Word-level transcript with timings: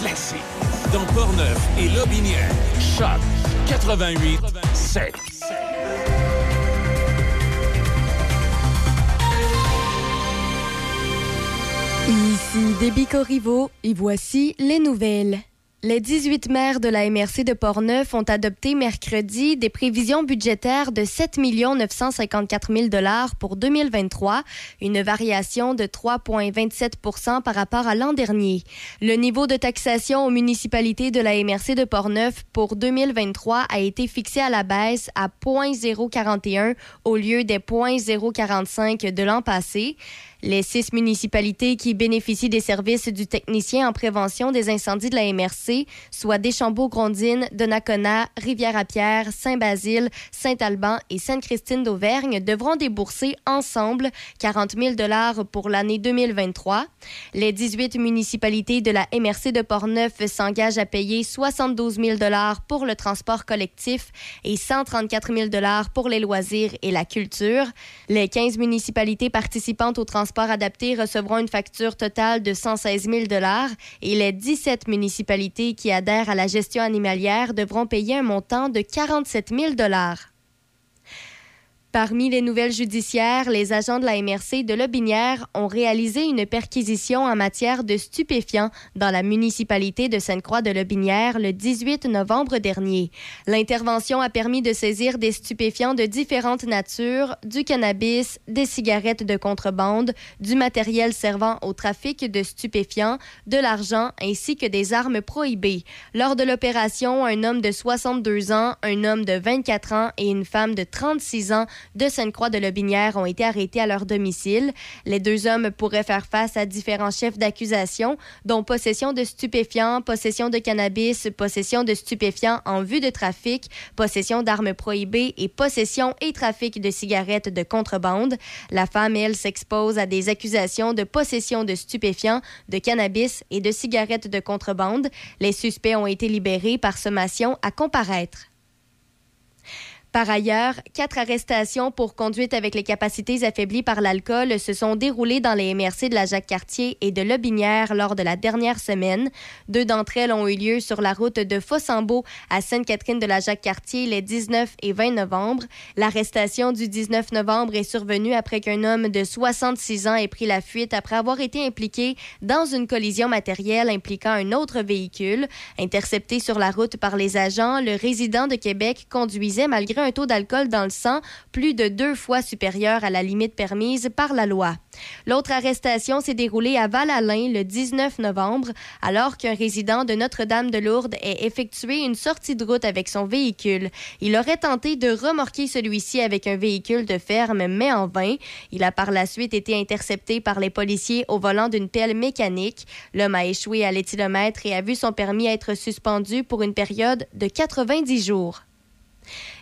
classiques. 0.00 0.38
Dans 0.92 1.04
Portneuf 1.12 1.58
et 1.78 1.88
Lobinière. 1.88 2.50
Choc 2.78 3.20
88 3.66 4.40
7. 4.72 5.14
Ici 12.08 12.74
Déby 12.80 13.06
Corriveau 13.06 13.70
et 13.82 13.92
voici 13.92 14.54
les 14.58 14.78
nouvelles. 14.78 15.40
Les 15.84 16.00
18 16.00 16.48
maires 16.50 16.80
de 16.80 16.88
la 16.88 17.08
MRC 17.08 17.44
de 17.44 17.52
Portneuf 17.52 18.12
ont 18.12 18.24
adopté 18.24 18.74
mercredi 18.74 19.56
des 19.56 19.68
prévisions 19.68 20.24
budgétaires 20.24 20.90
de 20.90 21.04
7 21.04 21.38
954 21.38 22.74
000 22.76 22.88
pour 23.38 23.54
2023, 23.54 24.42
une 24.82 25.00
variation 25.02 25.74
de 25.74 25.84
3,27% 25.84 27.42
par 27.42 27.54
rapport 27.54 27.86
à 27.86 27.94
l'an 27.94 28.12
dernier. 28.12 28.64
Le 29.00 29.14
niveau 29.14 29.46
de 29.46 29.54
taxation 29.54 30.26
aux 30.26 30.30
municipalités 30.30 31.12
de 31.12 31.20
la 31.20 31.40
MRC 31.44 31.76
de 31.76 31.84
Portneuf 31.84 32.42
pour 32.52 32.74
2023 32.74 33.66
a 33.70 33.78
été 33.78 34.08
fixé 34.08 34.40
à 34.40 34.50
la 34.50 34.64
baisse 34.64 35.10
à 35.14 35.28
0,041 35.28 36.74
au 37.04 37.16
lieu 37.16 37.44
des 37.44 37.60
0,045 37.60 39.14
de 39.14 39.22
l'an 39.22 39.42
passé. 39.42 39.96
Les 40.40 40.62
six 40.62 40.92
municipalités 40.92 41.74
qui 41.74 41.94
bénéficient 41.94 42.48
des 42.48 42.60
services 42.60 43.08
du 43.08 43.26
technicien 43.26 43.88
en 43.88 43.92
prévention 43.92 44.52
des 44.52 44.70
incendies 44.70 45.10
de 45.10 45.16
la 45.16 45.32
MRC, 45.32 45.86
soit 46.12 46.38
Deschambault-Grondines, 46.38 47.48
Donnacona, 47.50 48.28
Rivière-à-Pierre, 48.40 49.32
Saint-Basile, 49.32 50.10
Saint-Alban 50.30 50.98
et 51.10 51.18
Sainte-Christine 51.18 51.82
d'Auvergne, 51.82 52.38
devront 52.38 52.76
débourser 52.76 53.34
ensemble 53.46 54.10
40 54.38 54.76
000 54.78 54.94
pour 55.50 55.68
l'année 55.68 55.98
2023. 55.98 56.86
Les 57.34 57.52
18 57.52 57.96
municipalités 57.98 58.80
de 58.80 58.92
la 58.92 59.08
MRC 59.12 59.50
de 59.50 59.62
Portneuf 59.62 60.24
s'engagent 60.26 60.78
à 60.78 60.86
payer 60.86 61.24
72 61.24 61.96
000 61.96 62.18
pour 62.68 62.86
le 62.86 62.94
transport 62.94 63.44
collectif 63.44 64.12
et 64.44 64.56
134 64.56 65.34
000 65.34 65.48
pour 65.92 66.08
les 66.08 66.20
loisirs 66.20 66.70
et 66.82 66.92
la 66.92 67.04
culture. 67.04 67.64
Les 68.08 68.28
15 68.28 68.56
municipalités 68.56 69.30
participantes 69.30 69.98
au 69.98 70.04
transport 70.04 70.27
transports 70.28 70.50
adaptés 70.50 70.94
recevront 70.94 71.38
une 71.38 71.48
facture 71.48 71.96
totale 71.96 72.42
de 72.42 72.52
116 72.52 73.04
000 73.04 73.24
et 74.02 74.14
les 74.14 74.32
17 74.32 74.86
municipalités 74.86 75.72
qui 75.72 75.90
adhèrent 75.90 76.28
à 76.28 76.34
la 76.34 76.46
gestion 76.46 76.82
animalière 76.82 77.54
devront 77.54 77.86
payer 77.86 78.18
un 78.18 78.22
montant 78.22 78.68
de 78.68 78.82
47 78.82 79.48
000 79.48 79.74
Parmi 81.90 82.28
les 82.28 82.42
nouvelles 82.42 82.70
judiciaires, 82.70 83.48
les 83.48 83.72
agents 83.72 83.98
de 83.98 84.04
la 84.04 84.20
MRC 84.20 84.62
de 84.62 84.74
Lobinière 84.74 85.48
ont 85.54 85.68
réalisé 85.68 86.22
une 86.24 86.44
perquisition 86.44 87.24
en 87.24 87.34
matière 87.34 87.82
de 87.82 87.96
stupéfiants 87.96 88.68
dans 88.94 89.10
la 89.10 89.22
municipalité 89.22 90.10
de 90.10 90.18
Sainte-Croix 90.18 90.60
de 90.60 90.70
Lobinière 90.70 91.38
le 91.38 91.54
18 91.54 92.04
novembre 92.04 92.58
dernier. 92.58 93.10
L'intervention 93.46 94.20
a 94.20 94.28
permis 94.28 94.60
de 94.60 94.74
saisir 94.74 95.16
des 95.16 95.32
stupéfiants 95.32 95.94
de 95.94 96.04
différentes 96.04 96.64
natures, 96.64 97.36
du 97.42 97.64
cannabis, 97.64 98.38
des 98.48 98.66
cigarettes 98.66 99.24
de 99.24 99.38
contrebande, 99.38 100.12
du 100.40 100.56
matériel 100.56 101.14
servant 101.14 101.56
au 101.62 101.72
trafic 101.72 102.30
de 102.30 102.42
stupéfiants, 102.42 103.16
de 103.46 103.56
l'argent 103.56 104.10
ainsi 104.20 104.56
que 104.56 104.66
des 104.66 104.92
armes 104.92 105.22
prohibées. 105.22 105.84
Lors 106.12 106.36
de 106.36 106.44
l'opération, 106.44 107.24
un 107.24 107.44
homme 107.44 107.62
de 107.62 107.72
62 107.72 108.52
ans, 108.52 108.74
un 108.82 109.04
homme 109.04 109.24
de 109.24 109.38
24 109.38 109.92
ans 109.94 110.10
et 110.18 110.28
une 110.28 110.44
femme 110.44 110.74
de 110.74 110.84
36 110.84 111.52
ans 111.52 111.66
de 111.94 112.08
Sainte-Croix 112.08 112.50
de 112.50 112.58
Lobinière 112.58 113.16
ont 113.16 113.26
été 113.26 113.44
arrêtés 113.44 113.80
à 113.80 113.86
leur 113.86 114.06
domicile. 114.06 114.72
Les 115.06 115.20
deux 115.20 115.46
hommes 115.46 115.70
pourraient 115.70 116.02
faire 116.02 116.26
face 116.26 116.56
à 116.56 116.66
différents 116.66 117.10
chefs 117.10 117.38
d'accusation, 117.38 118.16
dont 118.44 118.62
possession 118.62 119.12
de 119.12 119.24
stupéfiants, 119.24 120.02
possession 120.02 120.50
de 120.50 120.58
cannabis, 120.58 121.28
possession 121.36 121.84
de 121.84 121.94
stupéfiants 121.94 122.60
en 122.64 122.82
vue 122.82 123.00
de 123.00 123.10
trafic, 123.10 123.70
possession 123.96 124.42
d'armes 124.42 124.74
prohibées 124.74 125.34
et 125.36 125.48
possession 125.48 126.14
et 126.20 126.32
trafic 126.32 126.80
de 126.80 126.90
cigarettes 126.90 127.52
de 127.52 127.62
contrebande. 127.62 128.34
La 128.70 128.86
femme, 128.86 129.16
elle, 129.16 129.36
s'expose 129.36 129.98
à 129.98 130.06
des 130.06 130.28
accusations 130.28 130.94
de 130.94 131.04
possession 131.04 131.64
de 131.64 131.74
stupéfiants, 131.74 132.42
de 132.68 132.78
cannabis 132.78 133.44
et 133.50 133.60
de 133.60 133.70
cigarettes 133.72 134.28
de 134.28 134.40
contrebande. 134.40 135.08
Les 135.40 135.52
suspects 135.52 135.96
ont 135.96 136.06
été 136.06 136.28
libérés 136.28 136.78
par 136.78 136.98
sommation 136.98 137.58
à 137.62 137.70
comparaître. 137.70 138.47
Par 140.10 140.30
ailleurs, 140.30 140.74
quatre 140.94 141.18
arrestations 141.18 141.90
pour 141.90 142.14
conduite 142.14 142.54
avec 142.54 142.74
les 142.74 142.82
capacités 142.82 143.44
affaiblies 143.44 143.82
par 143.82 144.00
l'alcool 144.00 144.58
se 144.58 144.72
sont 144.72 144.96
déroulées 144.96 145.40
dans 145.40 145.52
les 145.52 145.74
MRC 145.74 146.08
de 146.08 146.14
la 146.14 146.24
Jacques-Cartier 146.24 146.96
et 147.02 147.12
de 147.12 147.20
Lobinière 147.20 147.94
lors 147.94 148.16
de 148.16 148.22
la 148.22 148.36
dernière 148.36 148.80
semaine. 148.80 149.28
Deux 149.68 149.84
d'entre 149.84 150.16
elles 150.16 150.32
ont 150.32 150.48
eu 150.48 150.56
lieu 150.56 150.80
sur 150.80 151.02
la 151.02 151.12
route 151.12 151.36
de 151.36 151.60
Fossambeau 151.60 152.24
à 152.48 152.62
Sainte-Catherine 152.62 153.18
de 153.18 153.26
la 153.26 153.40
Jacques-Cartier 153.40 154.06
les 154.06 154.22
19 154.22 154.76
et 154.82 154.94
20 154.94 155.10
novembre. 155.10 155.64
L'arrestation 155.98 156.72
du 156.72 156.88
19 156.88 157.32
novembre 157.32 157.74
est 157.74 157.84
survenue 157.84 158.32
après 158.32 158.60
qu'un 158.60 158.84
homme 158.84 159.08
de 159.08 159.24
66 159.24 160.08
ans 160.08 160.14
ait 160.14 160.26
pris 160.26 160.46
la 160.46 160.62
fuite 160.62 160.94
après 160.94 161.16
avoir 161.16 161.38
été 161.38 161.66
impliqué 161.66 162.16
dans 162.40 162.64
une 162.64 162.86
collision 162.86 163.28
matérielle 163.28 163.90
impliquant 163.90 164.30
un 164.30 164.52
autre 164.52 164.80
véhicule. 164.80 165.46
Intercepté 165.78 166.40
sur 166.40 166.58
la 166.58 166.70
route 166.70 166.96
par 166.96 167.16
les 167.16 167.36
agents, 167.36 167.82
le 167.82 167.94
résident 167.94 168.46
de 168.46 168.56
Québec 168.56 169.06
conduisait 169.10 169.68
malgré 169.68 169.97
un 170.02 170.12
taux 170.12 170.26
d'alcool 170.26 170.68
dans 170.68 170.84
le 170.84 170.90
sang 170.90 171.20
plus 171.52 171.74
de 171.74 171.88
deux 171.88 172.14
fois 172.14 172.42
supérieur 172.42 173.04
à 173.04 173.10
la 173.10 173.22
limite 173.22 173.54
permise 173.54 174.10
par 174.14 174.32
la 174.32 174.46
loi. 174.46 174.74
L'autre 175.26 175.52
arrestation 175.52 176.20
s'est 176.20 176.34
déroulée 176.34 176.76
à 176.76 176.88
Val-Alain 176.88 177.48
le 177.52 177.64
19 177.64 178.18
novembre, 178.18 178.68
alors 179.02 179.36
qu'un 179.36 179.54
résident 179.54 180.04
de 180.04 180.14
Notre-Dame-de-Lourdes 180.14 181.14
ait 181.22 181.46
effectué 181.46 182.04
une 182.04 182.14
sortie 182.14 182.56
de 182.56 182.64
route 182.64 182.84
avec 182.84 183.08
son 183.08 183.26
véhicule. 183.26 183.90
Il 184.20 184.36
aurait 184.36 184.56
tenté 184.56 184.96
de 184.96 185.10
remorquer 185.10 185.66
celui-ci 185.66 186.20
avec 186.20 186.46
un 186.46 186.56
véhicule 186.56 187.06
de 187.06 187.18
ferme, 187.18 187.66
mais 187.66 187.92
en 187.92 188.06
vain. 188.06 188.36
Il 188.72 188.82
a 188.82 188.92
par 188.92 189.10
la 189.10 189.26
suite 189.26 189.54
été 189.54 189.78
intercepté 189.78 190.40
par 190.40 190.60
les 190.60 190.70
policiers 190.70 191.24
au 191.28 191.38
volant 191.38 191.68
d'une 191.68 191.88
pelle 191.88 192.16
mécanique. 192.16 192.86
L'homme 193.14 193.34
a 193.34 193.46
échoué 193.46 193.84
à 193.84 193.92
l'éthylomètre 193.92 194.66
et 194.66 194.74
a 194.74 194.82
vu 194.82 194.94
son 194.94 195.12
permis 195.12 195.46
être 195.46 195.74
suspendu 195.74 196.44
pour 196.44 196.62
une 196.62 196.74
période 196.74 197.26
de 197.34 197.48
90 197.48 198.24
jours. 198.26 198.67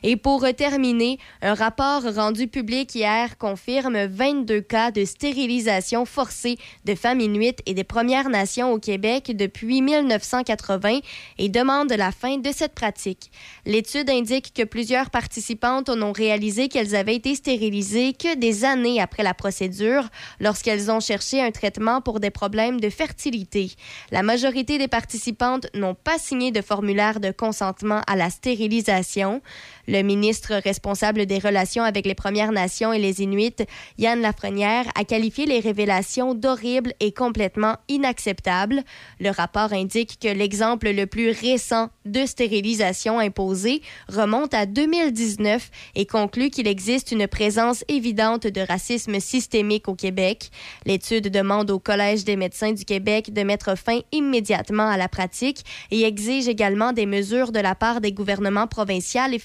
Et 0.02 0.16
pour 0.16 0.46
terminer, 0.56 1.18
un 1.42 1.54
rapport 1.54 2.02
rendu 2.14 2.48
public 2.48 2.94
hier 2.94 3.38
confirme 3.38 4.06
22 4.06 4.60
cas 4.60 4.90
de 4.90 5.04
stérilisation 5.04 6.04
forcée 6.04 6.58
de 6.84 6.94
femmes 6.94 7.20
inuites 7.20 7.60
et 7.66 7.74
des 7.74 7.84
Premières 7.84 8.28
Nations 8.28 8.72
au 8.72 8.78
Québec 8.78 9.32
depuis 9.34 9.82
1980 9.82 11.00
et 11.38 11.48
demande 11.48 11.92
la 11.92 12.12
fin 12.12 12.38
de 12.38 12.50
cette 12.52 12.74
pratique. 12.74 13.30
L'étude 13.64 14.10
indique 14.10 14.52
que 14.54 14.62
plusieurs 14.62 15.10
participantes 15.10 15.88
n'ont 15.88 16.12
réalisé 16.12 16.68
qu'elles 16.68 16.94
avaient 16.94 17.16
été 17.16 17.34
stérilisées 17.34 18.12
que 18.12 18.36
des 18.36 18.64
années 18.64 19.00
après 19.00 19.22
la 19.22 19.34
procédure 19.34 20.08
lorsqu'elles 20.40 20.90
ont 20.90 21.00
cherché 21.00 21.42
un 21.42 21.50
traitement 21.50 22.00
pour 22.00 22.20
des 22.20 22.30
problèmes 22.30 22.80
de 22.80 22.90
fertilité. 22.90 23.72
La 24.10 24.22
majorité 24.22 24.78
des 24.78 24.88
participantes 24.88 25.66
n'ont 25.74 25.94
pas 25.94 26.18
signé 26.18 26.50
de 26.50 26.62
formulaire 26.62 27.20
de 27.20 27.30
consentement 27.30 28.02
à 28.06 28.16
la 28.16 28.30
stérilisation. 28.30 29.42
Le 29.88 30.02
ministre 30.02 30.54
responsable 30.54 31.26
des 31.26 31.38
relations 31.38 31.84
avec 31.84 32.06
les 32.06 32.16
Premières 32.16 32.50
Nations 32.50 32.92
et 32.92 32.98
les 32.98 33.22
Inuits, 33.22 33.54
Yann 33.98 34.20
Lafrenière, 34.20 34.84
a 34.96 35.04
qualifié 35.04 35.46
les 35.46 35.60
révélations 35.60 36.34
d'horribles 36.34 36.92
et 36.98 37.12
complètement 37.12 37.76
inacceptables. 37.88 38.82
Le 39.20 39.30
rapport 39.30 39.72
indique 39.72 40.18
que 40.20 40.28
l'exemple 40.28 40.90
le 40.90 41.06
plus 41.06 41.30
récent 41.30 41.88
de 42.04 42.26
stérilisation 42.26 43.20
imposée 43.20 43.80
remonte 44.08 44.54
à 44.54 44.66
2019 44.66 45.70
et 45.94 46.06
conclut 46.06 46.50
qu'il 46.50 46.66
existe 46.66 47.12
une 47.12 47.28
présence 47.28 47.84
évidente 47.86 48.48
de 48.48 48.60
racisme 48.60 49.20
systémique 49.20 49.88
au 49.88 49.94
Québec. 49.94 50.50
L'étude 50.84 51.28
demande 51.28 51.70
au 51.70 51.78
Collège 51.78 52.24
des 52.24 52.36
médecins 52.36 52.72
du 52.72 52.84
Québec 52.84 53.32
de 53.32 53.42
mettre 53.42 53.78
fin 53.78 54.00
immédiatement 54.10 54.88
à 54.88 54.96
la 54.96 55.08
pratique 55.08 55.64
et 55.92 56.02
exige 56.02 56.48
également 56.48 56.92
des 56.92 57.06
mesures 57.06 57.52
de 57.52 57.60
la 57.60 57.76
part 57.76 58.00
des 58.00 58.12
gouvernements 58.12 58.66
provinciaux 58.66 58.96
et 59.32 59.38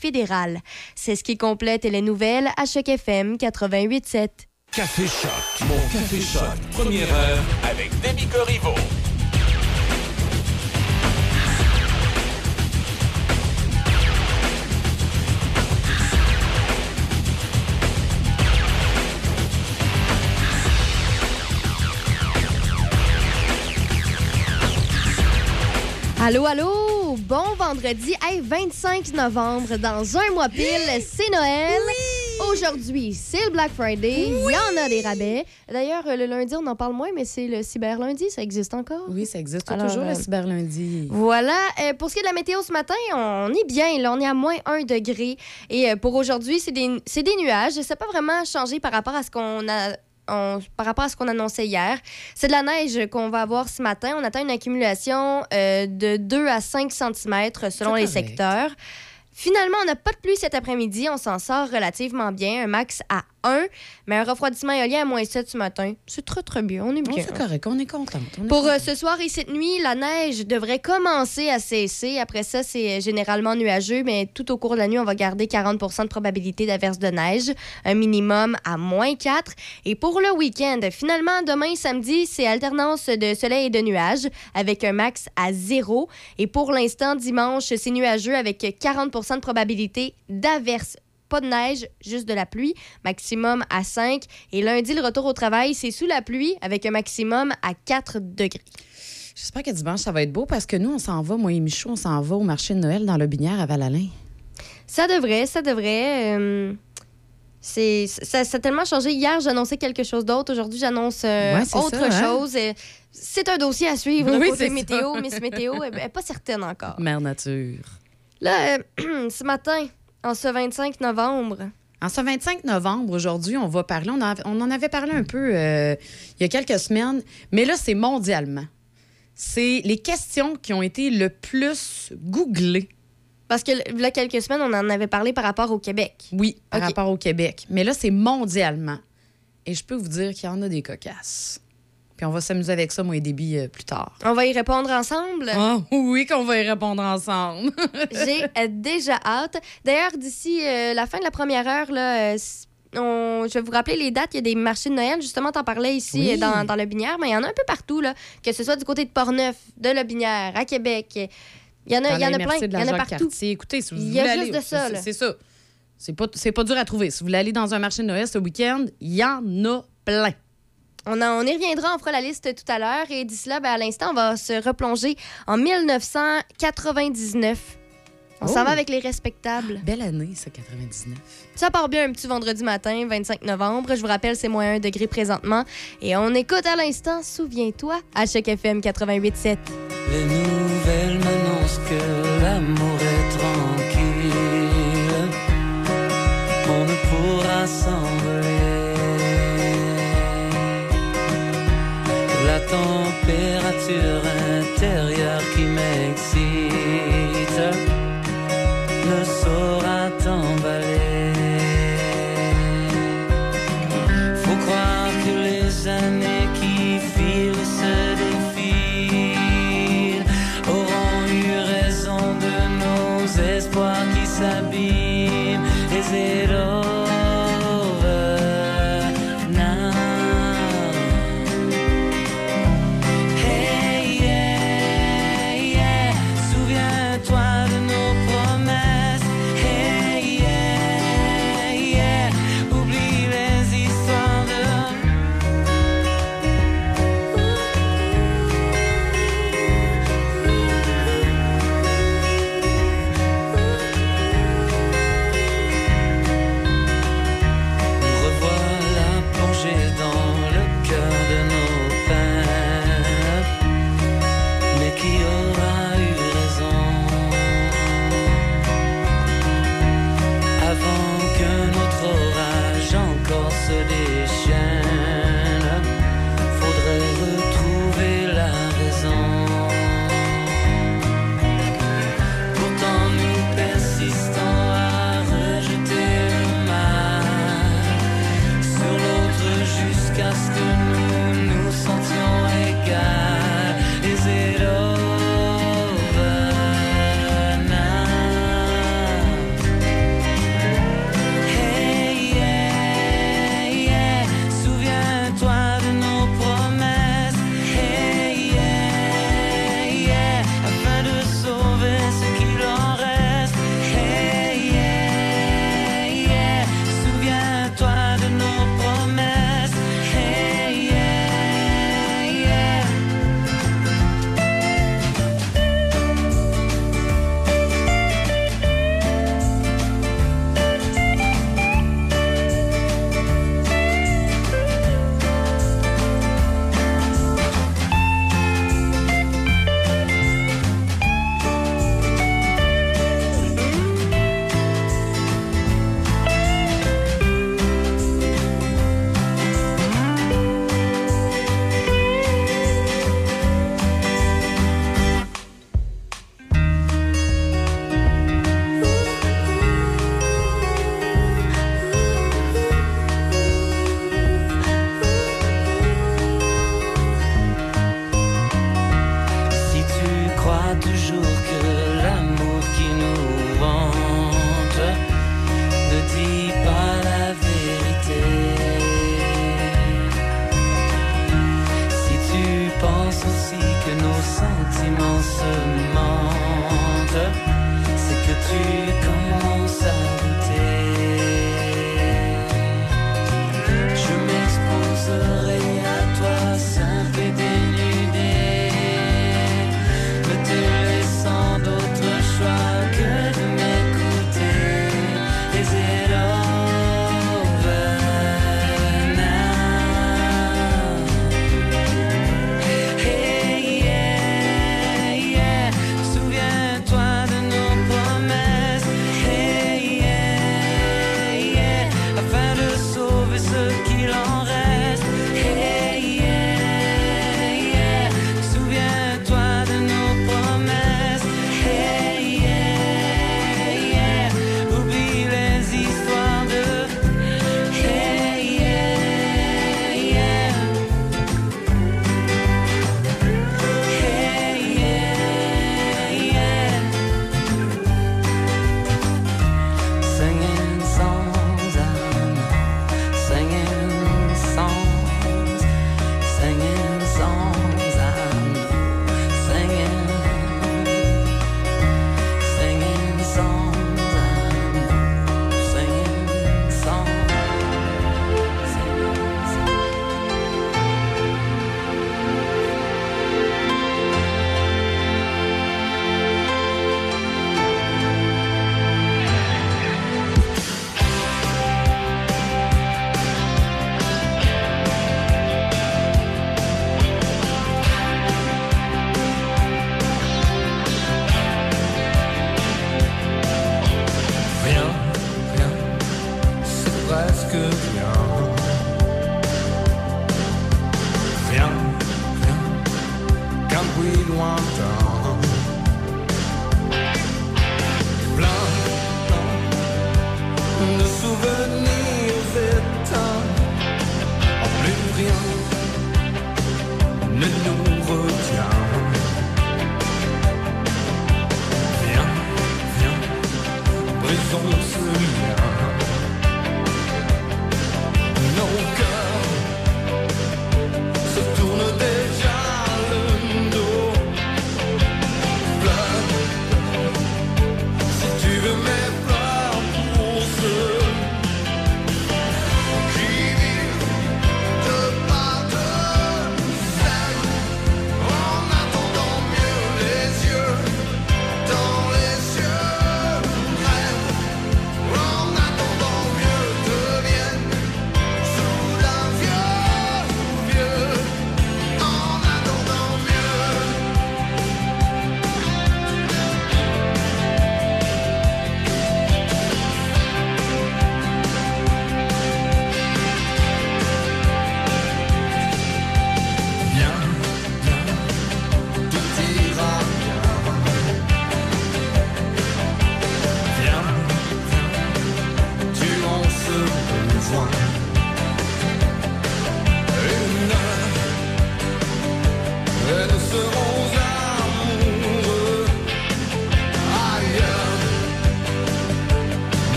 c'est 0.95 1.15
ce 1.15 1.23
qui 1.23 1.37
complète 1.37 1.85
les 1.85 2.01
nouvelles 2.01 2.49
à 2.57 2.65
Choc 2.65 2.89
FM 2.89 3.35
88.7. 3.35 4.29
Café 4.71 5.03
Choc, 5.05 5.67
mon 5.67 5.75
Café 5.91 6.21
Choc, 6.21 6.41
première 6.71 7.13
heure 7.13 7.43
avec 7.69 7.91
Demi 8.01 8.25
Corriveau. 8.27 8.73
Allô, 26.23 26.45
allô! 26.45 26.90
Bon 27.31 27.55
vendredi, 27.57 28.13
hey, 28.21 28.41
25 28.41 29.13
novembre, 29.13 29.77
dans 29.77 30.17
un 30.17 30.31
mois 30.33 30.49
pile, 30.49 30.65
c'est 30.99 31.31
Noël. 31.31 31.79
Aujourd'hui, 32.51 33.13
c'est 33.13 33.45
le 33.45 33.51
Black 33.51 33.71
Friday. 33.71 34.25
Il 34.27 34.51
y 34.51 34.57
en 34.57 34.83
a 34.83 34.89
des 34.89 34.99
rabais. 34.99 35.45
D'ailleurs, 35.71 36.03
le 36.05 36.25
lundi, 36.25 36.53
on 36.57 36.67
en 36.67 36.75
parle 36.75 36.91
moins, 36.91 37.07
mais 37.15 37.23
c'est 37.23 37.47
le 37.47 37.63
cyber 37.63 37.99
lundi. 37.99 38.29
Ça 38.29 38.41
existe 38.41 38.73
encore? 38.73 39.05
Oui, 39.07 39.25
ça 39.25 39.39
existe 39.39 39.71
Alors, 39.71 39.87
toujours, 39.87 40.03
euh, 40.03 40.09
le 40.09 40.15
cyber 40.15 40.45
lundi. 40.45 41.07
Voilà. 41.09 41.55
Euh, 41.81 41.93
pour 41.93 42.09
ce 42.09 42.15
qui 42.15 42.19
est 42.19 42.23
de 42.23 42.27
la 42.27 42.33
météo 42.33 42.61
ce 42.63 42.73
matin, 42.73 42.95
on 43.15 43.53
est 43.53 43.65
bien. 43.65 43.97
Là, 43.99 44.11
on 44.11 44.19
est 44.19 44.27
à 44.27 44.33
moins 44.33 44.57
1 44.65 44.81
degré. 44.81 45.37
Et 45.69 45.89
euh, 45.89 45.95
pour 45.95 46.15
aujourd'hui, 46.15 46.59
c'est 46.59 46.73
des, 46.73 46.97
c'est 47.05 47.23
des 47.23 47.37
nuages. 47.37 47.75
Ça 47.75 47.93
n'a 47.93 47.95
pas 47.95 48.07
vraiment 48.07 48.43
changé 48.43 48.81
par 48.81 48.91
rapport 48.91 49.15
à 49.15 49.23
ce 49.23 49.31
qu'on 49.31 49.69
a. 49.69 49.95
on- 50.31 50.59
par 50.77 50.85
rapport 50.85 51.05
à 51.05 51.09
ce 51.09 51.15
qu'on 51.15 51.27
annonçait 51.27 51.67
hier. 51.67 51.97
C'est 52.35 52.47
de 52.47 52.51
la 52.53 52.63
neige 52.63 53.07
qu'on 53.09 53.29
va 53.29 53.41
avoir 53.41 53.67
ce 53.69 53.81
matin. 53.81 54.15
On 54.17 54.23
attend 54.23 54.41
une 54.41 54.49
accumulation 54.49 55.43
euh, 55.53 55.85
de 55.87 56.17
2 56.17 56.47
à 56.47 56.61
5 56.61 56.91
cm 56.91 57.51
selon 57.69 57.93
les 57.95 58.07
secteurs. 58.07 58.71
Finalement, 59.33 59.77
on 59.81 59.85
n'a 59.85 59.95
pas 59.95 60.11
de 60.11 60.17
pluie 60.17 60.35
cet 60.35 60.53
après-midi. 60.55 61.07
On 61.09 61.17
s'en 61.17 61.39
sort 61.39 61.69
relativement 61.69 62.31
bien. 62.31 62.63
Un 62.63 62.67
max 62.67 63.01
à 63.09 63.21
1, 63.43 63.65
mais 64.07 64.17
un 64.17 64.23
refroidissement 64.23 64.73
éolien 64.73 65.01
à 65.01 65.05
moins 65.05 65.23
7 65.23 65.49
ce 65.49 65.57
matin. 65.57 65.93
C'est 66.07 66.25
très, 66.25 66.43
très 66.43 66.61
bien. 66.61 66.83
On 66.85 66.95
est 66.95 67.01
bien. 67.01 67.23
c'est 67.25 67.37
correct, 67.37 67.65
on 67.67 67.77
est 67.79 67.89
contente. 67.89 68.21
Pour 68.47 68.65
euh, 68.67 68.77
ce 68.79 68.95
soir 68.95 69.19
et 69.19 69.29
cette 69.29 69.51
nuit, 69.51 69.79
la 69.81 69.95
neige 69.95 70.45
devrait 70.45 70.79
commencer 70.79 71.49
à 71.49 71.59
cesser. 71.59 72.19
Après 72.19 72.43
ça, 72.43 72.63
c'est 72.63 72.97
euh, 72.97 73.01
généralement 73.01 73.55
nuageux, 73.55 74.03
mais 74.03 74.27
tout 74.33 74.51
au 74.51 74.57
cours 74.57 74.73
de 74.73 74.77
la 74.77 74.87
nuit, 74.87 74.99
on 74.99 75.03
va 75.03 75.15
garder 75.15 75.45
40% 75.45 76.03
de 76.03 76.07
probabilité 76.07 76.65
d'averse 76.65 76.99
de 76.99 77.07
neige, 77.07 77.51
un 77.85 77.93
minimum 77.93 78.55
à 78.63 78.77
moins 78.77 79.15
4. 79.15 79.53
Et 79.85 79.95
pour 79.95 80.19
le 80.19 80.31
week-end, 80.33 80.79
finalement, 80.91 81.41
demain, 81.45 81.75
samedi, 81.75 82.25
c'est 82.25 82.47
alternance 82.47 83.07
de 83.07 83.33
soleil 83.33 83.67
et 83.67 83.69
de 83.69 83.79
nuages 83.79 84.27
avec 84.53 84.83
un 84.83 84.93
max 84.93 85.27
à 85.35 85.53
0. 85.53 86.09
Et 86.37 86.47
pour 86.47 86.71
l'instant, 86.71 87.15
dimanche, 87.15 87.73
c'est 87.75 87.91
nuageux 87.91 88.35
avec 88.35 88.77
40 88.79 89.11
de 89.11 89.39
probabilité 89.39 90.13
d'averse. 90.29 90.97
Pas 91.31 91.39
de 91.39 91.47
neige, 91.47 91.87
juste 92.05 92.27
de 92.27 92.33
la 92.33 92.45
pluie, 92.45 92.73
maximum 93.05 93.63
à 93.69 93.85
5. 93.85 94.23
Et 94.51 94.61
lundi, 94.61 94.93
le 94.93 95.01
retour 95.01 95.25
au 95.25 95.31
travail, 95.31 95.73
c'est 95.73 95.91
sous 95.91 96.05
la 96.07 96.21
pluie 96.21 96.55
avec 96.61 96.85
un 96.85 96.91
maximum 96.91 97.53
à 97.61 97.73
4 97.85 98.19
degrés. 98.19 98.59
J'espère 99.33 99.63
que 99.63 99.71
dimanche, 99.71 100.01
ça 100.01 100.11
va 100.11 100.23
être 100.23 100.33
beau 100.33 100.45
parce 100.45 100.65
que 100.65 100.75
nous, 100.75 100.91
on 100.93 100.99
s'en 100.99 101.21
va, 101.21 101.37
moi 101.37 101.53
et 101.53 101.61
Michaud, 101.61 101.91
on 101.91 101.95
s'en 101.95 102.19
va 102.21 102.35
au 102.35 102.41
marché 102.43 102.73
de 102.73 102.79
Noël 102.79 103.05
dans 103.05 103.15
le 103.15 103.27
Binière 103.27 103.61
à 103.61 103.65
Val-Alain. 103.65 104.07
Ça 104.87 105.07
devrait, 105.07 105.45
ça 105.45 105.61
devrait. 105.61 106.37
euh, 106.37 106.73
c'est, 107.61 108.07
ça, 108.07 108.43
ça 108.43 108.57
a 108.57 108.59
tellement 108.59 108.83
changé. 108.83 109.11
Hier, 109.13 109.39
j'annonçais 109.39 109.77
quelque 109.77 110.03
chose 110.03 110.25
d'autre. 110.25 110.51
Aujourd'hui, 110.51 110.79
j'annonce 110.79 111.21
euh, 111.23 111.55
Ouais, 111.59 111.63
autre 111.75 111.91
ça, 111.91 112.05
hein? 112.07 112.23
chose. 112.23 112.55
Euh, 112.57 112.73
C'est 113.11 113.47
un 113.47 113.57
dossier 113.57 113.87
à 113.87 113.95
suivre. 113.95 114.35
Oui, 114.37 114.49
côté 114.49 114.65
c'est 114.65 114.69
météo. 114.69 115.15
Miss 115.21 115.39
Météo, 115.39 115.75
elle 115.81 115.93
n'est 115.93 116.09
pas 116.09 116.21
certaine 116.21 116.63
encore. 116.63 116.99
Mère 116.99 117.21
Nature. 117.21 117.85
Là, 118.41 118.77
euh, 118.99 119.29
ce 119.29 119.43
matin, 119.43 119.87
en 120.23 120.33
ce 120.33 120.47
25 120.47 120.99
novembre, 121.01 121.69
En 122.01 122.09
ce 122.09 122.21
25 122.21 122.63
novembre, 122.63 123.13
aujourd'hui, 123.13 123.57
on 123.57 123.67
va 123.67 123.83
parler, 123.83 124.09
on, 124.09 124.21
en- 124.21 124.33
on 124.45 124.59
en 124.61 124.71
avait 124.71 124.89
parlé 124.89 125.11
un 125.13 125.23
peu 125.23 125.55
euh, 125.55 125.95
il 126.39 126.41
y 126.41 126.45
a 126.45 126.47
quelques 126.47 126.79
semaines, 126.79 127.21
mais 127.51 127.63
là, 127.65 127.75
c'est 127.77 127.93
mondialement. 127.95 128.65
C'est 129.35 129.81
les 129.85 129.97
questions 129.97 130.55
qui 130.55 130.73
ont 130.73 130.81
été 130.81 131.09
le 131.09 131.29
plus 131.29 132.11
googlées, 132.15 132.89
parce 133.47 133.63
que 133.63 133.71
a 134.03 134.11
quelques 134.11 134.41
semaines, 134.41 134.61
on 134.61 134.73
en 134.73 134.89
avait 134.89 135.07
parlé 135.07 135.33
par 135.33 135.43
rapport 135.43 135.71
au 135.71 135.79
Québec. 135.79 136.29
oui, 136.31 136.57
par 136.69 136.81
rapport 136.81 137.09
au 137.09 137.17
Québec. 137.17 137.65
Mais 137.69 137.83
là, 137.83 137.93
c'est 137.93 138.11
mondialement. 138.11 138.97
Et 139.65 139.73
je 139.75 139.83
peux 139.83 139.95
vous 139.95 140.07
dire 140.07 140.33
qu'il 140.33 140.45
y 140.45 140.47
en 140.47 140.61
a 140.63 140.69
des 140.69 140.81
cocasses. 140.81 141.59
Puis 142.21 142.27
on 142.27 142.31
va 142.31 142.39
s'amuser 142.39 142.71
avec 142.71 142.91
ça, 142.91 143.01
moi 143.01 143.15
et 143.15 143.19
Déby, 143.19 143.57
euh, 143.57 143.67
plus 143.67 143.83
tard. 143.83 144.15
On 144.23 144.33
va 144.33 144.45
y 144.45 144.53
répondre 144.53 144.91
ensemble. 144.91 145.49
Ah 145.55 145.79
oui, 145.91 146.27
qu'on 146.27 146.43
va 146.43 146.59
y 146.59 146.69
répondre 146.69 147.01
ensemble. 147.01 147.71
J'ai 148.11 148.43
euh, 148.43 148.67
déjà 148.69 149.19
hâte. 149.25 149.59
D'ailleurs, 149.83 150.11
d'ici 150.15 150.59
euh, 150.63 150.93
la 150.93 151.07
fin 151.07 151.17
de 151.17 151.23
la 151.23 151.31
première 151.31 151.67
heure, 151.67 151.91
là, 151.91 152.33
euh, 152.35 152.37
on- 152.95 153.47
je 153.47 153.53
vais 153.55 153.61
vous 153.61 153.71
rappeler 153.71 153.95
les 153.97 154.11
dates. 154.11 154.29
Il 154.33 154.35
y 154.35 154.37
a 154.37 154.41
des 154.41 154.53
marchés 154.53 154.91
de 154.91 154.93
Noël. 154.93 155.19
Justement, 155.19 155.51
t'en 155.51 155.63
parlais 155.63 155.95
ici 155.95 156.19
Oui. 156.33 156.37
dans, 156.37 156.63
dans 156.63 156.75
le 156.75 156.85
Binière, 156.85 157.17
mais 157.19 157.29
il 157.29 157.31
y 157.31 157.35
en 157.35 157.41
a 157.41 157.47
un 157.47 157.53
peu 157.53 157.63
partout, 157.65 158.01
là, 158.01 158.13
que 158.45 158.51
ce 158.51 158.63
soit 158.63 158.75
du 158.75 158.85
côté 158.85 159.03
de 159.03 159.09
Portneuf, 159.09 159.55
de 159.77 159.89
le 159.89 160.03
Binière, 160.03 160.51
à 160.55 160.63
Québec. 160.63 161.07
Il 161.87 161.91
y 161.91 161.97
en 161.97 162.03
a, 162.03 162.19
il 162.19 162.21
y 162.21 162.25
en 162.27 162.33
a 162.33 162.37
plein. 162.37 162.55
Il 162.61 162.65
y 162.65 162.67
la 162.67 162.81
en 162.81 162.87
a 162.89 162.97
partout. 163.03 163.29
Écoutez, 163.41 163.81
si 163.81 163.95
vous 163.95 163.99
Il 163.99 164.13
y 164.13 164.19
a 164.19 164.25
juste 164.25 164.37
aller- 164.41 164.51
de 164.51 164.59
ça, 164.63 164.95
c'est- 165.01 165.13
ça. 165.13 165.33
C'est 165.97 166.13
pas, 166.13 166.27
c'est 166.35 166.51
pas 166.51 166.63
dur 166.63 166.77
à 166.77 166.85
trouver. 166.85 167.09
Si 167.09 167.21
vous 167.21 167.25
voulez 167.29 167.39
aller 167.39 167.51
dans 167.51 167.73
un 167.73 167.79
marché 167.79 168.03
de 168.03 168.07
Noël 168.07 168.27
ce 168.27 168.37
week-end, 168.37 168.85
il 168.99 169.15
y 169.15 169.23
en 169.23 169.41
a 169.65 169.81
plein. 170.05 170.33
On, 171.07 171.15
y 171.45 171.53
reviendra, 171.53 171.95
on 171.95 171.99
fera 171.99 172.11
la 172.11 172.21
liste 172.21 172.53
tout 172.55 172.71
à 172.71 172.77
l'heure. 172.79 173.05
Et 173.09 173.25
d'ici 173.25 173.49
là, 173.49 173.59
ben, 173.59 173.71
à 173.71 173.77
l'instant, 173.77 174.11
on 174.11 174.13
va 174.13 174.37
se 174.37 174.53
replonger 174.63 175.15
en 175.47 175.57
1999. 175.57 177.77
On 178.43 178.47
s'en 178.47 178.61
Oh. 178.61 178.65
va 178.65 178.71
avec 178.71 178.89
les 178.89 178.97
respectables. 178.99 179.79
Belle 179.83 180.01
année, 180.01 180.31
ça, 180.35 180.49
99. 180.49 181.15
Ça 181.55 181.69
part 181.69 181.89
bien 181.89 182.05
un 182.09 182.11
petit 182.11 182.25
vendredi 182.27 182.63
matin, 182.63 183.05
25 183.07 183.43
novembre. 183.43 183.93
Je 183.95 184.01
vous 184.01 184.07
rappelle, 184.07 184.35
c'est 184.35 184.47
moins 184.47 184.73
1 184.75 184.79
degré 184.79 185.05
présentement. 185.05 185.63
Et 186.01 186.15
on 186.17 186.33
écoute 186.33 186.65
à 186.65 186.75
l'instant, 186.75 187.21
souviens-toi, 187.23 187.99
à 188.15 188.25
chaque 188.25 188.47
FM 188.47 188.79
88.7. 188.81 189.57
Les 190.11 190.23
nouvelles 190.25 191.19
m'annoncent 191.19 191.81
que 191.87 192.41
l'amour 192.43 192.97
est 192.99 193.29
tranquille. 193.37 194.33
On 196.67 196.83
ne 196.85 196.95
pourra 197.09 197.67
s'envoler. 197.67 198.50
La 202.51 202.59
température 202.59 204.23
intérieure 204.59 205.41
qui 205.55 205.63
m'excite 205.63 206.30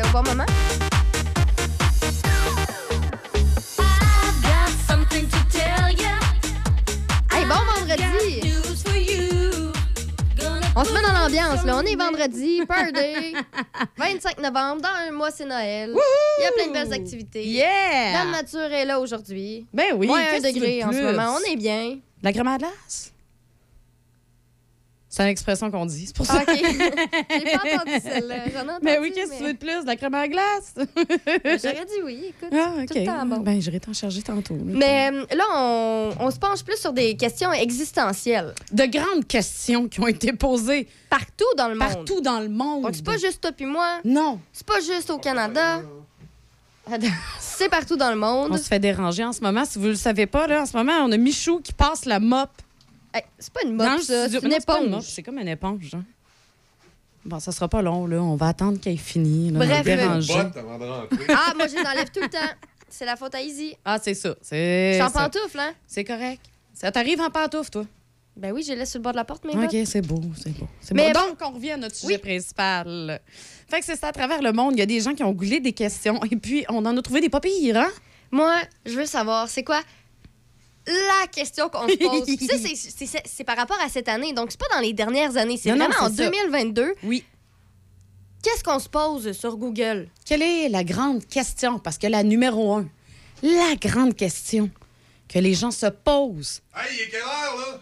C'est 0.00 0.04
au 0.04 0.12
bon 0.12 0.22
moment? 0.22 0.44
Hey, 7.32 7.44
bon 7.44 7.54
vendredi! 7.74 8.54
On 10.76 10.84
se 10.84 10.92
met 10.92 11.02
dans 11.02 11.12
l'ambiance, 11.12 11.64
là. 11.64 11.78
On 11.78 11.80
est 11.80 11.96
vendredi, 11.96 12.64
party. 12.64 13.34
25 13.96 14.38
novembre, 14.38 14.82
dans 14.82 15.08
un 15.08 15.10
mois, 15.10 15.32
c'est 15.32 15.44
Noël. 15.44 15.92
Il 16.38 16.44
y 16.44 16.46
a 16.46 16.52
plein 16.52 16.68
de 16.68 16.72
belles 16.72 16.92
activités. 16.92 17.44
Yeah! 17.44 18.24
La 18.24 18.30
nature 18.30 18.70
est 18.72 18.84
là 18.84 19.00
aujourd'hui. 19.00 19.66
Ben 19.74 19.94
oui, 19.96 20.06
Moins 20.06 20.22
un 20.32 20.38
degré 20.38 20.84
en 20.84 20.92
ce 20.92 21.00
moment. 21.00 21.38
On 21.40 21.52
est 21.52 21.56
bien. 21.56 21.98
La 22.22 22.32
crème 22.32 22.46
à 22.46 22.58
glace? 22.58 23.12
C'est 25.18 25.24
une 25.24 25.30
expression 25.30 25.68
qu'on 25.68 25.84
dit, 25.84 26.06
c'est 26.06 26.14
pour 26.14 26.26
ça. 26.26 26.42
OK. 26.42 26.46
J'ai 26.54 26.64
pas 26.70 27.58
entendu 27.74 27.90
celle-là. 28.00 28.36
J'en 28.52 28.60
ai 28.60 28.62
entendu. 28.62 28.78
Mais 28.82 29.00
oui, 29.00 29.10
qu'est-ce 29.12 29.32
que 29.32 29.38
tu 29.38 29.42
veux 29.42 29.52
de 29.52 29.58
plus? 29.58 29.82
De 29.82 29.86
la 29.86 29.96
crème 29.96 30.14
à 30.14 30.28
glace? 30.28 30.74
J'aurais 30.76 31.84
dit 31.86 32.02
oui, 32.04 32.26
écoute. 32.28 32.56
ah, 32.56 32.74
OK. 32.80 32.86
Tout 32.86 32.94
le 32.94 33.04
temps 33.04 33.26
bon. 33.26 33.38
Ben, 33.38 33.60
j'irai 33.60 33.80
t'en 33.80 33.92
charger 33.92 34.22
tantôt. 34.22 34.54
Mais 34.62 35.10
euh, 35.12 35.26
là, 35.34 35.44
on, 35.56 36.10
on 36.20 36.30
se 36.30 36.38
penche 36.38 36.62
plus 36.62 36.76
sur 36.76 36.92
des 36.92 37.16
questions 37.16 37.52
existentielles. 37.52 38.54
De 38.70 38.84
grandes 38.84 39.26
questions 39.26 39.88
qui 39.88 39.98
ont 39.98 40.06
été 40.06 40.32
posées 40.32 40.86
Partout 41.10 41.44
dans 41.56 41.66
le 41.68 41.74
monde. 41.74 41.88
partout 41.88 42.20
dans 42.20 42.38
le 42.38 42.48
monde. 42.48 42.82
Donc, 42.82 42.92
c'est 42.94 43.04
pas 43.04 43.16
juste 43.16 43.40
toi 43.40 43.50
puis 43.50 43.66
moi. 43.66 43.98
Non. 44.04 44.38
C'est 44.52 44.66
pas 44.68 44.78
juste 44.78 45.10
au 45.10 45.18
Canada. 45.18 45.82
C'est 47.40 47.68
partout 47.68 47.96
dans 47.96 48.10
le 48.10 48.16
monde. 48.16 48.50
On 48.52 48.56
se 48.56 48.62
fait 48.68 48.78
déranger 48.78 49.24
en 49.24 49.32
ce 49.32 49.40
moment. 49.40 49.64
Si 49.64 49.80
vous 49.80 49.86
ne 49.86 49.90
le 49.90 49.96
savez 49.96 50.26
pas, 50.26 50.46
là, 50.46 50.62
en 50.62 50.66
ce 50.66 50.76
moment, 50.76 50.92
on 51.02 51.10
a 51.10 51.16
Michou 51.16 51.58
qui 51.60 51.72
passe 51.72 52.04
la 52.04 52.20
mop. 52.20 52.50
Hey, 53.18 53.24
c'est 53.38 53.52
pas 53.52 53.60
une 53.64 53.74
mop, 53.74 54.00
ça. 54.00 54.28
C'est 54.28 54.42
une 54.42 54.52
éponge. 54.52 55.04
C'est 55.04 55.22
comme 55.22 55.38
une 55.38 55.48
éponge. 55.48 55.90
hein. 55.94 56.04
Bon, 57.24 57.40
ça 57.40 57.52
sera 57.52 57.68
pas 57.68 57.82
long, 57.82 58.06
là. 58.06 58.22
On 58.22 58.36
va 58.36 58.48
attendre 58.48 58.78
qu'elle 58.80 58.98
finisse. 58.98 59.52
Bref, 59.52 59.68
on 59.70 59.74
va 59.74 59.96
déranger. 59.96 60.34
Botte 60.34 60.56
avant 60.56 60.78
de 60.78 60.84
rentrer. 60.84 61.26
Ah, 61.28 61.52
moi, 61.56 61.66
je 61.66 61.74
les 61.74 61.80
enlève 61.86 62.10
tout 62.10 62.20
le 62.20 62.28
temps. 62.28 62.38
C'est 62.88 63.04
la 63.04 63.16
faute 63.16 63.34
à 63.34 63.40
Izzy. 63.42 63.74
Ah, 63.84 63.98
c'est 64.02 64.14
ça. 64.14 64.30
Je 64.30 64.34
C'est 64.42 64.92
suis 64.94 65.02
en 65.02 65.10
pantoufle, 65.10 65.58
hein? 65.58 65.72
C'est 65.86 66.04
correct. 66.04 66.40
Ça 66.72 66.90
t'arrive 66.90 67.20
en 67.20 67.28
pantoufle, 67.28 67.70
toi? 67.70 67.84
Ben 68.36 68.52
oui, 68.52 68.62
je 68.66 68.72
laisse 68.72 68.90
sur 68.90 69.00
le 69.00 69.02
bord 69.02 69.12
de 69.12 69.16
la 69.18 69.24
porte, 69.24 69.44
mais 69.44 69.52
OK, 69.64 69.76
c'est 69.84 70.00
beau, 70.00 70.20
c'est 70.36 70.56
beau. 70.56 70.68
Mais 70.94 71.12
beau. 71.12 71.18
bon- 71.20 71.28
Donc, 71.30 71.38
on 71.42 71.50
revient 71.56 71.72
à 71.72 71.76
notre 71.76 71.96
sujet 71.96 72.14
Oui. 72.14 72.18
principal. 72.18 73.20
Fait 73.68 73.80
que 73.80 73.84
c'est 73.84 73.96
ça, 73.96 74.08
à 74.08 74.12
travers 74.12 74.40
le 74.40 74.52
monde, 74.52 74.74
il 74.74 74.78
y 74.78 74.82
a 74.82 74.86
des 74.86 75.00
gens 75.00 75.12
qui 75.12 75.24
ont 75.24 75.32
goulé 75.32 75.58
des 75.58 75.72
questions 75.72 76.20
et 76.30 76.36
puis 76.36 76.64
on 76.68 76.86
en 76.86 76.96
a 76.96 77.02
trouvé 77.02 77.20
des 77.20 77.28
pas 77.28 77.40
pires, 77.40 77.76
hein? 77.78 77.90
Moi, 78.30 78.54
je 78.86 78.92
veux 78.92 79.06
savoir, 79.06 79.48
c'est 79.48 79.64
quoi 79.64 79.80
la 80.88 81.26
question 81.28 81.68
qu'on 81.68 81.86
se 81.88 81.96
pose? 81.96 82.24
Puis 82.24 82.46
ça, 83.06 83.20
c'est- 83.24 83.44
par 83.44 83.56
rapport 83.56 83.80
à 83.80 83.88
cette 83.88 84.08
année. 84.08 84.32
Donc, 84.32 84.50
c'est 84.50 84.60
pas 84.60 84.68
dans 84.74 84.80
les 84.80 84.92
dernières 84.92 85.36
années. 85.36 85.56
C'est 85.56 85.70
Non, 85.70 85.76
non, 85.76 85.86
vraiment 85.88 86.06
en 86.06 86.10
c'est 86.10 86.24
ça. 86.24 86.30
2022. 86.30 86.94
Oui. 87.04 87.24
Qu'est-ce 88.42 88.62
qu'on 88.64 88.78
se 88.78 88.88
pose 88.88 89.32
sur 89.32 89.56
Google? 89.56 90.08
Quelle 90.24 90.42
est 90.42 90.68
la 90.68 90.84
grande 90.84 91.26
question? 91.26 91.78
Parce 91.78 91.98
que 91.98 92.06
la 92.06 92.22
numéro 92.22 92.72
un, 92.74 92.88
la 93.42 93.74
grande 93.80 94.14
question 94.14 94.70
que 95.28 95.38
les 95.38 95.54
gens 95.54 95.70
se 95.72 95.86
posent, 95.86 96.62
Hey, 96.74 96.86
il 96.94 97.00
est 97.02 97.08
quelle 97.10 97.20
heure, 97.20 97.56
là? 97.58 97.80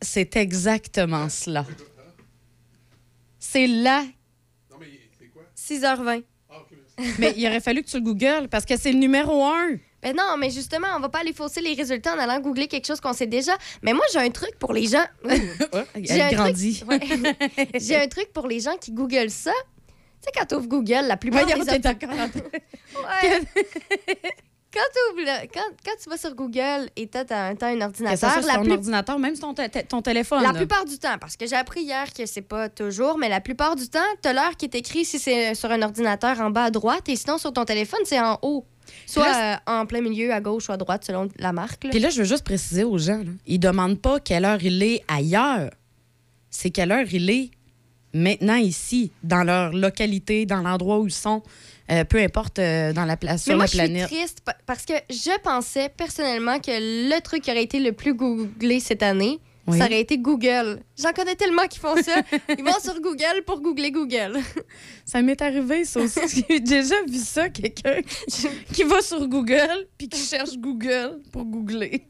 c'est 0.00 0.34
exactement 0.36 1.28
cela. 1.28 1.64
C'est 3.38 3.66
là. 3.66 4.02
Non, 4.70 4.76
mais 4.80 4.86
c'est 5.18 5.26
quoi? 5.28 5.42
6h20. 5.56 6.22
Ah. 6.50 6.54
Mais 7.18 7.34
il 7.36 7.46
aurait 7.46 7.60
fallu 7.60 7.82
que 7.82 7.88
tu 7.88 7.96
le 7.98 8.02
googles 8.02 8.48
parce 8.50 8.64
que 8.64 8.76
c'est 8.76 8.92
le 8.92 8.98
numéro 8.98 9.44
un. 9.44 9.76
Ben 10.02 10.16
non, 10.16 10.36
mais 10.36 10.50
justement, 10.50 10.88
on 10.96 11.00
va 11.00 11.08
pas 11.08 11.20
aller 11.20 11.32
fausser 11.32 11.60
les 11.60 11.74
résultats 11.74 12.14
en 12.14 12.18
allant 12.18 12.40
googler 12.40 12.66
quelque 12.66 12.86
chose 12.86 13.00
qu'on 13.00 13.12
sait 13.12 13.26
déjà. 13.28 13.52
Mais 13.82 13.92
moi, 13.92 14.04
j'ai 14.12 14.18
un 14.18 14.30
truc 14.30 14.58
pour 14.58 14.72
les 14.72 14.86
gens. 14.86 15.04
J'ai 15.96 16.22
un. 16.22 16.28
Ouais. 16.88 17.00
j'ai 17.78 17.96
un 17.96 18.08
truc 18.08 18.32
pour 18.32 18.48
les 18.48 18.60
gens 18.60 18.76
qui 18.80 18.90
googlent 18.92 19.30
ça. 19.30 19.52
Tu 19.86 20.26
sais, 20.26 20.30
quand 20.36 20.46
tu 20.46 20.54
ouvres 20.56 20.66
Google, 20.68 21.06
la 21.06 21.16
plupart 21.16 21.42
Voyons, 21.44 21.62
des 21.64 21.70
op- 21.74 21.80
d'accord. 21.80 22.10
Ouais. 22.96 23.40
Quand, 24.72 25.92
tu 26.02 26.08
vas 26.08 26.16
sur 26.16 26.34
Google 26.34 26.88
et 26.96 27.08
tu 27.08 27.18
as, 27.18 27.46
un 27.46 27.80
ordinateur, 27.80 28.40
la, 28.46 28.54
ton 28.54 28.62
plus- 28.62 28.72
ordinateur, 28.72 29.18
même 29.18 29.38
ton, 29.38 29.54
ton 29.88 30.02
téléphone. 30.02 30.42
la 30.42 30.52
là. 30.52 30.58
plupart 30.58 30.84
du 30.84 30.98
temps, 30.98 31.18
parce 31.20 31.36
que 31.36 31.46
j'ai 31.46 31.56
appris 31.56 31.82
hier 31.82 32.12
que 32.12 32.26
c'est 32.26 32.42
pas 32.42 32.68
toujours, 32.68 33.18
mais 33.18 33.28
la 33.28 33.40
plupart 33.40 33.76
du 33.76 33.88
temps, 33.88 34.00
tu 34.22 34.28
as 34.28 34.32
l'heure 34.32 34.56
qui 34.56 34.64
est 34.66 34.74
écrite 34.74 35.06
si 35.06 35.18
c'est 35.18 35.54
sur 35.54 35.70
un 35.70 35.82
ordinateur 35.82 36.40
en 36.40 36.50
bas 36.50 36.64
à 36.64 36.70
droite 36.70 37.08
et 37.08 37.16
sinon 37.16 37.38
sur 37.38 37.52
ton 37.52 37.64
téléphone, 37.64 38.00
c'est 38.04 38.20
en 38.20 38.38
haut. 38.42 38.64
Soit 39.06 39.26
euh, 39.26 39.54
en 39.66 39.86
plein 39.86 40.00
milieu, 40.00 40.32
à 40.32 40.40
gauche 40.40 40.68
ou 40.68 40.72
à 40.72 40.76
droite, 40.76 41.04
selon 41.04 41.28
la 41.38 41.52
marque. 41.52 41.88
Puis 41.88 42.00
là, 42.00 42.10
je 42.10 42.18
veux 42.18 42.26
juste 42.26 42.44
préciser 42.44 42.84
aux 42.84 42.98
gens, 42.98 43.18
là, 43.18 43.30
ils 43.46 43.60
demandent 43.60 44.00
pas 44.00 44.20
quelle 44.20 44.44
heure 44.44 44.62
il 44.62 44.82
est 44.82 45.04
ailleurs. 45.08 45.70
C'est 46.50 46.70
quelle 46.70 46.92
heure 46.92 47.06
il 47.10 47.30
est 47.30 47.50
maintenant 48.14 48.56
ici, 48.56 49.12
dans 49.22 49.44
leur 49.44 49.72
localité, 49.72 50.46
dans 50.46 50.60
l'endroit 50.60 50.98
où 50.98 51.06
ils 51.06 51.12
sont, 51.12 51.42
euh, 51.90 52.04
peu 52.04 52.18
importe 52.18 52.58
euh, 52.58 52.92
dans 52.92 53.04
la 53.04 53.16
place, 53.16 53.42
sur 53.44 53.54
moi, 53.56 53.64
la 53.64 53.66
je 53.66 53.70
suis 53.70 53.78
planète. 53.78 54.06
triste 54.08 54.40
pa- 54.44 54.56
parce 54.66 54.84
que 54.84 54.94
je 55.10 55.38
pensais 55.42 55.88
personnellement 55.96 56.58
que 56.60 56.70
le 56.70 57.20
truc 57.20 57.42
qui 57.42 57.50
aurait 57.50 57.62
été 57.64 57.80
le 57.80 57.92
plus 57.92 58.14
googlé 58.14 58.78
cette 58.80 59.02
année, 59.02 59.40
Oui. 59.66 59.78
ça 59.78 59.86
aurait 59.86 60.00
été 60.00 60.18
Google. 60.18 60.80
J'en 61.00 61.12
connais 61.12 61.34
tellement 61.34 61.66
qui 61.68 61.78
font 61.78 61.96
ça. 62.02 62.22
Ils 62.58 62.64
vont 62.64 62.78
sur 62.82 63.00
Google 63.00 63.42
pour 63.46 63.60
googler 63.60 63.90
Google. 63.90 64.38
Ça 65.04 65.20
m'est 65.22 65.40
arrivé, 65.42 65.84
ça 65.84 66.00
aussi. 66.00 66.44
J'ai 66.48 66.60
déjà 66.60 66.94
vu 67.08 67.18
ça, 67.18 67.48
quelqu'un 67.48 68.00
qui 68.72 68.82
va 68.84 69.00
sur 69.02 69.26
Google 69.28 69.86
puis 69.98 70.08
qui 70.08 70.20
cherche 70.20 70.56
Google 70.56 71.20
pour 71.32 71.44
googler. 71.44 72.06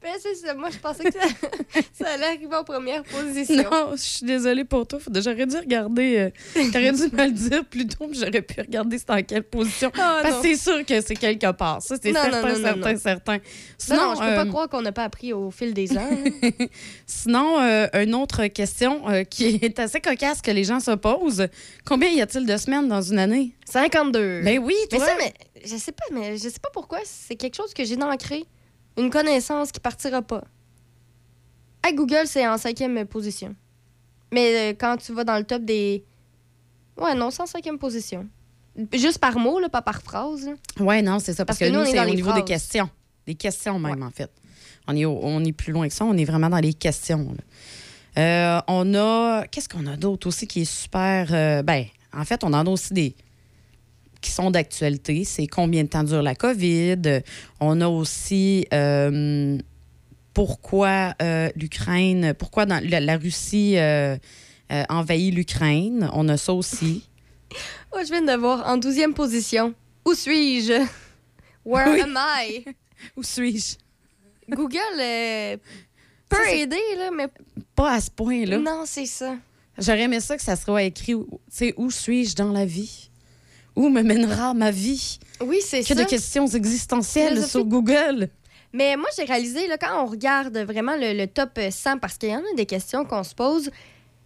Ben, 0.00 0.12
c'est 0.22 0.34
ça. 0.36 0.54
Moi, 0.54 0.68
je 0.70 0.78
pensais 0.78 1.02
que 1.04 1.12
ça, 1.12 1.26
ça 1.92 2.08
allait 2.10 2.26
arriver 2.26 2.54
en 2.54 2.62
première 2.62 3.02
position. 3.02 3.68
Non, 3.68 3.90
je 3.96 4.00
suis 4.00 4.26
désolée 4.26 4.64
pour 4.64 4.86
toi. 4.86 5.00
J'aurais 5.12 5.44
dû 5.46 5.56
regarder. 5.56 6.30
euh, 6.56 6.62
T'aurais 6.72 6.92
dû 6.92 7.02
me 7.02 7.24
le 7.24 7.32
dire 7.32 7.64
plus 7.64 7.86
tôt, 7.88 8.08
j'aurais 8.12 8.42
pu 8.42 8.60
regarder 8.60 8.96
c'était 8.98 9.12
en 9.12 9.22
quelle 9.24 9.42
position. 9.42 9.90
Ah, 9.98 10.20
Parce 10.22 10.36
que 10.36 10.42
c'est 10.42 10.54
sûr 10.56 10.86
que 10.86 11.00
c'est 11.00 11.16
quelque 11.16 11.50
part. 11.50 11.82
Ça, 11.82 11.96
c'est 12.00 12.12
certain, 12.12 12.42
non, 12.42 12.48
non, 12.48 12.54
certain, 12.64 12.92
non. 12.92 12.98
certain. 12.98 13.34
Non, 13.34 13.40
Sinon, 13.76 13.96
non, 13.96 14.14
je 14.14 14.20
peux 14.20 14.34
pas 14.36 14.42
euh, 14.42 14.44
croire 14.46 14.68
qu'on 14.68 14.82
n'a 14.82 14.92
pas 14.92 15.04
appris 15.04 15.32
au 15.32 15.50
fil 15.50 15.74
des 15.74 15.90
ans. 15.98 16.08
hein. 16.08 16.50
Sinon, 17.06 17.60
euh, 17.60 17.88
une 17.94 18.14
autre 18.14 18.46
question 18.46 19.08
euh, 19.08 19.24
qui 19.24 19.58
est 19.62 19.78
assez 19.80 20.00
cocasse 20.00 20.40
que 20.42 20.52
les 20.52 20.62
gens 20.64 20.78
se 20.80 20.92
posent. 20.92 21.46
Combien 21.84 22.08
y 22.10 22.20
a-t-il 22.20 22.46
de 22.46 22.56
semaines 22.56 22.86
dans 22.86 23.02
une 23.02 23.18
année? 23.18 23.52
52. 23.66 24.42
Ben 24.44 24.58
oui, 24.60 24.74
mais 24.92 24.98
toi. 24.98 25.06
ça, 25.06 25.12
mais 25.18 25.32
je 25.64 25.76
sais 25.76 25.92
pas, 25.92 26.04
mais 26.12 26.36
je 26.36 26.48
sais 26.48 26.60
pas 26.62 26.70
pourquoi. 26.72 27.00
C'est 27.04 27.34
quelque 27.34 27.56
chose 27.56 27.74
que 27.74 27.84
j'ai 27.84 28.00
ancré. 28.00 28.44
Une 28.98 29.10
connaissance 29.10 29.70
qui 29.72 29.80
partira 29.80 30.20
pas. 30.22 30.44
À 31.82 31.92
Google, 31.92 32.26
c'est 32.26 32.46
en 32.46 32.58
cinquième 32.58 33.06
position. 33.06 33.54
Mais 34.32 34.72
euh, 34.72 34.74
quand 34.78 34.96
tu 34.98 35.12
vas 35.14 35.24
dans 35.24 35.36
le 35.38 35.44
top 35.44 35.64
des. 35.64 36.04
Ouais, 37.00 37.14
non, 37.14 37.30
c'est 37.30 37.42
en 37.42 37.46
cinquième 37.46 37.78
position. 37.78 38.26
Juste 38.92 39.18
par 39.18 39.38
mot, 39.38 39.58
là, 39.60 39.68
pas 39.68 39.82
par 39.82 40.02
phrase. 40.02 40.46
là. 40.46 40.84
Ouais, 40.84 41.00
non, 41.02 41.18
c'est 41.18 41.32
ça. 41.32 41.44
Parce, 41.44 41.58
Parce 41.58 41.70
que, 41.70 41.74
nous, 41.74 41.80
nous, 41.80 41.84
on 41.86 41.88
est 41.88 41.90
c'est 41.92 41.96
dans 41.96 42.02
au 42.02 42.06
les 42.06 42.14
niveau 42.16 42.28
des 42.32 42.38
phrases. 42.40 42.44
questions. 42.48 42.90
Des 43.26 43.34
questions 43.34 43.78
même, 43.78 44.02
en 44.02 44.10
fait. 44.10 44.30
On 44.86 44.96
est, 44.96 45.04
au- 45.04 45.18
on 45.22 45.44
est 45.44 45.52
plus 45.52 45.72
loin 45.72 45.86
que 45.88 45.94
ça. 45.94 46.04
On 46.04 46.16
est 46.16 46.24
vraiment 46.24 46.48
dans 46.50 46.58
les 46.58 46.74
questions. 46.74 47.34
là. 47.36 47.42
Euh, 48.22 48.60
on 48.68 48.94
a... 48.94 49.46
Qu'est-ce 49.46 49.68
qu'on 49.68 49.86
a 49.86 49.96
d'autre 49.96 50.26
aussi 50.26 50.46
qui 50.46 50.62
est 50.62 50.64
super... 50.64 51.28
euh, 51.32 51.62
ben, 51.62 51.84
en 52.12 52.24
fait, 52.24 52.42
on 52.42 52.52
en 52.52 52.66
a 52.66 52.70
aussi 52.70 52.92
des 52.94 53.14
qui 54.20 54.30
sont 54.30 54.50
d'actualité. 54.50 55.24
C'est 55.24 55.46
combien 55.46 55.84
de 55.84 55.88
temps 55.88 56.04
dure 56.04 56.22
la 56.22 56.34
COVID. 56.34 57.20
On 57.60 57.80
a 57.80 57.88
aussi... 57.88 58.66
euh, 58.72 59.58
pourquoi 60.34 61.14
euh, 61.20 61.50
l'Ukraine... 61.56 62.32
Pourquoi 62.34 62.64
dans, 62.66 62.82
la, 62.88 63.00
la 63.00 63.16
Russie 63.16 63.74
euh, 63.76 64.16
envahit 64.88 65.34
l'Ukraine. 65.34 66.08
On 66.12 66.28
a 66.28 66.36
ça 66.36 66.52
aussi. 66.52 67.04
Oh, 67.94 67.98
je 68.04 68.10
viens 68.10 68.20
de 68.20 68.38
voir 68.38 68.68
en 68.68 68.76
douzième 68.76 69.14
position. 69.14 69.72
Où 70.04 70.12
suis-je? 70.12 70.84
Where 71.64 71.90
Oui. 71.94 72.00
am 72.02 72.18
I? 72.18 72.62
Où 73.16 73.22
suis-je? 73.22 73.76
Google 74.54 74.78
peut 76.28 76.36
Ça, 76.36 76.52
aider, 76.54 76.76
là, 76.98 77.10
mais 77.10 77.28
Pas 77.74 77.94
à 77.94 78.00
ce 78.02 78.10
point-là. 78.10 78.58
non, 78.58 78.82
c'est 78.84 79.06
ça. 79.06 79.34
J'aurais 79.78 80.02
aimé 80.02 80.20
ça 80.20 80.36
que 80.36 80.42
ça 80.42 80.56
soit 80.56 80.82
écrit, 80.82 81.14
tu 81.14 81.24
sais, 81.50 81.72
où 81.78 81.90
suis-je 81.90 82.34
dans 82.36 82.52
la 82.52 82.66
vie? 82.66 83.07
Où 83.78 83.88
me 83.90 84.02
mènera 84.02 84.54
ma 84.54 84.70
vie? 84.70 85.18
Oui, 85.40 85.58
c'est 85.64 85.80
Que 85.82 85.86
ça. 85.88 85.94
de 85.94 86.04
questions 86.04 86.46
existentielles 86.48 87.44
sur 87.46 87.64
Google. 87.64 88.28
Mais 88.72 88.96
moi, 88.96 89.06
j'ai 89.16 89.24
réalisé, 89.24 89.66
là, 89.68 89.78
quand 89.78 90.02
on 90.02 90.06
regarde 90.06 90.56
vraiment 90.58 90.96
le, 90.96 91.12
le 91.16 91.26
top 91.26 91.58
100, 91.70 91.98
parce 91.98 92.18
qu'il 92.18 92.30
y 92.30 92.34
en 92.34 92.40
a 92.40 92.54
des 92.56 92.66
questions 92.66 93.04
qu'on 93.04 93.22
se 93.22 93.34
pose, 93.34 93.70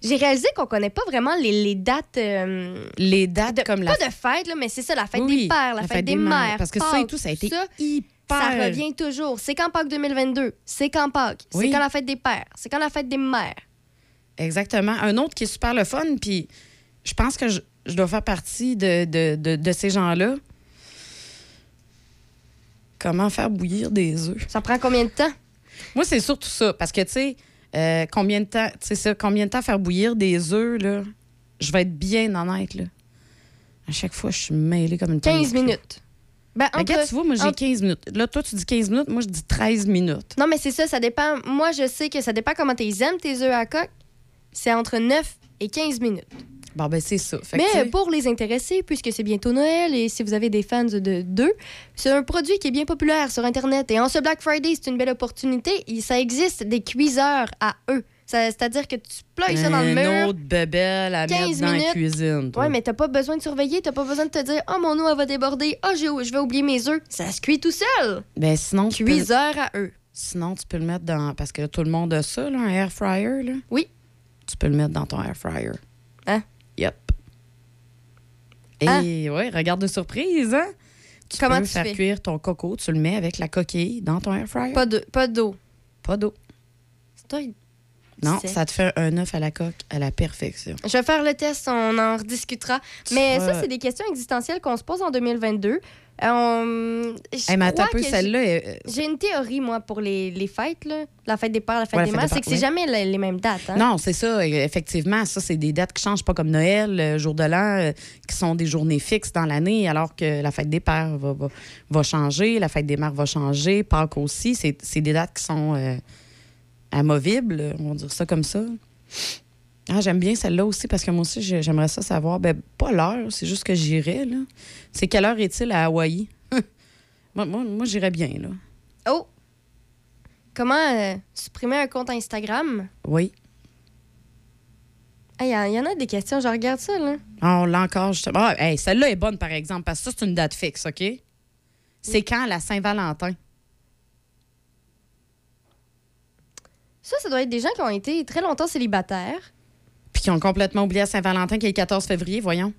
j'ai 0.02 0.16
réalisé 0.16 0.48
qu'on 0.56 0.66
connaît 0.66 0.90
pas 0.90 1.02
vraiment 1.06 1.34
les, 1.36 1.52
les 1.64 1.74
dates. 1.74 2.16
euh, 2.16 2.88
Les 2.98 3.26
dates 3.26 3.58
de- 3.58 3.62
comme 3.62 3.82
la 3.82 3.94
pas 3.94 4.06
de 4.06 4.10
fête, 4.12 4.46
là, 4.48 4.54
mais 4.56 4.68
c'est 4.68 4.82
ça, 4.82 4.94
la 4.94 5.06
fête 5.06 5.20
Oui, 5.20 5.42
des 5.42 5.48
pères, 5.48 5.74
la, 5.76 5.82
fête, 5.86 6.04
des 6.04 6.16
mères. 6.16 6.56
Parce 6.58 6.70
que 6.70 6.80
ça 6.80 6.98
et 6.98 7.06
tout, 7.06 7.18
ça 7.18 7.28
a 7.28 7.32
été 7.32 7.48
ça, 7.50 7.66
hyper... 7.78 8.08
ça 8.36 8.64
revient 8.64 8.94
toujours. 8.94 9.38
C'est 9.38 9.54
quand 9.54 9.70
Pâques 9.70 9.88
2022, 9.88 10.54
c'est 10.64 10.88
quand 10.90 11.10
Pâques, 11.10 11.42
Oui. 11.54 11.66
c'est 11.66 11.72
quand 11.72 11.78
la 11.78 11.90
fête 11.90 12.06
des 12.06 12.16
pères, 12.16 12.46
c'est 12.56 12.68
quand 12.70 12.78
la 12.78 12.90
fête 12.90 13.08
des 13.08 13.18
mères? 13.18 13.54
Exactement. 14.38 14.92
Un 15.02 15.16
autre 15.18 15.34
qui 15.34 15.44
est 15.44 15.46
super 15.46 15.74
le 15.74 15.84
fun, 15.84 16.16
puis 16.20 16.48
je 17.04 17.14
pense 17.14 17.36
que 17.36 17.48
je, 17.48 17.60
je 17.86 17.94
dois 17.94 18.06
faire 18.08 18.22
partie 18.22 18.76
de, 18.76 19.04
de, 19.04 19.36
de, 19.36 19.56
de 19.56 19.72
ces 19.72 19.90
gens-là. 19.90 20.36
Comment 22.98 23.30
faire 23.30 23.50
bouillir 23.50 23.90
des 23.90 24.28
œufs? 24.28 24.44
Ça 24.48 24.60
prend 24.60 24.78
combien 24.78 25.04
de 25.04 25.10
temps? 25.10 25.30
Moi, 25.94 26.04
c'est 26.04 26.20
surtout 26.20 26.48
ça. 26.48 26.72
Parce 26.72 26.92
que, 26.92 27.00
tu 27.00 27.10
sais, 27.12 27.36
euh, 27.74 28.06
combien 28.10 28.40
de 28.40 28.44
temps, 28.46 28.68
ça, 28.80 29.14
combien 29.14 29.46
de 29.46 29.50
temps 29.50 29.62
faire 29.62 29.78
bouillir 29.78 30.14
des 30.14 30.52
œufs, 30.52 30.80
là? 30.80 31.02
Je 31.60 31.72
vais 31.72 31.82
être 31.82 31.96
bien 31.98 32.34
honnête, 32.34 32.74
là. 32.74 32.84
À 33.88 33.92
chaque 33.92 34.12
fois, 34.12 34.30
je 34.30 34.38
suis 34.38 34.54
mêlée 34.54 34.98
comme 34.98 35.12
une 35.14 35.20
15 35.20 35.32
poignée 35.34 35.48
de 35.48 35.66
minutes. 35.66 36.02
Ben, 36.54 36.68
clous. 36.68 36.80
Regarde, 36.80 37.00
entre- 37.00 37.08
tu 37.08 37.14
vois, 37.14 37.24
moi, 37.24 37.34
j'ai 37.34 37.42
entre- 37.42 37.58
15 37.58 37.82
minutes. 37.82 38.10
Là, 38.14 38.26
toi, 38.28 38.42
tu 38.42 38.54
dis 38.54 38.64
15 38.66 38.90
minutes. 38.90 39.08
Moi, 39.08 39.22
je 39.22 39.26
dis 39.28 39.42
13 39.42 39.86
minutes. 39.86 40.36
Non, 40.38 40.46
mais 40.46 40.58
c'est 40.58 40.70
ça, 40.70 40.86
ça 40.86 41.00
dépend. 41.00 41.38
Moi, 41.46 41.72
je 41.72 41.88
sais 41.88 42.08
que 42.08 42.20
ça 42.20 42.32
dépend 42.32 42.52
comment 42.56 42.74
tu 42.74 42.84
aimes, 43.02 43.16
tes 43.20 43.42
œufs 43.42 43.52
à 43.52 43.66
coque. 43.66 43.90
C'est 44.52 44.72
entre 44.72 44.98
9 44.98 45.36
et 45.60 45.68
15 45.68 45.98
minutes. 46.00 46.26
Bon, 46.76 46.86
ben, 46.86 47.00
c'est 47.00 47.18
ça. 47.18 47.38
Fait 47.42 47.56
Mais 47.58 47.84
pour 47.86 48.10
les 48.10 48.26
intéressés, 48.26 48.82
puisque 48.82 49.10
c'est 49.12 49.22
bientôt 49.22 49.52
Noël 49.52 49.94
et 49.94 50.08
si 50.08 50.22
vous 50.22 50.32
avez 50.34 50.48
des 50.50 50.62
fans 50.62 50.84
de 50.84 51.22
d'eux, 51.22 51.52
c'est 51.94 52.10
un 52.10 52.22
produit 52.22 52.58
qui 52.58 52.68
est 52.68 52.72
bien 52.72 52.84
populaire 52.84 53.30
sur 53.30 53.44
Internet. 53.44 53.90
Et 53.90 54.00
en 54.00 54.08
ce 54.08 54.18
Black 54.18 54.40
Friday, 54.40 54.72
c'est 54.74 54.90
une 54.90 54.96
belle 54.98 55.10
opportunité. 55.10 55.70
Il- 55.86 56.02
Ça 56.02 56.18
existe 56.18 56.62
des 56.64 56.82
cuiseurs 56.82 57.48
à 57.60 57.74
eux. 57.90 58.04
C'est-à-dire 58.26 58.88
que 58.88 58.96
tu 58.96 59.20
ploies 59.34 59.54
ça 59.56 59.68
dans 59.68 59.82
le 59.82 59.88
un 59.90 60.20
mur. 60.22 60.28
autre 60.28 60.38
bebelle 60.38 61.14
à 61.14 61.26
15 61.26 61.38
mettre 61.48 61.60
dans 61.60 61.66
la 61.66 61.72
minutes. 61.74 61.90
cuisine. 61.90 62.50
toi. 62.50 62.62
Ouais, 62.62 62.68
mais 62.70 62.80
t'as 62.80 62.94
pas 62.94 63.08
besoin 63.08 63.36
de 63.36 63.42
surveiller, 63.42 63.82
t'as 63.82 63.92
pas 63.92 64.04
besoin 64.04 64.24
de 64.24 64.30
te 64.30 64.42
dire 64.42 64.62
Oh 64.68 64.78
mon 64.80 64.98
eau, 64.98 65.06
elle 65.10 65.16
va 65.18 65.26
déborder, 65.26 65.78
oh 65.84 65.90
j'ai- 65.94 66.06
je 66.24 66.32
vais 66.32 66.38
oublier 66.38 66.62
mes 66.62 66.88
œufs. 66.88 67.00
Ça 67.10 67.30
se 67.30 67.42
cuit 67.42 67.60
tout 67.60 67.72
seul. 67.72 68.22
Ben, 68.38 68.56
sinon, 68.56 68.88
tu 68.88 69.04
peux, 69.04 69.10
Cuiseur 69.12 69.52
à 69.58 69.70
eux. 69.76 69.92
sinon, 70.14 70.54
tu 70.54 70.64
peux 70.66 70.78
le 70.78 70.84
mettre 70.86 71.04
dans. 71.04 71.34
Parce 71.34 71.52
que 71.52 71.66
tout 71.66 71.82
le 71.84 71.90
monde 71.90 72.14
a 72.14 72.22
ça, 72.22 72.48
là, 72.48 72.58
un 72.58 72.68
air 72.68 72.90
fryer. 72.90 73.42
Là. 73.42 73.52
Oui. 73.70 73.88
Tu 74.46 74.56
peux 74.56 74.68
le 74.68 74.76
mettre 74.76 74.94
dans 74.94 75.04
ton 75.06 75.22
air 75.22 75.36
fryer. 75.36 75.72
Hein? 76.26 76.42
Yep. 78.82 79.04
Et 79.04 79.28
Hein? 79.28 79.32
ouais, 79.34 79.50
regarde 79.50 79.80
de 79.80 79.86
surprise, 79.86 80.54
hein? 80.54 80.66
Tu 81.28 81.38
Comment 81.38 81.58
peux 81.60 81.62
tu 81.66 81.68
faire 81.72 81.84
fais? 81.84 81.92
cuire 81.94 82.20
ton 82.20 82.38
coco, 82.38 82.76
tu 82.76 82.92
le 82.92 82.98
mets 82.98 83.16
avec 83.16 83.38
la 83.38 83.48
coquille 83.48 84.02
dans 84.02 84.20
ton 84.20 84.34
air 84.34 84.46
fryer. 84.46 84.72
Pas 84.74 84.84
de- 84.86 85.04
pas 85.12 85.26
d'eau. 85.28 85.54
Pas 86.02 86.16
d'eau. 86.16 86.34
C'est 87.16 87.26
toi, 87.28 87.40
il- 87.40 87.54
Non, 88.22 88.38
ça 88.44 88.64
te 88.64 88.70
fait 88.72 88.92
un 88.96 89.16
œuf 89.18 89.34
à 89.34 89.38
la 89.40 89.50
coque 89.50 89.74
à 89.90 89.98
la 89.98 90.10
perfection. 90.10 90.76
Je 90.84 90.92
vais 90.96 91.02
faire 91.02 91.22
le 91.22 91.34
test, 91.34 91.66
on 91.68 91.98
en 91.98 92.16
rediscutera. 92.16 92.80
Mais 93.12 93.38
vas- 93.38 93.54
ça, 93.54 93.60
c'est 93.60 93.68
des 93.68 93.78
questions 93.78 94.04
existentielles 94.10 94.60
qu'on 94.60 94.76
se 94.76 94.84
pose 94.84 95.02
en 95.02 95.10
2022. 95.10 95.80
Euh, 96.22 97.14
Hey, 97.48 97.56
mais 97.56 97.66
attends 97.66 97.84
un 97.84 97.88
peu, 97.90 98.02
celle-là, 98.02 98.38
euh, 98.38 98.60
J'ai 98.86 99.04
une 99.06 99.18
théorie, 99.18 99.60
moi, 99.60 99.80
pour 99.80 100.00
les, 100.00 100.30
les 100.30 100.46
fêtes, 100.46 100.84
là. 100.84 101.04
la 101.26 101.36
fête 101.36 101.50
des 101.52 101.60
pères, 101.60 101.80
la 101.80 101.86
fête 101.86 101.98
Ouais, 102.00 102.04
des 102.06 102.12
mères, 102.12 102.28
c'est 102.28 102.40
que 102.40 102.46
c'est 102.46 102.52
oui. 102.52 102.58
jamais 102.60 102.86
les, 102.86 103.06
les 103.10 103.18
mêmes 103.18 103.40
dates. 103.40 103.62
hein. 103.68 103.76
Non, 103.76 103.98
c'est 103.98 104.12
ça. 104.12 104.46
Effectivement, 104.46 105.24
ça, 105.24 105.40
c'est 105.40 105.56
des 105.56 105.72
dates 105.72 105.92
qui 105.92 106.02
changent 106.02 106.22
pas 106.24 106.34
comme 106.34 106.50
Noël, 106.50 107.00
euh, 107.00 107.18
jour 107.18 107.34
de 107.34 107.44
l'an, 107.44 107.78
euh, 107.80 107.92
qui 108.28 108.36
sont 108.36 108.54
des 108.54 108.66
journées 108.66 108.98
fixes 109.00 109.32
dans 109.32 109.46
l'année, 109.46 109.88
alors 109.88 110.14
que 110.14 110.42
la 110.42 110.50
fête 110.50 110.68
des 110.70 110.80
pères 110.80 111.16
va, 111.18 111.32
va, 111.32 111.48
va 111.90 112.02
changer, 112.02 112.58
la 112.58 112.68
fête 112.68 112.86
des 112.86 112.96
mères 112.96 113.12
va 113.14 113.26
changer, 113.26 113.82
Pâques 113.82 114.16
aussi. 114.18 114.54
C'est 114.54 114.76
c'est 114.82 115.00
des 115.00 115.12
dates 115.14 115.32
qui 115.36 115.42
sont 115.42 115.74
euh, 115.74 115.96
amovibles, 116.92 117.74
on 117.78 117.88
va 117.90 117.94
dire 117.96 118.12
ça 118.12 118.24
comme 118.26 118.44
ça. 118.44 118.62
Ah, 119.88 120.00
j'aime 120.00 120.20
bien 120.20 120.34
celle-là 120.36 120.64
aussi 120.64 120.86
parce 120.86 121.02
que 121.04 121.10
moi 121.10 121.22
aussi, 121.22 121.42
j'ai- 121.42 121.62
j'aimerais 121.62 121.88
ça 121.88 122.02
savoir. 122.02 122.38
Ben, 122.38 122.60
pas 122.78 122.92
l'heure, 122.92 123.30
c'est 123.32 123.46
juste 123.46 123.64
que 123.64 123.74
j'irais, 123.74 124.24
là. 124.24 124.36
C'est 124.92 125.08
quelle 125.08 125.24
heure 125.24 125.38
est-il 125.38 125.72
à 125.72 125.86
Hawaï? 125.86 126.28
moi, 127.34 127.44
moi, 127.44 127.64
moi, 127.64 127.84
j'irais 127.84 128.10
bien, 128.12 128.28
là. 128.38 128.48
Oh! 129.10 129.26
Comment 130.54 130.74
euh, 130.74 131.16
supprimer 131.34 131.76
un 131.78 131.86
compte 131.88 132.10
Instagram? 132.10 132.86
Oui. 133.08 133.32
Il 135.40 135.48
y, 135.48 135.56
en- 135.56 135.64
y 135.64 135.80
en 135.80 135.86
a 135.86 135.94
des 135.96 136.06
questions, 136.06 136.38
je 136.40 136.46
regarde 136.46 136.78
ça, 136.78 136.96
là. 136.98 137.16
Ah, 137.40 137.60
on 137.62 137.64
l'a 137.64 137.82
encore 137.82 138.12
justement. 138.12 138.38
Ah, 138.40 138.54
hey, 138.58 138.78
celle-là 138.78 139.10
est 139.10 139.16
bonne, 139.16 139.38
par 139.38 139.50
exemple, 139.50 139.82
parce 139.82 139.98
que 139.98 140.04
ça, 140.04 140.16
c'est 140.16 140.24
une 140.26 140.34
date 140.34 140.54
fixe, 140.54 140.86
OK? 140.86 141.02
C'est 142.00 142.22
quand 142.22 142.46
la 142.46 142.60
Saint-Valentin? 142.60 143.32
Ça, 147.02 147.16
ça 147.20 147.28
doit 147.28 147.42
être 147.42 147.48
des 147.48 147.60
gens 147.60 147.68
qui 147.74 147.82
ont 147.82 147.88
été 147.88 148.24
très 148.24 148.40
longtemps 148.40 148.66
célibataires. 148.66 149.52
Puis 150.12 150.22
qui 150.22 150.30
ont 150.30 150.38
complètement 150.40 150.84
oublié 150.84 151.00
la 151.00 151.06
Saint-Valentin, 151.06 151.58
qui 151.58 151.66
est 151.66 151.70
le 151.70 151.74
14 151.74 152.04
février, 152.04 152.40
voyons. 152.40 152.72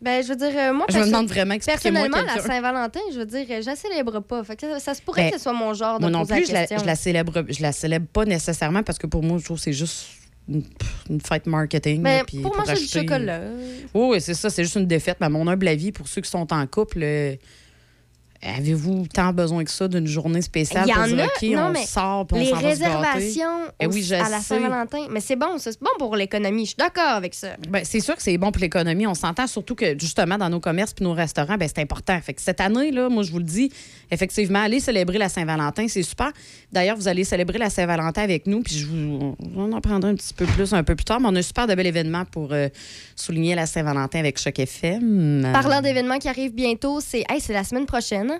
Ben, 0.00 0.22
je 0.22 0.28
veux 0.28 0.36
dire, 0.36 0.52
euh, 0.54 0.72
moi, 0.72 0.86
Je 0.90 0.98
me 0.98 1.06
demande 1.06 1.28
vraiment, 1.28 1.56
personnellement, 1.58 2.18
la. 2.22 2.42
Saint-Valentin, 2.42 3.00
je 3.12 3.18
veux 3.18 3.26
dire, 3.26 3.46
je 3.48 3.66
la 3.66 3.76
célèbre 3.76 4.20
pas. 4.20 4.44
Fait 4.44 4.56
que 4.56 4.62
ça, 4.72 4.78
ça 4.78 4.94
se 4.94 5.00
pourrait 5.00 5.22
Ben, 5.22 5.30
que 5.30 5.36
ce 5.38 5.44
soit 5.44 5.52
mon 5.52 5.72
genre 5.72 5.98
de 5.98 6.04
Moi 6.04 6.10
non 6.10 6.20
poser 6.20 6.34
plus, 6.36 6.48
je 6.48 6.52
la 6.52 6.60
la, 6.60 6.66
question. 6.66 6.78
je 6.78 6.86
la 6.86 6.96
célèbre, 6.96 7.44
je 7.48 7.62
la 7.62 7.72
célèbre 7.72 8.06
pas 8.12 8.24
nécessairement 8.24 8.82
parce 8.82 8.98
que 8.98 9.06
pour 9.06 9.22
moi, 9.22 9.38
je 9.38 9.44
trouve 9.44 9.56
que 9.56 9.62
c'est 9.62 9.72
juste 9.72 10.08
une, 10.48 11.20
fête 11.20 11.46
marketing. 11.46 12.02
Ben, 12.02 12.18
là, 12.18 12.24
puis 12.24 12.40
pour 12.40 12.56
manger 12.56 12.74
du 12.74 12.86
chocolat. 12.86 13.40
Oui, 13.94 14.08
oui, 14.10 14.20
c'est 14.20 14.34
ça, 14.34 14.50
c'est 14.50 14.64
juste 14.64 14.76
une 14.76 14.86
défaite. 14.86 15.18
Mais 15.20 15.26
à 15.26 15.30
mon 15.30 15.46
humble 15.48 15.68
avis, 15.68 15.90
pour 15.90 16.06
ceux 16.06 16.20
qui 16.20 16.30
sont 16.30 16.52
en 16.52 16.66
couple, 16.66 17.00
euh, 17.02 17.34
avez-vous 18.44 19.06
tant 19.12 19.32
besoin 19.32 19.64
que 19.64 19.70
ça 19.70 19.88
d'une 19.88 20.06
journée 20.06 20.42
spéciale 20.42 20.84
Il 20.86 20.90
y 20.90 20.92
pour 20.92 21.02
en 21.02 21.06
dire, 21.06 21.20
a, 21.20 21.24
OK, 21.26 21.42
non, 21.56 21.62
on 21.66 21.70
mais 21.70 21.86
sort 21.86 22.26
puis 22.26 22.36
on 22.36 22.40
Les 22.40 22.46
s'en 22.50 22.56
va 22.56 22.60
se 22.74 22.80
gâter? 22.80 22.84
réservations 22.84 23.58
Eh 23.80 23.86
au- 23.86 23.90
oui, 23.92 24.02
je 24.02 24.14
à 24.14 24.28
la 24.28 24.40
sais. 24.40 24.54
Saint-Valentin. 24.54 25.06
Mais 25.10 25.20
c'est 25.20 25.36
bon, 25.36 25.58
ça. 25.58 25.72
C'est 25.72 25.80
bon 25.80 25.90
pour 25.98 26.16
l'économie. 26.16 26.62
Je 26.64 26.68
suis 26.70 26.76
d'accord 26.76 27.08
avec 27.16 27.34
ça. 27.34 27.56
Ben, 27.68 27.82
c'est 27.84 28.00
sûr 28.00 28.14
que 28.16 28.22
c'est 28.22 28.36
bon 28.38 28.52
pour 28.52 28.60
l'économie. 28.60 29.06
On 29.06 29.14
s'entend 29.14 29.46
surtout 29.46 29.74
que, 29.74 29.98
justement, 29.98 30.36
dans 30.38 30.48
nos 30.50 30.60
commerces 30.60 30.92
puis 30.94 31.04
nos 31.04 31.12
restaurants, 31.12 31.56
ben, 31.56 31.68
c'est 31.68 31.80
important. 31.82 32.18
Fait 32.20 32.34
que 32.34 32.40
cette 32.42 32.60
année, 32.60 32.90
là, 32.90 33.08
moi, 33.08 33.22
je 33.22 33.30
vous 33.32 33.38
le 33.38 33.44
dis, 33.44 33.70
effectivement, 34.10 34.60
allez 34.60 34.80
célébrer 34.80 35.18
la 35.18 35.28
Saint-Valentin. 35.28 35.86
C'est 35.88 36.02
super. 36.02 36.30
D'ailleurs, 36.72 36.96
vous 36.96 37.08
allez 37.08 37.24
célébrer 37.24 37.58
la 37.58 37.70
Saint-Valentin 37.70 38.22
avec 38.22 38.46
nous. 38.46 38.62
Puis 38.62 38.76
je 38.78 38.86
vous, 38.86 39.36
on 39.56 39.72
en 39.72 39.80
prendra 39.80 40.08
un 40.10 40.14
petit 40.14 40.34
peu 40.34 40.46
plus 40.46 40.72
un 40.74 40.82
peu 40.84 40.94
plus 40.94 41.04
tard. 41.04 41.20
Mais 41.20 41.28
on 41.30 41.34
a 41.36 41.38
un 41.38 41.42
super 41.42 41.66
de 41.66 41.74
bel 41.74 41.86
événement 41.86 42.24
pour 42.24 42.52
euh, 42.52 42.68
souligner 43.16 43.54
la 43.54 43.66
Saint-Valentin 43.66 44.18
avec 44.18 44.38
Choc 44.38 44.58
FM. 44.58 45.48
Parlant 45.52 45.80
d'événements 45.80 46.18
qui 46.18 46.28
arrivent 46.28 46.54
bientôt, 46.54 47.00
c'est 47.00 47.24
hey, 47.28 47.40
c'est 47.40 47.52
la 47.52 47.64
semaine 47.64 47.86
prochaine. 47.86 48.33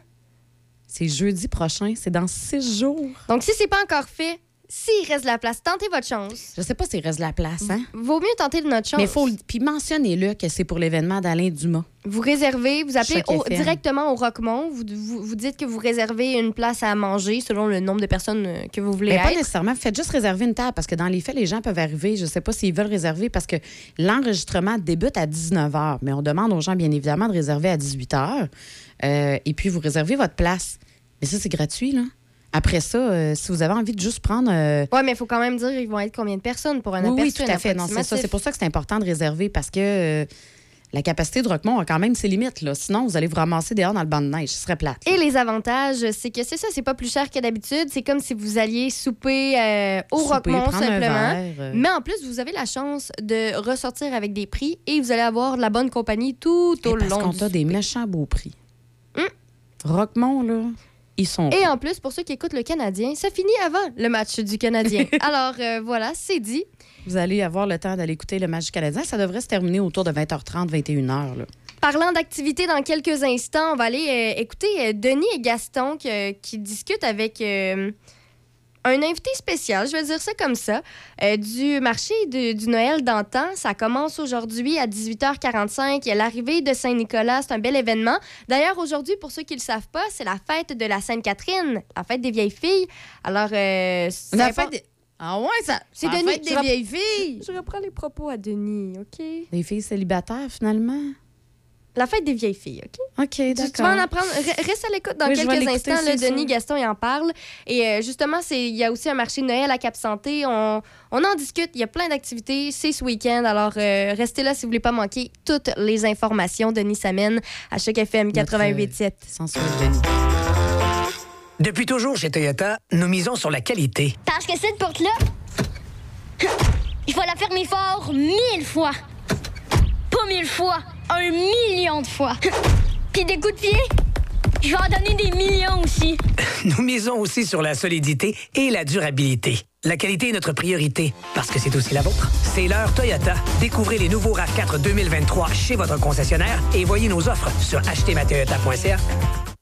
C'est 0.96 1.09
jeudi 1.09 1.48
prochain. 1.48 1.94
C'est 1.96 2.11
dans 2.12 2.28
six 2.28 2.78
jours. 2.78 3.09
Donc, 3.28 3.42
si 3.42 3.50
c'est 3.59 3.66
pas 3.66 3.83
encore 3.83 4.04
fait, 4.09 4.38
s'il 4.68 5.07
reste 5.09 5.22
de 5.24 5.28
la 5.28 5.38
place, 5.38 5.61
tentez 5.62 5.87
votre 5.92 6.07
chance. 6.07 6.52
Je 6.57 6.62
sais 6.62 6.74
pas 6.74 6.85
s'il 6.87 7.00
reste 7.00 7.18
de 7.18 7.24
la 7.24 7.33
place, 7.33 7.64
hein? 7.68 7.80
Vaut 7.92 8.20
mieux 8.20 8.26
tenter 8.38 8.61
de 8.61 8.68
notre 8.68 8.88
chance. 8.88 9.00
Mais 9.00 9.09
faut 9.09 9.28
Puis 9.48 9.59
mentionnez-le 9.59 10.35
que 10.35 10.48
c'est 10.48 10.62
pour 10.64 10.78
l'événement 10.78 11.20
d'Alain 11.20 11.50
Dumas. 11.50 11.83
Vous 12.04 12.20
réservez, 12.20 12.85
vous 12.85 12.96
appelez 12.96 13.22
au- 13.28 13.42
directement 13.48 14.12
au 14.12 14.14
Roquemont. 14.14 14.70
Vous, 14.70 14.85
vous, 14.94 15.22
vous 15.22 15.35
dites 15.35 15.57
que 15.57 15.64
vous 15.64 15.78
réservez 15.78 16.35
une 16.35 16.52
place 16.54 16.83
à 16.85 16.94
manger 16.94 17.40
selon 17.40 17.66
le 17.66 17.80
nombre 17.80 18.00
de 18.00 18.07
personnes 18.07 18.46
euh, 18.46 18.66
que 18.72 18.80
vous 18.80 18.92
voulez 18.92 19.12
Mais 19.12 19.22
pas 19.22 19.30
nécessairement. 19.30 19.74
Faites 19.74 19.96
juste 19.96 20.11
réserver 20.11 20.44
une 20.44 20.54
table 20.54 20.74
parce 20.74 20.87
que 20.87 20.94
dans 20.94 21.09
les 21.09 21.20
faits, 21.20 21.35
les 21.35 21.46
gens 21.46 21.61
peuvent 21.61 21.78
arriver. 21.78 22.16
Je 22.16 22.22
ne 22.24 22.28
sais 22.28 22.40
pas 22.40 22.52
s'ils 22.52 22.72
veulent 22.74 22.87
réserver 22.87 23.30
parce 23.30 23.46
que 23.46 23.57
l'enregistrement 23.98 24.78
débute 24.78 25.16
à 25.16 25.26
19 25.26 25.72
h. 25.72 25.98
Mais 26.02 26.12
on 26.12 26.22
demande 26.22 26.52
aux 26.52 26.61
gens, 26.61 26.76
bien 26.76 26.90
évidemment, 26.90 27.26
de 27.28 27.33
réserver 27.33 27.68
à 27.70 27.76
18 27.76 28.12
h. 28.12 28.48
et 29.02 29.54
puis, 29.54 29.68
vous 29.68 29.80
réservez 29.80 30.16
votre 30.16 30.35
place. 30.35 30.78
Mais 31.24 31.30
ça, 31.30 31.38
c'est 31.40 31.48
gratuit, 31.48 31.92
là. 31.92 32.02
Après 32.52 32.80
ça, 32.80 32.98
euh, 32.98 33.34
si 33.34 33.48
vous 33.50 33.62
avez 33.62 33.72
envie 33.74 33.92
de 33.92 34.00
juste 34.00 34.20
prendre. 34.20 34.48
euh, 34.52 34.87
Ouais, 34.92 35.02
mais 35.02 35.12
il 35.12 35.16
faut 35.16 35.26
quand 35.26 35.40
même 35.40 35.56
dire 35.56 35.72
ils 35.72 35.88
vont 35.88 35.98
être 35.98 36.14
combien 36.14 36.37
de 36.37 36.40
personnes 36.42 36.82
pour 36.82 36.94
un 36.94 37.02
oui, 37.02 37.08
oui, 37.10 37.20
aperçu, 37.22 37.42
tout 37.44 37.50
un 37.50 37.54
à 37.54 37.58
fait. 37.58 37.74
Non, 37.74 37.84
c'est 37.88 37.94
ça. 37.94 38.00
approximatif. 38.00 38.22
C'est 38.22 38.28
pour 38.30 38.40
ça 38.40 38.52
que 38.52 38.58
c'est 38.58 38.64
important 38.66 38.98
de 39.00 39.04
réserver 39.04 39.48
parce 39.48 39.70
que 39.70 39.80
euh, 39.80 40.24
la 40.92 41.02
capacité 41.02 41.42
de 41.42 41.48
Roquemont 41.48 41.80
a 41.80 41.84
quand 41.84 41.98
même 41.98 42.14
ses 42.14 42.28
limites. 42.28 42.60
Là. 42.62 42.76
Sinon, 42.76 43.06
vous 43.08 43.16
allez 43.16 43.26
vous 43.26 43.34
ramasser 43.34 43.74
dehors 43.74 43.92
dans 43.92 44.02
le 44.02 44.06
banc 44.06 44.20
de 44.20 44.28
neige. 44.28 44.50
Ce 44.50 44.62
serait 44.62 44.76
plate. 44.76 44.98
Et 45.04 45.16
les 45.16 45.37
avantages, 45.37 46.08
c'est 46.12 46.30
que 46.30 46.44
c'est 46.44 46.56
ça, 46.56 46.68
c'est 46.70 46.82
pas 46.82 46.94
plus 46.94 47.10
cher 47.12 47.28
que 47.28 47.40
d'habitude. 47.40 47.88
C'est 47.90 48.02
comme 48.02 48.20
si 48.20 48.34
vous 48.34 48.56
alliez 48.56 48.88
souper 48.90 49.58
euh, 49.60 50.02
au 50.12 50.18
Souper, 50.20 50.34
Roquemont 50.34 50.70
simplement. 50.70 50.98
verre, 51.00 51.72
Mais 51.74 51.90
en 51.90 52.00
plus, 52.02 52.24
vous 52.24 52.38
avez 52.38 52.52
la 52.52 52.66
chance 52.66 53.10
de 53.20 53.56
ressortir 53.56 54.14
avec 54.14 54.32
des 54.32 54.46
prix 54.46 54.78
et 54.87 55.00
vous 55.00 55.10
allez 55.10 55.22
avoir 55.22 55.56
de 55.56 55.60
la 55.60 55.70
bonne 55.70 55.90
compagnie 55.90 56.37
tout 56.37 56.76
Et 56.84 56.88
au 56.88 56.96
parce 56.96 57.10
long 57.10 57.18
qu'on 57.18 57.28
du 57.30 57.42
a 57.42 57.48
des 57.48 57.64
méchants 57.64 58.06
beaux 58.06 58.26
prix. 58.26 58.52
Hum. 59.18 59.24
Roquemont, 59.84 60.42
là, 60.44 60.60
ils 61.16 61.29
sont. 61.29 61.50
Et 61.50 61.66
en 61.66 61.79
plus, 61.79 62.00
pour 62.00 62.12
ceux 62.12 62.22
qui 62.22 62.33
écoutent 62.33 62.53
le 62.53 62.62
Canadien, 62.62 63.14
ça 63.14 63.31
finit 63.31 63.48
avant 63.64 63.92
le 63.96 64.09
match 64.09 64.40
du 64.40 64.59
Canadien. 64.59 65.07
Alors 65.20 65.55
euh, 65.59 65.81
voilà, 65.85 66.12
c'est 66.14 66.40
dit. 66.40 66.64
Vous 67.07 67.16
allez 67.16 67.42
avoir 67.42 67.66
le 67.66 67.79
temps 67.79 67.96
d'aller 67.96 68.14
écouter 68.14 68.38
le 68.38 68.48
match 68.48 68.66
du 68.66 68.70
Canadien. 68.72 69.05
Ça 69.05 69.18
devrait 69.18 69.40
se 69.40 69.48
terminer 69.48 69.81
autour 69.81 70.05
de 70.05 70.11
20h30, 70.11 70.68
21h. 70.70 71.37
Là. 71.37 71.44
Parlant 71.85 72.12
d'activité, 72.12 72.66
dans 72.66 72.81
quelques 72.81 73.22
instants, 73.22 73.74
on 73.74 73.77
va 73.77 73.85
aller 73.85 74.07
euh, 74.09 74.40
écouter 74.40 74.66
euh, 74.81 74.92
Denis 74.94 75.27
et 75.35 75.40
Gaston 75.40 75.98
qui 75.98 76.59
discutent 76.59 77.05
avec 77.05 77.42
euh, 77.42 77.90
un 78.84 79.02
invité 79.02 79.30
spécial, 79.34 79.86
je 79.86 79.92
vais 79.92 80.02
dire 80.04 80.20
ça 80.20 80.32
comme 80.38 80.54
ça, 80.54 80.82
euh, 81.22 81.36
du 81.36 81.80
marché 81.80 82.14
de- 82.26 82.52
du 82.52 82.68
Noël 82.68 83.02
d'antan. 83.02 83.46
Ça 83.54 83.74
commence 83.74 84.18
aujourd'hui 84.18 84.78
à 84.78 84.86
18h45. 84.86 86.02
Il 86.04 86.08
y 86.08 86.12
a 86.12 86.14
l'arrivée 86.14 86.60
de 86.60 86.74
Saint-Nicolas. 86.74 87.42
C'est 87.42 87.52
un 87.52 87.58
bel 87.58 87.76
événement. 87.76 88.18
D'ailleurs, 88.48 88.78
aujourd'hui, 88.78 89.14
pour 89.20 89.30
ceux 89.30 89.42
qui 89.42 89.54
ne 89.54 89.58
le 89.58 89.64
savent 89.64 89.88
pas, 89.88 90.02
c'est 90.10 90.24
la 90.24 90.36
fête 90.50 90.76
de 90.76 90.84
la 90.86 91.00
Sainte-Catherine, 91.00 91.82
la 91.96 92.04
fête 92.04 92.20
des 92.20 92.30
vieilles 92.30 92.50
filles. 92.50 92.86
Alors, 93.22 93.48
euh, 93.52 94.08
c'est 94.10 94.36
La 94.36 94.52
fête 94.52 94.70
des- 94.70 94.82
Ah 95.18 95.40
ouais, 95.40 95.46
ça. 95.62 95.80
C'est 95.92 96.08
Denis, 96.08 96.24
fête 96.24 96.44
des 96.44 96.60
vieilles 96.60 96.84
filles. 96.84 97.40
Je 97.46 97.52
reprends 97.52 97.78
les 97.78 97.90
propos 97.92 98.28
à 98.28 98.36
Denis, 98.36 98.98
OK? 98.98 99.24
Des 99.50 99.62
filles 99.62 99.80
célibataires, 99.80 100.48
finalement. 100.50 101.12
La 101.96 102.07
fête 102.09 102.24
des 102.24 102.35
vieilles 102.35 102.54
filles, 102.54 102.83
OK? 102.85 103.24
OK, 103.24 103.54
d'accord. 103.54 103.72
tu 103.72 103.83
vas 103.83 103.94
en 103.94 103.98
apprendre. 103.98 104.26
Re- 104.33 104.66
Reste 104.66 104.85
à 104.85 104.92
l'écoute 104.92 105.16
dans 105.16 105.28
Oui, 105.28 105.35
quelques 105.37 105.68
instants. 105.68 105.92
Là, 105.92 106.00
c'est 106.16 106.28
Denis 106.28 106.40
sûr. 106.40 106.46
Gaston, 106.48 106.76
il 106.76 106.85
en 106.87 106.96
parle. 106.96 107.30
Et 107.68 107.87
euh, 107.87 108.02
justement, 108.02 108.38
c'est 108.42 108.61
il 108.68 108.74
y 108.74 108.83
a 108.83 108.90
aussi 108.90 109.09
un 109.09 109.14
marché 109.14 109.42
de 109.42 109.46
Noël 109.46 109.70
à 109.70 109.78
Cap 109.78 109.94
Santé. 109.94 110.44
On, 110.44 110.83
on 111.12 111.24
en 111.24 111.35
discute. 111.37 111.70
Il 111.74 111.80
y 111.80 111.85
a 111.85 111.87
plein 111.87 112.09
d'activités. 112.09 112.72
C'est 112.72 112.90
ce 112.90 113.04
week-end. 113.04 113.44
Alors, 113.46 113.72
euh, 113.76 114.12
restez 114.16 114.42
là 114.42 114.54
si 114.54 114.62
vous 114.62 114.68
voulez 114.70 114.80
pas 114.80 114.90
manquer 114.90 115.30
toutes 115.44 115.70
les 115.76 116.04
informations. 116.04 116.72
Denis 116.72 116.96
s'amène 116.96 117.40
à 117.70 117.78
chaque 117.78 117.98
FM 117.98 118.33
Notre, 118.35 118.57
88.7. 118.59 119.12
Sans 119.28 119.46
souhait, 119.46 119.62
Denis. 119.80 120.00
Depuis 121.61 121.87
toujours 121.87 122.16
chez 122.16 122.30
Toyota, 122.30 122.78
nous 122.90 123.07
misons 123.07 123.37
sur 123.37 123.50
la 123.52 123.61
qualité. 123.61 124.16
Parce 124.26 124.44
que 124.46 124.59
cette 124.59 124.76
porte-là, 124.78 125.11
il 127.07 127.14
faut 127.14 127.20
la 127.20 127.37
fermer 127.37 127.64
fort 127.64 128.11
mille 128.12 128.64
fois. 128.64 128.90
Pour 130.11 130.22
pas 130.22 130.26
mille 130.26 130.46
fois, 130.46 130.78
un 131.10 131.30
million 131.30 132.02
de 132.02 132.06
fois. 132.06 132.34
Puis 133.12 133.24
des 133.24 133.38
coups 133.38 133.54
de 133.54 133.60
pied, 133.60 133.78
je 134.62 134.68
vais 134.70 134.76
en 134.76 134.88
donner 134.88 135.14
des 135.14 135.30
millions 135.36 135.82
aussi. 135.82 136.16
Nous 136.64 136.82
misons 136.82 137.16
aussi 137.18 137.46
sur 137.46 137.62
la 137.62 137.74
solidité 137.74 138.36
et 138.54 138.70
la 138.70 138.84
durabilité. 138.84 139.60
La 139.84 139.96
qualité 139.96 140.30
est 140.30 140.32
notre 140.32 140.52
priorité 140.52 141.12
parce 141.34 141.50
que 141.50 141.58
c'est 141.58 141.74
aussi 141.76 141.92
la 141.92 142.00
vôtre. 142.00 142.30
C'est 142.42 142.68
l'heure 142.68 142.92
Toyota. 142.94 143.34
Découvrez 143.60 143.98
les 143.98 144.08
nouveaux 144.08 144.34
RAV4 144.34 144.80
2023 144.80 145.52
chez 145.52 145.76
votre 145.76 146.00
concessionnaire 146.00 146.58
et 146.74 146.84
voyez 146.84 147.08
nos 147.08 147.28
offres 147.28 147.50
sur 147.60 147.80
achetermatoyota.ca. 147.86 148.96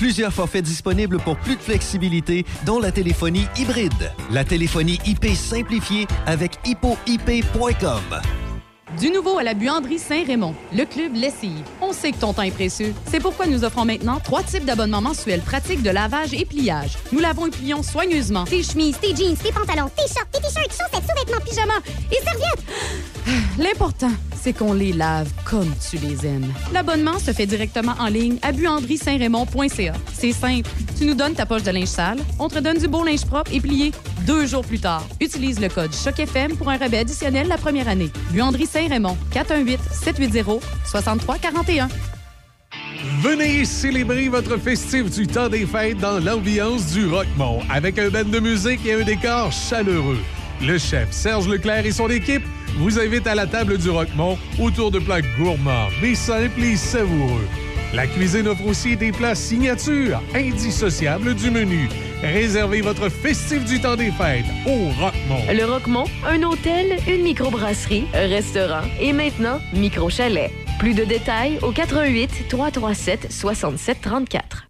Plusieurs 0.00 0.32
forfaits 0.32 0.64
disponibles 0.64 1.18
pour 1.18 1.36
plus 1.36 1.56
de 1.56 1.60
flexibilité, 1.60 2.46
dont 2.64 2.80
la 2.80 2.90
téléphonie 2.90 3.44
hybride. 3.58 4.14
La 4.30 4.44
téléphonie 4.44 4.98
IP 5.04 5.26
simplifiée 5.34 6.06
avec 6.24 6.58
hippoip.com. 6.64 8.00
Du 8.98 9.10
nouveau 9.10 9.38
à 9.38 9.44
la 9.44 9.54
buanderie 9.54 10.00
Saint-Raymond, 10.00 10.54
le 10.72 10.84
club 10.84 11.14
Lessive. 11.14 11.62
On 11.80 11.92
sait 11.92 12.10
que 12.10 12.18
ton 12.18 12.32
temps 12.32 12.42
est 12.42 12.50
précieux. 12.50 12.92
C'est 13.06 13.20
pourquoi 13.20 13.46
nous 13.46 13.62
offrons 13.62 13.84
maintenant 13.84 14.18
trois 14.18 14.42
types 14.42 14.64
d'abonnements 14.64 15.00
mensuels 15.00 15.42
pratiques 15.42 15.82
de 15.82 15.90
lavage 15.90 16.34
et 16.34 16.44
pliage. 16.44 16.98
Nous 17.12 17.20
lavons 17.20 17.46
et 17.46 17.50
plions 17.50 17.84
soigneusement 17.84 18.44
tes 18.44 18.64
chemises, 18.64 18.98
tes 18.98 19.14
jeans, 19.14 19.36
tes 19.36 19.52
pantalons, 19.52 19.90
tes 19.96 20.12
shorts, 20.12 20.26
tes 20.32 20.40
t-shirts, 20.40 20.70
chaussettes, 20.70 21.08
sous-vêtements, 21.08 21.44
pyjamas 21.44 21.80
et 22.10 22.16
serviettes. 22.16 22.64
L'important, 23.58 24.12
c'est 24.40 24.52
qu'on 24.52 24.72
les 24.72 24.92
lave 24.92 25.30
comme 25.44 25.72
tu 25.88 25.98
les 25.98 26.26
aimes. 26.26 26.52
L'abonnement 26.72 27.18
se 27.18 27.32
fait 27.32 27.46
directement 27.46 27.94
en 27.98 28.06
ligne 28.06 28.38
à 28.42 28.52
buanderie-saint-raymond.ca. 28.52 29.92
C'est 30.12 30.32
simple. 30.32 30.68
Tu 30.98 31.04
nous 31.04 31.14
donnes 31.14 31.34
ta 31.34 31.46
poche 31.46 31.62
de 31.62 31.70
linge 31.70 31.88
sale, 31.88 32.18
on 32.38 32.48
te 32.48 32.58
donne 32.58 32.78
du 32.78 32.88
beau 32.88 33.04
linge 33.04 33.24
propre 33.26 33.52
et 33.52 33.60
plié 33.60 33.92
deux 34.26 34.46
jours 34.46 34.64
plus 34.64 34.78
tard. 34.78 35.06
Utilise 35.20 35.60
le 35.60 35.68
code 35.68 35.92
CHOCFM 35.92 36.56
pour 36.56 36.68
un 36.70 36.76
rabais 36.76 36.98
additionnel 36.98 37.48
la 37.48 37.58
première 37.58 37.88
année. 37.88 38.10
Buanderie 38.30 38.66
Saint-Raymond, 38.80 39.16
418-780-6341. 39.32 41.88
Venez 43.20 43.64
célébrer 43.66 44.28
votre 44.28 44.56
festif 44.56 45.10
du 45.10 45.26
temps 45.26 45.50
des 45.50 45.66
fêtes 45.66 45.98
dans 45.98 46.18
l'ambiance 46.18 46.92
du 46.92 47.06
Rockmont 47.06 47.60
avec 47.70 47.98
un 47.98 48.08
band 48.08 48.24
de 48.24 48.40
musique 48.40 48.86
et 48.86 48.94
un 48.94 49.04
décor 49.04 49.52
chaleureux. 49.52 50.20
Le 50.62 50.78
chef 50.78 51.10
Serge 51.10 51.46
Leclerc 51.48 51.84
et 51.84 51.92
son 51.92 52.08
équipe 52.08 52.44
vous 52.78 52.98
invitent 52.98 53.26
à 53.26 53.34
la 53.34 53.46
table 53.46 53.76
du 53.76 53.90
Roquemont 53.90 54.38
autour 54.58 54.90
de 54.90 54.98
plats 54.98 55.20
gourmands, 55.38 55.88
mais 56.00 56.14
simples 56.14 56.62
et 56.62 56.76
savoureux. 56.76 57.46
La 57.92 58.06
cuisine 58.06 58.48
offre 58.48 58.66
aussi 58.66 58.96
des 58.96 59.12
plats 59.12 59.34
signatures, 59.34 60.22
indissociables 60.34 61.34
du 61.34 61.50
menu. 61.50 61.90
Réservez 62.22 62.80
votre 62.82 63.08
festif 63.08 63.64
du 63.64 63.80
temps 63.80 63.96
des 63.96 64.10
fêtes 64.10 64.44
au 64.66 64.90
Roquemont. 64.90 65.44
Le 65.52 65.64
Roquemont, 65.64 66.04
un 66.26 66.42
hôtel, 66.42 66.98
une 67.08 67.22
microbrasserie, 67.22 68.06
un 68.14 68.28
restaurant 68.28 68.82
et 69.00 69.12
maintenant 69.12 69.58
micro-chalet. 69.72 70.50
Plus 70.78 70.94
de 70.94 71.04
détails 71.04 71.58
au 71.62 71.72
88 71.72 72.48
337 72.48 73.32
67 73.32 74.00
34. 74.02 74.69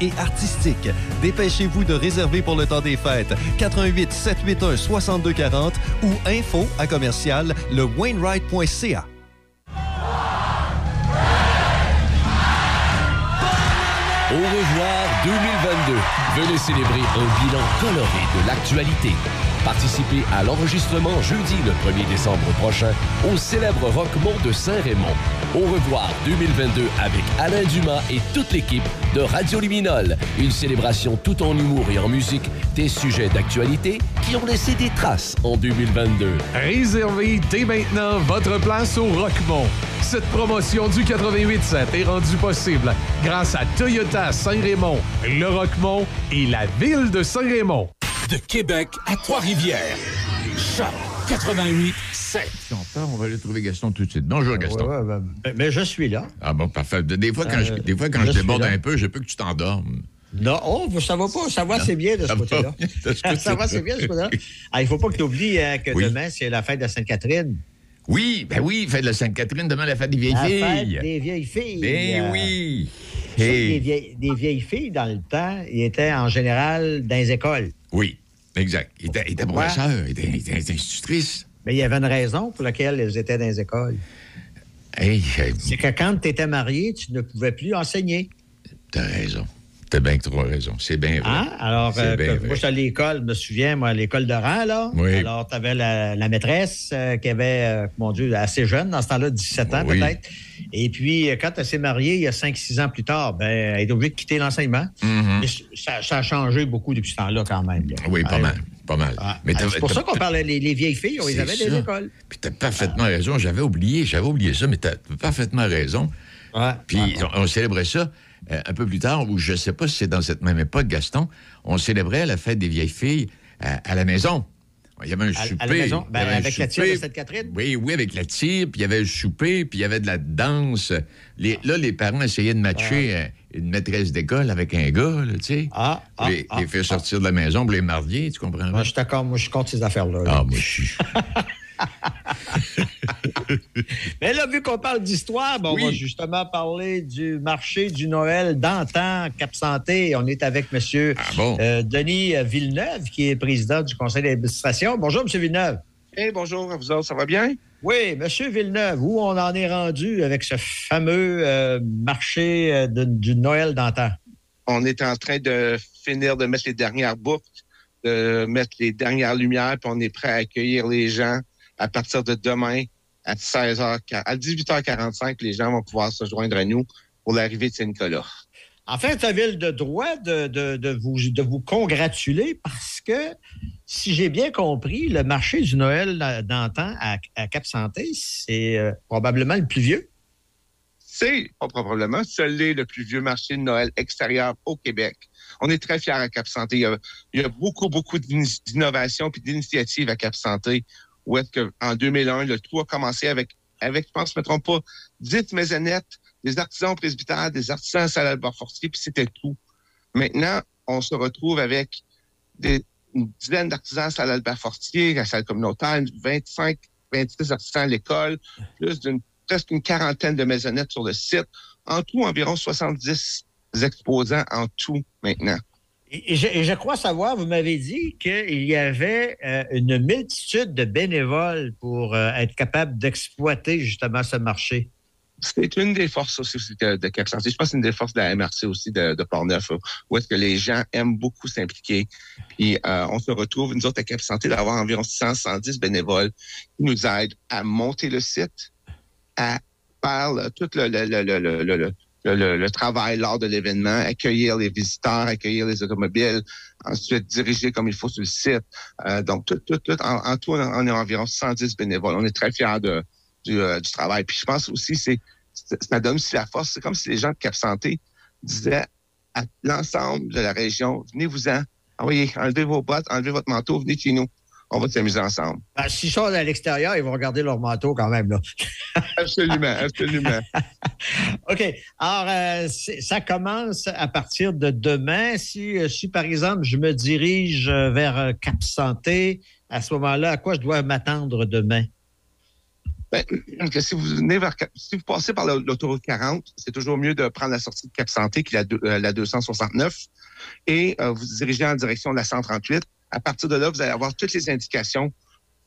et 0.00 0.12
artistique. 0.18 0.88
Dépêchez-vous 1.20 1.84
de 1.84 1.94
réserver 1.94 2.42
pour 2.42 2.56
le 2.56 2.66
temps 2.66 2.80
des 2.80 2.96
fêtes. 2.96 3.34
88 3.58 4.12
781 4.12 4.76
6240 4.76 5.74
ou 6.02 6.10
info 6.26 6.66
à 6.78 6.86
commercial 6.86 7.54
le 7.72 7.84
Wainwright.ca. 7.84 9.06
Au 14.32 14.34
revoir 14.34 15.02
2022. 15.24 15.92
Venez 16.36 16.56
célébrer 16.56 17.00
un 17.00 17.44
bilan 17.44 17.64
coloré 17.80 18.22
de 18.34 18.46
l'actualité. 18.46 19.10
Participez 19.64 20.24
à 20.32 20.42
l'enregistrement 20.42 21.22
jeudi 21.22 21.54
le 21.64 21.72
1er 21.88 22.08
décembre 22.08 22.52
prochain 22.58 22.92
au 23.32 23.36
célèbre 23.36 23.88
Rockmont 23.90 24.34
de 24.44 24.50
Saint-Raymond. 24.50 25.14
Au 25.54 25.60
revoir 25.60 26.10
2022 26.24 26.88
avec 27.00 27.22
Alain 27.38 27.62
Dumas 27.64 28.02
et 28.10 28.20
toute 28.34 28.50
l'équipe 28.52 28.82
de 29.14 29.20
Radio 29.20 29.60
Luminol. 29.60 30.16
Une 30.38 30.50
célébration 30.50 31.16
tout 31.22 31.42
en 31.42 31.56
humour 31.56 31.84
et 31.92 31.98
en 31.98 32.08
musique 32.08 32.50
des 32.74 32.88
sujets 32.88 33.28
d'actualité 33.28 33.98
qui 34.22 34.34
ont 34.34 34.44
laissé 34.44 34.74
des 34.74 34.90
traces 34.90 35.36
en 35.44 35.56
2022. 35.56 36.32
Réservez 36.54 37.40
dès 37.50 37.64
maintenant 37.64 38.18
votre 38.18 38.58
place 38.58 38.98
au 38.98 39.04
Roquemont. 39.04 39.66
Cette 40.00 40.26
promotion 40.30 40.88
du 40.88 41.04
88.7 41.04 41.94
est 41.94 42.04
rendue 42.04 42.36
possible 42.40 42.92
grâce 43.24 43.54
à 43.54 43.60
Toyota 43.78 44.32
Saint-Raymond, 44.32 44.98
le 45.24 45.46
Roquemont 45.46 46.04
et 46.32 46.46
la 46.46 46.66
ville 46.80 47.10
de 47.12 47.22
Saint-Raymond. 47.22 47.88
De 48.32 48.38
Québec 48.48 48.88
à 49.06 49.14
Trois-Rivières. 49.16 49.94
Choc 50.56 50.86
88 51.28 51.94
7. 52.12 52.48
On 52.96 53.16
va 53.16 53.26
aller 53.26 53.36
trouver 53.38 53.60
Gaston 53.60 53.92
tout 53.92 54.06
de 54.06 54.10
suite. 54.10 54.24
Bonjour, 54.26 54.56
Gaston. 54.56 54.86
Ouais, 54.88 54.96
ouais, 54.96 55.18
ben, 55.44 55.54
mais 55.54 55.70
je 55.70 55.82
suis 55.82 56.08
là. 56.08 56.26
Ah 56.40 56.54
bon, 56.54 56.66
parfait. 56.70 57.02
Des 57.02 57.30
fois, 57.30 57.44
quand 57.44 57.58
Euh, 57.58 57.64
je, 57.76 57.82
des 57.82 57.94
fois, 57.94 58.08
quand 58.08 58.22
je 58.24 58.32
je, 58.32 58.38
déborde 58.40 58.62
un 58.62 58.78
peu, 58.78 58.96
j'ai 58.96 59.10
peur 59.10 59.20
que 59.20 59.26
tu 59.26 59.36
t'endormes. 59.36 60.00
Non, 60.32 60.58
oh, 60.64 60.88
ça 60.98 61.14
va 61.14 61.26
pas. 61.28 61.50
Ça 61.50 61.66
va, 61.66 61.78
c'est 61.84 61.94
bien 61.94 62.16
de 62.16 62.26
ce 62.26 62.32
côté-là. 62.32 62.74
ça 63.36 63.54
va, 63.54 63.68
c'est 63.68 63.82
bien 63.84 63.96
de 63.98 64.00
ce 64.00 64.06
côté-là. 64.06 64.30
Ah, 64.72 64.80
il 64.80 64.88
faut 64.88 64.96
pas 64.96 65.08
que 65.10 65.16
tu 65.16 65.22
oublies 65.24 65.58
euh, 65.58 65.76
que 65.76 65.90
Oui. 65.90 66.04
demain, 66.04 66.30
c'est 66.30 66.48
la 66.48 66.62
fête 66.62 66.80
de 66.80 66.86
Sainte-Catherine. 66.86 67.54
Oui, 68.08 68.46
ben 68.48 68.60
oui, 68.60 68.86
fête 68.88 69.02
de 69.02 69.06
la 69.08 69.12
Sainte-Catherine, 69.12 69.68
demain, 69.68 69.84
la 69.84 69.94
fête 69.94 70.08
des 70.10 70.16
vieilles 70.16 70.32
La 70.32 70.46
filles. 70.46 70.94
fête 70.94 71.02
des 71.02 71.20
vieilles 71.20 71.44
filles. 71.44 71.80
Ben 71.82 72.22
Euh, 72.22 72.32
oui. 72.32 72.88
Hey. 73.36 73.68
Des, 73.74 73.78
vieilles, 73.78 74.16
des 74.18 74.34
vieilles 74.34 74.60
filles, 74.60 74.90
dans 74.90 75.04
le 75.04 75.18
temps, 75.20 75.62
ils 75.70 75.82
étaient 75.84 76.12
en 76.12 76.28
général 76.28 77.06
dans 77.06 77.16
les 77.16 77.30
écoles. 77.30 77.70
Oui, 77.92 78.16
exact. 78.56 78.90
Il 79.00 79.06
était, 79.06 79.24
il 79.26 79.32
était 79.32 79.46
professeur, 79.46 79.90
il 80.06 80.10
était, 80.10 80.28
il 80.28 80.36
était 80.36 80.72
institutrice. 80.72 81.46
Mais 81.64 81.74
il 81.74 81.78
y 81.78 81.82
avait 81.82 81.96
une 81.96 82.04
raison 82.04 82.50
pour 82.50 82.64
laquelle 82.64 82.98
elles 82.98 83.16
étaient 83.16 83.38
dans 83.38 83.46
les 83.46 83.60
écoles. 83.60 83.96
Hey, 84.96 85.22
C'est 85.58 85.76
que 85.76 85.88
quand 85.88 86.18
tu 86.20 86.28
étais 86.28 86.46
marié, 86.46 86.92
tu 86.92 87.12
ne 87.12 87.22
pouvais 87.22 87.52
plus 87.52 87.74
enseigner. 87.74 88.28
t'as 88.90 89.06
raison. 89.06 89.46
T'as 89.92 90.00
bien 90.00 90.16
que 90.16 90.22
trop 90.22 90.40
raison. 90.40 90.72
C'est 90.78 90.96
bien 90.96 91.20
vrai. 91.20 91.30
Hein? 91.30 91.48
Alors, 91.60 91.92
euh, 91.98 92.16
bien 92.16 92.38
moi, 92.46 92.54
j'étais 92.54 92.66
à 92.66 92.70
l'école, 92.70 93.18
je 93.18 93.22
me 93.24 93.34
souviens, 93.34 93.76
moi, 93.76 93.90
à 93.90 93.92
l'école 93.92 94.26
de 94.26 94.32
rang, 94.32 94.64
là. 94.64 94.90
Oui. 94.94 95.16
Alors, 95.16 95.46
tu 95.46 95.54
avais 95.54 95.74
la, 95.74 96.16
la 96.16 96.28
maîtresse 96.30 96.88
euh, 96.94 97.18
qui 97.18 97.28
avait, 97.28 97.66
euh, 97.66 97.86
mon 97.98 98.10
Dieu, 98.12 98.34
assez 98.34 98.64
jeune, 98.64 98.88
dans 98.88 99.02
ce 99.02 99.08
temps-là, 99.08 99.28
17 99.28 99.74
ans 99.74 99.84
Oui. 99.86 100.00
peut-être. 100.00 100.26
Et 100.72 100.88
puis, 100.88 101.28
quand 101.38 101.50
elle 101.58 101.66
s'est 101.66 101.76
mariée, 101.76 102.14
il 102.14 102.20
y 102.22 102.26
a 102.26 102.30
5-6 102.30 102.80
ans 102.80 102.88
plus 102.88 103.04
tard, 103.04 103.34
ben, 103.34 103.50
elle 103.50 103.80
est 103.86 103.92
obligée 103.92 104.08
de 104.08 104.14
quitter 104.14 104.38
l'enseignement. 104.38 104.86
Mhm. 105.02 105.40
Mais 105.42 105.46
ça, 105.76 106.02
ça 106.02 106.16
a 106.16 106.22
changé 106.22 106.64
beaucoup 106.64 106.94
depuis 106.94 107.10
ce 107.10 107.16
temps-là, 107.16 107.44
quand 107.46 107.62
même. 107.62 107.86
là. 107.90 107.96
Oui, 108.08 108.22
pas 108.22 108.38
mal. 108.38 108.54
Pas 108.86 108.96
mal. 108.96 109.14
Ah, 109.18 109.40
c'est 109.44 109.78
pour 109.78 109.92
ça 109.92 110.02
qu'on 110.02 110.16
parlait 110.16 110.42
des 110.42 110.58
les 110.58 110.72
vieilles 110.72 110.94
filles, 110.94 111.18
on 111.22 111.26
les 111.26 111.34
C'est 111.34 111.40
avait 111.40 111.54
ça. 111.54 111.68
des 111.68 111.76
écoles. 111.80 112.10
Puis 112.30 112.38
t'as 112.40 112.50
parfaitement 112.50 113.04
raison. 113.04 113.36
J'avais 113.36 113.60
oublié, 113.60 114.06
j'avais 114.06 114.26
oublié 114.26 114.54
ça, 114.54 114.66
mais 114.66 114.78
t'as 114.78 114.94
parfaitement 115.20 115.66
raison. 115.68 116.10
Puis 116.86 116.98
on, 117.36 117.42
on 117.42 117.46
célébrait 117.46 117.84
ça 117.84 118.10
euh, 118.50 118.60
un 118.66 118.72
peu 118.74 118.86
plus 118.86 118.98
tard, 118.98 119.28
où 119.30 119.38
je 119.38 119.54
sais 119.54 119.72
pas 119.72 119.86
si 119.88 119.96
c'est 119.96 120.06
dans 120.08 120.22
cette 120.22 120.42
même 120.42 120.58
époque, 120.58 120.88
Gaston, 120.88 121.28
on 121.64 121.78
célébrait 121.78 122.26
la 122.26 122.36
fête 122.36 122.58
des 122.58 122.68
vieilles 122.68 122.88
filles 122.88 123.28
euh, 123.64 123.76
à 123.84 123.94
la 123.94 124.04
maison. 124.04 124.44
Il 125.04 125.10
y 125.10 125.12
avait 125.14 125.24
un 125.24 125.32
À- 125.32 125.40
à 125.40 125.42
la 125.42 125.48
souper. 125.48 125.66
maison? 125.80 126.06
Ben, 126.10 126.28
un 126.28 126.32
avec 126.36 126.56
la 126.58 126.68
tire 126.68 126.84
souper. 126.84 126.94
de 126.96 127.00
Sainte-Catherine? 127.00 127.50
Oui, 127.56 127.74
oui, 127.74 127.92
avec 127.92 128.14
la 128.14 128.24
tire, 128.24 128.68
puis 128.70 128.78
il 128.78 128.82
y 128.82 128.84
avait 128.84 129.00
le 129.00 129.06
souper, 129.06 129.64
puis 129.64 129.80
il 129.80 129.82
y 129.82 129.84
avait 129.84 129.98
de 129.98 130.06
la 130.06 130.16
danse. 130.16 130.92
Les- 131.38 131.58
là, 131.64 131.76
les 131.76 131.92
parents 131.92 132.20
essayaient 132.22 132.54
de 132.54 132.60
matcher 132.60 133.16
euh, 133.16 133.24
une 133.54 133.68
maîtresse 133.70 134.12
d'école 134.12 134.48
avec 134.48 134.74
un 134.74 134.90
gars, 134.90 135.24
tu 135.38 135.42
sais. 135.42 135.68
Ah, 135.72 136.04
ah, 136.18 136.30
les, 136.30 136.46
ah, 136.50 136.60
les 136.60 136.68
faire 136.68 136.84
sortir 136.84 137.18
de 137.18 137.24
la 137.24 137.32
maison 137.32 137.62
pour 137.64 137.72
les 137.72 137.80
marier, 137.80 138.30
tu 138.30 138.38
comprends? 138.38 138.66
Moi, 138.70 138.80
je 138.82 138.88
suis 138.88 138.94
d'accord, 138.94 139.24
moi, 139.24 139.38
je 139.38 139.50
compte 139.50 139.68
ces 139.68 139.82
affaires-là. 139.82 140.22
là. 140.22 140.34
Ah, 140.38 140.44
moi, 140.44 140.56
je 140.56 140.62
suis. 140.82 140.96
Mais 144.20 144.32
là, 144.32 144.46
vu 144.46 144.62
qu'on 144.62 144.78
parle 144.78 145.02
d'histoire, 145.02 145.58
ben, 145.60 145.70
on 145.70 145.76
va 145.76 145.90
justement 145.90 146.46
parler 146.46 147.02
du 147.02 147.38
marché 147.38 147.90
du 147.90 148.08
Noël 148.08 148.58
d'antan, 148.58 149.28
Cap 149.36 149.54
Santé. 149.54 150.14
On 150.16 150.26
est 150.26 150.42
avec 150.42 150.66
M. 150.72 150.80
euh, 151.38 151.82
Denis 151.82 152.34
Villeneuve, 152.44 153.04
qui 153.04 153.28
est 153.28 153.36
président 153.36 153.82
du 153.82 153.94
conseil 153.96 154.22
d'administration. 154.22 154.96
Bonjour, 154.98 155.22
M. 155.22 155.40
Villeneuve. 155.40 155.78
Hey, 156.16 156.30
bonjour 156.30 156.70
à 156.72 156.76
vous 156.76 156.90
autres, 156.92 157.06
ça 157.06 157.14
va 157.14 157.26
bien? 157.26 157.54
Oui, 157.82 158.16
M. 158.20 158.26
Villeneuve, 158.50 159.02
où 159.02 159.20
on 159.20 159.36
en 159.38 159.54
est 159.54 159.68
rendu 159.68 160.22
avec 160.22 160.44
ce 160.44 160.54
fameux 160.58 161.42
euh, 161.44 161.80
marché 161.82 162.72
euh, 162.72 162.86
de- 162.86 163.04
du 163.04 163.34
Noël 163.34 163.74
d'antan? 163.74 164.10
On 164.66 164.84
est 164.84 165.02
en 165.02 165.16
train 165.16 165.38
de 165.38 165.76
finir 166.04 166.36
de 166.36 166.46
mettre 166.46 166.64
les 166.66 166.74
dernières 166.74 167.16
boucles, 167.16 167.44
de 168.04 168.44
mettre 168.46 168.76
les 168.78 168.92
dernières 168.92 169.34
lumières, 169.34 169.76
puis 169.80 169.90
on 169.92 169.98
est 170.00 170.14
prêt 170.14 170.28
à 170.28 170.34
accueillir 170.36 170.86
les 170.86 171.08
gens 171.08 171.40
à 171.78 171.88
partir 171.88 172.22
de 172.24 172.34
demain 172.34 172.84
à 173.24 173.34
16h, 173.34 174.00
à 174.12 174.36
18h45, 174.36 175.36
les 175.42 175.52
gens 175.52 175.70
vont 175.70 175.82
pouvoir 175.82 176.12
se 176.12 176.24
joindre 176.24 176.56
à 176.56 176.64
nous 176.64 176.84
pour 177.24 177.32
l'arrivée 177.34 177.70
de 177.70 177.74
Saint-Nicolas. 177.74 178.26
En 178.84 178.98
fait, 178.98 179.18
tu 179.18 179.26
avais 179.26 179.52
le 179.52 179.72
droit 179.72 180.16
de, 180.16 180.48
de- 180.48 180.76
de 180.76 180.88
vous, 181.00 181.16
de 181.30 181.42
vous 181.42 181.60
congratuler 181.60 182.58
parce 182.64 183.00
que, 183.00 183.34
si 183.86 184.12
j'ai 184.12 184.28
bien 184.28 184.50
compris, 184.50 185.08
le 185.08 185.22
marché 185.22 185.60
du 185.60 185.76
Noël 185.76 186.18
d'antan 186.44 186.96
à, 186.98 187.16
à 187.36 187.46
Cap 187.46 187.64
Santé, 187.64 188.10
c'est 188.12 188.76
euh, 188.78 188.92
probablement 189.08 189.54
le 189.54 189.66
plus 189.68 189.82
vieux. 189.82 190.08
C'est, 190.98 191.50
pas 191.60 191.68
probablement, 191.68 192.24
seul 192.24 192.60
est 192.60 192.74
le 192.74 192.86
plus 192.86 193.04
vieux 193.04 193.20
marché 193.20 193.56
de 193.56 193.62
Noël 193.62 193.90
extérieur 193.96 194.54
au 194.64 194.76
Québec. 194.76 195.16
On 195.60 195.68
est 195.68 195.80
très 195.80 196.00
fiers 196.00 196.12
à 196.14 196.28
Cap 196.28 196.48
Santé. 196.48 196.76
Il 196.76 196.80
y 196.80 196.86
a, 196.86 196.96
il 197.34 197.42
y 197.42 197.44
a 197.44 197.48
beaucoup, 197.48 197.88
beaucoup 197.88 198.18
d'in- 198.18 198.42
d'innovations 198.66 199.30
puis 199.30 199.42
d'initiatives 199.42 200.08
à 200.08 200.16
Cap 200.16 200.34
Santé. 200.34 200.84
Où 201.26 201.38
est-ce 201.38 201.50
qu'en 201.50 201.94
2001, 201.94 202.44
le 202.44 202.58
tout 202.58 202.80
a 202.80 202.84
commencé 202.84 203.28
avec, 203.28 203.56
avec, 203.80 204.06
je 204.06 204.12
pense, 204.12 204.32
je 204.34 204.40
ne 204.40 204.54
me 204.54 204.58
pas, 204.60 204.80
10 205.20 205.52
maisonnettes, 205.52 206.18
des 206.44 206.58
artisans 206.58 206.96
presbytères, 206.96 207.50
des 207.50 207.70
artisans 207.70 208.02
à 208.02 208.08
salle 208.08 208.40
Fortier, 208.56 208.88
puis 208.88 209.00
c'était 209.00 209.26
tout. 209.26 209.56
Maintenant, 210.14 210.60
on 210.86 211.00
se 211.00 211.14
retrouve 211.14 211.58
avec 211.58 212.02
des, 212.58 212.84
une 213.14 213.30
dizaine 213.40 213.68
d'artisans 213.68 214.06
à 214.06 214.10
salle 214.10 214.30
Albert 214.30 214.58
Fortier, 214.58 215.18
à 215.18 215.24
salle 215.24 215.44
communautaire, 215.44 215.96
une 215.96 216.10
25, 216.22 216.78
26 217.12 217.52
artisans 217.52 217.82
à 217.82 217.86
l'école, 217.86 218.38
plus 218.78 219.00
d'une 219.00 219.20
presque 219.46 219.70
une 219.70 219.82
quarantaine 219.82 220.36
de 220.36 220.44
maisonnettes 220.44 220.92
sur 220.92 221.04
le 221.04 221.12
site. 221.12 221.46
En 221.86 222.02
tout, 222.02 222.22
environ 222.22 222.56
70 222.56 223.44
exposants 223.82 224.44
en 224.50 224.66
tout 224.76 225.02
maintenant. 225.22 225.58
Et, 226.14 226.36
je, 226.36 226.74
crois 226.74 226.96
savoir, 226.96 227.36
vous 227.36 227.46
m'avez 227.46 227.78
dit 227.78 228.16
qu'il 228.20 228.64
y 228.64 228.76
avait 228.76 229.38
euh, 229.46 229.64
une 229.70 229.96
multitude 229.96 230.74
de 230.74 230.84
bénévoles 230.84 231.72
pour 231.80 232.14
euh, 232.14 232.30
être 232.34 232.54
capable 232.54 232.98
d'exploiter 232.98 233.80
justement 233.80 234.22
ce 234.22 234.36
marché. 234.36 234.90
C'est 235.40 235.78
une 235.78 235.94
des 235.94 236.08
forces 236.08 236.38
aussi 236.38 236.58
de, 236.78 236.96
de 236.96 237.08
Cap. 237.08 237.26
Je 237.28 237.32
pense 237.32 237.44
que 237.44 237.64
c'est 237.64 237.76
une 237.76 237.82
des 237.82 237.92
forces 237.92 238.12
de 238.12 238.20
la 238.20 238.36
MRC 238.36 238.64
aussi 238.64 238.92
de, 238.92 239.14
de 239.14 239.24
Portneuf, 239.24 239.72
où 240.10 240.18
est-ce 240.18 240.28
que 240.28 240.34
les 240.34 240.58
gens 240.58 240.84
aiment 240.92 241.16
beaucoup 241.16 241.48
s'impliquer. 241.48 242.06
Puis 242.58 242.78
euh, 242.84 243.06
on 243.10 243.18
se 243.18 243.30
retrouve, 243.30 243.74
nous 243.74 243.86
autres, 243.86 244.00
à 244.00 244.04
Cap 244.04 244.20
Santé, 244.20 244.50
d'avoir 244.50 244.76
environ 244.76 245.02
100, 245.02 245.34
110 245.34 245.80
bénévoles 245.80 246.30
qui 246.76 246.84
nous 246.84 247.06
aident 247.06 247.34
à 247.48 247.64
monter 247.64 248.10
le 248.10 248.20
site, 248.20 248.72
à 249.36 249.60
faire 250.04 250.50
tout 250.54 250.68
le, 250.74 250.88
le, 250.88 251.06
le, 251.06 251.62
le, 251.64 251.94
le, 252.24 252.56
le- 252.56 252.70
travail 252.70 253.16
lors 253.18 253.38
de 253.38 253.46
l'événement, 253.46 253.98
accueillir 253.98 254.56
les 254.56 254.70
visiteurs, 254.70 255.26
accueillir 255.26 255.66
les 255.66 255.82
automobiles, 255.82 256.42
ensuite 256.84 257.26
diriger 257.26 257.72
comme 257.72 257.88
il 257.88 257.94
faut 257.94 258.08
sur 258.08 258.22
le 258.22 258.26
site. 258.26 258.62
Euh, 259.06 259.22
donc, 259.22 259.44
tout, 259.46 259.58
tout, 259.66 259.78
tout, 259.78 259.96
en, 260.02 260.36
tout, 260.36 260.52
on 260.52 260.86
est 260.86 260.90
environ 260.90 261.26
110 261.26 261.76
bénévoles. 261.76 262.14
On 262.16 262.24
est 262.24 262.34
très 262.34 262.52
fiers 262.52 262.78
de, 262.80 263.02
du, 263.44 263.60
euh, 263.60 263.80
du 263.80 263.90
travail. 263.90 264.24
Puis 264.24 264.36
je 264.40 264.44
pense 264.44 264.68
aussi, 264.68 264.94
c'est- 264.94 265.20
ça 265.54 266.00
donne 266.00 266.16
aussi 266.16 266.34
la 266.34 266.46
force. 266.46 266.70
C'est 266.72 266.80
comme 266.80 266.94
si 266.94 267.08
les 267.08 267.18
gens 267.18 267.30
de 267.30 267.36
Cap 267.38 267.54
Santé 267.54 268.00
disaient 268.42 268.86
à 269.34 269.44
l'ensemble 269.62 270.32
de 270.32 270.40
la 270.40 270.52
région, 270.52 271.04
venez-vous-en, 271.12 271.62
envoyez, 271.98 272.30
enlevez 272.36 272.64
vos 272.64 272.82
bottes, 272.82 273.06
enlevez 273.10 273.30
votre 273.30 273.50
manteau, 273.50 273.80
venez 273.80 273.96
chez 273.98 274.12
nous. 274.12 274.26
On 274.74 274.78
va 274.80 274.88
s'amuser 274.88 275.20
ensemble. 275.20 275.60
Ben, 275.76 275.86
S'ils 275.88 276.10
sont 276.10 276.24
à 276.24 276.42
l'extérieur, 276.42 276.96
ils 276.96 277.02
vont 277.02 277.12
regarder 277.12 277.42
leur 277.42 277.60
manteau 277.60 277.94
quand 277.94 278.08
même. 278.08 278.30
Là. 278.30 278.40
Absolument, 279.18 279.76
absolument. 279.78 280.40
OK. 281.50 281.74
Alors, 281.98 282.26
euh, 282.28 282.68
ça 283.00 283.20
commence 283.20 283.86
à 283.86 284.08
partir 284.08 284.52
de 284.54 284.70
demain. 284.70 285.36
Si, 285.36 285.76
euh, 285.78 285.88
si, 285.88 286.08
par 286.08 286.24
exemple, 286.24 286.64
je 286.64 286.76
me 286.78 286.92
dirige 286.94 287.68
euh, 287.68 287.90
vers 287.90 288.32
Cap 288.40 288.62
Santé, 288.62 289.42
à 289.68 289.82
ce 289.82 289.92
moment-là, 289.94 290.30
à 290.32 290.36
quoi 290.38 290.54
je 290.54 290.60
dois 290.60 290.82
m'attendre 290.82 291.44
demain? 291.44 291.84
Ben, 293.10 293.24
que 293.70 293.80
si 293.80 293.94
vous 293.94 294.00
venez 294.00 294.38
vers 294.38 294.54
si 294.74 294.96
vous 294.96 295.02
passez 295.02 295.34
par 295.34 295.44
la- 295.44 295.56
l'autoroute 295.56 296.00
40, 296.02 296.46
c'est 296.56 296.72
toujours 296.72 296.96
mieux 296.96 297.14
de 297.14 297.28
prendre 297.28 297.52
la 297.52 297.58
sortie 297.58 297.86
de 297.88 297.92
Cap 297.92 298.08
Santé, 298.08 298.42
qui 298.42 298.54
est 298.54 298.58
la, 298.60 298.64
deux- 298.64 298.80
euh, 298.84 298.98
la 298.98 299.12
269, 299.12 299.94
et 300.66 300.96
euh, 300.98 301.10
vous 301.12 301.24
dirigez 301.36 301.66
en 301.66 301.74
direction 301.74 302.10
de 302.12 302.16
la 302.16 302.24
138. 302.24 302.82
À 303.12 303.20
partir 303.20 303.48
de 303.48 303.56
là, 303.56 303.70
vous 303.70 303.80
allez 303.80 303.90
avoir 303.92 304.14
toutes 304.14 304.32
les 304.32 304.48
indications 304.50 305.12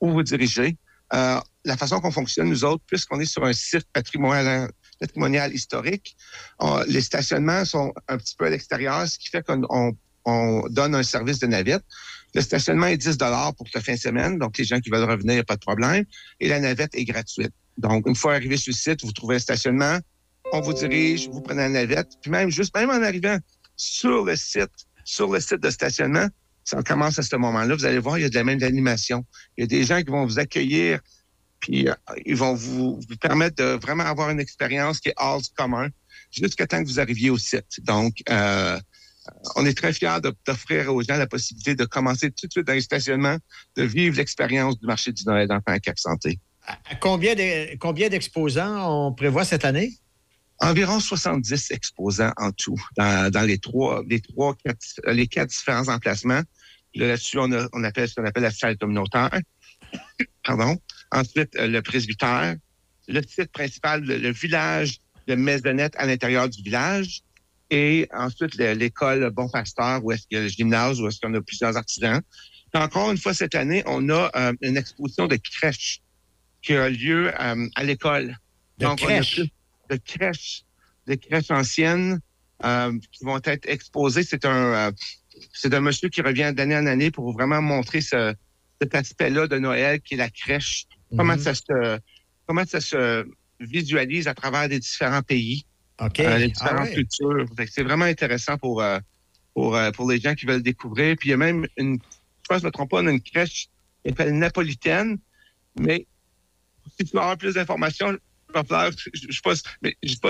où 0.01 0.11
vous 0.11 0.23
dirigez. 0.23 0.75
Euh, 1.13 1.39
la 1.63 1.77
façon 1.77 1.99
qu'on 2.01 2.11
fonctionne, 2.11 2.49
nous 2.49 2.65
autres, 2.65 2.83
puisqu'on 2.87 3.19
est 3.19 3.25
sur 3.25 3.45
un 3.45 3.53
site 3.53 3.85
patrimonial, 3.93 5.53
historique, 5.53 6.17
les 6.87 7.01
stationnements 7.01 7.63
sont 7.63 7.93
un 8.07 8.17
petit 8.17 8.35
peu 8.35 8.45
à 8.45 8.49
l'extérieur, 8.49 9.07
ce 9.07 9.17
qui 9.19 9.29
fait 9.29 9.45
qu'on 9.45 9.61
on- 9.69 9.95
on 10.25 10.67
donne 10.69 10.95
un 10.95 11.03
service 11.03 11.37
de 11.39 11.45
navette. 11.47 11.83
Le 12.33 12.41
stationnement 12.41 12.87
est 12.87 12.97
10 12.97 13.17
pour 13.55 13.67
la 13.75 13.81
fin 13.81 13.93
de 13.93 13.99
semaine, 13.99 14.39
donc 14.39 14.57
les 14.57 14.63
gens 14.65 14.79
qui 14.79 14.89
veulent 14.89 15.09
revenir, 15.09 15.45
pas 15.45 15.55
de 15.55 15.59
problème. 15.59 16.03
Et 16.39 16.47
la 16.49 16.59
navette 16.59 16.95
est 16.95 17.05
gratuite. 17.05 17.53
Donc, 17.77 18.07
une 18.07 18.15
fois 18.15 18.33
arrivé 18.33 18.57
sur 18.57 18.71
le 18.71 18.75
site, 18.77 19.03
vous 19.05 19.11
trouvez 19.11 19.35
un 19.35 19.39
stationnement, 19.39 19.99
on 20.51 20.61
vous 20.61 20.73
dirige, 20.73 21.29
vous 21.29 21.41
prenez 21.41 21.61
la 21.63 21.69
navette, 21.69 22.09
puis 22.21 22.31
même 22.31 22.49
juste 22.49 22.75
même 22.75 22.89
en 22.89 23.01
arrivant 23.03 23.37
sur 23.75 24.25
le 24.25 24.35
site, 24.35 24.71
sur 25.03 25.31
le 25.31 25.39
site 25.39 25.61
de 25.61 25.69
stationnement, 25.69 26.27
ça 26.66 26.82
commence 26.84 27.18
à 27.20 27.22
ce 27.24 27.36
moment-là. 27.38 27.76
Vous 27.76 27.86
allez 27.86 27.99
voir, 27.99 28.18
il 28.18 28.24
y 28.24 28.26
a 28.26 28.30
de 28.30 28.36
la 28.36 28.43
même 28.43 28.61
animation. 28.63 29.24
Il 29.55 29.61
y 29.61 29.63
a 29.63 29.68
des 29.68 29.84
gens 29.86 29.99
qui 30.01 30.11
vont 30.11 30.26
vous 30.26 30.39
accueillir, 30.39 30.99
puis 31.61 31.88
euh, 31.88 31.93
ils 32.26 32.36
vont 32.36 32.53
vous, 32.55 32.99
vous 33.07 33.18
permettre 33.22 33.55
de 33.63 33.80
vraiment 33.82 34.03
avoir 34.03 34.30
une 34.32 34.39
expérience 34.39 34.99
qui 34.99 35.09
est 35.09 35.13
hors 35.18 35.41
du 35.41 35.49
commun, 35.55 35.88
jusqu'à 36.32 36.68
temps 36.68 36.84
que 36.84 36.88
vous 36.89 36.99
arriviez 36.99 37.30
au 37.30 37.38
site. 37.38 37.80
Donc, 37.84 38.16
euh, 38.30 38.78
on 39.55 39.66
est 39.66 39.76
très 39.78 39.93
fiers 39.93 40.18
d'offrir 40.45 40.93
aux 40.93 41.01
gens 41.01 41.18
la 41.18 41.28
possibilité 41.28 41.76
de 41.76 41.86
commencer 41.86 42.30
tout 42.32 42.47
de 42.47 42.51
suite 42.51 42.68
dans 42.68 42.74
les 42.74 42.82
stationnements, 42.82 43.38
de 43.78 43.84
vivre 43.84 44.18
l'expérience 44.18 44.80
du 44.80 44.86
marché 44.86 45.11
du 45.11 45.24
Noël 45.26 45.47
d'enfants 45.47 45.63
à 45.68 45.80
Cap 45.80 45.97
Santé. 45.99 46.39
À 46.68 46.95
combien 46.95 47.36
de- 47.36 47.76
combien 47.78 48.09
d'exposants 48.09 49.07
on 49.07 49.13
prévoit 49.13 49.45
cette 49.45 49.66
année? 49.66 49.93
Environ 50.59 50.99
70 50.99 51.72
exposants 51.72 52.32
en 52.38 52.51
tout 52.51 52.80
dans, 52.97 53.30
dans 53.30 53.41
les 53.41 53.57
trois, 53.57 54.03
les 54.07 54.22
trois, 54.22 54.55
quatre, 54.63 54.80
les 55.11 55.28
quatre 55.28 55.49
différents 55.49 55.88
emplacements. 55.89 56.41
Là, 56.95 57.07
Là-dessus, 57.07 57.37
on, 57.39 57.51
a- 57.51 57.67
on 57.73 57.83
appelle 57.83 58.07
ce 58.09 58.15
qu'on 58.15 58.25
appelle 58.25 58.43
la 58.43 58.51
salle 58.51 58.77
communautaire. 58.77 59.29
Pardon. 60.43 60.77
Ensuite, 61.11 61.55
euh, 61.57 61.67
le 61.67 61.81
presbytère, 61.81 62.55
le 63.07 63.21
site 63.21 63.51
principal, 63.51 64.03
le, 64.03 64.17
le 64.17 64.31
village 64.31 64.97
de 65.27 65.35
maisonnette 65.35 65.93
à 65.97 66.05
l'intérieur 66.05 66.49
du 66.49 66.61
village. 66.63 67.21
Et 67.69 68.07
ensuite, 68.13 68.55
le- 68.55 68.73
l'école 68.73 69.29
Bon 69.31 69.49
Pasteur, 69.49 70.03
où 70.03 70.11
est-ce 70.11 70.27
qu'il 70.27 70.37
y 70.37 70.39
a 70.39 70.43
le 70.43 70.49
gymnase, 70.49 71.01
où 71.01 71.07
est-ce 71.07 71.19
qu'on 71.19 71.33
a 71.33 71.41
plusieurs 71.41 71.75
artisans. 71.77 72.21
Puis 72.73 72.81
encore 72.81 73.11
une 73.11 73.17
fois, 73.17 73.33
cette 73.33 73.55
année, 73.55 73.83
on 73.85 74.09
a 74.09 74.29
euh, 74.35 74.53
une 74.61 74.77
exposition 74.77 75.27
de 75.27 75.37
crèches 75.37 76.01
qui 76.61 76.73
a 76.73 76.89
lieu 76.89 77.31
euh, 77.39 77.67
à 77.75 77.83
l'école. 77.83 78.37
De 78.77 78.85
on 78.85 78.91
a 78.91 78.95
crèches? 78.95 79.41
de 79.89 79.95
crèches, 79.97 80.63
de 81.07 81.15
crèches 81.15 81.51
anciennes 81.51 82.19
euh, 82.63 82.91
qui 83.11 83.23
vont 83.23 83.39
être 83.43 83.67
exposées. 83.69 84.23
C'est 84.23 84.45
un, 84.45 84.89
euh, 84.89 84.91
c'est 85.53 85.73
un 85.73 85.81
monsieur 85.81 86.09
qui 86.09 86.21
revient 86.21 86.51
d'année 86.55 86.75
en 86.77 86.86
année 86.86 87.11
pour 87.11 87.31
vraiment 87.33 87.61
montrer 87.61 88.01
ce, 88.01 88.33
cet 88.81 88.95
aspect-là 88.95 89.47
de 89.47 89.57
Noël 89.57 90.01
qui 90.01 90.15
est 90.15 90.17
la 90.17 90.29
crèche. 90.29 90.86
Comment 91.17 91.36
Mhm. 91.36 91.39
ça 91.39 91.53
se, 91.53 91.99
comment 92.45 92.65
ça 92.65 92.81
se 92.81 93.25
visualise 93.59 94.27
à 94.27 94.33
travers 94.33 94.67
des 94.67 94.79
différents 94.79 95.21
pays, 95.21 95.65
euh, 96.01 96.07
les 96.15 96.23
Ah 96.25 96.47
différentes 96.47 96.88
ouais. 96.89 96.93
cultures. 96.93 97.45
C'est 97.71 97.83
vraiment 97.83 98.05
intéressant 98.05 98.57
pour, 98.57 98.81
euh, 98.81 98.99
pour, 99.53 99.75
euh, 99.75 99.91
pour 99.91 100.09
les 100.11 100.19
gens 100.19 100.36
qui 100.36 100.45
veulent 100.45 100.61
découvrir. 100.63 101.15
Puis 101.17 101.29
il 101.29 101.31
y 101.31 101.33
a 101.33 101.38
même 101.38 101.65
une, 101.77 101.95
je 101.95 102.47
pense 102.49 102.59
je 102.59 102.63
ne 102.63 102.67
me 102.67 102.71
trompe 102.71 102.91
pas, 102.91 103.01
on 103.01 103.07
a 103.07 103.11
une 103.11 103.21
crèche 103.21 103.67
qui 104.03 104.09
s'appelle 104.09 104.38
Napolitaine, 104.38 105.17
mais 105.79 106.05
si 106.99 107.05
tu 107.05 107.13
veux 107.13 107.21
avoir 107.21 107.38
plus 107.38 107.53
d'informations, 107.55 108.17
il 108.49 108.53
va 108.53 108.63
falloir- 108.63 108.91
je 108.91 109.09
je- 109.13 109.27
je 109.27 109.31
suis 109.31 109.41
pas, 109.41 109.55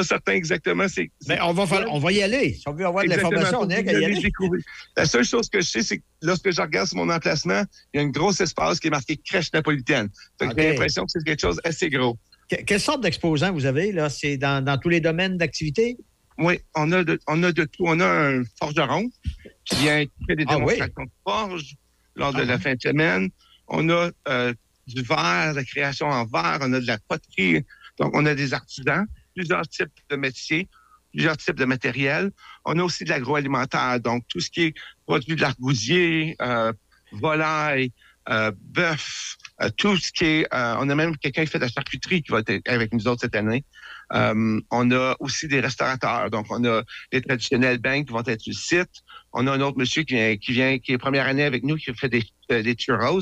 suis 0.04 0.08
certain 0.08 0.34
exactement. 0.34 0.88
C'est, 0.88 1.12
Mais 1.28 1.40
on 1.42 1.54
va, 1.54 1.66
falloir- 1.68 1.94
on 1.94 2.00
va 2.00 2.12
y 2.12 2.22
aller. 2.22 2.54
Si 2.54 2.68
on 2.68 2.74
veut 2.74 2.86
avoir 2.86 3.04
de 3.04 3.10
l'information, 3.10 3.60
on 3.62 3.70
est 3.70 3.78
vous 3.78 3.84
qu'à 3.84 3.92
y 3.92 3.96
allez 3.96 4.06
aller. 4.06 4.22
découvrir. 4.22 4.64
La 4.98 5.06
seule 5.06 5.26
chose 5.26 5.50
que 5.50 5.60
je 5.62 5.68
sais, 5.68 5.84
c'est 5.84 5.98
que 6.00 6.04
lorsque 6.22 6.52
je 6.52 6.62
regarde 6.62 6.88
sur 6.88 6.98
mon 6.98 7.10
emplacement, 7.14 7.64
il 7.94 8.00
y 8.00 8.04
a 8.04 8.06
un 8.06 8.10
gros 8.10 8.32
espace 8.32 8.80
qui 8.80 8.88
est 8.88 8.92
marqué 8.92 9.18
crèche 9.18 9.52
napolitaine. 9.54 10.10
J'ai 10.42 10.48
l'impression 10.48 11.04
que 11.06 11.12
c'est 11.12 11.24
quelque 11.24 11.42
chose 11.42 11.60
d'assez 11.64 11.90
gros. 11.90 12.18
Que- 12.50 12.62
quelle 12.64 12.80
sorte 12.80 13.02
d'exposants 13.02 13.52
vous 13.52 13.66
avez? 13.66 13.92
là? 13.92 14.10
C'est 14.10 14.38
dans, 14.38 14.64
dans 14.64 14.78
tous 14.78 14.90
les 14.90 15.02
domaines 15.02 15.38
d'activité? 15.38 15.98
Oui, 16.38 16.60
on 16.76 16.92
a 16.92 17.04
de, 17.04 17.20
on 17.28 17.42
a 17.44 17.52
de 17.52 17.64
tout. 17.64 17.84
On 17.86 18.00
a 18.00 18.06
un 18.08 18.44
forgeron 18.60 19.10
qui 19.66 19.76
vient 19.78 20.04
fait 20.28 20.36
des 20.36 20.44
Ah 20.48 20.58
oui? 20.58 20.74
démonstrations 20.76 21.04
de 21.06 21.10
forge 21.24 21.76
lors 22.16 22.34
de 22.34 22.42
Ah 22.42 22.46
la 22.46 22.56
oui. 22.56 22.62
fin 22.62 22.74
de 22.76 22.82
semaine. 22.82 23.30
On 23.68 23.90
a 23.90 24.10
euh, 24.28 24.54
du 24.86 25.02
verre, 25.02 25.54
la 25.54 25.64
création 25.64 26.08
en 26.08 26.26
verre, 26.26 26.60
on 26.62 26.74
a 26.74 26.80
de 26.80 26.86
la 26.88 26.98
poterie. 27.08 27.64
Donc, 28.00 28.12
on 28.14 28.26
a 28.26 28.36
des 28.36 28.54
artisans, 28.54 29.06
plusieurs 29.36 29.68
types 29.68 29.92
de 30.10 30.16
métiers, 30.16 30.68
plusieurs 31.14 31.38
types 31.38 31.56
de 31.56 31.66
matériel. 31.66 32.32
On 32.66 32.78
a 32.78 32.84
aussi 32.84 33.06
de 33.06 33.10
l'agroalimentaire, 33.10 34.00
donc 34.00 34.24
tout 34.28 34.40
ce 34.40 34.50
qui 34.50 34.64
est 34.64 34.74
produit 35.06 35.36
de 35.36 35.42
l'argousier, 35.42 36.36
euh, 36.42 36.74
volaille, 37.14 37.92
euh, 38.30 38.52
bœuf, 38.60 39.38
euh, 39.62 39.70
tout 39.78 39.96
ce 39.98 40.12
qui 40.12 40.26
est... 40.26 40.54
euh, 40.54 40.76
on 40.80 40.90
a 40.90 40.96
même 40.96 41.16
quelqu'un 41.16 41.46
qui 41.46 41.52
fait 41.52 41.60
de 41.60 41.64
la 41.64 41.70
charcuterie 41.70 42.22
qui 42.24 42.32
va 42.32 42.40
être 42.46 42.68
avec 42.68 42.92
nous 42.92 43.08
autres 43.08 43.22
cette 43.22 43.36
année. 43.36 43.64
Euh, 44.14 44.60
on 44.72 44.92
a 44.92 45.16
aussi 45.20 45.48
des 45.48 45.60
restaurateurs. 45.62 46.30
Donc, 46.30 46.48
on 46.50 46.66
a 46.66 46.84
les 47.12 47.22
traditionnels 47.22 47.78
banks 47.78 48.08
qui 48.08 48.14
vont 48.14 48.24
être 48.26 48.42
sur 48.42 48.54
site. 48.54 49.04
On 49.38 49.48
a 49.48 49.52
un 49.52 49.62
autre 49.62 49.78
monsieur 49.78 50.04
qui 50.04 50.16
vient, 50.16 50.38
qui 50.38 50.52
vient, 50.54 50.80
qui 50.80 50.94
est 50.94 50.98
première 50.98 51.28
année 51.28 51.44
avec 51.44 51.64
nous, 51.64 51.76
qui 51.76 51.94
fait 51.94 52.10
des, 52.10 52.24
euh, 52.52 52.64
des 52.64 52.74
churros, 52.76 53.20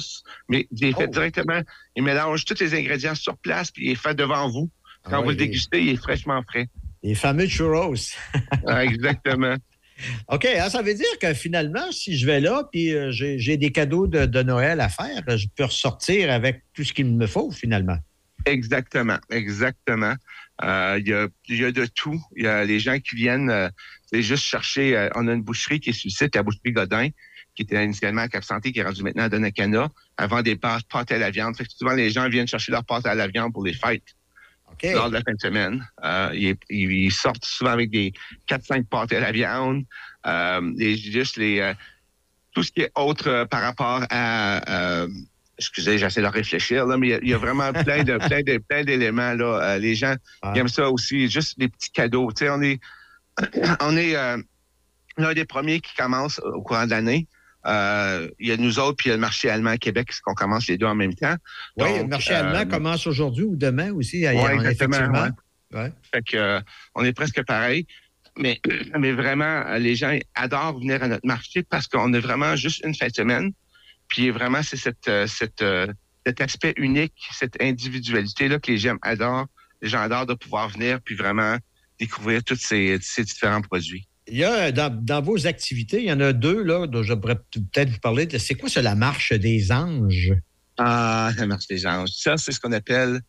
mais 0.48 0.68
il 0.72 0.86
est 0.86 0.94
fait 0.94 1.08
directement. 1.08 1.60
Il 1.96 2.04
mélange 2.04 2.46
tous 2.46 2.60
les 2.60 2.76
ingrédients 2.76 3.16
sur 3.16 3.36
place, 3.38 3.72
puis 3.72 3.88
il 3.88 3.92
est 3.92 3.96
fait 3.96 4.14
devant 4.14 4.48
vous. 4.48 4.70
Quand 5.04 5.18
Ah 5.18 5.22
vous 5.22 5.30
oui, 5.30 5.34
le 5.34 5.38
dégustez, 5.40 5.82
il 5.82 5.90
est 5.90 5.96
fraîchement 5.98 6.42
frais. 6.44 6.68
Les 7.02 7.16
fameux 7.16 7.48
churros. 7.48 7.96
Ah, 8.68 8.86
exactement. 8.86 9.56
OK, 10.30 10.46
hein, 10.46 10.70
ça 10.70 10.82
veut 10.82 10.94
dire 10.94 11.20
que 11.20 11.34
finalement, 11.34 11.92
si 11.92 12.18
je 12.18 12.26
vais 12.26 12.40
là 12.40 12.64
puis 12.72 12.94
euh, 12.94 13.12
j'ai 13.12 13.38
j'ai 13.40 13.58
des 13.58 13.72
cadeaux 13.72 14.08
de, 14.08 14.26
de 14.26 14.44
Noël 14.44 14.80
à 14.80 14.90
faire, 14.90 15.24
je 15.38 15.48
peux 15.56 15.66
ressortir 15.66 16.32
avec 16.32 16.64
tout 16.74 16.84
ce 16.84 16.94
qu'il 16.94 17.06
me 17.06 17.28
faut 17.28 17.52
finalement. 17.52 17.98
Exactement, 18.46 19.18
exactement. 19.30 20.16
Euh, 20.62 21.00
Il 21.00 21.08
y, 21.08 21.14
a, 21.14 21.28
y 21.50 21.66
a 21.66 21.72
de 21.72 21.86
tout. 21.86 22.22
Il 22.36 22.44
y 22.44 22.48
a 22.48 22.64
les 22.64 22.80
gens 22.80 23.00
qui 23.00 23.16
viennent, 23.16 23.50
euh, 23.50 23.70
juste 24.12 24.44
chercher. 24.44 24.96
euh, 24.96 25.10
on 25.16 25.28
a 25.28 25.34
une 25.34 25.42
boucherie 25.42 25.80
qui 25.80 25.90
est 25.90 25.94
sur 25.94 26.08
le 26.08 26.12
site, 26.12 26.36
la 26.36 26.44
boucherie 26.44 26.72
Godin, 26.72 27.10
qui 27.56 27.64
était 27.64 27.84
initialement 27.84 28.22
à 28.22 28.28
Cap 28.28 28.44
Santé, 28.44 28.72
qui 28.72 28.80
est 28.80 28.84
rendue 28.84 29.04
maintenant 29.04 29.24
à 29.24 29.30
Donnacana, 29.30 29.90
avant 30.18 30.42
des 30.42 30.56
pâtes, 30.56 30.84
pâtes 30.90 31.12
à 31.12 31.18
la 31.18 31.32
viande. 31.32 31.56
Fait 31.58 31.66
que 31.66 31.72
souvent, 31.72 31.94
les 31.94 32.10
gens 32.12 32.30
viennent 32.30 32.48
chercher 32.48 32.72
leurs 32.72 32.86
pâtes 32.86 33.06
à 33.08 33.16
la 33.16 33.28
viande 33.28 33.52
pour 33.52 33.66
les 33.66 33.74
fêtes. 33.74 34.04
Lors 34.94 35.10
de 35.10 35.14
la 35.14 35.22
fin 35.22 35.34
de 35.34 35.40
semaine. 35.40 35.88
Euh, 36.04 36.30
ils, 36.34 36.58
ils 36.70 37.12
sortent 37.12 37.46
souvent 37.46 37.72
avec 37.72 37.92
des 37.92 38.12
4-5 38.50 38.86
pâtes 38.86 39.14
à 39.14 39.20
la 39.20 39.32
viande. 39.32 39.84
Euh, 40.26 40.72
juste 40.96 41.38
les, 41.38 41.60
euh, 41.60 41.74
tout 42.54 42.64
ce 42.64 42.72
qui 42.72 42.82
est 42.82 42.92
autre 42.96 43.46
par 43.52 43.62
rapport 43.62 44.04
à... 44.10 45.06
excusez, 45.64 45.98
j'essaie 45.98 46.22
de 46.22 46.28
réfléchir, 46.28 46.86
là, 46.86 46.98
mais 46.98 47.08
il 47.08 47.10
y 47.12 47.14
a- 47.14 47.20
il 47.24 47.30
y, 47.30 47.34
a 47.34 47.38
vraiment 47.38 47.72
plein 47.74 48.04
de 48.04 48.18
plein 48.18 48.42
de 48.44 48.58
plein 48.58 48.84
d'éléments. 48.84 49.34
Là. 49.34 49.60
Euh, 49.62 49.78
les 49.80 49.96
gens 49.96 50.16
aiment 50.56 50.68
ça 50.68 50.90
aussi, 50.90 51.30
juste 51.30 51.58
des 51.60 51.68
petits 51.70 51.92
cadeaux. 51.92 52.32
Tu 52.32 52.46
sais, 52.46 52.50
on 52.50 52.62
est 52.62 52.80
on 53.82 53.98
est 53.98 54.16
euh, 54.16 54.38
l'un 55.18 55.34
des 55.34 55.46
premiers 55.46 55.80
qui 55.80 55.94
commence 55.96 56.40
au 56.40 56.62
courant 56.62 56.86
de 56.86 56.92
l'année. 56.92 57.28
Euh, 57.66 58.28
il 58.40 58.50
y 58.50 58.52
a 58.52 58.58
nous 58.58 58.78
autres, 58.80 58.98
puis 58.98 59.08
il 59.08 59.10
y 59.10 59.14
a 59.14 59.16
le 59.16 59.22
marché 59.22 59.50
allemand 59.50 59.70
à 59.72 59.78
Québec, 59.78 60.10
qu'on 60.24 60.34
commence 60.34 60.68
les 60.68 60.78
deux 60.78 60.86
en 60.86 60.96
même 60.96 61.14
temps. 61.16 61.36
Oui, 61.78 61.86
le 62.00 62.08
marché 62.08 62.34
allemand 62.34 62.70
commence 62.70 63.08
aujourd'hui 63.08 63.44
ou 63.46 63.56
demain 63.56 63.92
aussi. 63.94 64.28
En- 64.28 64.32
exactement, 64.60 64.98
ouais. 65.74 65.92
Fait 66.14 66.22
que 66.24 66.60
on 66.96 67.04
est 67.06 67.14
presque 67.14 67.42
pareil. 67.46 67.88
Mais, 68.38 68.60
mais 69.00 69.14
vraiment, 69.14 69.64
les 69.78 69.96
gens 69.96 70.18
adorent 70.36 70.78
venir 70.80 71.02
à 71.04 71.08
notre 71.08 71.26
marché 71.26 71.64
parce 71.64 71.88
qu'on 71.88 72.14
est 72.14 72.20
vraiment 72.20 72.56
juste 72.58 72.84
une 72.86 72.94
fin 72.96 73.08
de 73.08 73.14
semaine. 73.14 73.52
Puis 74.14 74.30
vraiment, 74.30 74.62
c'est 74.62 74.78
cette, 74.78 75.08
euh, 75.08 75.26
cette, 75.26 75.64
euh, 75.64 75.88
cet 76.24 76.40
aspect 76.40 76.76
unique, 76.78 77.16
cette 77.32 77.60
individualité-là 77.60 78.60
que 78.60 78.72
les 78.72 78.78
gens 78.78 78.98
adorent. 79.02 79.48
Les 79.82 79.90
gens 79.90 80.02
adorent 80.02 80.28
de 80.28 80.36
pouvoir 80.36 80.70
venir 80.70 81.02
puis 81.02 81.16
vraiment 81.16 81.58
découvrir 82.00 82.44
tous 82.44 82.56
ces, 82.70 83.00
ces 83.02 83.24
différents 83.24 83.62
produits. 83.62 84.08
Il 84.28 84.38
y 84.38 84.44
a 84.44 84.72
dans, 84.72 84.94
dans 84.96 85.22
vos 85.24 85.48
activités, 85.48 85.98
il 86.04 86.06
y 86.06 86.12
en 86.12 86.20
a 86.20 86.32
deux 86.32 86.62
là, 86.62 86.86
dont 86.86 87.02
je 87.02 87.14
pourrais 87.16 87.40
peut-être 87.52 87.90
vous 87.90 88.00
parler. 88.00 88.28
C'est 88.38 88.54
quoi 88.54 88.70
ça, 88.70 88.84
la 88.84 88.94
marche 88.94 89.34
des 89.34 89.72
anges? 89.72 90.32
Ah, 90.78 91.32
la 91.36 91.48
marche 91.48 91.66
des 91.68 91.88
anges. 91.88 92.12
Ça, 92.12 92.38
c'est 92.38 92.52
ce 92.52 92.60
qu'on 92.60 92.72
appelle. 92.72 93.20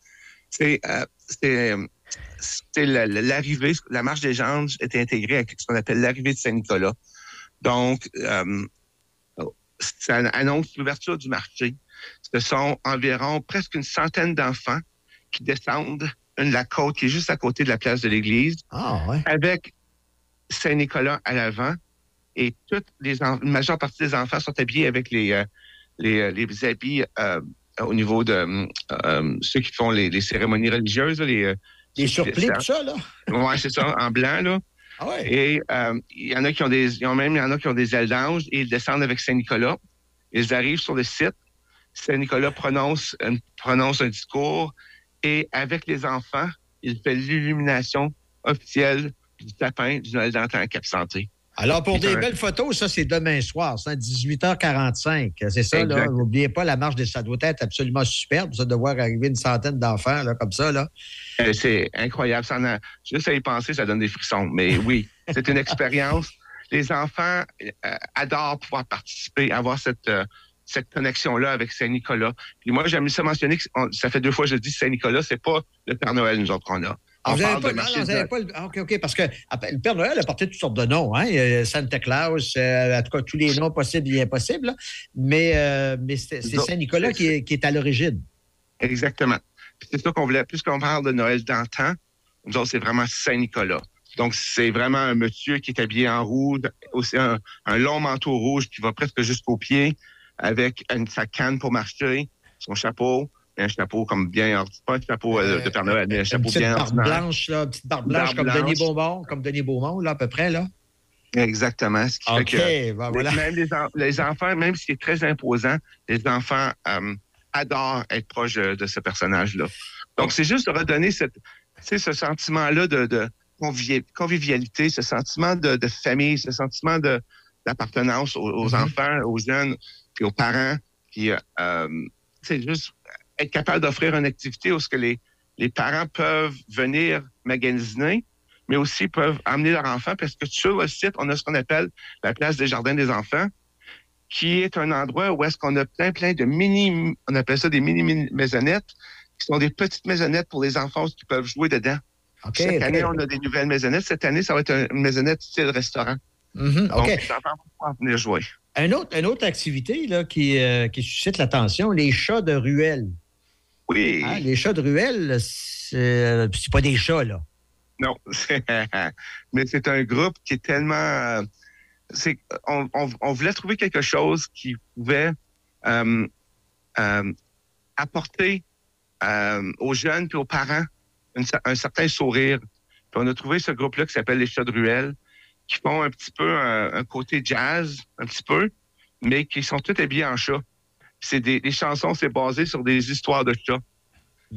C'est 0.51 0.79
euh, 0.85 1.03
c'est, 1.27 1.71
euh, 1.71 1.87
c'est 2.39 2.85
la- 2.85 3.07
la- 3.07 3.23
l'arrivée. 3.23 3.73
La 3.89 4.03
marche 4.03 4.21
des 4.21 4.39
anges 4.39 4.77
est 4.81 4.95
intégrée 4.95 5.39
à 5.39 5.43
ce 5.57 5.65
qu'on 5.65 5.75
appelle 5.75 5.99
l'arrivée 5.99 6.33
de 6.33 6.37
Saint-Nicolas. 6.37 6.93
Donc, 7.61 8.07
euh, 8.17 8.65
ça 9.79 10.17
annonce 10.17 10.75
l'ouverture 10.77 11.17
du 11.17 11.29
marché. 11.29 11.75
Ce 12.33 12.39
sont 12.39 12.77
environ 12.83 13.41
presque 13.41 13.75
une 13.75 13.83
centaine 13.83 14.35
d'enfants 14.35 14.79
qui 15.31 15.43
descendent 15.43 16.09
une, 16.37 16.51
la 16.51 16.65
côte 16.65 16.97
qui 16.97 17.05
est 17.05 17.09
juste 17.09 17.29
à 17.29 17.37
côté 17.37 17.63
de 17.63 17.69
la 17.69 17.77
place 17.77 18.01
de 18.01 18.09
l'église. 18.09 18.57
Avec 19.25 19.73
Saint-Nicolas 20.49 21.19
à 21.25 21.33
l'avant. 21.33 21.73
Et 22.35 22.53
toutes 22.69 22.87
les 22.99 23.21
une 23.21 23.49
majeure 23.49 23.77
partie 23.77 24.03
des 24.03 24.13
enfants 24.13 24.39
sont 24.41 24.59
habillés 24.59 24.87
avec 24.87 25.09
les, 25.09 25.31
euh, 25.31 25.45
les, 25.97 26.19
euh, 26.19 26.31
les 26.31 26.65
habits 26.65 27.03
euh, 27.17 27.39
au 27.79 27.93
niveau 27.93 28.25
de 28.25 28.67
euh, 29.05 29.37
ceux 29.41 29.61
qui 29.61 29.71
font 29.71 29.89
les, 29.89 30.09
les 30.09 30.21
cérémonies 30.21 30.69
religieuses. 30.69 31.21
Les 31.21 32.07
surplis, 32.07 32.47
tout 32.47 32.61
ça, 32.61 32.83
là? 32.83 32.93
Oui, 33.29 33.57
c'est 33.57 33.69
ça, 33.69 33.95
en 33.97 34.11
blanc, 34.11 34.41
là. 34.41 34.59
Et 35.25 35.61
euh, 35.71 35.99
il 36.09 36.27
y 36.31 36.35
en 36.37 36.45
a 36.45 36.53
qui 36.53 36.63
ont 36.63 36.69
des. 36.69 37.05
ont 37.05 37.15
même 37.15 37.33
il 37.35 37.39
y 37.39 37.41
en 37.41 37.51
a 37.51 37.57
qui 37.57 37.67
ont 37.67 37.73
des 37.73 37.93
ailes 37.95 38.07
d'ange 38.09 38.43
et 38.51 38.61
ils 38.61 38.69
descendent 38.69 39.03
avec 39.03 39.19
Saint-Nicolas. 39.19 39.77
Ils 40.31 40.53
arrivent 40.53 40.79
sur 40.79 40.95
le 40.95 41.03
site. 41.03 41.35
Saint-Nicolas 41.93 42.51
prononce, 42.51 43.15
un- 43.21 43.37
prononce 43.57 44.01
un 44.01 44.07
discours 44.09 44.73
et 45.23 45.47
avec 45.51 45.87
les 45.87 46.05
enfants, 46.05 46.49
il 46.81 46.99
fait 47.01 47.15
l'illumination 47.15 48.13
officielle 48.43 49.11
du 49.39 49.47
sapin 49.59 49.99
du 49.99 50.11
Noël 50.11 50.31
d'antan 50.31 50.59
à 50.59 50.67
Cap 50.67 50.85
Santé. 50.85 51.29
Alors, 51.57 51.83
pour 51.83 51.99
des 51.99 52.13
belles 52.21 52.35
photos, 52.35 52.77
ça, 52.77 52.89
c'est 52.89 53.05
demain 53.05 53.39
soir, 53.41 53.79
c'est 53.79 53.91
à 53.91 53.95
18h45. 53.95 55.33
C'est 55.49 55.63
ça, 55.63 55.77
là. 55.85 56.05
N'oubliez 56.07 56.49
pas, 56.49 56.63
la 56.63 56.75
marche 56.77 56.95
des 56.95 57.05
ça 57.05 57.23
doit 57.23 57.37
être 57.41 57.63
absolument 57.63 58.03
superbe, 58.03 58.53
ça, 58.53 58.65
de 58.65 58.75
voir 58.75 58.99
arriver 58.99 59.27
une 59.27 59.35
centaine 59.35 59.79
d'enfants, 59.79 60.23
là, 60.23 60.35
comme 60.35 60.51
ça, 60.51 60.71
là. 60.71 60.89
Euh, 61.41 61.53
C'est 61.53 61.89
incroyable. 61.93 62.45
Ça 62.45 62.57
en 62.57 62.65
a- 62.65 62.79
juste 63.09 63.27
à 63.27 63.33
y 63.33 63.39
penser, 63.41 63.73
ça 63.73 63.85
donne 63.85 63.99
des 63.99 64.07
frissons. 64.07 64.45
Mais 64.47 64.77
oui, 64.77 65.07
c'est 65.33 65.47
une 65.47 65.57
expérience. 65.57 66.29
Les 66.71 66.91
enfants 66.91 67.43
euh, 67.63 67.95
adorent 68.15 68.59
pouvoir 68.59 68.85
participer, 68.85 69.51
avoir 69.51 69.79
cette, 69.79 70.07
euh, 70.09 70.25
cette 70.65 70.91
connexion-là 70.93 71.51
avec 71.51 71.71
Saint-Nicolas. 71.71 72.33
Puis 72.59 72.71
moi, 72.71 72.87
j'aime 72.87 73.07
ça 73.07 73.21
mentionner 73.23 73.57
que 73.57 73.63
ça 73.91 74.09
fait 74.09 74.19
deux 74.19 74.31
fois 74.31 74.45
que 74.45 74.51
je 74.51 74.55
dis 74.57 74.71
Saint-Nicolas, 74.71 75.21
c'est 75.21 75.41
pas 75.41 75.61
le 75.85 75.95
Père 75.95 76.13
Noël, 76.13 76.39
nous 76.39 76.51
autres, 76.51 76.65
qu'on 76.65 76.83
a. 76.83 76.97
Ah, 77.27 77.33
On 77.33 77.37
parle 77.39 77.59
pas, 77.61 77.69
de 77.69 77.73
non, 77.75 77.81
marché 77.81 77.95
non, 77.97 78.01
vous 78.05 78.11
de- 78.11 78.15
avez 78.17 78.27
pas 78.27 78.39
le- 78.39 78.47
ah, 78.53 78.65
OK, 78.65 78.77
OK, 78.77 78.99
parce 79.01 79.15
que 79.15 79.23
après, 79.49 79.71
le 79.71 79.79
Père 79.79 79.95
Noël 79.95 80.17
a 80.19 80.23
porté 80.23 80.45
toutes 80.47 80.59
sortes 80.59 80.77
de 80.77 80.85
noms, 80.85 81.15
hein. 81.15 81.65
Santa 81.65 81.97
Claus, 81.97 82.53
euh, 82.55 82.99
en 82.99 83.01
tout 83.01 83.09
cas, 83.09 83.23
tous 83.23 83.37
les 83.37 83.55
noms 83.55 83.71
possibles 83.71 84.09
et 84.09 84.21
impossibles, 84.21 84.67
là. 84.67 84.75
Mais, 85.15 85.53
euh, 85.55 85.97
mais 85.99 86.17
c'est 86.17 86.41
Saint-Nicolas 86.43 87.11
qui 87.13 87.25
est, 87.27 87.43
qui 87.43 87.55
est 87.55 87.65
à 87.65 87.71
l'origine. 87.71 88.21
Exactement. 88.79 89.37
C'est 89.91 89.99
ça 89.99 90.11
qu'on 90.11 90.25
voulait. 90.25 90.43
Puisqu'on 90.45 90.79
parle 90.79 91.03
de 91.03 91.11
Noël 91.11 91.43
d'antan, 91.43 91.93
nous 92.45 92.57
autres, 92.57 92.69
c'est 92.69 92.79
vraiment 92.79 93.05
Saint-Nicolas. 93.07 93.81
Donc, 94.17 94.35
c'est 94.35 94.69
vraiment 94.69 94.99
un 94.99 95.15
monsieur 95.15 95.57
qui 95.57 95.71
est 95.71 95.79
habillé 95.81 96.07
en 96.07 96.23
rouge, 96.23 96.61
aussi 96.93 97.17
un, 97.17 97.39
un 97.65 97.77
long 97.79 97.99
manteau 97.99 98.37
rouge 98.37 98.69
qui 98.69 98.81
va 98.81 98.93
presque 98.93 99.21
jusqu'aux 99.21 99.57
pieds, 99.57 99.97
avec 100.37 100.83
une, 100.93 101.07
sa 101.07 101.25
canne 101.25 101.57
pour 101.57 101.71
marcher, 101.71 102.29
son 102.59 102.75
chapeau, 102.75 103.31
un 103.57 103.67
chapeau 103.67 104.05
comme 104.05 104.27
bien 104.29 104.63
pas 104.85 104.95
un 104.95 105.01
chapeau 105.01 105.39
euh, 105.39 105.61
de 105.61 105.69
Père 105.69 105.83
Noël, 105.85 106.07
mais 106.09 106.17
un 106.17 106.19
Une 106.19 106.25
chapeau 106.25 106.43
petite 106.43 106.57
bien 106.59 106.75
barbe 106.75 106.95
blanche, 106.95 107.49
là, 107.49 107.65
petite 107.67 107.87
barbe 107.87 108.07
blanche 108.07 108.23
Barbe 108.23 108.35
comme 108.35 108.45
blanche. 108.45 108.59
Denis 108.61 108.75
Beaumont, 108.79 109.23
comme 109.23 109.41
Denis 109.41 109.61
Beaumont, 109.61 109.99
là, 110.01 110.11
à 110.11 110.15
peu 110.15 110.27
près, 110.27 110.49
là. 110.49 110.67
Exactement. 111.35 112.07
Ce 112.07 112.19
qui 112.19 112.31
OK, 112.31 112.49
fait 112.51 112.57
que 112.57 112.93
ben 112.93 113.11
voilà. 113.11 113.31
même 113.31 113.55
les, 113.55 113.73
en- 113.73 113.89
les 113.95 114.19
enfants, 114.21 114.55
même 114.55 114.75
si 114.75 114.85
c'est 114.87 114.99
très 114.99 115.23
imposant, 115.23 115.77
les 116.07 116.25
enfants 116.27 116.71
euh, 116.87 117.13
adorent 117.53 118.03
être 118.09 118.27
proches 118.27 118.55
de, 118.55 118.75
de 118.75 118.85
ce 118.85 118.99
personnage-là. 118.99 119.65
Donc, 120.17 120.31
c'est 120.31 120.45
juste 120.45 120.67
de 120.67 120.71
redonner 120.71 121.11
cette, 121.11 121.35
ce 121.81 121.97
sentiment-là 122.13 122.87
de, 122.87 123.05
de 123.05 123.27
convivi- 123.61 124.05
convivialité, 124.15 124.89
ce 124.89 125.01
sentiment 125.01 125.55
de, 125.57 125.75
de 125.75 125.87
famille, 125.87 126.37
ce 126.37 126.51
sentiment 126.51 126.99
d'appartenance 127.65 128.35
aux, 128.37 128.41
aux 128.49 128.73
enfants, 128.75 129.19
aux 129.25 129.37
jeunes, 129.37 129.75
puis 130.13 130.23
aux 130.25 130.31
parents. 130.31 130.77
Puis, 131.11 131.31
euh, 131.31 131.37
euh, 131.59 131.87
c'est 132.41 132.61
juste 132.65 132.91
être 133.39 133.51
capable 133.51 133.81
d'offrir 133.81 134.15
une 134.15 134.25
activité 134.25 134.71
où 134.71 134.79
ce 134.79 134.87
que 134.89 134.95
les, 134.97 135.19
les 135.57 135.69
parents 135.69 136.07
peuvent 136.07 136.55
venir 136.69 137.23
magasiner, 137.43 138.23
mais 138.67 138.77
aussi 138.77 139.07
peuvent 139.07 139.39
amener 139.45 139.71
leur 139.71 139.85
enfant 139.85 140.15
parce 140.15 140.35
que 140.35 140.45
sur 140.45 140.77
le 140.81 140.87
site, 140.87 141.13
on 141.17 141.29
a 141.29 141.35
ce 141.35 141.43
qu'on 141.43 141.55
appelle 141.55 141.89
la 142.23 142.33
place 142.33 142.57
des 142.57 142.67
jardins 142.67 142.95
des 142.95 143.09
enfants, 143.09 143.47
qui 144.29 144.61
est 144.61 144.77
un 144.77 144.91
endroit 144.91 145.31
où 145.31 145.43
est-ce 145.43 145.57
qu'on 145.57 145.75
a 145.75 145.85
plein, 145.85 146.11
plein 146.11 146.33
de 146.33 146.45
mini, 146.45 147.15
on 147.29 147.35
appelle 147.35 147.59
ça 147.59 147.69
des 147.69 147.79
mini, 147.79 148.03
mini 148.03 148.27
maisonnettes, 148.31 148.87
qui 149.37 149.45
sont 149.45 149.57
des 149.59 149.69
petites 149.69 150.05
maisonnettes 150.07 150.49
pour 150.49 150.63
les 150.63 150.77
enfants 150.77 151.05
qui 151.07 151.25
peuvent 151.25 151.45
jouer 151.45 151.69
dedans. 151.69 151.97
OK, 152.45 152.55
Chaque 152.57 152.81
année, 152.81 153.03
on 153.03 153.17
a 153.19 153.25
des 153.25 153.37
nouvelles 153.39 153.67
maisonnettes. 153.67 154.05
Cette 154.05 154.25
année, 154.25 154.43
ça 154.43 154.53
va 154.53 154.61
être 154.61 154.71
un- 154.71 154.87
une 154.91 155.01
maisonnette 155.01 155.41
style 155.41 155.65
restaurant. 155.69 156.15
Mhm, 156.53 156.87
Donc, 156.87 157.07
les 157.07 157.31
enfants 157.31 157.49
vont 157.57 157.69
pouvoir 157.77 157.95
venir 157.99 158.17
jouer. 158.17 158.41
Un 158.75 158.91
autre, 158.93 159.17
une 159.17 159.25
autre 159.25 159.45
activité 159.45 160.07
là, 160.07 160.23
qui, 160.23 160.57
euh, 160.57 160.87
qui 160.87 161.01
suscite 161.03 161.37
l'attention, 161.37 161.91
les 161.91 162.11
chats 162.11 162.41
de 162.41 162.53
ruelle. 162.53 163.07
Oui. 163.89 164.23
Hein, 164.25 164.39
les 164.39 164.55
chats 164.55 164.73
de 164.73 164.81
ruelle, 164.81 165.37
c'est 165.39 166.47
pas 166.71 166.81
des 166.81 166.95
chats, 166.95 167.23
là. 167.23 167.41
Non, 167.99 168.15
mais 169.53 169.65
c'est 169.65 169.87
un 169.87 170.03
groupe 170.03 170.35
qui 170.43 170.53
est 170.55 170.63
tellement. 170.63 170.93
euh, 170.95 171.43
on, 172.67 172.89
on- 172.93 173.09
on 173.21 173.33
voulait 173.33 173.53
trouver 173.53 173.77
quelque 173.77 174.01
chose 174.01 174.47
qui 174.53 174.75
pouvait 174.95 175.31
euh, 175.85 176.27
euh, 176.99 177.33
apporter 177.95 178.63
euh, 179.23 179.71
aux 179.79 179.93
jeunes 179.93 180.27
et 180.31 180.35
aux 180.35 180.45
parents 180.45 180.83
une 181.35 181.45
un 181.63 181.75
certain 181.75 182.07
sourire. 182.07 182.59
Puis 182.59 183.21
on 183.23 183.27
a 183.27 183.33
trouvé 183.33 183.59
ce 183.59 183.71
groupe-là 183.71 184.05
qui 184.05 184.13
s'appelle 184.13 184.39
les 184.39 184.45
Chats 184.47 184.63
de 184.65 184.71
Ruelle, 184.71 185.13
qui 185.67 185.79
font 185.81 186.01
un 186.03 186.09
petit 186.09 186.31
peu 186.31 186.49
un, 186.49 186.93
un 186.93 187.03
côté 187.05 187.41
jazz, 187.43 187.97
un 188.17 188.25
petit 188.25 188.43
peu, 188.43 188.69
mais 189.21 189.45
qui 189.45 189.63
sont 189.63 189.79
tous 189.79 189.99
habillés 190.01 190.25
en 190.25 190.35
chat. 190.37 190.59
C'est 191.27 191.39
des, 191.39 191.59
les 191.59 191.71
chansons, 191.71 192.13
c'est 192.13 192.29
basé 192.29 192.67
sur 192.67 192.83
des 192.83 193.11
histoires 193.11 193.43
de 193.43 193.53
chats. 193.65 193.79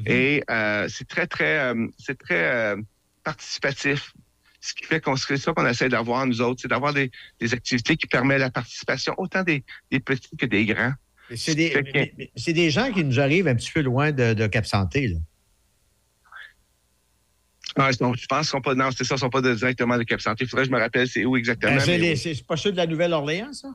Et 0.04 0.44
euh, 0.50 0.86
c'est 0.88 1.08
très, 1.08 1.26
très, 1.26 1.58
euh, 1.58 1.86
c'est 1.98 2.18
très 2.18 2.44
euh, 2.44 2.76
participatif. 3.24 4.12
Ce 4.60 4.74
qui 4.74 4.84
fait 4.84 5.00
qu'on 5.00 5.16
c'est 5.16 5.38
ça 5.38 5.54
qu'on 5.54 5.66
essaie 5.66 5.88
d'avoir, 5.88 6.26
nous 6.26 6.42
autres, 6.42 6.60
c'est 6.60 6.68
d'avoir 6.68 6.92
des, 6.92 7.10
des 7.40 7.54
activités 7.54 7.96
qui 7.96 8.06
permettent 8.06 8.40
la 8.40 8.50
participation 8.50 9.14
autant 9.16 9.42
des, 9.42 9.64
des 9.90 9.98
petits 9.98 10.36
que 10.36 10.44
des 10.44 10.66
grands. 10.66 10.92
C'est 11.34 11.54
des, 11.54 11.72
des 12.36 12.70
gens 12.70 12.92
qui 12.92 13.02
nous 13.02 13.18
arrivent 13.18 13.48
un 13.48 13.54
petit 13.54 13.72
peu 13.72 13.80
loin 13.80 14.12
de, 14.12 14.34
de 14.34 14.46
Cap 14.46 14.66
Santé. 14.66 15.08
Là. 15.08 15.16
Ah, 17.76 17.90
non, 18.00 18.12
je 18.14 18.26
pense 18.26 18.40
qu'ils 18.40 18.50
sont 18.50 18.60
pas, 18.60 18.74
non, 18.74 18.90
c'est 18.90 19.04
ça, 19.04 19.14
ils 19.14 19.18
sont 19.18 19.30
pas 19.30 19.40
directement 19.40 19.96
de 19.96 20.02
Cap 20.02 20.20
Santé. 20.20 20.44
Il 20.44 20.48
faudrait 20.48 20.64
que 20.64 20.70
je 20.70 20.74
me 20.74 20.80
rappelle 20.80 21.08
c'est 21.08 21.24
où 21.24 21.34
exactement. 21.36 21.76
Ben, 21.76 22.16
c'est 22.16 22.30
oui. 22.30 22.44
pas 22.46 22.56
ceux 22.56 22.72
de 22.72 22.76
la 22.76 22.86
Nouvelle-Orléans, 22.86 23.52
ça? 23.52 23.68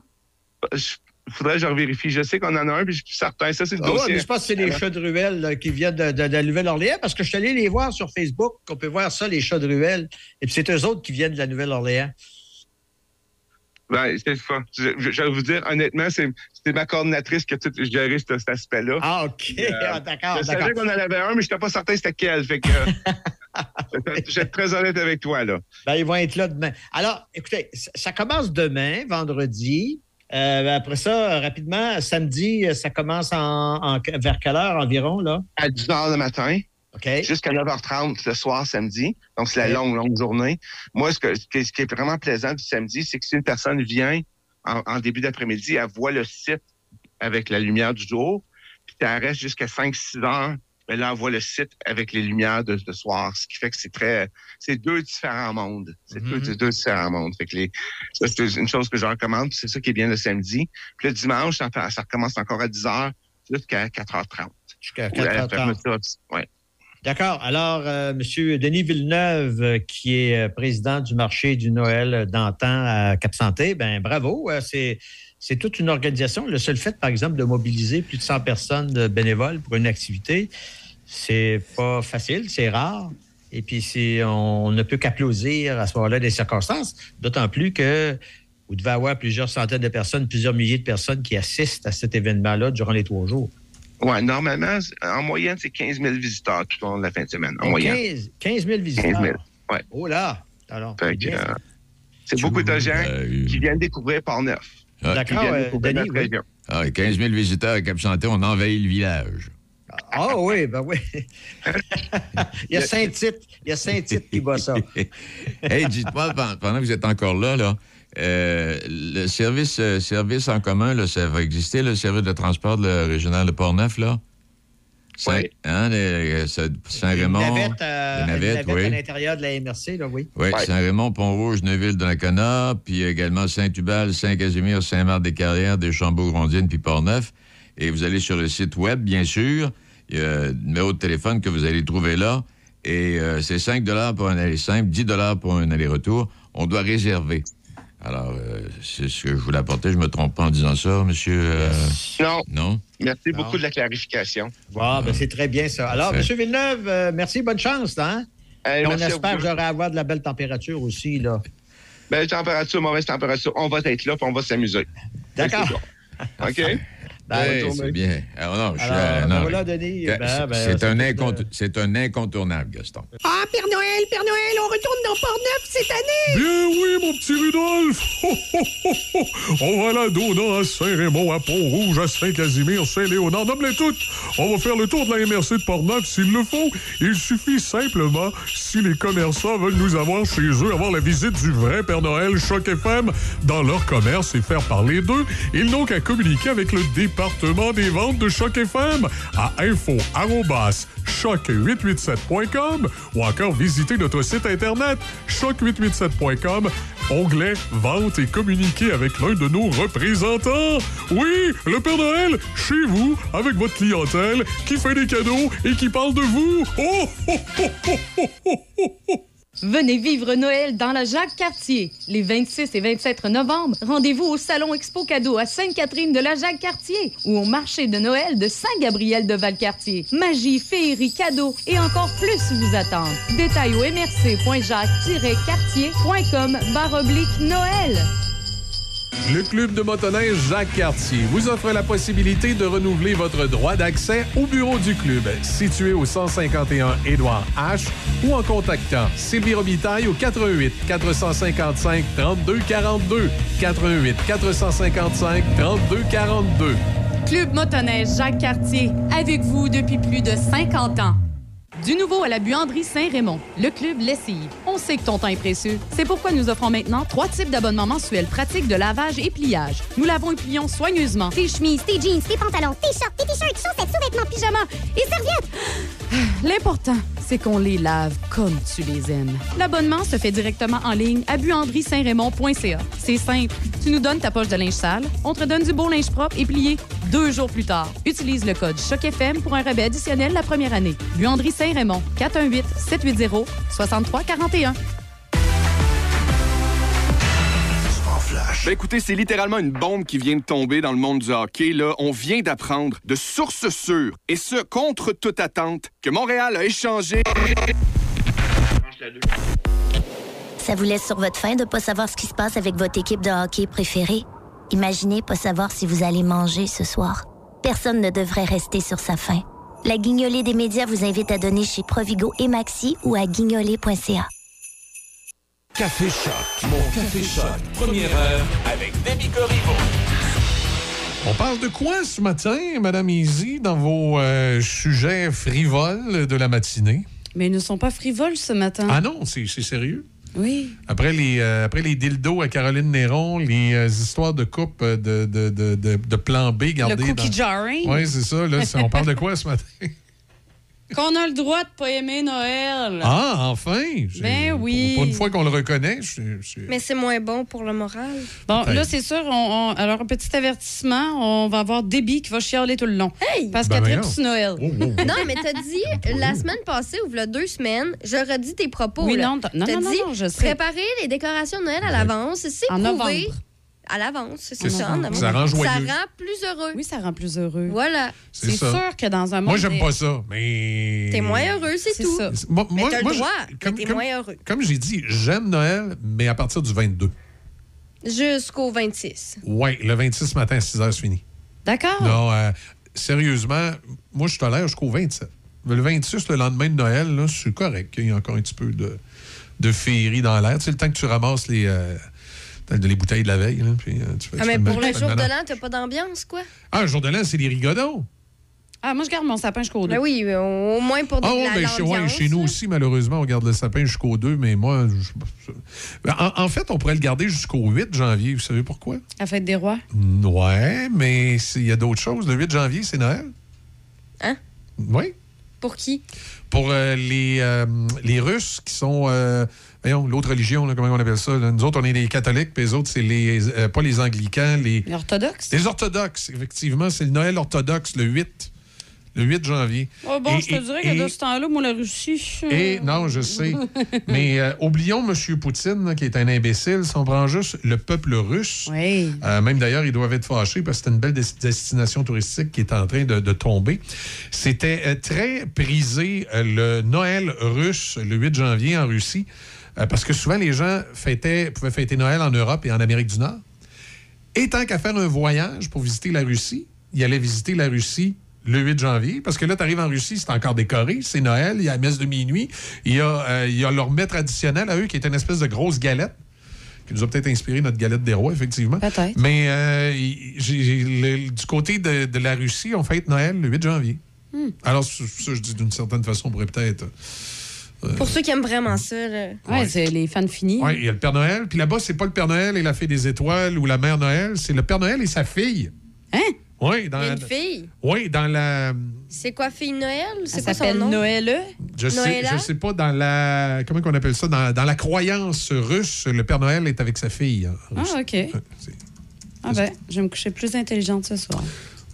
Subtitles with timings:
[1.30, 2.10] Faudrait que je revérifie.
[2.10, 3.52] Je sais qu'on en a un, puis je suis certain.
[3.52, 4.14] Ça, c'est le Ah ouais, dossier.
[4.14, 6.98] mais je pense que c'est les chats de ruelle là, qui viennent de, de- Nouvelle-Orléans
[7.00, 8.54] parce que je suis allé les voir sur Facebook.
[8.70, 10.08] On peut voir ça, les chats de ruelle.
[10.42, 12.10] Et puis c'est eux autres qui viennent de la Nouvelle-Orléans.
[13.90, 14.58] Ben, c'est ça.
[14.76, 18.38] Je, je- je vais vous dire, honnêtement, c'est ma coordinatrice qui a tout géré ce-
[18.38, 18.98] cet aspect-là.
[19.02, 19.54] Ah, OK.
[19.82, 22.44] Ah, d'accord, Je savais qu'on en avait un, mais je n'étais pas certain c'était quel.
[22.44, 22.68] Fait que,
[23.94, 25.58] je je vais être très honnête avec toi, là.
[25.86, 26.72] Ben, ils vont être là demain.
[26.92, 30.00] Alors, écoutez, ça- ça commence demain, vendredi.
[30.32, 35.42] Euh, après ça, rapidement, samedi, ça commence en, en- vers quelle heure environ, là?
[35.56, 36.58] À 10 h le matin.
[37.22, 39.16] Jusqu'à 9h30 le soir, samedi.
[39.36, 40.58] Donc, c'est la longue, longue journée.
[40.94, 43.34] Moi, ce, que, qui est- ce qui est vraiment plaisant du samedi, c'est que si
[43.34, 44.20] une personne vient
[44.64, 46.62] en, en début d'après-midi, elle voit le site
[47.20, 48.44] avec la lumière du jour,
[48.86, 50.56] puis elle reste jusqu'à 5-6 heures,
[50.88, 53.70] mais là, elle voit le site avec les lumières de, de soir, ce qui fait
[53.70, 54.28] que c'est très...
[54.58, 55.94] C'est deux différents mondes.
[56.06, 57.32] C'est deux, deux différents mondes.
[57.36, 57.72] Fait que les,
[58.12, 60.68] ça, c'est une chose que je recommande, c'est ça qui est bien le samedi.
[60.98, 63.12] Puis le dimanche, ça, ça recommence encore à 10 heures
[63.50, 64.48] jusqu'à 4h30.
[64.80, 65.50] Jusqu'à Ou à la 4h30.
[65.50, 65.98] fermeture,
[66.32, 66.48] ouais.
[67.04, 67.38] D'accord.
[67.42, 68.58] Alors, euh, M.
[68.58, 74.00] Denis Villeneuve, euh, qui est euh, président du marché du Noël d'antan à Cap-Santé, ben
[74.00, 74.50] bravo.
[74.50, 74.98] Euh, c'est,
[75.46, 76.46] c'est toute une organisation.
[76.46, 80.48] Le seul fait, par exemple, de mobiliser plus de 100 personnes bénévoles pour une activité,
[81.04, 83.12] c'est pas facile, c'est rare.
[83.52, 83.84] Et puis,
[84.24, 88.16] on ne peut qu'applaudir à ce moment-là des circonstances, d'autant plus que
[88.70, 92.14] vous devez avoir plusieurs centaines de personnes, plusieurs milliers de personnes qui assistent à cet
[92.14, 93.50] événement-là durant les trois jours.
[94.00, 97.28] Ouais, normalement, en moyenne, c'est 15 000 visiteurs tout au long de la fin de
[97.28, 97.54] semaine.
[97.60, 97.94] En Oh, moyenne.
[97.94, 99.12] 15, 15 000 visiteurs?
[99.12, 99.36] 15 000.
[99.70, 99.82] Ouais.
[99.90, 100.42] Oh là!
[100.70, 101.14] Alors, euh,
[102.24, 103.04] c'est beaucoup de gens
[103.46, 104.58] qui viennent découvrir Port-Neuf.
[104.58, 104.83] Ah,
[105.26, 106.42] Qui viennent découvrir notre région.
[106.68, 109.50] Ah, 15 000 visiteurs à Cap-Santé, on envahit le village.
[110.12, 110.96] Ah oui, ben oui.
[112.68, 113.36] il y a Saint-Tite.
[113.64, 114.74] Il y a Saint-Tite qui bat ça.
[115.62, 117.76] hey, dites-moi, pen- pendant que vous êtes encore là, là
[118.18, 122.78] euh, le service, euh, service en commun, là, ça va exister, le service de transport
[122.78, 124.20] de la régionale de Portneuf, là?
[125.64, 127.38] Hein, les- ça- Saint-Raymond.
[127.40, 128.24] Une navette, euh,
[128.86, 130.28] à l'intérieur de la MRC, là, oui.
[130.36, 137.32] Oui, Saint-Raymond, Pont-Rouge, Neuville, Donnacona, puis également Saint-Hubal, Saint-Casimir, Saint-Marc-des-Carrières, Deschambault-Grondines, puis Portneuf.
[137.78, 139.70] Et vous allez sur le site web, bien sûr.
[140.10, 142.44] Il y a le numéro de téléphone que vous allez trouver là.
[142.84, 143.84] Et euh, c'est 5
[144.14, 145.06] pour un aller simple, 10
[145.40, 146.30] pour un aller-retour.
[146.52, 147.42] On doit réserver.
[148.04, 149.90] Alors, euh, c'est ce que je voulais apporter.
[149.90, 151.40] Je me trompe pas en disant ça, monsieur?
[151.42, 151.72] euh,
[152.20, 152.40] Non.
[152.48, 152.80] Non?
[153.00, 154.50] Merci beaucoup de la clarification.
[154.78, 155.88] Ah, ben c'est très bien ça.
[155.90, 156.32] Alors, Parfait.
[156.32, 156.38] M.
[156.38, 157.98] Villeneuve, euh, merci, bonne chance.
[157.98, 158.26] Hein?
[158.66, 161.18] Et on espère que j'aurai à avoir de la belle température aussi.
[161.18, 161.40] Là.
[162.10, 163.52] Belle température, mauvaise température.
[163.56, 164.86] On va être là, puis on va s'amuser.
[165.34, 165.80] D'accord.
[166.46, 166.62] OK?
[167.30, 168.20] Hey, c'est bien.
[168.36, 170.04] Alors, non, je suis- Alors, ben non, voilà, Denis.
[170.06, 171.44] c'est- Ben, ben, un, incontour-
[171.96, 173.00] incontournable, Gaston.
[173.24, 176.36] Ah, Père Noël, Père Noël, on retourne dans Port-Neuf cette année!
[176.36, 178.02] Bien oui, mon petit Rudolph!
[178.24, 179.26] Ho, ho, ho, ho.
[179.62, 183.96] On va à la Dona, à Saint-Raymond, à Pont-Rouge, à Saint-Casimir, Saint-Léonard, nomme-les toutes!
[184.38, 186.70] On va faire le tour de la MRC de Port-Neuf s'il le faut.
[187.00, 191.52] Il suffit simplement, si les commerçants veulent nous avoir chez eux, avoir la visite du
[191.52, 193.10] vrai Père Noël Choc FM
[193.44, 196.80] dans leur commerce et faire parler d'eux, ils n'ont qu'à communiquer avec le
[197.14, 199.06] département des ventes de Choc FM
[199.36, 199.96] à info
[201.06, 204.98] choc887.com ou encore visiter notre site internet
[205.28, 206.68] choc887.com,
[207.10, 210.78] onglet Vente et communiquer avec l'un de nos représentants.
[211.12, 215.88] Oui, le Père Noël, chez vous, avec votre clientèle, qui fait des cadeaux et qui
[215.88, 216.64] parle de vous.
[216.78, 219.23] Oh, oh, oh, oh, oh, oh, oh, oh.
[219.62, 221.92] Venez vivre Noël dans la Jacques-Cartier.
[222.08, 227.12] Les 26 et 27 novembre, rendez-vous au Salon Expo Cadeau à Sainte-Catherine de la Jacques-Cartier
[227.24, 230.06] ou au marché de Noël de Saint-Gabriel de Valcartier.
[230.12, 233.08] Magie, féerie, cadeaux et encore plus vous attendent.
[233.36, 237.98] Détails au mrc.jacques-cartier.com baroblique Noël.
[239.32, 244.26] Le Club de motoneige Jacques Cartier vous offre la possibilité de renouveler votre droit d'accès
[244.36, 247.88] au bureau du club, situé au 151 Édouard H,
[248.24, 256.76] ou en contactant Sylvie Robitaille au 88 455 32 42 88 455 32 42.
[257.26, 261.14] Club Motoneige Jacques Cartier, avec vous depuis plus de 50 ans.
[261.84, 265.36] Du nouveau à la buanderie Saint-Raymond, le club Lessive on sait que ton temps est
[265.36, 265.78] précieux.
[265.94, 269.82] C'est pourquoi nous offrons maintenant trois types d'abonnements mensuels pratiques de lavage et pliage.
[269.96, 273.56] Nous lavons et plions soigneusement tes chemises, tes jeans, tes pantalons, tes shorts, tes t-shirts,
[273.56, 274.66] chaussettes, sous-vêtements, pyjamas
[274.96, 275.48] et serviettes.
[276.12, 276.96] Ah, l'important,
[277.26, 279.36] c'est qu'on les lave comme tu les aimes.
[279.58, 282.78] L'abonnement se fait directement en ligne à buanderie-saint-raymond.ca.
[282.98, 283.54] C'est simple.
[283.82, 286.36] Tu nous donnes ta poche de linge sale, on te donne du beau linge propre
[286.38, 286.76] et plié
[287.10, 287.88] deux jours plus tard.
[288.06, 290.96] Utilise le code CHOCFM pour un rabais additionnel la première année.
[291.16, 294.63] Buanderie-Saint-Raymond, 418-780-6341.
[294.64, 294.74] Hein.
[298.64, 301.74] Ben, écoutez, c'est littéralement une bombe qui vient de tomber dans le monde du hockey.
[301.74, 301.94] Là.
[301.98, 307.22] On vient d'apprendre de sources sûres, et ce, contre toute attente, que Montréal a échangé...
[310.56, 312.76] Ça vous laisse sur votre faim de ne pas savoir ce qui se passe avec
[312.76, 314.22] votre équipe de hockey préférée?
[314.70, 317.24] Imaginez pas savoir si vous allez manger ce soir.
[317.62, 319.42] Personne ne devrait rester sur sa faim.
[319.84, 324.26] La guignolée des médias vous invite à donner chez Provigo et Maxi ou à guignolée.ca.
[325.74, 327.44] Café Choc, mon Café Choc,
[327.74, 329.72] première heure avec Demi Corriveau.
[331.26, 336.46] On parle de quoi ce matin, Madame Easy, dans vos euh, sujets frivoles de la
[336.48, 337.04] matinée?
[337.34, 338.86] Mais ils ne sont pas frivoles ce matin.
[338.88, 340.06] Ah non, c'est c'est sérieux?
[340.36, 340.70] Oui.
[340.86, 344.96] Après les, euh, après les dildos à Caroline Néron, les euh, histoires de coupe de,
[344.96, 347.04] de, de, de, de plan B gardées.
[347.04, 347.88] cookie jarring.
[347.88, 348.46] Oui, c'est ça.
[348.46, 349.64] Là, on parle de quoi ce matin?
[350.94, 353.00] Qu'on a le droit de pas aimer Noël.
[353.02, 353.82] Ah, enfin!
[354.20, 354.92] Ben oui.
[354.94, 356.00] Pour, pour une fois qu'on le reconnaît,
[356.68, 358.10] Mais c'est moins bon pour le moral.
[358.48, 359.22] Bon, là, c'est sûr.
[359.24, 361.44] On, on- alors, un petit avertissement.
[361.44, 363.10] On va avoir Déby qui va chialer tout le long.
[363.52, 364.54] Parce Ben qu'elle tripe Noël.
[364.60, 365.82] Non, mais t'as dit
[366.18, 369.04] la semaine passée ou il deux semaines, je redis tes propos.
[369.04, 369.28] Oui, là.
[369.28, 370.44] non, non, T'as non, non, dit non, je sais.
[370.44, 372.82] préparer les décorations de Noël à l'avance, c'est En prouvé.
[372.90, 373.34] novembre.
[373.88, 374.78] À l'avance, c'est C'est ça.
[374.78, 374.90] ça.
[374.92, 375.16] en novembre.
[375.16, 375.86] Ça rend joyeux.
[375.86, 376.72] Ça rend plus heureux.
[376.74, 377.68] Oui, ça rend plus heureux.
[377.70, 378.12] Voilà.
[378.32, 378.70] C'est ça.
[378.70, 379.50] sûr que dans un monde.
[379.50, 381.08] Moi, j'aime pas ça, mais.
[381.12, 382.16] T'es moins heureux, c'est tout.
[382.16, 382.30] ça.
[382.48, 383.28] Moi, Mais moi- t'as le droit,
[383.60, 384.36] comme- t'es comme- moins heureux.
[384.44, 387.10] Comme j'ai dit, j'aime Noël, mais à partir du 22.
[388.04, 389.36] Jusqu'au 26.
[389.44, 391.24] Oui, le 26 matin à 6 h, c'est fini.
[391.64, 392.02] D'accord.
[392.02, 392.52] Non, euh,
[392.94, 393.70] sérieusement,
[394.12, 395.30] moi, je tolère jusqu'au 27.
[395.66, 397.94] Le 26, le lendemain de Noël, là, c'est correct.
[397.96, 398.98] Il y a encore un petit peu de,
[399.60, 400.58] de féerie dans l'air.
[400.58, 401.96] Tu sais, le temps que tu ramasses les, euh,
[402.70, 403.58] les bouteilles de la veille.
[403.58, 405.56] Là, puis, euh, tu fais- Ah, tu mais fais pour le jour de l'an, t'as
[405.56, 406.40] pas d'ambiance, quoi?
[406.72, 408.04] Ah, le jour de l'an, c'est les rigodons.
[408.86, 409.94] Ah, moi, je garde mon sapin jusqu'au deux.
[409.94, 412.68] Ben oui, au moins pour de Ah, ouais, la ben, chez, ouais, chez nous aussi,
[412.68, 416.92] malheureusement, on garde le sapin jusqu'au 2, mais moi, je- en, en fait, on pourrait
[416.92, 418.34] le garder jusqu'au 8 janvier.
[418.34, 418.96] Vous savez pourquoi?
[419.18, 419.78] La fête des rois.
[420.22, 422.26] Ouais, mais il y a d'autres choses.
[422.28, 423.24] Le 8 janvier, c'est Noël.
[424.20, 424.36] Hein?
[424.78, 425.14] Oui.
[425.60, 426.02] Pour qui?
[426.50, 427.64] Pour euh, les, euh,
[428.02, 429.06] les Russes qui sont.
[429.08, 429.46] euh,
[429.92, 431.36] l'autre religion, là, comment on appelle ça?
[431.38, 431.50] là?
[431.52, 433.48] Nous autres, on est les catholiques, puis les autres, c'est les.
[433.56, 434.80] euh, pas les anglicans, les.
[434.86, 435.50] Les orthodoxes?
[435.52, 436.90] Les orthodoxes, effectivement.
[436.90, 438.50] C'est le Noël orthodoxe, le 8.
[439.16, 439.88] Le 8 janvier.
[440.08, 442.20] Oh, bon, Et- je te et- dirais et- que dans ce temps-là, moi, la Russie.
[442.42, 443.54] euh, et non, je sais.
[444.08, 445.36] Mais euh, oublions M.
[445.38, 446.80] Poutine, là, qui est un imbécile.
[446.84, 449.12] Si on prend juste le peuple russe, Oui.
[449.22, 452.50] euh, même d'ailleurs, ils doivent être fâchés parce que c'est une belle des- destination touristique
[452.50, 453.80] qui est en train de, de tomber.
[454.32, 459.26] C'était euh, très prisé euh, le Noël russe le 8 janvier en Russie
[459.78, 463.08] euh, parce que souvent les gens fêtaient, pouvaient fêter Noël en Europe et en Amérique
[463.08, 463.38] du Nord.
[464.34, 468.16] Et tant qu'à faire un voyage pour visiter la Russie, il allait visiter la Russie
[468.46, 471.56] le 8 janvier, parce que là, tu arrives en Russie, c'est encore décoré, c'est Noël,
[471.58, 472.48] il y a la messe de minuit,
[472.84, 475.14] il y a, euh, il y a leur mets traditionnel à eux qui est une
[475.14, 476.14] espèce de grosse galette
[476.86, 478.78] qui nous a peut-être inspiré notre galette des rois, effectivement.
[478.78, 479.16] Peut-être.
[479.16, 483.98] Mais euh, le- du côté de, de la Russie, on fête Noël le 8 janvier.
[484.34, 484.48] Hmm.
[484.62, 486.84] Alors, ça, je dis d'une certaine façon, on pourrait peut-être...
[487.84, 489.28] euh, Pour ceux qui aiment vraiment ça, là.
[489.48, 490.60] Ouais, c'est les fans finis.
[490.62, 491.46] Oui, il y a le Père Noël.
[491.48, 493.98] Puis là-bas, c'est pas le Père Noël et la Fée des Étoiles ou la Mère
[493.98, 495.70] Noël, c'est le Père Noël et sa fille.
[496.12, 496.18] Hein?
[496.60, 497.68] Oui, dans, Il y a une fille?
[497.82, 498.72] oui, dans la.
[499.08, 500.06] C'est quoi, fille Noël?
[500.24, 500.88] C'est quoi son s'appelle nom?
[500.88, 501.42] Noël.
[501.76, 502.36] Je sais, Noëlla?
[502.36, 503.62] je sais pas, dans la.
[503.66, 504.28] Comment on appelle ça?
[504.28, 507.46] Dans, dans la croyance russe, le Père Noël est avec sa fille.
[507.46, 508.00] hein, Ah.
[508.00, 508.16] OK.
[509.42, 511.42] Ah, ben, je vais me coucher plus intelligente ce soir.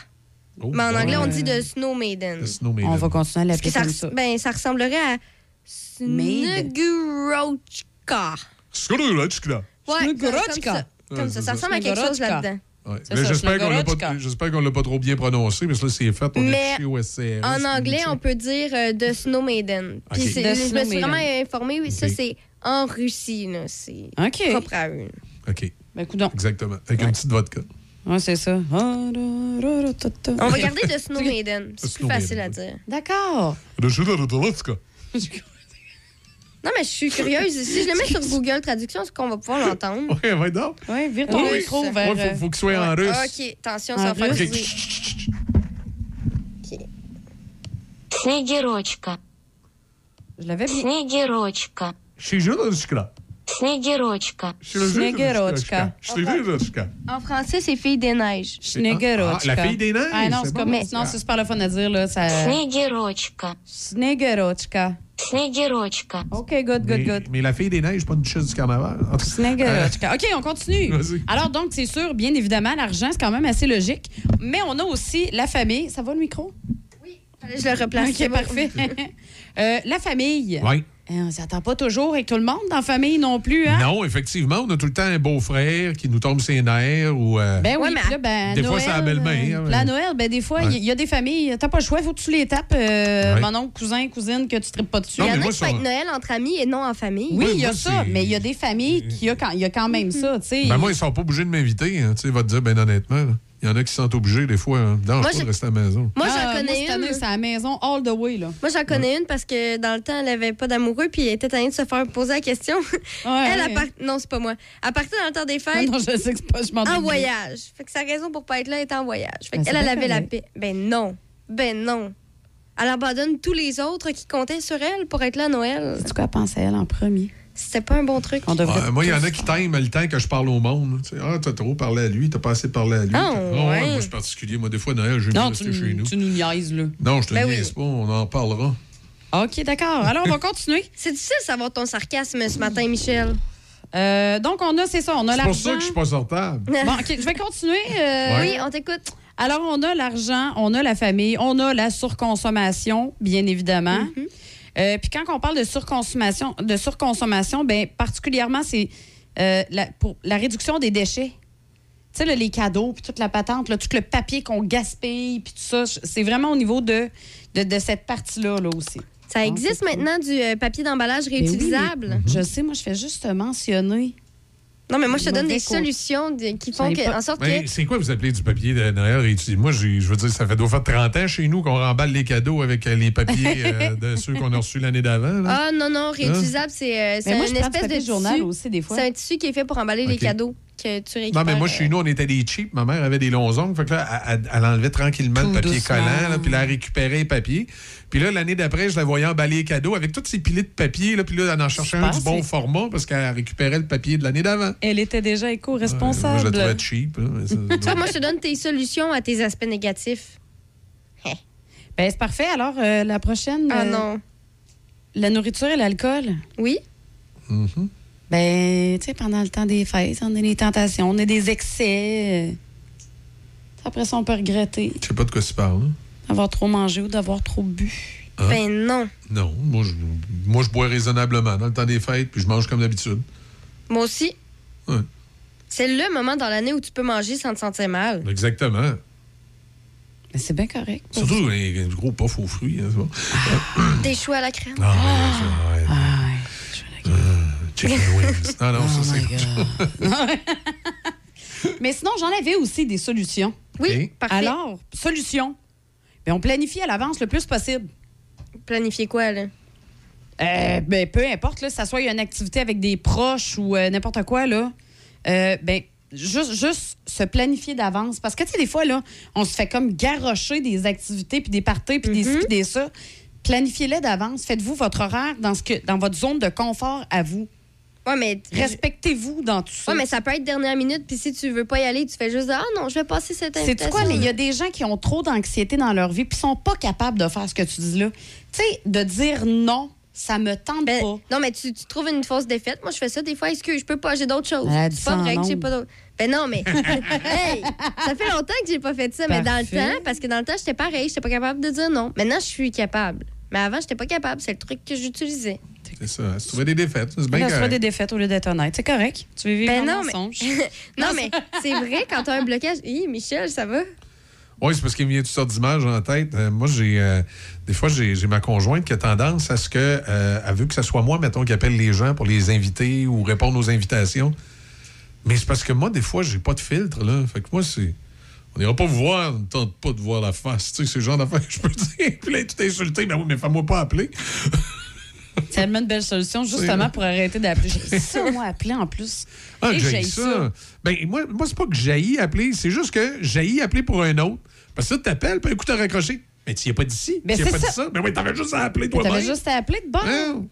[0.63, 1.03] Oh, Mais en ouais.
[1.03, 2.47] anglais, on dit de Snow Maiden.
[2.47, 2.93] Snow Maiden.
[2.93, 4.09] On va continuer à l'appeler ça, comme ça.
[4.11, 5.17] ben, ça ressemblerait à
[5.65, 8.35] Snugurochka.
[9.89, 10.75] Ouais, Snugurochka.
[10.75, 10.87] ça.
[11.15, 11.53] Comme ça, ça ça.
[11.53, 12.41] ressemble à quelque chose Snugurochka.
[12.43, 12.59] là-dedans.
[12.87, 12.99] Ouais.
[13.03, 14.07] Ça, j'espère qu'on l'a Snugurochka.
[14.09, 16.33] pas, j'espère qu'on l'a pas trop bien prononcé, mais là, c'est fait.
[16.37, 17.45] On Mais est.
[17.45, 20.01] En anglais, on peut dire euh, de Snow Maiden.
[20.13, 20.29] Puis Ok.
[20.33, 21.11] c'est- De je Snow me suis Maiden.
[21.11, 21.81] vraiment informée.
[21.81, 22.13] Oui, ça, Ok.
[22.17, 23.49] c'est en Russie.
[23.53, 23.65] là.
[23.67, 24.51] C'est OK.
[24.51, 25.09] propre à eux.
[25.49, 26.31] OK, Ben, coudonc.
[26.33, 26.77] exactement.
[26.89, 27.61] Avec une petite vodka.
[28.06, 28.60] Ouais, c'est ça.
[28.72, 29.12] On
[30.50, 31.74] va garder de Snow Maiden.
[31.78, 32.46] C'est plus Snow facile Maiden.
[32.46, 32.76] à dire.
[32.88, 33.56] D'accord.
[33.80, 34.74] De chez la vodka.
[36.64, 37.54] Non, mais je suis curieuse.
[37.64, 40.20] Si je le mets sur Google Traduction, est-ce qu'on va pouvoir l'entendre?
[40.24, 40.78] Ouais, va donc.
[40.90, 41.58] Oui, vire ton Oui.
[41.60, 42.16] micro Ouais, vers...
[42.16, 43.08] Ouais, faut, faut qu'il soit en Ouais.
[43.08, 43.18] russe.
[43.40, 44.38] OK, attention, En ça va faire russe.
[44.38, 44.50] du Ok.
[44.50, 45.28] bruit.
[48.22, 49.18] Снегирочка.
[50.40, 50.82] Je l'avais bien.
[50.82, 51.94] Снегирочка.
[52.18, 52.40] Chez
[53.48, 53.54] Jodorchka.
[53.58, 54.54] Снегирочка.
[54.62, 55.94] Chez le Снегирочка.
[56.02, 56.88] Chez le Jodorchka.
[57.10, 58.58] En français, c'est Fille des neiges.
[58.62, 59.40] Schnegerochka.
[59.44, 60.60] Ah, la fille des neiges, Ah non, c'est c'est bon.
[60.62, 60.70] comme...
[60.72, 62.08] Mais- Sinon, c'est super le fun à dire, là.
[62.08, 62.30] Ça...
[62.30, 63.56] Снегирочка.
[63.66, 64.96] Snegerochka.
[65.18, 66.24] Снегирочка.
[66.32, 67.24] OK, good, good, Mais, good.
[67.32, 68.98] mais la fille des neiges, pas une duchesse du carnaval.
[69.12, 70.14] En tout cas, Snegerochka.
[70.16, 70.90] OK, on continue.
[70.92, 71.22] Vas-y.
[71.28, 74.10] Alors, donc, c'est sûr, bien évidemment, l'argent, c'est quand même assez logique.
[74.40, 75.90] Mais on a aussi la famille.
[75.90, 76.54] Ça va, le micro?
[77.42, 78.12] Fallait que Je le replace.
[78.14, 78.38] c'est OK, bon.
[78.38, 78.70] parfait.
[79.60, 80.62] Euh, la famille.
[80.64, 80.84] Oui.
[81.09, 83.79] Euh, on s'attend pas toujours avec tout le monde dans la famille non plus, hein?
[83.81, 87.39] Non, effectivement, on a tout le temps un beau-frère qui nous tombe ses nerfs ou.
[87.39, 90.15] euh, Ben oui, mais là, ben, Des fois, c'est la belle-mère, euh, hein, La Noël,
[90.17, 90.75] ben des fois, il Ouais.
[90.81, 93.35] y, y a des familles, t'as pas le choix, faut que tu les tapes, euh,
[93.37, 93.41] Ouais.
[93.41, 95.21] mon oncle, cousin, cousine, que tu tripes pas dessus.
[95.21, 97.29] Il y en a qui ça- fêtent Noël entre amis et non en famille.
[97.31, 99.61] Oui, il y a ça, mais il y a des familles qui a quand, il
[99.61, 100.65] y a quand même ça, tu sais.
[100.69, 102.01] Ben moi, ils sont pas obligés de m'inviter.
[102.01, 103.33] Hein, tu sais, va te dire, ben honnêtement, là.
[103.67, 104.79] Il y en a qui sont obligés, des fois.
[104.79, 106.11] Hein, je- de rester à la maison.
[106.17, 107.15] Moi, Ah, j'en moi, connais cette année, une.
[107.15, 108.51] c'est à la maison all the way, là.
[108.63, 111.35] Moi, j'en connais une parce que dans le temps, elle avait pas d'amoureux puis elle
[111.35, 112.77] était tannée de se faire poser la question.
[113.25, 113.73] Ouais, elle, ouais.
[113.73, 113.85] a part...
[114.01, 114.55] non, c'est pas moi.
[114.87, 116.73] Elle partait dans le temps des Ah fêtes non, je sais que c'est pas, je
[116.73, 117.01] m'en en bien.
[117.01, 117.59] voyage.
[117.77, 119.33] Fait que sa raison pour pas être là était en voyage.
[119.51, 120.45] Fait Ben, qu'elle, elle avait la paix.
[120.55, 121.17] Ben non.
[121.49, 122.13] Ben non.
[122.81, 125.99] Elle abandonne tous les autres qui comptaient sur elle pour être là à Noël.
[126.05, 127.31] C'est quoi à elle en premier?
[127.57, 128.43] C'était pas un bon truc.
[128.47, 130.49] On devrait Ouais, moi, il y en a qui t'aiment le temps que je parle
[130.49, 131.01] au monde.
[131.03, 133.13] Tu sais, ah, t'as trop parlé à lui, t'as pas assez parlé à lui.
[133.15, 133.81] Ah, ouais, ouais.
[133.81, 134.57] moi, je suis particulier.
[134.59, 136.05] Moi, des fois, Noël, je vais rester chez nous.
[136.07, 136.85] tu nous niaises, là.
[137.01, 137.83] Non, je te Ben niaise oui.
[137.83, 138.75] pas, on en parlera.
[139.33, 140.05] OK, d'accord.
[140.05, 140.85] Alors, on va continuer.
[140.95, 143.35] C'est difficile de savoir ton sarcasme ce matin, Michel.
[143.95, 145.75] Euh, donc, on a, c'est ça, on a C'est pour ça l'argent.
[145.75, 146.73] que je suis pas sortable.
[146.87, 147.77] Bon, OK, je vais continuer.
[147.99, 149.03] euh, Oui, on t'écoute.
[149.39, 153.99] Alors, on a l'argent, on a la famille, on a la surconsommation, bien évidemment.
[153.99, 154.27] Mm-hmm.
[154.79, 158.89] Euh, Puis quand on parle de surconsommation, de surconsommation, ben particulièrement, c'est
[159.39, 161.33] euh, la, pour la réduction des déchets.
[162.15, 165.53] Tu sais, les cadeaux, puis toute la patente, là, tout le papier qu'on gaspille, puis
[165.53, 167.11] tout ça, c'est vraiment au niveau de,
[167.55, 169.01] de, de cette partie-là là, aussi.
[169.29, 171.39] Ça existe maintenant du euh, papier d'emballage Ben oui.
[171.41, 172.23] réutilisable?
[172.27, 174.15] Je sais, moi, je fais juste te mentionner.
[174.91, 177.65] Non, mais moi, je te donne des solutions de- qui font que, en sorte Mais
[177.65, 177.69] que.
[177.69, 179.57] c'est quoi vous appelez du papier de Noël réutilisé?
[179.57, 182.13] Moi, j'ai- je veux dire, ça fait doit faire 30 ans chez nous qu'on remballe
[182.13, 183.35] les cadeaux avec euh, les papiers
[183.65, 185.43] euh, de ceux qu'on a reçus l'année d'avant.
[185.49, 188.97] Ah non, non, réutilisable, c'est euh, une espèce de journal aussi, des fois.
[188.97, 191.45] C'est un tissu qui est fait pour emballer les cadeaux que tu récupères.
[191.45, 192.73] Non, mais moi, euh, chez nous, on était des cheap.
[192.75, 193.75] Ma mère avait des longs ongles.
[193.77, 194.23] Fait que là,
[194.53, 195.97] elle, enlevait tranquillement Tout le papier doucement.
[195.97, 197.67] collant, là, puis là, elle récupérait les papiers.
[198.11, 200.69] Puis là, l'année d'après, je la voyais emballer les cadeaux avec tous ces pilés de
[200.69, 201.17] papier.
[201.17, 204.19] Là, puis là, elle en cherchait un du bon format parce qu'elle récupérait le papier
[204.19, 204.73] de l'année d'avant.
[204.81, 206.39] Elle était déjà Moi, éco-responsable.
[206.41, 207.17] je la trouvais cheap.
[207.17, 210.39] là, mais ça- Tu vois, moi, je te donne tes solutions à tes aspects négatifs.
[211.99, 212.45] Ben, c'est parfait.
[212.53, 213.69] Alors, euh, la prochaine.
[213.71, 214.21] Ah euh, non.
[215.15, 216.25] La nourriture et l'alcool.
[216.59, 216.79] Oui?
[217.49, 217.89] Mhm.
[218.31, 221.49] Ben, tu sais, pendant le temps des fêtes, on a des tentations, on a des
[221.51, 222.57] excès.
[223.85, 225.83] Après ça, on peut regretter Je sais pas de quoi tu parles.
[225.85, 225.91] hein.
[226.29, 227.93] d'avoir trop mangé ou d'avoir trop bu.
[228.39, 228.49] Hein?
[228.49, 229.09] Ben non.
[229.31, 229.93] Non, moi je,
[230.45, 233.21] moi, je bois raisonnablement dans le temps des fêtes, puis je mange comme d'habitude.
[233.89, 234.33] Moi aussi.
[234.89, 234.99] Ouais.
[235.69, 238.25] C'est le moment dans l'année où tu peux manger sans te sentir mal.
[238.29, 238.93] Exactement.
[240.33, 241.05] Ben, c'est bien correct.
[241.13, 242.81] Surtout les, les gros puffs aux fruits.
[242.81, 243.09] Hein, c'est bon.
[244.03, 244.75] Des choux à la crème.
[244.79, 245.97] Non, mais ça, ouais.
[247.07, 247.46] Euh,
[247.77, 248.57] chicken wings.
[248.61, 250.57] Non, non, Oh ça, c'est.
[251.81, 253.53] Mais sinon, j'en avais aussi des solutions.
[253.79, 254.11] Oui, Ok.
[254.19, 254.35] parfait.
[254.37, 255.55] Alors, solution.
[256.25, 257.89] Ben, on planifie à l'avance le plus possible.
[258.67, 259.47] Planifier quoi, là?
[260.41, 263.89] Euh, ben, peu importe, là, que ça soit une activité avec des proches ou euh,
[263.91, 264.73] n'importe quoi, là.
[265.29, 268.21] Euh, ben, juste, juste se planifier d'avance.
[268.21, 269.03] Parce que, tu sais, des fois, là,
[269.35, 272.65] on se fait comme garrocher des activités, puis des parties, puis des ci, puis des
[272.65, 272.91] ça.
[273.43, 274.45] Planifiez-les d'avance.
[274.45, 277.49] Faites-vous votre horaire dans, ce que, dans votre zone de confort à vous.
[278.07, 278.41] Ouais, mais.
[278.53, 279.93] Respectez-vous dans tout ça.
[279.93, 282.17] Ouais, mais ça peut être dernière minute, puis si tu veux pas y aller, tu
[282.17, 283.91] fais juste Ah non, je vais passer cette C'est invitation.
[283.91, 286.39] quoi, mais il y a des gens qui ont trop d'anxiété dans leur vie puis
[286.39, 288.11] sont pas capables de faire ce que tu dis là.
[288.53, 291.19] Tu sais, de dire non, Ça me tente Ben, pas.
[291.31, 292.79] Non, mais tu, tu trouves une fausse défaite.
[292.83, 293.51] Moi, je fais ça des fois.
[293.51, 294.67] Excuse, je peux pas, j'ai d'autres choses.
[294.67, 295.91] Dit C'est pas vrai que j'ai pas d'autres.
[296.19, 296.65] Ben non, mais.
[297.25, 297.63] hey,
[298.05, 299.27] ça fait longtemps que j'ai pas fait ça.
[299.29, 301.09] Mais dans le temps, parce que dans le temps, j'étais pareil.
[301.09, 302.13] J'étais pas capable de dire non.
[302.17, 303.27] Maintenant, je suis capable.
[303.53, 304.41] Mais avant, j'étais pas capable.
[304.41, 305.61] C'est le truc que j'utilisais.
[305.99, 306.39] C'est ça.
[306.39, 307.11] Se trouver des défaites.
[307.17, 307.71] C'est bien Là, tu fais correct.
[307.71, 308.75] des défaites au lieu d'être honnête.
[308.77, 309.27] C'est correct.
[309.37, 310.39] Tu veux vivre Ben dans non, le mais- mensonge.
[310.99, 311.31] non, mais
[311.63, 312.79] c'est vrai, quand t'as un blocage.
[312.85, 313.81] Hi, Michel, ça va?
[314.63, 316.35] Oui, c'est parce qu'il me vient toutes sortes d'images en tête.
[316.35, 317.21] Euh, moi, j'ai euh,
[317.67, 319.79] des fois, j'ai j'ai ma conjointe qui a tendance à ce que,
[320.09, 323.07] euh, elle veut que ce soit moi, mettons, qui appelle les gens pour les inviter
[323.07, 324.33] ou répondre aux invitations.
[325.27, 327.23] Mais c'est parce que moi, des fois, j'ai pas de filtre, là.
[327.27, 327.95] Fait que moi, c'est.
[328.55, 330.73] On n'ira pas vous voir, on ne tente pas de voir la face.
[330.73, 331.69] Tu sais, c'est le genre d'affaire que je peux
[331.99, 332.13] dire.
[332.23, 334.11] Puis là, tu t'es insulté, mais oui, mais fais-moi pas appeler.
[335.51, 337.69] C'est tellement une belle solution, justement, pour arrêter d'appeler.
[337.69, 339.25] J'ai ça, moi, appeler en plus.
[339.61, 340.53] Ah, Et j'ai j'haïs ça.
[340.83, 344.17] Ben, moi, moi c'est pas que j'haïs appeler, c'est juste que j'haïs appeler pour un
[344.19, 344.39] autre.
[344.75, 346.23] Parce que là, t'appelles, puis écoute, t'as raccroché.
[346.47, 347.21] Mais tu y as pas d'ici.
[347.25, 347.59] Ben, tu pas ça.
[347.59, 347.89] dit ça.
[347.91, 349.13] Ben oui, t'avais juste à appeler toi-même.
[349.13, 350.49] T'avais juste à appeler de bon.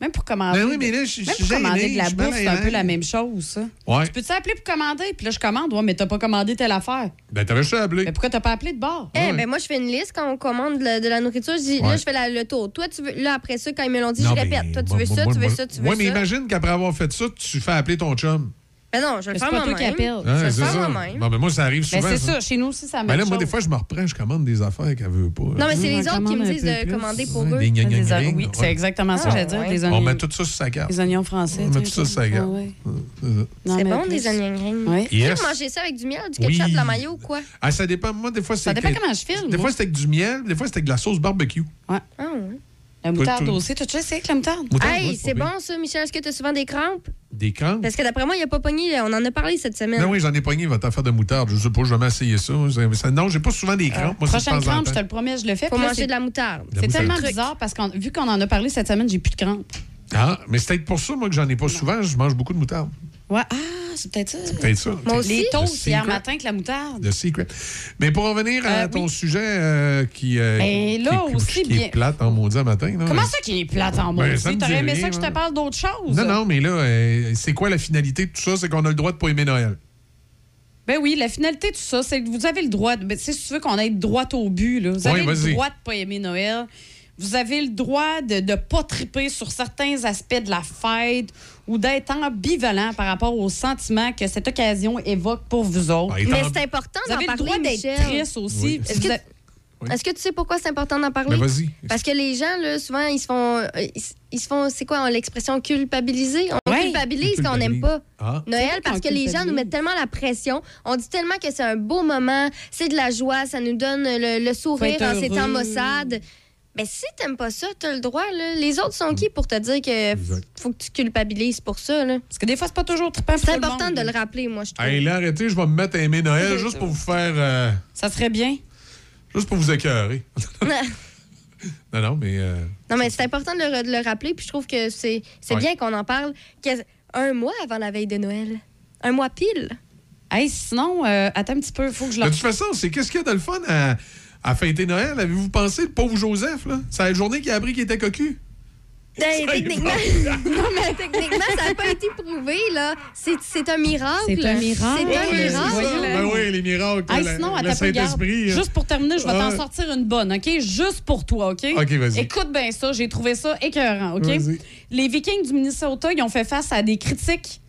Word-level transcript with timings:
Même 0.00 0.10
pour 0.10 0.24
commander. 0.24 0.58
Ben 0.58 0.66
oui, 0.68 0.76
mais 0.78 0.90
là, 0.90 1.04
je- 1.04 1.20
Même 1.20 1.30
je 1.30 1.36
pour 1.36 1.46
suis 1.46 1.54
commander 1.54 1.90
de 1.92 1.96
la 1.96 2.10
bouffe, 2.10 2.34
c'est 2.34 2.46
un 2.48 2.56
peu 2.56 2.68
la 2.70 2.82
même 2.82 3.02
chose, 3.02 3.44
ça. 3.44 3.60
Ouais. 3.86 4.04
Tu 4.06 4.12
peux-tu 4.12 4.32
appeler 4.32 4.54
pour 4.56 4.64
commander? 4.74 5.04
Puis 5.16 5.24
là, 5.24 5.30
je 5.30 5.38
commande. 5.38 5.72
Ouais, 5.72 5.82
mais 5.82 5.94
t'as 5.94 6.06
pas 6.06 6.18
commandé 6.18 6.56
telle 6.56 6.72
affaire. 6.72 7.10
Ben, 7.32 7.44
t'avais 7.44 7.62
juste 7.62 7.74
à 7.74 7.82
appeler. 7.84 8.04
Mais 8.04 8.12
pourquoi 8.12 8.28
t'as 8.28 8.40
pas 8.40 8.50
appelé 8.52 8.72
de 8.72 8.80
bord? 8.80 9.10
Eh, 9.14 9.32
ben 9.32 9.48
moi, 9.48 9.58
je 9.58 9.66
fais 9.66 9.76
une 9.76 9.86
liste 9.86 10.12
quand 10.14 10.30
on 10.30 10.36
commande 10.36 10.78
de 10.80 10.84
la, 10.84 11.00
de 11.00 11.08
la 11.08 11.20
nourriture. 11.20 11.54
Je 11.56 11.62
dis, 11.62 11.80
là, 11.80 11.88
Ouais. 11.90 11.98
je 11.98 12.02
fais 12.02 12.12
la- 12.12 12.28
le 12.28 12.44
tour. 12.44 12.70
Toi, 12.72 12.88
tu 12.88 13.02
veux. 13.02 13.12
Là, 13.22 13.34
après 13.34 13.56
ça, 13.56 13.72
quand 13.72 13.84
ils 13.84 13.90
me 13.90 14.00
l'ont 14.00 14.12
dit, 14.12 14.22
Non, 14.22 14.30
je 14.30 14.34
mais 14.34 14.40
répète. 14.42 14.72
Toi, 14.72 14.82
tu 14.82 14.90
moi, 14.90 14.98
veux 14.98 15.06
ça, 15.06 15.14
moi, 15.24 15.32
tu 15.32 15.38
veux 15.40 15.46
moi- 15.46 15.54
ça, 15.56 15.66
tu 15.66 15.80
veux 15.80 15.88
Ouais, 15.88 15.96
mais 15.96 16.04
ça. 16.06 16.10
imagine 16.10 16.46
qu'après 16.48 16.70
avoir 16.72 16.94
fait 16.94 17.12
ça, 17.12 17.26
tu 17.36 17.60
fais 17.60 17.72
appeler 17.72 17.96
ton 17.96 18.14
chum. 18.16 18.52
Ben 18.94 19.00
non, 19.02 19.20
je 19.20 19.26
vais 19.30 19.32
le 19.32 19.32
Mais 19.32 19.38
faire 19.38 19.38
c'est 19.38 19.38
pas 19.40 19.48
toi 19.48 19.58
moi-même. 19.58 19.76
qui 19.76 19.84
appelle. 19.84 20.22
Je 20.24 20.44
le 20.44 20.50
ça. 20.66 20.88
moi-même. 20.88 21.18
Bon, 21.18 21.28
ben, 21.28 21.38
moi, 21.38 21.50
ça 21.50 21.64
arrive 21.64 21.82
Ben, 21.90 22.00
souvent. 22.00 22.08
c'est 22.14 22.18
ça. 22.18 22.40
Chez 22.40 22.56
nous 22.56 22.66
aussi, 22.66 22.86
ça 22.86 22.98
Ben 23.02 23.08
même 23.08 23.18
là, 23.20 23.24
moi, 23.24 23.36
des 23.38 23.46
fois, 23.46 23.60
je 23.60 23.68
me 23.68 23.74
reprends, 23.74 24.06
je 24.06 24.14
commande 24.14 24.44
des 24.44 24.62
affaires 24.62 24.94
qu'elle 24.96 25.08
veut 25.08 25.30
pas. 25.30 25.42
Non, 25.42 25.66
mais 25.68 25.76
c'est 25.76 25.88
les 25.88 26.06
autres 26.08 26.24
qui 26.24 26.36
me 26.36 26.44
disent 26.44 26.62
de 26.62 26.90
commander 26.90 27.26
pour 27.26 27.42
eux. 27.44 27.58
Des 27.58 27.70
oui, 27.70 28.44
ouais. 28.44 28.48
c'est 28.52 28.70
exactement 28.70 29.16
ça, 29.16 29.24
Ah, 29.26 29.30
j'allais 29.30 29.46
dire. 29.46 29.58
ouais. 29.60 29.68
Des 29.68 29.84
On 29.84 29.88
oignons, 29.88 30.00
met 30.00 30.14
tout 30.16 30.30
ça 30.30 30.44
sur 30.44 30.54
sa 30.54 30.70
carte. 30.70 30.90
des 30.90 31.00
oignons 31.00 31.24
français. 31.24 31.62
On 31.64 31.68
met 31.74 31.80
tout 31.82 31.86
ça 31.90 32.04
sur 32.04 32.06
sa 32.06 32.28
carte. 32.28 32.48
Ah. 32.48 32.88
Non, 33.24 33.46
C'est 33.66 33.84
mais 33.84 33.90
bon, 33.90 34.06
des 34.06 34.26
oignons. 34.26 34.74
Oui. 34.86 35.08
Tu 35.10 35.18
peux 35.20 35.42
manger 35.42 35.68
ça 35.68 35.80
avec 35.82 35.96
du 35.96 36.06
miel, 36.06 36.20
du 36.30 36.38
ketchup, 36.46 36.70
de 36.70 36.76
la 36.76 36.84
mayo 36.84 37.12
ou 37.12 37.16
quoi? 37.16 37.40
Ah, 37.60 37.70
ça 37.70 37.86
dépend. 37.86 38.12
Moi, 38.12 38.30
des 38.30 38.42
fois, 38.42 38.56
c'est. 38.56 38.64
Ça 38.64 38.74
dépend 38.74 38.88
comment 39.00 39.12
je 39.12 39.24
file, 39.24 39.50
Des 39.50 39.58
fois, 39.58 39.70
c'est 39.72 39.82
avec 39.82 39.92
du 39.92 40.06
miel, 40.06 40.42
des 40.46 40.54
fois, 40.54 40.66
c'est 40.66 40.76
avec 40.76 40.84
de 40.84 40.90
la 40.90 40.96
sauce 40.96 41.18
barbecue. 41.18 41.64
Ouais. 41.88 41.98
Ah, 42.18 42.22
ouais. 42.34 42.58
La 43.04 43.12
moutarde 43.12 43.44
tout- 43.44 43.52
aussi. 43.52 43.74
T'as 43.74 43.84
déjà 43.84 43.98
essayé 43.98 44.16
avec 44.16 44.28
la 44.28 44.34
moutarde? 44.34 44.66
Hey, 44.82 45.14
c'est 45.22 45.34
bon 45.34 45.50
ça, 45.60 45.76
Michel. 45.78 46.02
Est-ce 46.04 46.12
que 46.12 46.18
tu 46.20 46.28
as 46.28 46.32
souvent 46.32 46.52
des 46.52 46.64
crampes? 46.64 47.06
Des 47.30 47.52
crampes? 47.52 47.82
Parce 47.82 47.96
que 47.96 48.02
d'après 48.02 48.24
moi, 48.24 48.34
il 48.34 48.38
n'y 48.38 48.44
a 48.44 48.46
pas 48.46 48.60
pogné. 48.60 48.92
là. 48.92 49.04
On 49.06 49.12
en 49.12 49.24
a 49.24 49.30
parlé 49.30 49.58
cette 49.58 49.76
semaine. 49.76 50.00
Ben 50.00 50.06
oui, 50.08 50.20
j'en 50.20 50.32
ai 50.32 50.40
pogné 50.40 50.66
votre 50.66 50.86
affaire 50.86 51.02
de 51.02 51.10
moutarde. 51.10 51.50
Je 51.50 51.56
sais 51.56 51.70
pas, 51.70 51.82
j'ai 51.82 51.90
jamais 51.90 52.06
essayé 52.06 52.38
ça. 52.38 52.54
Ça- 52.94 53.10
Non, 53.10 53.28
j'ai 53.28 53.40
pas 53.40 53.50
souvent 53.50 53.76
des 53.76 53.90
crampes. 53.90 54.18
Moi, 54.20 54.28
Prochaine 54.28 54.60
crampe, 54.60 54.86
je 54.88 54.92
te 54.92 54.98
le 54.98 55.06
promets, 55.06 55.36
je 55.36 55.46
le 55.46 55.54
fais. 55.54 55.68
Faut 55.68 55.76
manger 55.78 56.06
de 56.06 56.10
la 56.12 56.20
moutarde. 56.20 56.62
C'est 56.80 56.88
tellement 56.88 57.14
Truc. 57.16 57.26
bizarre 57.28 57.56
parce 57.58 57.74
que 57.74 57.98
vu 57.98 58.10
qu'on 58.10 58.28
en 58.28 58.40
a 58.40 58.46
parlé 58.46 58.68
cette 58.68 58.88
semaine, 58.88 59.08
j'ai 59.08 59.18
plus 59.18 59.30
de 59.32 59.36
crampes. 59.44 59.72
Ah, 60.14 60.38
mais 60.48 60.58
c'est 60.58 60.68
peut-être 60.68 60.84
pour 60.84 61.00
ça, 61.00 61.14
moi, 61.16 61.28
que 61.28 61.34
j'en 61.34 61.48
ai 61.48 61.56
pas 61.56 61.68
souvent. 61.68 62.00
Je 62.02 62.16
mange 62.16 62.34
beaucoup 62.34 62.52
de 62.52 62.58
moutarde. 62.58 62.88
Ouais. 63.30 63.40
Ah, 63.50 63.56
c'est 63.96 64.12
peut-être 64.12 64.28
ça. 64.30 64.38
C'est 64.44 64.60
peut-être 64.60 64.76
ça. 64.78 64.90
Moi 65.06 65.16
aussi. 65.16 65.28
Les 65.30 65.38
Le 65.44 65.50
toasts 65.50 65.86
hier 65.86 66.04
matin 66.04 66.32
avec 66.32 66.42
la 66.42 66.52
moutarde. 66.52 67.02
The 67.02 67.10
Secret. 67.10 67.46
Mais 67.98 68.12
pour 68.12 68.24
revenir 68.24 68.64
à 68.66 68.82
Euh, 68.84 68.88
ton 68.88 69.04
oui. 69.04 69.08
sujet 69.08 69.38
euh, 69.42 70.04
qui, 70.04 70.38
euh, 70.38 70.58
Ben 70.58 71.02
là 71.02 71.24
qui, 71.28 71.34
aussi, 71.36 71.62
qui 71.62 71.68
bien- 71.70 71.86
est 71.86 71.90
plate 71.90 72.20
en 72.20 72.30
maudit 72.30 72.58
à 72.58 72.64
matin. 72.64 72.94
là. 72.98 73.04
Comment 73.08 73.24
ça 73.24 73.38
qui 73.42 73.60
est 73.60 73.64
plate 73.64 73.98
en 73.98 74.12
Ben, 74.12 74.36
ça 74.36 74.52
me 74.52 74.58
T'aurais 74.58 74.74
aimé 74.78 74.92
rien, 74.92 75.00
ça 75.00 75.08
que 75.08 75.14
je 75.14 75.20
te 75.20 75.24
moi. 75.24 75.30
parle 75.32 75.54
d'autre 75.54 75.76
chose? 75.76 76.14
Non, 76.16 76.26
non, 76.26 76.44
mais 76.44 76.60
là, 76.60 76.68
euh, 76.70 77.32
c'est 77.34 77.54
quoi 77.54 77.70
la 77.70 77.78
finalité 77.78 78.26
de 78.26 78.32
tout 78.32 78.42
ça? 78.42 78.56
C'est 78.58 78.68
qu'on 78.68 78.84
a 78.84 78.88
le 78.88 78.94
droit 78.94 79.12
de 79.12 79.16
pas 79.16 79.28
aimer 79.28 79.44
Noël. 79.46 79.78
Ben 80.86 80.98
oui, 81.00 81.16
la 81.18 81.30
finalité 81.30 81.68
de 81.70 81.76
tout 81.76 81.80
ça, 81.82 82.02
c'est 82.02 82.22
que 82.22 82.28
vous 82.28 82.44
avez 82.44 82.60
le 82.60 82.68
droit. 82.68 82.96
de- 82.96 83.06
ben, 83.06 83.16
tu 83.16 83.24
sais, 83.24 83.32
si 83.32 83.46
tu 83.48 83.54
veux 83.54 83.60
qu'on 83.60 83.78
aille 83.78 83.90
droit 83.92 84.26
au 84.34 84.50
but, 84.50 84.80
là, 84.80 84.90
vous 84.90 84.98
Oui, 85.08 85.20
avez 85.20 85.24
le 85.24 85.52
droit 85.52 85.68
de 85.70 85.74
pas 85.82 85.94
aimer 85.94 86.18
Noël. 86.18 86.66
Vous 87.18 87.36
avez 87.36 87.60
le 87.62 87.68
droit 87.68 88.20
de 88.22 88.40
ne 88.40 88.56
pas 88.56 88.82
triper 88.82 89.28
sur 89.28 89.52
certains 89.52 90.04
aspects 90.04 90.42
de 90.42 90.50
la 90.50 90.62
fête 90.62 91.28
ou 91.68 91.78
d'être 91.78 92.10
ambivalent 92.10 92.92
par 92.94 93.06
rapport 93.06 93.38
aux 93.38 93.48
sentiments 93.48 94.12
que 94.12 94.26
cette 94.26 94.48
occasion 94.48 94.98
évoque 94.98 95.42
pour 95.48 95.62
vous 95.64 95.90
autres. 95.90 96.14
Ah, 96.16 96.20
est 96.20 96.24
Mais 96.26 96.42
c'est 96.52 96.62
important 96.62 97.00
Vous 97.06 97.10
d'en 97.10 97.16
avez 97.16 97.26
le 97.26 97.36
parler, 97.36 97.44
droit 97.44 97.58
d'être 97.58 98.02
triste 98.08 98.36
aussi. 98.36 98.56
Oui. 98.64 98.80
Est-ce 98.88 99.00
Vous 99.00 99.08
que, 99.08 99.14
Oui. 99.82 99.88
est-ce 99.92 100.02
que 100.04 100.10
tu 100.10 100.20
sais 100.20 100.32
pourquoi 100.32 100.58
c'est 100.58 100.68
important 100.70 100.98
d'en 100.98 101.12
parler? 101.12 101.36
Ben, 101.36 101.46
vas-y. 101.46 101.70
Parce 101.88 102.02
que 102.02 102.10
les 102.10 102.34
gens, 102.34 102.56
là, 102.60 102.78
souvent, 102.80 103.06
ils 103.06 103.18
se 103.20 103.26
font. 103.26 103.58
euh, 103.58 103.66
Ils, 103.94 104.00
se- 104.00 104.14
ils 104.32 104.40
se 104.40 104.46
font. 104.48 104.68
C'est 104.70 104.84
quoi 104.84 105.08
l'expression 105.10 105.60
culpabiliser? 105.60 106.48
On 106.66 106.70
Ouais. 106.72 106.82
culpabilise 106.82 107.40
quand 107.42 107.54
on 107.54 107.58
n'aime 107.58 107.80
pas. 107.80 108.00
Ah. 108.18 108.42
Noël 108.48 108.80
parce 108.82 109.00
que 109.00 109.08
les 109.08 109.28
gens 109.30 109.44
nous 109.44 109.52
mettent 109.54 109.70
tellement 109.70 109.94
la 109.98 110.06
pression. 110.08 110.62
On 110.84 110.96
dit 110.96 111.08
tellement 111.08 111.36
que 111.40 111.52
c'est 111.52 111.62
un 111.62 111.76
beau 111.76 112.02
moment, 112.02 112.48
c'est 112.72 112.88
de 112.88 112.96
la 112.96 113.10
joie, 113.10 113.46
ça 113.46 113.60
nous 113.60 113.76
donne 113.76 114.02
le, 114.04 114.44
le 114.44 114.54
sourire 114.54 115.00
en 115.00 115.18
ces 115.20 115.28
temps 115.28 115.46
maussades. 115.48 116.20
Mais 116.76 116.84
si 116.86 117.04
t'aimes 117.16 117.36
pas 117.36 117.50
ça, 117.50 117.68
t'as 117.78 117.92
le 117.92 118.00
droit. 118.00 118.24
Là. 118.32 118.54
Les 118.56 118.78
autres 118.80 118.94
sont 118.94 119.14
qui 119.14 119.28
pour 119.30 119.46
te 119.46 119.54
dire 119.58 119.80
que 119.80 120.20
faut 120.60 120.70
que 120.72 120.76
tu 120.84 120.90
culpabilises 120.90 121.60
pour 121.60 121.78
ça? 121.78 122.04
là? 122.04 122.18
Parce 122.28 122.38
que 122.38 122.46
des 122.46 122.56
fois, 122.56 122.66
c'est 122.66 122.74
pas 122.74 122.82
toujours 122.84 123.12
trippant 123.12 123.34
pour 123.34 123.42
C'est 123.42 123.52
le 123.52 123.58
important 123.58 123.84
monde, 123.86 123.94
de 123.94 124.00
le 124.02 124.10
rappeler, 124.10 124.48
moi, 124.48 124.64
je 124.64 124.72
trouve. 124.74 124.86
Hey, 124.86 125.00
là, 125.02 125.16
arrêtez, 125.16 125.48
je 125.48 125.54
vais 125.54 125.66
me 125.66 125.74
mettre 125.74 125.96
à 125.96 126.00
aimer 126.00 126.22
Noël 126.22 126.58
juste 126.58 126.78
pour 126.78 126.88
vous 126.88 126.94
faire. 126.94 127.32
euh, 127.36 127.70
Ça 127.94 128.10
serait 128.10 128.30
bien. 128.30 128.56
juste 129.34 129.48
pour 129.48 129.56
vous 129.56 129.70
écœurer. 129.70 130.22
non, 131.92 132.00
non, 132.02 132.16
mais. 132.20 132.38
euh, 132.38 132.56
Non, 132.90 132.96
mais 132.96 133.08
c'est 133.10 133.22
important 133.22 133.54
de 133.54 133.60
le, 133.60 133.82
de 133.84 133.90
le 133.92 134.02
rappeler, 134.04 134.34
puis 134.34 134.44
je 134.44 134.48
trouve 134.50 134.66
que 134.66 134.90
c'est 134.90 135.22
c'est 135.40 135.54
Ouais. 135.54 135.60
bien 135.60 135.76
qu'on 135.76 135.92
en 135.92 136.04
parle 136.04 136.32
un 137.14 137.32
mois 137.32 137.52
avant 137.62 137.78
la 137.78 137.90
veille 137.92 138.08
de 138.08 138.16
Noël. 138.16 138.58
Un 139.02 139.12
mois 139.12 139.30
pile. 139.30 139.70
Hey, 140.30 140.48
sinon, 140.48 141.04
euh, 141.04 141.30
attends 141.34 141.52
un 141.52 141.60
petit 141.60 141.70
peu, 141.70 141.86
il 141.86 141.92
faut 141.92 142.06
que 142.06 142.12
je 142.12 142.18
De 142.20 142.24
le. 142.24 142.30
toute 142.32 142.40
façon, 142.40 142.64
c'est 142.72 142.90
qu'est-ce 142.90 143.10
qu'il 143.12 143.20
y 143.20 143.22
a 143.22 143.26
de 143.26 143.32
le 143.32 143.38
fun 143.38 143.60
à, 143.68 143.96
à 144.44 144.54
fêter 144.54 144.86
Noël? 144.86 145.18
Avez-vous 145.18 145.48
pensé, 145.48 145.82
le 145.82 145.88
pauvre 145.88 146.16
Joseph, 146.16 146.66
là? 146.66 146.78
C'est 146.90 147.02
la 147.02 147.12
journée 147.14 147.40
qu'il 147.40 147.50
a 147.50 147.56
appris 147.56 147.72
qu'il 147.72 147.82
était 147.82 147.98
cocu. 147.98 148.38
Ben, 149.16 149.46
techniquement, 149.46 149.90
non, 150.44 150.62
mais 150.74 150.92
techniquement, 150.94 151.44
ça 151.56 151.68
n'a 151.68 151.74
pas 151.76 151.88
été 151.88 152.08
prouvé, 152.16 152.56
là. 152.72 152.94
C'est 153.14 153.36
c'est 153.42 153.68
un 153.68 153.76
miracle. 153.78 154.24
C'est 154.26 154.44
un 154.44 154.54
miracle. 154.54 154.76
C'est 154.76 154.84
un 154.84 155.30
Oui, 155.30 155.84
miracle. 155.84 156.00
Ben 156.02 156.24
oui, 156.34 156.50
les 156.50 156.62
miracles. 156.62 157.04
Hey, 157.12 157.22
la- 157.22 157.36
sinon, 157.36 157.54
regarde. 157.54 157.76
Saint-Esprit. 157.78 158.50
hein. 158.50 158.54
Juste 158.56 158.72
pour 158.72 158.84
terminer, 158.84 159.18
je 159.18 159.24
vais 159.24 159.30
t'en 159.32 159.50
Ouais. 159.50 159.56
sortir 159.56 159.92
une 159.92 160.04
bonne, 160.04 160.32
OK? 160.32 160.50
Juste 160.58 161.02
pour 161.06 161.24
toi, 161.24 161.50
OK? 161.50 161.64
OK, 161.76 161.92
vas-y. 161.92 162.18
Écoute 162.22 162.50
bien 162.52 162.72
ça, 162.72 162.90
j'ai 162.92 163.08
trouvé 163.08 163.36
ça 163.36 163.56
écœurant, 163.62 164.14
OK? 164.16 164.24
Vas-y. 164.26 164.58
Les 164.90 165.06
Vikings 165.06 165.46
du 165.46 165.52
Minnesota, 165.52 166.12
ils 166.12 166.20
ont 166.20 166.28
fait 166.28 166.42
face 166.44 166.72
à 166.72 166.82
des 166.82 166.96
critiques 166.96 167.60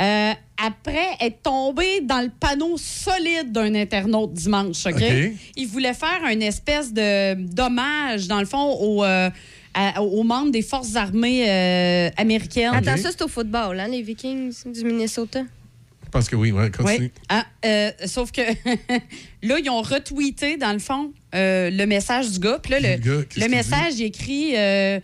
euh, 0.00 0.32
après 0.58 1.06
être 1.20 1.42
tombés 1.42 2.00
dans 2.02 2.20
le 2.22 2.30
panneau 2.40 2.76
solide 2.76 3.52
d'un 3.52 3.74
internaute 3.74 4.32
dimanche, 4.32 4.86
OK? 4.86 4.94
OK. 4.94 5.32
Ils 5.56 5.66
voulaient 5.66 5.94
faire 5.94 6.22
une 6.30 6.42
espèce 6.42 6.92
de 6.92 7.34
d'hommage, 7.34 8.26
dans 8.28 8.40
le 8.40 8.46
fond, 8.46 8.74
aux, 8.80 9.04
euh, 9.04 9.30
à- 9.74 10.02
aux 10.02 10.22
membres 10.22 10.50
des 10.50 10.62
forces 10.62 10.96
armées 10.96 11.44
euh, 11.48 12.10
américaines. 12.16 12.72
Attends, 12.74 12.96
ça, 12.96 13.10
c'est 13.10 13.22
au 13.22 13.28
football, 13.28 13.78
hein, 13.80 13.88
les 13.88 14.02
Vikings 14.02 14.54
du 14.72 14.84
Minnesota? 14.84 15.42
Je 16.04 16.10
pense 16.10 16.28
que 16.28 16.36
oui, 16.36 16.52
ouais, 16.52 16.70
continue. 16.70 17.06
Oui. 17.06 17.10
Ah, 17.28 17.44
euh, 17.64 17.90
sauf 18.06 18.30
que 18.32 18.40
là, 19.42 19.58
ils 19.58 19.68
ont 19.68 19.82
retweeté, 19.82 20.56
dans 20.56 20.72
le 20.72 20.78
fond, 20.78 21.12
euh, 21.34 21.68
le 21.68 21.84
message 21.84 22.30
du 22.30 22.38
gars. 22.38 22.58
Puis 22.62 22.72
là, 22.72 22.80
le, 22.80 22.88
Le 22.90 22.96
gars, 22.96 23.24
le 23.36 23.48
message, 23.48 23.94
il 23.98 24.04
écrit 24.06 24.52
euh, 24.56 24.98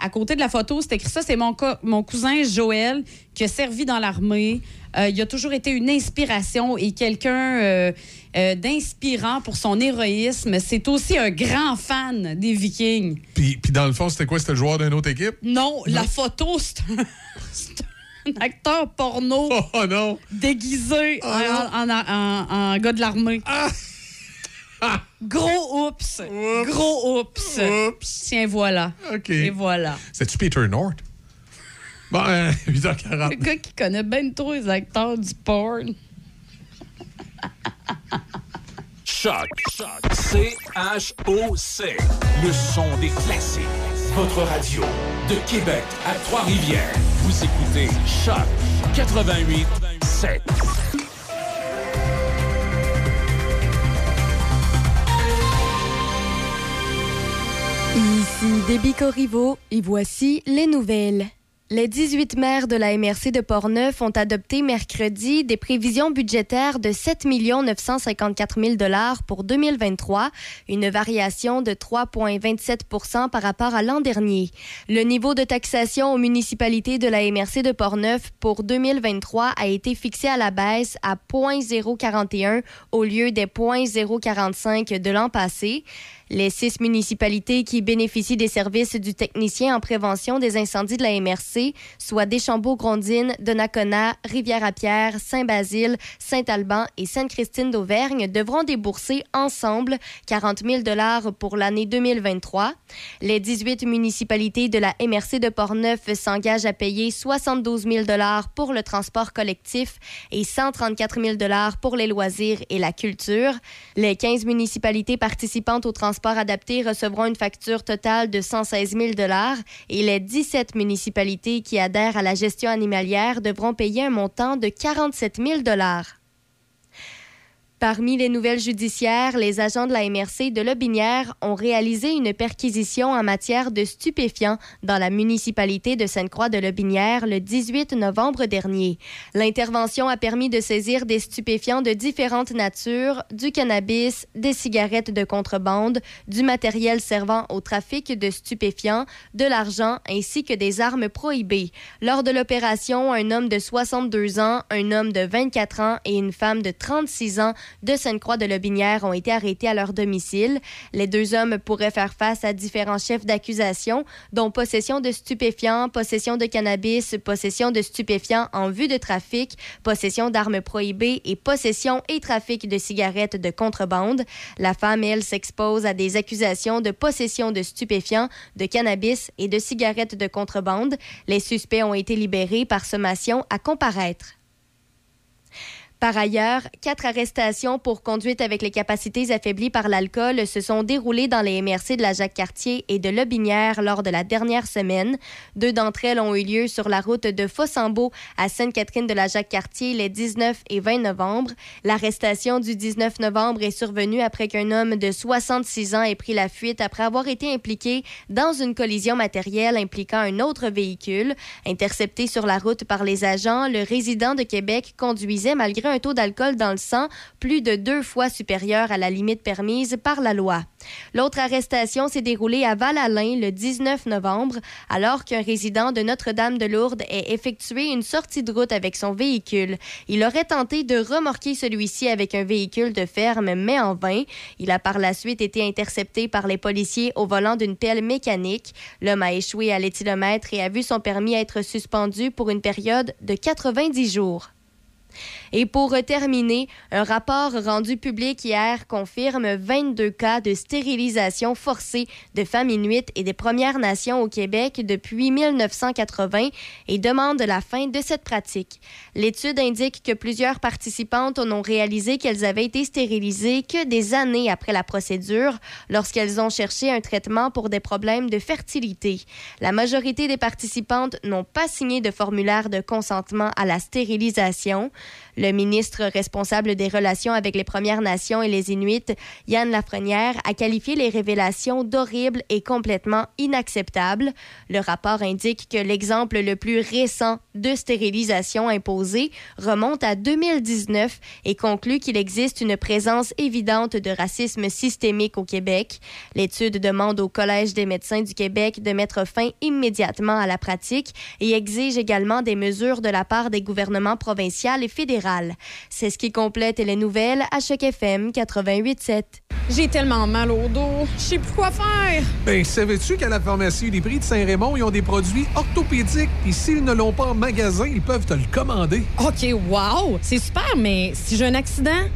à 0.00 0.08
côté 0.08 0.34
de 0.34 0.40
la 0.40 0.48
photo, 0.48 0.80
c'est 0.80 0.92
écrit 0.94 1.08
ça 1.10 1.22
c'est 1.22 1.36
mon, 1.36 1.54
co- 1.54 1.76
mon 1.82 2.02
cousin 2.02 2.42
Joël 2.44 3.04
qui 3.34 3.44
a 3.44 3.48
servi 3.48 3.84
dans 3.84 3.98
l'armée. 3.98 4.60
Euh, 4.96 5.08
il 5.10 5.20
a 5.20 5.26
toujours 5.26 5.52
été 5.52 5.70
une 5.70 5.90
inspiration 5.90 6.78
et 6.78 6.92
quelqu'un 6.92 7.60
euh, 7.60 7.92
euh, 8.36 8.54
d'inspirant 8.54 9.40
pour 9.42 9.56
son 9.56 9.78
héroïsme. 9.80 10.58
C'est 10.60 10.88
aussi 10.88 11.18
un 11.18 11.30
grand 11.30 11.76
fan 11.76 12.34
des 12.38 12.54
Vikings. 12.54 13.20
Puis, 13.34 13.58
puis 13.58 13.70
dans 13.72 13.86
le 13.86 13.92
fond, 13.92 14.08
c'était 14.08 14.26
quoi? 14.26 14.38
C'était 14.38 14.52
le 14.52 14.58
joueur 14.58 14.78
d'une 14.78 14.94
autre 14.94 15.10
équipe? 15.10 15.36
Non, 15.42 15.82
la 15.86 16.04
photo, 16.04 16.58
c'est 16.58 16.80
un, 16.90 17.02
un 18.30 18.40
acteur 18.40 18.90
porno 18.94 19.50
Oh 19.74 19.86
non! 19.88 20.18
déguisé 20.32 21.20
Oh 21.22 21.26
en, 21.26 21.88
en- 21.88 21.90
en- 21.90 22.46
en 22.74 22.78
gars 22.78 22.92
de 22.92 23.00
l'armée. 23.00 23.40
Gros 25.22 25.86
oups. 25.88 26.22
Gros 26.66 27.18
oups. 27.20 27.58
Oups. 27.58 28.22
Tiens, 28.26 28.46
voilà. 28.46 28.92
OK. 29.12 29.30
Et 29.30 29.50
voilà. 29.50 29.96
C'est-tu 30.12 30.38
Peter 30.38 30.66
North? 30.68 30.98
Bon, 32.10 32.24
euh, 32.26 32.50
8h40. 32.68 33.30
Le 33.30 33.36
gars 33.36 33.56
qui 33.56 33.72
connaît 33.74 34.02
bien 34.02 34.30
trop 34.30 34.54
les 34.54 34.68
acteurs 34.68 35.18
du 35.18 35.34
porn. 35.34 35.94
Choc. 39.04 39.48
C-H-O-C. 40.12 41.96
Le 42.44 42.52
son 42.52 42.96
des 42.98 43.08
classiques. 43.08 43.62
votre 44.14 44.42
radio. 44.42 44.82
De 45.28 45.34
Québec 45.50 45.82
à 46.06 46.14
Trois-Rivières, 46.14 46.94
vous 47.22 47.44
écoutez 47.44 47.88
Choc 48.06 48.46
88 48.94 49.66
7. 50.04 50.40
Ici 57.96 58.62
Déby 58.66 58.92
Corriveau 58.92 59.58
et 59.70 59.80
voici 59.80 60.42
les 60.46 60.66
nouvelles. 60.66 61.26
Les 61.70 61.86
18 61.86 62.38
maires 62.38 62.66
de 62.66 62.76
la 62.76 62.96
MRC 62.96 63.30
de 63.30 63.42
Portneuf 63.42 64.00
ont 64.00 64.08
adopté 64.08 64.62
mercredi 64.62 65.44
des 65.44 65.58
prévisions 65.58 66.10
budgétaires 66.10 66.78
de 66.78 66.92
7 66.92 67.26
954 67.26 68.58
000 68.58 68.76
pour 69.26 69.44
2023, 69.44 70.30
une 70.70 70.88
variation 70.88 71.60
de 71.60 71.72
3,27% 71.72 73.28
par 73.28 73.42
rapport 73.42 73.74
à 73.74 73.82
l'an 73.82 74.00
dernier. 74.00 74.50
Le 74.88 75.02
niveau 75.02 75.34
de 75.34 75.44
taxation 75.44 76.14
aux 76.14 76.18
municipalités 76.18 76.96
de 76.98 77.06
la 77.06 77.20
MRC 77.30 77.62
de 77.62 77.72
Portneuf 77.72 78.30
pour 78.40 78.62
2023 78.62 79.52
a 79.54 79.66
été 79.66 79.94
fixé 79.94 80.26
à 80.26 80.38
la 80.38 80.50
baisse 80.50 80.96
à 81.02 81.16
0,041 81.16 82.62
au 82.92 83.04
lieu 83.04 83.30
des 83.30 83.44
0,045 83.44 84.88
de 84.88 85.10
l'an 85.10 85.28
passé. 85.28 85.84
Les 86.30 86.50
six 86.50 86.78
municipalités 86.80 87.64
qui 87.64 87.80
bénéficient 87.80 88.36
des 88.36 88.48
services 88.48 88.96
du 88.96 89.14
technicien 89.14 89.74
en 89.74 89.80
prévention 89.80 90.38
des 90.38 90.58
incendies 90.58 90.98
de 90.98 91.02
la 91.02 91.18
MRC, 91.18 91.72
soit 91.98 92.26
Deschambault-Grondines, 92.26 93.34
Donnacona, 93.38 94.14
Rivière-à-Pierre, 94.26 95.18
Saint-Basile, 95.20 95.96
Saint-Alban 96.18 96.84
et 96.98 97.06
Sainte-Christine 97.06 97.70
d'Auvergne, 97.70 98.30
devront 98.30 98.62
débourser 98.62 99.24
ensemble 99.32 99.96
40 100.26 100.64
000 100.66 100.82
pour 101.38 101.56
l'année 101.56 101.86
2023. 101.86 102.74
Les 103.22 103.40
18 103.40 103.86
municipalités 103.86 104.68
de 104.68 104.78
la 104.78 104.94
MRC 105.00 105.40
de 105.40 105.48
Portneuf 105.48 106.12
s'engagent 106.12 106.66
à 106.66 106.74
payer 106.74 107.10
72 107.10 107.84
000 107.84 108.04
pour 108.54 108.74
le 108.74 108.82
transport 108.82 109.32
collectif 109.32 109.98
et 110.30 110.44
134 110.44 111.22
000 111.22 111.36
pour 111.80 111.96
les 111.96 112.06
loisirs 112.06 112.58
et 112.68 112.78
la 112.78 112.92
culture. 112.92 113.54
Les 113.96 114.14
15 114.14 114.44
municipalités 114.44 115.16
participantes 115.16 115.86
au 115.86 115.92
transport 115.92 116.17
transports 116.18 116.38
adaptés 116.38 116.82
recevront 116.82 117.26
une 117.26 117.36
facture 117.36 117.84
totale 117.84 118.28
de 118.28 118.40
116 118.40 118.90
000 118.90 119.12
et 119.88 120.02
les 120.02 120.18
17 120.18 120.74
municipalités 120.74 121.60
qui 121.60 121.78
adhèrent 121.78 122.16
à 122.16 122.22
la 122.22 122.34
gestion 122.34 122.70
animalière 122.70 123.40
devront 123.40 123.72
payer 123.72 124.02
un 124.02 124.10
montant 124.10 124.56
de 124.56 124.68
47 124.68 125.36
000 125.36 125.60
Parmi 127.80 128.16
les 128.16 128.28
nouvelles 128.28 128.58
judiciaires, 128.58 129.38
les 129.38 129.60
agents 129.60 129.86
de 129.86 129.92
la 129.92 130.08
MRC 130.10 130.50
de 130.50 130.62
Lobinière 130.62 131.34
ont 131.40 131.54
réalisé 131.54 132.10
une 132.10 132.34
perquisition 132.34 133.12
en 133.12 133.22
matière 133.22 133.70
de 133.70 133.84
stupéfiants 133.84 134.58
dans 134.82 134.98
la 134.98 135.10
municipalité 135.10 135.94
de 135.94 136.08
Sainte-Croix 136.08 136.48
de 136.48 136.58
Lobinière 136.58 137.24
le 137.24 137.38
18 137.38 137.92
novembre 137.92 138.46
dernier. 138.46 138.98
L'intervention 139.32 140.08
a 140.08 140.16
permis 140.16 140.48
de 140.48 140.60
saisir 140.60 141.06
des 141.06 141.20
stupéfiants 141.20 141.80
de 141.80 141.92
différentes 141.92 142.50
natures, 142.50 143.22
du 143.30 143.52
cannabis, 143.52 144.26
des 144.34 144.54
cigarettes 144.54 145.12
de 145.12 145.22
contrebande, 145.22 146.00
du 146.26 146.42
matériel 146.42 147.00
servant 147.00 147.46
au 147.48 147.60
trafic 147.60 148.18
de 148.18 148.30
stupéfiants, 148.30 149.06
de 149.34 149.44
l'argent 149.44 149.98
ainsi 150.10 150.42
que 150.42 150.54
des 150.54 150.80
armes 150.80 151.08
prohibées. 151.08 151.70
Lors 152.02 152.24
de 152.24 152.32
l'opération, 152.32 153.12
un 153.12 153.30
homme 153.30 153.48
de 153.48 153.60
62 153.60 154.40
ans, 154.40 154.62
un 154.68 154.90
homme 154.90 155.12
de 155.12 155.24
24 155.24 155.80
ans 155.80 155.98
et 156.04 156.16
une 156.16 156.32
femme 156.32 156.62
de 156.62 156.72
36 156.72 157.38
ans 157.38 157.54
de 157.82 157.96
Sainte-Croix 157.96 158.36
de 158.36 158.46
Lobinière 158.46 159.04
ont 159.04 159.12
été 159.12 159.32
arrêtés 159.32 159.68
à 159.68 159.74
leur 159.74 159.92
domicile. 159.92 160.60
Les 160.92 161.06
deux 161.06 161.34
hommes 161.34 161.58
pourraient 161.58 161.90
faire 161.90 162.14
face 162.14 162.44
à 162.44 162.52
différents 162.52 162.98
chefs 162.98 163.24
d'accusation, 163.24 164.04
dont 164.32 164.50
possession 164.50 165.00
de 165.00 165.12
stupéfiants, 165.12 165.88
possession 165.88 166.36
de 166.36 166.46
cannabis, 166.46 167.16
possession 167.24 167.70
de 167.70 167.82
stupéfiants 167.82 168.48
en 168.52 168.70
vue 168.70 168.88
de 168.88 168.96
trafic, 168.96 169.56
possession 169.82 170.30
d'armes 170.30 170.60
prohibées 170.60 171.20
et 171.24 171.36
possession 171.36 172.02
et 172.08 172.20
trafic 172.20 172.68
de 172.68 172.78
cigarettes 172.78 173.40
de 173.40 173.50
contrebande. 173.50 174.22
La 174.58 174.74
femme, 174.74 175.04
elle, 175.04 175.22
s'expose 175.22 175.86
à 175.86 175.94
des 175.94 176.16
accusations 176.16 176.80
de 176.80 176.90
possession 176.90 177.52
de 177.52 177.62
stupéfiants, 177.62 178.28
de 178.56 178.66
cannabis 178.66 179.30
et 179.38 179.48
de 179.48 179.58
cigarettes 179.58 180.16
de 180.16 180.26
contrebande. 180.26 180.96
Les 181.26 181.40
suspects 181.40 181.82
ont 181.82 181.94
été 181.94 182.16
libérés 182.16 182.64
par 182.64 182.84
sommation 182.84 183.44
à 183.50 183.58
comparaître. 183.58 184.37
Par 186.00 186.16
ailleurs, 186.16 186.62
quatre 186.80 187.06
arrestations 187.06 187.80
pour 187.80 188.04
conduite 188.04 188.40
avec 188.40 188.62
les 188.62 188.70
capacités 188.70 189.32
affaiblies 189.32 189.68
par 189.68 189.88
l'alcool 189.88 190.46
se 190.46 190.60
sont 190.60 190.84
déroulées 190.84 191.26
dans 191.26 191.40
les 191.40 191.60
MRC 191.60 191.96
de 191.96 192.02
la 192.02 192.12
Jacques-Cartier 192.12 192.84
et 192.86 193.00
de 193.00 193.08
Lobinière 193.08 193.82
lors 193.82 194.04
de 194.04 194.10
la 194.10 194.22
dernière 194.22 194.68
semaine. 194.68 195.18
Deux 195.56 195.72
d'entre 195.72 196.04
elles 196.04 196.20
ont 196.20 196.36
eu 196.36 196.44
lieu 196.44 196.68
sur 196.68 196.88
la 196.88 197.00
route 197.00 197.26
de 197.26 197.48
Fossambeau 197.48 198.12
à 198.36 198.48
Sainte-Catherine 198.48 199.08
de 199.08 199.12
la 199.12 199.26
Jacques-Cartier 199.26 199.92
les 199.94 200.08
19 200.08 200.62
et 200.70 200.78
20 200.78 200.98
novembre. 200.98 201.50
L'arrestation 201.82 202.60
du 202.60 202.76
19 202.76 203.18
novembre 203.18 203.64
est 203.64 203.72
survenue 203.72 204.20
après 204.20 204.46
qu'un 204.46 204.70
homme 204.70 204.94
de 204.94 205.10
66 205.10 205.96
ans 205.96 206.02
ait 206.02 206.14
pris 206.14 206.32
la 206.32 206.48
fuite 206.48 206.80
après 206.80 207.02
avoir 207.02 207.26
été 207.26 207.52
impliqué 207.52 208.04
dans 208.30 208.52
une 208.52 208.76
collision 208.76 209.16
matérielle 209.16 209.76
impliquant 209.76 210.18
un 210.18 210.38
autre 210.38 210.68
véhicule. 210.68 211.34
Intercepté 211.66 212.28
sur 212.28 212.46
la 212.46 212.58
route 212.58 212.84
par 212.84 213.02
les 213.02 213.24
agents, 213.24 213.66
le 213.66 213.82
résident 213.82 214.36
de 214.36 214.44
Québec 214.44 214.94
conduisait 214.96 215.56
malgré 215.56 215.87
un 215.88 215.98
taux 215.98 216.14
d'alcool 216.14 216.56
dans 216.56 216.70
le 216.70 216.76
sang 216.76 217.08
plus 217.40 217.62
de 217.62 217.76
deux 217.76 218.02
fois 218.02 218.28
supérieur 218.28 218.92
à 218.92 218.98
la 218.98 219.10
limite 219.10 219.42
permise 219.42 219.96
par 220.02 220.20
la 220.20 220.34
loi. 220.34 220.64
L'autre 221.14 221.38
arrestation 221.38 222.08
s'est 222.08 222.22
déroulée 222.22 222.64
à 222.64 222.74
Val-Alain 222.74 223.36
le 223.40 223.50
19 223.50 224.06
novembre, 224.06 224.56
alors 224.88 225.24
qu'un 225.24 225.42
résident 225.42 225.92
de 225.92 226.02
Notre-Dame-de-Lourdes 226.02 227.02
ait 227.08 227.32
effectué 227.32 227.86
une 227.92 228.02
sortie 228.02 228.42
de 228.42 228.52
route 228.52 228.72
avec 228.72 228.96
son 228.96 229.12
véhicule. 229.12 229.76
Il 230.08 230.24
aurait 230.24 230.44
tenté 230.44 230.84
de 230.84 230.98
remorquer 230.98 231.54
celui-ci 231.54 232.08
avec 232.08 232.34
un 232.34 232.44
véhicule 232.44 232.92
de 232.92 233.06
ferme, 233.06 233.54
mais 233.54 233.80
en 233.80 233.94
vain. 233.94 234.22
Il 234.58 234.70
a 234.70 234.78
par 234.78 234.98
la 234.98 235.14
suite 235.14 235.40
été 235.40 235.66
intercepté 235.66 236.28
par 236.28 236.46
les 236.46 236.58
policiers 236.58 237.12
au 237.16 237.26
volant 237.26 237.56
d'une 237.56 237.76
pelle 237.76 238.04
mécanique. 238.04 238.74
L'homme 239.00 239.22
a 239.22 239.32
échoué 239.32 239.72
à 239.72 239.78
l'éthylomètre 239.78 240.52
et 240.52 240.62
a 240.62 240.68
vu 240.68 240.82
son 240.82 241.00
permis 241.00 241.34
être 241.34 241.62
suspendu 241.62 242.30
pour 242.30 242.50
une 242.50 242.60
période 242.60 243.14
de 243.20 243.34
90 243.34 244.12
jours. 244.12 244.48
Et 245.52 245.66
pour 245.66 245.94
terminer, 246.06 246.68
un 246.90 247.04
rapport 247.04 247.52
rendu 247.52 247.96
public 247.96 248.44
hier 248.44 248.86
confirme 248.86 249.54
22 249.54 250.10
cas 250.10 250.40
de 250.40 250.54
stérilisation 250.54 251.54
forcée 251.54 252.06
de 252.34 252.44
femmes 252.44 252.70
inuites 252.70 253.10
et 253.14 253.24
des 253.24 253.32
Premières 253.32 253.78
Nations 253.78 254.22
au 254.22 254.28
Québec 254.28 254.84
depuis 254.84 255.30
1980 255.30 256.48
et 256.88 256.98
demande 256.98 257.40
la 257.42 257.60
fin 257.60 257.86
de 257.86 258.00
cette 258.02 258.24
pratique. 258.24 258.80
L'étude 259.14 259.58
indique 259.58 260.02
que 260.02 260.12
plusieurs 260.12 260.60
participantes 260.60 261.38
ont 261.38 261.62
réalisé 261.62 262.18
qu'elles 262.18 262.44
avaient 262.44 262.64
été 262.64 262.84
stérilisées 262.84 263.62
que 263.62 263.84
des 263.84 264.14
années 264.14 264.50
après 264.50 264.72
la 264.72 264.84
procédure 264.84 265.58
lorsqu'elles 265.88 266.40
ont 266.40 266.50
cherché 266.50 266.90
un 266.90 267.00
traitement 267.00 267.50
pour 267.50 267.68
des 267.68 267.80
problèmes 267.80 268.30
de 268.30 268.38
fertilité. 268.38 269.22
La 269.60 269.72
majorité 269.72 270.28
des 270.28 270.36
participantes 270.36 271.16
n'ont 271.24 271.44
pas 271.44 271.68
signé 271.68 272.00
de 272.00 272.10
formulaire 272.10 272.68
de 272.68 272.80
consentement 272.80 273.50
à 273.56 273.64
la 273.64 273.78
stérilisation. 273.78 274.90
Le 275.38 275.52
ministre 275.52 276.02
responsable 276.02 276.74
des 276.74 276.88
relations 276.88 277.32
avec 277.32 277.54
les 277.54 277.62
Premières 277.62 278.00
Nations 278.00 278.42
et 278.42 278.48
les 278.48 278.72
Inuits, 278.72 279.04
Yann 279.46 279.70
Lafrenière, 279.70 280.34
a 280.44 280.52
qualifié 280.52 280.96
les 280.96 281.10
révélations 281.10 281.84
d'horribles 281.84 282.42
et 282.48 282.60
complètement 282.60 283.26
inacceptables. 283.38 284.32
Le 284.68 284.80
rapport 284.80 285.22
indique 285.22 285.68
que 285.68 285.78
l'exemple 285.78 286.40
le 286.40 286.56
plus 286.56 286.80
récent 286.80 287.38
de 287.54 287.76
stérilisation 287.76 288.68
imposée 288.68 289.30
remonte 289.58 290.02
à 290.02 290.16
2019 290.16 291.20
et 291.44 291.54
conclut 291.54 292.00
qu'il 292.00 292.16
existe 292.16 292.60
une 292.60 292.76
présence 292.76 293.32
évidente 293.38 293.94
de 293.94 294.10
racisme 294.10 294.68
systémique 294.68 295.38
au 295.38 295.44
Québec. 295.44 296.00
L'étude 296.34 296.78
demande 296.78 297.20
au 297.20 297.28
Collège 297.28 297.74
des 297.74 297.86
médecins 297.86 298.22
du 298.22 298.34
Québec 298.34 298.82
de 298.82 298.90
mettre 298.90 299.24
fin 299.24 299.50
immédiatement 299.60 300.36
à 300.36 300.48
la 300.48 300.58
pratique 300.58 301.14
et 301.38 301.52
exige 301.52 301.96
également 301.96 302.42
des 302.42 302.56
mesures 302.56 303.02
de 303.02 303.08
la 303.08 303.24
part 303.24 303.50
des 303.50 303.62
gouvernements 303.62 304.16
provinciaux 304.16 304.48
et 304.82 304.88
fédéraux 304.88 305.27
c'est 305.90 306.10
ce 306.10 306.18
qui 306.18 306.32
complète 306.32 306.78
les 306.78 306.96
nouvelles 306.96 307.42
à 307.50 307.60
chaque 307.60 307.82
FM 307.82 308.30
88.7. 308.30 309.22
J'ai 309.70 309.88
tellement 309.88 310.26
mal 310.26 310.50
au 310.50 310.66
dos, 310.68 311.06
je 311.16 311.22
sais 311.22 311.38
plus 311.38 311.52
quoi 311.52 311.70
faire. 311.70 312.22
Ben, 312.46 312.64
savais-tu 312.64 313.16
qu'à 313.16 313.28
la 313.28 313.38
pharmacie 313.38 313.90
des 313.90 314.00
prix 314.00 314.18
de 314.18 314.24
Saint-Raymond, 314.24 314.76
ils 314.76 314.82
ont 314.82 314.90
des 314.90 315.02
produits 315.02 315.46
orthopédiques, 315.54 316.30
et 316.46 316.52
s'ils 316.52 316.82
ne 316.82 316.92
l'ont 316.92 317.12
pas 317.12 317.26
en 317.26 317.34
magasin, 317.34 317.86
ils 317.86 318.00
peuvent 318.00 318.24
te 318.24 318.32
le 318.32 318.44
commander. 318.50 319.02
OK, 319.18 319.54
wow! 319.68 320.18
C'est 320.22 320.38
super, 320.38 320.74
mais 320.76 321.12
si 321.14 321.36
j'ai 321.36 321.44
un 321.44 321.54
accident, 321.54 322.08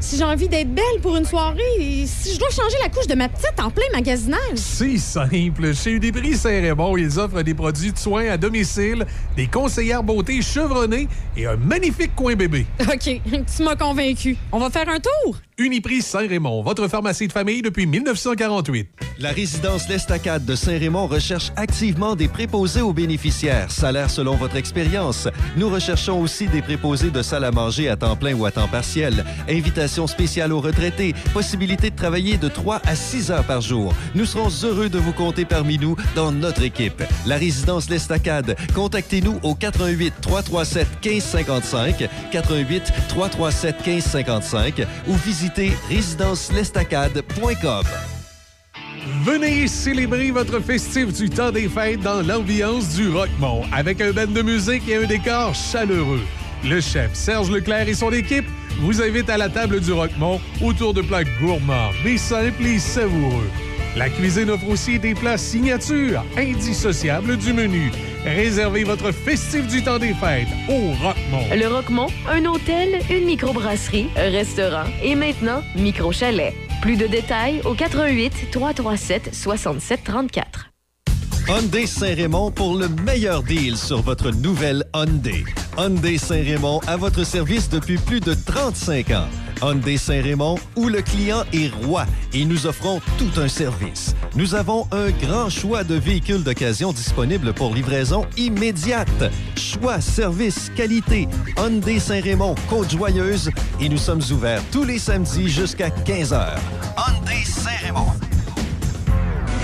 si 0.00 0.16
j'ai 0.16 0.24
envie 0.24 0.48
d'être 0.48 0.74
belle 0.74 1.00
pour 1.02 1.16
une 1.16 1.24
soirée, 1.24 2.04
si 2.06 2.34
je 2.34 2.38
dois 2.38 2.50
changer 2.50 2.76
la 2.82 2.88
couche 2.88 3.06
de 3.06 3.14
ma 3.14 3.28
petite 3.28 3.60
en 3.60 3.70
plein 3.70 3.84
magasinage. 3.92 4.56
C'est 4.56 4.98
simple. 4.98 5.74
Chez 5.74 5.92
Uniprix 5.92 6.36
Saint-Raymond, 6.36 6.96
ils 6.96 7.18
offrent 7.18 7.42
des 7.42 7.54
produits 7.54 7.92
de 7.92 7.98
soins 7.98 8.30
à 8.30 8.36
domicile, 8.36 9.06
des 9.36 9.46
conseillères 9.46 10.02
beauté 10.02 10.40
chevronnées 10.42 11.08
et 11.36 11.46
un 11.46 11.56
magnifique 11.56 12.14
coin 12.16 12.34
bébé. 12.34 12.66
OK, 12.80 13.20
tu 13.56 13.62
m'as 13.62 13.76
convaincu. 13.76 14.36
On 14.50 14.58
va 14.58 14.70
faire 14.70 14.88
un 14.88 14.98
tour? 14.98 15.36
Uniprix 15.60 16.00
Saint-Raymond, 16.00 16.62
votre 16.62 16.88
pharmacie 16.88 17.28
de 17.28 17.32
famille 17.32 17.60
depuis 17.60 17.84
1948. 17.84 18.88
La 19.18 19.28
résidence 19.28 19.90
L'Estacade 19.90 20.46
de 20.46 20.54
Saint-Raymond 20.54 21.06
recherche 21.06 21.52
activement 21.54 22.16
des 22.16 22.28
préposés 22.28 22.80
aux 22.80 22.94
bénéficiaires, 22.94 23.70
salaire 23.70 24.08
selon 24.08 24.36
votre 24.36 24.56
expérience. 24.56 25.28
Nous 25.58 25.68
recherchons 25.68 26.18
aussi 26.22 26.46
des 26.46 26.62
préposés 26.62 27.10
de 27.10 27.20
salle 27.20 27.44
à 27.44 27.50
manger 27.50 27.90
à 27.90 27.96
temps 27.96 28.16
plein 28.16 28.32
ou 28.32 28.46
à 28.46 28.50
temps 28.50 28.68
partiel, 28.68 29.22
invitation 29.50 30.06
spéciale 30.06 30.54
aux 30.54 30.62
retraités, 30.62 31.14
possibilité 31.34 31.90
de 31.90 31.96
travailler 31.96 32.38
de 32.38 32.48
3 32.48 32.80
à 32.86 32.94
6 32.94 33.30
heures 33.30 33.44
par 33.44 33.60
jour. 33.60 33.92
Nous 34.14 34.24
serons 34.24 34.48
heureux 34.64 34.88
de 34.88 34.98
vous 34.98 35.12
compter 35.12 35.44
parmi 35.44 35.76
nous 35.76 35.94
dans 36.16 36.32
notre 36.32 36.62
équipe. 36.62 37.02
La 37.26 37.36
résidence 37.36 37.90
L'Estacade, 37.90 38.56
contactez-nous 38.74 39.38
au 39.42 39.54
88 39.54 40.14
337 40.22 40.86
1555, 41.04 42.08
88 42.32 42.92
337 43.08 43.86
1555 43.86 44.86
ou 45.06 45.14
visitez 45.16 45.49
Venez 49.24 49.66
célébrer 49.66 50.30
votre 50.30 50.60
festif 50.60 51.12
du 51.12 51.28
temps 51.30 51.50
des 51.50 51.68
fêtes 51.68 52.00
dans 52.00 52.22
l'ambiance 52.22 52.94
du 52.94 53.08
Rockmont 53.08 53.64
avec 53.72 54.00
un 54.00 54.12
band 54.12 54.26
de 54.26 54.42
musique 54.42 54.88
et 54.88 54.96
un 54.96 55.06
décor 55.06 55.54
chaleureux. 55.54 56.22
Le 56.64 56.80
chef 56.80 57.14
Serge 57.14 57.50
Leclerc 57.50 57.88
et 57.88 57.94
son 57.94 58.12
équipe 58.12 58.46
vous 58.80 59.00
invitent 59.00 59.30
à 59.30 59.38
la 59.38 59.48
table 59.48 59.80
du 59.80 59.92
Rockmont 59.92 60.40
autour 60.62 60.94
de 60.94 61.02
plats 61.02 61.24
gourmands, 61.40 61.90
mais 62.04 62.18
simples 62.18 62.66
et 62.66 62.78
savoureux. 62.78 63.50
La 63.96 64.08
cuisine 64.08 64.50
offre 64.50 64.68
aussi 64.68 64.98
des 64.98 65.14
plats 65.14 65.36
signatures, 65.36 66.24
indissociables 66.36 67.36
du 67.36 67.52
menu. 67.52 67.90
Réservez 68.24 68.84
votre 68.84 69.10
festif 69.10 69.66
du 69.66 69.82
temps 69.82 69.98
des 69.98 70.14
fêtes 70.14 70.46
au 70.68 70.92
Rockmont. 71.02 71.46
Le 71.52 71.66
Roquemont, 71.66 72.06
un 72.30 72.44
hôtel, 72.44 73.00
une 73.10 73.24
microbrasserie, 73.24 74.08
un 74.16 74.30
restaurant 74.30 74.84
et 75.02 75.14
maintenant 75.16 75.62
micro-chalet. 75.74 76.54
Plus 76.82 76.96
de 76.96 77.06
détails 77.06 77.60
au 77.64 77.74
88 77.74 78.50
337 78.52 79.34
67 79.34 80.04
34. 80.04 80.70
Hyundai 81.48 81.86
Saint-Raymond 81.86 82.52
pour 82.52 82.76
le 82.76 82.88
meilleur 82.88 83.42
deal 83.42 83.76
sur 83.76 84.02
votre 84.02 84.30
nouvelle 84.30 84.84
Hyundai. 84.94 85.44
Hyundai 85.76 86.16
Saint-Raymond 86.16 86.80
à 86.86 86.96
votre 86.96 87.24
service 87.24 87.68
depuis 87.68 87.98
plus 87.98 88.20
de 88.20 88.34
35 88.34 89.10
ans. 89.10 89.28
Hyundai 89.62 89.96
Saint-Raymond 89.96 90.58
où 90.76 90.88
le 90.88 91.02
client 91.02 91.44
est 91.52 91.72
roi 91.84 92.06
et 92.32 92.44
nous 92.44 92.66
offrons 92.66 93.00
tout 93.18 93.40
un 93.40 93.48
service. 93.48 94.14
Nous 94.34 94.54
avons 94.54 94.86
un 94.92 95.10
grand 95.10 95.48
choix 95.48 95.84
de 95.84 95.94
véhicules 95.94 96.42
d'occasion 96.42 96.92
disponibles 96.92 97.52
pour 97.52 97.74
livraison 97.74 98.26
immédiate. 98.36 99.08
Choix, 99.56 100.00
service, 100.00 100.70
qualité. 100.76 101.28
Hyundai 101.56 101.98
Saint-Raymond, 101.98 102.54
Côte-Joyeuse 102.68 103.50
et 103.80 103.88
nous 103.88 103.98
sommes 103.98 104.22
ouverts 104.30 104.62
tous 104.70 104.84
les 104.84 104.98
samedis 104.98 105.48
jusqu'à 105.48 105.88
15h. 105.88 106.56
Hyundai 106.96 107.44
Saint-Raymond. 107.44 108.12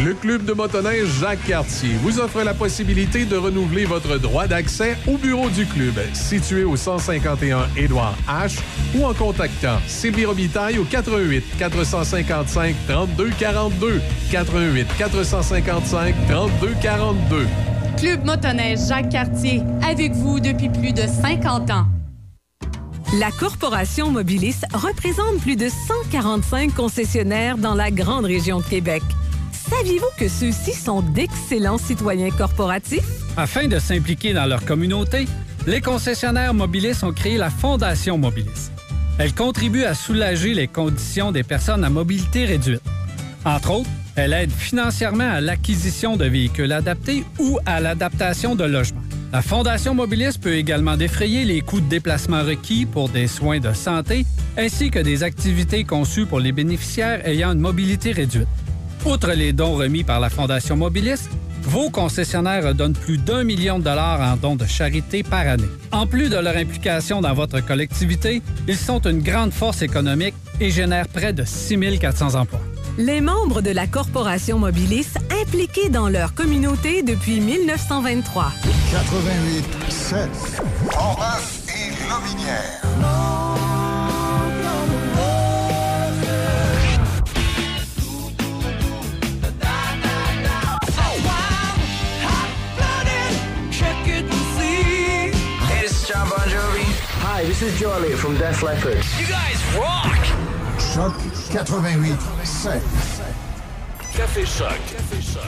Le 0.04 0.12
club 0.12 0.44
de 0.44 0.52
motoneige 0.52 1.06
Jacques 1.20 1.44
Cartier 1.46 1.94
vous 2.02 2.20
offre 2.20 2.42
la 2.42 2.52
possibilité 2.52 3.24
de 3.24 3.34
renouveler 3.34 3.86
votre 3.86 4.18
droit 4.18 4.46
d'accès 4.46 4.94
au 5.06 5.16
bureau 5.16 5.48
du 5.48 5.64
club, 5.64 5.94
situé 6.12 6.64
au 6.64 6.76
151 6.76 7.66
Édouard 7.78 8.14
H, 8.28 8.58
ou 8.94 9.06
en 9.06 9.14
contactant 9.14 9.78
Sylvie 9.86 10.26
Robitaille 10.26 10.78
au 10.78 10.84
88 10.84 11.42
455 11.58 12.76
32 12.86 13.30
42 13.38 14.02
88 14.30 14.86
455 14.98 16.14
32 16.28 16.74
42. 16.82 17.46
Club 17.96 18.24
motoneige 18.26 18.80
Jacques 18.86 19.08
Cartier, 19.08 19.62
avec 19.82 20.12
vous 20.12 20.40
depuis 20.40 20.68
plus 20.68 20.92
de 20.92 21.02
50 21.06 21.70
ans. 21.70 21.86
La 23.18 23.30
Corporation 23.30 24.10
Mobilis 24.10 24.60
représente 24.74 25.40
plus 25.40 25.56
de 25.56 25.68
145 25.68 26.74
concessionnaires 26.74 27.56
dans 27.56 27.74
la 27.74 27.90
grande 27.90 28.26
région 28.26 28.58
de 28.58 28.64
Québec. 28.64 29.02
Saviez-vous 29.68 30.06
que 30.16 30.28
ceux-ci 30.28 30.72
sont 30.72 31.02
d'excellents 31.02 31.78
citoyens 31.78 32.30
corporatifs? 32.30 33.02
Afin 33.36 33.66
de 33.66 33.80
s'impliquer 33.80 34.32
dans 34.32 34.46
leur 34.46 34.64
communauté, 34.64 35.26
les 35.66 35.80
concessionnaires 35.80 36.54
Mobilis 36.54 37.02
ont 37.02 37.12
créé 37.12 37.36
la 37.36 37.50
Fondation 37.50 38.16
Mobilis. 38.16 38.70
Elle 39.18 39.34
contribue 39.34 39.82
à 39.82 39.94
soulager 39.94 40.54
les 40.54 40.68
conditions 40.68 41.32
des 41.32 41.42
personnes 41.42 41.82
à 41.82 41.90
mobilité 41.90 42.44
réduite. 42.44 42.82
Entre 43.44 43.72
autres, 43.72 43.90
elle 44.14 44.32
aide 44.34 44.52
financièrement 44.52 45.30
à 45.30 45.40
l'acquisition 45.40 46.16
de 46.16 46.26
véhicules 46.26 46.72
adaptés 46.72 47.24
ou 47.40 47.58
à 47.66 47.80
l'adaptation 47.80 48.54
de 48.54 48.64
logements. 48.64 49.02
La 49.32 49.42
Fondation 49.42 49.94
Mobilis 49.94 50.38
peut 50.40 50.54
également 50.54 50.96
défrayer 50.96 51.44
les 51.44 51.60
coûts 51.60 51.80
de 51.80 51.88
déplacement 51.88 52.44
requis 52.44 52.86
pour 52.86 53.08
des 53.08 53.26
soins 53.26 53.58
de 53.58 53.72
santé 53.72 54.24
ainsi 54.56 54.90
que 54.90 55.00
des 55.00 55.24
activités 55.24 55.82
conçues 55.82 56.26
pour 56.26 56.38
les 56.38 56.52
bénéficiaires 56.52 57.26
ayant 57.26 57.52
une 57.52 57.58
mobilité 57.58 58.12
réduite. 58.12 58.46
Outre 59.06 59.30
les 59.30 59.52
dons 59.52 59.76
remis 59.76 60.02
par 60.02 60.18
la 60.18 60.28
Fondation 60.28 60.76
Mobilis, 60.76 61.28
vos 61.62 61.90
concessionnaires 61.90 62.74
donnent 62.74 62.92
plus 62.92 63.18
d'un 63.18 63.44
million 63.44 63.78
de 63.78 63.84
dollars 63.84 64.20
en 64.20 64.36
dons 64.36 64.56
de 64.56 64.66
charité 64.66 65.22
par 65.22 65.46
année. 65.46 65.68
En 65.92 66.08
plus 66.08 66.28
de 66.28 66.36
leur 66.36 66.56
implication 66.56 67.20
dans 67.20 67.32
votre 67.32 67.64
collectivité, 67.64 68.42
ils 68.66 68.76
sont 68.76 69.00
une 69.06 69.22
grande 69.22 69.52
force 69.52 69.82
économique 69.82 70.34
et 70.60 70.70
génèrent 70.70 71.08
près 71.08 71.32
de 71.32 71.44
6 71.44 71.98
400 72.00 72.34
emplois. 72.34 72.60
Les 72.98 73.20
membres 73.20 73.60
de 73.60 73.70
la 73.70 73.86
Corporation 73.86 74.58
Mobilis 74.58 75.14
impliqués 75.40 75.88
dans 75.88 76.08
leur 76.08 76.34
communauté 76.34 77.02
depuis 77.02 77.40
1923. 77.40 78.52
88 78.90 79.64
7. 79.88 80.28
Portneuf 80.90 81.62
et 81.68 81.90
Lobinière. 82.10 82.95
Elliott 97.82 98.18
from 98.18 98.36
Def 98.38 98.62
Leppard. 98.62 99.04
You 99.18 99.26
guys 99.26 99.60
rock! 99.76 100.16
Choc 100.94 101.14
88 101.52 102.16
7. 102.44 102.82
Café 104.16 104.46
Choc. 104.46 104.78
Café 104.90 105.20
Choc. 105.20 105.42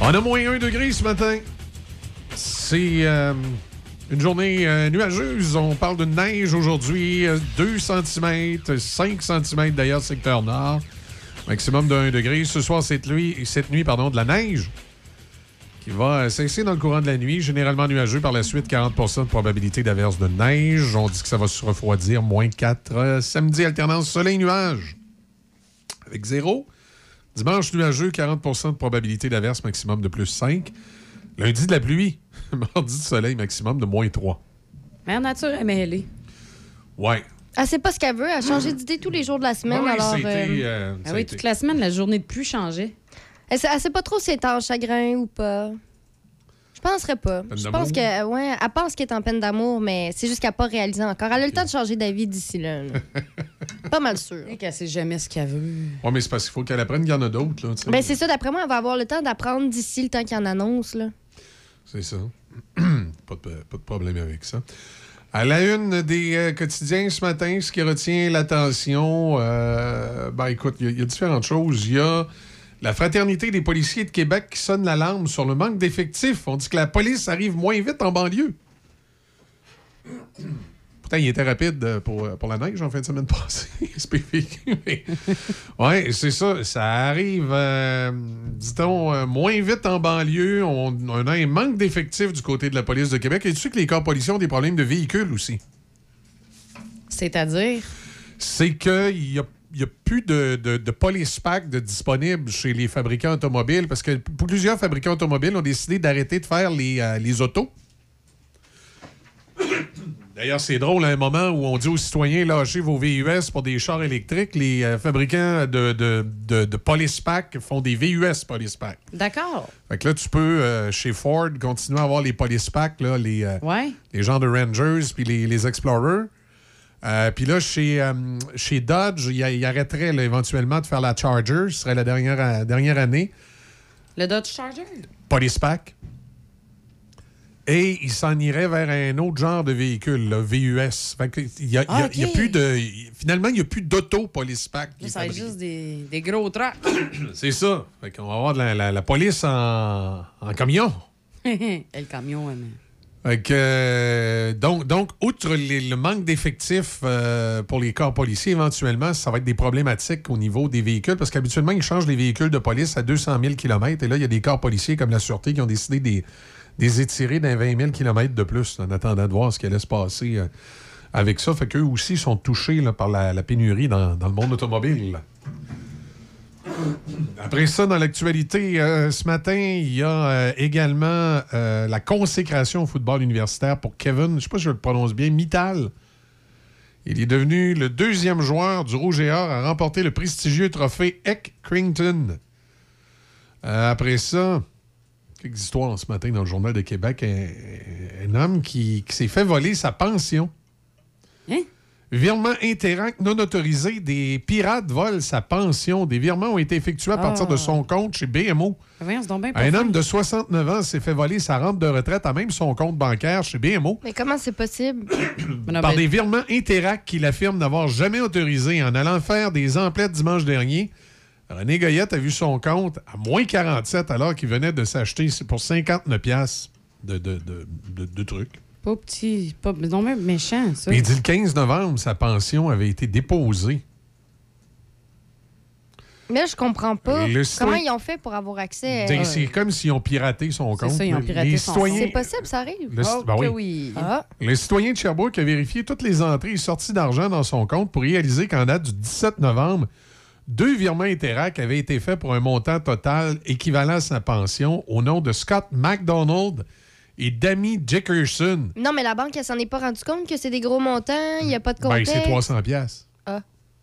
On 0.00 0.14
a 0.14 0.20
moins 0.20 0.40
1 0.54 0.58
degré 0.58 0.90
ce 0.92 1.04
matin. 1.04 1.38
C'est 2.34 3.04
euh, 3.06 3.34
une 4.10 4.20
journée 4.20 4.66
euh, 4.66 4.88
nuageuse. 4.88 5.54
On 5.54 5.74
parle 5.74 5.98
de 5.98 6.06
neige 6.06 6.54
aujourd'hui. 6.54 7.26
euh, 7.26 7.38
2 7.58 7.78
cm, 7.78 8.78
5 8.78 9.22
cm 9.22 9.70
d'ailleurs, 9.72 10.00
secteur 10.02 10.42
nord. 10.42 10.80
Maximum 11.46 11.88
de 11.88 11.94
1 11.94 12.10
degré. 12.10 12.44
Ce 12.44 12.62
soir, 12.62 12.82
cette 12.82 13.06
nuit, 13.06 13.36
cette 13.44 13.70
nuit 13.70 13.84
pardon, 13.84 14.08
de 14.08 14.16
la 14.16 14.24
neige 14.24 14.70
qui 15.84 15.90
va 15.90 16.30
cesser 16.30 16.64
dans 16.64 16.72
le 16.72 16.78
courant 16.78 17.02
de 17.02 17.06
la 17.06 17.18
nuit. 17.18 17.42
Généralement 17.42 17.86
nuageux 17.86 18.20
par 18.20 18.32
la 18.32 18.42
suite, 18.42 18.70
40% 18.70 19.24
de 19.24 19.28
probabilité 19.28 19.82
d'averse 19.82 20.18
de 20.18 20.28
neige. 20.28 20.96
On 20.96 21.10
dit 21.10 21.20
que 21.20 21.28
ça 21.28 21.36
va 21.36 21.46
se 21.46 21.62
refroidir, 21.62 22.22
moins 22.22 22.48
4. 22.48 22.92
Euh, 22.96 23.20
samedi, 23.20 23.66
alternance 23.66 24.08
soleil-nuage 24.08 24.96
avec 26.06 26.24
0. 26.24 26.66
Dimanche 27.36 27.74
nuageux, 27.74 28.10
40% 28.10 28.72
de 28.72 28.76
probabilité 28.76 29.28
d'averse, 29.28 29.62
maximum 29.62 30.00
de 30.00 30.08
plus 30.08 30.26
5. 30.26 30.72
Lundi 31.36 31.66
de 31.66 31.72
la 31.72 31.80
pluie. 31.80 32.18
Mardi 32.74 32.96
du 32.96 33.02
soleil, 33.02 33.34
maximum 33.34 33.78
de 33.78 33.84
moins 33.84 34.08
3. 34.08 34.42
Mère 35.06 35.20
Nature 35.20 35.48
est 35.48 35.64
mêlée. 35.64 36.06
Ouais. 36.96 37.22
Elle 37.56 37.66
sait 37.66 37.78
pas 37.78 37.92
ce 37.92 37.98
qu'elle 37.98 38.16
veut. 38.16 38.24
Elle 38.24 38.38
a 38.38 38.40
changé 38.40 38.72
d'idée 38.72 38.98
tous 38.98 39.10
les 39.10 39.22
jours 39.22 39.38
de 39.38 39.44
la 39.44 39.54
semaine. 39.54 39.82
Ouais, 39.82 39.90
alors, 39.90 40.14
euh, 40.14 40.18
euh, 40.24 40.94
Ah 41.04 41.10
oui, 41.12 41.26
toute 41.26 41.42
la 41.42 41.54
semaine, 41.54 41.78
la 41.78 41.90
journée 41.90 42.18
de 42.18 42.24
pluie 42.24 42.44
changeait. 42.44 42.94
Elle, 43.48 43.58
sait, 43.58 43.68
elle 43.72 43.80
sait 43.80 43.90
pas 43.90 44.02
trop 44.02 44.18
si 44.18 44.30
elle 44.30 44.36
est 44.36 44.44
en 44.44 44.60
chagrin 44.60 45.14
ou 45.16 45.26
pas. 45.26 45.70
Je 46.74 46.80
penserais 46.80 47.16
pas. 47.16 47.42
Peine 47.42 47.56
Je 47.56 47.68
pense 47.68 47.92
que, 47.92 48.24
ouais, 48.24 48.56
elle 48.60 48.68
pense 48.70 48.94
qu'elle 48.94 49.08
est 49.08 49.14
en 49.14 49.22
peine 49.22 49.40
d'amour, 49.40 49.80
mais 49.80 50.10
c'est 50.14 50.26
juste 50.26 50.40
qu'elle 50.40 50.48
n'a 50.48 50.52
pas 50.52 50.66
réalisé 50.66 51.02
encore. 51.02 51.30
Elle 51.32 51.42
a 51.42 51.46
le 51.46 51.52
temps 51.52 51.64
de 51.64 51.68
changer 51.70 51.96
d'avis 51.96 52.26
d'ici 52.26 52.58
là. 52.58 52.82
là. 52.82 53.00
pas 53.90 54.00
mal 54.00 54.18
sûr. 54.18 54.46
Et 54.48 54.56
qu'elle 54.56 54.72
sait 54.72 54.86
jamais 54.86 55.18
ce 55.18 55.28
qu'elle 55.28 55.48
veut. 55.48 55.72
Ouais, 56.02 56.10
mais 56.10 56.20
c'est 56.20 56.28
parce 56.28 56.44
qu'il 56.44 56.52
faut 56.52 56.64
qu'elle 56.64 56.80
apprenne 56.80 57.02
qu'il 57.02 57.10
y 57.10 57.14
en 57.14 57.22
a 57.22 57.28
d'autres. 57.28 57.66
là. 57.66 57.74
Ben, 57.86 58.02
c'est 58.02 58.16
ça, 58.16 58.26
d'après 58.26 58.50
moi, 58.50 58.62
elle 58.62 58.68
va 58.68 58.76
avoir 58.76 58.96
le 58.96 59.06
temps 59.06 59.22
d'apprendre 59.22 59.70
d'ici 59.70 60.02
le 60.02 60.08
temps 60.08 60.24
qu'il 60.24 60.36
en 60.36 60.44
annonce. 60.44 60.94
Là. 60.94 61.08
C'est 61.84 62.02
ça. 62.02 62.16
pas, 62.76 63.34
de, 63.34 63.50
pas 63.64 63.76
de 63.76 63.82
problème 63.82 64.16
avec 64.16 64.44
ça. 64.44 64.62
À 65.32 65.44
la 65.44 65.74
une 65.74 66.02
des 66.02 66.36
euh, 66.36 66.52
quotidiens 66.52 67.10
ce 67.10 67.24
matin, 67.24 67.58
ce 67.60 67.72
qui 67.72 67.82
retient 67.82 68.30
l'attention, 68.30 69.36
euh, 69.40 70.30
ben 70.30 70.46
écoute, 70.46 70.76
il 70.80 70.90
y 70.90 70.94
y, 70.94 71.02
a 71.02 71.04
différentes 71.04 71.42
choses. 71.42 71.86
Il 71.86 71.94
y 71.94 71.98
a 71.98 72.28
la 72.84 72.92
Fraternité 72.92 73.50
des 73.50 73.62
policiers 73.62 74.04
de 74.04 74.10
Québec 74.10 74.48
qui 74.50 74.58
sonne 74.58 74.84
l'alarme 74.84 75.26
sur 75.26 75.46
le 75.46 75.54
manque 75.54 75.78
d'effectifs. 75.78 76.46
On 76.46 76.56
dit 76.58 76.68
que 76.68 76.76
la 76.76 76.86
police 76.86 77.28
arrive 77.28 77.56
moins 77.56 77.80
vite 77.80 78.02
en 78.02 78.12
banlieue. 78.12 78.52
Pourtant, 81.00 81.16
il 81.16 81.28
était 81.28 81.42
rapide 81.42 81.82
euh, 81.82 82.00
pour, 82.00 82.28
pour 82.36 82.48
la 82.48 82.58
neige 82.58 82.82
en 82.82 82.90
fin 82.90 83.00
de 83.00 83.06
semaine 83.06 83.26
passée, 83.26 83.68
mais- 84.86 85.04
ouais, 85.78 86.12
c'est 86.12 86.30
ça. 86.30 86.62
Ça 86.62 86.84
arrive, 86.84 87.48
euh, 87.50 88.12
dit-on, 88.56 89.14
euh, 89.14 89.26
moins 89.26 89.58
vite 89.62 89.86
en 89.86 89.98
banlieue. 89.98 90.62
On, 90.62 90.94
on 91.08 91.26
a 91.26 91.32
un 91.32 91.46
manque 91.46 91.78
d'effectifs 91.78 92.34
du 92.34 92.42
côté 92.42 92.68
de 92.68 92.74
la 92.74 92.82
police 92.82 93.08
de 93.08 93.16
Québec. 93.16 93.46
Et 93.46 93.54
tu 93.54 93.60
sais 93.60 93.70
que 93.70 93.76
les 93.78 93.86
corps 93.86 94.04
policiers 94.04 94.32
ont 94.34 94.38
des 94.38 94.48
problèmes 94.48 94.76
de 94.76 94.82
véhicules 94.82 95.32
aussi. 95.32 95.58
C'est-à-dire? 97.08 97.82
c'est 98.36 98.74
qu'il 98.74 99.14
n'y 99.32 99.38
a, 99.38 99.44
il 99.74 99.80
y 99.80 99.84
a 99.84 99.86
plus 100.04 100.22
de, 100.22 100.56
de, 100.56 100.76
de 100.76 100.90
police 100.90 101.40
pack 101.40 101.68
de 101.68 101.80
disponibles 101.80 102.50
chez 102.50 102.72
les 102.72 102.88
fabricants 102.88 103.32
automobiles 103.32 103.88
parce 103.88 104.02
que 104.02 104.12
plusieurs 104.16 104.78
fabricants 104.78 105.12
automobiles 105.12 105.56
ont 105.56 105.62
décidé 105.62 105.98
d'arrêter 105.98 106.40
de 106.40 106.46
faire 106.46 106.70
les, 106.70 107.00
euh, 107.00 107.18
les 107.18 107.40
autos. 107.40 107.70
D'ailleurs, 110.36 110.60
c'est 110.60 110.80
drôle, 110.80 111.04
à 111.04 111.08
un 111.08 111.16
moment 111.16 111.50
où 111.50 111.64
on 111.64 111.78
dit 111.78 111.86
aux 111.86 111.96
citoyens 111.96 112.44
lâchez 112.44 112.80
vos 112.80 112.98
VUS 112.98 113.50
pour 113.52 113.62
des 113.62 113.78
chars 113.78 114.02
électriques, 114.02 114.56
les 114.56 114.82
euh, 114.82 114.98
fabricants 114.98 115.64
de, 115.66 115.92
de, 115.92 116.26
de, 116.48 116.64
de 116.64 116.76
police 116.76 117.20
pack 117.20 117.56
font 117.60 117.80
des 117.80 117.94
VUS 117.94 118.44
police 118.46 118.76
pack. 118.76 118.98
D'accord. 119.12 119.68
Fait 119.88 119.96
que 119.98 120.08
là, 120.08 120.14
tu 120.14 120.28
peux, 120.28 120.38
euh, 120.40 120.90
chez 120.90 121.12
Ford, 121.12 121.50
continuer 121.60 122.00
à 122.00 122.02
avoir 122.02 122.20
les 122.20 122.32
police 122.32 122.68
là, 122.98 123.16
les, 123.16 123.44
euh, 123.44 123.58
Ouais. 123.62 123.92
les 124.12 124.24
gens 124.24 124.40
de 124.40 124.48
Rangers 124.48 125.06
puis 125.14 125.22
les, 125.22 125.46
les 125.46 125.66
Explorers. 125.68 126.24
Euh, 127.04 127.30
puis 127.30 127.44
là, 127.44 127.60
chez, 127.60 128.00
euh, 128.00 128.12
chez 128.56 128.80
Dodge, 128.80 129.26
il, 129.26 129.36
il 129.36 129.64
arrêterait 129.64 130.12
là, 130.12 130.22
éventuellement 130.24 130.80
de 130.80 130.86
faire 130.86 131.00
la 131.02 131.14
Charger. 131.14 131.66
Ce 131.70 131.80
serait 131.80 131.94
la 131.94 132.04
dernière, 132.04 132.40
euh, 132.40 132.64
dernière 132.64 132.96
année. 132.98 133.30
Le 134.16 134.26
Dodge 134.26 134.46
Charger? 134.46 134.84
Police 135.28 135.58
Pack. 135.58 135.94
Et 137.66 137.98
il 138.02 138.10
s'en 138.10 138.38
irait 138.38 138.68
vers 138.68 138.90
un 138.90 139.16
autre 139.18 139.38
genre 139.38 139.64
de 139.64 139.72
véhicule, 139.72 140.28
là, 140.28 140.40
VUS. 140.40 141.14
Fait 141.16 141.32
il 141.60 141.78
a, 141.78 141.80
a- 141.80 141.84
Ah, 141.88 142.04
a 142.04 142.08
plus 142.08 142.50
de, 142.50 142.78
finalement, 143.14 143.48
il 143.48 143.54
n'y 143.54 143.60
a 143.60 143.64
plus 143.64 143.80
d'auto 143.80 144.26
Police 144.28 144.68
Pack. 144.68 144.90
Là, 145.00 145.08
ça 145.08 145.26
juste 145.28 145.56
des, 145.56 146.04
des 146.10 146.20
gros 146.20 146.50
trucks. 146.50 146.74
C'est 147.34 147.52
ça. 147.52 147.86
Fait 148.02 148.10
qu'on 148.10 148.26
va 148.26 148.34
avoir 148.34 148.52
de 148.52 148.58
la, 148.58 148.74
la- 148.74 148.92
la 148.92 149.02
police 149.02 149.44
en, 149.44 150.22
en 150.42 150.52
camion. 150.54 150.92
Et 151.46 151.86
le 151.94 152.02
camion, 152.04 152.46
ouais, 152.46 152.54
mais- 152.54 152.66
Fait 152.66 152.83
euh, 153.26 154.52
donc, 154.52 154.86
donc, 154.86 155.10
outre 155.22 155.48
le 155.50 155.94
manque 155.96 156.24
d'effectifs 156.24 157.00
euh, 157.04 157.62
pour 157.62 157.80
les 157.80 157.92
corps 157.94 158.12
policiers, 158.12 158.52
éventuellement, 158.52 159.14
ça 159.14 159.30
va 159.30 159.38
être 159.38 159.44
des 159.44 159.54
problématiques 159.54 160.28
au 160.28 160.36
niveau 160.36 160.68
des 160.68 160.82
véhicules, 160.82 161.16
parce 161.16 161.30
qu'habituellement, 161.30 161.72
ils 161.72 161.82
changent 161.82 162.06
les 162.06 162.16
véhicules 162.16 162.50
de 162.50 162.58
police 162.58 162.96
à 162.96 163.02
200 163.02 163.38
000 163.42 163.54
km, 163.54 164.02
et 164.04 164.08
là, 164.08 164.16
il 164.16 164.22
y 164.22 164.24
a 164.24 164.28
des 164.28 164.42
corps 164.42 164.60
policiers 164.60 164.96
comme 164.96 165.10
la 165.10 165.18
Sûreté 165.18 165.54
qui 165.54 165.60
ont 165.60 165.66
décidé 165.66 166.00
de 166.00 166.08
les- 166.08 166.20
de 166.20 166.84
les 166.84 167.00
étirer 167.00 167.40
d'un 167.40 167.56
20 167.56 167.78
000 167.78 167.90
km 167.92 168.34
de 168.34 168.42
plus, 168.42 168.78
en 168.80 168.90
attendant 168.90 169.26
de 169.26 169.32
voir 169.32 169.52
ce 169.52 169.58
qui 169.58 169.66
allait 169.66 169.78
se 169.78 169.86
passer 169.86 170.36
euh, 170.36 170.46
avec 171.12 171.40
ça. 171.40 171.54
Fait 171.54 171.68
qu'eux 171.68 171.80
aussi 171.80 172.16
sont 172.16 172.36
touchés 172.36 172.82
par 172.92 173.08
la, 173.08 173.42
pénurie 173.42 173.88
dans 173.88 174.18
le 174.20 174.32
monde 174.32 174.52
automobile. 174.52 175.16
Après 177.38 177.66
ça, 177.66 177.86
dans 177.86 177.98
l'actualité, 177.98 178.80
euh, 178.80 179.10
ce 179.10 179.26
matin, 179.26 179.56
il 179.56 179.94
y 179.94 180.02
a 180.02 180.08
euh, 180.08 180.52
également 180.56 181.40
euh, 181.52 181.86
la 181.86 182.00
consécration 182.00 182.82
au 182.82 182.86
football 182.86 183.22
universitaire 183.22 183.78
pour 183.78 183.96
Kevin, 183.96 184.30
je 184.30 184.34
ne 184.34 184.40
sais 184.40 184.48
pas 184.48 184.58
si 184.58 184.64
je 184.64 184.70
le 184.70 184.76
prononce 184.76 185.14
bien, 185.14 185.30
Mittal. 185.30 185.90
Il 187.06 187.20
est 187.20 187.26
devenu 187.26 187.74
le 187.74 187.90
deuxième 187.90 188.40
joueur 188.40 188.84
du 188.84 188.96
Rouge 188.96 189.20
et 189.20 189.30
Or 189.30 189.50
à 189.50 189.68
remporter 189.68 190.02
le 190.02 190.10
prestigieux 190.10 190.70
trophée 190.70 191.20
Eck 191.26 191.54
Crington. 191.62 192.38
Après 193.62 194.16
ça, 194.16 194.62
quelques 195.40 195.60
histoires 195.60 195.98
ce 195.98 196.06
matin 196.08 196.30
dans 196.30 196.40
le 196.40 196.46
Journal 196.46 196.72
de 196.72 196.80
Québec. 196.80 197.22
Un, 197.22 198.34
homme 198.34 198.62
qui, 198.62 199.04
qui 199.06 199.14
s'est 199.14 199.28
fait 199.28 199.44
voler 199.44 199.74
sa 199.74 199.92
pension. 199.92 200.48
Virement 202.16 202.54
Interac 202.62 203.20
non 203.20 203.32
autorisé, 203.38 203.98
des 203.98 204.38
pirates 204.38 204.90
volent 204.90 205.20
sa 205.20 205.40
pension. 205.40 206.06
Des 206.06 206.18
virements 206.18 206.50
ont 206.50 206.58
été 206.58 206.76
effectués 206.76 207.12
à 207.12 207.18
partir 207.18 207.46
de 207.46 207.54
Ah. 207.54 207.58
son 207.58 207.82
compte 207.82 208.16
chez 208.16 208.26
BMO. 208.26 208.76
Bien 209.04 209.20
Un 209.56 209.74
homme 209.74 209.90
de 209.90 210.00
69 210.00 210.68
ans 210.68 210.82
s'est 210.82 211.00
fait 211.00 211.12
voler 211.12 211.38
sa 211.40 211.58
rente 211.58 211.78
de 211.78 211.86
retraite 211.86 212.24
à 212.24 212.32
même 212.32 212.50
son 212.50 212.74
compte 212.74 212.96
bancaire 212.96 213.42
chez 213.42 213.58
BMO 213.58 214.00
Mais 214.04 214.12
comment 214.12 214.38
c'est 214.38 214.52
possible? 214.52 215.06
par 215.82 215.94
des 215.94 216.06
virements 216.06 216.42
Interac 216.48 217.04
qu'il 217.04 217.24
affirme 217.24 217.58
n'avoir 217.58 217.88
jamais 217.88 218.20
autorisés 218.20 218.82
en 218.82 218.94
allant 218.94 219.20
faire 219.20 219.50
des 219.50 219.76
emplettes 219.76 220.12
dimanche 220.12 220.44
dernier. 220.44 220.90
René 221.50 221.78
Goyette 221.78 222.12
a 222.12 222.18
vu 222.18 222.30
son 222.30 222.58
compte 222.58 222.98
à 223.12 223.16
moins 223.18 223.44
47 223.44 224.10
alors 224.10 224.34
qu'il 224.34 224.48
venait 224.48 224.72
de 224.72 224.84
s'acheter 224.84 225.28
pour 225.46 225.60
59 225.60 226.18
pièces 226.20 226.70
de, 227.02 227.18
de, 227.18 227.34
de, 227.38 227.66
de- 227.90 228.06
de 228.06 228.22
trucs. 228.22 228.60
Pas 228.84 228.96
petit, 228.96 229.54
pas 229.62 229.72
non, 229.72 230.02
même 230.02 230.20
méchant, 230.20 230.74
ça. 230.74 230.90
Puis 230.90 230.98
il 231.00 231.02
dit 231.02 231.14
le 231.14 231.20
15 231.22 231.54
novembre, 231.54 231.98
sa 231.98 232.14
pension 232.14 232.68
avait 232.68 232.88
été 232.88 233.06
déposée. 233.06 233.82
Mais 236.30 236.40
là, 236.40 236.46
je 236.46 236.56
comprends 236.56 236.96
pas. 236.96 237.26
Le 237.28 237.42
Comment 237.58 237.74
ils 237.76 237.90
ont 237.90 237.98
fait 237.98 238.16
pour 238.18 238.32
avoir 238.34 238.58
accès? 238.58 239.04
C'est- 239.06 239.18
à- 239.18 239.24
C'est 239.24 239.46
comme 239.46 239.70
s'ils 239.70 239.92
ont 239.92 240.00
piraté 240.00 240.50
son 240.50 240.74
compte. 240.74 240.90
ça, 240.90 241.04
ils 241.04 241.14
ont 241.14 241.20
piraté 241.20 241.50
les 241.50 241.58
son 241.58 241.72
citoyens, 241.72 241.98
C'est 241.98 242.08
possible, 242.12 242.46
ça 242.46 242.60
arrive. 242.60 242.88
Le- 242.94 243.02
Oh, 243.06 243.22
ben 243.26 243.36
oui. 243.38 243.48
oui. 243.48 243.92
Ah. 243.96 244.26
Le 244.40 244.54
citoyen 244.56 244.92
de 244.92 244.96
Sherbrooke 244.96 245.38
a 245.38 245.44
vérifié 245.44 245.84
toutes 245.84 246.00
les 246.02 246.22
entrées 246.22 246.52
et 246.52 246.56
sorties 246.56 246.94
d'argent 246.94 247.28
dans 247.28 247.42
son 247.42 247.66
compte 247.66 247.92
pour 247.92 248.02
réaliser 248.02 248.48
qu'en 248.48 248.64
date 248.64 248.84
du 248.84 248.92
17 248.92 249.38
novembre, 249.38 249.86
deux 250.48 250.74
virements 250.76 251.04
Interac 251.04 251.58
avaient 251.58 251.78
été 251.78 252.00
faits 252.00 252.18
pour 252.18 252.32
un 252.34 252.40
montant 252.40 252.80
total 252.80 253.38
équivalent 253.44 253.94
à 253.94 254.00
sa 254.00 254.20
pension 254.20 254.82
au 254.88 255.02
nom 255.02 255.20
de 255.20 255.30
Scott 255.32 255.66
McDonald 255.72 256.64
et 257.18 257.30
d'Amy 257.30 257.78
Dickerson. 257.78 258.70
Non, 258.76 258.92
mais 258.92 259.02
la 259.02 259.14
banque, 259.14 259.36
elle 259.36 259.44
s'en 259.44 259.58
est 259.58 259.66
pas 259.66 259.78
rendu 259.78 260.02
compte 260.04 260.28
que 260.28 260.36
c'est 260.36 260.50
des 260.50 260.60
gros 260.60 260.80
montants, 260.80 261.38
il 261.42 261.46
n'y 261.48 261.54
a 261.54 261.60
pas 261.60 261.72
de 261.72 261.80
Ben, 261.80 261.88
contexte. 261.90 262.12
c'est 262.14 262.22
300 262.22 262.62
pièces. 262.62 263.06
Ah. 263.26 263.40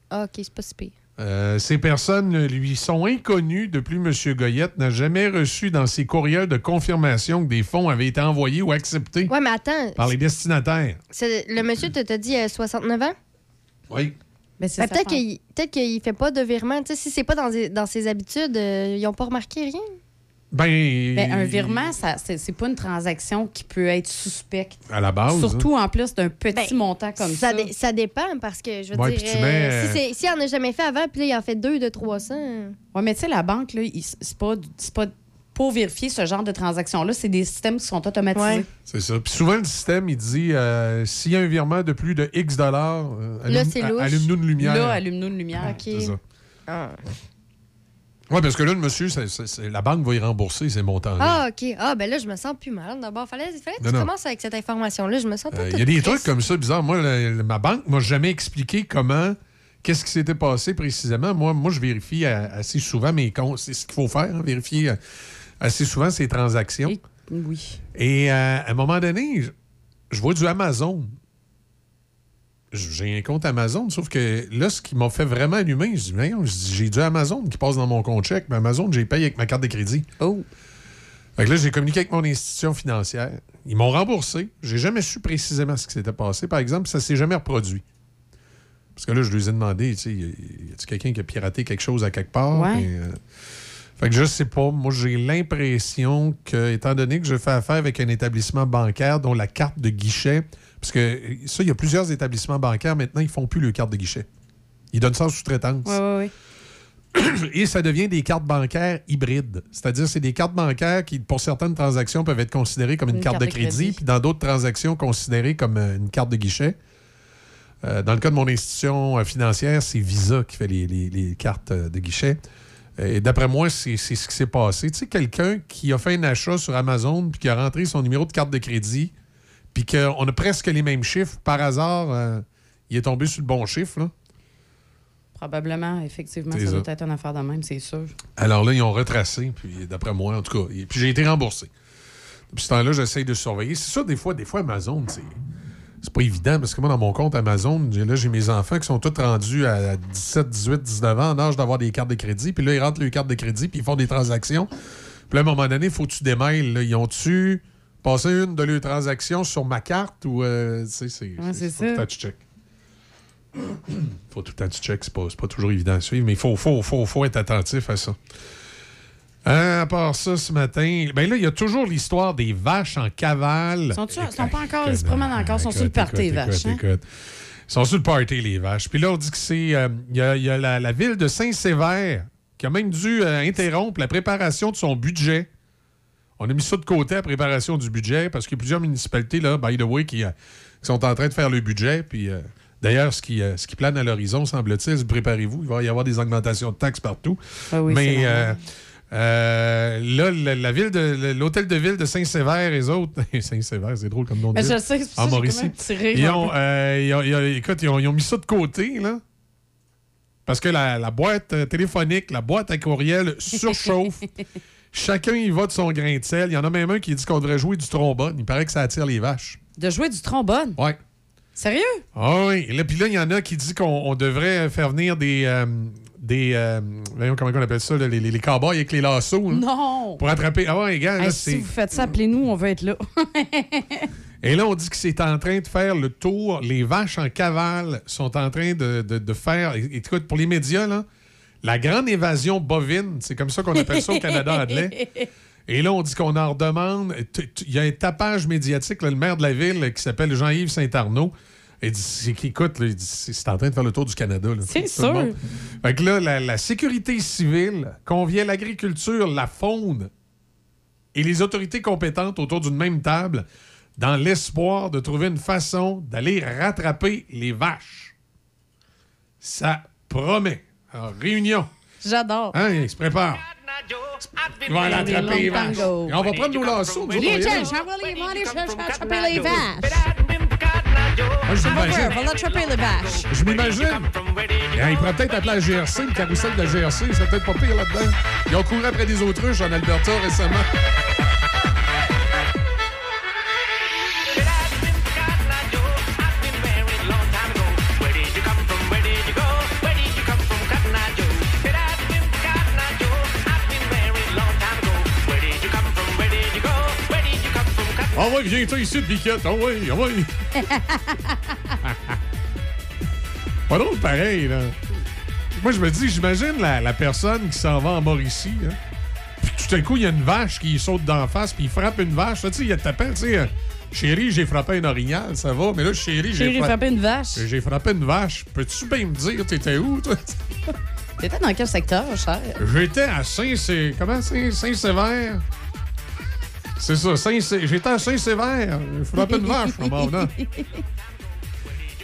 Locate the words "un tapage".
247.83-248.47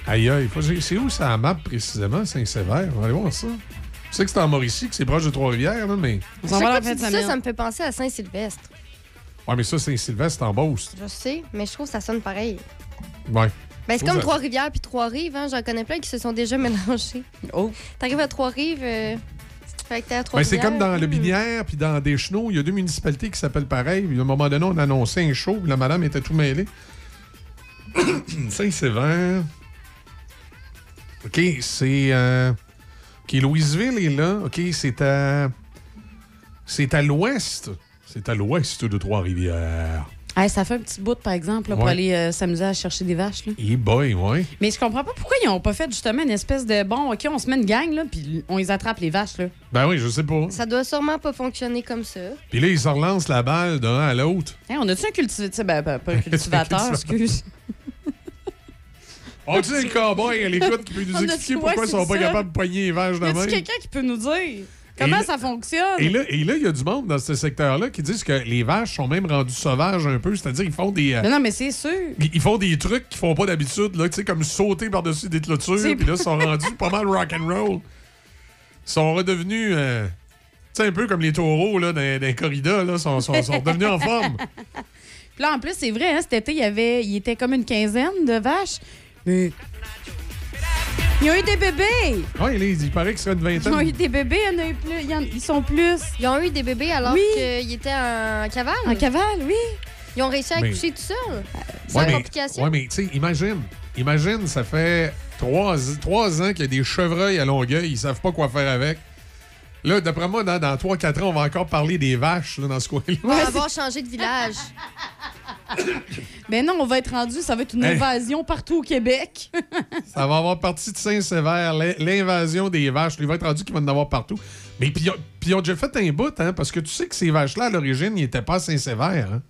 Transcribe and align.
Aïe, 0.08 0.30
aïe. 0.30 0.48
faut- 0.48 0.62
C'est 0.62 0.80
c'est 0.80 0.98
où 0.98 1.10
ça 1.10 1.36
map 1.38 1.56
précisément, 1.56 2.24
Saint-Sévère? 2.26 2.90
On 2.96 3.00
va 3.00 3.06
aller 3.08 3.14
voir 3.14 3.34
ça. 3.34 3.48
Je 4.10 4.16
sais 4.16 4.24
que 4.24 4.32
c'est 4.32 4.40
en 4.40 4.48
Mauricie, 4.48 4.88
que 4.88 4.96
c'est 4.96 5.06
proche 5.06 5.26
de 5.26 5.30
Trois-Rivières, 5.32 5.86
là, 5.86 5.96
mais. 5.98 6.22
On 6.44 6.48
ça, 6.48 6.60
ça? 7.28 7.36
me 7.36 7.42
fait 7.42 7.54
penser 7.54 7.84
à 7.84 7.92
Saint-Sylvestre. 7.92 8.62
Ouais, 9.48 9.56
mais 9.58 9.64
ça, 9.64 9.78
Saint-Sylvestre, 9.78 10.40
c'est 10.40 10.46
en 10.46 10.54
Beauce. 10.54 10.92
Je 11.02 11.08
sais, 11.08 11.44
mais 11.52 11.66
je 11.66 11.74
trouve 11.74 11.88
que 11.88 11.92
ça 11.92 12.00
sonne 12.00 12.22
pareil. 12.22 12.58
Ouais. 13.34 13.50
Ben, 13.88 13.98
c'est 13.98 14.06
comme 14.06 14.16
ça- 14.16 14.22
Trois-Rivières 14.22 14.72
puis 14.72 14.80
Trois-Rives. 14.80 15.36
Hein? 15.36 15.48
J'en 15.52 15.62
connais 15.62 15.84
plein 15.84 16.00
qui 16.00 16.10
se 16.10 16.18
sont 16.18 16.32
déjà 16.34 16.58
mélangés. 16.58 17.24
Oh. 17.52 17.72
T'arrives 18.00 18.20
à 18.22 18.28
Trois-Rives, 18.30 18.84
euh, 18.84 19.16
Ben, 20.38 20.44
c'est 20.44 20.58
comme 20.60 20.78
dans 20.80 20.98
le. 20.98 21.08
Binière 21.08 21.66
puis 21.66 21.78
dans 21.78 22.00
Deschenaux, 22.02 22.50
il 22.52 22.58
y 22.58 22.60
a 22.60 22.64
deux 22.64 22.72
municipalités 22.72 23.30
qui 23.30 23.40
s'appellent 23.40 23.66
pareil. 23.68 24.04
Puis 24.04 24.18
à 24.18 24.22
un 24.22 24.26
moment 24.26 24.50
donné, 24.50 24.66
on 24.66 24.78
annonçait 24.78 25.24
un 25.30 25.34
show, 25.34 25.56
puis 25.56 25.70
la 25.70 25.78
madame 25.78 26.04
était 26.04 26.22
tout 26.22 26.34
mêlée. 26.34 26.66
Saint-Sévère. 28.50 29.44
OK, 31.26 31.42
c'est. 31.62 32.10
euh, 32.14 32.52
OK, 33.24 33.34
Louisville 33.42 33.98
est 34.00 34.16
là. 34.16 34.40
OK, 34.46 34.60
c'est 34.72 35.02
à. 35.02 35.50
C'est 36.66 36.94
à 36.94 37.02
l'ouest. 37.02 37.72
C'est 38.06 38.30
à 38.30 38.36
l'ouest 38.36 38.84
de 38.86 38.98
Trois-Rivières. 38.98 40.06
Hey, 40.40 40.50
ça 40.52 40.64
fait 40.64 40.76
un 40.76 40.80
petit 40.80 41.02
bout, 41.02 41.16
par 41.16 41.34
exemple, 41.34 41.72
là, 41.72 41.76
pour 41.76 41.86
Ouais. 41.86 41.92
aller 41.94 42.14
euh, 42.14 42.32
s'amuser 42.32 42.64
à 42.64 42.72
chercher 42.74 43.04
des 43.06 43.16
vaches. 43.16 43.48
Là. 43.48 43.54
Et 43.58 43.76
boy, 43.76 44.14
ouais. 44.14 44.46
Mais 44.62 44.70
je 44.70 44.78
comprends 44.80 45.04
pas 45.04 45.14
pourquoi 45.16 45.36
ils 45.44 45.50
ont 45.50 45.60
pas 45.60 45.74
fait 45.74 45.90
justement 45.90 46.22
une 46.22 46.30
espèce 46.30 46.64
de 46.64 46.84
bon, 46.84 47.12
OK, 47.12 47.28
on 47.28 47.40
se 47.40 47.50
met 47.50 47.56
une 47.58 47.66
gang, 47.66 47.92
là, 47.92 48.04
puis 48.10 48.46
on 48.48 48.58
les 48.58 48.70
attrape, 48.70 49.00
les 49.00 49.10
vaches. 49.10 49.40
Là. 49.40 49.46
Ben 49.74 49.88
oui, 49.88 49.98
je 49.98 50.08
sais 50.08 50.22
pas. 50.22 50.46
Ça 50.52 50.68
doit 50.68 50.84
sûrement 50.84 51.18
pas 51.18 51.34
fonctionner 51.34 51.82
comme 51.82 52.04
ça. 52.04 52.20
Puis 52.52 52.60
là, 52.60 52.68
ils 52.68 52.80
se 52.80 52.88
relancent 52.88 53.30
la 53.30 53.42
balle 53.42 53.80
d'un 53.80 53.98
à 54.00 54.14
l'autre. 54.14 54.54
Hey, 54.70 54.78
on 54.80 54.88
a-tu 54.88 55.08
un 55.08 55.12
cultivateur? 55.12 55.66
Ben, 55.66 55.82
ben, 55.82 55.98
pas 55.98 56.12
un 56.14 56.18
cultivateur, 56.22 56.90
excuse. 56.90 57.44
On 59.48 59.60
dit 59.62 59.72
le 59.72 59.90
cowboy 59.90 60.44
à 60.44 60.50
l'écoute 60.50 60.84
qui 60.84 60.94
peut 60.94 61.04
nous 61.08 61.18
expliquer 61.24 61.54
pourquoi 61.56 61.86
ils 61.86 61.90
sont 61.90 62.06
pas 62.06 62.18
capables 62.20 62.50
de 62.50 62.54
poigner 62.54 62.86
les 62.88 62.92
vaches 62.92 63.20
de 63.20 63.26
même? 63.26 63.48
quelqu'un 63.48 63.74
qui 63.82 63.88
peut 63.88 64.02
nous 64.02 64.18
dire? 64.18 64.66
Comment 64.98 65.20
Et 65.20 65.24
ça 65.24 65.38
fonctionne? 65.38 66.00
Et 66.00 66.10
là, 66.10 66.22
et 66.28 66.44
là, 66.44 66.56
il 66.56 66.64
y 66.64 66.68
a 66.68 66.72
du 66.72 66.84
monde 66.84 67.06
dans 67.08 67.20
ce 67.20 67.36
secteur-là 67.36 67.90
qui 67.90 68.02
disent 68.02 68.24
que 68.24 68.34
les 68.34 68.64
vaches 68.64 68.96
sont 68.96 69.08
même 69.08 69.26
rendues 69.28 69.54
sauvages 69.54 70.08
un 70.08 70.18
peu. 70.18 70.36
C'est-à-dire 70.36 70.66
qu'ils 70.66 70.74
font 70.74 70.92
des. 70.92 71.14
euh, 71.14 71.22
non, 71.22 71.40
mais 71.40 71.52
c'est 71.52 71.72
sûr. 71.72 71.92
ils 72.20 72.30
ils 72.34 72.42
font 72.42 72.58
des 72.58 72.78
trucs 72.78 73.08
qu'ils 73.10 73.20
font 73.20 73.36
pas 73.36 73.46
d'habitude, 73.46 73.96
là, 73.96 74.10
tu 74.10 74.16
sais, 74.16 74.24
comme 74.24 74.44
sauter 74.44 74.90
par-dessus 74.90 75.30
des 75.30 75.40
clôtures, 75.40 75.76
puis 75.76 76.06
là, 76.06 76.14
ils 76.14 76.18
sont 76.18 76.38
rendus 76.38 76.74
pas 76.78 76.90
mal 76.90 77.08
rock'n'roll. 77.08 77.74
Ils 77.76 77.80
sont 78.92 79.14
redevenus, 79.14 79.74
euh, 79.76 80.08
tu 80.08 80.82
sais, 80.82 80.88
un 80.88 80.92
peu 80.92 81.08
comme 81.08 81.22
les 81.22 81.34
taureaux, 81.34 81.78
là, 81.78 81.94
dans, 81.94 82.02
dans 82.20 82.26
les 82.26 82.36
corridas, 82.36 82.84
là, 82.84 82.98
sont, 82.98 83.20
sont, 83.20 83.42
sont 83.44 83.60
redevenus 83.60 83.88
en 83.88 84.00
forme. 84.00 84.38
Puis 85.36 85.44
là, 85.44 85.54
en 85.54 85.60
plus, 85.60 85.74
c'est 85.78 85.92
vrai, 85.92 86.16
hein, 86.16 86.20
cet 86.22 86.34
été, 86.34 86.52
il 86.54 86.58
y 86.58 86.64
avait, 86.64 87.04
il 87.04 87.16
était 87.18 87.36
comme 87.36 87.54
une 87.54 87.66
quinzaine 87.66 88.26
de 88.26 88.40
vaches. 88.40 88.80
Mais. 89.26 89.52
Ils 91.22 91.32
ont 91.32 91.34
eu 91.34 91.42
des 91.42 91.58
bébés! 91.58 92.24
Oui, 92.40 92.52
il, 92.56 92.64
il 92.84 92.92
paraît 92.92 93.14
que 93.14 93.20
c'est 93.20 93.32
une 93.34 93.40
Ils 93.40 93.68
ont 93.68 93.72
vingtaine. 93.72 93.88
eu 93.88 93.92
des 93.92 94.08
bébés, 94.08 94.40
il 94.52 94.58
y 94.58 94.62
en 94.62 94.64
a 94.64 94.68
eu 94.70 94.74
plus. 94.76 95.02
il 95.02 95.10
y 95.10 95.16
en- 95.16 95.22
ils 95.22 95.42
sont 95.42 95.62
plus. 95.64 96.00
Ils 96.20 96.28
ont 96.28 96.40
eu 96.40 96.50
des 96.52 96.62
bébés 96.64 96.92
alors 96.92 97.14
Oui. 97.14 97.22
qu'ils 97.34 97.74
étaient 97.74 97.90
en 97.92 98.48
cavale. 98.54 98.76
En 98.86 98.96
cavale, 98.96 99.40
oui. 99.44 99.56
Ils 100.16 100.22
ont 100.24 100.30
réussi 100.30 100.54
à 100.54 100.62
Mais- 100.62 100.68
accoucher 100.70 100.92
tout 100.92 101.02
seuls. 101.02 101.44
Sans 101.88 102.00
Ouais, 102.00 102.06
mais, 102.08 102.14
complication. 102.14 102.64
ouais, 102.64 102.70
mais 102.70 102.82
tu 102.90 103.08
sais, 103.08 103.10
imagine, 103.16 103.62
imagine, 103.98 104.46
ça 104.48 104.64
fait 104.64 105.12
trois, 105.40 105.76
trois 106.02 106.42
ans 106.42 106.50
qu'il 106.50 106.62
y 106.62 106.64
a 106.64 106.68
des 106.68 106.84
chevreuils 106.84 107.40
à 107.40 107.46
Longueuil, 107.46 107.90
ils 107.90 107.98
savent 107.98 108.22
pas 108.22 108.32
quoi 108.32 108.48
faire 108.50 108.70
avec. 108.72 109.00
Là, 109.84 110.02
d'après 110.02 110.28
moi, 110.28 110.44
dans, 110.44 110.60
dans 110.60 110.76
3-4 110.76 111.22
ans, 111.24 111.30
on 111.30 111.34
va 111.34 111.42
encore 111.42 111.68
parler 111.68 111.98
des 111.98 112.16
vaches 112.16 112.58
là, 112.60 112.68
dans 112.68 112.80
ce 112.80 112.90
coin-là. 112.90 113.16
On 113.24 113.28
va 113.28 113.48
avoir 113.48 113.70
changé 113.70 114.02
de 114.02 114.08
village. 114.10 114.56
Mais 116.50 116.64
non, 116.64 116.76
on 116.80 116.86
va 116.86 116.98
être 117.00 117.12
rendu, 117.12 117.42
ça 117.42 117.56
va 117.56 117.64
être 117.64 117.74
une 117.74 117.84
Hey. 117.84 117.96
invasion 117.96 118.44
partout 118.44 118.78
au 118.78 118.82
Québec. 118.82 119.52
Ça 120.14 120.26
va 120.28 120.38
avoir 120.38 120.60
partie 120.60 120.92
de 120.92 120.98
Saint-Sévère, 120.98 121.74
l'in- 121.74 121.94
l'invasion 122.00 122.70
des 122.70 122.90
vaches. 122.90 123.16
Il 123.20 123.28
va 123.28 123.36
être 123.36 123.46
rendu 123.46 123.64
qu'il 123.64 123.74
va 123.74 123.82
en 123.82 123.88
avoir 123.88 124.08
partout. 124.10 124.40
Mais 124.80 124.90
puis, 124.92 125.04
ils 125.06 125.10
ont- 125.10 125.16
puis 125.40 125.50
ils 125.52 125.56
ont 125.56 125.60
déjà 125.62 125.76
fait 125.76 125.96
un 125.98 126.12
bout, 126.12 126.34
hein, 126.40 126.54
parce 126.54 126.72
que 126.72 126.80
tu 126.80 126.90
sais 126.92 127.08
que 127.08 127.16
ces 127.16 127.30
vaches-là, 127.32 127.66
à 127.66 127.70
l'origine, 127.70 128.18
ils 128.18 128.22
n'étaient 128.22 128.42
pas 128.42 128.56
à 128.56 128.60
Saint-Sévère. 128.60 129.30
hein. 129.34 129.42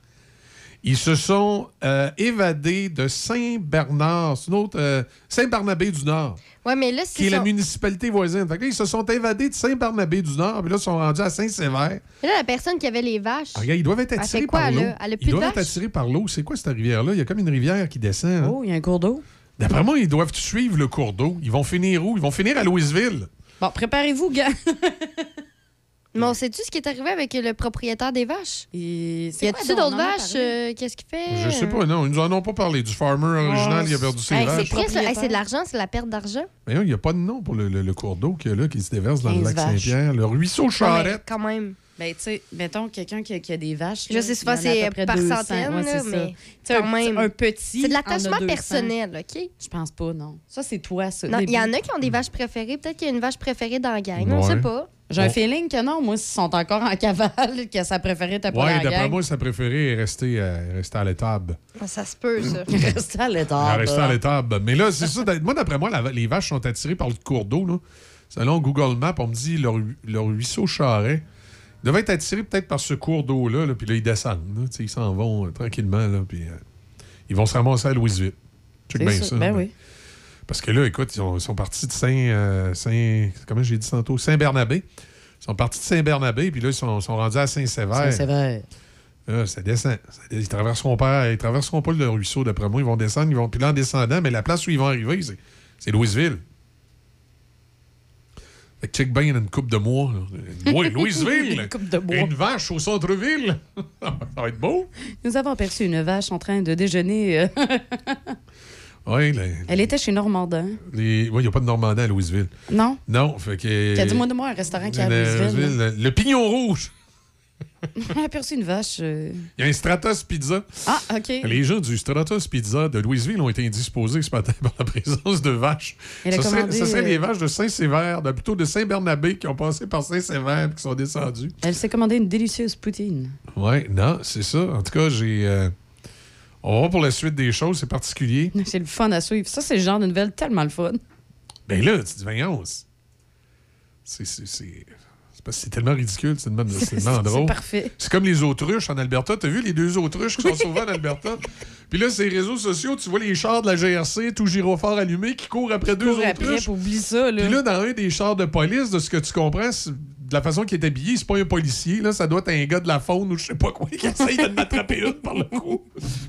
Ils 0.84 0.98
se 0.98 1.16
sont 1.16 1.68
euh, 1.84 2.10
évadés 2.18 2.88
de 2.90 3.08
Saint-Bernard, 3.08 4.38
c'est 4.38 4.48
une 4.50 4.54
autre, 4.58 4.80
euh, 4.80 5.04
Saint-Barnabé 5.28 5.92
du 5.92 6.06
Nord, 6.06 6.38
Ouais, 6.66 6.76
mais 6.76 6.92
là, 6.92 7.04
qui 7.04 7.08
c'est 7.08 7.24
est 7.26 7.30
la 7.30 7.42
municipalité 7.42 8.10
voisine. 8.10 8.46
Fait 8.48 8.58
que 8.58 8.62
là, 8.64 8.68
ils 8.68 8.74
se 8.74 8.86
sont 8.86 9.04
évadés 9.06 9.48
de 9.50 9.54
Saint-Barnabé 9.54 10.22
du 10.22 10.36
Nord, 10.38 10.62
puis 10.62 10.70
là, 10.70 10.78
ils 10.78 10.82
sont 10.84 10.98
rendus 10.98 11.22
à 11.22 11.30
Saint-Sévère. 11.30 12.00
Mais 12.22 12.28
là, 12.30 12.36
la 12.38 12.44
personne 12.44 12.78
qui 12.78 12.86
avait 12.88 13.02
les 13.02 13.20
vaches. 13.20 13.52
Ah, 13.56 13.62
regarde, 13.62 13.80
ils 13.80 13.84
doivent 13.84 14.00
être 14.02 14.12
Elle 14.14 14.20
attirés 14.20 14.46
quoi, 14.46 14.60
par 14.60 14.72
l'eau. 14.72 14.82
là? 14.82 14.98
Elle 15.04 15.14
a 15.14 15.18
Ils 15.20 15.30
doivent 15.30 15.44
être 15.44 15.58
attirés 15.58 15.90
par 15.90 16.08
l'eau. 16.08 16.28
C'est 16.28 16.44
quoi 16.44 16.56
cette 16.58 16.68
rivière-là? 16.68 17.14
Il 17.14 17.18
y 17.18 17.22
a 17.22 17.26
comme 17.26 17.40
une 17.40 17.50
rivière 17.50 17.88
qui 17.90 18.00
descend. 18.00 18.32
hein? 18.32 18.52
Oh, 18.54 18.62
il 18.66 18.70
y 18.70 18.74
a 18.74 18.76
un 18.76 18.82
cours 18.82 19.00
d'eau. 19.00 19.24
D'après 19.60 19.84
moi, 19.84 19.98
ils 19.98 20.08
doivent 20.10 20.34
suivre 20.34 20.78
le 20.78 20.88
cours 20.88 21.14
d'eau. 21.14 21.38
Ils 21.42 21.52
vont 21.52 21.64
finir 21.64 22.06
où? 22.06 22.18
Ils 22.18 22.22
vont 22.22 22.32
finir 22.32 22.58
à 22.58 22.64
Louisville. 22.64 23.28
Bon, 23.62 23.72
préparez-vous, 23.72 24.30
gars. 24.30 24.50
Mais 26.18 26.26
on 26.26 26.34
sait-tu 26.34 26.62
ce 26.64 26.72
qui 26.72 26.78
est 26.78 26.88
arrivé 26.88 27.10
avec 27.10 27.34
le 27.34 27.54
propriétaire 27.54 28.12
des 28.12 28.26
vaches? 28.26 28.68
Y 28.74 29.32
Y 29.42 29.48
a-tu 29.48 29.68
d'autres 29.76 29.96
vaches? 29.98 30.36
euh, 30.36 30.74
Qu'est-ce 30.76 30.98
qu'il 30.98 31.08
fait? 31.08 31.44
Je 31.46 31.50
sais 31.52 31.68
pas, 31.68 31.86
non. 31.86 32.06
Ils 32.06 32.12
nous 32.12 32.20
en 32.20 32.32
ont 32.32 32.42
pas 32.42 32.54
parlé. 32.54 32.84
Du 32.84 32.94
farmer 32.94 33.48
original, 33.48 33.86
il 33.88 33.96
a 33.96 34.00
perdu 34.00 34.22
ses 34.22 34.36
Hey, 34.36 34.46
vaches. 34.46 34.74
Hey, 34.74 35.16
c'est 35.16 35.28
de 35.28 35.34
l'argent, 35.34 35.64
c'est 35.66 35.78
la 35.78 35.88
perte 35.88 36.10
d'argent. 36.10 36.46
Mais 36.68 36.74
non, 36.74 36.82
il 36.82 36.88
n'y 36.88 36.94
a 36.94 36.98
pas 36.98 37.14
de 37.14 37.18
nom 37.20 37.42
pour 37.42 37.56
le, 37.56 37.68
le- 37.70 37.82
le 37.82 37.94
cours 37.94 38.16
d'eau 38.16 38.34
qu'il 38.34 38.52
y 38.52 38.54
a 38.54 38.58
là, 38.58 38.68
qui 38.68 38.82
se 38.82 38.90
déverse 38.90 39.22
dans 39.22 39.32
le 39.32 39.44
15 39.44 39.56
lac. 39.56 39.70
Saint-Pierre. 39.70 40.14
Le 40.14 40.26
ruisseau 40.26 40.70
Charrette. 40.70 41.24
Quand 41.28 41.40
même. 41.40 41.76
Ben, 42.00 42.14
tu 42.14 42.22
sais, 42.22 42.44
mettons 42.54 42.90
quelqu'un 42.90 43.24
qui, 43.24 43.34
a- 43.34 43.40
qui 43.40 43.52
a 43.54 43.58
des 43.58 43.74
vaches. 43.74 44.06
Je 44.10 44.14
là, 44.14 44.22
sais 44.22 44.36
souvent, 44.36 44.56
c'est 44.56 44.88
par 45.06 45.16
200. 45.16 45.36
centaine, 45.38 45.74
Ouais, 45.74 45.82
là, 45.84 46.04
mais 46.06 46.36
quand 46.68 46.84
un, 46.84 46.92
même. 46.92 47.18
un 47.18 47.30
petit. 47.30 47.82
C'est 47.82 47.88
de 47.88 47.94
l'attachement 47.94 48.38
200. 48.40 48.46
personnel, 48.46 49.12
OK? 49.20 49.42
Je 49.60 49.68
pense 49.68 49.90
pas, 49.90 50.14
non. 50.14 50.38
Ça, 50.48 50.62
c'est 50.62 50.78
toi, 50.78 51.10
ça. 51.10 51.28
Non, 51.28 51.40
il 51.40 51.50
y 51.50 51.58
en 51.58 51.74
a 51.74 51.80
qui 51.80 51.90
ont 51.96 52.00
des 52.00 52.12
vaches 52.12 52.30
préférées. 52.30 52.78
Peut-être 52.78 52.98
qu'il 52.98 53.08
y 53.08 53.12
a 53.12 53.14
une 53.14 53.20
vache 53.20 53.40
préférée 53.40 53.80
dans 53.80 53.92
la 53.94 54.02
gang. 54.02 54.28
On 54.32 54.42
Ouais. 54.42 54.48
sait 54.48 54.58
pas. 54.62 54.88
J'ai 55.10 55.22
un 55.22 55.30
feeling 55.30 55.70
que 55.70 55.82
non. 55.84 56.02
Moi, 56.02 56.18
s'ils 56.18 56.34
sont 56.34 56.54
encore 56.54 56.82
en 56.84 56.96
cavale, 56.98 57.70
que 57.72 57.84
sa 57.84 57.98
préférée 58.00 58.36
était 58.36 58.52
pas 58.52 58.66
Ouais, 58.66 58.78
la 58.78 58.84
d'après 58.84 59.10
moi, 59.10 59.24
sa 59.24 59.38
préférée 59.38 59.94
est 59.94 59.96
restée, 59.96 60.36
euh, 60.40 60.74
restée 60.76 60.98
à 60.98 61.04
l'étable. 61.06 61.58
Ah, 61.80 61.88
Ça 61.88 62.04
se 62.04 62.16
peut, 62.16 62.42
ça. 62.44 62.64
Restez 62.68 63.20
à 63.20 63.30
l'état. 63.30 63.76
restée 63.76 64.00
à 64.02 64.12
l'étable. 64.12 64.60
Mais 64.64 64.76
là, 64.76 64.92
c'est 64.92 65.08
ça. 65.08 65.24
Moi, 65.42 65.54
d'après 65.54 65.78
moi, 65.78 65.90
la- 65.90 66.12
les 66.12 66.28
vaches 66.28 66.50
sont 66.50 66.66
attirées 66.66 66.96
par 66.96 67.08
le 67.08 67.16
cours 67.24 67.46
d'eau. 67.46 67.82
Selon 68.30 68.60
Google 68.60 68.98
Maps, 68.98 69.16
on 69.20 69.28
me 69.28 69.34
dit 69.34 69.58
leur, 69.58 69.76
leur 70.06 70.26
ruisseau 70.26 70.68
Charret 70.68 71.24
devait 71.84 72.02
être 72.02 72.10
attiré 72.10 72.44
peut-être 72.44 72.68
par 72.68 72.80
ce 72.82 72.94
cours 72.94 73.24
d'eau-là. 73.24 73.66
là, 73.66 73.76
puis 73.76 73.88
là, 73.88 73.96
ils 73.96 74.04
descendent. 74.04 74.42
là. 74.58 74.68
Tu 74.68 74.84
ils 74.84 74.90
s'en 74.90 75.14
vont 75.14 75.46
euh, 75.48 75.52
tranquillement. 75.52 76.06
Là, 76.06 76.20
puis 76.28 76.42
euh, 76.42 76.52
ils 77.30 77.36
vont 77.36 77.46
se 77.46 77.54
ramasser 77.54 77.88
à 77.88 77.94
Louisville. 77.94 78.34
C'est 78.92 79.00
bien 79.00 79.12
ça. 79.12 79.24
ça. 79.24 79.36
Ben 79.38 79.56
oui. 79.56 79.72
Parce 80.48 80.62
que 80.62 80.72
là, 80.72 80.86
écoute, 80.86 81.14
ils, 81.16 81.22
ont- 81.22 81.38
ils 81.38 81.42
sont 81.42 81.56
partis 81.56 81.86
de 81.88 81.92
Saint, 81.92 82.08
euh, 82.10 82.74
Saint. 82.74 83.30
Comment 83.46 83.64
j'ai 83.64 83.78
dit 83.78 83.90
tantôt? 83.90 84.18
Saint-Bernabé. 84.18 84.84
Ils 85.40 85.44
sont 85.44 85.54
partis 85.56 85.80
de 85.80 85.84
Saint-Bernabé, 85.84 86.50
puis 86.52 86.62
là, 86.62 86.70
ils 86.70 86.74
sont, 86.74 87.00
sont 87.02 87.16
rendus 87.18 87.38
à 87.38 87.46
Saint-Sévère. 87.48 87.96
Saint-Sévère. 88.12 88.62
Là, 89.28 89.46
ça 89.46 89.62
descend. 89.62 89.98
Ils 90.32 90.48
traverseront 90.48 90.96
pas, 90.96 91.30
ils 91.32 91.38
traverseront 91.38 91.82
pas 91.82 91.92
le 91.92 92.08
ruisseau, 92.10 92.44
d'après 92.46 92.70
moi. 92.70 92.80
Ils 92.82 92.86
vont 92.86 92.96
descendre. 92.96 93.30
Ils 93.30 93.36
vont, 93.36 93.50
puis 93.50 93.60
là, 93.60 93.70
en 93.70 93.74
descendant, 93.74 94.22
mais 94.22 94.32
la 94.32 94.42
place 94.42 94.66
où 94.66 94.72
ils 94.72 94.80
vont 94.80 94.88
arriver, 94.88 95.22
c'est, 95.22 95.38
c'est 95.80 95.92
Louisville. 95.92 96.38
Fait 98.80 98.88
que 98.88 98.94
check 98.96 99.12
bien, 99.12 99.24
il 99.24 99.28
y 99.30 99.32
a 99.32 99.38
une 99.38 99.50
coupe 99.50 99.70
de 99.72 99.78
mois. 99.78 100.14
Oui, 100.68 100.90
Louisville! 100.92 101.60
Une 101.62 101.68
coupe 101.68 101.90
de 101.90 101.98
bois. 101.98 102.18
Une 102.18 102.34
vache 102.36 102.70
au 102.70 102.78
centre-ville! 102.78 103.58
ça 104.02 104.18
va 104.36 104.50
être 104.50 104.60
beau! 104.60 104.88
Nous 105.26 105.36
avons 105.36 105.50
aperçu 105.50 105.86
une 105.86 106.00
vache 106.04 106.32
en 106.32 106.38
train 106.38 106.62
de 106.62 106.76
déjeuner. 106.76 107.48
euh, 109.08 109.32
Oui, 109.32 109.40
Elle 109.68 109.82
était 109.82 109.98
chez 109.98 110.12
Normandin. 110.12 110.68
les- 110.94 111.30
ouais, 111.30 111.42
il 111.42 111.44
n'y 111.44 111.48
a 111.48 111.52
pas 111.52 111.60
de 111.60 111.66
Normandin 111.66 112.04
à 112.04 112.08
Louisville. 112.08 112.48
Non? 112.72 112.98
Non, 113.08 113.38
fait 113.38 113.58
que. 113.58 113.96
Qui 113.96 114.02
a 114.02 114.06
dit, 114.06 114.14
moi, 114.16 114.28
de 114.28 114.34
moi, 114.34 114.50
un 114.50 114.54
restaurant 114.54 114.90
qui 114.92 115.00
est 115.00 115.04
à 115.04 115.10
Le- 115.10 115.40
Louisville. 115.44 115.78
le, 115.78 116.04
le 116.04 116.12
Pignon 116.12 116.48
Rouge! 116.48 116.92
On 118.16 118.22
a 118.22 118.26
aperçu 118.26 118.56
une 118.56 118.64
vache. 118.64 118.98
euh, 119.02 119.32
Il 119.58 119.64
y 119.64 119.68
a 119.68 119.70
un 119.70 119.74
Stratos 119.74 120.24
Pizza. 120.24 120.64
Ah, 120.88 121.00
OK. 121.16 121.28
Les 121.44 121.64
gens 121.64 121.80
du 121.80 121.96
Stratos 121.98 122.48
Pizza 122.48 122.90
de 122.90 123.00
Louisville 123.00 123.40
ont 123.40 123.50
été 123.50 123.66
indisposés 123.66 124.22
ce 124.24 124.30
matin 124.32 124.52
par 124.62 124.74
la 124.80 124.86
présence 124.86 125.42
de 125.42 125.52
vaches. 125.52 125.96
Elle 126.26 126.34
a 126.34 126.38
Ce 126.38 126.44
serait, 126.44 126.56
commandé, 126.62 126.78
ce 126.78 126.86
serait 126.86 127.00
euh, 127.02 127.06
les 127.08 127.18
vaches 127.18 127.38
de 127.38 127.48
Saint-Sévère, 127.48 128.22
de- 128.22 128.32
plutôt 128.32 128.56
de 128.56 128.66
Saint-Bernabé, 128.66 129.38
qui 129.38 129.48
ont 129.48 129.56
passé 129.56 129.86
par 129.88 130.04
Saint-Sévère 130.04 130.70
et 130.72 130.76
qui 130.76 130.82
sont 130.82 130.96
descendues. 130.96 131.50
Elle 131.64 131.76
s'est 131.76 131.90
commandé 131.90 132.18
une 132.18 132.28
délicieuse 132.28 132.76
poutine. 132.76 133.30
Oui, 133.56 133.86
non, 133.90 134.20
c'est 134.24 134.44
ça. 134.44 134.60
En 134.60 134.82
tout 134.84 134.92
cas, 134.92 135.10
j'ai. 135.10 135.48
euh, 135.48 135.70
On 136.70 136.74
va 136.74 136.80
voir 136.80 136.90
pour 136.90 137.00
la 137.02 137.12
suite 137.12 137.34
des 137.34 137.54
choses, 137.54 137.80
c'est 137.80 137.86
particulier. 137.88 138.52
C'est 138.66 138.80
le 138.80 138.84
fun 138.86 139.10
à 139.14 139.22
suivre. 139.22 139.48
Ça, 139.48 139.62
c'est 139.62 139.76
le 139.78 139.82
genre 139.82 140.00
de 140.00 140.06
nouvelle 140.06 140.34
tellement 140.34 140.64
le 140.64 140.70
fun. 140.70 140.92
Ben 141.66 141.82
là, 141.82 141.98
tu 142.04 142.16
dis, 142.18 142.24
voyons, 142.24 142.62
c'est- 144.04 144.86
parce 145.48 145.58
que 145.58 145.64
c'est 145.64 145.70
tellement 145.70 145.94
ridicule, 145.94 146.36
c'est 146.38 146.50
tellement, 146.54 146.66
c'est 146.70 146.96
tellement 146.98 147.16
C'est 147.18 147.24
drôle. 147.24 147.46
parfait. 147.46 147.92
C'est 147.98 148.12
comme 148.12 148.26
les 148.26 148.44
autruches 148.44 148.90
en 148.90 148.98
Alberta. 148.98 149.38
T'as 149.38 149.48
vu 149.48 149.62
les 149.62 149.72
deux 149.72 149.98
autruches 149.98 150.36
qui 150.36 150.42
sont 150.44 150.56
sauvées 150.56 150.82
en 150.82 150.88
Alberta? 150.90 151.38
Puis 151.90 151.98
là, 151.98 152.10
ces 152.10 152.28
réseaux 152.28 152.58
sociaux, 152.58 152.98
tu 152.98 153.10
vois 153.10 153.20
les 153.20 153.34
chars 153.34 153.62
de 153.62 153.68
la 153.68 153.78
GRC, 153.78 154.34
tout 154.34 154.46
gyrophare 154.46 154.98
allumé, 154.98 155.38
qui 155.38 155.48
courent 155.48 155.72
après 155.72 155.96
deux 155.96 156.20
après, 156.22 156.32
autruches. 156.46 156.68
oublie 156.68 156.98
ça, 157.00 157.32
là. 157.32 157.44
Puis 157.44 157.52
là, 157.54 157.62
dans 157.62 157.80
un 157.80 157.94
des 157.94 158.10
chars 158.10 158.36
de 158.36 158.44
police, 158.44 158.90
de 158.90 159.00
ce 159.00 159.10
que 159.10 159.16
tu 159.16 159.32
comprends, 159.32 159.70
de 159.70 160.34
la 160.34 160.42
façon 160.42 160.66
qu'il 160.66 160.84
est 160.84 160.86
habillé, 160.86 161.16
c'est 161.16 161.26
pas 161.26 161.38
un 161.38 161.46
policier, 161.46 162.02
là, 162.02 162.12
ça 162.12 162.28
doit 162.28 162.40
être 162.40 162.50
un 162.50 162.66
gars 162.66 162.82
de 162.82 162.88
la 162.90 163.00
faune 163.00 163.32
ou 163.32 163.38
je 163.38 163.46
sais 163.46 163.56
pas 163.56 163.72
quoi 163.72 163.88
qui 163.90 164.06
essaye 164.06 164.36
de 164.36 164.48
m'attraper 164.50 165.00
une 165.00 165.14
par 165.14 165.36
le 165.36 165.46
cou. 165.46 165.82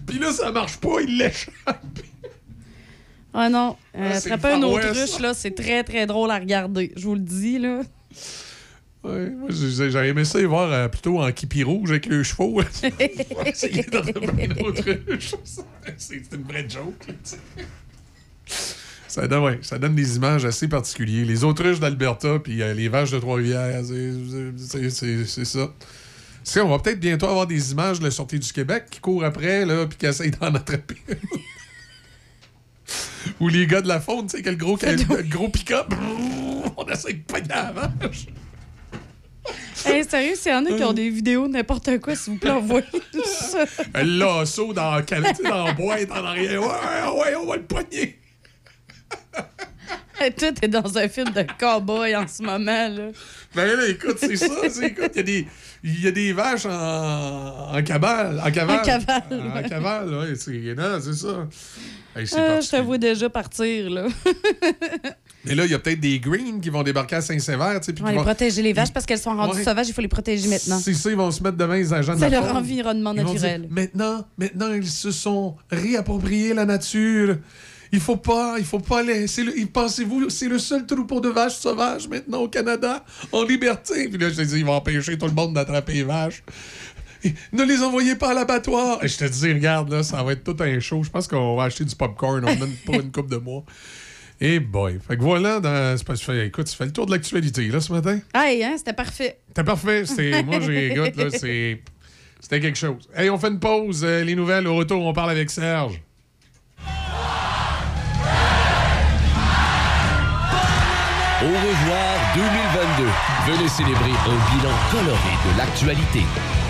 Puis 0.07 0.20
là, 0.20 0.31
ça 0.31 0.53
marche 0.53 0.77
pas, 0.77 1.01
il 1.03 1.19
l'échappe. 1.19 1.99
Ah 3.35 3.49
non, 3.49 3.77
euh, 3.97 4.11
Ah, 4.15 4.20
c'est 4.20 4.31
attraper 4.31 4.55
un 4.55 4.61
le 4.61 4.66
Far 4.81 4.90
autruche, 4.90 5.19
là, 5.19 5.35
c'est 5.35 5.51
très, 5.57 5.82
très 5.82 6.07
drôle 6.07 6.31
à 6.31 6.39
regarder. 6.39 6.93
Je 6.97 7.05
vous 7.05 7.15
le 7.15 7.20
dis, 7.20 7.59
là. 7.59 7.81
Ouais, 9.05 9.31
moi, 9.31 9.49
j'aurais 9.51 10.09
aimé 10.09 10.25
ça 10.25 10.41
y 10.41 10.45
voir 10.45 10.73
euh, 10.73 10.89
plutôt 10.89 11.23
en 11.23 11.31
kipi 11.31 11.62
rouge 11.62 11.91
avec 11.91 12.07
le 12.07 12.23
chevaux. 12.25 12.61
Essayer 13.47 13.83
d'attraper 13.93 14.45
une 14.45 14.61
autruche. 14.66 15.35
C'est 15.97 16.23
une 16.35 16.43
vraie 16.43 16.69
joke. 16.69 17.07
Ça 19.07 19.27
donne, 19.29 19.43
ouais, 19.45 19.59
ça 19.62 19.79
donne 19.79 19.95
des 19.95 20.16
images 20.16 20.45
assez 20.45 20.69
particulières. 20.69 21.27
Les 21.27 21.45
autruches 21.45 21.81
d'Alberta 21.81 22.39
puis 22.41 22.61
euh, 22.61 22.75
les 22.75 22.89
vaches 22.89 23.11
de 23.12 23.19
Trois-Rivières, 23.19 23.83
c'est- 23.85 25.45
ça. 25.45 25.73
On 26.65 26.69
va 26.69 26.79
peut-être 26.79 27.01
bientôt 27.01 27.27
avoir 27.27 27.47
des 27.47 27.73
images 27.73 28.01
de 28.01 28.05
la 28.05 28.11
sortie 28.11 28.39
du 28.39 28.53
Québec 28.53 28.85
qui 28.91 29.01
courent 29.01 29.25
après, 29.25 29.65
là, 29.65 29.87
puis 29.87 29.97
qui 29.99 30.07
essayent 30.07 30.31
d'en 30.31 30.55
attraper. 30.55 30.97
Ou 33.41 33.49
les 33.49 33.66
gars 33.66 33.81
de 33.83 33.89
la 33.89 34.01
faune, 34.01 34.27
tu 34.27 34.37
sais, 34.39 34.43
quel 34.43 34.57
gros, 34.57 34.77
quel, 34.77 35.05
gros 35.29 35.49
pick-up. 35.49 35.93
On 36.77 36.87
essaie 36.89 37.12
de 37.15 37.23
pogner 37.23 37.49
la 37.49 37.73
vache. 37.73 38.27
Hey, 39.87 40.05
sérieux, 40.05 40.35
s'il 40.35 40.53
y 40.53 40.55
en 40.55 40.66
a 40.66 40.73
qui 40.73 40.85
ont 40.85 40.93
des 40.93 41.09
vidéos, 41.09 41.47
n'importe 41.49 41.99
quoi, 42.01 42.15
s'il 42.16 42.33
vous 42.35 42.39
plaît, 42.39 42.51
envoyez 42.51 42.87
tout 43.12 43.23
ça. 43.25 43.65
Un 43.95 44.05
lasso 44.05 44.73
dans 44.73 44.97
la 44.97 45.07
sais, 45.07 45.43
dans 45.43 45.65
la 45.66 45.73
boîte 45.73 46.11
en 46.11 46.25
arrière. 46.25 46.61
Ouais, 46.61 47.20
ouais, 47.20 47.37
on 47.37 47.47
va 47.47 47.57
le 47.57 47.62
pogner. 47.62 48.19
Hey, 50.20 50.33
Toi, 50.33 50.51
t'es 50.51 50.66
dans 50.66 50.99
un 50.99 51.09
film 51.09 51.31
de 51.31 51.45
cowboy 51.61 52.16
en 52.16 52.27
ce 52.27 52.43
moment, 52.43 52.89
là. 52.89 53.11
Ben 53.55 53.66
là, 53.77 53.87
écoute, 53.87 54.16
c'est 54.19 54.35
ça. 54.35 54.47
il 54.83 54.97
y 55.15 55.19
a 55.20 55.23
des. 55.23 55.47
Il 55.85 56.05
y 56.05 56.09
a 56.09 56.11
des 56.11 56.33
vaches 56.33 56.66
en, 56.66 57.77
en 57.77 57.83
cabale. 57.85 58.43
En 58.45 58.51
cavale. 58.51 58.81
En 58.81 58.83
cavale, 58.83 59.23
En 59.31 59.57
ouais. 59.57 59.69
cavale, 59.69 60.09
oui. 60.12 60.37
C'est 60.37 61.15
ça. 61.15 61.47
Hey, 62.16 62.27
Ah, 62.37 62.61
je 62.61 62.69
te 62.69 62.81
vois 62.83 62.99
déjà 62.99 63.31
partir, 63.31 63.91
là. 63.91 64.07
Mais 65.49 65.55
là, 65.55 65.65
il 65.65 65.70
y 65.70 65.75
a 65.75 65.79
peut-être 65.79 66.01
des 66.01 66.19
greens 66.20 66.61
qui 66.61 66.70
vont 66.70 66.83
débarquer 66.83 67.16
à 67.16 67.20
Saint-Sévère. 67.20 67.81
puis 67.81 67.95
On 68.01 68.03
va 68.05 68.09
qui 68.09 68.12
les 68.12 68.19
vont- 68.19 68.25
protéger 68.25 68.62
les 68.62 68.73
vaches 68.73 68.93
parce 68.93 69.07
qu'elles 69.07 69.19
sont 69.19 69.35
rendues 69.37 69.59
Ouais. 69.59 69.65
sauvages, 69.65 69.89
il 69.89 69.95
faut 69.95 70.01
les 70.01 70.09
protéger 70.09 70.49
maintenant. 70.49 70.79
C'est 70.79 70.95
ça, 70.95 71.11
ils 71.11 71.16
vont 71.16 71.31
se 71.31 71.43
mettre 71.43 71.57
devant 71.57 71.75
les 71.75 71.93
agents 71.93 72.15
de 72.15 72.19
C'est 72.20 72.31
leur 72.31 72.55
environnement 72.55 73.12
Ils 73.16 73.23
vont 73.23 73.33
naturel. 73.33 73.61
dire, 73.62 73.70
maintenant, 73.70 74.25
maintenant, 74.37 74.73
ils 74.75 74.87
se 74.87 75.11
sont 75.11 75.57
réappropriés 75.70 76.55
la 76.55 76.65
nature. 76.65 77.37
Il 77.91 78.01
faut 78.01 78.16
pas, 78.19 78.57
il 78.59 78.65
faut 78.66 78.81
pas 78.81 79.03
laisser. 79.03 79.45
le- 79.45 79.55
Pensez-vous, 79.73 80.29
c'est 80.29 80.49
le 80.49 80.59
seul 80.59 80.85
troupeau 80.85 81.20
de 81.20 81.31
vaches 81.31 81.57
sauvages 81.57 82.07
maintenant 82.07 82.41
au 82.41 82.49
Canada, 82.49 83.03
en 83.33 83.45
liberté? 83.45 84.09
Puis 84.09 84.19
là, 84.19 84.29
je 84.29 84.35
te 84.35 84.43
dis, 84.43 84.57
ils 84.59 84.65
vont 84.66 84.75
empêcher 84.75 85.16
tout 85.16 85.27
le 85.27 85.33
monde 85.33 85.55
d'attraper 85.55 85.95
les 85.95 86.03
vaches. 86.03 86.43
Et 87.25 87.33
ne 87.53 87.65
les 87.65 87.83
envoyez 87.83 88.15
pas 88.15 88.31
à 88.31 88.35
l'abattoir. 88.35 89.03
Et 89.03 89.09
je 89.09 89.16
te 89.16 89.25
dis, 89.25 89.53
regarde, 89.53 89.91
là, 89.91 90.03
ça 90.03 90.23
va 90.23 90.33
être 90.33 90.45
tout 90.45 90.57
un 90.62 90.79
show. 90.81 91.03
Je 91.03 91.11
pense 91.11 91.27
qu'on 91.27 91.57
va 91.57 91.65
acheter 91.65 91.85
du 91.85 91.97
popcorn 91.97 92.45
on 92.47 92.55
donne 92.55 92.75
pour 92.85 92.95
une 92.97 93.11
coupe 93.11 93.31
de 93.31 93.39
mois. 93.39 93.65
Et 94.40 94.60
boy. 94.60 94.98
Fait 95.06 95.16
que 95.16 95.23
voilà, 95.23 95.59
dans, 95.60 95.97
fait- 95.98 96.47
écoute, 96.47 96.66
tu 96.69 96.77
fais 96.77 96.85
le 96.86 96.93
tour 96.93 97.06
de 97.06 97.10
l'actualité, 97.10 97.66
là, 97.69 97.81
ce 97.81 97.93
matin? 97.93 98.20
Hey, 98.35 98.62
hein, 98.62 98.74
c'était 98.77 98.93
parfait. 98.93 99.39
C'était 99.48 99.65
parfait. 99.65 100.05
C'est, 100.06 100.43
moi, 100.44 100.60
j'ai 100.60 100.93
écoute, 100.93 101.16
là, 101.16 101.24
c'est, 101.31 101.81
c'était 102.40 102.60
quelque 102.60 102.78
chose. 102.78 103.09
Hey, 103.16 103.31
on 103.31 103.39
fait 103.39 103.48
une 103.48 103.59
pause. 103.59 104.05
euh, 104.05 104.23
les 104.23 104.36
nouvelles, 104.36 104.66
au 104.69 104.77
retour, 104.77 105.05
on 105.05 105.12
parle 105.12 105.31
avec 105.31 105.51
Serge. 105.51 106.01
Au 111.40 111.47
revoir 111.47 112.35
2022. 112.35 113.06
Venez 113.47 113.69
célébrer 113.69 114.10
un 114.10 114.56
bilan 114.56 114.74
coloré 114.90 115.35
de 115.52 115.59
l'actualité. 115.59 116.23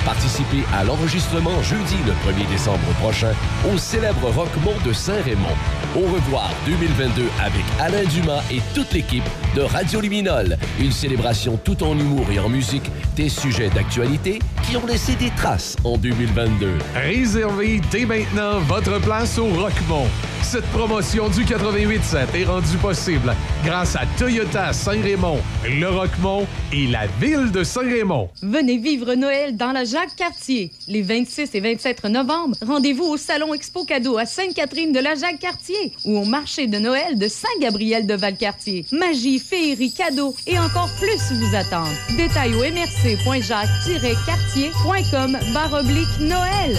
Participez 0.09 0.64
à 0.72 0.85
l'enregistrement 0.85 1.62
jeudi 1.62 1.97
le 2.06 2.12
1er 2.12 2.48
décembre 2.48 2.78
prochain 2.98 3.35
au 3.70 3.76
célèbre 3.76 4.30
Rockmont 4.30 4.72
de 4.82 4.90
Saint-Raymond. 4.94 5.55
Au 5.94 6.10
revoir 6.10 6.51
2022 6.64 7.24
avec 7.44 7.62
Alain 7.78 8.05
Dumas 8.05 8.43
et 8.51 8.62
toute 8.74 8.90
l'équipe 8.94 9.28
de 9.55 9.60
Radio 9.60 10.01
Liminol. 10.01 10.56
Une 10.80 10.93
célébration 10.93 11.59
tout 11.62 11.82
en 11.82 11.93
humour 11.98 12.24
et 12.32 12.39
en 12.39 12.48
musique 12.48 12.90
des 13.16 13.28
sujets 13.28 13.68
d'actualité 13.68 14.39
qui 14.62 14.78
ont 14.78 14.86
laissé 14.86 15.14
des 15.14 15.28
traces 15.36 15.76
en 15.85 15.98
2022. 15.98 16.78
Réservez 16.94 17.82
dès 17.90 18.06
maintenant 18.06 18.60
votre 18.60 18.98
place 19.02 19.36
au 19.36 19.48
Rockmont. 19.48 20.06
Cette 20.40 20.66
promotion 20.68 21.28
du 21.28 21.44
88.7 21.44 22.35
est 22.35 22.44
rendue 22.44 22.78
possible 22.78 23.35
grâce 23.62 23.94
à 23.94 24.06
Toyota 24.16 24.72
Saint-Raymond, 24.72 25.40
le 25.68 25.89
Rockmont 25.90 26.47
et 26.73 26.86
la 26.86 27.07
ville 27.20 27.51
de 27.51 27.65
Saint-Raymond. 27.65 28.31
Venez 28.43 28.78
vivre 28.78 29.15
Noël 29.15 29.57
dans 29.57 29.73
la 29.73 29.85
Jacques-Cartier. 29.85 30.70
Les 30.86 31.03
26 31.03 31.55
et 31.55 31.61
27 31.61 32.05
novembre, 32.05 32.57
rendez-vous 32.61 33.05
au 33.05 33.16
Salon 33.16 33.55
Expo 33.55 33.85
Cadeau 33.85 34.19
à 34.19 34.27
Sainte-Catherine 34.27 34.93
de 34.93 35.01
la 35.01 35.15
Jacques-Cartier 35.15 35.93
ou 36.05 36.19
au 36.19 36.24
marché 36.24 36.66
de 36.66 36.78
Noël 36.78 37.19
de 37.19 37.28
Saint-Gabriel 37.28 38.07
de 38.07 38.15
Valcartier. 38.15 38.85
Magie, 38.93 39.39
féerie, 39.39 39.93
cadeaux 39.93 40.35
et 40.47 40.59
encore 40.59 40.90
plus 40.99 41.32
vous 41.32 41.57
attendent. 41.57 41.97
Détails 42.16 42.55
au 42.55 42.62
mrc.jacques-cartier.com 42.62 45.39
barre 45.53 45.74
oblique 45.81 46.20
Noël. 46.20 46.78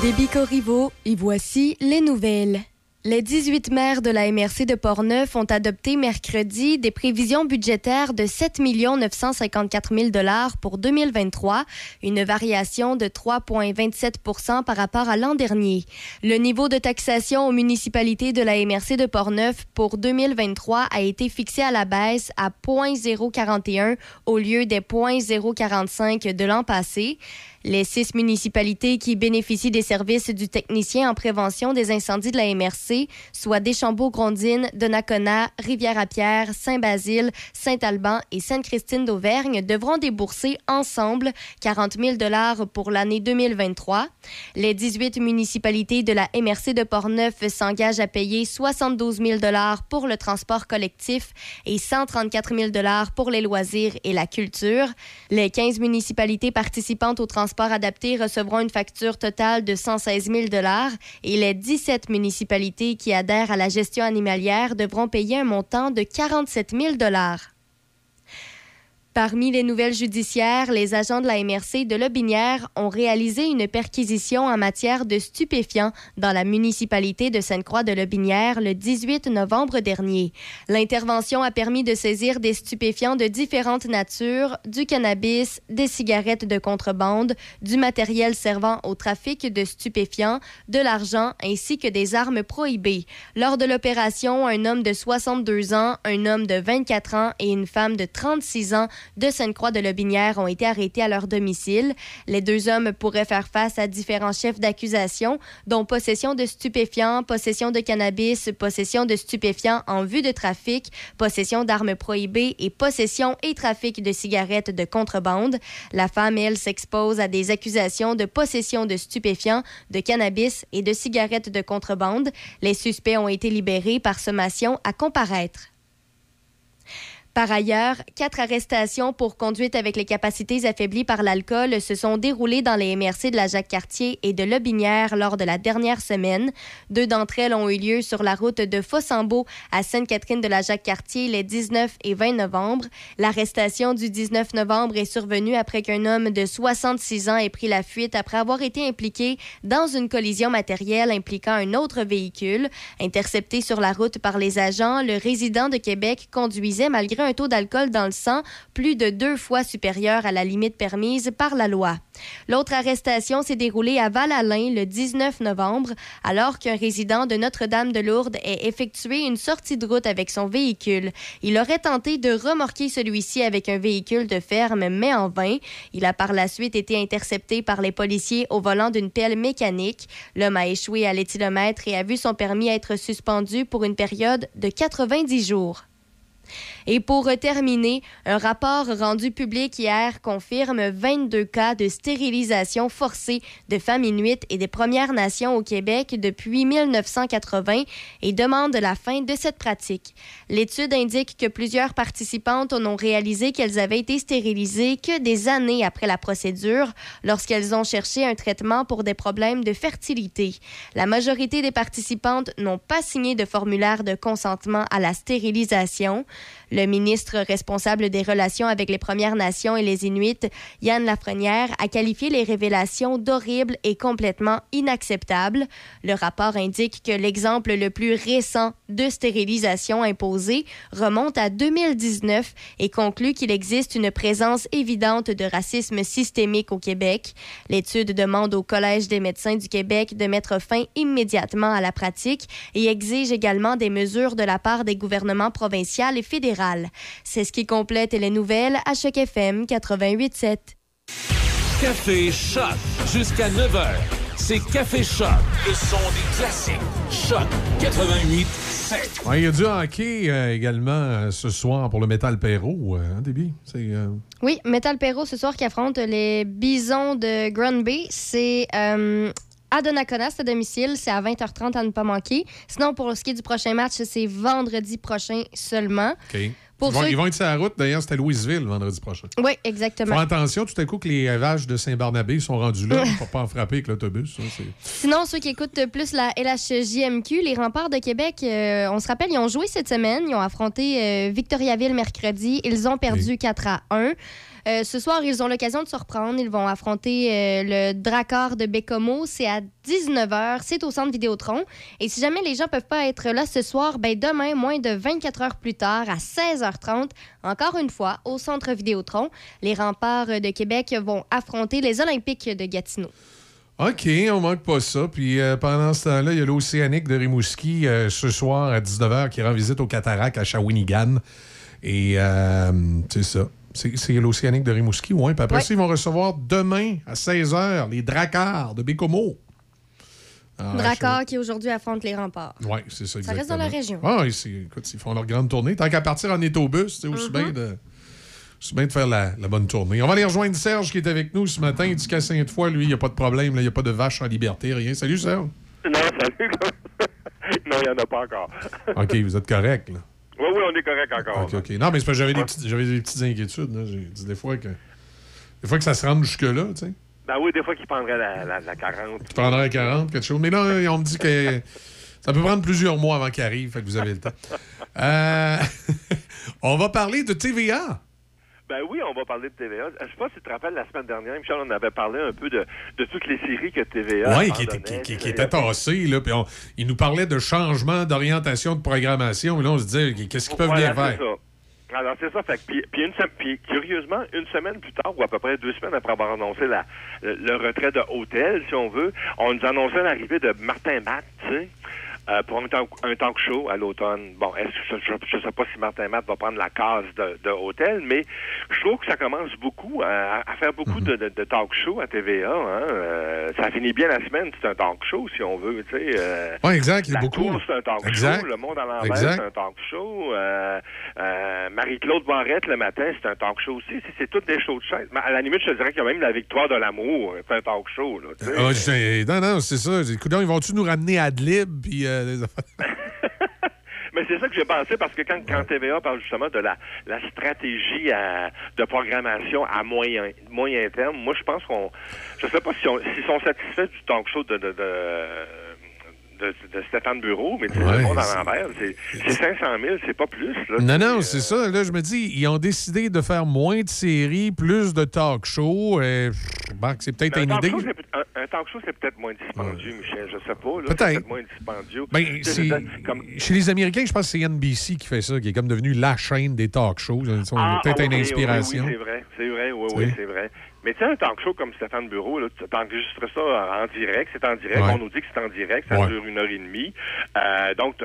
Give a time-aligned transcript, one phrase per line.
[0.00, 2.60] Déby Corriveau et voici les nouvelles.
[3.04, 8.26] Les 18 maires de la MRC de Portneuf ont adopté mercredi des prévisions budgétaires de
[8.26, 10.10] 7 954 000
[10.60, 11.64] pour 2023,
[12.02, 15.84] une variation de 3,27% par rapport à l'an dernier.
[16.22, 21.28] Le niveau de taxation aux municipalités de la MRC de Portneuf pour 2023 a été
[21.28, 23.96] fixé à la baisse à 0,041
[24.26, 27.18] au lieu des 0,045 de l'an passé.
[27.68, 32.54] Les six municipalités qui bénéficient des services du technicien en prévention des incendies de la
[32.54, 42.16] MRC, soit Deschambault-Grondines, Donnacona, Rivière-à-Pierre, Saint-Basile, Saint-Alban et Sainte-Christine d'Auvergne, devront débourser ensemble 40 000
[42.72, 44.06] pour l'année 2023.
[44.56, 49.40] Les 18 municipalités de la MRC de Portneuf s'engagent à payer 72 000
[49.90, 51.34] pour le transport collectif
[51.66, 52.70] et 134 000
[53.14, 54.86] pour les loisirs et la culture.
[55.30, 60.46] Les 15 municipalités participantes au transport adapté recevront une facture totale de 116 000
[61.24, 66.02] et les 17 municipalités qui adhèrent à la gestion animalière devront payer un montant de
[66.02, 66.96] 47 000
[69.18, 74.44] Parmi les nouvelles judiciaires, les agents de la MRC de Lobinière ont réalisé une perquisition
[74.44, 80.32] en matière de stupéfiants dans la municipalité de Sainte-Croix de Lobinière le 18 novembre dernier.
[80.68, 86.58] L'intervention a permis de saisir des stupéfiants de différentes natures, du cannabis, des cigarettes de
[86.58, 90.38] contrebande, du matériel servant au trafic de stupéfiants,
[90.68, 93.04] de l'argent ainsi que des armes prohibées.
[93.34, 97.66] Lors de l'opération, un homme de 62 ans, un homme de 24 ans et une
[97.66, 98.86] femme de 36 ans
[99.16, 101.94] de Sainte-Croix de Lobinière ont été arrêtés à leur domicile.
[102.26, 107.70] Les deux hommes pourraient faire face à différents chefs d'accusation, dont possession de stupéfiants, possession
[107.70, 113.54] de cannabis, possession de stupéfiants en vue de trafic, possession d'armes prohibées et possession et
[113.54, 115.56] trafic de cigarettes de contrebande.
[115.92, 120.92] La femme, elle, s'expose à des accusations de possession de stupéfiants, de cannabis et de
[120.92, 122.30] cigarettes de contrebande.
[122.62, 125.60] Les suspects ont été libérés par sommation à comparaître.
[127.38, 132.62] Par ailleurs, quatre arrestations pour conduite avec les capacités affaiblies par l'alcool se sont déroulées
[132.62, 136.50] dans les MRC de la Jacques-Cartier et de Lobinière lors de la dernière semaine.
[136.90, 140.62] Deux d'entre elles ont eu lieu sur la route de Fossambeau à Sainte-Catherine de la
[140.62, 142.86] Jacques-Cartier les 19 et 20 novembre.
[143.18, 147.84] L'arrestation du 19 novembre est survenue après qu'un homme de 66 ans ait pris la
[147.84, 152.68] fuite après avoir été impliqué dans une collision matérielle impliquant un autre véhicule.
[153.00, 157.34] Intercepté sur la route par les agents, le résident de Québec conduisait malgré un un
[157.34, 158.42] taux d'alcool dans le sang
[158.72, 161.98] plus de deux fois supérieur à la limite permise par la loi.
[162.48, 165.90] L'autre arrestation s'est déroulée à Val-Alain le 19 novembre,
[166.24, 171.10] alors qu'un résident de Notre-Dame-de-Lourdes ait effectué une sortie de route avec son véhicule.
[171.42, 175.58] Il aurait tenté de remorquer celui-ci avec un véhicule de ferme, mais en vain.
[175.92, 180.08] Il a par la suite été intercepté par les policiers au volant d'une pelle mécanique.
[180.34, 184.48] L'homme a échoué à l'éthylomètre et a vu son permis être suspendu pour une période
[184.56, 185.84] de 90 jours.
[186.86, 193.78] Et pour terminer, un rapport rendu public hier confirme 22 cas de stérilisation forcée de
[193.78, 197.82] femmes inuites et des Premières Nations au Québec depuis 1980
[198.22, 200.14] et demande la fin de cette pratique.
[200.48, 206.06] L'étude indique que plusieurs participantes n'ont réalisé qu'elles avaient été stérilisées que des années après
[206.06, 206.92] la procédure
[207.24, 210.56] lorsqu'elles ont cherché un traitement pour des problèmes de fertilité.
[210.94, 216.24] La majorité des participantes n'ont pas signé de formulaire de consentement à la stérilisation.
[216.70, 220.40] Le ministre responsable des relations avec les Premières Nations et les Inuits,
[220.82, 225.66] Yann Lafrenière, a qualifié les révélations d'horribles et complètement inacceptables.
[226.04, 232.90] Le rapport indique que l'exemple le plus récent de stérilisation imposée remonte à 2019 et
[232.90, 237.34] conclut qu'il existe une présence évidente de racisme systémique au Québec.
[237.70, 242.46] L'étude demande au Collège des médecins du Québec de mettre fin immédiatement à la pratique
[242.74, 245.78] et exige également des mesures de la part des gouvernements provinciaux
[246.14, 246.22] et
[247.24, 250.56] C'est ce qui complète les nouvelles à Choc FM 88.7.
[251.80, 252.74] Café Choc
[253.12, 253.86] jusqu'à 9h.
[254.36, 255.28] C'est Café Choc,
[255.66, 256.74] le son des classiques.
[257.10, 257.46] Choc
[257.80, 259.28] 88.7.
[259.28, 262.96] Ouais, il y a du hockey euh, également euh, ce soir pour le Metal Perrault,
[262.96, 263.22] euh, hein?
[263.64, 264.08] C'est, euh,
[264.42, 268.06] Oui, Metal Perro ce soir qui affronte les Bisons de Granby.
[268.10, 269.30] C'est euh,
[269.70, 270.94] à Donnacona, c'est à domicile.
[270.96, 272.44] C'est à 20h30 à ne pas manquer.
[272.68, 276.14] Sinon, pour ce qui est du prochain match, c'est vendredi prochain seulement.
[276.34, 276.40] OK.
[276.78, 277.72] Pour ils, vont, ceux- ils vont être sur la route.
[277.76, 279.26] D'ailleurs, c'était Louisville vendredi prochain.
[279.42, 280.14] Oui, exactement.
[280.14, 283.40] Fais attention, tout à coup, que les vaches de Saint-Barnabé sont rendues là pour pas
[283.40, 284.36] en frapper avec l'autobus.
[284.80, 289.28] Sinon, ceux qui écoutent plus la LHJMQ, les remparts de Québec, euh, on se rappelle,
[289.32, 290.24] ils ont joué cette semaine.
[290.28, 292.60] Ils ont affronté euh, Victoriaville mercredi.
[292.62, 294.12] Ils ont perdu 4 à 1.
[294.68, 296.38] Euh, ce soir, ils ont l'occasion de se reprendre.
[296.38, 299.24] Ils vont affronter euh, le Drakkar de Bécomo.
[299.24, 300.58] C'est à 19h.
[300.62, 301.64] C'est au centre Vidéotron.
[302.00, 304.90] Et si jamais les gens peuvent pas être là ce soir, ben demain, moins de
[304.90, 307.10] 24 heures plus tard, à 16h30,
[307.42, 309.30] encore une fois, au centre Vidéotron,
[309.62, 313.10] les remparts de Québec vont affronter les Olympiques de Gatineau.
[313.78, 315.08] OK, on manque pas ça.
[315.08, 319.30] Puis euh, pendant ce temps-là, il y a l'Océanique de Rimouski ce soir à 19h
[319.30, 321.20] qui rend visite au Cataract à Shawinigan.
[321.82, 322.18] Et
[323.08, 323.48] c'est ça.
[323.94, 325.34] C'est l'Océanique de Rimouski, oui.
[325.34, 325.62] Puis après Ouais.
[325.62, 329.38] ça, ils vont recevoir demain à 16h les Dracars de Bécomo.
[330.60, 332.54] Ah, Drakkar qui aujourd'hui affronte les remparts.
[332.64, 333.36] Oui, c'est ça, Ça exactement.
[333.38, 334.00] reste dans la région.
[334.02, 335.76] Ah, écoute, ils font leur grande tournée.
[335.76, 337.32] Tant qu'à partir en autobus, c'est aussi Mhm.
[337.32, 337.76] bien de...
[338.60, 340.02] C'est bien de faire la, la bonne tournée.
[340.02, 341.84] On va aller rejoindre Serge qui est avec nous ce matin.
[341.86, 343.52] Il dit qu'à Sainte-Foy, lui, il n'y a pas de problème.
[343.54, 344.94] Il n'y a pas de vache en liberté, rien.
[344.94, 345.46] Salut, Serge.
[345.84, 346.50] Non, salut.
[347.70, 348.50] non, il n'y en a pas encore.
[348.96, 350.00] OK, vous êtes correct, là.
[350.38, 351.44] Oui, oui, on est correct encore.
[351.44, 351.70] OK, OK.
[351.70, 353.74] Non, mais c'est parce que j'avais des, petites- j'avais des petites inquiétudes.
[353.74, 353.84] là.
[353.84, 354.68] J'ai dit des fois que...
[355.62, 356.92] Des fois que ça se rende jusque-là, tu sais.
[357.26, 359.22] Ben oui, des fois qu'il prendrait la, la, la 40.
[359.28, 360.40] Tu prendrais à 40, quelque chose.
[360.40, 360.60] Mais là,
[360.92, 361.60] on me dit que
[362.20, 363.72] ça peut prendre plusieurs mois avant qu'il arrive.
[363.72, 364.32] Fait que vous avez le temps.
[364.98, 365.56] Euh,
[366.62, 368.00] on va parler de TVA.
[368.68, 369.88] Ben oui, on va parler de TVA.
[369.98, 372.32] Je sais pas si tu te rappelles, la semaine dernière, Michel, on avait parlé un
[372.32, 372.66] peu de,
[372.98, 376.20] de toutes les séries que TVA Oui, qui, était- qui, qui- qui était tassé, là.
[376.20, 376.44] Puis on-
[376.76, 379.58] il nous parlait de changement d'orientation de programmation.
[379.60, 381.18] Et là, on se disait, qu'est-ce qu'ils peuvent Voilà, bien faire?
[381.18, 381.96] ça.
[381.98, 382.42] Alors, c'est ça.
[382.42, 385.72] Fait puis, puis, une puis, curieusement, une semaine plus tard, ou à peu près deux
[385.72, 386.84] semaines après avoir annoncé la,
[387.22, 391.24] le, le retrait de Hôtel, si on veut, on nous annonçait l'arrivée de Martin Matt,
[391.40, 391.68] tu sais.
[392.28, 394.34] Euh, pour un talk, un talk show à l'automne.
[394.38, 397.38] Bon, est-ce que je, je sais pas si Martin Matt va prendre la case de,
[397.42, 398.22] de hôtel, mais
[398.70, 402.00] je trouve que ça commence beaucoup à, à faire beaucoup de, de, de talk show
[402.00, 402.50] à TVA.
[402.50, 402.86] Hein.
[402.90, 405.84] Euh, ça finit bien la semaine, c'est un talk show si on veut.
[405.88, 407.50] Tu sais, euh, Ouais, exact, il y a beaucoup.
[407.66, 408.40] c'est un talk Exact.
[408.40, 408.46] show.
[408.46, 410.32] Le monde à l'envers, c'est un talk show.
[410.34, 410.80] Euh,
[411.18, 414.00] euh, Marie-Claude Barrette le matin, c'est un talk show aussi.
[414.18, 416.20] C'est, toutes des shows de à la limite, je te dirais qu'il y a même
[416.20, 417.34] la victoire de l'amour.
[417.48, 418.20] C'est un talk show.
[418.20, 418.44] Là, tu
[418.74, 419.24] sais.
[419.28, 420.00] Ah, non, non, c'est ça.
[420.12, 421.68] Écoute, ils vont-tu nous ramener à Adlib?
[421.82, 422.64] Puis, euh, des affaires?
[424.14, 426.76] Mais c'est ça que j'ai pensé parce que quand, quand TVA parle justement de la,
[427.06, 431.90] la stratégie à- de programmation à moyen, moyen terme, moi je pense qu'on.
[432.40, 435.24] Je sais pas si on- s'ils sont satisfaits du talk show de, de, de,
[436.40, 439.30] de, de Stéphane Bureau, mais tu sais, Ouais, le monde c'est- à l'envers, c'est c'est
[439.32, 440.54] 500 000, c'est pas plus.
[440.54, 441.68] Là, Non, non, Euh, c'est ça.
[441.68, 445.44] Là, je me dis, ils ont décidé de faire moins de séries, plus de talk
[445.46, 446.00] shows.
[446.02, 446.30] Et,
[446.76, 447.70] bon, c'est peut-être une idée.
[447.70, 447.80] show,
[448.14, 450.28] un, un talk show, c'est peut-être moins dispendieux, Michel.
[450.32, 450.94] Je sais pas.
[450.94, 451.28] Peut-être.
[451.28, 452.04] Moins dispendieux.
[452.12, 452.68] Ben, c'est-
[453.04, 455.68] comme- Chez les Américains, je pense que c'est NBC qui fait ça, qui est comme
[455.68, 457.22] devenu la chaîne des talk shows.
[457.28, 458.84] Ont Ah, peut-être ah, une oui, inspiration.
[458.84, 460.50] Oui, c'est vrai, c'est vrai, oui, oui, c'est vrai.
[460.84, 464.30] Mais tu sais, un talk show comme Stéphane Bureau, là, tu enregistres ça en direct,
[464.32, 464.92] c'est en direct, Ouais.
[464.94, 466.06] on nous dit que c'est en direct, ça Ouais.
[466.06, 466.94] dure une heure et demie.
[467.36, 467.96] Euh, donc,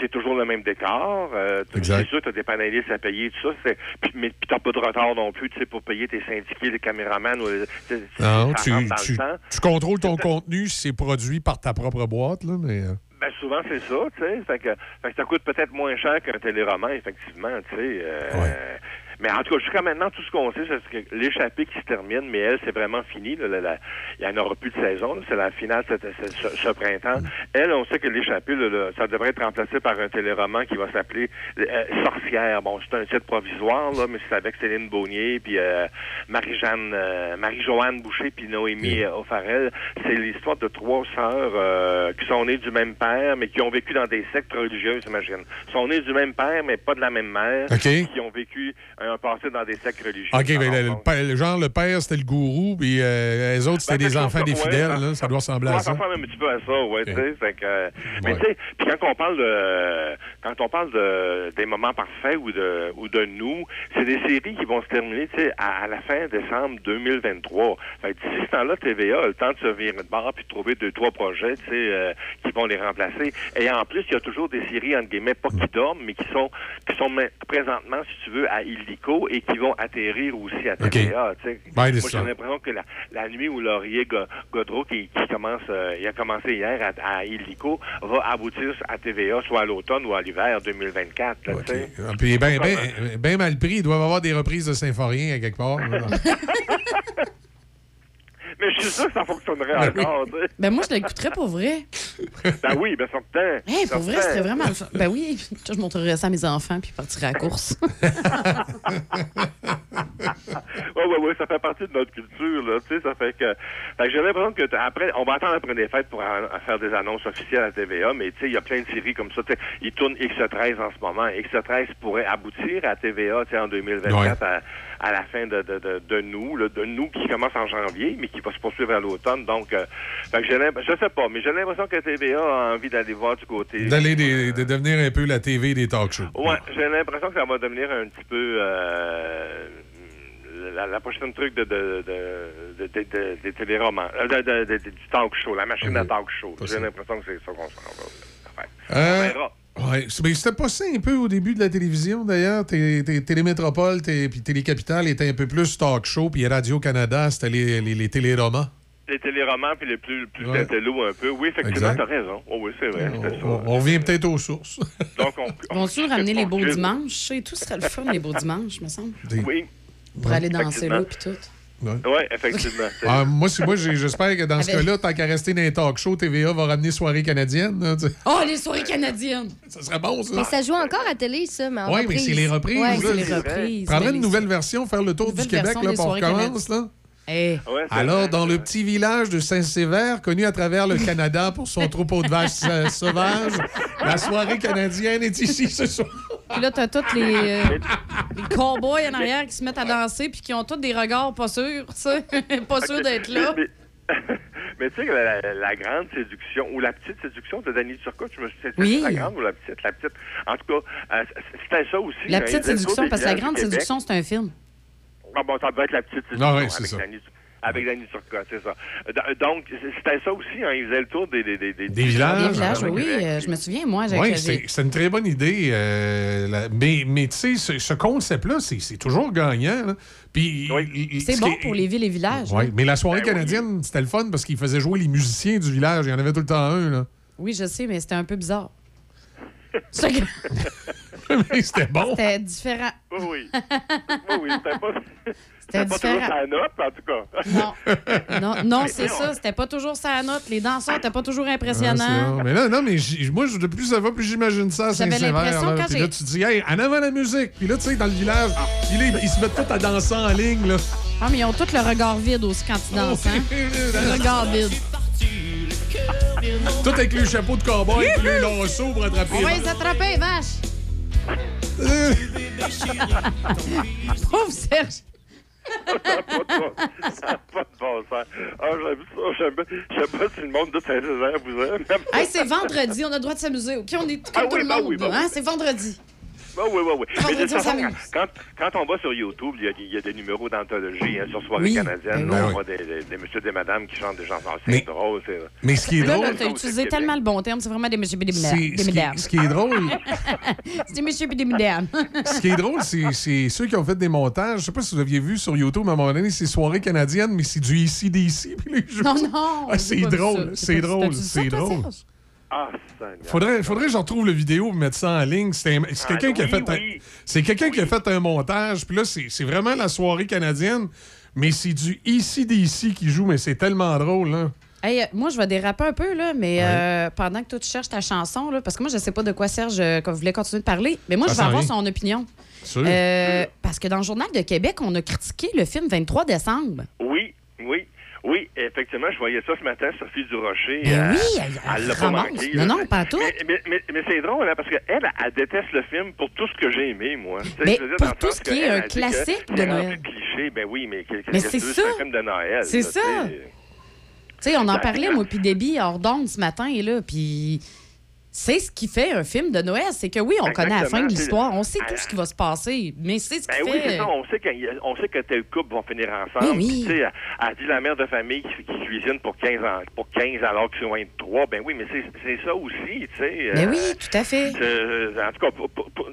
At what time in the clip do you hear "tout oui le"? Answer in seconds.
284.48-284.68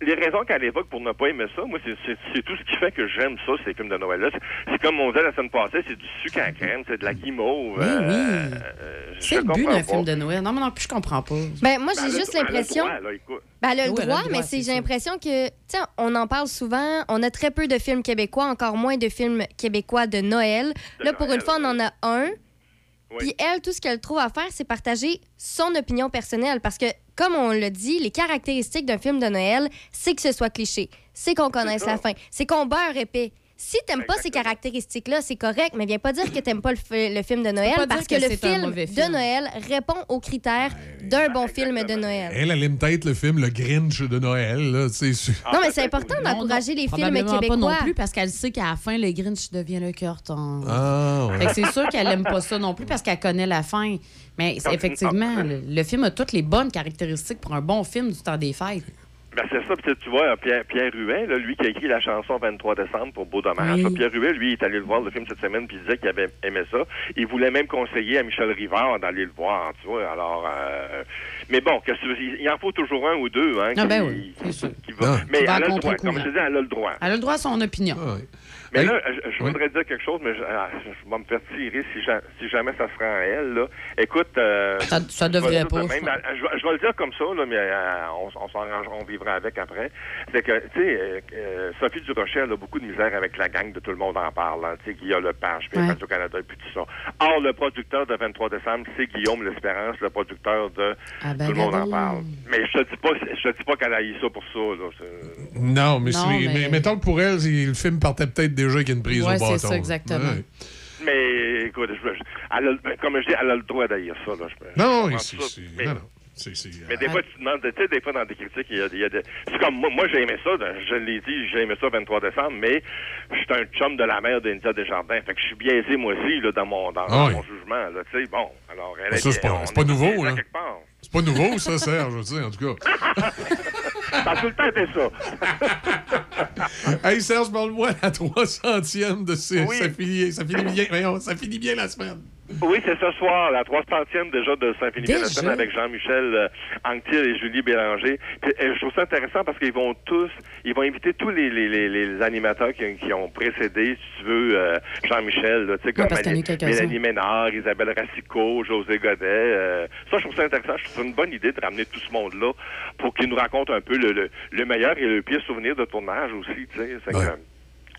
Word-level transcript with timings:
les 0.00 0.14
raisons 0.14 0.44
qu'elle 0.44 0.64
évoque 0.64 0.88
pour 0.88 1.00
ne 1.00 1.12
pas 1.12 1.26
aimer 1.28 1.46
ça, 1.54 1.62
moi, 1.64 1.78
c'est- 1.84 2.42
tout 2.42 2.56
ce 2.56 2.62
qui 2.70 2.76
fait 2.78 2.92
que 2.92 3.06
j'aime 3.08 3.36
ça, 3.46 3.52
ces 3.64 3.74
films 3.74 3.88
de 3.88 3.96
Noël-là. 3.96 4.28
C'est- 4.32 4.40
C'est 4.72 4.82
comme 4.82 4.98
on 5.00 5.10
disait 5.10 5.22
la 5.24 5.32
semaine 5.34 5.50
passée, 5.50 5.78
c'est 5.86 5.96
du 5.96 6.04
sucre 6.22 6.40
à 6.40 6.52
crème, 6.52 6.82
c'est 6.86 6.98
de 7.00 7.04
la 7.04 7.14
guimauve. 7.14 7.78
Oui, 7.78 7.84
oui. 7.84 8.14
euh, 8.14 8.50
je 9.14 9.20
C'est 9.20 9.36
le 9.36 9.42
but 9.42 9.48
comprends 9.48 9.72
d'un 9.72 9.76
pas. 9.80 9.82
film 9.84 10.04
de 10.04 10.14
Noël. 10.14 10.42
Non, 10.42 10.52
mais 10.52 10.60
non 10.60 10.70
plus, 10.70 10.82
je 10.84 10.88
comprends 10.88 11.22
pas. 11.22 11.34
Ben, 11.62 11.78
moi, 11.80 11.92
Ben, 11.96 12.02
j'ai 12.10 12.14
a- 12.14 12.18
juste 12.18 12.34
elle 12.34 12.40
a 12.40 12.42
le 12.42 12.52
l'impression. 12.54 12.84
droit, 12.84 13.00
là. 13.00 13.10
Ben, 13.62 13.68
elle 13.72 13.80
a 13.80 13.86
le 13.86 13.92
Oui, 13.92 14.04
droit, 14.04 14.22
le 14.26 14.30
mais 14.32 14.40
j'ai 14.50 14.72
l'impression 14.74 15.12
que, 15.18 15.48
tiens, 15.66 15.86
on 15.98 16.14
en 16.14 16.26
parle 16.26 16.46
souvent. 16.46 17.04
On 17.08 17.22
a 17.22 17.30
très 17.30 17.50
peu 17.50 17.66
de 17.68 17.78
films 17.78 18.02
québécois, 18.02 18.46
encore 18.46 18.76
moins 18.76 18.96
de 18.96 19.08
films 19.08 19.42
québécois 19.56 20.06
de 20.06 20.20
Noël. 20.20 20.72
Là, 21.00 21.12
pour 21.12 21.32
une 21.32 21.40
fois, 21.40 21.56
on 21.60 21.64
en 21.64 21.80
a 21.80 21.90
un. 22.02 22.26
Puis 23.18 23.34
elle, 23.38 23.60
tout 23.60 23.72
ce 23.72 23.80
qu'elle 23.80 24.00
trouve 24.00 24.18
à 24.18 24.28
faire, 24.28 24.48
c'est 24.50 24.64
partager 24.64 25.20
son 25.36 25.74
opinion 25.76 26.10
personnelle. 26.10 26.60
Parce 26.60 26.78
que, 26.78 26.86
comme 27.14 27.34
on 27.34 27.50
l'a 27.50 27.70
dit, 27.70 27.98
les 27.98 28.10
caractéristiques 28.10 28.86
d'un 28.86 28.98
film 28.98 29.18
de 29.20 29.26
Noël, 29.26 29.68
c'est 29.92 30.14
que 30.14 30.22
ce 30.22 30.32
soit 30.32 30.50
cliché, 30.50 30.90
c'est 31.14 31.34
qu'on 31.34 31.50
connaisse 31.50 31.86
la 31.86 31.98
fin, 31.98 32.12
c'est 32.30 32.46
qu'on 32.46 32.66
beurre 32.66 32.96
épais. 32.96 33.32
Si 33.58 33.78
t'aimes 33.86 34.04
pas 34.04 34.16
ces 34.22 34.28
caractéristiques-là, 34.30 35.22
c'est 35.22 35.36
correct, 35.36 35.72
mais 35.74 35.86
viens 35.86 35.98
pas 35.98 36.12
dire 36.12 36.30
que 36.30 36.38
t'aimes 36.40 36.60
pas 36.60 36.72
le, 36.72 36.76
fi- 36.76 37.14
le 37.14 37.22
film 37.22 37.42
de 37.42 37.50
Noël 37.50 37.72
parce 37.88 38.06
que, 38.06 38.14
que 38.16 38.20
le 38.20 38.28
c'est 38.28 38.36
film, 38.36 38.70
de. 38.70 39.10
Noël 39.10 39.48
répond 39.68 39.96
aux 40.08 40.20
critères 40.20 40.72
d'un 41.02 41.30
bon 41.30 41.46
film 41.48 41.82
de 41.82 41.94
Noël. 41.94 42.32
Elle, 42.34 42.50
elle 42.50 42.62
aime 42.62 42.76
peut-être 42.76 43.06
le 43.06 43.14
film 43.14 43.38
Le 43.38 43.48
Grinch 43.48 44.02
de 44.02 44.18
Noël. 44.18 44.70
Là, 44.72 44.88
tu 44.90 44.94
sais, 44.96 45.12
su- 45.14 45.32
Non, 45.50 45.60
mais 45.62 45.70
c'est 45.70 45.84
important 45.84 46.16
d'encourager 46.22 46.74
les 46.74 46.86
films 46.86 47.12
québécois. 47.14 47.40
pas 47.48 47.56
non 47.56 47.74
plus, 47.80 47.94
parce 47.94 48.12
qu'elle 48.12 48.28
sait 48.30 48.50
qu'à 48.50 48.64
la 48.64 48.76
fin, 48.76 48.98
le 48.98 49.10
Grinch 49.12 49.50
devient 49.50 49.80
le 49.80 49.92
cœur 49.92 50.20
tendre. 50.22 50.66
Ah, 50.68 51.26
ouais. 51.30 51.38
Fait 51.38 51.46
que 51.46 51.54
c'est 51.54 51.72
sûr 51.72 51.88
qu'elle 51.88 52.08
aime 52.08 52.24
pas 52.24 52.42
ça 52.42 52.58
non 52.58 52.74
plus 52.74 52.84
parce 52.84 53.00
qu'elle 53.00 53.18
connaît 53.18 53.46
la 53.46 53.62
fin. 53.62 53.96
Mais 54.38 54.58
c'est- 54.60 54.74
effectivement, 54.74 55.42
le, 55.42 55.62
le 55.66 55.82
film 55.82 56.04
a 56.04 56.10
toutes 56.10 56.32
les 56.32 56.42
bonnes 56.42 56.70
caractéristiques 56.70 57.40
pour 57.40 57.54
un 57.54 57.62
bon 57.62 57.82
film 57.84 58.10
du 58.12 58.18
temps 58.20 58.36
des 58.36 58.52
fêtes. 58.52 58.84
Ben 59.36 59.44
c'est 59.50 59.68
ça, 59.68 59.76
puis 59.76 59.92
tu 60.02 60.08
vois, 60.08 60.34
Pierre, 60.38 60.64
Pierre 60.64 60.90
Huet, 60.94 61.26
là, 61.26 61.36
lui 61.36 61.54
qui 61.56 61.66
a 61.66 61.68
écrit 61.68 61.88
la 61.88 62.00
chanson 62.00 62.38
23 62.38 62.74
décembre 62.74 63.12
pour 63.12 63.26
Beau 63.26 63.42
Dommage, 63.42 63.82
Oui. 63.84 63.94
Pierre 63.94 64.10
Huet, 64.14 64.32
lui, 64.32 64.48
il 64.48 64.52
est 64.54 64.62
allé 64.62 64.78
le 64.78 64.84
voir 64.84 65.00
le 65.02 65.10
film 65.10 65.26
cette 65.28 65.40
semaine, 65.40 65.66
puis 65.66 65.76
il 65.76 65.82
disait 65.84 65.98
qu'il 65.98 66.08
avait 66.08 66.28
aimé 66.42 66.62
ça. 66.70 66.78
Il 67.16 67.26
voulait 67.26 67.50
même 67.50 67.66
conseiller 67.66 68.18
à 68.18 68.22
Michel 68.22 68.50
Rivard 68.52 68.98
d'aller 68.98 69.24
le 69.26 69.32
voir, 69.36 69.72
tu 69.82 69.88
vois, 69.88 70.10
alors... 70.10 70.48
euh, 70.50 71.02
mais 71.50 71.60
bon, 71.60 71.78
que 71.80 71.92
il 72.40 72.48
en 72.48 72.56
faut 72.56 72.72
toujours 72.72 73.06
un 73.08 73.16
ou 73.16 73.28
deux, 73.28 73.60
hein, 73.60 73.72
Ah 73.76 73.82
qui- 73.82 73.86
ben 73.88 74.02
oui, 74.08 74.32
c'est 74.42 74.52
sûr. 74.52 74.70
qui 74.84 74.92
va- 74.92 75.18
Mais 75.30 75.40
Qui 75.40 75.44
va 75.44 75.52
à 75.52 75.56
elle 75.58 75.64
a 75.64 75.68
le 75.68 75.74
droit, 75.80 75.94
comme 75.96 76.18
je 76.18 76.28
disais, 76.28 76.40
elle 76.46 76.56
a 76.56 76.60
le 76.60 76.66
droit. 76.66 76.92
Elle 77.02 77.10
a 77.10 77.14
le 77.14 77.20
droit 77.20 77.34
à 77.34 77.38
son 77.38 77.60
opinion. 77.60 77.96
Mais 78.72 78.84
là, 78.84 79.00
je, 79.06 79.30
je 79.30 79.42
voudrais 79.42 79.68
dire 79.68 79.84
quelque 79.84 80.02
chose, 80.04 80.20
mais 80.24 80.34
je, 80.34 80.42
ah, 80.42 80.68
je 80.84 81.10
vais 81.10 81.18
me 81.18 81.24
faire 81.24 81.40
tirer 81.54 81.84
si, 81.92 82.02
ja- 82.02 82.20
si 82.40 82.48
jamais 82.48 82.72
ça 82.78 82.86
se 82.88 82.98
rend 82.98 83.10
à 83.10 83.24
elle. 83.24 83.54
Là. 83.54 83.66
Écoute... 83.98 84.28
euh, 84.38 84.78
Ça- 84.80 85.00
ça 85.08 85.26
je 85.26 85.32
vais 85.32 85.38
devrait 85.38 85.50
le 85.52 85.56
dire 85.58 85.68
pas. 85.68 85.82
de 85.82 85.88
même, 85.88 86.08
euh, 86.08 86.34
je, 86.36 86.42
vais- 86.42 86.58
je 86.58 86.66
vais 86.66 86.72
le 86.72 86.78
dire 86.78 86.94
comme 86.96 87.12
ça, 87.12 87.24
là, 87.36 87.44
mais 87.46 87.56
euh, 87.56 88.06
on, 88.20 88.28
on 88.44 88.48
s'arrangera, 88.48 88.92
on 89.00 89.04
vivra 89.04 89.32
avec 89.34 89.56
après. 89.58 89.90
C'est 90.32 90.42
que, 90.42 90.58
tu 90.74 90.80
sais, 90.80 91.22
euh, 91.34 91.70
Sophie 91.80 92.00
Durocher, 92.02 92.40
elle 92.40 92.52
a 92.52 92.56
beaucoup 92.56 92.78
de 92.80 92.86
misère 92.86 93.14
avec 93.14 93.36
la 93.36 93.48
gang 93.48 93.72
de 93.72 93.80
Tout 93.80 93.90
le 93.92 93.96
monde 93.98 94.16
en 94.16 94.32
parle. 94.32 94.64
hein, 94.64 94.74
tu 94.84 94.90
sais, 94.92 94.96
Guillaume 94.98 95.24
Lepage, 95.24 95.68
puis 95.70 95.80
Ouais. 95.80 95.86
Radio-Canada, 95.88 96.38
puis 96.46 96.56
tout 96.58 96.72
ça. 96.74 96.86
Or, 97.20 97.40
le 97.40 97.52
producteur 97.52 98.06
de 98.06 98.16
23 98.16 98.48
décembre, 98.50 98.86
c'est 98.96 99.06
Guillaume 99.06 99.44
L'Espérance, 99.44 99.96
le 100.00 100.10
producteur 100.10 100.70
de 100.70 100.96
Ah 101.22 101.34
ben, 101.34 101.46
Tout 101.46 101.52
le 101.52 101.58
monde 101.58 101.74
en 101.74 101.88
parle. 101.90 102.18
Mais 102.50 102.58
je 102.66 102.78
te 102.78 102.90
dis 102.90 102.96
pas, 102.96 103.10
je 103.14 103.48
te 103.50 103.56
dis 103.56 103.64
pas 103.64 103.76
qu'elle 103.76 103.94
a 103.94 104.02
eu 104.02 104.14
ça 104.20 104.28
pour 104.30 104.42
ça. 104.52 104.58
Là. 104.58 105.06
Non, 105.54 106.00
mais, 106.00 106.10
Non, 106.10 106.28
mais- 106.28 106.48
mais 106.52 106.68
mettons 106.68 106.96
que 106.98 107.04
pour 107.04 107.20
elle, 107.20 107.36
le 107.36 107.74
film 107.74 107.98
partait 108.00 108.26
peut-être 108.26 108.54
déjà 108.56 108.74
avec 108.76 108.88
une 108.88 109.02
prise 109.02 109.22
Ouais, 109.24 109.34
au 109.40 109.46
c'est 109.46 109.58
ça, 109.58 109.76
exactement. 109.76 110.18
Ouais. 110.18 110.44
Mais 111.04 111.66
écoute, 111.66 111.90
je- 112.02 112.08
je- 112.14 112.22
elle 112.58 112.68
a- 112.68 112.96
comme 112.96 113.20
je 113.20 113.26
dis, 113.28 113.34
elle 113.40 113.50
a 113.50 113.56
le 113.56 113.62
droit 113.62 113.86
d'haïr 113.86 114.14
ça. 114.24 114.32
Là, 114.32 114.46
je- 114.48 114.82
Non, 114.82 115.18
ça. 115.18 115.36
Mais- 115.76 115.84
non, 115.84 115.94
non. 115.94 116.00
C'est- 116.38 116.54
c'est- 116.54 116.68
Mais 116.86 116.98
des 116.98 117.08
fois, 117.08 117.22
tu 117.22 117.32
te 117.32 117.38
demandes, 117.38 117.60
tu 117.62 117.70
sais, 117.80 117.88
des 117.88 117.98
fois, 118.02 118.12
dans 118.12 118.24
des 118.26 118.34
critiques, 118.34 118.66
il 118.68 118.76
y 118.76 118.80
a, 118.82 118.88
il 118.92 118.98
y 118.98 119.04
a 119.04 119.08
des... 119.08 119.22
C'est 119.50 119.58
comme, 119.58 119.76
moi, 119.76 119.88
moi 119.88 120.06
j'ai 120.08 120.20
aimé 120.20 120.36
ça, 120.44 120.50
je 120.86 120.94
l'ai 120.96 121.18
dit, 121.20 121.48
j'ai 121.50 121.62
aimé 121.62 121.74
ça 121.80 121.88
23 121.88 122.20
décembre, 122.20 122.52
mais 122.60 122.82
je 123.30 123.36
suis 123.36 123.46
un 123.54 123.64
chum 123.78 123.96
de 123.96 124.04
la 124.04 124.20
mère 124.20 124.42
d'India 124.42 124.70
Desjardins, 124.74 125.18
fait 125.22 125.32
que 125.34 125.40
je 125.40 125.46
suis 125.46 125.56
biaisé, 125.56 125.96
moi 125.96 126.12
aussi, 126.12 126.40
là, 126.42 126.52
dans 126.52 126.66
mon, 126.66 126.92
dans, 126.92 127.06
Ah 127.08 127.26
oui. 127.28 127.32
mon 127.36 127.42
jugement, 127.42 127.76
là, 127.88 128.02
tu 128.12 128.18
sais, 128.22 128.30
bon, 128.30 128.50
alors, 128.70 128.94
elle 129.06 129.14
est 129.14 129.16
ça, 129.16 129.32
c'est 129.32 129.40
pas- 129.40 129.64
pas 129.74 129.84
nouveau, 129.84 130.24
là. 130.26 130.34
C'est 131.00 131.10
pas 131.12 131.22
nouveau, 131.22 131.56
ça, 131.56 131.78
Serge, 131.78 132.12
je 132.12 132.16
veux 132.18 132.22
dire, 132.22 132.46
en 132.46 132.50
tout 132.50 132.74
cas. 132.76 132.90
Ça 134.10 134.30
a 134.30 134.36
tout 134.36 134.46
le 134.46 134.54
temps 134.54 134.68
été 134.68 134.86
ça. 134.94 135.10
Hey, 137.04 137.20
Serge, 137.20 137.50
parle-moi 137.52 137.90
la 138.02 138.10
300e 138.10 139.24
de 139.24 139.34
ce, 139.34 139.66
Oui. 139.66 139.76
ça, 139.78 139.88
finit, 139.90 140.32
ça, 140.32 140.44
finit 140.44 140.64
bien, 140.72 140.86
voyons, 140.88 141.20
ça 141.20 141.36
finit 141.36 141.58
bien 141.58 141.74
la 141.74 141.88
semaine. 141.88 142.20
Oui, 142.62 142.78
c'est 142.84 142.98
ce 142.98 143.10
soir, 143.12 143.50
la 143.50 143.62
300e 143.64 144.30
déjà 144.30 144.54
de 144.56 144.74
Saint-Philippe 144.80 145.06
Déjà? 145.08 145.50
avec 145.52 145.72
Jean-Michel 145.72 146.34
euh, 146.34 146.48
Anctil 146.84 147.26
et 147.26 147.38
Julie 147.38 147.62
Bélanger. 147.62 148.18
Puis, 148.40 148.52
euh, 148.60 148.72
je 148.74 148.78
trouve 148.80 148.92
ça 148.94 149.02
intéressant 149.02 149.42
parce 149.44 149.58
qu'ils 149.58 149.72
vont 149.72 149.94
tous, 150.04 150.30
ils 150.64 150.72
vont 150.74 150.82
inviter 150.82 151.12
tous 151.12 151.30
les, 151.30 151.50
les, 151.50 151.68
les, 151.68 151.88
les 151.88 152.22
animateurs 152.22 152.72
qui, 152.72 152.96
qui 152.96 153.12
ont 153.12 153.28
précédé, 153.28 153.96
si 153.96 154.18
tu 154.20 154.24
veux, 154.24 154.56
euh, 154.58 154.76
Jean-Michel, 155.04 155.66
là, 155.66 155.78
tu 155.78 155.84
sais, 155.88 155.92
comme. 155.92 156.06
Mélanie 156.76 156.98
Ménard, 157.00 157.52
Isabelle 157.52 157.92
Racicot, 157.96 158.64
José 158.64 158.98
Godet. 158.98 159.24
euh, 159.24 159.86
ça, 160.10 160.18
je 160.18 160.22
trouve 160.22 160.36
ça 160.36 160.44
intéressant. 160.44 160.76
Je 160.76 160.84
trouve 160.84 160.96
ça 160.96 161.02
une 161.02 161.14
bonne 161.14 161.32
idée 161.32 161.52
de 161.52 161.60
ramener 161.60 161.84
tout 161.84 162.00
ce 162.00 162.12
monde-là 162.12 162.52
pour 162.98 163.12
qu'ils 163.14 163.28
nous 163.28 163.36
racontent 163.36 163.72
un 163.72 163.80
peu 163.80 163.96
le, 163.98 164.12
le, 164.12 164.30
le 164.52 164.64
meilleur 164.64 164.96
et 164.98 165.06
le 165.06 165.20
pire 165.22 165.42
souvenir 165.46 165.74
de 165.76 165.84
tournage 165.84 166.32
aussi, 166.32 166.66
tu 166.72 166.78
sais. 166.78 166.96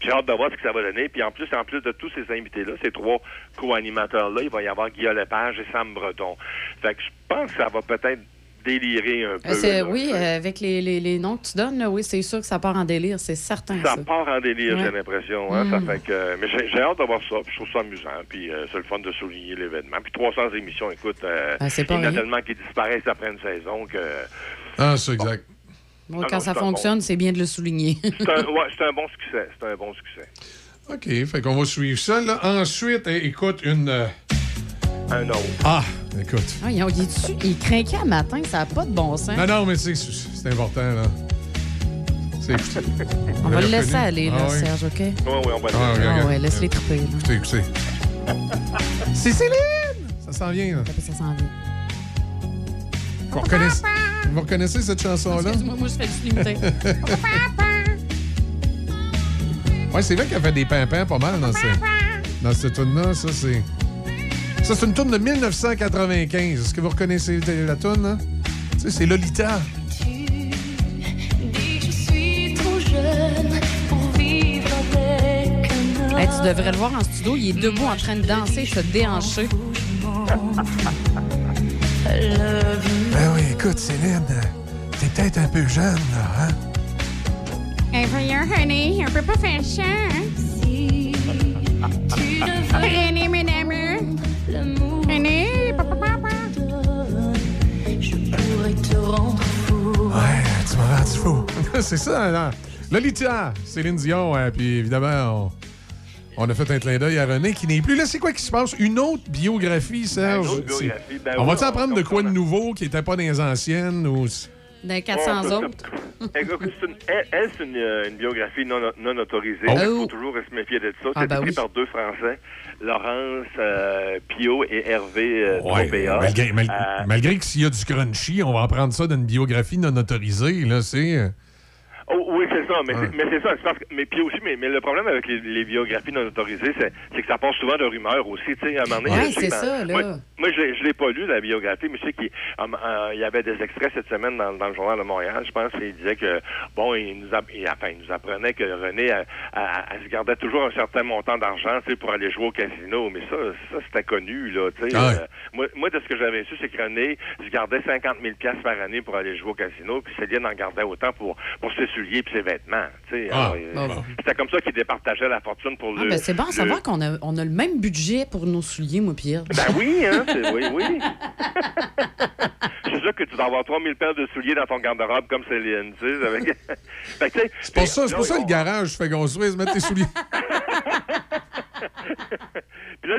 J'ai 0.01 0.11
hâte 0.11 0.25
de 0.27 0.33
voir 0.33 0.49
ce 0.51 0.55
que 0.55 0.61
ça 0.61 0.71
va 0.71 0.81
donner. 0.83 1.09
Puis 1.09 1.23
en 1.23 1.31
plus, 1.31 1.47
en 1.53 1.63
plus 1.63 1.81
de 1.81 1.91
tous 1.91 2.09
ces 2.15 2.31
invités-là, 2.33 2.73
ces 2.83 2.91
trois 2.91 3.19
co-animateurs-là, 3.57 4.41
il 4.43 4.49
va 4.49 4.61
y 4.61 4.67
avoir 4.67 4.89
Guillaume 4.89 5.15
Lepage 5.17 5.59
et 5.59 5.65
Sam 5.71 5.93
Breton. 5.93 6.37
Fait 6.81 6.93
que 6.95 7.01
je 7.01 7.09
pense 7.27 7.51
que 7.51 7.57
ça 7.57 7.67
va 7.67 7.81
peut-être 7.81 8.19
délirer 8.65 9.23
un 9.23 9.37
peu. 9.39 9.49
Euh, 9.49 9.53
c'est- 9.53 9.81
là. 9.81 9.85
oui, 9.87 10.11
euh, 10.13 10.35
avec 10.37 10.59
les, 10.59 10.81
les- 10.81 10.99
les 10.99 11.19
noms 11.19 11.37
que 11.37 11.45
tu 11.47 11.57
donnes, 11.57 11.77
là, 11.79 11.89
oui, 11.89 12.03
c'est 12.03 12.21
sûr 12.21 12.39
que 12.39 12.45
ça 12.45 12.59
part 12.59 12.75
en 12.75 12.83
délire, 12.83 13.17
c'est 13.17 13.35
certain. 13.35 13.81
Ça 13.81 13.95
Ça. 13.95 14.03
part 14.03 14.27
en 14.27 14.41
délire, 14.41 14.75
Ouais. 14.75 14.83
j'ai 14.83 14.91
l'impression. 14.91 15.53
Hein, 15.53 15.69
ça 15.69 15.79
Mm. 15.79 15.87
fait 15.87 16.03
que, 16.03 16.35
mais 16.41 16.47
j'ai 16.49 16.67
j'ai 16.69 16.81
hâte 16.81 16.97
de 16.99 17.03
voir 17.05 17.21
ça. 17.29 17.35
puis 17.45 17.51
je 17.53 17.55
trouve 17.57 17.71
ça 17.71 17.79
amusant. 17.79 18.09
Puis 18.27 18.51
euh, 18.51 18.65
c'est 18.71 18.77
le 18.79 18.83
fun 18.83 18.99
de 18.99 19.11
souligner 19.13 19.55
l'événement. 19.55 19.97
Puis 20.03 20.11
300 20.11 20.49
émissions, 20.53 20.91
écoute, 20.91 21.17
euh, 21.23 21.55
Ben, 21.59 21.69
c'est 21.69 21.85
pas 21.85 21.93
il 21.95 22.03
y 22.03 22.07
en 22.07 22.09
a 22.09 22.11
tellement 22.13 22.41
qui 22.41 22.55
disparaissent 22.55 23.07
après 23.07 23.29
une 23.31 23.39
saison 23.39 23.85
que... 23.85 23.97
Ah, 24.77 24.97
c'est 24.97 25.13
exact. 25.13 25.45
Bon, 26.09 26.21
Ah 26.23 26.27
quand 26.29 26.37
non, 26.37 26.41
ça 26.43 26.53
fonctionne, 26.53 27.01
c'est 27.01 27.15
bien 27.17 27.31
de 27.33 27.37
le 27.39 27.45
souligner. 27.45 27.97
C'est 28.03 28.29
un, 28.29 28.43
ouais, 28.45 28.67
c'est 28.77 28.83
un 28.85 28.93
bon 28.93 29.07
succès. 29.11 29.49
C'est 29.59 29.67
un 29.67 29.75
bon 29.75 29.93
succès. 29.93 30.27
OK, 30.89 31.25
fait 31.25 31.41
qu'on 31.41 31.55
va 31.55 31.65
suivre 31.65 31.99
ça. 31.99 32.21
Là. 32.21 32.39
Ensuite, 32.43 33.07
eh, 33.07 33.25
écoute, 33.25 33.59
une... 33.63 33.89
euh, 33.89 34.07
Un 35.11 35.27
autre. 35.29 35.39
Ah, 35.65 35.83
écoute. 36.19 36.39
Ah, 36.63 36.71
il, 36.71 36.77
il, 36.77 36.81
est 37.01 37.05
dessus, 37.05 37.33
il 37.43 37.57
craquait 37.57 37.97
à 37.97 38.05
matin, 38.05 38.41
ça 38.45 38.59
n'a 38.59 38.65
pas 38.65 38.85
de 38.85 38.91
bon 38.91 39.17
sens. 39.17 39.35
Non, 39.37 39.45
non, 39.45 39.65
mais 39.65 39.75
c'est 39.75 39.95
c'est 39.95 40.49
important, 40.51 40.81
là. 40.81 41.03
C'est- 42.39 42.55
On 43.43 43.49
va 43.49 43.59
le 43.59 43.67
laisser 43.67 43.87
reconnu? 43.87 44.03
aller, 44.05 44.29
là, 44.29 44.37
Ah 44.39 44.47
oui. 44.49 44.59
Serge, 44.59 44.83
OK? 44.85 44.99
Oui, 44.99 45.11
oui, 45.25 45.51
on 45.53 45.59
va 45.59 45.69
Ah, 45.73 45.93
regarde, 45.93 46.19
Ah 46.23 46.27
ouais, 46.27 46.39
laisse-les 46.39 46.69
triper. 46.69 46.95
Écoutez, 46.95 47.33
écoutez. 47.33 47.61
C'est 49.13 49.31
Céline! 49.33 50.07
Ça 50.25 50.31
s'en 50.31 50.51
vient, 50.51 50.77
là. 50.77 50.83
Ça 51.01 51.13
s'en 51.13 51.33
vient. 51.33 51.49
Vous 53.31 53.39
reconnaissez, 53.39 53.83
vous 54.33 54.41
reconnaissez 54.41 54.81
cette 54.81 55.01
chanson-là? 55.01 55.49
Excuse-moi, 55.49 55.75
moi, 55.77 55.87
je 55.87 55.93
fais 55.93 56.07
du 56.07 56.29
limité. 56.29 56.57
Ouais, 59.93 60.01
c'est 60.01 60.15
vrai 60.15 60.25
qu'elle 60.25 60.41
fait 60.41 60.51
des 60.51 60.65
pimpins 60.65 61.05
pas 61.05 61.17
mal 61.17 61.39
dans, 61.39 61.51
ce, 61.53 61.65
dans 62.43 62.53
cette 62.53 62.73
tune-là. 62.73 63.13
Ça, 63.13 63.29
c'est. 63.31 63.63
Ça, 64.63 64.75
c'est 64.75 64.85
une 64.85 64.93
tune 64.93 65.09
de 65.09 65.17
1995. 65.17 66.59
Est-ce 66.59 66.73
que 66.73 66.81
vous 66.81 66.89
reconnaissez 66.89 67.39
la 67.65 67.75
tune, 67.75 68.03
là? 68.03 68.17
Tu 68.73 68.79
sais, 68.79 68.91
c'est 68.91 69.05
Lolita. 69.05 69.59
Dis 69.99 71.79
que 71.79 71.85
je 71.85 71.91
suis 71.91 72.53
trop 72.53 72.79
jeune 72.79 73.59
pour 73.89 74.11
vivre 74.19 74.69
avec 74.91 75.71
un 75.71 76.11
homme. 76.11 76.17
Hey, 76.19 76.27
tu 76.27 76.47
devrais 76.47 76.71
le 76.73 76.77
voir 76.77 76.93
en 76.93 77.03
studio, 77.03 77.35
il 77.37 77.49
est 77.49 77.53
debout 77.53 77.85
en 77.85 77.95
train 77.95 78.17
de 78.17 78.21
danser, 78.21 78.65
se 78.65 78.81
déhancher. 78.81 79.47
Ben 82.07 83.33
oui, 83.35 83.41
écoute, 83.51 83.79
Céline, 83.79 84.23
t'es 84.99 85.07
peut-être 85.07 85.37
un 85.39 85.47
peu 85.47 85.67
jeune, 85.67 85.99
là, 86.13 86.31
hein? 86.39 86.47
Hey, 87.93 88.05
voyons, 88.05 88.43
honey, 88.55 89.03
on 89.07 89.11
peut 89.11 89.21
pas 89.21 89.37
faire 89.37 89.63
ça, 89.63 89.83
hein? 89.83 90.23
René, 92.73 93.27
mesdames. 93.29 94.17
René, 95.07 95.73
papa, 95.75 95.95
papa. 95.95 96.29
pourrais 98.57 98.73
te 98.73 98.95
rendre 98.95 99.41
fou. 99.41 99.91
Ouais, 100.09 100.43
tu 100.69 100.77
m'as 100.77 100.97
rendu 100.97 101.17
fou. 101.17 101.45
c'est 101.81 101.97
ça, 101.97 102.31
là. 102.31 102.51
Lolita, 102.91 103.53
Céline 103.65 103.97
Dion, 103.97 104.33
hein, 104.35 104.49
puis 104.51 104.77
évidemment, 104.77 105.51
on, 105.51 105.66
on 106.37 106.49
a 106.49 106.53
fait 106.53 106.69
un 106.71 106.79
clin 106.79 106.97
d'œil 106.99 107.17
à 107.17 107.25
René 107.25 107.53
qui 107.53 107.67
n'est 107.67 107.81
plus 107.81 107.95
là. 107.95 108.05
C'est 108.05 108.19
quoi 108.19 108.31
qui 108.31 108.41
se 108.41 108.51
passe? 108.51 108.73
Une 108.79 108.99
autre 108.99 109.23
biographie, 109.29 110.07
Serge? 110.07 110.45
Une 110.45 110.51
autre 110.53 110.65
biographie, 110.65 111.19
ben 111.23 111.35
on 111.37 111.41
oui, 111.43 111.47
va-tu 111.49 111.63
apprendre 111.63 111.95
de 111.95 112.01
quoi 112.03 112.23
de 112.23 112.29
nouveau 112.29 112.73
qui 112.73 112.83
n'était 112.85 113.01
pas 113.01 113.15
dans 113.15 113.23
les 113.23 113.39
anciennes? 113.39 114.05
Ou... 114.07 114.27
D'un 114.83 115.01
400 115.01 115.41
Ouais, 115.49 115.53
autres. 115.55 115.67
Une- 116.21 116.29
elle, 117.07 117.25
elle, 117.31 117.49
c'est 117.57 117.63
une, 117.63 117.75
euh, 117.75 118.09
une 118.09 118.17
biographie 118.17 118.63
non, 118.65 118.79
non 118.99 119.17
autorisée. 119.17 119.57
Oh. 119.67 119.73
Il 119.75 119.85
faut 119.85 120.05
toujours 120.05 120.35
se 120.49 120.55
méfier 120.55 120.79
de 120.79 120.93
ça. 121.03 121.09
Ah, 121.15 121.21
c'est 121.21 121.27
ben 121.27 121.37
écrit 121.37 121.49
oui. 121.49 121.55
par 121.55 121.69
deux 121.69 121.85
Français, 121.87 122.39
Laurence 122.79 123.47
euh, 123.59 124.19
Pio 124.29 124.63
et 124.63 124.83
Hervé 124.87 125.43
euh, 125.43 125.61
Ouais, 125.61 125.89
malgré, 125.91 126.51
mal- 126.53 126.69
Euh, 126.69 127.03
malgré 127.07 127.37
que 127.37 127.43
s'il 127.45 127.61
y 127.61 127.65
a 127.65 127.69
du 127.71 127.83
crunchy, 127.85 128.43
on 128.43 128.53
va 128.53 128.61
apprendre 128.61 128.93
ça 128.93 129.07
d'une 129.07 129.25
biographie 129.25 129.77
non 129.79 129.95
autorisée. 129.97 130.63
Là, 130.65 130.81
c'est... 130.83 131.31
euh, 132.09 132.13
Oh, 132.17 132.25
oui, 132.37 132.45
c'est 132.49 132.65
ça, 132.67 132.79
mais, 132.87 132.95
Ouais. 132.95 133.01
c'est- 133.11 133.15
mais 133.15 133.23
c'est 133.29 133.41
ça. 133.43 133.55
parce 133.63 133.77
que- 133.79 133.85
mais 133.91 134.05
puis 134.05 134.21
aussi, 134.21 134.37
mais, 134.43 134.55
mais 134.55 134.69
le 134.69 134.79
problème 134.81 135.07
avec 135.07 135.27
les, 135.27 135.39
les 135.41 135.65
biographies 135.65 136.11
non 136.11 136.21
autorisées, 136.25 136.73
c'est, 136.79 136.91
c'est 137.13 137.21
que 137.21 137.27
ça 137.27 137.37
passe 137.37 137.55
souvent 137.55 137.75
de 137.77 137.83
rumeurs 137.85 138.27
aussi. 138.27 138.43
Tu 138.45 138.59
sais, 138.61 138.77
à 138.77 138.83
un 138.83 138.85
moment 138.89 139.01
donné, 139.01 139.25
Ouais, 139.27 139.31
c'est 139.33 139.49
ça, 139.49 139.83
là. 139.85 139.93
Moi, 139.93 140.01
moi, 140.37 140.51
je, 140.51 140.61
l'ai- 140.61 140.75
je 140.75 140.83
l'ai 140.83 140.93
pas 140.93 141.09
lu 141.11 141.25
la 141.27 141.41
biographie, 141.41 141.87
mais 141.91 141.97
je 141.97 142.05
sais 142.05 142.13
qu'il 142.13 142.29
um, 142.59 142.75
euh, 142.81 143.11
il 143.13 143.19
y 143.19 143.23
avait 143.23 143.43
des 143.43 143.61
extraits 143.61 143.91
cette 143.93 144.07
semaine 144.07 144.37
dans, 144.37 144.53
dans 144.53 144.69
le 144.69 144.73
journal 144.75 144.97
de 144.97 145.03
Montréal. 145.03 145.43
Je 145.45 145.51
pense 145.51 145.71
qu'il 145.73 145.93
disait 145.95 146.15
que 146.15 146.39
bon, 146.75 146.95
il 146.95 147.19
nous, 147.19 147.33
app- 147.35 147.49
il, 147.53 147.67
enfin, 147.67 147.89
il 147.89 147.97
nous 148.05 148.11
apprenait 148.11 148.53
que 148.53 148.63
René, 148.63 149.05
elle, 149.07 149.25
elle- 149.53 149.61
elle 149.91 150.03
se 150.03 150.07
gardait 150.09 150.35
toujours 150.37 150.63
un 150.63 150.71
certain 150.71 151.03
montant 151.03 151.37
d'argent, 151.37 151.79
tu 151.85 151.91
sais, 151.91 151.95
pour 151.97 152.11
aller 152.11 152.31
jouer 152.31 152.45
au 152.47 152.51
casino. 152.51 153.09
Mais 153.09 153.21
ça, 153.29 153.35
ça 153.71 153.77
c'était 153.85 154.03
connu, 154.03 154.51
là. 154.51 154.69
Tu 154.71 154.89
sais, 154.89 154.95
Ah 154.95 155.07
ouais. 155.09 155.13
Euh, 155.21 155.25
moi, 155.53 155.65
moi, 155.75 155.89
de 155.89 155.99
ce 155.99 156.07
que 156.07 156.17
j'avais 156.17 156.43
su, 156.45 156.55
c'est 156.61 156.69
que 156.69 156.81
René 156.81 157.17
se 157.43 157.49
gardait 157.49 157.81
50 157.85 158.17
000 158.21 158.35
piastres 158.35 158.63
par 158.63 158.79
année 158.79 159.01
pour 159.01 159.15
aller 159.15 159.35
jouer 159.37 159.51
au 159.51 159.55
casino, 159.55 160.01
puis 160.01 160.13
Céline 160.17 160.45
en 160.45 160.53
gardait 160.53 160.83
autant 160.83 161.11
pour, 161.13 161.35
pour 161.61 161.71
ses 161.73 161.87
souliers 161.97 162.21
puis 162.23 162.33
ses 162.35 162.41
vêtements. 162.41 162.85
tu 163.09 163.15
sais. 163.15 163.29
Ah, 163.31 163.53
euh, 163.55 163.73
bon. 163.87 164.03
C'était 164.19 164.35
comme 164.35 164.49
ça 164.49 164.59
qu'il 164.61 164.73
départageait 164.73 165.27
la 165.27 165.41
fortune 165.41 165.77
pour 165.77 165.93
Ah, 165.97 166.03
le. 166.03 166.09
ben, 166.09 166.17
c'est 166.17 166.33
bon 166.33 166.45
le- 166.45 166.51
savoir 166.51 166.81
qu'on 166.83 167.01
a, 167.01 167.17
on 167.21 167.37
a 167.37 167.43
le 167.43 167.49
même 167.51 167.79
budget 167.79 168.25
pour 168.29 168.45
nos 168.45 168.61
souliers, 168.61 169.01
moi, 169.01 169.13
Pierre. 169.15 169.43
Ben 169.45 169.63
oui, 169.77 170.05
hein, 170.05 170.23
oui, 170.53 170.63
oui. 170.73 170.99
c'est 172.85 173.01
sûr 173.01 173.15
que 173.15 173.23
tu 173.23 173.35
dois 173.35 173.45
avoir 173.45 173.63
3000 173.63 173.95
paires 173.95 174.15
de 174.15 174.27
souliers 174.33 174.55
dans 174.55 174.65
ton 174.65 174.79
garde-robe 174.79 175.27
comme 175.29 175.43
Céline, 175.49 175.93
tu 175.99 176.05
sais. 176.07 176.25
Avec... 176.27 176.43
Que, 177.19 177.39
C'est 177.61 177.73
pour 177.73 177.87
ça, 177.87 178.07
c'est 178.07 178.15
pour 178.15 178.25
ça 178.25 178.35
on- 178.35 178.41
le 178.41 178.45
garage 178.47 178.97
fait 178.97 179.09
construire, 179.09 179.55
mettre 179.57 179.73
tes 179.73 179.79
souliers. 179.79 180.03
Puis 183.01 183.11
là, 183.11 183.17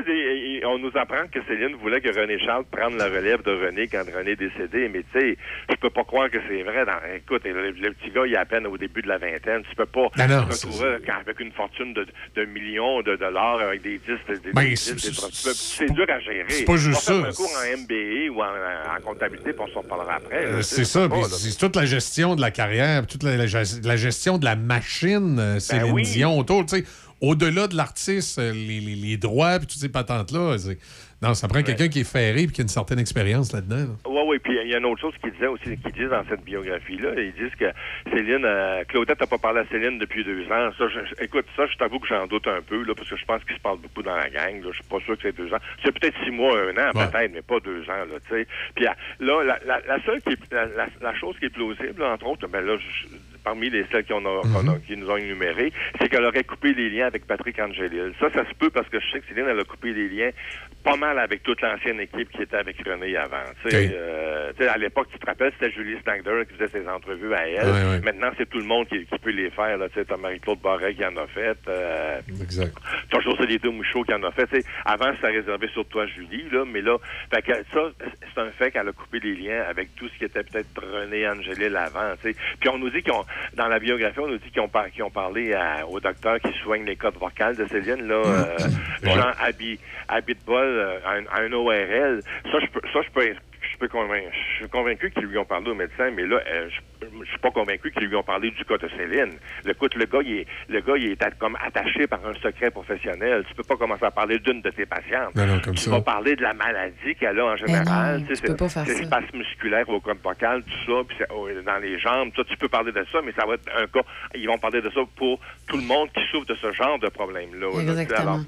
on 0.67 0.77
nous 0.79 0.91
apprend 0.95 1.27
que 1.31 1.39
Céline 1.47 1.75
voulait 1.81 2.01
que 2.01 2.09
René 2.09 2.37
Charles 2.39 2.65
prenne 2.71 2.97
la 2.97 3.05
relève 3.05 3.41
de 3.43 3.51
René 3.51 3.87
quand 3.87 4.03
René 4.15 4.31
est 4.31 4.35
décédé. 4.35 4.89
Mais 4.89 5.03
tu 5.13 5.19
sais, 5.19 5.37
je 5.69 5.75
peux 5.75 5.89
pas 5.89 6.03
croire 6.03 6.29
que 6.29 6.37
c'est 6.47 6.63
vrai. 6.63 6.85
Dans, 6.85 6.99
écoute, 7.15 7.43
le, 7.45 7.71
le 7.71 7.93
petit 7.93 8.11
gars, 8.11 8.23
il 8.25 8.33
est 8.33 8.37
à 8.37 8.45
peine 8.45 8.67
au 8.67 8.77
début 8.77 9.01
de 9.01 9.07
la 9.07 9.17
vingtaine. 9.17 9.63
Tu 9.69 9.75
peux 9.75 9.85
pas 9.85 10.07
Non, 10.17 10.27
non, 10.27 10.45
retrouver 10.45 10.97
avec 11.19 11.39
une 11.39 11.51
fortune 11.53 11.93
de, 11.93 12.05
de 12.35 12.45
millions 12.45 13.01
de 13.01 13.15
dollars 13.15 13.59
avec 13.61 13.81
des 13.81 13.97
disques. 13.99 14.41
Des, 14.43 14.51
Ben, 14.53 14.63
des 14.69 14.75
c'est- 14.75 14.93
des 14.95 15.53
c'est- 15.53 15.93
dur 15.93 16.05
à 16.09 16.19
gérer. 16.19 16.45
c'est 16.49 16.65
pas 16.65 16.75
juste 16.77 17.01
ça. 17.01 17.13
un 17.15 17.31
cours 17.31 17.49
en 17.49 17.77
MBA 17.77 18.31
ou 18.31 18.41
en, 18.41 18.97
en 18.97 19.01
comptabilité, 19.03 19.53
puis 19.53 19.61
on 19.67 19.73
s'en 19.73 19.83
parlera 19.83 20.15
après. 20.15 20.45
Euh, 20.45 20.61
c'est 20.61 20.85
ça, 20.85 21.07
c'est 21.29 21.57
toute 21.57 21.75
la 21.75 21.85
gestion 21.85 22.35
de 22.35 22.41
la 22.41 22.51
carrière, 22.51 23.07
toute 23.07 23.23
la, 23.23 23.37
la 23.37 23.45
gest- 23.45 23.85
la 23.87 23.95
gestion 23.95 24.37
de 24.37 24.45
la 24.45 24.55
machine, 24.55 25.37
euh, 25.39 25.59
Céline 25.59 25.85
Ben 25.87 25.91
oui. 25.93 26.03
Dion 26.03 26.37
autour, 26.37 26.65
tu 26.65 26.77
sais. 26.77 26.83
Au-delà 27.21 27.67
de 27.67 27.75
l'artiste, 27.75 28.39
euh, 28.39 28.53
les, 28.53 29.17
droits, 29.17 29.59
puis 29.59 29.67
toutes 29.67 29.81
ces 29.81 29.89
patentes-là, 29.89 30.57
non, 31.21 31.33
ça 31.33 31.47
prend 31.47 31.61
quelqu'un 31.63 31.89
qui 31.89 31.99
est 32.01 32.09
ferré 32.11 32.45
puis 32.45 32.53
qui 32.53 32.61
a 32.61 32.63
une 32.63 32.69
certaine 32.69 32.99
expérience 32.99 33.51
là-dedans. 33.51 33.75
là. 33.75 33.95
Oui, 34.05 34.21
oui, 34.27 34.39
puis 34.39 34.57
il 34.63 34.69
y 34.69 34.73
a 34.73 34.77
une 34.77 34.85
autre 34.85 35.01
chose 35.01 35.13
qu'ils 35.21 35.31
disaient 35.33 35.47
aussi, 35.47 35.77
qu'ils 35.77 35.91
disent 35.91 36.09
dans 36.09 36.23
cette 36.29 36.43
biographie-là. 36.43 37.09
Ils 37.17 37.33
disent 37.33 37.55
que 37.59 37.65
Céline, 38.13 38.45
euh, 38.45 38.83
Claudette 38.87 39.19
n'a 39.19 39.27
pas 39.27 39.37
parlé 39.37 39.59
à 39.61 39.65
Céline 39.67 39.99
depuis 39.99 40.23
deux 40.23 40.43
ans. 40.45 40.71
Ça, 40.77 40.85
je- 40.87 41.23
écoute, 41.23 41.45
ça, 41.57 41.65
je 41.67 41.75
t'avoue 41.77 41.99
que 41.99 42.07
j'en 42.07 42.25
doute 42.27 42.47
un 42.47 42.61
peu, 42.61 42.83
là, 42.83 42.93
parce 42.95 43.09
que 43.09 43.17
je 43.17 43.25
pense 43.25 43.43
qu'ils 43.43 43.55
se 43.55 43.61
parlent 43.61 43.79
beaucoup 43.79 44.01
dans 44.03 44.15
la 44.15 44.29
gang. 44.29 44.61
Là. 44.63 44.69
Je 44.71 44.75
suis 44.79 44.89
pas 44.89 44.99
sûr 45.01 45.15
que 45.17 45.23
c'est 45.23 45.35
deux 45.35 45.53
ans. 45.53 45.59
C'est 45.83 45.91
peut-être 45.97 46.15
six 46.23 46.31
mois, 46.31 46.55
un 46.57 46.71
an, 46.77 46.91
Ouais. 46.95 47.07
peut-être, 47.11 47.31
mais 47.33 47.41
pas 47.41 47.59
deux 47.59 47.81
ans, 47.89 48.05
là, 48.09 48.19
tu 48.29 48.35
sais. 48.35 48.47
Puis 48.75 48.87
euh, 48.87 48.91
là, 49.19 49.43
la, 49.43 49.59
la, 49.65 49.81
la 49.97 50.03
seule 50.05 50.21
qui 50.21 50.29
est, 50.33 50.53
la, 51.01 51.15
chose 51.15 51.35
qui 51.39 51.45
est 51.45 51.49
plausible, 51.49 51.99
là, 51.99 52.13
entre 52.13 52.27
autres, 52.27 52.47
ben 52.47 52.61
là, 52.65 52.77
je- 52.77 53.07
parmi 53.43 53.69
les 53.69 53.85
celles 53.91 54.05
qu'on 54.05 54.25
a, 54.25 54.41
qui 54.85 54.95
nous 54.97 55.09
ont 55.09 55.17
énumérées, 55.17 55.71
c'est 55.99 56.09
qu'elle 56.09 56.25
aurait 56.25 56.43
coupé 56.43 56.73
les 56.73 56.89
liens 56.89 57.07
avec 57.07 57.25
Patrick 57.25 57.57
Angelil. 57.59 58.13
Ça, 58.19 58.29
ça 58.31 58.47
se 58.47 58.53
peut 58.53 58.69
parce 58.69 58.87
que 58.89 58.99
je 58.99 59.09
sais 59.11 59.19
que 59.21 59.27
Céline, 59.27 59.45
elle 59.49 59.59
a 59.59 59.63
coupé 59.63 59.93
les 59.93 60.07
liens 60.09 60.29
pas 60.83 60.95
mal 60.95 61.19
avec 61.19 61.43
toute 61.43 61.61
l'ancienne 61.61 61.99
équipe 61.99 62.29
qui 62.31 62.41
était 62.41 62.55
avec 62.57 62.77
René 62.85 63.15
avant. 63.17 63.37
Tu 63.63 63.69
sais, 63.69 63.87
Ok. 63.87 63.93
euh, 63.95 64.51
à 64.69 64.77
l'époque, 64.77 65.07
tu 65.11 65.19
te 65.19 65.25
rappelles, 65.25 65.51
c'était 65.59 65.71
Julie 65.73 65.99
Stagder 66.01 66.43
qui 66.47 66.55
faisait 66.57 66.79
ses 66.81 66.87
entrevues 66.87 67.33
à 67.33 67.47
elle. 67.47 67.65
Ouais, 67.67 67.89
ouais. 67.91 67.99
Maintenant, 68.01 68.31
c'est 68.37 68.49
tout 68.49 68.57
le 68.59 68.63
monde 68.65 68.87
qui, 68.87 69.05
qui 69.05 69.17
peut 69.19 69.31
les 69.31 69.49
faire. 69.51 69.77
Tu 69.89 69.93
sais, 69.99 70.05
t'as 70.05 70.17
Marie-Claude 70.17 70.59
Barret 70.61 70.93
qui 70.95 71.05
en 71.05 71.15
a 71.17 71.27
fait. 71.27 71.57
Euh, 71.67 72.19
Exact. 72.41 72.73
T'as 73.09 73.19
José 73.21 73.45
Lito 73.45 73.71
Mouchot 73.71 74.03
qui 74.03 74.13
en 74.13 74.23
a 74.23 74.31
fait. 74.31 74.47
Tu 74.47 74.61
sais, 74.61 74.67
avant, 74.85 75.11
c'était 75.15 75.27
réservé 75.31 75.67
sur 75.69 75.85
toi, 75.87 76.05
Julie, 76.07 76.45
là, 76.51 76.63
mais 76.65 76.81
là, 76.81 76.97
fait 77.33 77.41
que 77.41 77.53
ça, 77.73 77.91
c'est 78.33 78.41
un 78.41 78.51
fait 78.51 78.71
qu'elle 78.71 78.87
a 78.87 78.91
coupé 78.93 79.19
les 79.19 79.35
liens 79.35 79.63
avec 79.69 79.95
tout 79.95 80.07
ce 80.09 80.17
qui 80.17 80.25
était 80.25 80.43
peut-être 80.43 80.67
René 80.81 81.27
Angélil 81.27 81.75
avant. 81.75 82.15
tu 82.21 82.31
sais. 82.31 82.35
Puis 82.59 82.69
on 82.69 82.77
nous 82.77 82.89
dit 82.89 83.01
qu'ils 83.03 83.13
ont, 83.13 83.25
dans 83.53 83.67
la 83.67 83.79
biographie, 83.79 84.19
on 84.19 84.27
nous 84.27 84.37
dit 84.37 84.49
qu'ils 84.49 84.61
ont, 84.61 84.69
par- 84.69 84.89
qu'ils 84.89 85.03
ont 85.03 85.09
parlé 85.11 85.53
à- 85.53 85.85
au 85.87 85.99
docteur 85.99 86.39
qui 86.39 86.51
soigne 86.63 86.85
les 86.85 86.95
codes 86.95 87.15
vocales 87.17 87.55
de 87.55 87.65
Céline, 87.67 88.07
là, 88.07 88.15
euh, 88.25 88.57
Jean 89.03 89.31
Abi, 89.39 89.79
Abitbol, 90.07 90.68
euh, 90.69 90.99
à 91.05 91.11
un, 91.13 91.25
à 91.27 91.41
un 91.41 91.51
ORL. 91.53 92.21
Ça, 92.51 92.59
je 92.59 92.67
peux, 92.67 92.81
ça, 92.93 92.99
je 93.01 93.09
peux, 93.11 93.21
je 93.61 93.77
peux 93.77 93.87
convaincre, 93.89 94.29
je 94.33 94.55
suis 94.57 94.69
convaincu 94.69 95.11
qu'ils 95.11 95.25
lui 95.25 95.37
ont 95.37 95.45
parlé 95.45 95.69
au 95.69 95.75
médecin, 95.75 96.09
mais 96.15 96.25
là, 96.25 96.39
euh, 96.47 96.69
je, 96.69 97.05
je 97.23 97.29
suis 97.29 97.37
pas 97.39 97.51
convaincu 97.51 97.91
qu'ils 97.91 98.07
lui 98.07 98.15
ont 98.15 98.23
parlé 98.23 98.51
du 98.51 98.63
cas 98.65 98.77
de 98.77 98.87
Céline. 98.89 99.37
Le, 99.65 99.71
écoute, 99.71 99.95
le 99.95 100.05
gars, 100.05 100.19
il 100.23 100.39
est, 100.39 100.47
le 100.69 100.79
gars, 100.81 100.93
il 100.97 101.11
est 101.11 101.37
comme 101.37 101.57
attaché 101.61 102.07
par 102.07 102.25
un 102.25 102.33
secret 102.35 102.71
professionnel. 102.71 103.43
Tu 103.47 103.53
peux 103.55 103.63
pas 103.63 103.75
commencer 103.77 104.05
à 104.05 104.11
parler 104.11 104.39
d'une 104.39 104.61
de 104.61 104.69
tes 104.69 104.85
patientes. 104.85 105.35
Non, 105.35 105.45
non, 105.45 105.59
comme 105.59 105.75
tu 105.75 105.83
ça. 105.83 105.91
vas 105.91 106.01
parler 106.01 106.35
de 106.35 106.41
la 106.41 106.53
maladie 106.53 107.15
qu'elle 107.19 107.39
a 107.39 107.45
en 107.45 107.55
général. 107.57 108.19
non, 108.21 108.25
tu 108.27 108.35
sais, 108.35 108.41
peux 108.41 108.47
c'est- 108.49 108.57
pas 108.57 108.69
faire 108.69 108.83
c'est 108.85 108.95
ça. 108.95 109.03
spasme 109.03 109.37
musculaire 109.37 109.89
au 109.89 109.99
code 109.99 110.17
vocal, 110.23 110.63
tout 110.63 110.91
ça, 110.93 111.03
puis 111.07 111.17
c'est- 111.19 111.27
oh, 111.33 111.47
dans 111.65 111.77
les 111.79 111.99
jambes. 111.99 112.31
Ça, 112.35 112.43
tu 112.45 112.57
peux 112.57 112.69
parler 112.69 112.91
de 112.91 113.05
ça, 113.11 113.19
mais 113.23 113.33
ça 113.33 113.45
va 113.45 113.55
être 113.55 113.69
un 113.77 113.87
cas. 113.87 114.01
Ils 114.35 114.47
vont 114.47 114.57
parler 114.57 114.81
de 114.81 114.89
ça 114.89 115.01
pour 115.15 115.39
tout 115.67 115.77
le 115.77 115.83
monde 115.83 116.09
qui 116.13 116.21
souffre 116.31 116.45
de 116.47 116.55
ce 116.55 116.71
genre 116.73 116.97
de 116.99 117.09
problème-là. 117.09 117.67
là, 117.67 117.71
tu 117.71 117.85
sais. 117.85 118.01
Exactement. 118.01 118.19
Alors, 118.33 118.39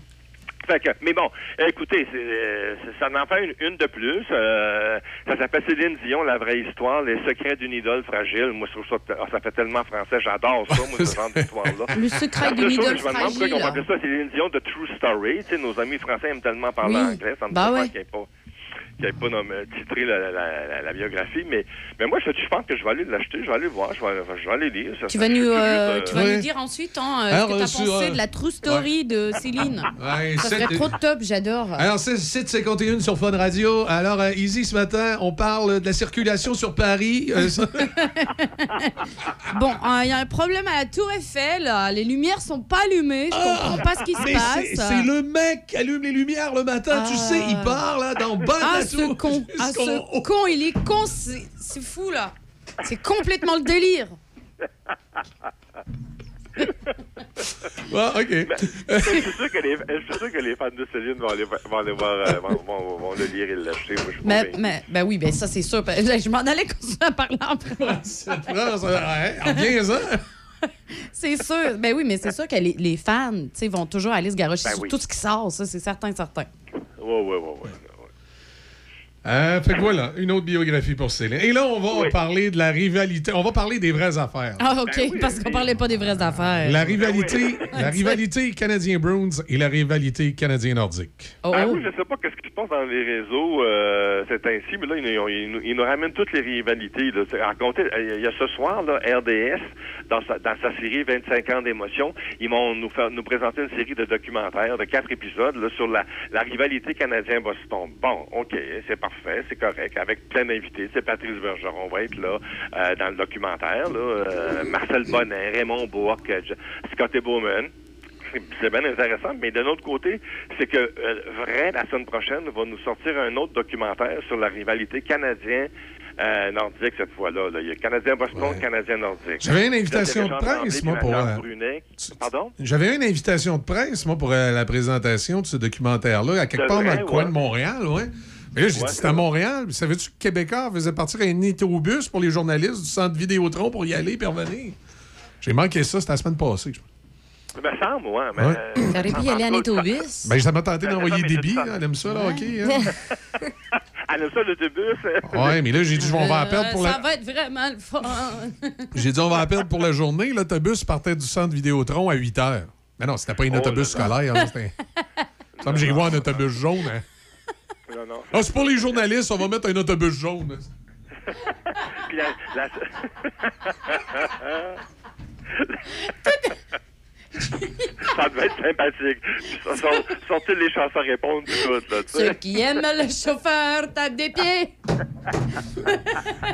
Fait 0.67 0.79
que, 0.79 0.89
mais 1.01 1.13
bon, 1.13 1.29
écoutez, 1.59 2.07
c'est, 2.11 2.17
euh, 2.17 2.75
ça 2.99 3.07
en 3.07 3.25
fait 3.25 3.45
une, 3.45 3.67
une 3.67 3.77
de 3.77 3.87
plus. 3.87 4.23
Euh, 4.31 4.99
ça 5.27 5.37
s'appelle 5.37 5.63
Céline 5.67 5.97
Dion, 6.05 6.23
la 6.23 6.37
vraie 6.37 6.59
histoire, 6.59 7.01
les 7.01 7.17
secrets 7.27 7.55
d'une 7.55 7.73
idole 7.73 8.03
fragile. 8.03 8.51
Moi, 8.53 8.67
je 8.67 8.79
trouve 8.79 8.99
ça, 9.07 9.15
ah, 9.19 9.25
ça 9.31 9.39
fait 9.39 9.51
tellement 9.51 9.83
français, 9.83 10.19
j'adore 10.19 10.65
ça, 10.69 10.75
moi, 10.89 10.99
ce 11.05 11.15
genre 11.15 11.29
d'histoire-là. 11.35 11.95
Le 11.97 12.07
secret 12.09 12.53
d'une 12.53 12.71
idole 12.71 12.97
Je 12.97 13.03
me 13.03 13.09
demande 13.13 13.33
pourquoi 13.37 13.57
on 13.59 13.65
appelle 13.69 13.85
ça 13.87 13.99
Céline 14.01 14.29
Dion 14.29 14.49
de 14.49 14.59
True 14.59 14.87
Story. 14.97 15.37
Tu 15.39 15.55
sais, 15.55 15.57
nos 15.57 15.79
amis 15.79 15.97
français 15.97 16.29
aiment 16.29 16.41
tellement 16.41 16.71
parler 16.71 16.95
Oui. 16.95 17.13
anglais, 17.13 17.35
ça 17.39 17.47
me 17.47 17.53
Bah 17.53 17.71
ouais. 17.71 17.87
pas 18.11 18.19
qui 19.01 19.07
n'avait 19.07 19.17
pas 19.19 19.29
nommé- 19.29 19.65
titré 19.77 20.05
la, 20.05 20.19
la, 20.19 20.31
la, 20.31 20.67
la- 20.67 20.81
la 20.83 20.93
biographie, 20.93 21.43
mais, 21.49 21.65
mais 21.99 22.05
moi, 22.05 22.19
je, 22.25 22.31
je 22.31 22.47
pense 22.49 22.65
que 22.67 22.77
je 22.77 22.83
vais 22.83 22.89
aller 22.91 23.05
l'acheter, 23.05 23.39
je 23.43 23.47
vais 23.47 23.53
aller 23.55 23.63
le 23.63 23.69
voir, 23.69 23.89
je 23.93 23.99
vais, 23.99 24.21
je 24.41 24.47
vais 24.47 24.53
aller 24.53 24.69
lire. 24.69 24.93
Ça, 25.01 25.07
Tu 25.07 25.17
vas 25.17 25.27
nous, 25.29 25.43
euh, 25.43 25.99
de- 25.99 26.05
tu 26.05 26.15
vas 26.15 26.23
nous 26.23 26.39
dire 26.41 26.57
ensuite 26.57 26.97
hein, 26.97 27.23
euh, 27.25 27.33
Alors, 27.33 27.47
ce 27.49 27.53
que 27.53 27.57
tu 27.57 27.63
as 27.63 27.67
sur, 27.67 27.85
pensé 27.93 28.05
euh, 28.07 28.11
de 28.11 28.17
la 28.17 28.27
true 28.27 28.51
story 28.51 29.05
de 29.05 29.31
Céline. 29.39 29.81
Ouais, 29.99 30.35
ça 30.37 30.49
serait 30.49 30.75
trop 30.75 30.89
top, 30.89 31.19
j'adore. 31.21 31.73
Alors, 31.73 31.99
c'est 31.99 32.17
751 32.17 32.99
sur 32.99 33.17
Fun 33.17 33.31
Radio. 33.31 33.85
Alors, 33.87 34.21
euh, 34.21 34.31
Easy, 34.35 34.63
ce 34.65 34.75
matin, 34.75 35.17
on 35.21 35.33
parle 35.33 35.79
de 35.79 35.85
la 35.85 35.93
circulation 35.93 36.53
sur 36.53 36.75
Paris. 36.75 37.31
Euh, 37.35 37.49
ça- 37.49 37.65
Bon, 39.59 39.71
il 40.03 40.09
y 40.09 40.11
a 40.11 40.17
un 40.17 40.25
problème 40.25 40.65
à 40.67 40.79
la 40.79 40.85
Tour 40.85 41.09
Eiffel. 41.11 41.67
euh, 41.67 41.91
Les 41.91 42.03
lumières 42.03 42.41
sont 42.41 42.59
pas 42.61 42.79
allumées. 42.85 43.29
Je 43.31 43.37
comprends 43.37 43.77
pas 43.77 43.95
ce 43.95 44.03
qui 44.03 44.13
se 44.13 44.19
Ah, 44.35 44.55
passe. 44.55 44.87
c'est- 44.87 45.03
le 45.03 45.21
mec 45.23 45.65
qui 45.67 45.77
allume 45.77 46.03
les 46.03 46.11
lumières 46.11 46.53
le 46.53 46.63
matin, 46.63 47.03
tu 47.09 47.15
sais, 47.17 47.39
il 47.49 47.57
part 47.63 47.97
là 47.99 48.13
dans 48.13 48.35
le 48.35 48.45
bas 48.45 48.59
de 48.59 48.63
Ah, 48.63 48.79
ce 48.97 49.13
con. 49.13 49.45
Ah, 49.59 49.67
jusqu'au- 49.67 49.85
ce 49.85 50.21
con, 50.21 50.47
il 50.47 50.63
est 50.63 50.83
con. 50.85 51.05
C'est 51.05 51.81
fou, 51.81 52.09
là. 52.11 52.33
C'est 52.83 53.01
complètement 53.01 53.55
le 53.57 53.63
délire. 53.63 54.07
OK. 57.93 58.27
je, 58.29 58.99
suis 58.99 59.21
sûr 59.33 59.51
que 59.51 59.57
les, 59.59 59.75
je 59.77 60.03
suis 60.05 60.17
sûr 60.19 60.31
que 60.31 60.37
les 60.37 60.55
fans 60.55 60.69
de 60.69 60.87
Céline 60.91 61.13
vont 61.13 61.29
aller, 61.29 61.43
vont 61.45 61.77
aller 61.77 61.91
voir, 61.91 62.27
euh, 62.27 62.39
vont, 62.39 62.55
vont- 62.65 62.97
vont 62.97 63.13
le 63.15 63.25
lire 63.25 63.49
et 63.49 63.55
l'acheter. 63.55 63.95
Mais, 64.23 64.51
mais, 64.57 64.83
ben 64.87 65.03
oui, 65.03 65.17
ben 65.17 65.31
ça, 65.31 65.47
c'est 65.47 65.61
sûr. 65.61 65.83
Je 65.87 66.29
m'en 66.29 66.39
allais 66.39 66.65
continuer 66.65 66.97
à 67.01 67.11
parler 67.11 67.37
en 67.41 67.57
France. 67.57 68.25
Ouais, 68.47 69.39
reviens-en. 69.43 70.17
C'est 71.11 71.41
sûr. 71.41 71.75
Ben 71.79 71.95
oui, 71.95 72.03
mais 72.05 72.17
c'est 72.17 72.31
sûr 72.31 72.47
que 72.47 72.55
les, 72.55 72.73
les 72.77 72.95
fans, 72.95 73.31
tu 73.33 73.49
sais, 73.53 73.67
vont 73.67 73.87
toujours 73.87 74.11
aller 74.11 74.29
se 74.29 74.35
garocher 74.35 74.65
Ben 74.65 74.73
sur 74.75 74.83
oui. 74.83 74.89
tout 74.89 74.99
ce 74.99 75.07
qui 75.07 75.17
sort. 75.17 75.51
Ça, 75.51 75.65
c'est 75.65 75.79
certain, 75.79 76.13
certain. 76.15 76.43
Ouais, 76.73 77.21
ouais, 77.21 77.37
ouais, 77.37 77.37
ouais. 77.63 77.69
Euh, 79.23 79.61
fait 79.61 79.75
que 79.75 79.79
voilà, 79.79 80.13
une 80.17 80.31
autre 80.31 80.45
biographie 80.45 80.95
pour 80.95 81.11
Céline. 81.11 81.39
Et 81.41 81.53
là, 81.53 81.63
on 81.67 81.79
va 81.79 82.09
parler 82.09 82.49
de 82.49 82.57
la 82.57 82.71
rivalité. 82.71 83.31
On 83.35 83.43
va 83.43 83.51
parler 83.51 83.77
des 83.77 83.91
vraies 83.91 84.17
affaires. 84.17 84.55
Ah, 84.59 84.75
OK, 84.81 85.19
parce 85.21 85.39
qu'on 85.39 85.51
parlait 85.51 85.75
pas 85.75 85.87
des 85.87 85.97
vraies 85.97 86.19
affaires. 86.19 86.71
La 86.71 86.83
rivalité, 86.83 87.55
la 87.79 87.91
rivalité 87.91 88.49
canadien-Bruins 88.51 89.29
et 89.47 89.57
la 89.57 89.67
rivalité 89.67 90.33
canadien-nordique. 90.33 91.35
Oh, 91.43 91.51
Ah 91.53 91.67
oui, 91.67 91.81
je 91.83 91.89
sais 91.95 92.03
pas 92.05 92.15
qu'est-ce 92.19 92.35
qui 92.41 92.49
se 92.49 92.53
passe 92.55 92.69
dans 92.69 92.83
les 92.83 93.03
réseaux 93.03 93.63
euh, 93.63 94.23
c'est 94.27 94.43
ainsi, 94.47 94.77
mais 94.79 94.87
là, 94.87 94.95
ils, 94.97 95.03
nous- 95.03 95.29
ils 95.29 95.51
nous- 95.51 95.61
ils 95.63 95.75
nous 95.75 95.83
ramènent 95.83 96.13
toutes 96.13 96.31
les 96.33 96.41
rivalités. 96.41 97.11
Là. 97.11 97.53
Compter- 97.59 97.89
il 98.15 98.21
y 98.21 98.27
a 98.27 98.31
ce 98.39 98.47
soir, 98.47 98.81
là, 98.81 98.97
RDS, 99.05 99.61
dans 100.09 100.21
sa, 100.25 100.39
dans 100.39 100.55
sa 100.63 100.75
série 100.77 101.03
25 101.03 101.47
ans 101.51 101.61
d'émotion, 101.61 102.15
ils 102.39 102.49
vont 102.49 102.73
nous 102.73 102.89
faire 102.89 103.11
nous 103.11 103.23
présenter 103.23 103.61
une 103.61 103.69
série 103.77 103.93
de 103.93 104.05
documentaires 104.05 104.79
de 104.79 104.85
quatre 104.85 105.11
épisodes 105.11 105.55
là, 105.57 105.69
sur 105.75 105.87
la, 105.87 106.05
la 106.31 106.41
rivalité 106.41 106.95
canadien-Boston. 106.95 107.91
Bon, 108.01 108.25
OK, 108.31 108.55
c'est 108.87 108.99
parfait, 109.23 109.43
c'est 109.49 109.55
correct, 109.59 109.97
avec 109.97 110.29
plein 110.29 110.45
d'invités. 110.45 110.89
C'est 110.93 111.01
Patrice 111.03 111.39
Bergeron 111.41 111.87
va 111.87 112.03
être 112.03 112.17
là 112.17 112.37
euh, 112.75 112.95
dans 112.95 113.09
le 113.09 113.15
documentaire. 113.15 113.89
Là, 113.89 113.99
euh, 113.99 114.63
Marcel 114.65 115.03
Bonnet, 115.09 115.51
Raymond 115.51 115.87
Bourque, 115.87 116.29
euh, 116.29 116.41
Scotty 116.93 117.19
Bowman. 117.19 117.67
C'est- 118.61 118.69
bien 118.69 118.85
intéressant, 118.85 119.33
mais 119.41 119.51
d'un 119.51 119.65
autre 119.65 119.83
côté, 119.83 120.21
c'est 120.57 120.65
que 120.65 120.77
euh, 120.77 121.15
Vrai, 121.45 121.71
la 121.73 121.85
semaine 121.87 122.05
prochaine, 122.05 122.43
va 122.55 122.63
nous 122.65 122.77
sortir 122.79 123.17
un 123.19 123.35
autre 123.35 123.51
documentaire 123.51 124.19
sur 124.29 124.37
la 124.37 124.47
rivalité 124.47 125.01
canadien-nordique 125.01 126.93
cette 126.97 127.11
fois-là. 127.11 127.49
là. 127.49 127.59
Il 127.61 127.67
y 127.67 127.71
a 127.71 127.75
Canadien-Boston, 127.75 128.57
Canadien-Nordique. 128.61 129.41
J'avais 129.41 129.67
une 129.67 129.73
invitation 129.73 130.29
de 130.29 130.33
presse, 130.35 130.81
moi, 130.83 130.95
pour, 130.95 131.13
euh. 131.13 131.35
Pardon? 132.21 132.51
J'avais 132.59 132.95
une 132.95 133.03
invitation 133.03 133.57
de 133.57 133.63
presse, 133.63 134.05
moi, 134.05 134.17
pour 134.17 134.29
la 134.29 134.63
présentation 134.65 135.41
de 135.41 135.45
ce 135.47 135.57
documentaire-là, 135.57 136.39
à 136.41 136.45
quelque 136.47 136.67
part 136.67 136.81
vrai, 136.81 136.95
dans 136.95 137.01
le 137.01 137.05
coin 137.07 137.25
de 137.25 137.31
Montréal, 137.31 137.85
ouais. 137.85 138.03
Mais 138.53 138.61
là, 138.63 138.67
j'ai 138.67 138.81
Ouais, 138.81 138.87
dit, 138.87 138.93
c'était 138.95 139.07
à 139.07 139.13
Montréal. 139.13 139.63
Puis 139.65 139.73
Savais-tu 139.73 140.09
que 140.09 140.15
Québécois 140.19 140.69
faisait 140.73 140.91
partir 140.91 141.21
un 141.21 141.41
autobus 141.49 142.09
pour 142.09 142.19
les 142.19 142.31
journalistes 142.31 142.81
du 142.81 142.89
centre 142.89 143.15
Vidéotron 143.17 143.69
pour 143.71 143.85
y 143.85 143.93
aller 143.93 144.17
et 144.21 144.25
revenir? 144.25 144.73
J'ai 145.39 145.53
manqué 145.53 145.83
ça, 145.83 145.99
c'était 146.01 146.13
la 146.13 146.17
semaine 146.17 146.37
passée. 146.37 146.73
je 146.73 146.79
pense. 146.79 146.87
Ça 147.53 147.59
me 147.59 147.77
semble, 147.79 148.07
ouais. 148.07 148.25
Mais, 148.37 148.45
Ouais. 148.45 148.55
euh, 148.77 148.91
T'aurais 148.93 149.11
pu 149.11 149.21
y 149.23 149.29
aller 149.29 149.43
en 149.45 149.53
autobus. 149.53 150.27
Ben, 150.29 150.39
ça 150.39 150.51
m'a 150.53 150.61
tenté 150.61 150.85
Ben, 150.87 150.93
d'envoyer 150.93 151.21
des 151.23 151.35
c'est 151.35 151.41
billes. 151.41 151.55
ça. 151.55 151.65
Elle 151.75 151.83
aime 151.83 151.95
ça, 151.95 152.13
là, 152.13 152.21
OK. 152.29 152.41
hein? 152.41 152.91
Elle 154.13 154.23
aime 154.23 154.29
ça, 154.33 154.43
l'autobus. 154.43 154.97
Ouais, 155.33 155.61
mais 155.61 155.71
là, 155.71 155.83
j'ai 155.83 155.97
dit, 155.97 156.11
on 156.13 156.27
va 156.27 156.41
la 156.41 156.45
perdre 156.45 156.71
pour 156.71 156.81
Euh, 156.81 156.87
la... 156.87 156.93
Ça 156.93 156.99
va 156.99 157.13
être 157.13 157.23
vraiment 157.23 157.69
le 157.69 157.79
fun. 157.79 158.01
J'ai 158.95 159.11
dit, 159.11 159.19
on 159.19 159.29
va 159.29 159.37
la 159.39 159.47
perdre 159.47 159.67
pour 159.67 159.79
la 159.79 159.91
journée. 159.91 160.31
L'autobus 160.33 160.83
partait 160.83 161.15
du 161.15 161.25
centre 161.25 161.53
Vidéotron 161.53 162.09
à 162.09 162.13
8 162.15 162.37
heures. 162.39 162.67
Mais 162.99 163.05
non, 163.05 163.15
c'était 163.17 163.33
pas 163.33 163.43
un 163.45 163.49
Oh 163.53 163.57
autobus 163.57 163.87
scolaire. 163.89 164.33
c'était- 164.47 164.73
Comme 165.63 165.77
j'ai 165.77 165.87
vu 165.91 165.99
un 165.99 166.13
autobus 166.13 166.51
jaune. 166.51 166.79
hein. 166.93 167.01
Non, 167.95 168.05
non. 168.05 168.23
Ah, 168.31 168.41
c'est 168.43 168.53
pour 168.53 168.63
les 168.65 168.77
journalistes, 168.77 169.31
on 169.31 169.37
va 169.37 169.47
mettre 169.47 169.69
un 169.69 169.75
autobus 169.75 170.13
jaune. 170.19 170.57
Puis 172.07 172.17
la- 172.17 172.35
la- 172.55 172.69
ça 178.15 178.29
devait 178.29 178.45
être 178.45 178.55
sympathique. 178.61 179.21
Puis 179.21 179.59
ça, 179.63 179.75
sort- 179.77 179.91
Sortir 180.27 180.55
les 180.55 180.69
chansons 180.71 180.99
à 180.99 181.01
répondre, 181.01 181.43
tout, 181.45 181.71
là, 181.71 181.79
tu 181.89 181.95
Ceux 182.07 182.33
qui 182.33 182.59
aiment 182.61 182.81
le 182.81 183.03
chauffeur 183.09 183.93
tapent 183.93 184.15
des 184.15 184.29
pieds. 184.29 184.73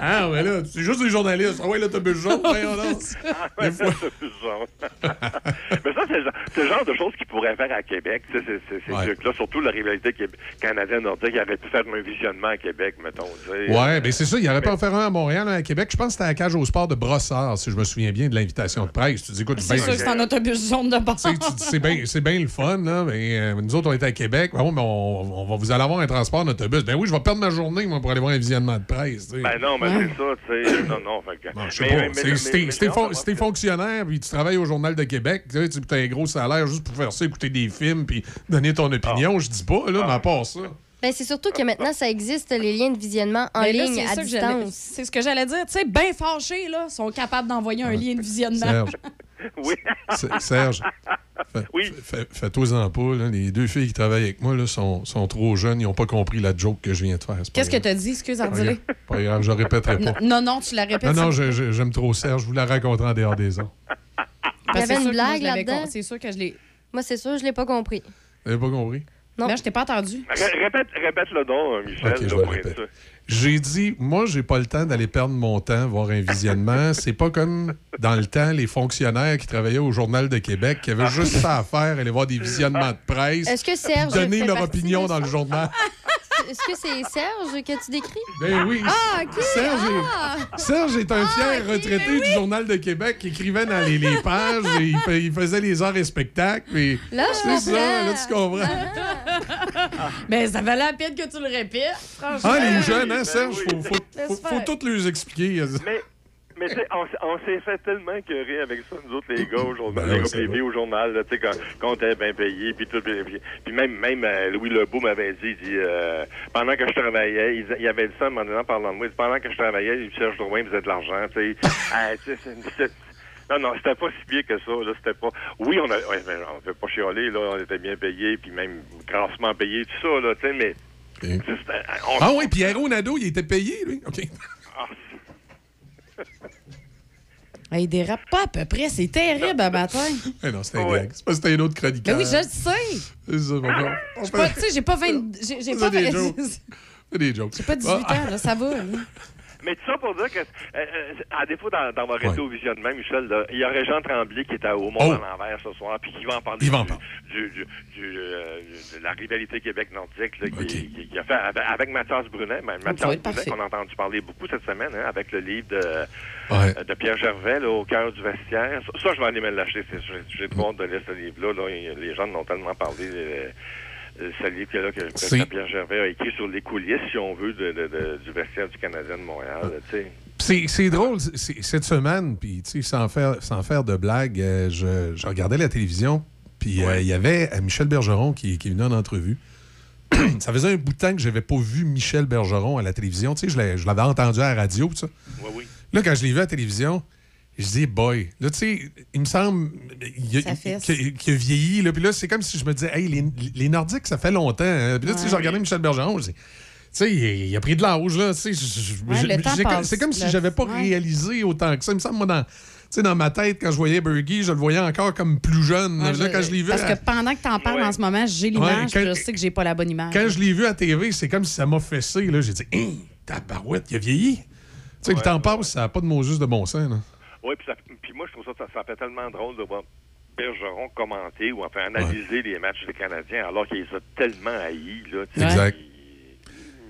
Ah, 0.02 0.30
ouais, 0.30 0.44
là, 0.44 0.62
c'est 0.66 0.82
juste 0.82 1.02
les 1.04 1.10
journalistes. 1.10 1.60
Ah 1.64 1.68
ouais, 1.68 1.80
l'autobus 1.80 2.16
jaune, 2.18 2.40
voyons 2.44 2.76
donc. 2.76 2.98
Ah, 3.26 3.50
ouais, 3.60 3.70
Des 3.70 3.76
fois. 3.76 3.86
l'autobus 3.88 4.34
jaune. 4.42 4.68
Mais 5.86 5.94
ça, 5.94 6.02
c'est 6.54 6.62
le 6.64 6.68
genre- 6.68 6.86
de 6.86 6.94
choses 6.94 7.14
qu'ils 7.18 7.28
pourraient 7.28 7.56
faire 7.56 7.72
à 7.72 7.82
Québec, 7.84 8.24
tu 8.32 8.40
sais, 8.40 8.46
ces 8.86 8.92
Ouais. 8.94 9.06
trucs-là. 9.06 9.34
Surtout 9.34 9.62
la 9.62 9.72
rivalité 9.72 10.14
canadienne-nordique, 10.62 11.32
il 11.34 11.40
aurait 11.42 11.58
pu 11.58 11.70
faire 11.70 11.84
un 11.94 12.02
visionnement 12.02 12.48
à 12.50 12.58
Québec, 12.58 12.96
mettons, 13.04 13.28
tu 13.44 13.50
sais. 13.52 13.72
Ouais, 13.78 14.00
ben 14.02 14.12
c'est 14.12 14.26
ça. 14.26 14.38
Il 14.38 14.44
n'y 14.44 14.50
aurait 14.50 14.62
pas 14.62 14.74
en 14.74 14.78
faire 14.78 14.94
un 14.96 15.08
à 15.08 15.10
Montréal, 15.10 15.48
un 15.48 15.54
à 15.54 15.62
Québec. 15.62 15.90
Je 15.92 15.98
pense 15.98 16.08
que 16.08 16.12
c'était 16.14 16.24
à 16.26 16.28
la 16.28 16.34
cage 16.36 16.56
au 16.56 16.64
sport 16.66 16.88
de 16.88 16.96
Brossard, 16.96 17.58
si 17.58 17.72
je 17.72 17.76
me 17.76 17.84
souviens 17.84 18.12
bien 18.12 18.30
de 18.30 18.36
l'invitation 18.36 18.86
de 18.86 18.92
presse. 18.92 19.24
Tu 19.24 19.32
dis, 19.32 19.42
écoute, 19.42 19.60
C'est 19.60 19.76
ben, 19.76 19.84
sûr 19.84 19.94
que 19.94 20.00
c'est 20.00 20.08
un 20.08 20.20
autobus 20.20 20.67
de 20.70 21.00
bord. 21.00 21.16
c'est 21.58 21.80
bien 21.80 22.04
c'est 22.06 22.22
bien 22.22 22.40
le 22.40 22.48
fun, 22.48 22.78
là, 22.78 23.04
mais 23.04 23.40
euh, 23.40 23.62
nous 23.62 23.76
autres, 23.76 23.90
on 23.90 23.94
est 23.94 24.04
à 24.04 24.12
Québec. 24.12 24.52
Ben 24.54 24.64
oui, 24.64 24.72
mais 24.74 24.82
on, 24.82 25.42
on 25.42 25.46
va 25.46 25.56
vous 25.56 25.72
allez 25.72 25.84
avoir 25.84 26.00
un 26.00 26.08
transport 26.08 26.46
d'autobus. 26.46 26.84
Ben 26.84 26.96
oui, 26.96 27.08
je 27.08 27.14
vais 27.14 27.20
perdre 27.20 27.40
ma 27.42 27.50
journée, 27.50 27.86
moi, 27.86 28.00
pour 28.00 28.12
aller 28.12 28.20
voir 28.20 28.34
un 28.34 28.38
visionnement 28.38 28.78
de 28.78 28.84
presse. 28.86 29.30
Ben 29.30 29.58
non, 29.62 29.78
mais 29.80 29.90
c'est 29.90 30.18
ça, 30.18 30.24
tu 30.48 30.64
sais. 30.66 30.84
Non, 30.84 31.00
non, 31.04 31.22
fait 31.22 31.38
que- 31.38 31.50
Je 31.70 31.76
sais 31.76 31.84
mais- 31.84 31.90
pas. 31.90 32.02
mais- 32.08 32.14
C'est- 32.38 32.54
mais- 32.54 32.72
Si 32.72 33.26
t'es- 33.26 33.36
fonctionnaire 33.36 34.06
puis 34.06 34.20
tu 34.20 34.30
travailles 34.30 34.58
au 34.58 34.66
Journal 34.66 34.96
de 34.96 35.04
Québec, 35.04 35.44
tu 35.50 35.58
as 35.58 35.96
un 35.96 36.08
gros 36.08 36.26
salaire 36.26 36.68
juste 36.68 36.84
pour 36.84 36.96
faire 36.96 37.12
ça, 37.12 37.26
écouter 37.26 37.50
des 37.50 37.70
films 37.70 38.06
puis 38.06 38.24
donner 38.50 38.74
ton 38.74 38.92
opinion, 38.92 39.40
je 39.40 39.50
dis 39.50 39.64
pas, 39.64 39.84
là, 39.92 40.04
mais 40.06 40.14
à 40.14 40.20
part 40.20 40.46
ça. 40.46 40.60
Ben, 41.00 41.12
c'est 41.14 41.26
surtout 41.26 41.52
que 41.52 41.62
maintenant, 41.62 41.94
ça 41.94 42.10
existe, 42.10 42.50
les 42.50 42.76
liens 42.76 42.90
de 42.90 42.98
visionnement 42.98 43.48
en 43.54 43.62
Ben 43.62 43.76
là, 43.78 43.84
ligne, 43.86 44.02
c'est 44.08 44.20
à 44.20 44.24
distance. 44.24 44.74
C'est 44.74 45.06
ce 45.06 45.12
que 45.12 45.22
j'allais 45.22 45.46
dire. 45.46 45.64
Tu 45.68 45.74
sais, 45.74 45.86
bien 45.86 46.12
fâchés, 46.18 46.68
là, 46.70 46.90
sont 46.90 47.12
capables 47.12 47.48
d'envoyer 47.48 47.84
un 47.84 47.92
lien 47.92 48.16
de 48.16 48.22
visionnement. 48.22 48.86
Serge. 50.40 50.82
Oui. 51.74 51.84
Serge, 51.86 51.94
fais- 52.02 52.22
fais- 52.22 52.28
fais-toi-en 52.32 52.90
pas. 52.90 53.16
là. 53.16 53.30
Les 53.30 53.52
deux 53.52 53.68
filles 53.68 53.88
qui 53.88 53.94
travaillent 53.94 54.24
avec 54.24 54.42
moi 54.42 54.56
là, 54.56 54.66
sont, 54.68 55.06
sont 55.06 55.28
trop 55.28 55.56
jeunes. 55.56 55.82
Ils 55.82 55.86
n'ont 55.86 55.94
pas 55.94 56.06
compris 56.06 56.40
la 56.40 56.56
joke 56.56 56.82
que 56.82 56.94
je 56.94 57.04
viens 57.04 57.18
de 57.18 57.24
faire. 57.24 57.38
Qu'est-ce 57.54 57.70
que 57.70 57.78
grave. 57.78 57.82
t'as 57.84 57.94
dit? 57.94 58.10
Excuse, 58.12 58.42
Ardilé. 58.42 58.80
Pas 59.08 59.22
grave, 59.22 59.42
je 59.44 59.52
répéterai 59.52 60.00
pas. 60.00 60.14
Non, 60.22 60.42
non, 60.42 60.60
tu 60.60 60.76
la 60.76 60.86
répètes. 60.86 61.16
Non, 61.16 61.26
non, 61.26 61.32
j'aime 61.32 61.92
trop 61.92 62.14
Serge. 62.14 62.42
Je 62.42 62.48
vous 62.48 62.54
la 62.54 62.66
raconterai 62.66 63.10
en 63.10 63.14
dehors 63.14 63.36
des 63.36 63.60
ans. 63.60 63.72
Il 64.74 64.80
y 64.80 64.84
avait 64.84 64.86
c'est 64.88 64.94
une 64.96 65.02
sûr 65.04 65.12
que 65.12 65.16
moi, 65.16 65.26
blague 65.38 65.42
là-dedans. 65.42 65.86
C'est 65.90 66.02
sûr 66.02 66.20
que 66.20 66.32
je 66.32 66.38
l'ai. 66.38 66.56
Moi, 66.94 67.02
c'est 67.04 67.18
sûr, 67.18 67.38
je 67.38 67.44
l'ai 67.44 67.54
pas 67.54 67.66
compris. 67.66 68.02
Vous 68.46 68.52
n'avez 68.52 68.60
pas 68.62 68.70
compris? 68.70 69.04
Non. 69.38 69.56
Je 69.56 69.62
t'ai 69.62 69.70
pas 69.72 69.84
entendu. 69.84 70.26
Ré- 70.30 70.64
Répète, 70.64 70.88
répète 70.96 71.30
le 71.32 71.46
don, 71.46 71.76
euh, 71.76 71.84
Michel. 71.86 72.08
Ok, 72.12 72.18
je 72.22 72.24
le 72.24 72.74
sûr. 72.74 72.88
J'ai 73.28 73.60
dit, 73.60 73.94
moi, 74.00 74.26
j'ai 74.26 74.42
pas 74.42 74.58
le 74.58 74.66
temps 74.66 74.86
d'aller 74.86 75.08
perdre 75.08 75.34
mon 75.34 75.60
temps, 75.60 75.86
voir 75.88 76.10
un 76.12 76.22
visionnement. 76.22 76.94
C'est 76.94 77.14
pas 77.14 77.30
comme 77.30 77.74
dans 78.00 78.16
le 78.16 78.26
temps, 78.26 78.52
les 78.52 78.68
fonctionnaires 78.68 79.38
qui 79.38 79.48
travaillaient 79.48 79.78
au 79.80 79.92
Journal 79.92 80.30
de 80.30 80.38
Québec, 80.38 80.80
qui 80.82 80.92
avaient 80.92 81.10
juste 81.10 81.38
ça 81.38 81.58
à 81.58 81.64
faire, 81.64 82.00
aller 82.00 82.10
voir 82.10 82.26
des 82.26 82.40
visionnements 82.40 82.92
de 82.92 82.98
presse, 83.06 83.48
Est-ce 83.48 83.66
que 83.66 83.76
Serge 83.76 84.14
donner 84.14 84.46
leur 84.46 84.62
opinion 84.62 85.08
dans 85.08 85.20
le 85.20 85.28
journal. 85.28 85.70
Est-ce 86.50 86.60
que 86.60 86.76
c'est 86.76 87.04
Serge 87.10 87.64
que 87.64 87.86
tu 87.86 87.92
décris? 87.92 88.20
Ben 88.42 88.66
oui. 88.68 88.82
Ah, 88.86 89.22
OK. 89.24 89.42
Serge 89.54 89.84
est, 89.84 90.04
Ah! 90.14 90.36
Serge 90.58 90.98
est 90.98 91.12
un 91.12 91.26
fier 91.28 91.66
retraité 91.68 92.20
du 92.20 92.32
Journal 92.34 92.66
de 92.66 92.76
Québec 92.76 93.18
qui 93.20 93.30
écrivait 93.30 93.66
dans 93.66 93.86
les, 93.86 93.98
les 93.98 94.18
pages, 94.24 94.64
et 94.80 95.18
il, 95.18 95.32
faisait 95.32 95.62
les 95.62 95.82
arts 95.82 95.98
et 95.98 96.04
spectacles. 96.04 96.78
et 96.78 97.00
Là, 97.12 97.26
je 97.34 97.38
c'est 97.60 97.72
ça, 97.72 97.72
comprends. 97.72 98.06
là, 98.06 98.14
tu 98.28 98.34
comprends. 98.34 99.98
Mais 100.30 100.48
ça 100.52 100.62
valait 100.62 100.86
la 100.86 100.94
peine 100.94 101.16
que 101.16 101.28
tu 101.28 101.40
le 101.42 101.48
répètes, 101.48 101.96
franchement. 102.18 102.52
Ah, 102.54 102.60
les 102.60 102.82
jeunes, 102.84 103.12
hein, 103.12 103.24
Serge, 103.24 103.56
faut, 103.56 103.82
faut, 103.82 104.36
faut, 104.36 104.60
tout 104.66 104.80
les 104.86 105.08
expliquer. 105.08 105.64
Mais, 105.86 106.02
Mais 106.60 106.70
tu 106.70 106.76
sais, 106.76 106.88
on, 107.22 107.38
s'est 107.46 107.60
fait 107.60 107.78
tellement 107.80 108.14
écœurer 108.16 108.62
avec 108.62 108.80
ça, 108.90 108.96
nous 109.08 109.16
autres, 109.18 109.28
les 109.30 109.46
gars, 109.46 109.62
au 109.62 109.76
journal, 109.76 110.06
Ben 110.06 110.14
les 110.14 110.20
gars, 110.48 110.54
les 110.54 110.62
au 110.62 110.72
journal, 110.72 111.24
tu 111.30 111.36
sais, 111.36 111.40
quand, 111.42 111.54
quand 111.80 111.90
on 111.92 111.94
était 111.96 112.16
bien 112.16 112.34
payé, 112.34 112.74
puis 112.74 112.88
tout, 112.88 113.02
puis, 113.02 113.14
puis- 113.24 113.42
puis 113.64 113.74
même, 113.74 113.92
même 113.98 114.24
euh, 114.24 114.50
Louis 114.52 114.70
Lebeau 114.70 115.00
m'avait 115.00 115.34
dit, 115.34 115.40
il 115.44 115.58
dit, 115.58 115.76
euh, 115.76 116.26
pendant 116.54 116.76
que 116.76 116.88
je 116.88 116.94
travaillais, 116.94 117.58
il, 117.58 117.68
il 117.80 117.88
avait 117.88 118.08
dit 118.08 118.14
ça 118.18 118.28
en 118.28 118.32
m'en 118.32 118.64
parlant 118.64 118.92
de 118.92 118.98
moi, 118.98 119.06
il 119.06 119.10
dit, 119.10 119.16
pendant 119.16 119.40
que 119.40 119.52
je 119.52 119.58
travaillais, 119.58 119.98
il 120.02 120.10
dit, 120.10 120.16
Serge 120.18 120.38
Drouin 120.38 120.64
faisait 120.66 120.82
de 120.82 120.88
l'argent, 120.88 121.28
tu 121.34 121.54
sais. 121.54 121.70
Ah, 121.94 122.14
non, 123.52 123.60
non, 123.60 123.74
c'était 123.78 123.96
pas 123.96 124.08
si 124.10 124.26
pire 124.28 124.46
que 124.46 124.58
ça, 124.60 124.72
là, 124.72 124.94
c'était 124.98 125.18
pas... 125.18 125.30
Oui, 125.60 125.78
on 125.80 125.90
a, 125.90 125.98
ouais, 126.00 126.24
on 126.58 126.62
fait 126.62 126.74
pas 126.78 126.88
chialer, 126.88 127.30
là, 127.32 127.40
on 127.40 127.58
était 127.64 127.78
bien 127.78 127.96
payé, 127.96 128.36
puis 128.38 128.52
même 128.52 128.82
grassement 129.08 129.54
payé, 129.56 129.86
tout 129.86 130.02
ça, 130.02 130.20
là, 130.20 130.36
tu 130.36 130.42
sais, 130.48 130.54
mais... 130.54 130.76
on- 132.08 132.18
Ah 132.20 132.32
oui, 132.36 132.48
Pierrot 132.50 132.90
Nadeau, 132.90 133.18
il 133.18 133.28
était 133.28 133.44
payé, 133.44 133.86
lui? 133.86 134.02
OK. 134.06 134.20
Il 137.74 137.88
dérape 137.90 138.22
pas 138.32 138.44
à 138.46 138.48
peu 138.48 138.64
près. 138.66 138.88
C'est 138.90 139.10
terrible 139.10 139.60
à 139.60 139.70
matin. 139.70 140.00
Eh 140.44 140.52
non, 140.52 140.64
c'était 140.64 140.78
un 140.80 140.90
gag. 140.92 141.10
C'est 141.14 141.26
pas 141.26 141.36
c'était 141.36 141.54
un 141.54 141.60
autre 141.60 141.74
Mais 141.84 141.90
chroniqueur. 141.90 142.18
oui, 142.18 142.26
je 142.26 142.38
le 142.38 142.44
sais. 142.44 143.00
C'est 143.28 143.40
ça, 143.40 143.56
suis 144.24 144.32
pas- 144.32 144.50
Tu 144.50 144.60
sais, 144.62 144.68
j'ai 144.74 144.82
pas 144.82 144.96
20. 144.96 145.08
J'ai 145.42 145.76
pas 145.76 145.90
des 145.90 146.04
20 146.10 146.12
jokes. 146.12 146.36
C'est 147.12 147.18
des 147.20 147.36
jokes. 147.36 147.54
J'ai 147.58 147.64
pas 147.64 147.76
18 147.76 147.90
Ah, 148.08 148.14
ans, 148.14 148.30
là, 148.32 148.38
ça 148.38 148.56
va. 148.56 148.70
là. 148.70 148.84
Mais 149.64 149.76
tout 149.76 149.82
ça 149.88 149.98
pour 149.98 150.14
dire 150.16 150.30
que, 150.32 150.40
euh, 150.40 150.44
euh, 150.76 151.14
à 151.32 151.46
défaut 151.46 151.70
d'en- 151.70 151.92
d'avoir 151.92 152.24
été 152.24 152.40
au 152.40 152.48
visionnement, 152.48 152.90
Michel, 152.94 153.26
là, 153.28 153.46
il 153.52 153.58
y 153.60 153.64
a 153.64 153.70
Régent 153.70 154.02
Tremblay 154.02 154.46
qui 154.46 154.54
est 154.54 154.66
à- 154.66 154.78
au 154.78 154.90
Mont 154.92 155.00
Oh. 155.02 155.12
à 155.14 155.32
l'envers 155.32 155.60
ce 155.64 155.72
soir, 155.74 156.00
puis 156.00 156.12
qui 156.14 156.26
va 156.26 156.38
en 156.38 156.42
parler 156.42 156.60
Il 156.66 156.72
va 156.72 156.80
en 156.80 156.84
du- 156.84 156.88
parler. 156.90 157.04
du, 157.32 157.50
du- 157.50 157.66
du, 157.96 158.18
euh, 158.18 158.60
de 158.98 159.04
la 159.04 159.12
rivalité 159.12 159.60
Québec-Nordique, 159.62 160.40
là, 160.40 160.48
qui, 160.50 160.66
qui- 160.90 161.08
qui 161.10 161.20
a 161.20 161.24
fait 161.24 161.34
avec, 161.34 161.64
avec 161.68 161.90
Mathias 161.90 162.26
Brunet. 162.28 162.62
Va 162.62 162.78
Mathias 162.78 163.18
Brunet, 163.18 163.46
qu'on 163.46 163.60
a 163.60 163.66
entendu 163.66 163.96
parler 163.96 164.22
beaucoup 164.22 164.48
cette 164.48 164.64
semaine, 164.66 164.92
hein, 164.94 165.06
avec 165.08 165.32
le 165.32 165.40
livre 165.40 165.68
de, 165.70 165.82
Ouais. 166.54 166.74
de 166.84 166.94
Pierre 166.94 167.18
Gervais, 167.18 167.60
là, 167.60 167.70
au 167.70 167.84
cœur 167.86 168.12
du 168.12 168.22
vestiaire. 168.22 168.82
Ça, 168.86 169.00
ça, 169.02 169.14
je 169.16 169.20
vais 169.20 169.28
aller 169.28 169.42
me 169.42 169.50
l'acheter. 169.50 169.84
c'est 169.92 170.02
sûr. 170.02 170.16
J'ai 170.38 170.48
trop 170.50 170.70
hâte 170.70 170.78
de 170.78 170.84
lire 170.86 171.02
ce 171.06 171.12
livre-là. 171.12 171.54
Là. 171.54 171.94
Les 171.98 172.14
gens 172.16 172.24
en 172.30 172.36
ont 172.36 172.44
tellement 172.46 172.76
parlé. 172.76 173.10
euh, 173.12 173.50
euh, 174.20 174.32
ce 174.42 174.48
livre 174.50 174.70
que, 174.72 175.02
C'est- 175.16 175.46
Pierre 175.46 175.68
Gervais 175.68 176.00
a 176.00 176.08
écrit 176.08 176.32
sur 176.36 176.48
les 176.48 176.62
coulisses, 176.62 177.00
si 177.12 177.18
on 177.18 177.34
veut, 177.36 177.54
de, 177.54 177.72
de- 177.72 177.88
de- 177.88 178.20
du 178.24 178.32
vestiaire 178.32 178.68
du 178.70 178.78
Canadien 178.78 179.18
de 179.18 179.24
Montréal. 179.24 179.72
C'est 180.40 180.90
drôle, 180.90 181.20
cette 181.20 181.84
semaine, 181.84 182.38
puis 182.38 182.62
sans 182.82 183.08
faire, 183.10 183.36
sans 183.42 183.64
faire 183.64 183.84
de 183.84 183.96
blague, 183.98 184.40
euh, 184.40 184.70
je, 184.70 185.16
je 185.16 185.28
regardais 185.28 185.58
la 185.58 185.70
télévision, 185.70 186.24
puis 186.60 186.84
euh, 186.84 187.00
il 187.02 187.08
y 187.08 187.14
avait 187.14 187.50
euh, 187.54 187.62
Michel 187.62 187.88
Bergeron 187.88 188.34
qui, 188.34 188.58
qui 188.58 188.70
venait 188.70 188.84
en 188.84 188.92
entrevue. 188.92 189.38
ça 190.40 190.54
faisait 190.54 190.74
un 190.74 190.78
bout 190.78 190.94
de 190.94 190.98
temps 190.98 191.14
que 191.14 191.22
j'avais 191.22 191.42
pas 191.42 191.58
vu 191.60 191.84
Michel 191.86 192.26
Bergeron 192.26 192.78
à 192.78 192.82
la 192.82 192.94
télévision. 192.94 193.36
Tu 193.36 193.50
sais, 193.50 193.78
je 193.78 193.86
l'avais 193.86 194.02
entendu 194.02 194.40
à 194.40 194.54
la 194.54 194.62
radio, 194.62 194.88
tout 194.88 194.96
ça. 194.96 195.08
Oui. 195.54 195.68
Là, 195.94 196.02
quand 196.02 196.16
je 196.16 196.24
l'ai 196.24 196.32
vu 196.32 196.38
à 196.38 196.42
la 196.42 196.48
télévision, 196.48 197.02
je 197.58 197.66
dis, 197.68 197.86
boy, 197.88 198.30
là, 198.40 198.50
tu 198.50 198.58
sais, 198.60 198.92
il 199.14 199.20
me 199.22 199.26
semble 199.26 199.72
a- 200.02 200.50
qu'il 200.80 201.34
a 201.34 201.36
vieilli. 201.36 201.82
Là, 201.82 201.92
puis 201.92 202.04
là, 202.04 202.14
c'est 202.14 202.28
comme 202.28 202.42
si 202.42 202.58
je 202.58 202.66
me 202.66 202.74
disais, 202.74 202.92
hey, 202.94 203.08
les, 203.08 203.24
les 203.56 203.70
Nordiques, 203.70 204.06
ça 204.08 204.18
fait 204.18 204.32
longtemps. 204.32 204.64
hein. 204.64 204.98
Puis 205.00 205.08
là, 205.10 205.14
tu 205.16 205.20
sais, 205.20 205.26
Ouais. 205.26 205.32
je 205.32 205.36
regardais 205.36 205.60
Michel 205.60 205.80
Bergeron, 205.80 206.18
je 206.20 206.26
dis, 206.26 206.34
tu 206.34 206.40
sais, 206.92 207.12
il, 207.14 207.48
il 207.50 207.56
a 207.56 207.60
pris 207.60 207.76
de 207.76 207.82
l'âge, 207.82 208.18
là. 208.18 208.34
tu 208.34 208.54
sais, 208.54 208.54
c'est 209.84 209.98
comme- 209.98 210.14
si 210.14 210.24
Le- 210.24 210.30
j'avais 210.30 210.52
pas 210.52 210.66
ouais. 210.66 210.82
réalisé 210.82 211.44
autant 211.44 211.76
que 211.78 211.84
ça. 211.84 211.92
Il 211.92 211.96
me 211.96 212.00
semble, 212.00 212.18
moi, 212.18 212.26
dans, 212.26 212.44
tu 212.44 212.50
sais, 212.92 213.02
dans 213.04 213.16
ma 213.16 213.30
tête, 213.32 213.58
quand 213.62 213.72
je 213.72 213.78
voyais 213.78 214.02
Bergie, 214.02 214.44
je 214.44 214.52
le 214.52 214.58
voyais 214.60 214.80
encore 214.80 215.14
comme 215.14 215.40
plus 215.40 215.64
jeune. 215.64 216.00
Ouais, 216.00 216.14
là, 216.14 216.28
je- 216.28 216.32
quand 216.32 216.42
je 216.42 216.52
l'ai 216.52 216.62
vu. 216.62 216.70
Parce 216.70 216.84
à- 216.84 216.96
que 216.96 217.04
pendant 217.04 217.34
que 217.36 217.42
t'en 217.42 217.60
parles 217.60 217.84
en 217.84 217.92
ce 217.92 218.00
moment, 218.00 218.26
j'ai 218.28 218.50
l'image, 218.52 218.86
Ouais, 218.96 219.04
quand- 219.04 219.14
je 219.16 219.22
sais 219.22 219.34
que 219.34 219.40
j'ai 219.40 219.52
pas 219.52 219.64
la 219.64 219.74
bonne 219.74 219.90
image. 219.90 220.14
quand 220.14 220.28
je 220.30 220.40
l'ai 220.40 220.54
vu 220.54 220.66
à 220.66 220.74
TV, 220.74 221.12
c'est 221.12 221.28
comme 221.28 221.44
si 221.44 221.54
ça 221.54 221.66
m'a 221.66 221.80
fessé. 221.80 222.26
là. 222.28 222.40
J'ai 222.42 222.54
dit, 222.54 222.64
hein, 222.74 222.90
tabarouette, 223.26 223.86
il 223.92 223.96
a 223.96 224.00
vieilli. 224.00 224.36
Tu 224.38 224.44
sais, 225.02 225.14
le 225.14 225.22
temps 225.22 225.40
passe, 225.40 225.72
ça 225.72 225.82
n'a 225.82 225.90
pas 225.90 226.02
de 226.02 226.06
mots 226.06 226.24
juste 226.24 226.40
de 226.40 226.46
bon 226.46 226.66
sens. 226.66 226.90
là. 226.90 227.00
Oui, 227.44 227.56
puis, 228.02 228.14
moi, 228.14 228.26
je 228.28 228.32
trouve 228.34 228.46
ça, 228.46 228.52
ça, 228.58 228.68
ça 228.74 228.84
fait 228.84 228.96
tellement 228.96 229.30
drôle 229.30 229.56
de 229.58 229.64
voir 229.64 229.84
Bergeron 230.36 230.90
commenter 230.90 231.52
ou 231.52 231.64
enfin 231.64 231.82
analyser 231.88 232.42
les 232.44 232.60
matchs 232.60 232.86
des 232.86 232.94
Canadiens 232.94 233.48
alors 233.48 233.68
qu'il 233.68 233.78
les 233.78 233.96
a 233.96 234.00
tellement 234.16 234.52
haïs. 234.52 235.04
Là. 235.12 235.24
Exact. 235.36 235.78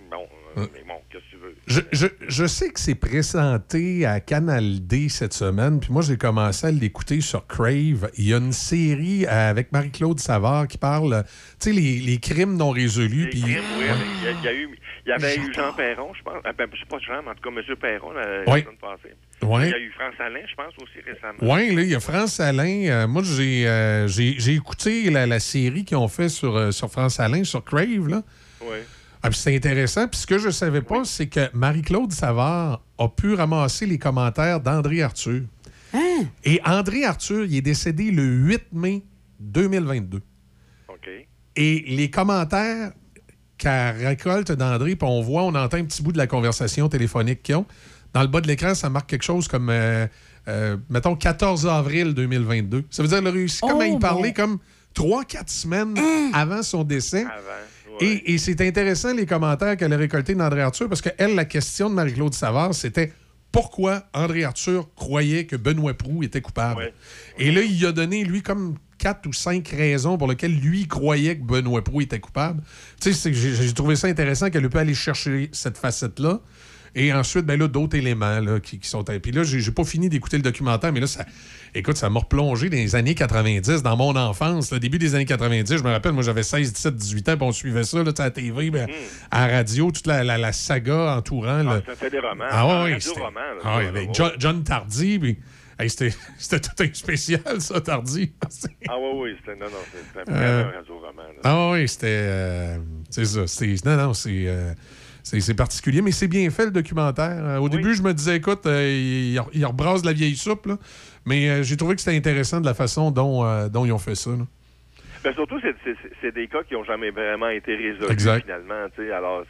Bon, 0.10 0.26
euh, 0.57 0.65
mais 0.74 0.84
bon, 0.88 0.94
qu'est-ce 1.10 1.24
que 1.26 1.30
tu 1.32 1.36
veux? 1.38 1.56
Je, 1.68 1.82
je- 1.91 2.26
je 2.30 2.45
sais 2.45 2.69
que 2.69 2.80
c'est 2.80 2.95
présenté 2.95 4.06
à 4.06 4.22
Canal 4.22 4.80
D 4.88 5.10
cette 5.10 5.34
semaine, 5.34 5.82
puis 5.82 5.91
moi 5.91 6.02
j'ai 6.02 6.15
commencé 6.18 6.68
à 6.68 6.72
l'écouter 6.72 7.19
sur 7.19 7.45
Crave. 7.45 8.10
Il 8.18 8.28
y 8.30 8.34
a 8.34 8.38
une 8.38 8.53
série 8.53 9.26
euh, 9.26 9.49
avec 9.49 9.72
Marie-Claude 9.74 10.19
Savard 10.22 10.68
qui 10.69 10.78
parle, 10.78 11.24
tu 11.26 11.30
sais, 11.60 11.72
les, 11.74 11.99
les 11.99 12.18
crimes 12.19 12.56
non 12.56 12.69
résolus. 12.72 13.30
Puis, 13.30 13.44
Oui, 13.45 13.56
avec- 13.56 14.06
il 14.19 14.24
y, 14.24 14.28
a- 14.28 14.32
il 14.32 14.44
y 14.44 14.48
a 14.48 14.53
eu, 14.53 14.69
il 15.08 15.10
y 15.10 15.14
avait 15.14 15.38
eu 15.38 15.54
Jean 15.54 15.74
Perron, 15.74 16.14
je 16.14 16.22
pense. 16.22 16.36
Ah, 16.44 16.52
Ben, 16.54 16.68
je 16.74 16.80
sais 16.80 16.86
pas 16.86 17.00
Jean, 17.00 17.22
mais 17.24 17.32
en 17.32 17.36
tout 17.36 17.50
cas, 17.50 17.50
M. 17.50 17.76
Perron, 17.78 18.12
la, 18.12 18.46
semaine 18.46 18.78
passée. 18.80 19.16
Il 19.42 19.48
y 19.70 19.74
a 19.74 19.80
eu 19.80 19.92
France 19.92 20.16
Alain, 20.20 20.42
je 20.48 20.56
pense, 20.56 20.74
aussi 20.84 21.00
récemment. 21.06 21.38
Oui, 21.42 21.74
là, 21.74 21.82
il 21.82 21.90
y 21.90 21.96
a 21.96 22.00
France 22.00 22.40
Alain. 22.40 22.86
Euh, 22.88 23.08
moi, 23.08 23.22
j'ai 23.24 23.68
euh, 23.68 24.08
j'ai- 24.08 24.36
j'ai 24.38 24.54
écouté 24.56 25.10
la, 25.10 25.26
la 25.26 25.40
série 25.40 25.86
qu'ils 25.86 25.98
ont 25.98 26.08
fait 26.10 26.30
sur, 26.30 26.56
euh, 26.56 26.72
sur 26.72 26.92
France 26.92 27.20
Alain, 27.20 27.44
sur 27.44 27.64
Crave. 27.64 28.08
Là. 28.08 28.22
Oui. 28.62 28.78
Ah, 29.24 29.30
puis 29.30 29.40
c'est 29.40 29.56
intéressant. 29.56 30.08
Puis 30.08 30.20
ce 30.20 30.28
que 30.28 30.38
je 30.38 30.50
savais 30.50 30.82
pas, 30.82 31.04
c'est 31.04 31.28
que 31.28 31.50
Marie-Claude 31.56 32.12
Savard 32.12 32.82
a 33.00 33.08
pu 33.10 33.34
ramasser 33.34 33.86
les 33.86 33.98
commentaires 33.98 34.60
d'André 34.60 35.02
Arthur. 35.02 35.42
Et 36.44 36.60
André 36.66 37.06
Arthur, 37.06 37.46
il 37.46 37.56
est 37.58 37.62
décédé 37.62 38.12
le 38.12 38.24
8 38.24 38.66
mai 38.74 39.04
2022. 39.40 40.22
OK. 40.90 41.10
Et 41.56 41.84
les 41.88 42.10
commentaires 42.12 42.92
qu'elle 43.58 44.06
récolte 44.06 44.52
d'André, 44.52 44.96
puis 44.96 45.08
on 45.10 45.22
voit, 45.22 45.44
on 45.44 45.56
entend 45.56 45.78
un 45.78 45.86
petit 45.86 46.02
bout 46.02 46.12
de 46.12 46.18
la 46.18 46.28
conversation 46.28 46.90
téléphonique 46.90 47.44
qu'ils 47.44 47.56
ont. 47.56 47.66
Dans 48.14 48.22
le 48.22 48.28
bas 48.28 48.42
de 48.42 48.48
l'écran, 48.48 48.74
ça 48.76 48.90
marque 48.90 49.10
quelque 49.10 49.24
chose 49.24 49.48
comme, 49.48 49.70
euh, 49.70 50.08
euh, 50.48 50.78
mettons, 50.90 51.16
14 51.16 51.68
avril 51.68 52.14
2022. 52.14 52.86
Ça 52.90 53.04
veut 53.04 53.10
dire 53.10 53.20
qu'il 53.20 53.28
a 53.28 53.32
réussi 53.32 53.62
comme 53.62 53.82
à 53.82 53.86
Oh, 53.90 53.96
y 53.96 54.00
parler 54.00 54.34
comme 54.34 54.60
3-4 54.96 55.48
semaines 55.48 55.96
avant 56.34 56.64
son 56.64 56.84
décès. 56.84 57.26
Et, 58.00 58.34
et 58.34 58.38
c'est 58.38 58.62
intéressant 58.62 59.14
les 59.14 59.26
commentaires 59.26 59.76
qu'elle 59.76 59.92
a 59.92 59.98
récoltés 59.98 60.36
d'André 60.36 60.62
Arthur 60.62 60.88
parce 60.88 61.02
que 61.02 61.10
elle, 61.18 61.36
la 61.36 61.46
question 61.46 61.90
de 61.90 61.96
Marie-Claude 61.96 62.34
Savard, 62.34 62.74
c'était 62.76 63.12
pourquoi 63.52 64.03
André 64.14 64.44
Arthur 64.44 64.88
croyait 64.95 65.45
que 65.45 65.56
Benoît 65.56 65.94
Proux 65.94 66.24
était 66.24 66.41
coupable. 66.41 66.94
Et 67.40 67.52
là, 67.52 67.61
il 67.61 67.86
a 67.86 67.91
donné, 67.91 68.24
lui, 68.24 68.41
comme 68.41 68.76
quatre 68.98 69.28
ou 69.28 69.34
cinq 69.34 69.68
raisons 69.69 70.18
pour 70.18 70.28
lesquelles 70.28 70.56
lui 70.56 70.88
croyait 70.88 71.38
que 71.38 71.44
Benoît 71.44 71.84
Proux 71.84 72.02
était 72.02 72.19
coupable. 72.19 72.64
Tu 73.02 73.14
sais, 73.14 73.34
j'ai 73.34 73.74
trouvé 73.74 73.95
ça 73.95 74.07
intéressant 74.07 74.49
qu'elle 74.49 74.65
ait 74.65 74.69
pu 74.69 74.78
aller 74.78 74.94
chercher 74.94 75.49
cette 75.53 75.78
facette-là. 75.78 76.41
Et 76.95 77.14
ensuite, 77.14 77.45
ben 77.45 77.59
là, 77.59 77.68
d'autres 77.68 77.95
éléments 77.97 78.39
là, 78.39 78.59
qui, 78.59 78.80
qui 78.80 78.88
sont. 78.89 79.03
Puis 79.03 79.31
là, 79.31 79.43
j'ai 79.43 79.72
pas 79.72 79.84
fini 79.84 80.09
d'écouter 80.09 80.38
le 80.38 80.43
documentaire, 80.43 80.91
mais 80.91 80.99
là, 80.99 81.07
ça, 81.07 81.26
écoute, 81.76 81.97
ça 81.97 82.09
m'a 82.09 82.19
replongé 82.22 82.69
dans 82.69 82.77
les 82.77 82.95
années 82.95 83.14
90, 83.15 83.84
dans 83.84 83.95
mon 83.97 84.15
enfance, 84.15 84.72
le 84.72 84.80
début 84.80 84.97
des 84.97 85.14
années 85.15 85.26
90. 85.26 85.77
Je 85.77 85.84
me 85.84 85.91
rappelle, 85.91 86.14
moi, 86.14 86.23
j'avais 86.23 86.43
16, 86.43 86.73
17, 86.73 86.95
18 86.95 87.30
ans, 87.30 87.38
puis 87.38 87.45
on 87.47 87.51
suivait 87.51 87.84
ça 87.84 88.01
là, 88.03 88.11
à 88.18 88.23
la 88.23 88.31
TV, 88.31 88.72
ben, 88.72 88.88
à 89.31 89.47
la 89.47 89.57
radio, 89.57 89.91
toute 89.91 90.07
la, 90.07 90.23
la- 90.23 90.38
la 90.38 90.51
saga 90.53 91.15
entourant. 91.18 91.64
Ah, 91.68 91.81
fait 91.95 92.09
des 92.09 92.19
romans. 92.19 92.45
Ah 92.49 92.84
ouais, 92.84 92.97
c'était- 92.99 93.19
roman, 93.19 93.39
là, 93.39 93.61
ah 93.64 93.77
ouais, 93.77 93.88
avec 93.88 94.14
John, 94.14 94.31
John 94.39 94.64
Tardy, 94.64 95.19
puis 95.19 95.38
hey, 95.80 95.89
c'était 95.89 96.14
c'était 96.39 96.59
tout 96.61 96.84
un 96.84 96.88
spécial, 96.93 97.59
ça, 97.61 97.80
Tardy. 97.81 98.31
Ah 98.89 98.95
oui, 98.97 99.09
oui, 99.15 99.30
c'était, 99.39 99.59
non, 99.59 99.65
non, 99.65 99.77
c'était 99.91 100.31
un 100.31 100.35
Euh, 100.35 100.64
un 100.64 100.77
radio 100.77 100.95
roman. 100.95 101.23
là. 101.23 101.39
Ah 101.43 101.69
oui, 101.72 101.88
c'était. 101.88 102.07
euh, 102.09 102.77
c'est 103.09 103.26
ça. 103.26 103.45
c'est- 103.45 103.85
Non, 103.85 103.97
non, 103.97 104.14
c'est. 104.14 104.45
euh, 104.47 104.73
c'est 105.40 105.56
particulier, 105.56 106.02
mais 106.02 106.12
c'est 106.12 106.28
bien 106.28 106.49
fait 106.49 106.66
le 106.66 106.72
documentaire. 106.72 107.44
Euh, 107.44 107.58
au 107.58 107.70
début, 107.70 107.94
je 107.94 108.02
me 108.02 108.14
disais, 108.14 108.38
écoute, 108.38 108.66
euh, 108.66 108.88
il, 108.88 109.41
il 109.54 109.66
rebrasse 109.66 110.02
de 110.02 110.08
la 110.08 110.14
vieille 110.14 110.36
soupe, 110.36 110.66
là. 110.68 110.78
mais 111.26 111.49
euh, 111.49 111.64
j'ai 111.64 111.76
trouvé 111.76 111.95
que 111.95 112.02
c'était 112.02 112.16
intéressant 112.16 112.62
de 112.62 112.66
la 112.66 112.74
façon 112.74 113.12
dont, 113.12 113.44
dont 113.70 113.86
ils 113.86 113.91
ont 113.91 113.98
fait 113.98 114.16
ça. 114.16 114.32
là. 114.32 114.45
Ben, 115.24 115.34
surtout, 115.34 115.60
c'est, 116.22 116.32
des 116.34 116.48
cas 116.48 116.64
qui 116.64 116.76
n'ont 116.76 116.86
jamais 116.86 117.10
vraiment 117.10 117.49
été 117.49 117.76
résolus 117.76 118.12
Exact. 118.12 118.44
finalement. 118.44 118.88
tu 118.95 119.04
sais. 119.04 119.12
Alors, 119.12 119.44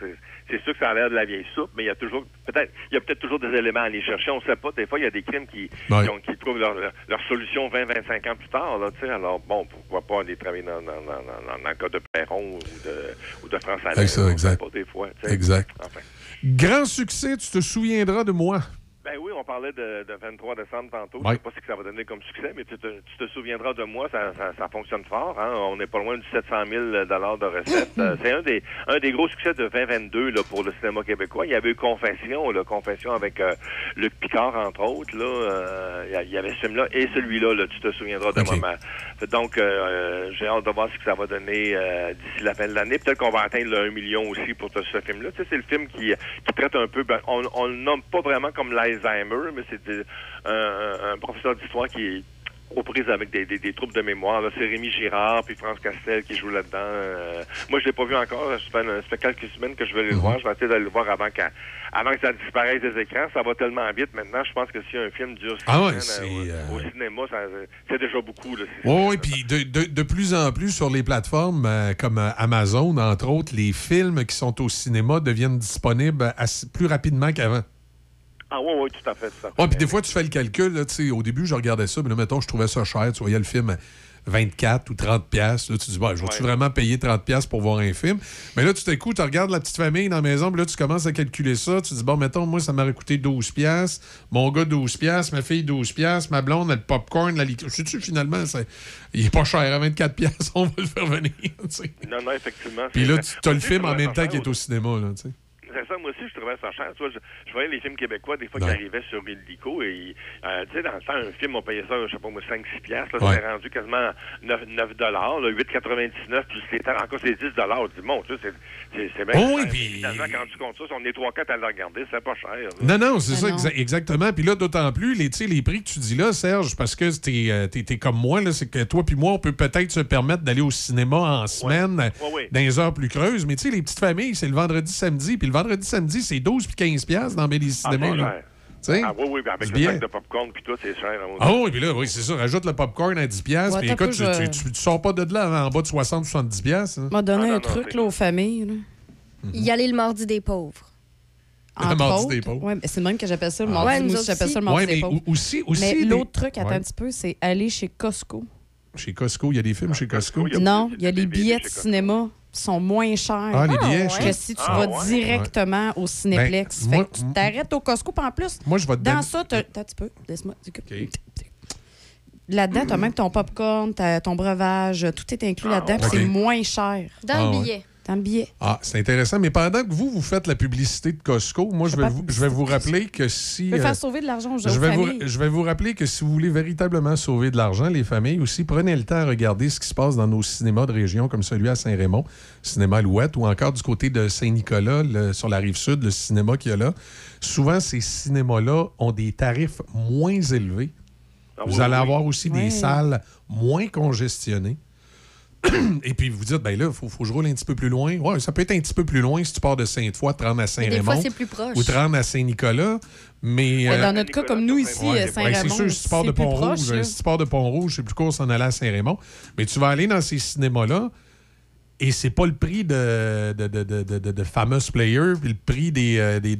c'est, 0.49 0.61
sûr 0.63 0.73
que 0.73 0.79
ça 0.79 0.89
a 0.91 0.93
l'air 0.93 1.09
de 1.09 1.15
la 1.15 1.25
vieille 1.25 1.45
soupe, 1.55 1.69
mais 1.75 1.83
il 1.83 1.85
y 1.87 1.89
a 1.89 1.95
toujours 1.95 2.25
peut-être 2.45 2.71
il 2.91 2.95
y 2.95 2.97
a 2.97 3.01
peut-être 3.01 3.19
toujours 3.19 3.39
des 3.39 3.47
éléments 3.57 3.81
à 3.81 3.83
aller 3.83 4.01
chercher. 4.01 4.31
On 4.31 4.37
ne 4.37 4.41
sait 4.41 4.55
pas. 4.55 4.69
Des 4.75 4.85
fois, 4.87 4.99
il 4.99 5.03
y 5.03 5.07
a 5.07 5.11
des 5.11 5.23
crimes 5.23 5.47
qui, 5.47 5.69
qui, 5.69 5.93
ont- 5.93 6.19
qui 6.19 6.37
trouvent 6.37 6.57
leur, 6.57 6.73
leur, 6.75 6.91
leur 7.07 7.19
solution 7.27 7.69
20-25 7.69 8.29
ans 8.31 8.35
plus 8.35 8.49
tard. 8.49 8.77
Là. 8.79 8.89
Alors, 9.13 9.39
bon, 9.39 9.65
pourquoi 9.65 10.01
pas 10.01 10.21
aller 10.21 10.35
travailler 10.35 10.63
dans, 10.63 10.81
dans, 10.81 11.01
dans, 11.01 11.21
dans- 11.23 11.63
dans 11.63 11.69
le 11.69 11.75
cas 11.75 11.89
de 11.89 11.99
Perron 12.11 12.55
ou 12.55 12.59
de, 12.85 13.15
ou 13.43 13.49
de 13.49 13.57
France 13.59 13.81
Alain. 13.85 14.07
Sait 14.07 14.31
exact. 14.31 14.59
pas 14.59 14.69
des 14.69 14.85
fois. 14.85 15.09
Exact. 15.27 15.69
Enfin. 15.79 15.99
Grand 16.43 16.85
succès, 16.85 17.35
tu 17.37 17.49
te 17.49 17.61
souviendras 17.61 18.23
de 18.23 18.31
moi. 18.31 18.61
Ben 19.09 19.17
oui, 19.21 19.31
on 19.33 19.43
parlait 19.45 19.71
de, 19.71 20.03
de 20.03 20.13
23 20.21 20.55
décembre 20.55 20.89
tantôt. 20.91 21.19
Ouais. 21.19 21.29
Je 21.29 21.33
sais 21.35 21.39
pas 21.39 21.49
ce 21.55 21.61
que 21.61 21.65
ça 21.67 21.75
va 21.77 21.83
donner 21.83 22.03
comme 22.03 22.21
succès, 22.23 22.51
mais 22.53 22.65
tu 22.65 22.77
te, 22.77 22.87
tu 22.87 23.17
te 23.17 23.25
souviendras 23.27 23.73
de 23.73 23.85
moi, 23.85 24.09
ça, 24.11 24.33
ça, 24.33 24.51
ça 24.57 24.67
fonctionne 24.67 25.05
fort. 25.05 25.39
Hein? 25.39 25.53
On 25.55 25.77
n'est 25.77 25.87
pas 25.87 25.99
loin 25.99 26.17
du 26.17 26.25
700 26.29 26.65
000 26.67 26.83
de 27.05 27.45
recettes. 27.45 27.87
Euh, 27.99 28.15
C'est 28.21 28.31
un 28.33 28.41
des, 28.41 28.61
un 28.87 28.99
des 28.99 29.11
gros 29.13 29.27
succès 29.29 29.53
de 29.53 29.69
2022 29.69 30.31
là, 30.31 30.41
pour 30.49 30.61
le 30.63 30.73
cinéma 30.79 31.03
québécois. 31.03 31.45
Il 31.45 31.53
y 31.53 31.55
avait 31.55 31.69
eu 31.69 31.75
Confession, 31.75 32.51
là, 32.51 32.63
Confession 32.65 33.11
avec 33.13 33.39
euh, 33.39 33.53
Luc 33.95 34.13
Picard, 34.19 34.55
entre 34.55 34.81
autres. 34.81 35.15
Là, 35.17 35.25
Euh, 35.25 36.21
il 36.25 36.29
y 36.29 36.37
avait 36.37 36.49
ce 36.49 36.67
film-là 36.67 36.87
et 36.91 37.07
celui-là, 37.15 37.53
là, 37.55 37.65
tu 37.67 37.79
te 37.79 37.91
souviendras 37.93 38.33
de 38.33 38.41
moi. 38.41 38.73
Donc, 39.31 39.57
euh, 39.57 40.31
j'ai 40.37 40.47
hâte 40.47 40.65
de 40.65 40.71
voir 40.71 40.89
ce 40.93 40.97
que 40.97 41.03
ça 41.05 41.13
va 41.15 41.25
donner 41.27 41.75
euh, 41.75 42.13
d'ici 42.13 42.43
la 42.43 42.53
fin 42.53 42.67
de 42.67 42.73
l'année. 42.73 42.99
Peut-être 42.99 43.17
qu'on 43.19 43.29
va 43.31 43.41
atteindre 43.43 43.71
le 43.71 43.77
1 43.87 43.91
million 43.91 44.23
aussi 44.29 44.53
pour 44.53 44.69
ce, 44.71 44.81
ce 44.83 44.99
film-là. 44.99 45.31
Tu 45.31 45.37
sais, 45.43 45.47
c'est 45.49 45.57
le 45.57 45.63
film 45.63 45.87
qui, 45.87 46.13
qui 46.45 46.53
traite 46.55 46.75
un 46.75 46.87
peu, 46.87 47.03
ben, 47.03 47.19
on, 47.27 47.41
on 47.55 47.67
le 47.67 47.75
nomme 47.75 48.01
pas 48.11 48.21
vraiment 48.21 48.51
comme 48.51 48.73
l'Alzheimer, 48.73 48.96
Mais 49.55 49.63
c'était 49.69 50.03
un, 50.45 51.17
professeur 51.19 51.55
d'histoire 51.55 51.87
qui 51.87 52.01
est 52.05 52.23
aux 52.75 52.83
prises 52.83 53.07
avec 53.09 53.29
des, 53.29 53.45
des, 53.45 53.59
des 53.59 53.71
troubles 53.71 53.93
de 53.93 54.01
mémoire. 54.01 54.41
C'est 54.57 54.65
Rémi 54.65 54.91
Girard 54.91 55.41
puis 55.45 55.55
France 55.55 55.79
Castel 55.79 56.21
qui 56.23 56.35
jouent 56.35 56.49
là-dedans. 56.49 56.77
Euh, 56.77 57.43
moi, 57.69 57.79
je 57.79 57.85
l'ai 57.85 57.93
pas 57.93 58.03
vu 58.03 58.13
encore. 58.15 58.51
Ça 58.51 58.57
fait, 58.81 58.85
ça 58.85 59.01
fait 59.09 59.17
quelques 59.17 59.49
semaines 59.55 59.73
que 59.75 59.85
je 59.85 59.93
vais 59.93 60.01
aller 60.01 60.09
le 60.09 60.17
voir. 60.17 60.37
Je 60.39 60.43
vais 60.43 60.51
essayer 60.51 60.67
d'aller 60.67 60.83
le 60.83 60.89
voir 60.89 61.09
avant, 61.09 61.29
que 61.29 61.41
ça 62.21 62.33
disparaisse 62.33 62.81
des 62.81 62.99
écrans. 63.01 63.27
Ça 63.33 63.41
va 63.41 63.55
tellement 63.55 63.89
vite 63.95 64.13
maintenant. 64.13 64.43
Je 64.43 64.51
pense 64.51 64.69
que 64.69 64.79
si 64.91 64.97
un 64.97 65.09
film 65.11 65.35
dure 65.35 65.57
six 65.57 65.63
Ah 65.65 65.81
ouais, 65.81 65.99
semaines, 66.01 66.01
c'est, 66.45 66.51
euh, 66.51 66.69
au, 66.73 66.75
au 66.75 66.91
cinéma, 66.91 67.21
c'est 67.89 67.99
déjà 67.99 68.19
beaucoup. 68.21 68.57
Là. 68.57 68.65
Oui, 68.83 69.05
oui, 69.11 69.17
puis 69.17 69.45
de, 69.45 69.63
de, 69.63 69.85
de 69.89 70.03
plus 70.03 70.33
en 70.33 70.51
plus 70.51 70.71
sur 70.71 70.89
les 70.89 71.03
plateformes 71.03 71.65
euh, 71.65 71.93
comme 71.97 72.17
euh, 72.17 72.31
Amazon, 72.37 72.97
entre 72.97 73.29
autres, 73.29 73.53
les 73.55 73.71
films 73.71 74.25
qui 74.25 74.35
sont 74.35 74.61
au 74.61 74.67
cinéma 74.67 75.21
deviennent 75.21 75.57
disponibles 75.57 76.33
assez- 76.37 76.67
plus 76.69 76.87
rapidement 76.87 77.31
qu'avant. 77.31 77.61
Ah 78.49 78.59
oui, 78.61 78.71
oui, 78.79 78.89
tout 78.91 79.09
à 79.09 79.13
fait. 79.13 79.29
fait. 79.29 79.47
Ouais, 79.61 79.67
puis 79.67 79.77
des 79.77 79.87
fois, 79.87 80.01
tu 80.01 80.11
fais 80.11 80.23
le 80.23 80.29
calcul. 80.29 80.73
Là, 80.73 80.85
tu 80.85 80.93
sais, 80.93 81.11
au 81.11 81.21
début, 81.21 81.45
je 81.45 81.53
regardais 81.55 81.87
ça, 81.87 82.01
mais 82.01 82.09
là, 82.09 82.15
mettons, 82.15 82.39
je 82.41 82.47
trouvais 82.47 82.67
ça 82.67 82.83
cher. 82.85 83.11
Tu 83.13 83.19
voyais 83.19 83.37
le 83.37 83.43
film 83.43 83.71
à 83.71 83.77
24 84.25 84.89
ou 84.89 84.93
30 84.93 85.27
pièces. 85.29 85.69
Là, 85.69 85.77
tu 85.77 85.91
dis, 85.91 85.99
bah, 85.99 86.13
je 86.15 86.21
vais-tu 86.21 86.43
vraiment 86.43 86.69
payer 86.69 86.97
30 86.97 87.23
pièces 87.25 87.45
pour 87.45 87.59
voir 87.61 87.79
un 87.79 87.93
film? 87.93 88.19
Mais 88.55 88.63
là, 88.63 88.73
tout 88.73 88.89
à 88.89 88.95
coup, 88.95 89.13
tu 89.13 89.21
regardes 89.21 89.51
la 89.51 89.59
petite 89.59 89.75
famille 89.77 90.07
dans 90.09 90.17
la 90.17 90.21
maison, 90.21 90.49
puis 90.51 90.59
là, 90.59 90.65
tu 90.65 90.75
commences 90.77 91.05
à 91.05 91.11
calculer 91.11 91.55
ça. 91.55 91.81
Tu 91.81 91.93
dis, 91.93 92.03
bon, 92.03 92.15
mettons, 92.17 92.45
moi, 92.45 92.59
ça 92.61 92.71
m'aurait 92.73 92.93
coûté 92.93 93.17
12 93.17 93.51
pièces. 93.51 93.99
Mon 94.31 94.49
gars, 94.51 94.63
12 94.65 94.95
pièces. 94.97 95.31
Ma 95.33 95.41
fille, 95.41 95.63
12 95.63 95.91
pièces. 95.91 96.29
Ma 96.31 96.41
blonde, 96.41 96.69
le 96.69 96.77
popcorn, 96.77 97.35
la 97.35 97.43
liqueur. 97.43 97.69
Sais-tu, 97.69 97.99
finalement, 97.99 98.45
ça- 98.45 98.61
il 99.13 99.25
est 99.25 99.29
pas 99.29 99.43
cher 99.43 99.59
à 99.59 99.79
24 99.79 100.15
pièces. 100.15 100.31
On 100.55 100.65
va 100.65 100.71
le 100.77 100.85
faire 100.85 101.05
venir. 101.05 101.31
tu 101.41 101.51
sais. 101.69 101.93
Non, 102.09 102.21
non, 102.23 102.31
effectivement. 102.31 102.83
Puis 102.93 103.05
c'est- 103.05 103.11
là, 103.11 103.17
tu 103.43 103.49
as 103.49 103.53
le 103.53 103.59
film 103.59 103.83
en 103.85 103.93
même 103.95 104.13
ça 104.15 104.23
temps 104.23 104.27
qu'il 104.27 104.39
est 104.39 104.47
au 104.47 104.53
cinéma. 104.53 104.89
Là, 105.01 105.09
tu 105.15 105.23
sais. 105.23 105.29
Ça, 105.87 105.97
moi 105.97 106.11
aussi, 106.11 106.27
je 106.27 106.33
trouvais 106.39 106.55
ça 106.61 106.71
cher. 106.71 106.87
Tu 106.95 107.03
vois, 107.03 107.11
je, 107.13 107.19
je 107.47 107.53
voyais 107.53 107.67
les 107.69 107.79
films 107.79 107.95
québécois, 107.95 108.37
des 108.37 108.47
fois, 108.47 108.59
qui 108.59 108.69
arrivaient 108.69 109.03
sur 109.09 109.21
Illico, 109.27 109.81
et, 109.83 110.15
euh, 110.45 110.65
tu 110.71 110.77
sais, 110.77 110.83
dans 110.83 110.93
le 110.95 111.01
temps, 111.01 111.13
un 111.27 111.31
film, 111.39 111.55
on 111.55 111.61
payait 111.61 111.83
ça, 111.87 111.95
je 112.07 112.11
sais 112.11 112.19
pas, 112.19 112.29
moi, 112.29 112.41
5-6 112.49 112.81
piastres, 112.81 113.17
là, 113.17 113.25
Ouais. 113.27 113.35
c'était 113.35 113.47
rendu 113.51 113.69
quasiment 113.69 114.09
9, 114.43 114.61
9 114.67 114.95
dollars, 114.95 115.39
là, 115.39 115.49
8,99, 115.49 116.45
plus 116.47 116.61
les 116.71 116.79
taxes, 116.79 117.03
encore, 117.03 117.19
c'est 117.23 117.37
10 117.37 117.53
dollars. 117.55 117.87
Dis, 117.89 118.01
bon, 118.05 118.21
tu 118.27 118.33
sais, 118.35 118.39
c'est- 118.43 118.53
c'est 118.95 119.11
c'est 119.17 119.25
bien 119.25 119.39
Oh 119.41 119.53
oui, 119.55 119.61
cher. 119.63 119.69
puis- 119.71 119.87
Finalement, 119.97 120.23
quand 120.31 120.45
tu 120.51 120.57
comptes 120.57 120.77
ça, 120.77 120.83
si 120.87 120.93
on 120.93 121.05
est 121.05 121.13
3-4 121.13 121.49
à 121.51 121.57
le 121.57 121.65
regarder, 121.65 122.05
c'est 122.11 122.23
pas 122.23 122.35
cher. 122.35 122.49
là. 122.55 122.69
Non, 122.81 122.97
non, 122.97 123.19
c'est 123.19 123.33
Ah 123.33 123.35
ça, 123.35 123.47
exa- 123.69 123.73
exactement. 123.79 124.31
Puis 124.33 124.43
là, 124.43 124.55
d'autant 124.55 124.91
plus, 124.91 125.15
les, 125.15 125.29
tu 125.29 125.37
sais, 125.37 125.47
les 125.47 125.61
prix 125.61 125.83
que 125.83 125.89
tu 125.89 125.99
dis 125.99 126.15
là, 126.15 126.33
Serge, 126.33 126.75
parce 126.75 126.95
que 126.95 127.09
t'es 127.19 127.47
euh, 127.51 127.67
t'es- 127.67 127.83
t'es 127.83 127.97
comme 127.97 128.17
moi, 128.17 128.41
là, 128.41 128.51
c'est 128.51 128.69
que 128.69 128.83
toi 128.83 129.03
puis 129.05 129.15
moi, 129.15 129.33
on 129.33 129.39
peut 129.39 129.51
peut-être 129.51 129.91
se 129.91 129.99
permettre 130.01 130.43
d'aller 130.43 130.61
au 130.61 130.71
cinéma 130.71 131.17
en 131.17 131.47
semaine, 131.47 131.97
Ouais, 132.21 132.31
ouais. 132.33 132.49
dans 132.51 132.59
les 132.59 132.79
heures 132.79 132.93
plus 132.93 133.09
creuses. 133.09 133.45
Mais 133.45 133.55
tu 133.55 133.69
sais, 133.69 133.75
les 133.75 133.81
petites 133.81 133.99
familles, 133.99 134.35
c'est 134.35 134.47
le 134.47 134.53
vendredi, 134.55 134.91
samedi. 134.91 135.37
Puis 135.37 135.47
le 135.47 135.53
vendredi, 135.53 135.66
samedi, 135.81 136.21
c'est 136.21 136.39
12 136.39 136.67
puis 136.67 136.75
15 136.75 137.05
piastres 137.05 137.35
dans 137.35 137.47
des 137.47 137.57
Ah, 137.57 137.91
cinémas. 137.91 138.11
c'est 138.11 138.17
là. 138.17 138.31
cher. 138.33 138.43
Tu 138.79 138.93
sais? 138.93 139.01
Ah 139.03 139.13
oui, 139.17 139.25
oui, 139.31 139.41
avec 139.51 139.71
Du 139.73 139.79
le 139.79 139.85
sac 139.85 139.99
de 140.01 140.05
popcorn, 140.07 140.51
puis 140.53 140.61
tout, 140.63 140.73
c'est 140.81 140.93
cher. 140.95 141.09
hein, 141.21 141.35
Ah 141.39 141.51
oui, 141.51 141.71
puis 141.71 141.79
là, 141.79 141.93
oui, 141.93 142.07
c'est 142.07 142.21
ça. 142.21 142.35
Rajoute 142.35 142.63
le 142.65 142.73
popcorn 142.73 143.17
à 143.17 143.25
10 143.27 143.41
piastres. 143.41 143.79
Puis 143.79 143.89
écoute, 143.89 144.11
tu, 144.11 144.23
peu, 144.23 144.31
tu, 144.31 144.43
je- 144.45 144.49
tu- 144.65 144.71
tu 144.71 144.79
sors 144.79 145.01
pas 145.01 145.13
de 145.13 145.33
là 145.33 145.65
en 145.65 145.69
bas 145.69 145.81
de 145.81 145.87
60-70 145.87 146.61
piastres. 146.61 146.99
hein. 146.99 147.09
m'a 147.11 147.21
donné 147.23 147.49
Ah, 147.49 147.55
un 147.55 147.59
truc 147.59 147.93
là, 147.95 148.03
aux 148.03 148.11
familles. 148.11 148.65
Là. 148.65 148.73
Y 149.53 149.71
aller 149.71 149.87
le 149.87 149.95
mardi 149.95 150.25
des 150.25 150.41
pauvres. 150.41 150.91
Le 151.79 151.95
mardi 151.95 152.23
autres. 152.23 152.27
des 152.29 152.41
pauvres. 152.41 152.63
Ouais, 152.63 152.75
mais 152.75 152.81
c'est 152.85 152.99
le 152.99 153.05
même 153.05 153.17
que 153.17 153.27
j'appelle 153.27 153.51
ça 153.51 153.63
le 153.65 153.71
Ah. 153.71 153.73
mardi. 153.83 154.03
Ouais, 154.07 154.13
autres 154.15 154.25
j'appelle 154.25 154.49
ça 154.49 154.59
le 154.59 154.65
mardi 154.65 154.79
Ouais, 154.79 154.85
des 154.87 154.95
mais 154.95 155.01
pauvres. 155.01 155.21
aussi- 155.27 155.63
aussi 155.67 155.81
mais 155.81 155.93
des- 155.93 156.05
l'autre 156.05 156.31
truc, 156.31 156.57
attends 156.57 156.69
Ouais. 156.69 156.75
un 156.75 156.79
petit 156.79 156.93
peu, 156.93 157.11
c'est 157.11 157.37
aller 157.41 157.69
chez 157.69 157.87
Costco. 157.87 158.43
Chez 158.95 159.13
Costco, 159.13 159.51
il 159.51 159.57
y 159.57 159.59
a 159.59 159.61
des 159.63 159.73
films 159.75 159.93
chez 159.93 160.07
Costco. 160.07 160.47
Non, 160.59 160.89
il 160.97 161.03
y 161.03 161.07
a 161.07 161.11
les 161.11 161.25
billets 161.27 161.59
de 161.59 161.67
cinéma 161.67 162.29
sont 162.59 162.79
moins 162.79 163.15
chers 163.15 163.35
Ah, 163.53 163.67
les 163.67 163.77
billets, 163.77 164.07
que 164.07 164.31
si 164.31 164.55
tu 164.55 164.61
Ah, 164.65 164.79
vas 164.79 164.87
ouais. 164.87 165.05
directement 165.05 165.91
au 165.95 166.07
Cinéplex. 166.07 166.83
Ben, 166.85 166.89
fait 166.89 166.95
moi- 166.97 167.05
que 167.05 167.17
tu 167.17 167.23
t'arrêtes 167.33 167.73
au 167.73 167.79
Costco, 167.79 168.11
puis 168.11 168.25
en 168.25 168.31
plus, 168.31 168.59
Moi, 168.65 168.77
je 168.77 168.87
vais 168.87 168.95
te 168.95 169.01
dans 169.01 169.11
donner- 169.11 169.23
ça, 169.23 169.43
t'as- 169.47 169.57
attends 169.57 169.81
un 169.81 169.83
petit 169.83 169.95
peu, 169.95 170.09
laisse-moi. 170.27 170.55
Là-dedans, 172.49 172.85
tu 172.87 172.93
as 172.93 172.97
même 172.97 173.13
ton 173.13 173.29
popcorn, 173.29 173.93
t'as 173.93 174.21
ton 174.21 174.35
breuvage, 174.35 175.05
tout 175.15 175.33
est 175.33 175.43
inclus 175.43 175.69
là-dedans, 175.69 175.97
puis 175.97 176.05
ok. 176.07 176.13
c'est 176.13 176.25
moins 176.25 176.63
cher. 176.63 177.09
Dans 177.25 177.33
Ah, 177.33 177.39
le 177.41 177.49
ouais. 177.49 177.59
billet. 177.63 177.85
Billet. 178.15 178.47
Ah, 178.61 178.79
c'est 178.81 178.99
intéressant. 178.99 179.37
Mais 179.39 179.49
pendant 179.49 179.83
que 179.83 179.91
vous, 179.93 180.09
vous 180.09 180.21
faites 180.21 180.47
la 180.47 180.55
publicité 180.55 181.11
de 181.11 181.21
Costco, 181.21 181.69
moi, 181.73 181.89
je 181.89 181.97
vais, 181.97 182.07
vous, 182.07 182.23
je 182.27 182.39
vais 182.39 182.47
vous 182.47 182.63
rappeler 182.63 183.07
que 183.07 183.27
si. 183.27 183.73
Euh, 183.73 183.81
faire 183.81 183.95
sauver 183.97 184.21
de 184.21 184.25
l'argent 184.27 184.55
aux 184.55 184.57
gens, 184.59 184.69
je 184.69 184.79
vais, 184.79 184.95
vous, 184.95 185.05
familles. 185.07 185.19
je 185.25 185.37
vais 185.39 185.49
vous 185.49 185.63
rappeler 185.63 185.93
que 185.93 186.05
si 186.05 186.23
vous 186.23 186.31
voulez 186.31 186.49
véritablement 186.49 187.17
sauver 187.17 187.51
de 187.51 187.57
l'argent, 187.57 187.89
les 187.89 188.05
familles 188.05 188.39
aussi, 188.39 188.63
prenez 188.63 188.95
le 188.95 189.03
temps 189.03 189.15
à 189.15 189.25
regarder 189.25 189.69
ce 189.69 189.79
qui 189.81 189.87
se 189.89 189.93
passe 189.93 190.15
dans 190.15 190.27
nos 190.27 190.41
cinémas 190.43 190.85
de 190.85 190.93
région, 190.93 191.27
comme 191.27 191.43
celui 191.43 191.67
à 191.67 191.75
Saint-Raymond, 191.75 192.23
cinéma 192.61 192.97
Alouette, 192.99 193.35
ou 193.35 193.45
encore 193.45 193.73
du 193.73 193.81
côté 193.81 194.09
de 194.09 194.29
Saint-Nicolas, 194.29 195.03
le- 195.03 195.33
sur 195.33 195.49
la 195.49 195.57
rive 195.57 195.75
sud, 195.75 196.03
le 196.03 196.11
cinéma 196.11 196.55
qu'il 196.55 196.71
y 196.71 196.73
a 196.73 196.77
là. 196.77 196.93
Souvent, 197.41 197.79
ces 197.81 197.99
cinémas-là 197.99 198.85
ont 198.99 199.11
des 199.11 199.33
tarifs 199.33 199.81
moins 199.93 200.39
élevés. 200.39 200.91
Ah 201.57 201.63
vous 201.65 201.77
oui, 201.77 201.81
allez 201.81 201.95
oui. 201.95 201.99
avoir 202.01 202.23
aussi 202.23 202.49
des 202.51 202.69
salles 202.69 203.21
moins 203.49 203.87
congestionnées. 203.87 204.77
Et 206.03 206.13
puis 206.13 206.29
vous 206.29 206.45
dites, 206.45 206.57
ben 206.57 206.77
là, 206.77 206.85
il 206.87 206.93
faut, 206.93 207.09
faut 207.09 207.23
que 207.23 207.25
je 207.27 207.33
roule 207.33 207.47
un 207.47 207.53
petit 207.53 207.65
peu 207.65 207.75
plus 207.75 207.89
loin. 207.89 208.17
Ouais, 208.17 208.39
ça 208.39 208.51
peut 208.51 208.61
être 208.61 208.71
un 208.71 208.79
petit 208.79 208.93
peu 208.93 209.05
plus 209.05 209.21
loin 209.21 209.43
si 209.43 209.53
tu 209.53 209.59
pars 209.59 209.75
de 209.75 209.85
Sainte-Foy, 209.85 210.33
te 210.35 210.43
rendre 210.43 210.61
à 210.61 210.67
Saint-Raymond. 210.67 211.11
Ou 211.75 211.83
te 211.83 211.91
rendre 211.91 212.15
à 212.15 212.23
Saint-Nicolas. 212.23 212.99
Mais. 213.41 213.89
Ouais, 213.89 213.95
euh, 213.95 214.01
dans 214.01 214.13
notre 214.13 214.31
cas, 214.31 214.43
comme 214.43 214.65
nous 214.65 214.77
ici, 214.77 215.03
Ouais, 215.05 215.27
Saint-Raymond, 215.27 215.69
c'est 215.69 215.75
sûr, 215.75 215.91
si 215.91 216.03
tu 216.03 216.09
pars 216.09 216.23
de 216.23 216.31
Pont-Rouge, 216.31 217.01
si 217.03 217.15
tu 217.17 217.23
pars 217.23 217.37
de 217.37 217.45
Pont-Rouge, 217.45 217.93
c'est 217.95 218.03
plus 218.03 218.13
court 218.13 218.33
s'en 218.33 218.49
aller 218.49 218.63
à 218.63 218.71
Saint-Raymond. 218.71 219.17
Mais 219.57 219.65
tu 219.65 219.79
vas 219.79 219.89
aller 219.89 220.07
dans 220.07 220.21
ces 220.21 220.39
cinémas-là 220.39 221.09
et 221.99 222.11
c'est 222.11 222.29
pas 222.29 222.45
le 222.45 222.53
prix 222.53 222.83
de, 222.83 223.53
de, 223.57 223.67
de, 223.67 223.83
de, 223.83 224.19
de- 224.31 224.43
famous 224.43 224.91
players 224.93 225.33
puis 225.41 225.49
le 225.49 225.55
prix 225.65 225.91
des, 225.91 226.17
euh, 226.19 226.39
des, 226.39 226.55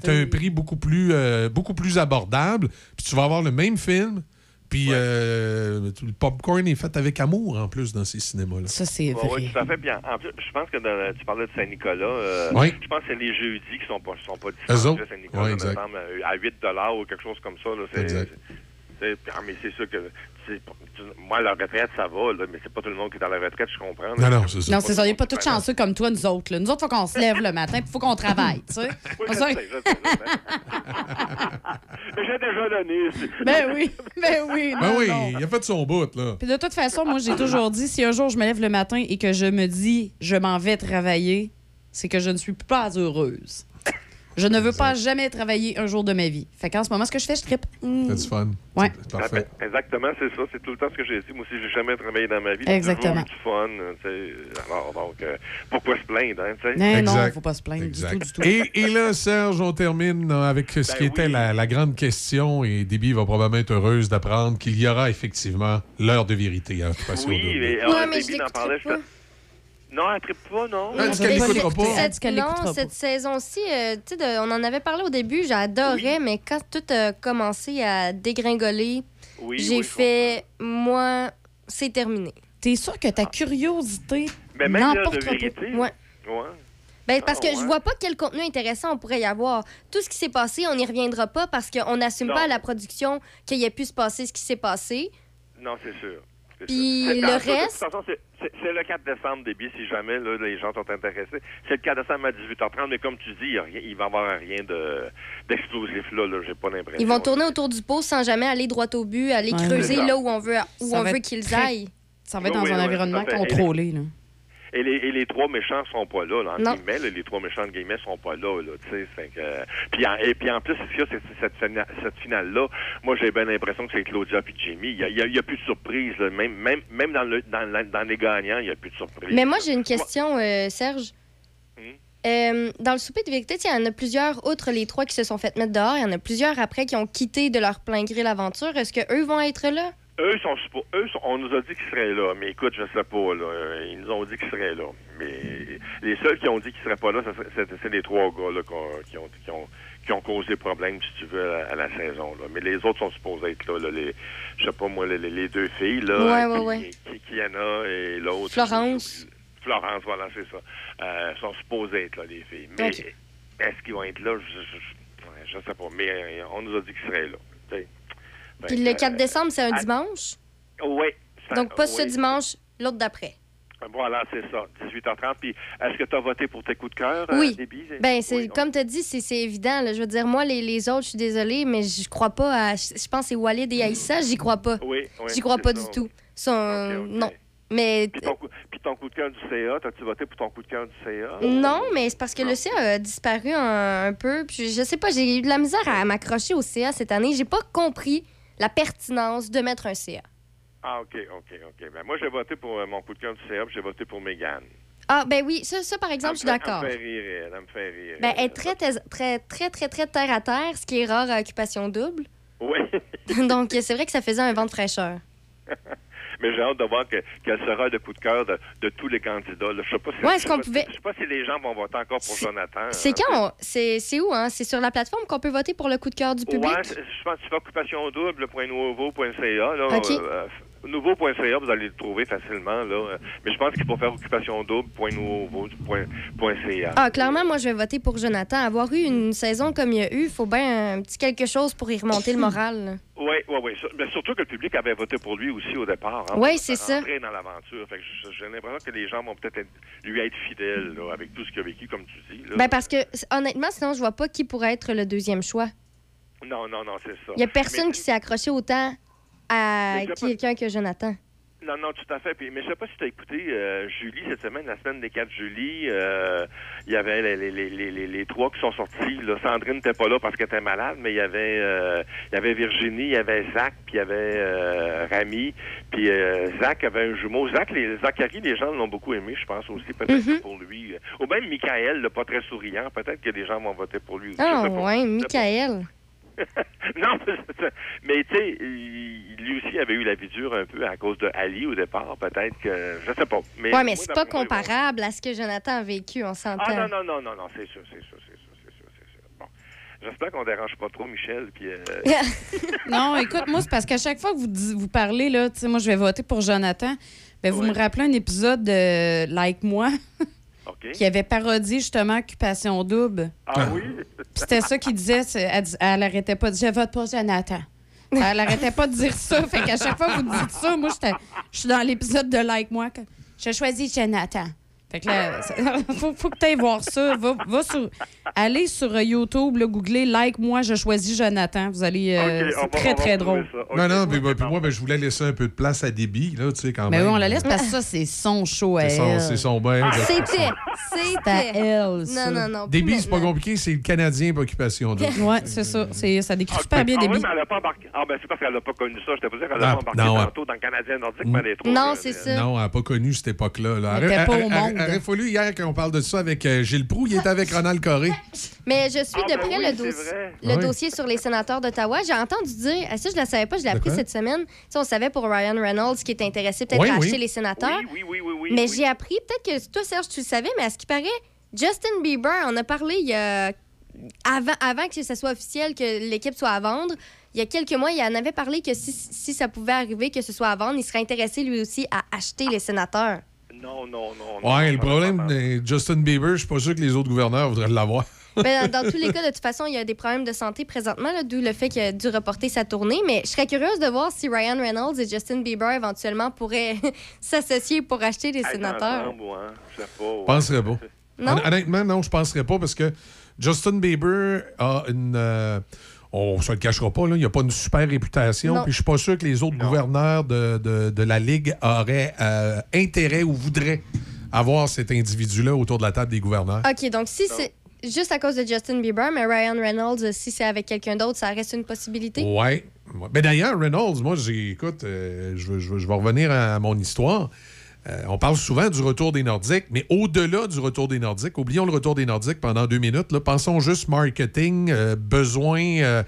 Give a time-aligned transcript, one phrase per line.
[0.00, 2.68] t'as un prix beaucoup plus, euh, beaucoup plus abordable.
[2.96, 4.22] Puis tu vas avoir le même film.
[4.72, 8.66] Puis euh, le popcorn est fait avec amour en plus dans ces cinémas-là.
[8.68, 9.76] Ça, c'est Ouais, ouais, tout à fait.
[9.76, 12.04] Puis en, en plus, je pense que dans- tu parlais de Saint-Nicolas.
[12.04, 12.72] euh, Oui.
[12.80, 15.48] Je pense que c'est les jeudis qui sont pas, sont pas disponibles à Saint-Nicolas, Ouais,
[15.50, 15.74] me exact.
[15.74, 16.54] semble, euh, à 8
[16.98, 17.68] ou quelque chose comme ça.
[17.70, 18.32] Là, c'est, Exact.
[19.00, 20.10] c'est- ah, mais c'est sûr que
[21.28, 23.28] moi, la retraite, ça va, là, mais c'est pas tout le monde qui est dans
[23.28, 24.14] la retraite, je comprends.
[24.16, 24.30] là.
[24.30, 24.60] Non, c'est
[24.94, 25.02] ça.
[25.02, 26.52] On n'est pas tous chanceux comme toi, nous autres.
[26.52, 26.58] là.
[26.60, 28.62] Nous autres, il faut qu'on se lève le matin il faut qu'on travaille.
[28.66, 28.88] tu sais.
[29.20, 30.18] Oui, On je sait- sais, je sais, je sais.
[32.16, 33.10] Mais J'ai déjà donné.
[33.44, 33.90] Ben oui,
[34.20, 34.74] ben oui.
[34.80, 35.38] Ben non, oui, non.
[35.38, 36.36] il a fait son bout, là.
[36.38, 38.68] Puis de toute façon, moi, j'ai toujours dit, si un jour je me lève le
[38.68, 41.50] matin et que je me dis, je m'en vais travailler,
[41.90, 43.66] c'est que je ne suis pas heureuse.
[44.36, 46.46] Je ne veux pas jamais travailler un jour de ma vie.
[46.56, 47.66] Fait qu'en ce moment, ce que je fais, je trippe.
[47.82, 48.06] Mm.
[48.08, 48.48] C'est du fun.
[48.74, 48.90] Ouais.
[49.02, 49.46] C'est parfait.
[49.60, 50.42] Exactement, c'est ça.
[50.50, 51.32] C'est tout le temps ce que j'ai dit.
[51.34, 52.64] Moi aussi, j'ai jamais travaillé dans ma vie.
[52.66, 53.20] Exactement.
[53.20, 53.68] eu du fun.
[53.68, 54.32] euh.
[54.66, 55.36] Alors, donc, euh,
[55.70, 56.74] pourquoi se plaindre, hein, tu sais?
[56.78, 58.42] Mais non, il ne faut pas se plaindre du tout, du tout.
[58.42, 61.94] Et, et là, Serge, on termine euh, avec ce Ben qui était la, la grande
[61.94, 66.82] question, et Déby va probablement être heureuse d'apprendre qu'il y aura effectivement l'heure de vérité.
[66.82, 67.58] Hein, passer au Oui, double.
[67.60, 68.96] mais, Ouais, euh, mais je je pas.
[69.92, 70.92] Non, elle tripe pas, non.
[70.98, 71.82] Elle dit qu'elle l'écoutera pas.
[71.98, 75.02] Elle dit qu'elle non, l'écoutera cette saison-ci, euh, tu sais, de- on en avait parlé
[75.04, 79.02] au début, j'adorais, mais quand tout a commencé à dégringoler,
[79.40, 81.30] Oui, j'ai oui, je fait, moi,
[81.68, 82.32] c'est terminé.
[82.60, 85.60] T'es sûr que ta curiosité même l'heure de n'emportera pas?
[85.62, 85.92] Ouais.
[86.26, 86.48] Ouais.
[87.08, 87.66] Ben, parce Ah, que je ouais.
[87.66, 89.64] vois pas quel contenu intéressant on pourrait y avoir.
[89.90, 92.60] Tout ce qui s'est passé, on n'y reviendra pas parce qu'on n'assume pas à la
[92.60, 95.10] production qu'il y ait pu se passer ce qui s'est passé.
[95.60, 96.22] Non, c'est sûr.
[96.68, 100.36] C'est Puis le reste- De toute façon, c'est- le 4 décembre, début, si jamais là,
[100.40, 101.42] les gens sont intéressés.
[101.68, 104.62] C'est le 4 décembre à 18h30, mais comme tu dis, il, va y avoir rien
[104.64, 105.04] de-
[105.48, 107.00] d'explosif là, là j'ai pas l'impression.
[107.00, 109.66] Ils vont tourner autour du pot sans jamais aller droit au but, aller Ouais.
[109.66, 111.88] creuser là où on veut, où Ça on veut qu'ils très- aillent.
[112.24, 113.92] Ça va être dans oui, un oui, environnement contrôlé.
[113.92, 114.00] Là.
[114.72, 117.40] Et, les, et les trois méchants sont pas là, là en guillemets, là, les trois
[117.40, 119.40] méchants de guillemets sont pas là, là, tu sais, que,
[119.90, 121.06] puis en, et puis en plus, c'est
[121.40, 121.52] cette,
[122.02, 122.68] cette finale-là,
[123.02, 125.26] moi j'ai bien l'impression que c'est Claudia puis Jimmy, il y a, il y a-
[125.26, 126.30] il y a plus de surprise, là.
[126.30, 128.96] même, même, même dans, le, dans, la- dans les gagnants, il y a plus de
[128.96, 129.30] surprise.
[129.32, 131.12] Mais moi, j'ai une question, euh, Serge.
[131.78, 131.82] Hmm?
[132.24, 135.14] Euh, dans le souper de vérité, il y en a plusieurs, outre les trois qui
[135.14, 137.58] se sont fait mettre dehors, il y en a plusieurs après qui ont quitté de
[137.58, 138.76] leur plein gré l'aventure.
[138.76, 139.90] Est-ce qu'eux vont être là?
[140.20, 140.54] Eux sont,
[140.94, 143.44] eux sont- on nous a dit qu'ils seraient là, mais écoute, je sais pas, là,
[143.44, 144.84] euh, ils nous ont dit qu'ils seraient là,
[145.18, 147.22] mais les seuls qui ont dit qu'ils seraient pas là,
[147.56, 148.62] c'est les trois gars là,
[149.08, 149.68] qui, ont, qui, ont,
[150.04, 152.44] qui ont causé problème, si tu veux, à, à la saison, là.
[152.50, 154.14] Mais les autres sont supposés être là, là les,
[154.58, 157.18] je sais pas moi, les, les deux filles, là, Ouais, ouais, qui- ouais.
[157.28, 158.52] Kiana et l'autre.
[158.52, 159.26] Florence.
[159.62, 160.58] Florence, voilà, c'est ça.
[161.02, 162.68] Euh, sont supposés être là, les filles.
[162.76, 162.90] Mais
[163.60, 164.36] est-ce qu'ils vont être là?
[164.38, 167.38] Je, je, je- je sais pas, mais euh, on nous a dit qu'ils seraient là.
[168.66, 170.34] Puis le 4 euh, décembre, c'est un à- dimanche?
[170.84, 171.06] Oui.
[171.54, 173.34] Donc pas ce dimanche, l'autre d'après.
[173.92, 175.34] Voilà, c'est ça, 18h30.
[175.40, 177.56] Puis, est-ce que tu as voté pour tes coups de cœur, Oui.
[177.58, 177.98] euh?
[178.00, 179.80] Ben, c'est Oui, comme tu as dit, c'est évident.
[179.82, 179.92] là.
[179.92, 182.76] Je veux dire, moi, les, les autres, je suis désolée, mais je crois pas à.
[182.76, 184.78] Je pense que c'est Walid et Aïssa, j'y crois pas.
[184.84, 185.82] Oui, oui, J'y crois pas ça.
[185.82, 186.08] du tout.
[186.36, 187.32] Sont- Non.
[187.72, 188.08] Mais.
[188.12, 190.62] Puis ton, coup, puis ton coup de cœur du CA, as-tu voté pour ton coup
[190.62, 191.40] de cœur du CA?
[191.44, 194.44] Non, mais c'est parce que le CA a disparu un, un peu.
[194.46, 197.34] Puis je sais pas, j'ai eu de la misère à m'accrocher au CA cette année.
[197.34, 198.22] J'ai pas compris
[198.58, 200.22] la pertinence de mettre un CA.
[200.82, 201.90] Ah, OK, OK, OK.
[201.92, 204.04] Ben, moi, j'ai voté pour euh, mon coup de cœur du CA, puis j'ai voté
[204.04, 204.64] pour Mégane.
[205.08, 206.84] Ah, ben oui, ça, ça par exemple, je suis d'accord.
[206.84, 208.16] Elle me fait rire, elle, me fait rire.
[208.20, 211.40] Ben, très, très, très, très, très, très terre à terre, ce qui est rare à
[211.40, 212.24] Occupation Double.
[212.60, 212.78] Oui,
[213.48, 215.18] Donc, c'est vrai que ça faisait un vent de fraîcheur.
[216.42, 219.08] mais j'ai hâte de voir que- quel sera le coup de cœur de, de tous
[219.08, 219.72] les candidats.
[219.72, 219.82] là.
[219.84, 221.44] Je sais pas si, Ouais, je est-ce sais pas- pouvait- Je sais pas si les
[221.44, 222.80] gens vont voter encore pour Jonathan.
[222.90, 223.24] C'est hein.
[223.28, 223.52] quand?
[223.58, 224.48] C'est c'est où, hein?
[224.50, 226.72] C'est sur la plateforme qu'on peut voter pour le coup de cœur du public?
[226.82, 229.76] C'est- je pense que tu fais occupation double.nouveau.ca.
[229.76, 230.10] Là, OK.
[230.10, 230.46] euh,
[230.86, 232.82] nouveau.ca, vous allez le trouver facilement.
[232.84, 232.94] Là.
[232.94, 236.92] Euh, Mais je pense qu'il faut faire occupation double.nouveau.ca.
[236.96, 238.56] Ah, clairement, moi, je vais voter pour Jonathan.
[238.58, 241.46] Avoir eu une saison comme il y a eu, il faut bien un petit quelque
[241.46, 242.98] chose pour y remonter le moral.
[243.16, 243.72] Oui, oui, oui.
[243.98, 246.24] Mais surtout que le public avait voté pour lui aussi au départ.
[246.30, 247.00] hein, pour c'est ça.
[247.00, 247.86] dans l'aventure.
[248.38, 249.68] J'ai l'impression que les gens vont peut-être être-
[250.04, 252.42] lui être fidèles là, avec tout ce qu'il a vécu, comme tu dis.
[252.48, 252.56] Là.
[252.56, 252.96] Ben, parce que,
[253.30, 255.68] honnêtement, sinon, je vois pas qui pourrait être le deuxième choix.
[256.44, 257.32] Non, non, non, c'est ça.
[257.36, 258.92] Il y a personne Mais- qui s'est accroché autant
[259.52, 261.14] à quelqu'un que Jonathan.
[261.64, 262.34] Non, non, tout à fait.
[262.34, 265.00] Puis, mais je sais pas si tu as écouté euh, Julie cette semaine, la semaine
[265.00, 265.86] des 4 Julie.
[265.90, 266.44] euh,
[266.88, 269.14] Il y avait les, les, les, les, les- les trois qui sont sortis.
[269.22, 269.36] Là.
[269.44, 272.02] Sandrine n'était pas là parce qu'elle était malade, mais il y avait euh,
[272.32, 275.54] il y avait Virginie, il y avait Zach, puis il y avait Rami,
[275.92, 276.08] puis
[276.60, 277.48] Zach avait un jumeau.
[277.54, 280.38] Zach, les, Zachary, les gens l'ont beaucoup aimé, je pense aussi, peut-être Mhm.
[280.38, 280.96] que pour lui.
[281.20, 284.30] Ou même Michael, le pas très souriant, peut-être que les gens vont voter pour lui.
[284.30, 284.40] aussi.
[284.42, 284.68] Ah, pas.
[284.68, 285.82] ouais, Michael.
[286.96, 287.18] non,
[288.04, 291.30] mais tu sais, lui aussi avait eu la vie dure un peu à cause de
[291.34, 293.40] Ali au départ, peut-être que je sais pas.
[293.58, 296.62] Mais ouais, mais c'est pas moi, comparable à ce que Jonathan a vécu, on s'entend.
[296.66, 299.10] Ah non non non non non, c'est sûr, c'est sûr, c'est sûr, c'est sûr, c'est
[299.12, 299.20] sûr.
[299.38, 299.46] Bon,
[300.02, 301.66] j'espère qu'on dérange pas trop Michel puis.
[301.66, 301.84] euh,
[302.88, 305.68] Non, écoute, moi, c'est parce qu'à chaque fois que vous, vous parlez, là, tu sais,
[305.68, 306.94] moi, je vais voter pour Jonathan.
[307.42, 309.88] Ben, vous me rappelez un épisode de Like Moi
[310.94, 313.30] qui avait parodié justement Occupation Double.
[313.46, 313.82] Ah oui?
[314.16, 315.22] Puis c'était ça qu'il disait.
[315.34, 317.60] Elle, dis- elle arrêtait pas de dire Je vote pour Jonathan.
[318.10, 319.42] Elle arrêtait pas de dire ça.
[319.46, 320.90] Fait qu'à chaque fois que vous dites ça, moi,
[321.50, 322.88] je suis dans l'épisode de Like Moi.
[323.38, 324.46] Je choisis Jonathan.
[324.92, 325.40] Fait que là,
[325.98, 327.16] faut, faut que tu ailles voir ça.
[327.16, 327.88] Va, va sur,
[328.36, 331.70] allez sur euh, YouTube, là, googlez Like Moi, je choisis Jonathan.
[331.70, 332.14] Vous allez.
[332.14, 333.46] euh, c'est très, va très drôle.
[333.76, 336.36] Non, non, puis, puis moi, ben, je voulais laisser un peu de place à Déby,
[336.38, 337.06] là, tu sais, quand Mais même.
[337.08, 339.20] oui, on la laisse parce que ça, c'est son show à C'est son- elle.
[339.20, 339.88] c'est son bain.
[339.88, 340.22] de- C'était.
[340.92, 341.58] C'est à C'était.
[341.58, 342.30] elle, ça.
[342.30, 342.68] Non, non, non.
[342.98, 344.94] C'est pas compliqué, c'est le Canadien pour occupation.
[345.22, 345.86] Ouais, c'est ça.
[345.92, 347.88] C'est, ça décrit Ah, super bien ah oui, mais elle a pas embarqué.
[347.94, 349.12] Ah ben c'est parce qu'elle a pas connu ça.
[349.16, 351.46] Je te dire qu'elle a Ah, pas embarqué tantôt dans le Canadien nordique, mais elle
[351.52, 351.70] est trop.
[351.70, 352.34] Non, c'est ça.
[352.40, 353.78] Non, elle n'a pas connu cette époque-là.
[353.80, 353.94] là.
[353.98, 354.74] Elle était Aurait- pas au monde.
[354.90, 357.06] Aurait fallu hier qu'on parle de ça avec euh, Gilles Proux.
[357.06, 358.12] Il était avec Ronald Coré.
[358.66, 360.34] Mais je suis Ah, de ben près oui, le, dossier- vrai.
[360.42, 360.62] le Oui.
[360.64, 362.00] dossier sur les sénateurs d'Ottawa.
[362.06, 364.44] J'ai entendu dire, ah, ça je ne le savais pas, je l'ai appris cette semaine.
[364.46, 367.06] Tu sais, on savait pour Ryan Reynolds qui est intéressé peut-être Oui, à oui.
[367.06, 367.80] acheter les sénateurs.
[367.92, 368.50] Oui, oui, oui, oui.
[368.52, 368.76] mais oui.
[368.76, 371.02] j'ai appris, peut-être que toi Serge tu le savais, mais à ce qui paraît,
[371.52, 373.52] Justin Bieber en a parlé il y a
[374.24, 376.94] avant, avant que ce soit officiel que l'équipe soit à vendre.
[377.34, 380.10] Il y a quelques mois, il en avait parlé que si, si ça pouvait arriver
[380.10, 383.20] que ce soit à vendre, il serait intéressé lui aussi à acheter les sénateurs.
[383.62, 384.40] Non, non, non.
[384.42, 387.08] non, Ouais, non, le problème de Justin Bieber, je suis pas sûr que les autres
[387.08, 388.04] gouverneurs voudraient l'avoir.
[388.34, 390.32] Ben, dans, dans tous les cas, de toute façon, il y a des problèmes de
[390.32, 392.98] santé présentement, d'où le fait qu'il a dû reporter sa tournée.
[393.06, 396.76] Mais je serais curieuse de voir si Ryan Reynolds et Justin Bieber éventuellement pourraient
[397.20, 399.08] s'associer pour acheter Hey, sénateurs.
[399.08, 399.14] ouais,
[399.76, 399.86] je ouais.
[400.00, 400.78] Je penserais pas.
[401.18, 401.32] Non?
[401.32, 402.90] Hon- Honnêtement, non, je penserais pas parce que
[403.38, 405.12] Justin Bieber a une.
[405.14, 405.60] euh,
[406.12, 408.54] on se le cachera pas, là, il n'a pas une super réputation.
[408.64, 412.14] Puis je suis pas sûr que les autres gouverneurs de, de- de la Ligue auraient
[412.20, 413.82] euh, intérêt ou voudraient
[414.30, 416.62] avoir cet individu-là autour de la table des gouverneurs.
[416.68, 417.52] OK, donc si c'est
[417.88, 421.28] juste à cause de Justin Bieber, mais Ryan Reynolds, si c'est avec quelqu'un d'autre, ça
[421.30, 422.22] reste une possibilité?
[422.22, 422.64] Ouais.
[422.94, 423.08] Ouais.
[423.10, 426.58] Ben d'ailleurs, Reynolds, moi, j'ai, écoute, euh, je, veux- je veux- je vais revenir à
[426.58, 427.30] mon histoire.
[427.88, 431.66] Euh, on parle souvent du retour des Nordiques, mais au-delà du retour des Nordiques, oublions
[431.66, 433.18] le retour des Nordiques pendant deux minutes.
[433.18, 436.02] Pensons juste marketing, euh, besoin euh,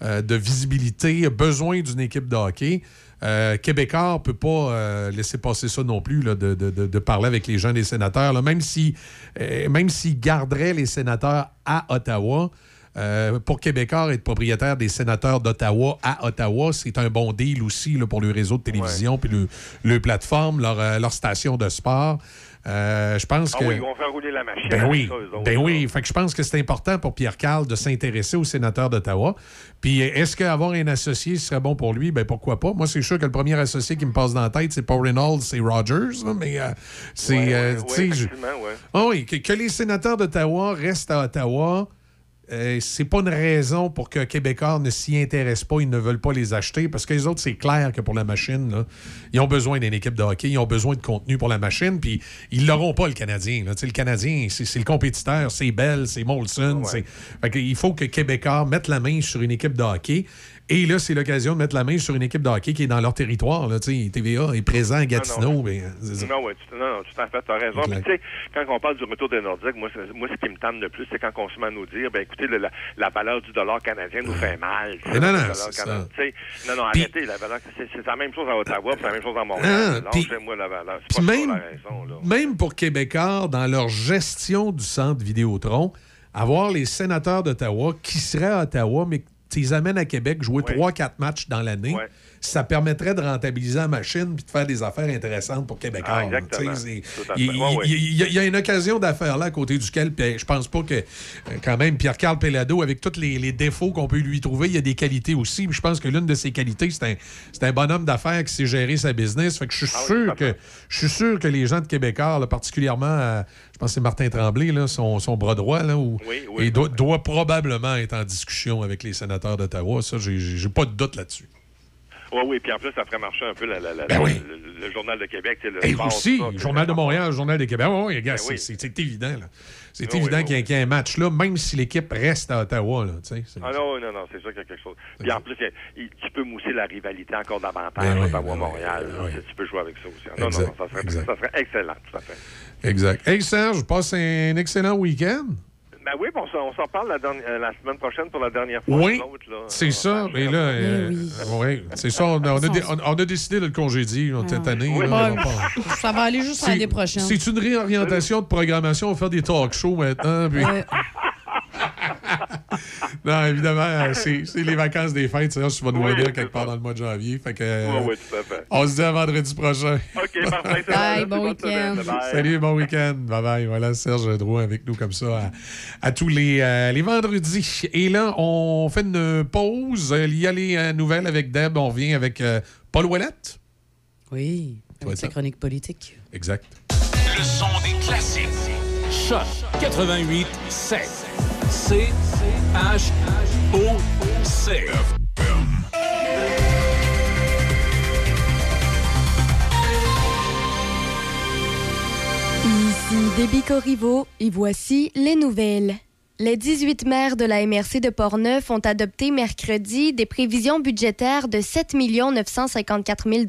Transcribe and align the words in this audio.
de 0.00 0.34
visibilité, 0.34 1.28
besoin 1.30 1.82
d'une 1.82 2.00
équipe 2.00 2.28
de 2.28 2.36
hockey. 2.36 2.82
Euh, 3.22 3.58
Québécois 3.58 4.14
ne 4.14 4.18
peut 4.18 4.34
pas 4.34 5.10
laisser 5.10 5.38
passer 5.38 5.68
ça 5.68 5.84
non 5.84 6.00
plus, 6.00 6.24
de, 6.24 6.98
parler 6.98 7.26
avec 7.26 7.46
les 7.46 7.58
gens 7.58 7.72
des 7.72 7.84
sénateurs. 7.84 8.42
même 8.42 8.60
si, 8.60 8.94
s'ils 9.88 10.18
garderaient 10.18 10.72
les 10.72 10.86
sénateurs 10.86 11.50
à 11.64 11.84
Ottawa, 11.94 12.50
euh, 13.00 13.40
pour 13.40 13.58
Québécois 13.60 14.12
être 14.12 14.22
propriétaire 14.24 14.76
des 14.76 14.88
sénateurs 14.88 15.40
d'Ottawa 15.40 15.98
à 16.02 16.24
Ottawa, 16.26 16.72
c'est 16.72 16.98
un 16.98 17.08
bon 17.08 17.32
deal 17.32 17.62
aussi 17.62 17.94
là, 17.94 18.06
pour 18.06 18.20
le 18.20 18.30
réseau 18.30 18.58
de 18.58 18.62
télévision 18.62 19.16
puis 19.18 19.30
le, 19.30 19.48
le 19.84 20.00
plateforme, 20.00 20.60
leur, 20.60 20.78
euh, 20.78 20.98
leur 20.98 21.12
station 21.12 21.56
de 21.56 21.68
sport. 21.68 22.18
Euh, 22.66 23.18
je 23.18 23.24
pense 23.24 23.52
Ah 23.56 23.58
que. 23.58 23.64
oui, 23.64 23.74
ils 23.76 23.80
vont 23.80 23.94
faire 23.94 24.12
rouler 24.12 24.30
la 24.30 24.44
machine. 24.44 24.68
Ben 24.68 24.86
oui, 24.90 25.06
ça, 25.08 25.14
eux 25.14 25.28
autres, 25.34 25.44
ben 25.44 25.56
oui. 25.56 25.88
Fait 25.88 26.02
que 26.02 26.06
je 26.08 26.12
pense 26.12 26.34
que 26.34 26.42
c'est 26.42 26.60
important 26.60 26.98
pour 26.98 27.14
Pierre 27.14 27.38
Carl 27.38 27.66
de 27.66 27.74
s'intéresser 27.74 28.36
aux 28.36 28.44
sénateurs 28.44 28.90
d'Ottawa. 28.90 29.34
Puis 29.80 30.00
est-ce 30.00 30.36
qu'avoir 30.36 30.72
un 30.72 30.86
associé 30.88 31.36
serait 31.36 31.58
bon 31.60 31.74
pour 31.74 31.94
lui? 31.94 32.10
Ben 32.12 32.26
pourquoi 32.26 32.60
pas? 32.60 32.74
Moi, 32.74 32.86
c'est 32.86 33.00
sûr 33.00 33.18
que 33.18 33.24
le 33.24 33.30
premier 33.32 33.54
associé 33.54 33.96
qui 33.96 34.04
me 34.04 34.12
passe 34.12 34.34
dans 34.34 34.42
la 34.42 34.50
tête, 34.50 34.74
c'est 34.74 34.82
pas 34.82 35.00
Reynolds, 35.00 35.40
c'est 35.40 35.58
Rogers. 35.60 36.22
mais 36.38 36.60
euh, 36.60 36.68
c'est. 37.14 37.38
Ouais, 37.38 37.46
ouais, 37.46 37.76
ouais, 37.98 38.10
je- 38.12 38.26
ah 38.92 39.04
oui, 39.08 39.24
que, 39.24 39.36
que 39.36 39.52
les 39.54 39.70
sénateurs 39.70 40.18
d'Ottawa 40.18 40.74
restent 40.74 41.10
à 41.12 41.24
Ottawa, 41.24 41.88
euh, 42.52 42.78
c'est 42.80 43.04
pas 43.04 43.20
une 43.20 43.28
raison 43.28 43.90
pour 43.90 44.10
que 44.10 44.24
Québécois 44.24 44.78
ne 44.78 44.90
s'y 44.90 45.16
intéressent 45.16 45.64
pas, 45.64 45.80
ils 45.80 45.88
ne 45.88 45.98
veulent 45.98 46.20
pas 46.20 46.32
les 46.32 46.52
acheter, 46.54 46.88
parce 46.88 47.06
que 47.06 47.14
les 47.14 47.26
autres, 47.26 47.40
c'est 47.40 47.54
clair 47.54 47.92
que 47.92 48.00
pour 48.00 48.14
la 48.14 48.24
machine, 48.24 48.70
là, 48.70 48.86
ils 49.32 49.40
ont 49.40 49.46
besoin 49.46 49.78
d'une 49.78 49.94
équipe 49.94 50.14
de 50.14 50.22
hockey, 50.22 50.50
ils 50.50 50.58
ont 50.58 50.66
besoin 50.66 50.94
de 50.94 51.00
contenu 51.00 51.38
pour 51.38 51.48
la 51.48 51.58
machine, 51.58 52.00
puis 52.00 52.20
ils 52.50 52.66
l'auront 52.66 52.94
pas, 52.94 53.06
le 53.06 53.14
Canadien. 53.14 53.64
là. 53.64 53.72
Le 53.80 53.90
Canadien, 53.90 54.46
c'est 54.48 54.78
le 54.78 54.84
compétiteur, 54.84 55.50
c'est 55.50 55.70
Bell, 55.70 56.06
c'est 56.06 56.24
Molson. 56.24 56.82
Fait 56.84 57.04
que 57.50 57.58
il 57.58 57.76
faut 57.76 57.94
que 57.94 58.04
Québécois 58.04 58.66
mettent 58.66 58.88
la 58.88 59.00
main 59.00 59.20
sur 59.20 59.42
une 59.42 59.50
équipe 59.50 59.74
de 59.74 59.82
hockey. 59.82 60.26
Et 60.70 60.86
là, 60.86 60.98
c'est 61.00 61.14
l'occasion 61.14 61.52
de 61.54 61.58
mettre 61.58 61.74
la 61.74 61.82
main 61.84 61.98
sur 61.98 62.14
une 62.14 62.22
équipe 62.22 62.42
de 62.42 62.48
hockey 62.48 62.72
qui 62.72 62.84
est 62.84 62.86
dans 62.86 63.00
leur 63.00 63.12
territoire. 63.12 63.66
Là, 63.68 63.80
Tu 63.80 64.10
TVA 64.10 64.54
est 64.54 64.62
présent 64.62 64.94
à 64.96 65.04
Gatineau. 65.06 65.52
Non, 65.52 65.62
ouais, 65.62 65.82
tu, 66.00 66.74
non, 66.78 66.86
non, 66.96 67.02
tout 67.02 67.20
à 67.20 67.26
fait, 67.26 67.42
tu 67.44 67.50
as 67.52 67.56
raison. 67.56 67.80
Puis, 67.82 68.02
tu 68.02 68.10
sais, 68.12 68.20
quand 68.54 68.64
on 68.68 68.78
parle 68.78 68.96
du 68.96 69.04
retour 69.04 69.28
des 69.28 69.40
Nordiques, 69.40 69.74
moi, 69.76 69.88
ce 69.92 70.36
qui 70.36 70.48
me 70.52 70.56
tente 70.58 70.80
le 70.80 70.88
plus, 70.88 71.06
c'est 71.10 71.18
quand 71.18 71.32
on 71.36 71.48
se 71.48 71.58
met 71.58 71.66
à 71.66 71.70
nous 71.70 71.86
dire, 71.86 72.08
ben 72.12 72.22
écoutez, 72.22 72.46
le- 72.46 72.58
la, 72.58 72.70
la 72.96 73.08
valeur 73.10 73.42
du 73.42 73.52
dollar 73.52 73.80
canadien 73.82 74.20
nous 74.24 74.34
fait 74.34 74.56
mal. 74.56 74.96
tu 75.02 75.08
non, 75.20 75.32
non, 75.32 75.38
c'est 75.52 75.76
canadien. 75.76 76.06
ça. 76.06 76.08
Tu 76.16 76.34
Non, 76.68 76.76
non, 76.76 76.84
arrêtez, 76.84 77.26
la 77.26 77.36
valeur, 77.36 77.58
c'est 77.76 77.88
c'est 77.92 78.06
la 78.06 78.16
même 78.16 78.32
chose 78.32 78.48
à 78.48 78.56
Ottawa, 78.56 78.92
c'est 78.96 79.06
la 79.06 79.12
même 79.12 79.22
chose 79.22 79.36
à 79.36 79.40
Ah, 79.40 79.44
Montréal. 79.44 80.04
puis- 80.12 80.22
Lâchez-moi 80.30 80.54
la 80.56 80.68
valeur. 80.68 81.00
C'est 81.10 81.16
pas 81.26 81.32
même, 81.32 81.48
la 81.48 81.54
raison, 81.54 82.04
là. 82.08 82.14
même 82.24 82.56
pour 82.56 82.74
Québécois, 82.76 83.48
dans 83.50 83.66
leur 83.66 83.88
gestion 83.88 84.70
du 84.70 84.84
centre 84.84 85.24
Vidéotron, 85.24 85.92
avoir 86.32 86.70
les 86.70 86.84
sénateurs 86.84 87.42
d'Ottawa 87.42 87.94
qui 88.02 88.18
seraient 88.18 88.46
à 88.52 88.62
Ottawa, 88.62 89.04
mais 89.08 89.22
qui 89.50 89.60
les 89.60 89.72
amènent 89.72 89.98
à 89.98 90.04
Québec 90.04 90.42
jouer 90.42 90.62
3-4 90.62 91.10
matchs 91.18 91.48
dans 91.48 91.60
l'année, 91.62 91.96
ça 92.40 92.64
permettrait 92.64 93.14
de 93.14 93.20
rentabiliser 93.20 93.78
la 93.78 93.88
machine 93.88 94.34
puis 94.34 94.44
de 94.44 94.50
faire 94.50 94.66
des 94.66 94.82
affaires 94.82 95.08
intéressantes 95.08 95.66
pour 95.66 95.78
Québécois. 95.78 96.22
Ah, 96.22 96.24
Il 97.36 97.50
Ouais, 97.50 97.76
ouais. 97.76 97.88
y, 97.88 98.22
a- 98.22 98.26
il 98.26 98.32
y 98.32 98.38
a 98.38 98.44
une 98.44 98.56
occasion 98.56 98.98
d'affaires 98.98 99.36
là 99.36 99.46
à 99.46 99.50
côté 99.50 99.76
duquel 99.78 100.12
puis, 100.12 100.38
je 100.38 100.44
pense 100.44 100.66
pas 100.68 100.82
que, 100.82 100.94
euh, 100.94 101.02
quand 101.62 101.76
même, 101.76 101.96
Pierre-Carl 101.96 102.38
Pellado, 102.38 102.82
avec 102.82 103.00
tous 103.00 103.18
les, 103.20 103.38
les 103.38 103.52
défauts 103.52 103.92
qu'on 103.92 104.08
peut 104.08 104.18
lui 104.18 104.40
trouver, 104.40 104.68
il 104.68 104.74
y 104.74 104.78
a 104.78 104.80
des 104.80 104.94
qualités 104.94 105.34
aussi. 105.34 105.66
Je 105.70 105.80
pense 105.80 106.00
que 106.00 106.08
l'une 106.08 106.26
de 106.26 106.34
ses 106.34 106.50
qualités, 106.50 106.90
c'est 106.90 107.04
un, 107.04 107.14
c'est 107.52 107.64
un 107.64 107.72
bonhomme 107.72 108.04
d'affaires 108.04 108.42
qui 108.44 108.52
sait 108.54 108.66
gérer 108.66 108.96
sa 108.96 109.12
business. 109.12 109.58
Fait 109.58 109.66
que 109.66 109.72
je 109.74 109.84
suis 109.86 109.94
Ah 109.94 110.06
sûr 110.06 110.34
que 110.34 110.54
je 110.88 110.98
suis 110.98 111.08
sûr 111.08 111.38
que 111.38 111.48
les 111.48 111.66
gens 111.66 111.80
de 111.80 111.86
Québécois, 111.86 112.38
là, 112.38 112.46
particulièrement, 112.46 113.06
euh, 113.06 113.42
je 113.74 113.78
pense 113.78 113.90
que 113.90 113.94
c'est 113.94 114.00
Martin 114.00 114.28
Tremblay, 114.30 114.72
là, 114.72 114.86
son, 114.86 115.18
son 115.18 115.36
bras 115.36 115.54
droit, 115.54 115.82
là, 115.82 115.96
où, 115.96 116.16
Oui, 116.26 116.42
oui, 116.50 116.64
et 116.66 116.70
doit, 116.70 116.88
doit 116.88 117.22
probablement 117.22 117.96
être 117.96 118.14
en 118.14 118.24
discussion 118.24 118.82
avec 118.82 119.02
les 119.02 119.12
sénateurs 119.12 119.56
d'Ottawa. 119.56 120.02
Ça, 120.02 120.16
j'ai 120.18 120.68
pas 120.68 120.84
de 120.86 120.92
doute 120.92 121.16
là-dessus. 121.16 121.48
Oui, 122.32 122.40
oui, 122.46 122.60
puis 122.60 122.72
en 122.72 122.78
plus, 122.78 122.92
ça 122.92 123.04
ferait 123.04 123.18
marcher 123.18 123.44
un 123.46 123.54
peu 123.54 123.66
la- 123.66 123.80
la- 123.80 123.92
la- 123.94 124.06
Ben 124.06 124.20
oui. 124.22 124.40
le, 124.48 124.86
le 124.86 124.92
Journal 124.92 125.18
de 125.18 125.26
Québec. 125.26 125.58
Le 125.64 125.84
Et 125.84 125.92
sport, 125.94 126.06
aussi, 126.06 126.38
ça, 126.38 126.50
le 126.52 126.58
Journal 126.58 126.86
de 126.86 126.92
Montréal, 126.92 127.26
le 127.26 127.32
Journal 127.32 127.58
de 127.58 127.64
Québec. 127.64 127.86
Oui, 127.90 128.14
oui, 128.14 128.22
gars, 128.22 128.32
Ben 128.32 128.38
c'est- 128.38 128.52
oui. 128.52 128.58
c'est 128.58 128.80
c'est 128.80 128.98
évident. 128.98 129.30
là. 129.40 129.46
C'est 129.92 130.12
Oui, 130.14 130.20
évident 130.20 130.36
oui, 130.38 130.44
qu'il 130.44 130.56
y, 130.56 130.58
a- 130.60 130.62
qu'il 130.62 130.76
y 130.76 130.78
a 130.78 130.82
un 130.82 130.86
match 130.86 131.16
là, 131.18 131.28
même 131.30 131.56
si 131.56 131.74
l'équipe 131.74 132.10
reste 132.12 132.50
à 132.52 132.60
Ottawa. 132.60 133.06
Là, 133.06 133.12
Ah 133.62 133.72
non, 133.72 133.98
non, 133.98 134.12
non, 134.12 134.24
c'est 134.30 134.40
sûr 134.40 134.50
qu'il 134.50 134.58
y 134.58 134.60
a 134.60 134.64
quelque 134.64 134.82
chose. 134.82 134.94
Puis 135.18 135.32
en 135.32 135.40
plus, 135.40 135.56
il 135.96 136.08
tu 136.22 136.30
peux 136.30 136.44
mousser 136.44 136.72
la 136.72 136.86
rivalité 136.86 137.34
encore 137.34 137.58
davantage, 137.60 137.92
Ben 138.04 138.18
oui, 138.20 138.26
Ottawa-Montréal. 138.28 139.06
Tu- 139.34 139.42
Tu 139.50 139.54
peux 139.56 139.66
jouer 139.66 139.80
avec 139.80 139.96
ça 139.98 140.08
aussi. 140.08 140.28
Non, 140.38 140.44
non, 140.44 140.46
Exact, 140.46 140.66
non, 140.78 140.86
ça 140.86 140.88
serait, 141.02 141.10
ça 141.10 141.36
serait 141.36 141.50
excellent, 141.54 141.94
tout 142.10 142.16
à 142.16 142.20
fait. 142.20 142.88
Exact. 142.88 143.26
Hey 143.28 143.42
Serge, 143.42 143.82
passe 143.84 144.14
un 144.14 144.56
excellent 144.56 144.94
week-end. 144.94 145.46
Ben 146.04 146.12
oui, 146.18 146.28
on 146.34 146.46
s'en- 146.48 146.70
on 146.82 146.86
parle 146.88 147.08
la, 147.08 147.16
euh, 147.28 147.58
la 147.58 147.72
semaine 147.82 147.98
prochaine 147.98 148.30
pour 148.30 148.40
la 148.40 148.48
dernière 148.50 148.82
fois. 148.82 148.96
Oui, 148.96 149.20
c'est 149.68 149.90
ça. 149.90 150.26
Mais 150.32 150.46
là, 150.46 150.58
euh, 150.58 151.10
ouais, 151.60 151.84
c'est 151.94 152.08
ça. 152.10 152.24
On 152.24 152.42
a, 152.42 152.54
on 152.54 152.56
a 152.56 152.68
dé- 152.68 152.80
on- 152.88 153.10
on 153.12 153.14
a 153.14 153.24
décidé 153.26 153.60
de 153.60 153.66
le 153.66 153.72
congédier 153.72 154.30
là, 154.30 154.42
cette 154.46 154.66
année. 154.66 154.90
Oui. 154.96 155.06
là, 155.06 155.30
on 155.32 155.34
va 155.36 155.42
pas- 155.42 155.94
Ça 155.96 156.12
va 156.12 156.22
aller 156.22 156.40
juste 156.42 156.66
l'année 156.66 156.86
prochaine. 156.86 157.22
C'est 157.22 157.46
une 157.46 157.58
réorientation 157.58 158.40
de 158.40 158.46
programmation. 158.46 159.08
On 159.08 159.12
va 159.12 159.18
faire 159.18 159.30
des 159.30 159.42
talk 159.42 159.72
shows 159.74 159.96
maintenant. 159.96 160.48
puis- 160.48 160.64
Ouais. 160.64 160.84
non, 163.24 163.46
évidemment, 163.46 163.80
euh, 163.82 164.10
c'est 164.14 164.44
c'est 164.44 164.62
les 164.62 164.74
vacances 164.74 165.12
des 165.12 165.28
fêtes. 165.28 165.52
Ça, 165.52 165.68
tu 165.68 165.84
vas 165.84 165.92
nous 165.92 166.02
revenir 166.02 166.32
quelque 166.32 166.52
part 166.52 166.66
dans 166.66 166.74
le 166.74 166.80
mois 166.80 166.92
de 166.92 166.98
janvier. 166.98 167.38
Fait 167.38 167.54
que, 167.54 167.62
euh, 167.62 167.88
Oui, 168.00 168.06
oui, 168.10 168.14
tout 168.16 168.36
à 168.36 168.42
fait. 168.42 168.66
On 168.70 168.86
se 168.86 168.94
dit 168.96 169.02
à 169.02 169.12
vendredi 169.12 169.54
prochain. 169.54 169.98
OK, 170.16 170.50
parfait. 170.50 170.84
Bye, 170.88 171.26
bon, 171.26 171.48
week-end. 171.48 171.96
Salut, 172.32 172.58
bon 172.58 172.74
week-end. 172.74 173.14
Bye 173.16 173.42
bye. 173.42 173.66
Voilà, 173.66 173.94
Serge 173.94 174.38
Drouin 174.38 174.62
avec 174.62 174.86
nous 174.86 174.94
comme 174.94 175.12
ça 175.12 175.50
à, 176.02 176.08
à 176.08 176.12
tous 176.12 176.28
les, 176.28 176.60
euh, 176.60 176.92
les 176.92 177.02
vendredis. 177.02 177.88
Et 177.92 178.08
là, 178.08 178.34
on 178.38 178.88
fait 178.88 179.02
une 179.02 179.44
pause. 179.44 180.14
Il 180.16 180.36
y 180.38 180.46
a 180.46 180.52
les 180.52 180.76
euh, 180.76 180.92
nouvelles 180.92 181.26
avec 181.26 181.50
Deb. 181.50 181.76
On 181.76 181.88
revient 181.88 182.14
avec 182.14 182.40
euh, 182.40 182.60
Paul 182.92 183.06
Ouellette. 183.06 183.58
Oui, 184.32 184.82
avec 185.02 185.16
sa 185.16 185.28
chronique 185.28 185.58
politique. 185.58 186.18
Exact. 186.32 186.64
Le 187.36 187.42
son 187.42 187.66
des 187.82 187.98
classiques. 188.04 188.48
Choc 189.10 189.46
88 189.80 190.46
7. 190.68 191.00
C 191.70 192.08
H 192.74 193.12
O 193.72 193.96
C. 194.42 194.86
Ici 202.64 203.16
Déby 203.36 203.62
Corriveau 203.62 204.26
et 204.40 204.50
voici 204.50 205.12
les 205.14 205.36
nouvelles. 205.36 205.94
Les 206.42 206.56
18 206.56 207.04
maires 207.04 207.36
de 207.36 207.44
la 207.44 207.66
MRC 207.66 208.00
de 208.00 208.08
Portneuf 208.08 208.70
ont 208.70 208.78
adopté 208.78 209.30
mercredi 209.30 210.14
des 210.14 210.24
prévisions 210.24 210.80
budgétaires 210.80 211.48
de 211.48 211.60
7 211.60 211.92
954 211.92 213.30
000 213.30 213.44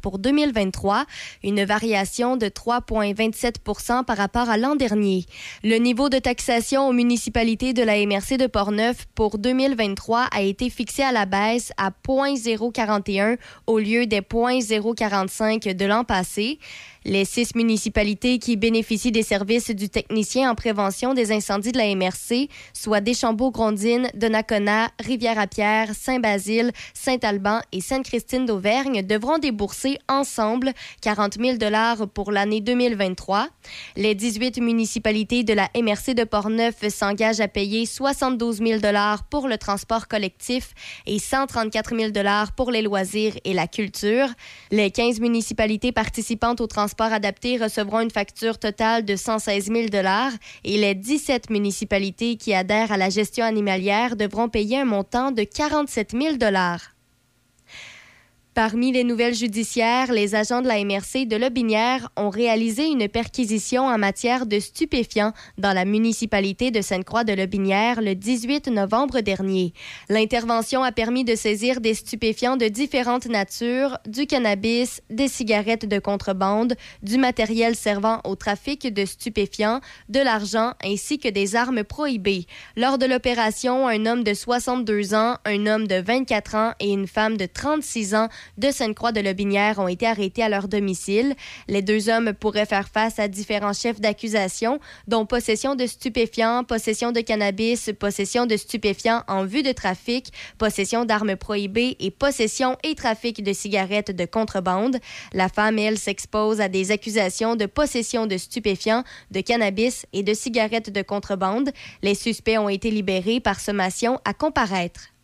pour 0.00 0.20
2023, 0.20 1.06
une 1.42 1.64
variation 1.64 2.36
de 2.36 2.46
3,27% 2.46 4.04
par 4.04 4.16
rapport 4.16 4.48
à 4.48 4.58
l'an 4.58 4.76
dernier. 4.76 5.24
Le 5.64 5.78
niveau 5.78 6.08
de 6.08 6.20
taxation 6.20 6.86
aux 6.86 6.92
municipalités 6.92 7.72
de 7.72 7.82
la 7.82 7.96
MRC 8.06 8.36
de 8.38 8.46
Portneuf 8.46 9.06
pour 9.16 9.38
2023 9.38 10.28
a 10.30 10.42
été 10.42 10.70
fixé 10.70 11.02
à 11.02 11.10
la 11.10 11.26
baisse 11.26 11.72
à 11.78 11.90
0,041 11.90 13.38
au 13.66 13.80
lieu 13.80 14.06
des 14.06 14.20
0,045 14.20 15.64
de 15.74 15.84
l'an 15.84 16.04
passé. 16.04 16.60
Les 17.08 17.24
six 17.24 17.54
municipalités 17.54 18.40
qui 18.40 18.56
bénéficient 18.56 19.12
des 19.12 19.22
services 19.22 19.70
du 19.70 19.88
technicien 19.88 20.50
en 20.50 20.56
prévention 20.56 21.14
des 21.14 21.30
incendies 21.30 21.70
de 21.70 21.78
la 21.78 21.94
MRC, 21.94 22.48
soit 22.72 23.00
Deschambault-Grondines, 23.00 24.08
Donnacona, 24.14 24.90
Rivière-à-Pierre, 24.98 25.94
Saint-Basile, 25.94 26.72
Saint-Alban 26.94 27.60
et 27.70 27.80
Sainte-Christine 27.80 28.44
d'Auvergne, 28.44 29.06
devront 29.06 29.38
débourser 29.38 30.00
ensemble 30.08 30.72
40 31.00 31.34
000 31.40 31.58
pour 32.12 32.32
l'année 32.32 32.60
2023. 32.60 33.50
Les 33.94 34.16
18 34.16 34.58
municipalités 34.60 35.44
de 35.44 35.52
la 35.52 35.68
MRC 35.80 36.12
de 36.14 36.24
Portneuf 36.24 36.88
s'engagent 36.88 37.38
à 37.38 37.46
payer 37.46 37.86
72 37.86 38.56
000 38.58 38.80
pour 39.30 39.46
le 39.46 39.58
transport 39.58 40.08
collectif 40.08 40.74
et 41.06 41.20
134 41.20 41.96
000 41.96 42.10
pour 42.56 42.72
les 42.72 42.82
loisirs 42.82 43.34
et 43.44 43.52
la 43.52 43.68
culture. 43.68 44.26
Les 44.72 44.90
15 44.90 45.20
municipalités 45.20 45.92
participantes 45.92 46.60
au 46.60 46.66
transport 46.66 46.95
adapté 47.04 47.56
recevront 47.56 48.00
une 48.00 48.10
facture 48.10 48.58
totale 48.58 49.04
de 49.04 49.16
116 49.16 49.66
000 49.66 49.86
et 50.64 50.78
les 50.78 50.94
17 50.94 51.50
municipalités 51.50 52.36
qui 52.36 52.54
adhèrent 52.54 52.92
à 52.92 52.96
la 52.96 53.10
gestion 53.10 53.44
animalière 53.44 54.16
devront 54.16 54.48
payer 54.48 54.80
un 54.80 54.84
montant 54.84 55.30
de 55.30 55.44
47 55.44 56.12
000 56.12 56.36
Parmi 58.56 58.90
les 58.90 59.04
nouvelles 59.04 59.34
judiciaires, 59.34 60.10
les 60.10 60.34
agents 60.34 60.62
de 60.62 60.66
la 60.66 60.82
MRC 60.82 61.26
de 61.26 61.36
Lobinière 61.36 62.08
ont 62.16 62.30
réalisé 62.30 62.86
une 62.86 63.06
perquisition 63.06 63.82
en 63.82 63.98
matière 63.98 64.46
de 64.46 64.58
stupéfiants 64.60 65.34
dans 65.58 65.74
la 65.74 65.84
municipalité 65.84 66.70
de 66.70 66.80
Sainte-Croix 66.80 67.24
de 67.24 67.34
Lobinière 67.34 68.00
le 68.00 68.14
18 68.14 68.68
novembre 68.68 69.20
dernier. 69.20 69.74
L'intervention 70.08 70.82
a 70.82 70.90
permis 70.90 71.22
de 71.22 71.34
saisir 71.34 71.82
des 71.82 71.92
stupéfiants 71.92 72.56
de 72.56 72.68
différentes 72.68 73.26
natures, 73.26 73.98
du 74.06 74.26
cannabis, 74.26 75.02
des 75.10 75.28
cigarettes 75.28 75.86
de 75.86 75.98
contrebande, 75.98 76.76
du 77.02 77.18
matériel 77.18 77.76
servant 77.76 78.22
au 78.24 78.36
trafic 78.36 78.90
de 78.90 79.04
stupéfiants, 79.04 79.82
de 80.08 80.20
l'argent 80.20 80.72
ainsi 80.82 81.18
que 81.18 81.28
des 81.28 81.56
armes 81.56 81.84
prohibées. 81.84 82.46
Lors 82.74 82.96
de 82.96 83.04
l'opération, 83.04 83.86
un 83.86 84.06
homme 84.06 84.24
de 84.24 84.32
62 84.32 85.12
ans, 85.12 85.36
un 85.44 85.66
homme 85.66 85.86
de 85.86 85.96
24 86.00 86.54
ans 86.54 86.72
et 86.80 86.90
une 86.90 87.06
femme 87.06 87.36
de 87.36 87.44
36 87.44 88.14
ans 88.14 88.28
de 88.58 88.70
Sainte-Croix-de-Lobinière 88.70 89.78
ont 89.78 89.88
été 89.88 90.06
arrêtés 90.06 90.42
à 90.42 90.48
leur 90.48 90.68
domicile. 90.68 91.34
Les 91.68 91.82
deux 91.82 92.08
hommes 92.08 92.32
pourraient 92.32 92.66
faire 92.66 92.88
face 92.88 93.18
à 93.18 93.28
différents 93.28 93.72
chefs 93.72 94.00
d'accusation, 94.00 94.80
dont 95.08 95.26
possession 95.26 95.74
de 95.74 95.86
stupéfiants, 95.86 96.64
possession 96.64 97.12
de 97.12 97.20
cannabis, 97.20 97.90
possession 97.98 98.46
de 98.46 98.56
stupéfiants 98.56 99.22
en 99.28 99.44
vue 99.44 99.62
de 99.62 99.72
trafic, 99.72 100.32
possession 100.58 101.04
d'armes 101.04 101.36
prohibées 101.36 101.96
et 102.00 102.10
possession 102.10 102.76
et 102.82 102.94
trafic 102.94 103.42
de 103.42 103.52
cigarettes 103.52 104.14
de 104.14 104.24
contrebande. 104.24 104.98
La 105.32 105.48
femme, 105.48 105.78
elle, 105.78 105.98
s'expose 105.98 106.60
à 106.60 106.68
des 106.68 106.90
accusations 106.90 107.56
de 107.56 107.66
possession 107.66 108.26
de 108.26 108.36
stupéfiants, 108.36 109.04
de 109.30 109.40
cannabis 109.40 110.06
et 110.12 110.22
de 110.22 110.34
cigarettes 110.34 110.90
de 110.90 111.02
contrebande. 111.02 111.70
Les 112.02 112.14
suspects 112.14 112.58
ont 112.58 112.68
été 112.68 112.90
libérés 112.90 113.40
par 113.40 113.60
sommation 113.60 114.20
à 114.24 114.34
comparaître. 114.34 115.15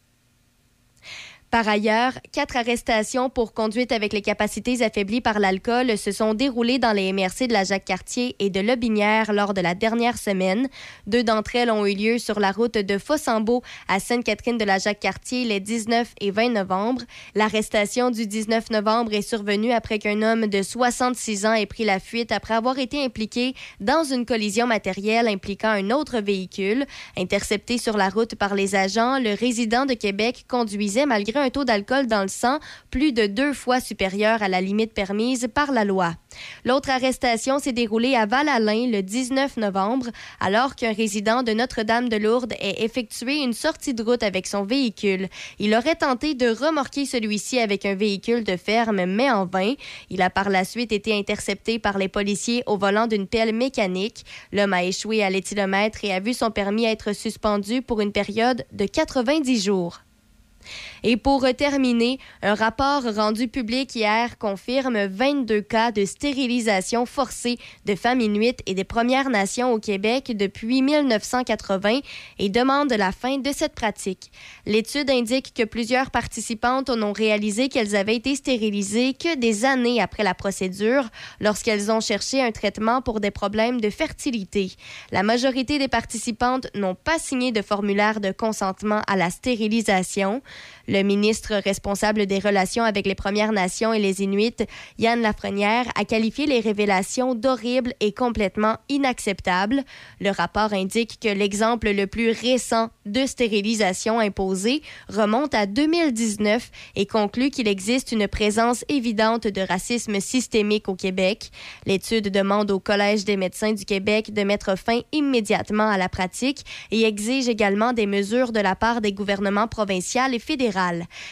Par 1.53 1.69
ailleurs, 1.69 2.15
quatre 2.33 2.57
arrestations 2.57 3.29
pour 3.29 3.53
conduite 3.53 3.93
avec 3.93 4.15
les 4.15 4.23
capacités 4.23 4.83
affaiblies 4.83 5.21
par 5.21 5.39
l'alcool 5.39 5.99
se 5.99 6.11
sont 6.11 6.33
déroulées 6.33 6.79
dans 6.79 6.93
les 6.93 7.13
MRC 7.13 7.47
de 7.47 7.53
la 7.53 7.65
Jacques-Cartier 7.65 8.37
et 8.39 8.49
de 8.49 8.61
Lobinière 8.61 9.35
lors 9.35 9.53
de 9.53 9.61
la 9.61 9.75
dernière 9.75 10.17
semaine. 10.17 10.71
Deux 11.07 11.23
d'entre 11.23 11.55
elles 11.57 11.71
ont 11.71 11.85
eu 11.85 11.95
lieu 11.95 12.19
sur 12.19 12.41
la 12.41 12.53
route 12.53 12.79
de 12.79 12.97
Fossambeau 12.97 13.61
à 13.87 14.01
Sainte-Catherine 14.01 14.57
de 14.57 14.65
la 14.65 14.79
Jacques-Cartier 14.79 15.45
les 15.45 15.61
19 15.61 16.15
et 16.23 16.31
20 16.31 16.55
novembre. 16.55 17.03
L'arrestation 17.35 18.11
du 18.11 18.27
19 18.27 18.71
novembre 18.71 19.13
est 19.13 19.21
survenue 19.21 19.73
après 19.73 19.99
qu'un 19.99 20.23
homme 20.23 20.47
de 20.47 20.63
66 20.63 21.45
ans 21.45 21.53
ait 21.53 21.67
pris 21.67 21.85
la 21.85 22.01
fuite 22.01 22.33
après 22.33 22.55
avoir 22.55 22.79
été 22.79 23.05
impliqué 23.05 23.53
dans 23.79 24.05
une 24.05 24.25
collision 24.25 24.67
matérielle 24.67 25.29
impliquant 25.29 25.69
un 25.69 25.91
autre 25.91 26.19
véhicule. 26.21 26.87
Intercepté 27.19 27.77
sur 27.77 27.99
la 27.99 28.09
route 28.09 28.37
par 28.37 28.55
les 28.55 28.75
agents, 28.75 29.19
le 29.19 29.35
résident 29.35 29.85
de 29.85 29.93
Québec 29.93 30.47
conduisait 30.49 31.05
malgré 31.05 31.42
un 31.43 31.51
taux 31.51 31.65
d'alcool 31.65 32.07
dans 32.07 32.23
le 32.23 32.29
sang 32.29 32.59
plus 32.91 33.13
de 33.13 33.27
deux 33.27 33.53
fois 33.53 33.81
supérieur 33.81 34.43
à 34.43 34.49
la 34.49 34.61
limite 34.61 34.95
permise 34.95 35.49
par 35.53 35.73
la 35.73 35.85
loi. 35.85 36.15
L'autre 36.65 36.91
arrestation 36.91 37.59
s'est 37.59 37.73
déroulée 37.73 38.15
à 38.15 38.27
Val-Alain 38.27 38.87
le 38.91 39.03
19 39.03 39.59
novembre, 39.59 40.07
alors 40.41 40.77
qu'un 40.77 40.93
résident 40.93 41.43
de 41.43 41.53
Notre-Dame-de-Lourdes 41.53 42.55
ait 42.61 42.85
effectué 42.85 43.43
une 43.43 43.53
sortie 43.53 43.95
de 43.95 44.03
route 44.03 44.23
avec 44.23 44.47
son 44.47 44.65
véhicule. 44.65 45.29
Il 45.59 45.75
aurait 45.75 45.97
tenté 45.97 46.35
de 46.35 46.49
remorquer 46.49 47.05
celui-ci 47.05 47.59
avec 47.59 47.85
un 47.85 47.95
véhicule 47.95 48.45
de 48.45 48.57
ferme, 48.57 49.05
mais 49.05 49.31
en 49.31 49.47
vain. 49.47 49.75
Il 50.11 50.23
a 50.23 50.31
par 50.31 50.49
la 50.49 50.65
suite 50.65 50.93
été 50.93 51.17
intercepté 51.17 51.79
par 51.79 51.99
les 51.99 52.09
policiers 52.09 52.63
au 52.67 52.77
volant 52.77 53.07
d'une 53.07 53.27
pelle 53.27 53.55
mécanique. 53.55 54.25
L'homme 54.53 54.73
a 54.73 54.85
échoué 54.85 55.23
à 55.23 55.31
l'éthylomètre 55.31 56.05
et 56.05 56.13
a 56.13 56.21
vu 56.21 56.35
son 56.35 56.51
permis 56.51 56.85
être 56.85 57.13
suspendu 57.13 57.83
pour 57.83 58.01
une 58.01 58.13
période 58.13 58.65
de 58.73 58.87
90 58.87 59.65
jours. 59.65 60.01
Et 61.05 61.17
pour 61.17 61.45
terminer, 61.57 62.19
un 62.43 62.55
rapport 62.55 63.03
rendu 63.03 63.49
public 63.49 63.95
hier 63.97 64.39
confirme 64.39 65.07
22 65.07 65.61
cas 65.61 65.91
de 65.91 66.05
stérilisation 66.05 67.07
forcée 67.07 67.59
de 67.87 67.97
femmes 67.97 68.21
inuites 68.21 68.61
et 68.67 68.75
des 68.75 68.85
Premières 68.85 69.29
Nations 69.29 69.73
au 69.73 69.81
Québec 69.81 70.33
depuis 70.37 70.81
1980 70.81 72.01
et 72.39 72.49
demande 72.49 72.93
la 72.93 73.11
fin 73.11 73.39
de 73.39 73.51
cette 73.53 73.75
pratique. 73.75 74.31
L'étude 74.65 75.11
indique 75.11 75.53
que 75.55 75.65
plusieurs 75.65 76.13
participantes 76.13 76.91
n'ont 76.91 77.13
réalisé 77.13 77.69
qu'elles 77.69 77.97
avaient 77.97 78.17
été 78.17 78.37
stérilisées 78.37 79.15
que 79.15 79.37
des 79.37 79.65
années 79.65 80.01
après 80.01 80.23
la 80.23 80.35
procédure, 80.35 81.09
lorsqu'elles 81.41 81.91
ont 81.91 82.01
cherché 82.01 82.41
un 82.41 82.53
traitement 82.53 83.03
pour 83.03 83.19
des 83.19 83.33
problèmes 83.33 83.81
de 83.81 83.91
fertilité. 83.91 84.73
La 85.11 85.25
majorité 85.25 85.81
des 85.81 85.89
participantes 85.89 86.69
n'ont 86.77 86.95
pas 86.95 87.19
signé 87.19 87.51
de 87.51 87.63
formulaire 87.63 88.21
de 88.21 88.31
consentement 88.31 89.03
à 89.09 89.17
la 89.17 89.31
stérilisation. 89.31 90.43
Le 90.93 91.03
ministre 91.03 91.55
responsable 91.55 92.27
des 92.27 92.39
relations 92.39 92.85
avec 92.85 93.07
les 93.07 93.15
Premières 93.15 93.53
Nations 93.53 93.95
et 93.95 93.99
les 93.99 94.21
Inuits, 94.21 94.67
Yann 94.99 95.23
Lafrenière, 95.23 95.87
a 95.99 96.05
qualifié 96.05 96.45
les 96.45 96.61
révélations 96.61 97.35
d'horribles 97.35 97.95
et 98.01 98.13
complètement 98.13 98.77
inacceptables. 98.91 99.85
Le 100.21 100.29
rapport 100.29 100.75
indique 100.75 101.19
que 101.19 101.31
l'exemple 101.31 101.91
le 101.93 102.07
plus 102.07 102.33
récent 102.33 102.91
de 103.07 103.25
stérilisation 103.25 104.21
imposée 104.21 104.83
remonte 105.09 105.55
à 105.55 105.65
2019 105.65 106.71
et 106.97 107.07
conclut 107.07 107.49
qu'il 107.49 107.69
existe 107.69 108.13
une 108.13 108.29
présence 108.29 108.85
évidente 108.91 109.47
de 109.47 109.63
racisme 109.63 110.21
systémique 110.21 110.91
au 110.91 110.95
Québec. 110.95 111.53
L'étude 111.87 112.29
demande 112.29 112.71
au 112.71 112.81
Collège 112.81 113.25
des 113.25 113.39
médecins 113.39 113.73
du 113.73 113.87
Québec 113.87 114.35
de 114.35 114.43
mettre 114.43 114.77
fin 114.77 115.01
immédiatement 115.13 115.89
à 115.89 115.97
la 115.97 116.11
pratique 116.11 116.67
et 116.91 117.05
exige 117.05 117.49
également 117.49 117.95
des 117.95 118.07
mesures 118.07 118.53
de 118.53 118.61
la 118.61 118.77
part 118.77 119.01
des 119.01 119.15
gouvernements 119.15 119.69
provincial 119.69 120.35
et 120.35 120.39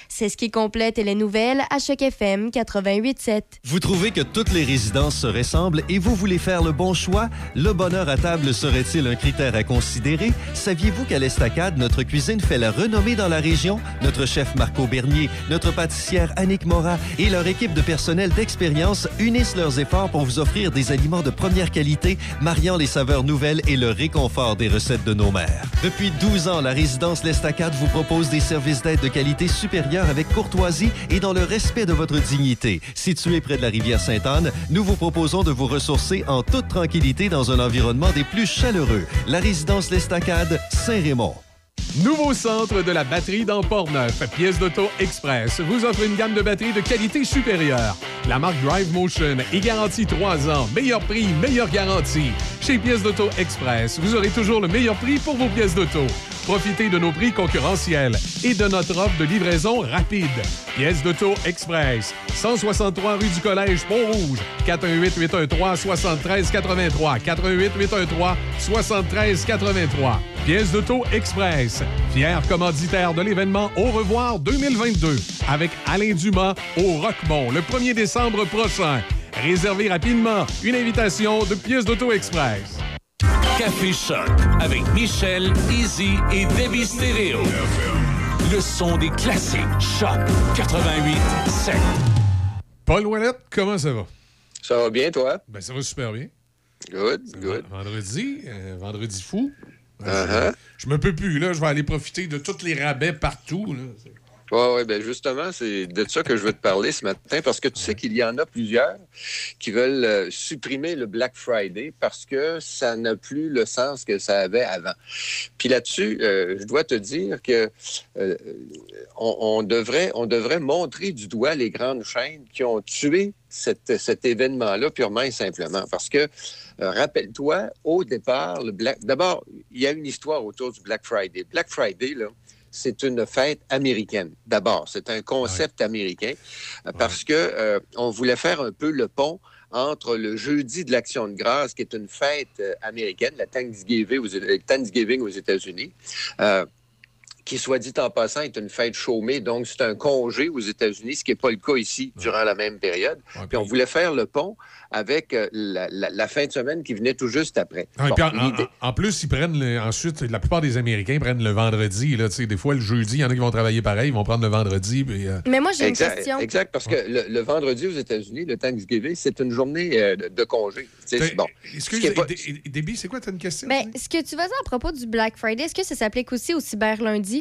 C'est 0.09 0.29
ce 0.29 0.37
qui 0.37 0.51
complète 0.51 0.99
les 0.99 1.15
nouvelles 1.15 1.63
à 1.71 1.79
Choc 1.79 2.03
FM 2.03 2.51
88.7. 2.51 3.43
Vous 3.65 3.81
trouvez 3.81 4.11
que 4.11 4.21
toutes 4.21 4.53
les 4.53 4.65
résidences 4.65 5.17
se 5.17 5.27
ressemblent 5.27 5.83
et 5.89 5.99
vous 5.99 6.15
voulez 6.15 6.39
faire 6.39 6.63
le 6.63 6.73
bon 6.73 6.95
choix? 6.95 7.29
Le 7.55 7.73
bonheur 7.73 8.09
à 8.09 8.17
table 8.17 8.53
serait-il 8.55 9.07
un 9.07 9.15
critère 9.15 9.55
à 9.55 9.63
considérer? 9.63 10.33
Saviez-vous 10.55 11.05
qu'à 11.05 11.19
l'Estacade, 11.19 11.79
notre 11.79 12.03
cuisine 12.03 12.41
fait 12.41 12.59
la 12.59 12.71
renommée 12.71 13.17
dans 13.17 13.29
la 13.29 13.41
région? 13.41 13.81
Notre 14.03 14.27
chef 14.27 14.55
Marco 14.57 14.87
Bernier, 14.87 15.29
notre 15.49 15.73
pâtissière 15.73 16.33
Annick 16.37 16.67
Morat 16.67 16.99
et 17.19 17.31
leur 17.31 17.47
équipe 17.47 17.75
de 17.75 17.81
personnel 17.81 18.31
d'expérience 18.31 19.09
unissent 19.19 19.57
leurs 19.57 19.79
efforts 19.79 20.11
pour 20.11 20.25
vous 20.25 20.39
offrir 20.39 20.71
des 20.71 20.93
aliments 20.93 21.23
de 21.23 21.31
première 21.31 21.71
qualité, 21.71 22.19
mariant 22.41 22.77
les 22.77 22.87
saveurs 22.87 23.25
nouvelles 23.25 23.63
et 23.69 23.77
le 23.77 23.91
réconfort 23.91 24.57
des 24.57 24.69
recettes 24.69 25.05
de 25.05 25.15
nos 25.15 25.31
mères. 25.31 25.65
Depuis 25.83 26.11
12 26.21 26.49
ans, 26.49 26.61
la 26.61 26.71
résidence 26.71 27.25
L'Estacade 27.25 27.75
vous 27.75 27.89
propose 27.89 28.31
des 28.31 28.41
services 28.41 28.83
d'aide 28.83 29.01
de 29.01 29.09
qualité 29.09 29.40
supérieure 29.49 30.09
avec 30.09 30.29
courtoisie 30.29 30.91
et 31.11 31.21
dans 31.21 31.33
le 31.33 31.45
respect 31.45 31.87
de 31.87 31.93
votre 31.93 32.19
dignité. 32.21 32.81
Situé 32.95 33.41
près 33.41 33.57
de 33.57 33.63
la 33.63 33.69
rivière 33.69 34.01
Sainte-Anne, 34.01 34.53
nous 34.71 34.85
vous 34.85 34.97
proposons 34.97 35.43
de 35.43 35.51
vous 35.51 35.67
ressourcer 35.67 36.25
en 36.27 36.43
toute 36.43 36.69
tranquillité 36.69 37.29
dans 37.29 37.51
un 37.51 37.59
environnement 37.59 38.11
des 38.15 38.25
plus 38.25 38.47
chaleureux. 38.47 39.07
La 39.27 39.41
résidence 39.41 39.91
L'Estacade, 39.91 40.61
Saint-Raymond. 40.71 41.35
Nouveau 42.05 42.33
centre 42.35 42.83
de 42.83 42.93
la 42.93 43.03
batterie 43.03 43.45
dans 43.45 43.63
Port-Neuf. 43.63 44.23
Pièces 44.37 44.61
d'auto 44.61 44.89
Express 45.01 45.61
vous 45.61 45.85
offre 45.85 46.05
une 46.05 46.15
gamme 46.15 46.35
de 46.35 46.43
batteries 46.43 46.73
de 46.73 46.81
qualité 46.81 47.25
supérieure. 47.25 47.97
La 48.29 48.39
marque 48.39 48.63
Drive 48.63 48.93
Motion 48.93 49.39
est 49.53 49.61
garantie 49.61 50.07
3 50.07 50.49
ans. 50.49 50.69
Meilleur 50.75 51.01
prix, 51.01 51.27
meilleure 51.43 51.69
garantie. 51.69 52.31
Chez 52.61 52.79
Pièces 52.79 53.03
d'auto 53.03 53.29
Express, 53.39 53.99
vous 53.99 54.15
aurez 54.15 54.29
toujours 54.29 54.61
le 54.61 54.69
meilleur 54.69 54.95
prix 54.97 55.19
pour 55.19 55.35
vos 55.37 55.49
pièces 55.49 55.75
d'auto. 55.75 56.07
Profitez 56.45 56.91
de 56.91 56.99
nos 56.99 57.11
prix 57.11 57.33
concurrentiels 57.33 58.15
et 58.45 58.53
de 58.55 58.69
notre 58.69 58.97
offre 58.99 59.19
de 59.19 59.25
livraison 59.25 59.81
rapide. 59.81 60.29
Pièces 60.77 61.03
d'auto 61.03 61.33
Express. 61.47 62.15
163 62.35 63.15
rue 63.15 63.29
du 63.29 63.41
Collège 63.41 63.83
Pont-Rouge. 63.85 64.41
418-813-7383. 64.67 67.19
418-813-7383. 68.61 70.19
Pièces 70.45 70.73
d'auto 70.73 71.03
Express. 71.13 71.83
Fier 72.13 72.43
commanditaire 72.47 73.15
de 73.15 73.23
l'événement 73.23 73.71
Au 73.77 73.91
revoir 73.91 74.39
2022 74.39 75.17
avec 75.49 75.71
Alain 75.87 76.13
Dumas 76.13 76.55
au 76.77 76.99
Roquemont 76.99 77.51
le 77.53 77.61
1er 77.61 77.95
décembre 77.95 78.45
prochain. 78.45 79.01
Réservez 79.35 79.89
rapidement 79.89 80.47
une 80.63 80.75
invitation 80.75 81.45
de 81.45 81.55
Pièces 81.55 81.85
d'auto 81.85 82.13
Express. 82.13 82.79
Café 83.59 83.93
Choc 83.93 84.29
avec 84.61 84.83
Michel, 84.95 85.53
Izzy 85.71 86.15
et 86.33 86.47
Debbie 86.47 86.87
Stereo. 86.87 87.43
Le 88.53 88.61
son 88.61 88.97
des 88.97 89.11
classiques. 89.11 89.61
Choc 89.99 90.19
88 90.57 91.17
7. 91.49 91.75
Paul 92.85 93.07
Ouellette, 93.07 93.41
comment 93.51 93.79
ça 93.79 93.93
va? 93.93 94.07
Ça 94.63 94.77
va 94.77 94.91
bien, 94.91 95.11
toi? 95.11 95.39
Ben, 95.49 95.61
ça 95.61 95.73
va 95.73 95.83
super 95.83 96.13
bien. 96.13 96.27
Good, 96.91 97.37
good. 97.41 97.65
Vendredi, 97.71 98.41
euh, 98.47 98.77
vendredi 98.79 99.23
fou. 99.23 99.53
Uh-huh. 100.03 100.53
Je 100.79 100.89
me 100.89 100.99
peux 100.99 101.15
plus, 101.15 101.39
là. 101.39 101.53
Je 101.53 101.61
vais 101.61 101.67
aller 101.67 101.83
profiter 101.83 102.27
de 102.27 102.39
tous 102.39 102.63
les 102.63 102.75
rabais 102.75 103.13
partout. 103.13 103.75
là. 103.75 103.83
Oui, 104.53 104.85
ben 104.85 105.01
justement, 105.01 105.53
c'est 105.53 105.87
de 105.87 106.09
ça 106.09 106.25
que 106.25 106.37
je 106.37 106.43
veux 106.43 106.53
te 106.53 106.61
parler 106.61 106.91
ce 106.91 107.05
matin, 107.05 107.41
parce 107.41 107.61
que 107.61 107.69
tu 107.69 107.81
sais 107.81 107.95
qu'il 107.95 108.13
y 108.13 108.25
en 108.25 108.37
a 108.37 108.45
plusieurs 108.47 108.97
qui 109.61 109.71
veulent 109.71 110.05
euh, 110.05 110.29
supprimer 110.31 110.97
le 110.97 111.07
Black 111.07 111.37
Friday 111.37 111.93
parce 112.01 112.27
que 112.27 112.59
ça 112.59 112.97
n'a 112.97 113.15
plus 113.15 113.49
le 113.49 113.65
sens 113.65 114.05
que 114.05 114.19
ça 114.19 114.41
avait 114.41 114.65
avant. 114.65 114.95
Puis 115.57 115.69
là-dessus, 115.69 116.19
euh, 116.21 116.57
je 116.59 116.65
dois 116.65 116.83
te 116.83 116.97
dire 116.97 117.41
que 117.43 117.71
euh, 118.19 118.37
on, 119.17 119.63
devrait, 119.63 120.11
on 120.15 120.27
devrait 120.27 120.59
montrer 120.59 121.13
du 121.13 121.29
doigt 121.29 121.55
les 121.55 121.71
grandes 121.71 122.03
chaînes 122.03 122.45
qui 122.53 122.65
ont 122.65 122.81
tué 122.81 123.33
cet, 123.49 123.99
cet 123.99 124.25
événement-là 124.25 124.91
purement 124.91 125.23
et 125.23 125.31
simplement. 125.31 125.85
Parce 125.89 126.09
que, 126.09 126.29
rappelle-toi, 126.79 127.71
au 127.85 128.03
départ, 128.03 128.63
le 128.63 128.73
Black... 128.73 128.99
D'abord, 129.01 129.45
il 129.71 129.81
y 129.81 129.87
a 129.87 129.93
une 129.93 130.07
histoire 130.07 130.45
autour 130.45 130.73
du 130.73 130.81
Black 130.81 131.05
Friday. 131.05 131.45
Black 131.51 131.69
Friday, 131.69 132.15
là, 132.15 132.27
c'est 132.71 133.03
une 133.03 133.27
fête 133.27 133.61
américaine. 133.69 134.33
D'abord, 134.47 134.89
c'est 134.89 135.11
un 135.11 135.23
concept 135.23 135.81
américain 135.81 136.33
euh, 136.87 136.93
parce 136.93 137.25
que 137.25 137.33
euh, 137.33 137.81
on 137.97 138.11
voulait 138.11 138.37
faire 138.37 138.61
un 138.61 138.73
peu 138.73 138.91
le 138.91 139.09
pont 139.09 139.41
entre 139.73 140.17
le 140.17 140.37
jeudi 140.37 140.85
de 140.85 140.93
l'Action 140.93 141.29
de 141.29 141.35
grâce, 141.35 141.75
qui 141.75 141.83
est 141.83 141.95
une 141.95 142.09
fête 142.09 142.49
euh, 142.61 142.75
américaine, 142.83 143.35
la 143.37 143.47
Thanksgiving 143.47 144.19
aux, 144.19 144.59
Thanksgiving 144.67 145.21
aux 145.21 145.29
États-Unis, 145.29 145.93
euh, 146.41 146.67
qui, 147.45 147.59
soit 147.59 147.79
dit 147.79 147.93
en 147.99 148.11
passant, 148.11 148.41
est 148.43 148.57
une 148.57 148.69
fête 148.69 148.95
chômée, 148.95 149.41
donc 149.41 149.67
c'est 149.67 149.81
un 149.83 149.95
congé 149.95 150.49
aux 150.49 150.61
États-Unis, 150.61 151.17
ce 151.17 151.25
qui 151.25 151.31
n'est 151.33 151.37
pas 151.37 151.51
le 151.51 151.57
cas 151.57 151.77
ici 151.77 152.13
durant 152.17 152.45
la 152.45 152.55
même 152.55 152.79
période. 152.79 153.19
Puis 153.49 153.57
on 153.57 153.63
voulait 153.63 153.87
faire 153.87 154.15
le 154.15 154.27
pont 154.27 154.57
avec 154.93 155.33
euh, 155.35 155.49
la, 155.53 155.87
la- 155.91 156.11
la 156.11 156.29
fin 156.29 156.47
de 156.47 156.53
semaine 156.53 156.83
qui 156.83 156.95
venait 156.95 157.15
tout 157.15 157.29
juste 157.29 157.59
après. 157.59 157.87
Bon, 157.97 158.07
en, 158.07 158.31
l'idée- 158.51 158.67
en- 158.81 158.89
en 158.89 158.93
plus, 158.93 159.23
ils 159.23 159.29
prennent 159.29 159.59
le- 159.59 159.79
ensuite, 159.81 160.21
la 160.23 160.41
plupart 160.41 160.61
des 160.61 160.77
Américains 160.77 161.19
prennent 161.21 161.43
le 161.45 161.51
vendredi. 161.51 162.17
Là, 162.17 162.29
tu 162.29 162.35
sais, 162.37 162.47
des 162.47 162.57
fois, 162.57 162.75
le 162.75 162.81
jeudi, 162.81 163.17
il 163.19 163.21
y 163.21 163.25
en 163.25 163.31
a 163.31 163.35
qui 163.35 163.39
vont 163.41 163.51
travailler 163.53 163.83
pareil, 163.83 164.09
ils 164.09 164.15
vont 164.15 164.25
prendre 164.25 164.43
le 164.43 164.51
vendredi. 164.51 165.05
Puis, 165.05 165.27
euh, 165.29 165.39
Mais 165.47 165.61
moi, 165.61 165.71
j'ai 165.73 165.89
une 165.89 165.97
question. 165.97 166.41
Exact, 166.41 166.73
parce 166.73 166.87
que 166.87 166.95
le, 167.09 167.25
le 167.29 167.41
vendredi 167.41 167.87
aux 167.87 167.93
États-Unis, 167.93 168.45
le 168.47 168.57
Thanksgiving, 168.57 169.15
c'est 169.15 169.39
une 169.41 169.51
journée 169.53 170.01
euh, 170.03 170.17
de, 170.17 170.29
de 170.29 170.45
congé. 170.45 170.89
Tu 171.09 171.19
bon. 171.37 171.47
Excuse, 171.75 171.85
Ce 171.85 172.01
qui 172.01 172.07
est 172.09 172.11
pas- 172.13 172.25
Dé- 172.25 172.63
Déby, 172.69 172.97
c'est 172.97 173.09
quoi, 173.09 173.21
t'as 173.21 173.31
une 173.31 173.39
question? 173.39 173.69
Ben, 173.69 173.85
ce 173.97 174.09
que 174.09 174.23
tu 174.23 174.37
vas 174.37 174.47
dire 174.47 174.57
à 174.61 174.65
propos 174.65 174.91
du 174.93 175.07
Black 175.07 175.37
Friday, 175.37 175.65
est-ce 175.65 175.75
que 175.75 175.85
ça 175.85 175.95
s'applique 175.95 176.33
aussi 176.33 176.53
au 176.55 176.61
cyber 176.61 177.01
lundi? 177.03 177.40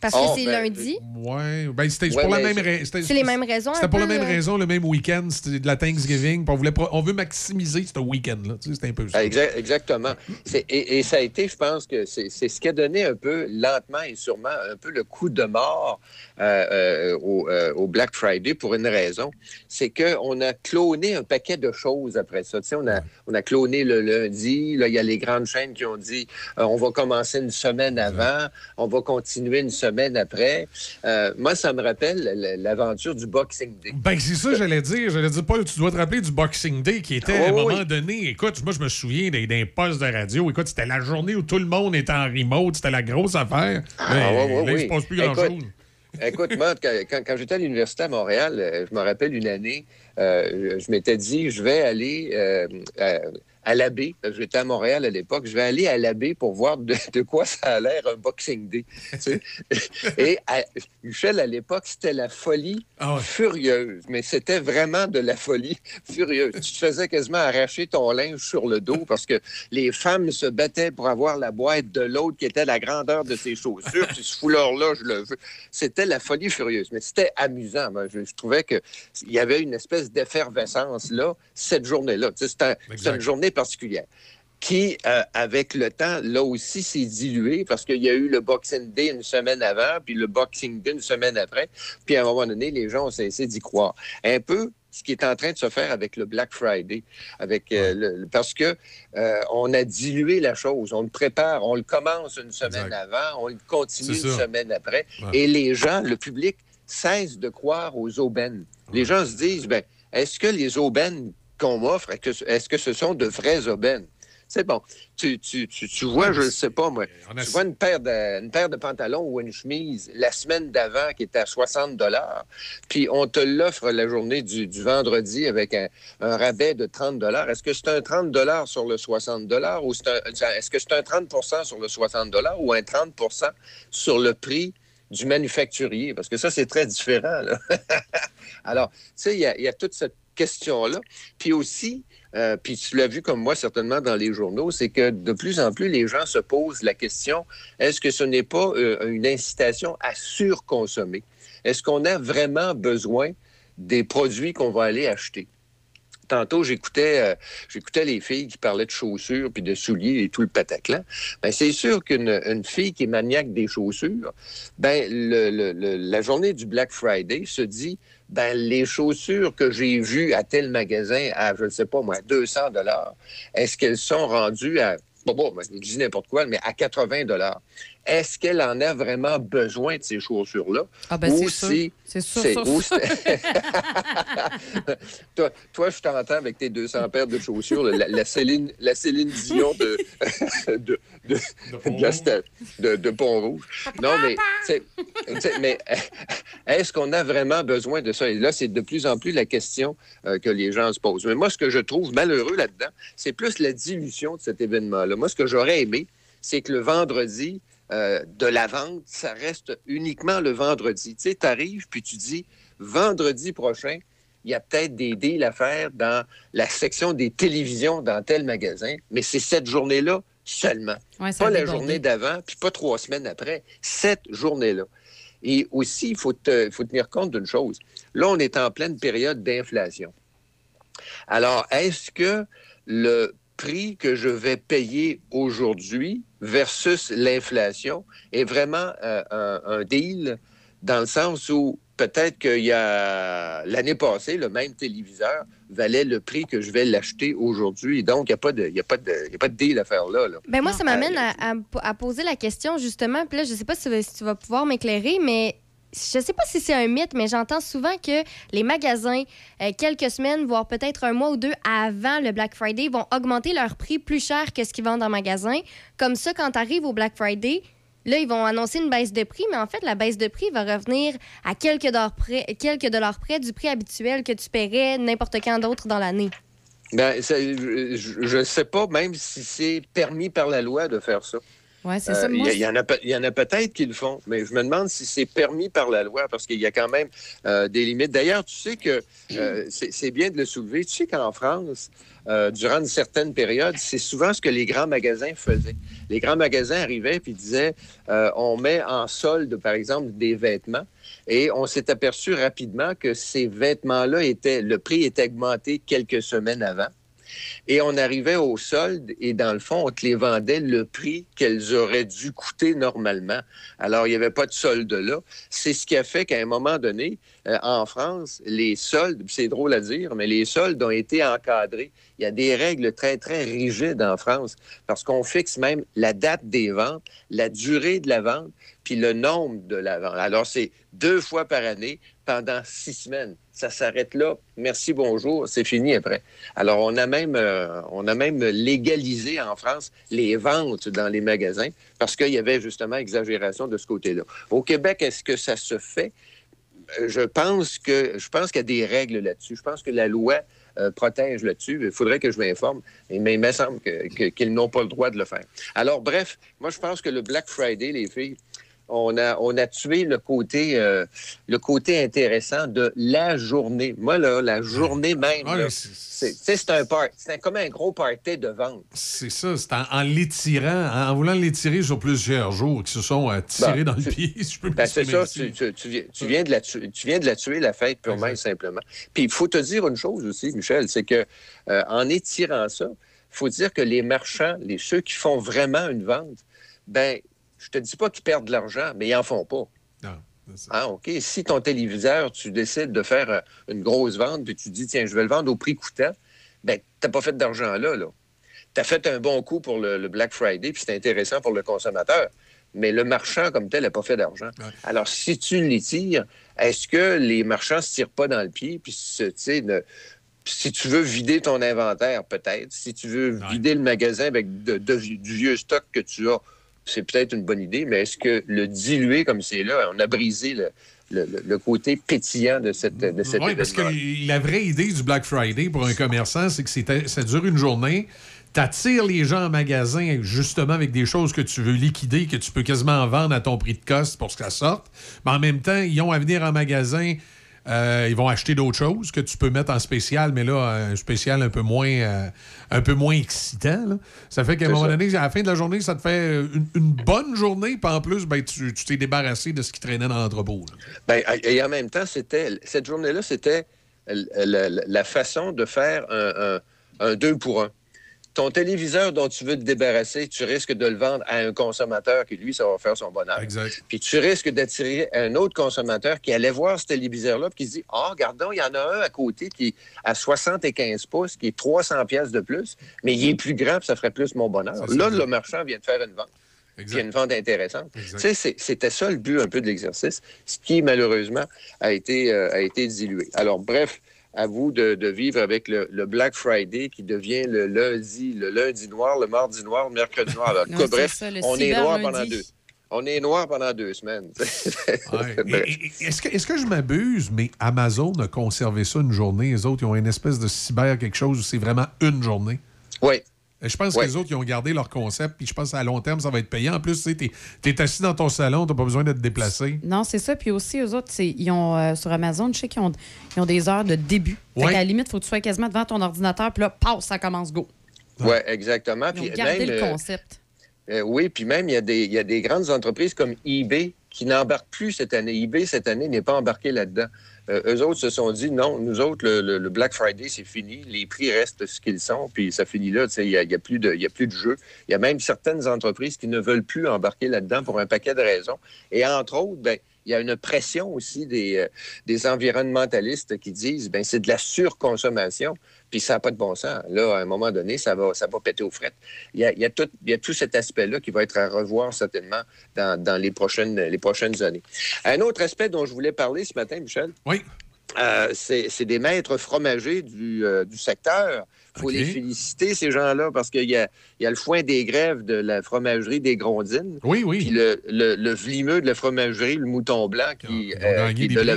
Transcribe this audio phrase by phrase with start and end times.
[0.00, 0.98] Parce que Oh, c'est ben, lundi.
[1.16, 2.90] Ouais, ben, c'était Ouais, pour la même raison.
[3.02, 4.26] c'est les mêmes raisons, C'était pour la même euh.
[4.26, 5.28] raison, le même week-end.
[5.30, 6.46] C'était de la Thanksgiving.
[6.48, 8.54] On, voulait, on veut maximiser ce week-end-là.
[8.62, 9.18] Tu sais, C'était un peu ça.
[9.18, 10.12] Ah, exa- exactement.
[10.70, 13.14] Et, et ça a été, je pense que c'est c'est ce qui a donné un
[13.14, 16.00] peu, lentement et sûrement, un peu le coup de mort
[16.40, 19.30] euh, euh, au, euh, au Black Friday pour une raison.
[19.68, 22.60] C'est qu'on a cloné un paquet de choses après ça.
[22.62, 24.76] Tu sais, on, a, on a cloné le lundi.
[24.76, 26.26] Là, il y a les grandes chaînes qui ont dit
[26.58, 28.46] euh, on va commencer une semaine avant,
[28.78, 30.68] on va continuer une semaine après.
[31.04, 33.90] Euh, moi, ça me rappelle l'aventure du Boxing Day.
[33.94, 35.10] Ben, c'est ça, j'allais dire.
[35.10, 37.52] J'allais dire, Paul, tu dois te rappeler du Boxing Day qui était, Oh, à un
[37.52, 37.62] oui.
[37.74, 40.50] moment donné, écoute, moi, je me souviens des postes de radio.
[40.50, 42.76] Écoute, c'était la journée où tout le monde était en remote.
[42.76, 43.82] C'était la grosse affaire.
[43.98, 44.82] Ah, Mais ouais, ouais, là, il oui.
[44.82, 45.62] se passe plus grand-chose.
[46.20, 49.46] Écoute, moi, quand, quand- quand j'étais à l'université à Montréal, euh, je me rappelle une
[49.46, 49.84] année,
[50.18, 52.66] euh, je m'étais dit, je vais aller euh,
[53.64, 54.14] à, l'abbé.
[54.32, 55.46] J'étais à Montréal à l'époque.
[55.46, 58.68] Je vais aller à l'abbé pour voir de, de quoi ça a l'air un Boxing
[58.68, 58.84] Day.
[59.12, 59.40] tu sais.
[60.18, 60.64] Et à-
[61.02, 62.84] Michel, à l'époque, c'était la folie
[63.20, 64.02] furieuse.
[64.08, 65.78] Mais c'était vraiment de la folie
[66.10, 66.52] furieuse.
[66.54, 69.40] Tu te faisais quasiment arracher ton linge sur le dos parce que
[69.70, 73.36] les femmes se battaient pour avoir la boîte de l'autre qui était la grandeur de
[73.36, 74.06] ses chaussures.
[74.08, 75.36] Puis ce foulard-là, je le veux.
[75.70, 76.88] C'était la folie furieuse.
[76.92, 77.90] Mais c'était amusant.
[77.90, 78.80] Moi, je, je trouvais qu'il
[79.26, 82.30] y avait une espèce d'effervescence là, cette journée-là.
[82.32, 84.04] Tu sais, C'était c'était une journée particulière
[84.60, 88.40] qui, euh, avec le temps, là aussi, s'est dilué parce qu'il y a eu le
[88.40, 91.70] Boxing Day une semaine avant, puis le Boxing Day une semaine après.
[92.04, 93.94] Puis à un moment donné, les gens ont cessé d'y croire.
[94.22, 97.04] Un peu ce qui est en train de se faire avec le Black Friday,
[97.38, 98.76] avec euh, le- parce que
[99.16, 103.38] euh, on a dilué la chose, on le prépare, on le commence une semaine avant,
[103.42, 105.38] on le continue une semaine après, Ouais.
[105.38, 106.56] et les gens, le public,
[106.86, 108.66] cesse de croire aux aubaines.
[108.92, 113.14] Les gens se disent, ben, est-ce que les aubaines qu'on m'offre, est-ce que- ce sont
[113.14, 114.06] de vraies aubaines?
[114.52, 114.82] C'est bon.
[115.16, 117.06] Tu, tu, tu, tu vois, je ne sais pas, moi.
[117.44, 118.10] Tu vois une paire, de,
[118.42, 122.02] une paire de pantalons ou une chemise la semaine d'avant qui était à 60
[122.88, 125.86] puis on te l'offre la journée du, du vendredi avec un,
[126.18, 129.52] un rabais de 30 Est-ce que c'est un 30 sur le 60
[129.84, 133.50] ou c'est un- est-ce que c'est un 30% sur le 60 ou un 30%
[133.92, 134.74] sur le prix
[135.12, 136.12] du manufacturier?
[136.12, 137.42] Parce que ça, c'est très différent.
[137.42, 137.56] là.
[138.64, 141.00] Alors, tu sais, il y a- il y, a toute cette question-là.
[141.38, 145.10] Puis aussi, euh, puis tu l'as vu comme moi certainement dans les journaux, c'est que
[145.10, 147.44] de plus en plus, les gens se posent la question,
[147.78, 151.24] est-ce que ce n'est pas euh, une incitation à surconsommer?
[151.64, 153.30] Est-ce qu'on a vraiment besoin
[153.78, 155.48] des produits qu'on va aller acheter?
[156.28, 157.34] Tantôt, j'écoutais, euh,
[157.68, 161.04] j'écoutais les filles qui parlaient de chaussures puis de souliers et tout le pataclan.
[161.42, 164.32] Ben, c'est sûr qu'une une fille qui est maniaque des chaussures,
[164.78, 167.98] ben, la journée du Black Friday se dit,
[168.30, 172.16] ben, les chaussures que j'ai vues à tel magasin à, je ne sais pas moi,
[172.24, 173.14] 200 dollars,
[173.54, 177.60] est-ce qu'elles sont rendues à, bon, bon, je dis n'importe quoi, mais à 80 dollars?
[178.06, 180.84] Est-ce qu'elle en a vraiment besoin de ces chaussures-là?
[181.10, 181.68] Ah, ben, Ou c'est sûr.
[181.68, 182.96] si- C'est sûr, c'est- sûr, ou sûr.
[183.00, 183.40] c'est-
[185.34, 189.28] toi, toi, je t'entends avec tes 200 paires de chaussures, la, la Céline, la Céline
[189.28, 189.96] Dion de,
[190.68, 190.98] de,
[191.28, 191.38] de,
[191.84, 192.42] de,
[192.78, 193.88] de- de Pont-Rouge.
[194.02, 194.36] Non, mais,
[195.60, 195.78] mais
[196.66, 198.28] est-ce qu'on a vraiment besoin de ça?
[198.28, 199.96] Et là, c'est de plus en plus la question
[200.26, 201.26] euh, que les gens se posent.
[201.26, 205.16] Mais moi, ce que je trouve malheureux là-dedans, c'est plus la dilution de cet événement-là.
[205.16, 206.06] Moi, ce que j'aurais aimé,
[206.40, 207.60] c'est que le vendredi
[207.92, 211.16] euh, de la vente, ça reste uniquement le vendredi.
[211.16, 212.46] Tu sais, tu arrives, puis tu dis,
[212.78, 213.98] vendredi prochain,
[214.44, 218.44] il y a peut-être des deals à faire dans la section des télévisions dans tel
[218.44, 220.96] magasin, mais c'est cette journée-là seulement.
[221.20, 223.62] Ouais, pas la journée d'avant, puis pas trois semaines après.
[223.82, 224.84] Cette journée-là.
[225.42, 227.78] Et aussi, il faut, te- faut tenir compte d'une chose.
[228.14, 230.12] Là, on est en pleine période d'inflation.
[231.26, 232.44] Alors, est-ce que
[232.86, 240.38] le prix que je vais payer aujourd'hui versus l'inflation est vraiment euh, un, un deal
[240.82, 246.20] dans le sens où peut-être qu'il y a l'année passée, le même téléviseur valait le
[246.20, 248.02] prix que je vais l'acheter aujourd'hui.
[248.02, 249.48] Donc, il n'y a, pas de- il y a, pas de- il y a pas
[249.48, 250.26] de deal à faire là.
[250.26, 250.38] là.
[250.48, 253.26] Ben moi, ça m'amène Euh, à, à- à poser la question, justement.
[253.26, 255.56] Puis là, je sais pas si tu vas pouvoir m'éclairer, mais
[255.94, 259.24] je sais pas si c'est un mythe, mais j'entends souvent que les magasins,
[259.60, 263.52] euh, quelques semaines, voire peut-être un mois ou deux avant le Black Friday, vont augmenter
[263.52, 265.58] leur prix plus cher que ce qu'ils vendent en magasin.
[265.96, 267.62] Comme ça, quand tu arrives au Black Friday,
[268.06, 270.50] là, ils vont annoncer une baisse de prix, mais en fait, la baisse de prix
[270.52, 275.88] va revenir à quelques dollars près, du prix habituel que tu paierais n'importe quand d'autre
[275.88, 276.30] dans l'année.
[276.92, 281.38] Ben, je ne sais pas même si c'est permis par la loi de faire ça.
[281.84, 282.28] Oui, c'est Euh, ça.
[282.30, 284.44] Il y, y en a, peut- il y en a peut-être qui le font, mais
[284.44, 287.08] je me demande si c'est permis par la loi parce qu'il y a quand même
[287.46, 288.10] euh, des limites.
[288.10, 289.02] D'ailleurs, tu sais que
[289.32, 290.84] euh, c'est bien de le soulever.
[290.84, 291.90] Tu sais qu'en France,
[292.52, 295.74] durant une certaine période, c'est souvent ce que les grands magasins faisaient.
[296.10, 297.74] Les grands magasins arrivaient puis disaient
[298.08, 300.86] on met en solde, par exemple, des vêtements.
[301.26, 306.62] Et on s'est aperçu rapidement que ces vêtements-là étaient, le prix était augmenté quelques semaines
[306.62, 306.88] avant.
[307.68, 311.26] Et on arrivait au solde et dans le fond, on te les vendait le prix
[311.36, 313.40] qu'elles auraient dû coûter normalement.
[313.78, 315.20] Alors, il n'y avait pas de solde là.
[315.50, 317.18] C'est ce qui a fait qu'à un moment donné,
[317.48, 321.92] euh, en France, les soldes, c'est drôle à dire, mais les soldes ont été encadrés.
[322.18, 326.12] Il y a des règles très, très rigides en France parce qu'on fixe même la
[326.12, 328.50] date des ventes, la durée de la vente,
[328.84, 330.16] puis le nombre de la vente.
[330.16, 333.36] Alors, c'est deux fois par année pendant six semaines.
[333.60, 334.38] Ça s'arrête là.
[334.56, 335.46] Merci, bonjour.
[335.46, 336.22] C'est fini après.
[336.56, 341.20] Alors, on a même, euh, on a même légalisé en France les ventes dans les
[341.20, 344.22] magasins parce qu'il y avait justement exagération de ce côté-là.
[344.48, 346.12] Au Québec, est-ce que ça se fait?
[347.06, 349.56] Je pense que je pense qu'il y a des règles là-dessus.
[349.56, 350.36] Je pense que la loi
[350.78, 351.78] euh, protège là-dessus.
[351.82, 352.80] Il faudrait que je m'informe,
[353.10, 355.44] mais il me semble qu'ils n'ont pas le droit de le faire.
[355.74, 358.38] Alors, bref, moi, je pense que le Black Friday, les filles,
[358.90, 361.06] on a, on a tué le côté, euh,
[361.48, 363.94] le côté intéressant de la journée.
[363.98, 368.48] Moi, là, la journée même, Ouais, c'est- un part, c'est comme un gros party de
[368.48, 368.84] vente.
[368.92, 373.30] C'est ça, c'est en, en l'étirant, en voulant l'étirer sur plusieurs jours, qui se sont
[373.30, 375.50] euh, tirés dans le pied, si je peux Ben, c'est ça, tu,
[375.88, 378.36] viens, tu viens de la tuer, tu viens de la tuer, la fête, purement et
[378.36, 378.80] simplement.
[379.14, 381.24] Puis il faut te dire une chose aussi, Michel, c'est que
[381.68, 385.88] euh, en étirant ça, il faut dire que les marchands, les ceux qui font vraiment
[385.88, 386.38] une vente,
[386.86, 387.18] ben,
[387.60, 389.64] je te dis pas qu'ils perdent de l'argent, mais ils en font pas.
[390.70, 391.08] Ah, OK.
[391.20, 395.06] Si ton téléviseur, tu décides de faire euh, une grosse vente, puis tu dis, tiens,
[395.06, 396.10] je vais le vendre au prix coûtant,
[396.64, 398.06] ben, tu n'as pas fait d'argent là, là.
[398.74, 401.52] Tu as fait un bon coup pour le, le Black Friday, puis c'est intéressant pour
[401.52, 402.28] le consommateur.
[402.72, 404.50] Mais le marchand, comme tel, n'a pas fait d'argent.
[404.84, 406.24] Alors, si tu l'étires,
[406.56, 408.78] est-ce que les marchands ne se tirent pas dans le pied?
[408.78, 409.64] Puis, tu sais,
[410.44, 412.72] si tu veux vider ton inventaire, peut-être.
[412.72, 416.38] Si tu veux vider le magasin avec de- de- du vieux stock que tu as,
[416.92, 420.06] c'est peut-être une bonne idée, mais est-ce que le diluer comme c'est là, on a
[420.06, 420.68] brisé le,
[421.10, 423.82] le- le- le côté pétillant de, cette, de cet Oui, parce que
[424.26, 427.56] la vraie idée du Black Friday pour un commerçant, c'est que c'est- ça dure une
[427.56, 428.08] journée.
[428.52, 432.50] T'attires les gens en magasin justement avec des choses que tu veux liquider, que tu
[432.50, 434.86] peux quasiment vendre à ton prix de coste pour que ça sorte.
[435.24, 437.14] Mais en même temps, ils ont à venir en magasin.
[437.68, 440.96] Euh, ils vont acheter d'autres choses que tu peux mettre en spécial, mais là, un
[440.96, 442.28] spécial un peu moins, euh,
[442.70, 443.84] un peu moins excitant.
[443.86, 443.98] là.
[444.30, 444.88] Ça fait qu'à un moment ça.
[444.96, 447.92] donné, à la fin de la journée, ça te fait une, une bonne journée, puis
[447.92, 450.64] en plus, ben, tu t'es débarrassé de ce qui traînait dans l'entrepôt.
[451.06, 453.66] Ben, et en même temps, c'était cette journée-là, c'était
[454.06, 456.60] la, la- la façon de faire un, un-
[457.10, 457.70] un deux pour un.
[458.32, 462.24] Ton téléviseur dont tu veux te débarrasser, tu risques de le vendre à un consommateur
[462.24, 463.40] qui, lui, ça va faire son bonheur.
[463.88, 467.76] Puis tu risques d'attirer un autre consommateur qui allait voir ce téléviseur-là puis qui se
[467.78, 471.36] dit Ah, regardons, il y en a un à côté qui est à 75 pouces,
[471.36, 474.34] qui est 300 pièces de plus, mais il est plus grand puis ça ferait plus
[474.36, 474.74] mon bonheur.
[474.96, 476.28] Là, le marchand vient de faire une vente.
[476.76, 477.90] Puis une vente intéressante.
[477.92, 481.44] Tu sais, c'est- c'était ça le but un peu de l'exercice, ce qui malheureusement
[481.80, 483.28] a été, euh, a été dilué.
[483.34, 484.00] Alors, bref,
[484.34, 488.50] à vous de, de vivre avec le, le Black Friday qui devient le lundi, le
[488.50, 490.50] lundi noir, le mardi noir, le mercredi noir.
[490.50, 492.42] Alors, Non, bref, ça, on est noir pendant deux.
[492.92, 494.30] On est noir pendant deux semaines.
[495.12, 495.64] Ouais.
[496.00, 499.50] Est-ce que, est-ce que je m'abuse, mais Amazon a conservé ça une journée?
[499.52, 502.58] Les autres, ils ont une espèce de cyber quelque chose où c'est vraiment une journée.
[503.02, 503.16] Oui.
[503.62, 504.04] Je pense Ouais.
[504.04, 506.30] que les autres, ils ont gardé leur concept, puis je pense qu'à long terme, ça
[506.30, 506.74] va être payant.
[506.74, 507.30] En plus, tu sais, t'es,
[507.60, 509.78] t'es assis dans ton salon, t'as pas besoin d'être déplacé.
[509.84, 510.34] Non, c'est ça.
[510.34, 512.92] Puis aussi, eux autres, ils ont, euh, sur Amazon, je sais qu'ils ont,
[513.36, 514.38] ils ont des heures de début.
[514.54, 516.70] Fait qu'à la limite, il faut que tu sois quasiment devant ton ordinateur, puis là,
[516.70, 517.68] passe, ça commence, go.
[518.20, 519.06] Oui, exactement.
[519.14, 520.40] Ils ont Puis gardé même, le euh, concept.
[520.90, 523.34] Euh, oui, puis même, il y, a des, il y a des grandes entreprises comme
[523.44, 525.34] eBay qui n'embarquent plus cette année.
[525.40, 527.06] eBay, cette année, n'est pas embarqué là-dedans.
[527.50, 530.82] Euh, eux autres se sont dit, non, nous autres, le, Black Friday, c'est fini.
[530.86, 533.06] Les prix restent ce qu'ils sont, puis ça finit là.
[533.18, 534.56] Il n'y a, y a plus de a plus de jeu.
[534.88, 538.14] Il y a même certaines entreprises qui ne veulent plus embarquer là-dedans pour un paquet
[538.14, 538.58] de raisons.
[538.92, 541.68] Et entre autres, ben, il y a une pression aussi des, euh,
[542.06, 545.54] des environnementalistes qui disent, ben, c'est de la surconsommation,
[545.90, 546.82] puis ça n'a pas de bon sens.
[546.88, 548.94] Là, à un moment donné, ça va, ça va péter aux frettes.
[549.34, 551.22] Il y a, il y a tout, il y a tout cet aspect-là qui va
[551.22, 552.42] être à revoir certainement
[552.76, 554.62] dans, dans les, prochaines, les prochaines années.
[555.04, 557.10] Un autre aspect dont je voulais parler ce matin, Michel.
[557.26, 557.42] Oui.
[557.98, 561.44] Euh, c'est des maîtres fromagers du, euh, du secteur.
[561.76, 563.88] Il faut les féliciter, ces gens-là, parce qu'il y a,
[564.20, 566.98] y a le foin des grèves de la fromagerie des Grondines.
[567.02, 567.38] Oui, oui.
[567.38, 571.28] Puis le, le, le vlimeux de la fromagerie, le mouton blanc, qui, euh, qui est
[571.28, 571.56] des de la.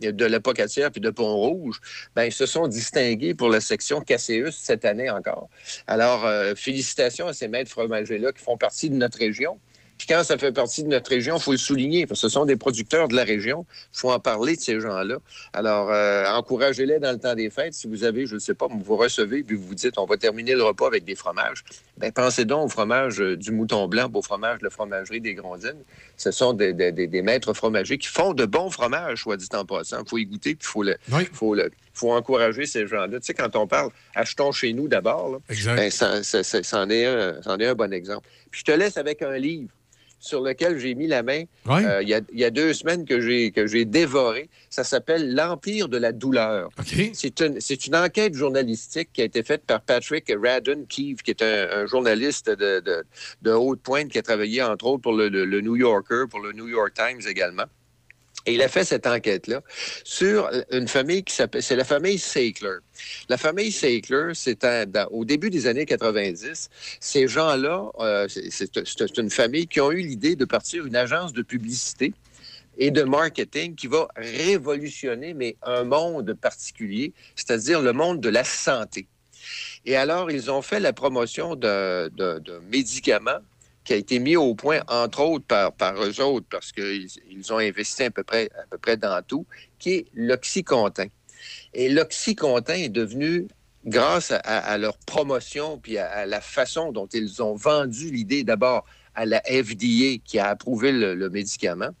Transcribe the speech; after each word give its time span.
De 0.00 0.24
la 0.24 0.40
Pocatière 0.40 0.90
puis 0.90 1.00
de 1.00 1.10
Pont-Rouge, 1.10 1.80
ben, 2.14 2.30
se 2.30 2.46
sont 2.46 2.68
distingués 2.68 3.34
pour 3.34 3.48
la 3.48 3.60
section 3.60 4.00
Caséus 4.00 4.56
cette 4.56 4.84
année 4.84 5.10
encore. 5.10 5.48
Alors, 5.86 6.24
euh, 6.26 6.54
félicitations 6.54 7.26
à 7.28 7.32
ces 7.32 7.48
maîtres 7.48 7.70
fromagers-là 7.70 8.32
qui 8.32 8.42
font 8.42 8.56
partie 8.56 8.90
de 8.90 8.96
notre 8.96 9.18
région. 9.18 9.58
Puis 9.98 10.06
quand 10.06 10.22
ça 10.22 10.38
fait 10.38 10.52
partie 10.52 10.84
de 10.84 10.88
notre 10.88 11.10
région, 11.10 11.36
il 11.38 11.42
faut 11.42 11.50
le 11.50 11.58
souligner, 11.58 12.06
parce 12.06 12.20
que 12.22 12.28
ce 12.28 12.32
sont 12.32 12.44
des 12.44 12.54
producteurs 12.56 13.08
de 13.08 13.16
la 13.16 13.24
région. 13.24 13.66
Il 13.94 13.98
faut 13.98 14.12
en 14.12 14.20
parler 14.20 14.54
de 14.54 14.60
ces 14.60 14.78
gens-là. 14.80 15.16
Alors, 15.52 15.90
euh, 15.90 16.24
encouragez-les 16.28 17.00
dans 17.00 17.10
le 17.10 17.18
temps 17.18 17.34
des 17.34 17.50
fêtes. 17.50 17.74
Si 17.74 17.88
vous 17.88 18.04
avez, 18.04 18.24
je 18.26 18.34
ne 18.34 18.38
sais 18.38 18.54
pas, 18.54 18.68
vous 18.70 18.96
recevez, 18.96 19.42
puis 19.42 19.56
vous 19.56 19.66
vous 19.66 19.74
dites, 19.74 19.98
on 19.98 20.06
va 20.06 20.16
terminer 20.16 20.54
le 20.54 20.62
repas 20.62 20.86
avec 20.86 21.04
des 21.04 21.16
fromages. 21.16 21.64
Ben, 21.96 22.12
pensez 22.12 22.44
donc 22.44 22.66
au 22.66 22.68
fromage 22.68 23.20
euh, 23.20 23.36
du 23.36 23.50
mouton 23.50 23.88
blanc, 23.88 24.08
au 24.14 24.22
fromage 24.22 24.60
de 24.60 24.64
la 24.64 24.70
fromagerie 24.70 25.20
des 25.20 25.34
Grondines. 25.34 25.82
Ce 26.16 26.30
sont 26.30 26.52
des, 26.52 26.72
des- 26.72 26.92
des- 26.92 27.06
des 27.08 27.22
maîtres 27.22 27.52
fromagers 27.52 27.98
qui 27.98 28.08
font 28.08 28.34
de 28.34 28.46
bons 28.46 28.70
fromages, 28.70 29.22
soit 29.22 29.36
dit 29.36 29.48
en 29.52 29.64
passant. 29.64 30.02
Il 30.04 30.08
faut 30.08 30.18
y 30.18 30.26
goûter, 30.26 30.54
puis 30.54 30.64
il 30.68 30.70
faut 30.72 30.82
le, 30.84 30.96
faut 31.32 31.54
le, 31.56 31.70
faut 31.92 32.12
encourager 32.12 32.66
ces 32.66 32.86
gens-là. 32.86 33.18
Tu 33.18 33.26
sais, 33.26 33.34
quand 33.34 33.56
on 33.56 33.66
parle 33.66 33.90
achetons 34.14 34.52
chez 34.52 34.72
nous 34.72 34.86
d'abord, 34.86 35.40
ben, 35.76 35.90
est, 36.88 37.02
c'en 37.42 37.58
est 37.58 37.66
un 37.66 37.74
bon 37.74 37.92
exemple. 37.92 38.28
Puis 38.52 38.60
je 38.60 38.72
te 38.72 38.76
laisse 38.78 38.96
avec 38.96 39.22
un 39.22 39.36
livre 39.36 39.68
sur 40.18 40.40
lequel 40.42 40.78
j'ai 40.78 40.94
mis 40.94 41.06
la 41.06 41.22
main 41.22 41.44
Ouais. 41.66 41.84
euh, 41.84 42.02
il 42.02 42.08
y, 42.08 42.14
a, 42.14 42.20
il 42.32 42.38
y 42.40 42.44
a 42.44 42.50
deux 42.50 42.72
semaines 42.74 43.04
que 43.04 43.20
j'ai 43.20 43.84
dévoré. 43.84 44.48
Ça 44.70 44.84
s'appelle 44.84 45.34
L'Empire 45.34 45.88
de 45.88 45.96
la 45.98 46.12
douleur. 46.12 46.70
C'est 47.12 47.40
une, 47.40 47.94
enquête 47.96 48.34
journalistique 48.34 49.10
qui 49.12 49.22
a 49.22 49.24
été 49.24 49.42
faite 49.42 49.64
par 49.66 49.80
Patrick 49.80 50.32
Radden 50.42 50.86
Keefe, 50.86 51.22
qui 51.22 51.30
est 51.30 51.42
un, 51.42 51.82
un 51.82 51.86
journaliste 51.86 52.48
de, 52.50 52.80
de, 52.80 53.04
de 53.42 53.52
haute 53.52 53.80
pointe 53.80 54.08
qui 54.08 54.18
a 54.18 54.22
travaillé 54.22 54.62
entre 54.62 54.86
autres 54.86 55.02
pour 55.02 55.12
le, 55.14 55.28
le- 55.28 55.44
le 55.44 55.60
New 55.60 55.76
Yorker, 55.76 56.24
pour 56.30 56.40
le 56.40 56.52
New 56.52 56.68
York 56.68 56.92
Times 56.94 57.20
également. 57.28 57.64
Et 58.48 58.54
il 58.54 58.62
a 58.62 58.68
fait 58.68 58.84
cette 58.84 59.06
enquête-là 59.06 59.60
sur 60.04 60.50
une 60.72 60.88
famille 60.88 61.22
qui 61.22 61.34
s'appelle, 61.34 61.62
c'est 61.62 61.76
la 61.76 61.84
famille 61.84 62.18
Sackler. 62.18 62.78
La 63.28 63.36
famille 63.36 63.70
Sackler, 63.70 64.32
dans- 64.86 65.06
au 65.10 65.26
début 65.26 65.50
des 65.50 65.66
années 65.66 65.84
90. 65.84 66.70
Ces 66.98 67.28
gens-là, 67.28 67.90
euh, 68.00 68.26
c'est- 68.28 69.18
une 69.18 69.28
famille 69.30 69.66
qui 69.66 69.82
ont 69.82 69.92
eu 69.92 70.00
l'idée 70.00 70.34
de 70.34 70.46
partir 70.46 70.86
une 70.86 70.96
agence 70.96 71.34
de 71.34 71.42
publicité 71.42 72.14
et 72.78 72.90
de 72.90 73.02
marketing 73.02 73.74
qui 73.74 73.86
va 73.86 74.08
révolutionner, 74.16 75.34
mais 75.34 75.56
un 75.62 75.84
monde 75.84 76.32
particulier, 76.32 77.12
c'est-à-dire 77.36 77.82
le 77.82 77.92
monde 77.92 78.20
de 78.20 78.30
la 78.30 78.44
santé. 78.44 79.08
Et 79.84 79.94
alors, 79.94 80.30
ils 80.30 80.50
ont 80.50 80.62
fait 80.62 80.80
la 80.80 80.94
promotion 80.94 81.54
d'un 81.54 82.08
médicament 82.70 83.40
qui 83.88 83.94
a 83.94 83.96
été 83.96 84.18
mis 84.18 84.36
au 84.36 84.54
point, 84.54 84.82
entre 84.86 85.20
autres, 85.20 85.46
par, 85.46 85.94
eux 86.02 86.20
autres, 86.20 86.46
parce 86.50 86.72
qu'ils 86.72 87.08
ils 87.30 87.52
ont 87.54 87.56
investi 87.56 88.02
à 88.02 88.10
peu, 88.10 88.22
près, 88.22 88.50
à 88.62 88.66
peu 88.68 88.76
près 88.76 88.98
dans 88.98 89.22
tout, 89.26 89.46
qui 89.78 89.92
est 89.92 90.06
l'oxycontin. 90.12 91.06
Et 91.72 91.88
l'oxycontin 91.88 92.74
est 92.74 92.90
devenu, 92.90 93.48
grâce 93.86 94.30
à, 94.30 94.76
leur 94.76 94.98
promotion, 94.98 95.78
puis 95.78 95.96
à, 95.96 96.10
à 96.10 96.26
la 96.26 96.42
façon 96.42 96.92
dont 96.92 97.06
ils 97.06 97.42
ont 97.42 97.54
vendu 97.54 98.10
l'idée 98.10 98.44
d'abord 98.44 98.84
à 99.14 99.24
la 99.24 99.40
FDA 99.40 100.18
qui 100.22 100.38
a 100.38 100.48
approuvé 100.50 100.92
le, 100.92 101.14
le 101.14 101.30
médicament. 101.30 101.92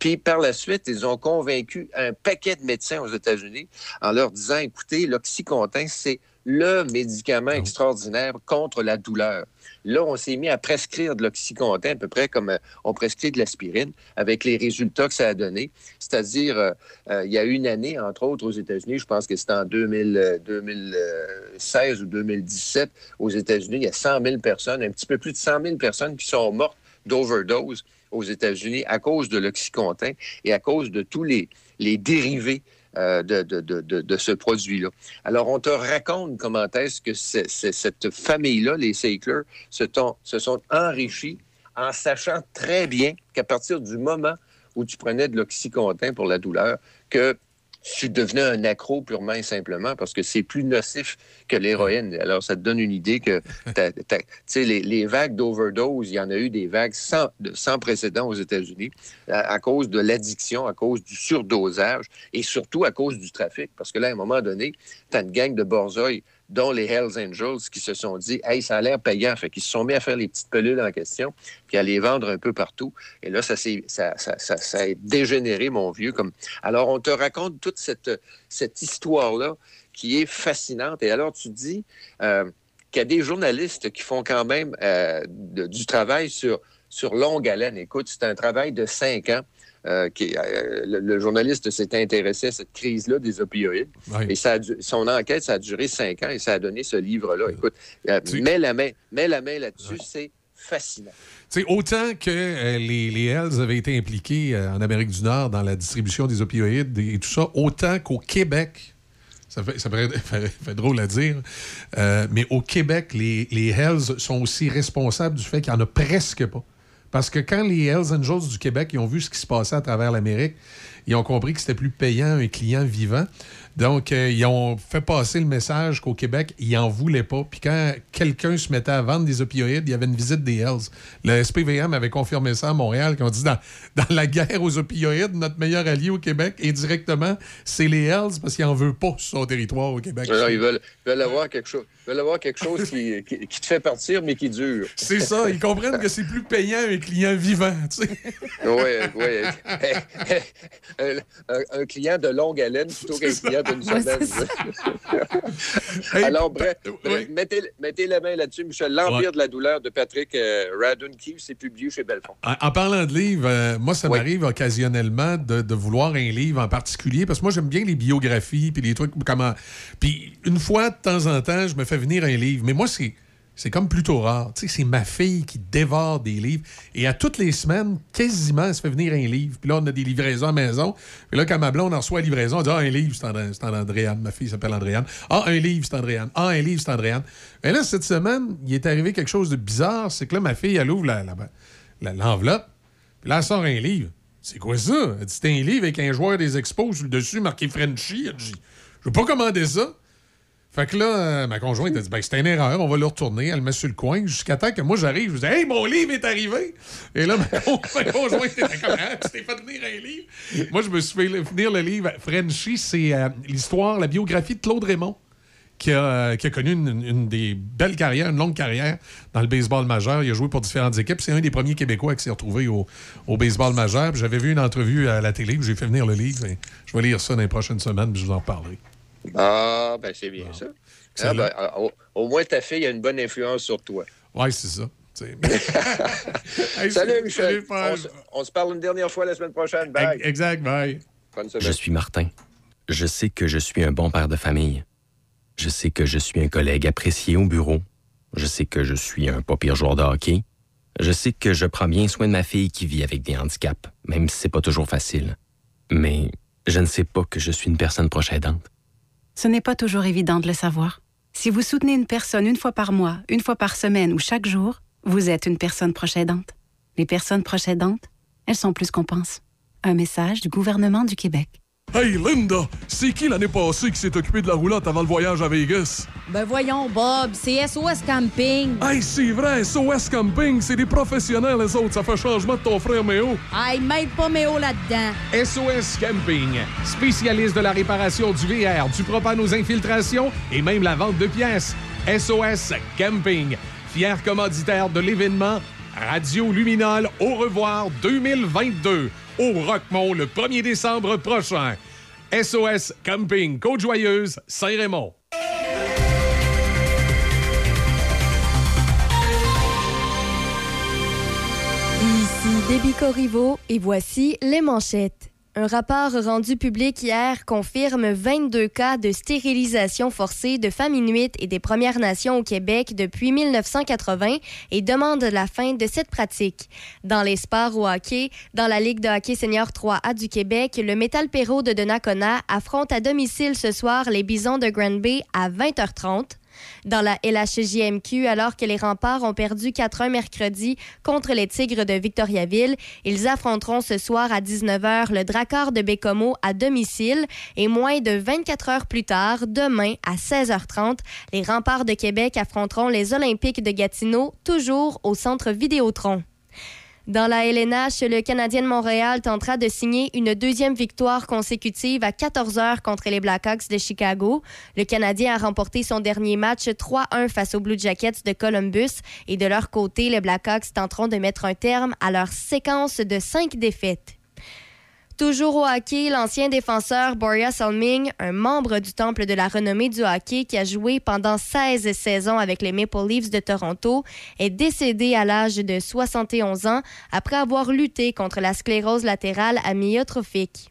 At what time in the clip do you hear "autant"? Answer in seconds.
101.68-102.14, 107.54-107.98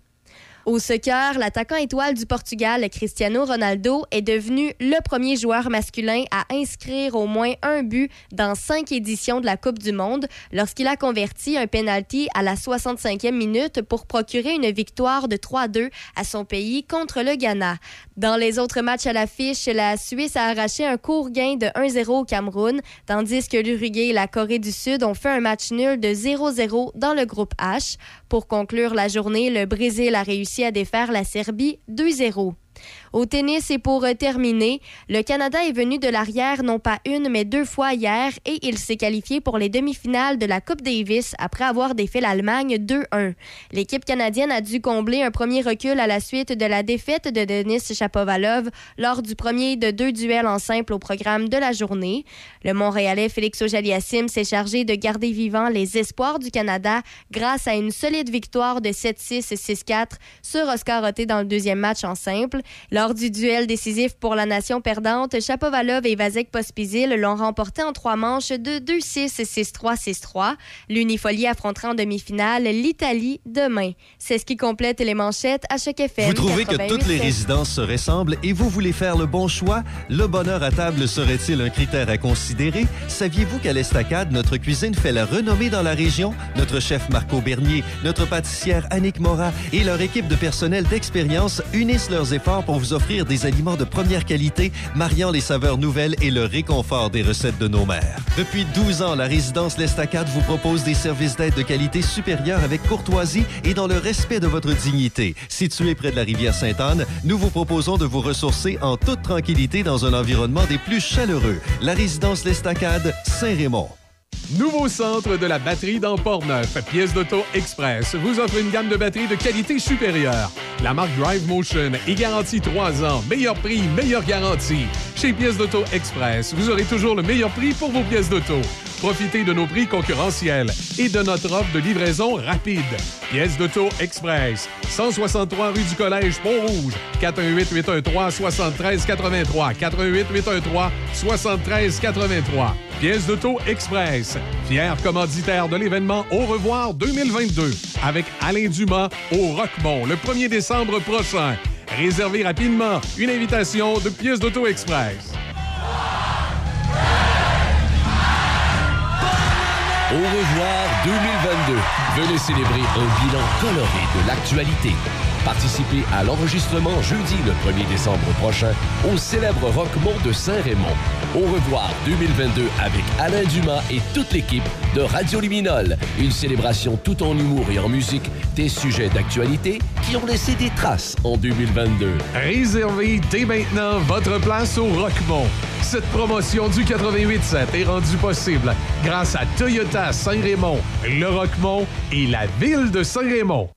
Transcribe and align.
Au 0.66 0.80
soccer, 0.80 1.38
l'attaquant 1.38 1.76
étoile 1.76 2.16
du 2.16 2.26
Portugal, 2.26 2.90
Cristiano 2.90 3.46
Ronaldo, 3.46 4.04
est 4.10 4.24
devenu 4.24 4.74
le 4.80 5.00
premier 5.04 5.36
joueur 5.36 5.70
masculin 5.70 6.24
à 6.32 6.52
inscrire 6.52 7.14
au 7.14 7.28
moins 7.28 7.54
un 7.62 7.84
but 7.84 8.10
dans 8.32 8.56
cinq 8.56 8.92
éditions 8.92 9.42
de 9.42 9.46
la 9.46 9.58
Coupe 9.58 9.78
du 9.78 9.92
Monde 9.92 10.26
lorsqu'il 10.52 10.88
a 10.88 10.96
converti 10.96 11.56
un 11.56 11.68
penalty 11.68 12.30
à 12.34 12.42
la 12.42 12.56
65e 12.56 13.32
minute 13.32 13.84
pour 13.84 14.08
procurer 14.08 14.56
une 14.56 14.72
victoire 14.72 15.28
de 15.28 15.36
3-2 15.36 15.92
à 16.16 16.24
son 16.24 16.46
pays 16.46 16.84
contre 16.84 17.22
le 17.22 17.36
Ghana. 17.36 17.78
Dans 18.18 18.36
les 18.36 18.58
autres 18.58 18.82
matchs 18.82 19.06
à 19.06 19.14
l'affiche, 19.14 19.68
la 19.68 19.98
Suisse 19.98 20.36
a 20.36 20.46
arraché 20.46 20.84
un 20.84 20.98
court 20.98 21.30
gain 21.30 21.58
de 21.58 21.68
1-0 21.68 22.08
au 22.08 22.26
Cameroun, 22.26 22.82
tandis 23.06 23.48
que 23.48 23.58
l'Uruguay 23.58 24.08
et 24.08 24.14
la 24.14 24.28
Corée 24.28 24.58
du 24.58 24.72
Sud 24.72 25.04
ont 25.04 25.14
fait 25.14 25.30
un 25.30 25.42
match 25.42 25.70
nul 25.72 26.00
de 26.00 26.08
0-0 26.08 26.98
dans 26.98 27.14
le 27.14 27.26
groupe 27.26 27.54
H. 27.60 27.98
Pour 28.30 28.48
conclure 28.48 28.96
la 28.96 29.10
journée, 29.10 29.52
le 29.52 29.66
Brésil 29.66 30.16
a 30.16 30.24
réussi 30.24 30.55
à 30.64 30.72
défaire 30.72 31.12
la 31.12 31.24
Serbie 31.24 31.80
2-0. 31.90 32.54
Au 33.16 33.26
tennis 33.26 33.72
et 33.72 33.80
pour 33.80 34.04
euh, 34.04 34.14
terminer, 34.14 34.82
le 35.08 35.22
Canada 35.22 35.60
est 35.66 35.72
venu 35.72 36.00
de 36.00 36.10
l'arrière 36.10 36.64
non 36.64 36.80
pas 36.80 37.00
une 37.06 37.30
mais 37.30 37.46
deux 37.46 37.64
fois 37.64 37.94
hier 37.94 38.34
et 38.46 38.60
il 38.62 38.78
s'est 38.78 38.98
qualifié 38.98 39.40
pour 39.40 39.58
les 39.58 39.70
demi-finales 39.70 40.38
de 40.38 40.46
la 40.46 40.60
Coupe 40.60 40.82
Davis 40.82 41.34
après 41.40 41.64
avoir 41.64 41.96
défait 41.96 42.20
l'Allemagne 42.20 42.76
2-1. 42.76 43.36
L'équipe 43.72 44.04
canadienne 44.04 44.52
a 44.52 44.60
dû 44.60 44.82
combler 44.82 45.22
un 45.22 45.32
premier 45.32 45.62
recul 45.62 45.98
à 46.02 46.08
la 46.08 46.20
suite 46.20 46.52
de 46.52 46.66
la 46.66 46.84
défaite 46.84 47.34
de 47.34 47.46
Denis 47.46 47.80
Shapovalov 47.80 48.70
lors 48.98 49.22
du 49.22 49.34
premier 49.34 49.78
de 49.78 49.92
deux 49.92 50.12
duels 50.12 50.46
en 50.46 50.60
simple 50.60 50.92
au 50.92 51.00
programme 51.00 51.48
de 51.48 51.56
la 51.56 51.72
journée. 51.72 52.26
Le 52.66 52.74
Montréalais 52.74 53.30
Félix 53.30 53.62
Auger-Aliassime 53.62 54.28
s'est 54.28 54.44
chargé 54.44 54.84
de 54.84 54.94
garder 54.94 55.32
vivant 55.32 55.70
les 55.70 55.98
espoirs 55.98 56.38
du 56.38 56.52
Canada 56.52 57.00
grâce 57.32 57.66
à 57.66 57.76
une 57.76 57.92
solide 57.92 58.30
victoire 58.30 58.82
de 58.82 58.90
7-6 58.90 59.54
et 59.54 59.74
6-4 59.74 60.08
sur 60.42 60.68
Oscar 60.68 61.02
Roté 61.02 61.26
dans 61.26 61.40
le 61.40 61.46
deuxième 61.46 61.80
match 61.80 62.04
en 62.04 62.16
simple. 62.16 62.60
Du 63.14 63.30
duel 63.30 63.68
décisif 63.68 64.16
pour 64.16 64.36
la 64.36 64.46
nation 64.46 64.82
perdante, 64.82 65.40
Chapovalov 65.40 66.06
et 66.06 66.16
Vasek 66.16 66.50
Pospisil 66.50 67.14
l'ont 67.20 67.36
remporté 67.36 67.84
en 67.84 67.94
trois 67.94 68.16
manches 68.16 68.50
de 68.50 68.80
2-6, 68.80 69.42
6-3, 69.44 69.98
6-3. 69.98 70.56
L'Unifolie 70.90 71.46
affrontera 71.46 71.90
en 71.90 71.94
demi-finale 71.94 72.64
l'Italie 72.64 73.42
demain. 73.46 73.92
C'est 74.18 74.38
ce 74.38 74.46
qui 74.46 74.58
complète 74.58 75.00
les 75.02 75.14
manchettes 75.14 75.66
à 75.70 75.78
chaque 75.78 76.00
FM. 76.00 76.28
Vous 76.28 76.34
trouvez 76.34 76.66
que 76.66 76.88
toutes 76.88 77.06
les 77.06 77.18
88.7. 77.18 77.22
résidences 77.22 77.70
se 77.70 77.82
ressemblent 77.82 78.38
et 78.42 78.54
vous 78.54 78.70
voulez 78.70 78.94
faire 78.94 79.18
le 79.18 79.26
bon 79.26 79.48
choix? 79.48 79.84
Le 80.10 80.26
bonheur 80.28 80.64
à 80.64 80.72
table 80.72 81.08
serait-il 81.08 81.62
un 81.62 81.70
critère 81.70 82.10
à 82.10 82.18
considérer? 82.18 82.88
Saviez-vous 83.08 83.60
qu'à 83.60 83.74
l'Estacade, 83.74 84.32
notre 84.32 84.58
cuisine 84.58 84.96
fait 84.96 85.12
la 85.12 85.26
renommée 85.26 85.70
dans 85.70 85.84
la 85.84 85.94
région? 85.94 86.34
Notre 86.56 86.80
chef 86.80 87.10
Marco 87.10 87.42
Bernier, 87.42 87.84
notre 88.04 88.26
pâtissière 88.26 88.88
Annick 88.90 89.20
Morat 89.20 89.52
et 89.74 89.84
leur 89.84 90.02
équipe 90.02 90.28
de 90.28 90.36
personnel 90.36 90.86
d'expérience 90.86 91.62
unissent 91.74 92.10
leurs 92.10 92.34
efforts 92.34 92.64
pour 92.64 92.80
vous 92.80 92.94
offrir 92.96 93.26
des 93.26 93.46
aliments 93.46 93.76
de 93.76 93.84
première 93.84 94.26
qualité, 94.26 94.72
mariant 94.96 95.32
les 95.32 95.42
saveurs 95.42 95.78
nouvelles 95.78 96.16
et 96.22 96.32
le 96.32 96.46
réconfort 96.46 97.10
des 97.10 97.22
recettes 97.22 97.60
de 97.60 97.68
nos 97.68 97.86
mères. 97.86 98.18
Depuis 98.38 98.66
12 98.74 99.02
ans, 99.02 99.16
la 99.16 99.26
résidence 99.26 99.78
L'Estacade 99.78 100.28
vous 100.30 100.42
propose 100.42 100.84
des 100.84 100.94
services 100.94 101.36
d'aide 101.36 101.54
de 101.54 101.62
qualité 101.62 102.02
supérieure 102.02 102.64
avec 102.64 102.82
courtoisie 102.84 103.46
et 103.64 103.74
dans 103.74 103.88
le 103.88 103.98
respect 103.98 104.40
de 104.40 104.48
votre 104.48 104.74
dignité. 104.74 105.36
Situé 105.50 105.96
près 105.96 106.12
de 106.12 106.16
la 106.16 106.24
rivière 106.24 106.54
Sainte-Anne, 106.54 107.06
nous 107.24 107.38
vous 107.38 107.50
proposons 107.50 107.98
de 107.98 108.06
vous 108.06 108.22
ressourcer 108.22 108.78
en 108.82 108.98
toute 108.98 109.22
tranquillité 109.22 109.84
dans 109.84 110.06
un 110.06 110.14
environnement 110.14 110.66
des 110.70 110.78
plus 110.78 111.02
chaleureux. 111.02 111.60
La 111.82 111.94
résidence 111.94 112.46
L'Estacade, 112.46 113.14
Saint-Raymond. 113.26 113.90
Nouveau 114.58 114.88
centre 114.88 115.38
de 115.38 115.46
la 115.46 115.60
batterie 115.60 116.00
dans 116.00 116.18
Port-Neuf, 116.18 116.78
pièce 116.86 117.14
d'auto 117.14 117.44
Express, 117.54 118.16
vous 118.16 118.40
offre 118.40 118.58
une 118.58 118.70
gamme 118.70 118.90
de 118.90 118.96
batteries 118.96 119.28
de 119.28 119.36
qualité 119.36 119.80
supérieure. 119.80 120.52
La 120.84 120.94
marque 120.94 121.16
Drive 121.18 121.48
Motion 121.48 121.92
est 122.08 122.16
garantie 122.16 122.62
3 122.62 123.04
ans, 123.04 123.24
meilleur 123.30 123.56
prix, 123.56 123.82
meilleure 123.96 124.24
garantie. 124.24 124.86
Chez 125.16 125.34
Pièces 125.34 125.58
d'auto 125.58 125.84
Express, 125.92 126.54
vous 126.54 126.70
aurez 126.70 126.84
toujours 126.84 127.16
le 127.16 127.24
meilleur 127.24 127.50
prix 127.52 127.74
pour 127.74 127.92
vos 127.92 128.04
pièces 128.04 128.30
d'auto. 128.30 128.62
Profitez 129.00 129.44
de 129.44 129.54
nos 129.54 129.68
prix 129.68 129.86
concurrentiels 129.88 130.72
et 130.98 131.10
de 131.10 131.22
notre 131.22 131.52
offre 131.52 131.72
de 131.74 131.80
livraison 131.80 132.36
rapide. 132.36 132.80
Pièces 133.30 133.58
d'auto 133.58 133.90
Express, 134.00 134.70
163 134.90 135.72
rue 135.72 135.84
du 135.84 135.96
Collège 135.96 136.40
Pont-Rouge, 136.40 136.94
418-813-7383, 137.22 139.76
418-813-7383. 141.14 142.74
Pièces 143.00 143.28
d'auto 143.28 143.60
Express, 143.68 144.38
fier 144.68 144.96
commanditaire 145.04 145.68
de 145.68 145.76
l'événement 145.76 146.26
Au 146.32 146.46
revoir 146.46 146.94
2022 146.94 147.76
avec 148.04 148.26
Alain 148.42 148.70
Dumas 148.70 149.10
au 149.34 149.48
Roquemont 149.50 150.06
le 150.06 150.16
1er 150.16 150.48
décembre 150.48 151.02
prochain. 151.02 151.58
Réservez 151.98 152.44
rapidement 152.44 153.02
une 153.18 153.30
invitation 153.30 154.00
de 154.00 154.10
Pièces 154.10 154.40
d'auto 154.40 154.66
Express. 154.66 155.34
Au 160.12 160.18
revoir 160.18 160.86
2022. 161.04 161.80
Venez 162.16 162.38
célébrer 162.38 162.82
un 162.82 163.26
bilan 163.26 163.42
coloré 163.60 164.04
de 164.14 164.28
l'actualité. 164.28 164.92
Participez 165.44 166.04
à 166.14 166.24
l'enregistrement 166.24 167.02
jeudi 167.02 167.38
le 167.44 167.54
1er 167.68 167.88
décembre 167.88 168.32
prochain 168.40 168.74
au 169.12 169.18
célèbre 169.18 169.68
Rockmont 169.72 170.14
de 170.24 170.32
Saint-Raymond. 170.32 170.96
Au 171.36 171.40
revoir 171.40 171.92
2022 172.06 172.64
avec 172.80 173.04
Alain 173.20 173.44
Dumas 173.44 173.82
et 173.92 174.00
toute 174.14 174.32
l'équipe 174.32 174.64
de 174.96 175.02
Radio 175.02 175.42
Luminol. 175.42 175.98
Une 176.18 176.32
célébration 176.32 176.96
tout 176.96 177.22
en 177.22 177.38
humour 177.38 177.66
et 177.70 177.78
en 177.78 177.90
musique 177.90 178.30
des 178.56 178.70
sujets 178.70 179.10
d'actualité 179.10 179.80
qui 180.04 180.16
ont 180.16 180.26
laissé 180.26 180.56
des 180.56 180.70
traces 180.70 181.18
en 181.26 181.36
2022. 181.36 182.14
Réservez 182.36 183.20
dès 183.30 183.44
maintenant 183.44 184.00
votre 184.00 184.40
place 184.40 184.78
au 184.78 184.86
Roquemont. 184.86 185.46
Cette 185.82 186.06
promotion 186.06 186.70
du 186.70 186.86
88.7 186.86 187.76
est 187.76 187.84
rendue 187.84 188.18
possible 188.18 188.74
grâce 189.04 189.36
à 189.36 189.42
Toyota 189.58 190.14
Saint-Raymond, 190.14 190.80
le 191.04 191.28
Roquemont 191.28 191.86
et 192.14 192.28
la 192.28 192.46
ville 192.62 192.92
de 192.92 193.04
Saint-Raymond. 193.04 193.70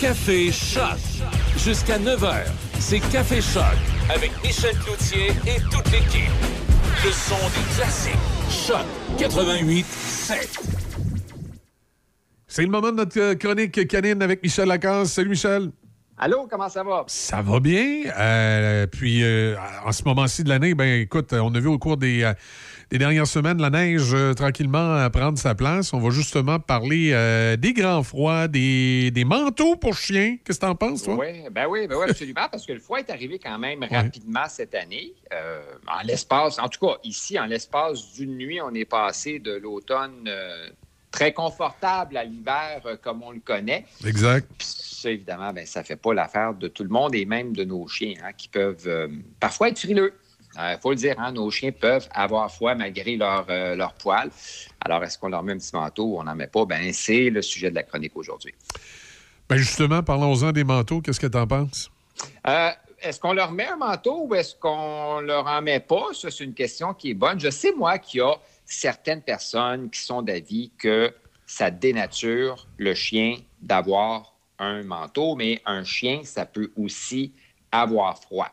Café 0.00 0.52
Choc. 0.52 0.96
Jusqu'à 1.56 1.98
9h, 1.98 2.44
c'est 2.80 3.00
Café 3.12 3.40
Choc 3.40 3.62
avec 4.12 4.30
Michel 4.42 4.74
Cloutier 4.78 5.28
et 5.46 5.60
toute 5.70 5.90
l'équipe. 5.92 6.32
Le 7.04 7.12
son 7.12 7.36
des 7.36 7.76
classiques. 7.76 8.14
Choc 8.50 8.84
88 9.18 9.84
7. 9.86 10.58
C'est 12.48 12.62
le 12.62 12.68
moment 12.68 12.90
de 12.90 12.96
notre 12.96 13.20
euh, 13.20 13.34
chronique 13.34 13.86
canine 13.86 14.22
avec 14.22 14.42
Michel 14.42 14.66
Lacasse. 14.66 15.12
Salut 15.12 15.28
Michel. 15.28 15.70
Allô, 16.22 16.46
comment 16.50 16.68
ça 16.68 16.82
va? 16.82 17.04
Ça 17.06 17.40
va 17.40 17.60
bien. 17.60 18.02
Euh, 18.18 18.86
puis, 18.86 19.24
euh, 19.24 19.56
en 19.86 19.90
ce 19.90 20.02
moment-ci 20.04 20.44
de 20.44 20.50
l'année, 20.50 20.74
ben 20.74 21.00
écoute, 21.00 21.32
on 21.32 21.54
a 21.54 21.60
vu 21.60 21.68
au 21.68 21.78
cours 21.78 21.96
des, 21.96 22.24
euh, 22.24 22.34
des 22.90 22.98
dernières 22.98 23.26
semaines 23.26 23.60
la 23.60 23.70
neige 23.70 24.12
euh, 24.12 24.34
tranquillement 24.34 24.78
euh, 24.78 25.08
prendre 25.08 25.38
sa 25.38 25.54
place. 25.54 25.92
On 25.92 26.00
va 26.00 26.10
justement 26.10 26.58
parler 26.58 27.10
euh, 27.12 27.56
des 27.56 27.72
grands 27.72 28.02
froids, 28.02 28.48
des, 28.48 29.10
des 29.10 29.24
manteaux 29.24 29.76
pour 29.76 29.94
chiens. 29.94 30.36
Qu'est-ce 30.44 30.58
que 30.58 30.66
t'en 30.66 30.74
penses, 30.74 31.04
toi? 31.04 31.16
Oui, 31.16 31.44
ben 31.50 31.66
oui, 31.68 31.86
ben 31.86 31.96
oui, 31.96 32.06
absolument, 32.08 32.48
parce 32.50 32.66
que 32.66 32.72
le 32.72 32.80
froid 32.80 32.98
est 32.98 33.10
arrivé 33.10 33.38
quand 33.38 33.58
même 33.58 33.84
rapidement 33.90 34.48
cette 34.48 34.74
année. 34.74 35.12
Euh, 35.32 35.60
en 35.86 36.04
l'espace, 36.04 36.58
en 36.58 36.68
tout 36.68 36.84
cas, 36.84 36.96
ici, 37.04 37.38
en 37.38 37.46
l'espace 37.46 38.12
d'une 38.12 38.36
nuit, 38.36 38.60
on 38.60 38.74
est 38.74 38.84
passé 38.84 39.38
de 39.38 39.52
l'automne 39.52 40.28
très 41.10 41.32
confortable 41.32 42.16
à 42.16 42.24
l'hiver 42.24 42.82
euh, 42.86 42.96
comme 43.00 43.22
on 43.22 43.32
le 43.32 43.40
connaît. 43.40 43.84
Exact. 44.04 44.48
Puis 44.58 44.68
ça, 44.68 45.10
évidemment, 45.10 45.52
ben, 45.52 45.66
ça 45.66 45.80
ne 45.80 45.84
fait 45.84 45.96
pas 45.96 46.14
l'affaire 46.14 46.54
de 46.54 46.68
tout 46.68 46.84
le 46.84 46.88
monde 46.88 47.14
et 47.14 47.24
même 47.24 47.52
de 47.54 47.64
nos 47.64 47.86
chiens 47.88 48.14
hein, 48.22 48.30
qui 48.36 48.48
peuvent 48.48 48.86
euh, 48.86 49.08
parfois 49.38 49.68
être 49.68 49.78
frileux. 49.78 50.14
Il 50.56 50.78
faut 50.82 50.90
le 50.90 50.96
dire, 50.96 51.14
hein, 51.18 51.32
nos 51.32 51.50
chiens 51.50 51.70
peuvent 51.70 52.08
avoir 52.12 52.52
froid 52.52 52.74
malgré 52.74 53.16
leur, 53.16 53.46
euh, 53.48 53.76
leur 53.76 53.94
poil. 53.94 54.30
Alors, 54.80 55.02
est-ce 55.04 55.16
qu'on 55.16 55.28
leur 55.28 55.42
met 55.42 55.52
un 55.52 55.58
petit 55.58 55.74
manteau 55.74 56.04
ou 56.04 56.18
on 56.18 56.24
n'en 56.24 56.34
met 56.34 56.48
pas? 56.48 56.64
Ben, 56.64 56.92
c'est 56.92 57.30
le 57.30 57.40
sujet 57.40 57.70
de 57.70 57.76
la 57.76 57.84
chronique 57.84 58.12
aujourd'hui. 58.16 58.54
Ben 59.48 59.56
justement, 59.56 60.02
parlons-en 60.02 60.52
des 60.52 60.64
manteaux. 60.64 61.00
Qu'est-ce 61.00 61.20
que 61.20 61.26
t'en 61.26 61.46
penses? 61.46 61.90
Euh, 62.46 62.70
est-ce 63.00 63.18
qu'on 63.18 63.32
leur 63.32 63.52
met 63.52 63.66
un 63.66 63.76
manteau 63.76 64.26
ou 64.26 64.34
est-ce 64.34 64.54
qu'on 64.54 65.20
leur 65.20 65.46
en 65.46 65.62
met 65.62 65.80
pas? 65.80 66.06
Ça, 66.12 66.30
c'est 66.30 66.44
une 66.44 66.54
question 66.54 66.94
qui 66.94 67.10
est 67.10 67.14
bonne. 67.14 67.40
Je 67.40 67.50
sais, 67.50 67.72
moi, 67.76 67.98
qu'il 67.98 68.18
y 68.18 68.22
a 68.22 68.34
certaines 68.64 69.22
personnes 69.22 69.90
qui 69.90 70.00
sont 70.00 70.22
d'avis 70.22 70.70
que 70.78 71.12
ça 71.46 71.70
dénature 71.70 72.66
le 72.76 72.94
chien 72.94 73.36
d'avoir 73.60 74.34
un 74.58 74.82
manteau, 74.82 75.34
mais 75.34 75.60
un 75.64 75.82
chien, 75.84 76.20
ça 76.22 76.44
peut 76.44 76.70
aussi 76.76 77.32
avoir 77.72 78.20
froid. 78.20 78.50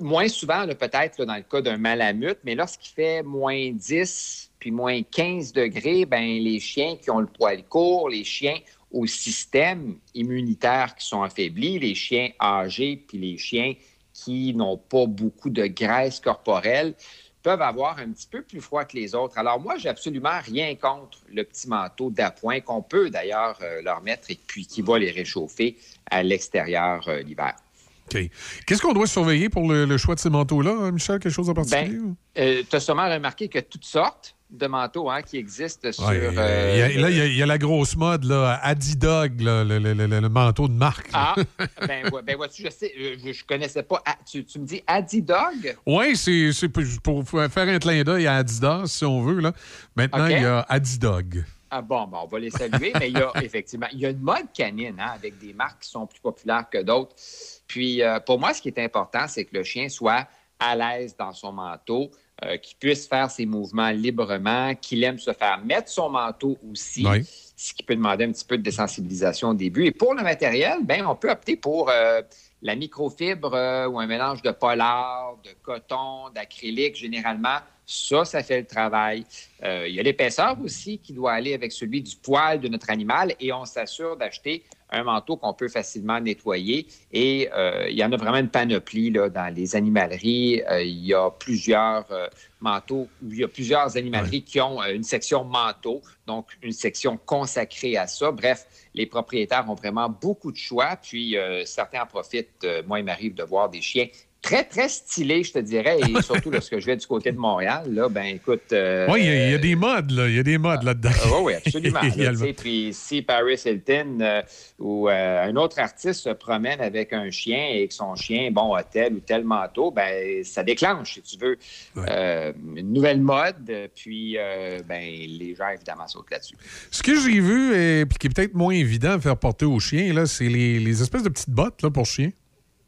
Moins 0.00 0.28
souvent, 0.28 0.66
peut-être 0.66 1.24
dans 1.24 1.36
le 1.36 1.42
cas 1.42 1.60
d'un 1.60 1.76
malamute, 1.76 2.38
mais 2.44 2.54
lorsqu'il 2.54 2.92
fait 2.94 3.22
moins 3.22 3.70
10 3.72 4.50
puis 4.58 4.70
moins 4.70 5.02
15 5.02 5.52
degrés, 5.52 6.06
ben, 6.06 6.22
les 6.22 6.60
chiens 6.60 6.96
qui 6.96 7.10
ont 7.10 7.18
le 7.18 7.26
poil 7.26 7.64
court, 7.64 8.08
les 8.08 8.24
chiens 8.24 8.58
au 8.90 9.06
système 9.06 9.96
immunitaire 10.14 10.94
qui 10.94 11.06
sont 11.06 11.22
affaiblis, 11.22 11.78
les 11.78 11.94
chiens 11.94 12.30
âgés 12.40 13.04
puis 13.06 13.18
les 13.18 13.38
chiens 13.38 13.74
qui 14.12 14.54
n'ont 14.54 14.76
pas 14.76 15.06
beaucoup 15.06 15.50
de 15.50 15.66
graisse 15.66 16.20
corporelle 16.20 16.94
peuvent 17.42 17.62
avoir 17.62 17.98
un 17.98 18.12
petit 18.12 18.28
peu 18.30 18.42
plus 18.42 18.60
froid 18.60 18.84
que 18.84 18.96
les 18.96 19.14
autres. 19.14 19.36
Alors 19.36 19.60
moi, 19.60 19.76
j'ai 19.76 19.88
absolument 19.88 20.38
rien 20.44 20.74
contre 20.76 21.18
le 21.28 21.42
petit 21.44 21.68
manteau 21.68 22.10
d'appoint 22.10 22.60
qu'on 22.60 22.82
peut 22.82 23.10
d'ailleurs 23.10 23.58
euh, 23.62 23.82
leur 23.82 24.00
mettre 24.00 24.30
et 24.30 24.38
puis 24.46 24.66
qui 24.66 24.80
va 24.80 24.98
les 24.98 25.10
réchauffer 25.10 25.76
à 26.10 26.22
l'extérieur 26.22 27.06
euh, 27.08 27.22
l'hiver. 27.22 27.56
OK. 28.14 28.30
Qu'est-ce 28.66 28.82
qu'on 28.82 28.92
doit 28.92 29.06
surveiller 29.06 29.48
pour 29.48 29.70
le, 29.70 29.84
le 29.84 29.96
choix 29.98 30.14
de 30.14 30.20
ces 30.20 30.30
manteaux-là, 30.30 30.74
hein, 30.80 30.90
Michel? 30.92 31.18
Quelque 31.18 31.32
chose 31.32 31.48
en 31.50 31.54
particulier? 31.54 31.98
Ben, 32.34 32.64
tu 32.68 32.76
as 32.76 32.80
sûrement 32.80 33.08
remarqué 33.10 33.48
que 33.48 33.58
toutes 33.58 33.84
sortes 33.84 34.34
de 34.50 34.66
manteaux 34.66 35.08
hein, 35.08 35.22
qui 35.22 35.38
existent 35.38 35.90
sur... 35.92 36.04
Ouais, 36.06 36.20
euh, 36.36 36.72
il 36.74 36.78
y 36.78 36.82
a- 36.98 37.00
là, 37.00 37.10
il 37.10 37.16
y, 37.16 37.20
a- 37.22 37.26
il 37.26 37.36
y 37.36 37.42
a 37.42 37.46
la 37.46 37.56
grosse 37.56 37.96
mode, 37.96 38.24
là, 38.24 38.60
Adidog, 38.62 39.40
là, 39.40 39.64
le, 39.64 39.78
le- 39.78 39.94
le- 39.94 40.06
le 40.20 40.28
manteau 40.28 40.68
de 40.68 40.74
marque. 40.74 41.10
là. 41.10 41.34
Ah, 41.36 41.42
ben, 41.86 42.10
ouais, 42.12 42.20
ben 42.22 42.36
vois-tu, 42.36 42.62
je 42.64 42.68
sais, 42.70 42.92
euh, 43.00 43.16
je, 43.24 43.32
je 43.32 43.44
connaissais 43.44 43.82
pas. 43.82 44.02
Ah, 44.04 44.16
tu, 44.30 44.44
tu 44.44 44.58
me 44.58 44.66
dis 44.66 44.82
Adidog? 44.86 45.74
Oui, 45.86 46.14
c'est 46.16 46.68
pour 47.02 47.26
faire 47.26 47.68
un 47.68 47.78
clin 47.78 48.02
d'œil 48.02 48.26
à 48.26 48.36
Adidas, 48.36 48.82
si 48.88 49.06
on 49.06 49.22
veut. 49.22 49.40
Là. 49.40 49.52
Maintenant, 49.96 50.26
il 50.26 50.42
y 50.42 50.44
a 50.44 50.66
Adidog. 50.68 51.44
Ah 51.74 51.80
bon, 51.80 52.06
bon, 52.06 52.18
on 52.24 52.26
va 52.26 52.38
les 52.38 52.50
saluer, 52.50 52.92
mais 53.00 53.08
il 53.08 53.16
y 53.16 53.22
a 53.22 53.32
effectivement, 53.42 53.86
il 53.94 54.00
y 54.00 54.04
a 54.04 54.10
une 54.10 54.20
mode 54.20 54.52
canine 54.52 55.00
hein, 55.00 55.12
avec 55.14 55.38
des 55.38 55.54
marques 55.54 55.80
qui 55.82 55.88
sont 55.88 56.06
plus 56.06 56.20
populaires 56.20 56.66
que 56.70 56.82
d'autres. 56.82 57.16
Puis 57.66 58.02
euh, 58.02 58.20
pour 58.20 58.38
moi, 58.38 58.52
ce 58.52 58.60
qui 58.60 58.68
est 58.68 58.78
important, 58.78 59.26
c'est 59.26 59.46
que 59.46 59.56
le 59.56 59.62
chien 59.64 59.88
soit 59.88 60.28
à 60.60 60.76
l'aise 60.76 61.16
dans 61.16 61.32
son 61.32 61.50
manteau, 61.50 62.10
euh, 62.44 62.58
qu'il 62.58 62.76
puisse 62.76 63.08
faire 63.08 63.30
ses 63.30 63.46
mouvements 63.46 63.88
librement, 63.88 64.74
qu'il 64.74 65.02
aime 65.02 65.18
se 65.18 65.32
faire 65.32 65.64
mettre 65.64 65.88
son 65.88 66.10
manteau 66.10 66.58
aussi, 66.70 67.06
Oui. 67.06 67.24
ce 67.56 67.72
qui 67.72 67.82
peut 67.82 67.96
demander 67.96 68.24
un 68.24 68.32
petit 68.32 68.44
peu 68.44 68.58
de 68.58 68.62
désensibilisation 68.62 69.48
au 69.48 69.54
début. 69.54 69.86
Et 69.86 69.92
pour 69.92 70.12
le 70.12 70.22
matériel, 70.22 70.80
ben, 70.82 71.06
on 71.06 71.16
peut 71.16 71.30
opter 71.30 71.56
pour 71.56 71.88
euh, 71.88 72.20
la 72.62 72.76
microfibre 72.76 73.54
euh, 73.54 73.88
ou 73.88 73.98
un 73.98 74.06
mélange 74.06 74.40
de 74.42 74.50
polar, 74.52 75.36
de 75.44 75.50
coton, 75.62 76.30
d'acrylique, 76.34 76.96
généralement. 76.96 77.58
Ça, 77.84 78.24
ça 78.24 78.42
fait 78.42 78.60
le 78.60 78.66
travail. 78.66 79.26
Euh, 79.64 79.86
il 79.88 79.94
y 79.94 80.00
a 80.00 80.02
l'épaisseur 80.02 80.56
aussi 80.62 80.98
qui 80.98 81.12
doit 81.12 81.32
aller 81.32 81.52
avec 81.52 81.72
celui 81.72 82.00
du 82.00 82.16
poil 82.16 82.60
de 82.60 82.68
notre 82.68 82.88
animal 82.90 83.34
et 83.40 83.52
on 83.52 83.64
s'assure 83.64 84.16
d'acheter 84.16 84.64
un 84.92 85.02
manteau 85.04 85.36
qu'on 85.36 85.54
peut 85.54 85.68
facilement 85.68 86.20
nettoyer. 86.20 86.86
Et 87.12 87.48
euh, 87.52 87.88
il 87.88 87.96
y 87.96 88.04
en 88.04 88.12
a 88.12 88.16
vraiment 88.16 88.38
une 88.38 88.50
panoplie 88.50 89.10
là, 89.10 89.28
dans 89.28 89.52
les 89.52 89.74
animaleries. 89.74 90.62
Euh, 90.70 90.82
il 90.82 91.06
y 91.06 91.14
a 91.14 91.30
plusieurs 91.30 92.10
euh, 92.12 92.28
manteaux, 92.60 93.08
il 93.22 93.38
y 93.38 93.44
a 93.44 93.48
plusieurs 93.48 93.96
animaleries 93.96 94.42
qui 94.42 94.60
ont 94.60 94.82
une 94.84 95.02
section 95.02 95.44
manteau, 95.44 96.02
donc 96.26 96.46
une 96.62 96.72
section 96.72 97.16
consacrée 97.16 97.96
à 97.96 98.06
ça. 98.06 98.30
Bref, 98.30 98.66
les 98.94 99.06
propriétaires 99.06 99.64
ont 99.68 99.74
vraiment 99.74 100.08
beaucoup 100.08 100.52
de 100.52 100.56
choix, 100.56 100.96
puis 100.96 101.36
certains 101.64 102.02
en 102.02 102.06
profitent. 102.06 102.66
Moi, 102.86 103.00
il 103.00 103.04
m'arrive 103.04 103.34
de 103.34 103.42
voir 103.42 103.68
des 103.68 103.80
chiens 103.80 104.06
très, 104.42 104.64
très 104.64 104.88
stylés, 104.88 105.44
je 105.44 105.52
te 105.52 105.58
dirais, 105.60 105.98
et 106.00 106.20
surtout 106.22 106.50
lorsque 106.50 106.78
je 106.78 106.84
vais 106.86 106.96
du 106.96 107.06
côté 107.06 107.30
de 107.32 107.38
Montréal, 107.38 107.84
là, 107.88 108.08
ben 108.08 108.24
écoute... 108.24 108.72
euh, 108.72 109.06
Oui, 109.08 109.20
il 109.20 109.26
y, 109.26 109.28
a- 109.30 109.46
il 109.46 109.52
y 109.52 109.54
a 109.54 109.58
des 109.58 109.76
modes, 109.76 110.10
là. 110.10 110.28
Il 110.28 110.34
y 110.34 110.38
a 110.38 110.42
des 110.42 110.58
modes 110.58 110.82
là-dedans. 110.82 111.10
oui, 111.26 111.38
oui, 111.44 111.54
absolument. 111.54 112.00
là, 112.16 112.32
puis 112.58 112.90
si 112.92 113.22
Paris 113.22 113.60
Hilton 113.64 114.18
euh, 114.20 114.42
ou 114.80 115.08
euh, 115.08 115.44
un 115.48 115.54
autre 115.56 115.78
artiste 115.78 116.20
se 116.24 116.30
promène 116.30 116.80
avec 116.80 117.12
un 117.12 117.30
chien 117.30 117.68
et 117.72 117.86
que 117.86 117.94
son 117.94 118.14
chien, 118.16 118.50
bon, 118.50 118.74
a 118.74 118.82
tel 118.82 119.14
ou 119.14 119.20
tel 119.20 119.44
manteau, 119.44 119.90
ben 119.92 120.42
ça 120.44 120.62
déclenche, 120.64 121.14
si 121.14 121.38
tu 121.38 121.44
veux, 121.44 121.56
une 121.96 122.92
nouvelle 122.92 123.20
mode. 123.20 123.70
Puis, 123.94 124.36
ben 124.88 125.00
les 125.02 125.54
gens, 125.56 125.68
évidemment, 125.68 126.08
sautent 126.08 126.30
là-dessus. 126.30 126.54
Ce 126.90 127.02
que 127.02 127.14
j'ai 127.18 127.40
vu, 127.40 127.74
et 127.74 128.04
qui 128.18 128.26
est 128.26 128.30
peut-être 128.34 128.54
moins 128.54 128.74
évident 128.74 129.12
à 129.12 129.20
faire 129.20 129.36
porter 129.36 129.66
aux 129.66 129.78
chiens, 129.80 130.12
là, 130.12 130.26
c'est 130.26 130.48
les, 130.48 130.78
les 130.80 131.02
espèces 131.02 131.22
de 131.22 131.28
petites 131.28 131.50
bottes 131.50 131.82
là, 131.82 131.90
pour 131.90 132.06
chiens. 132.06 132.30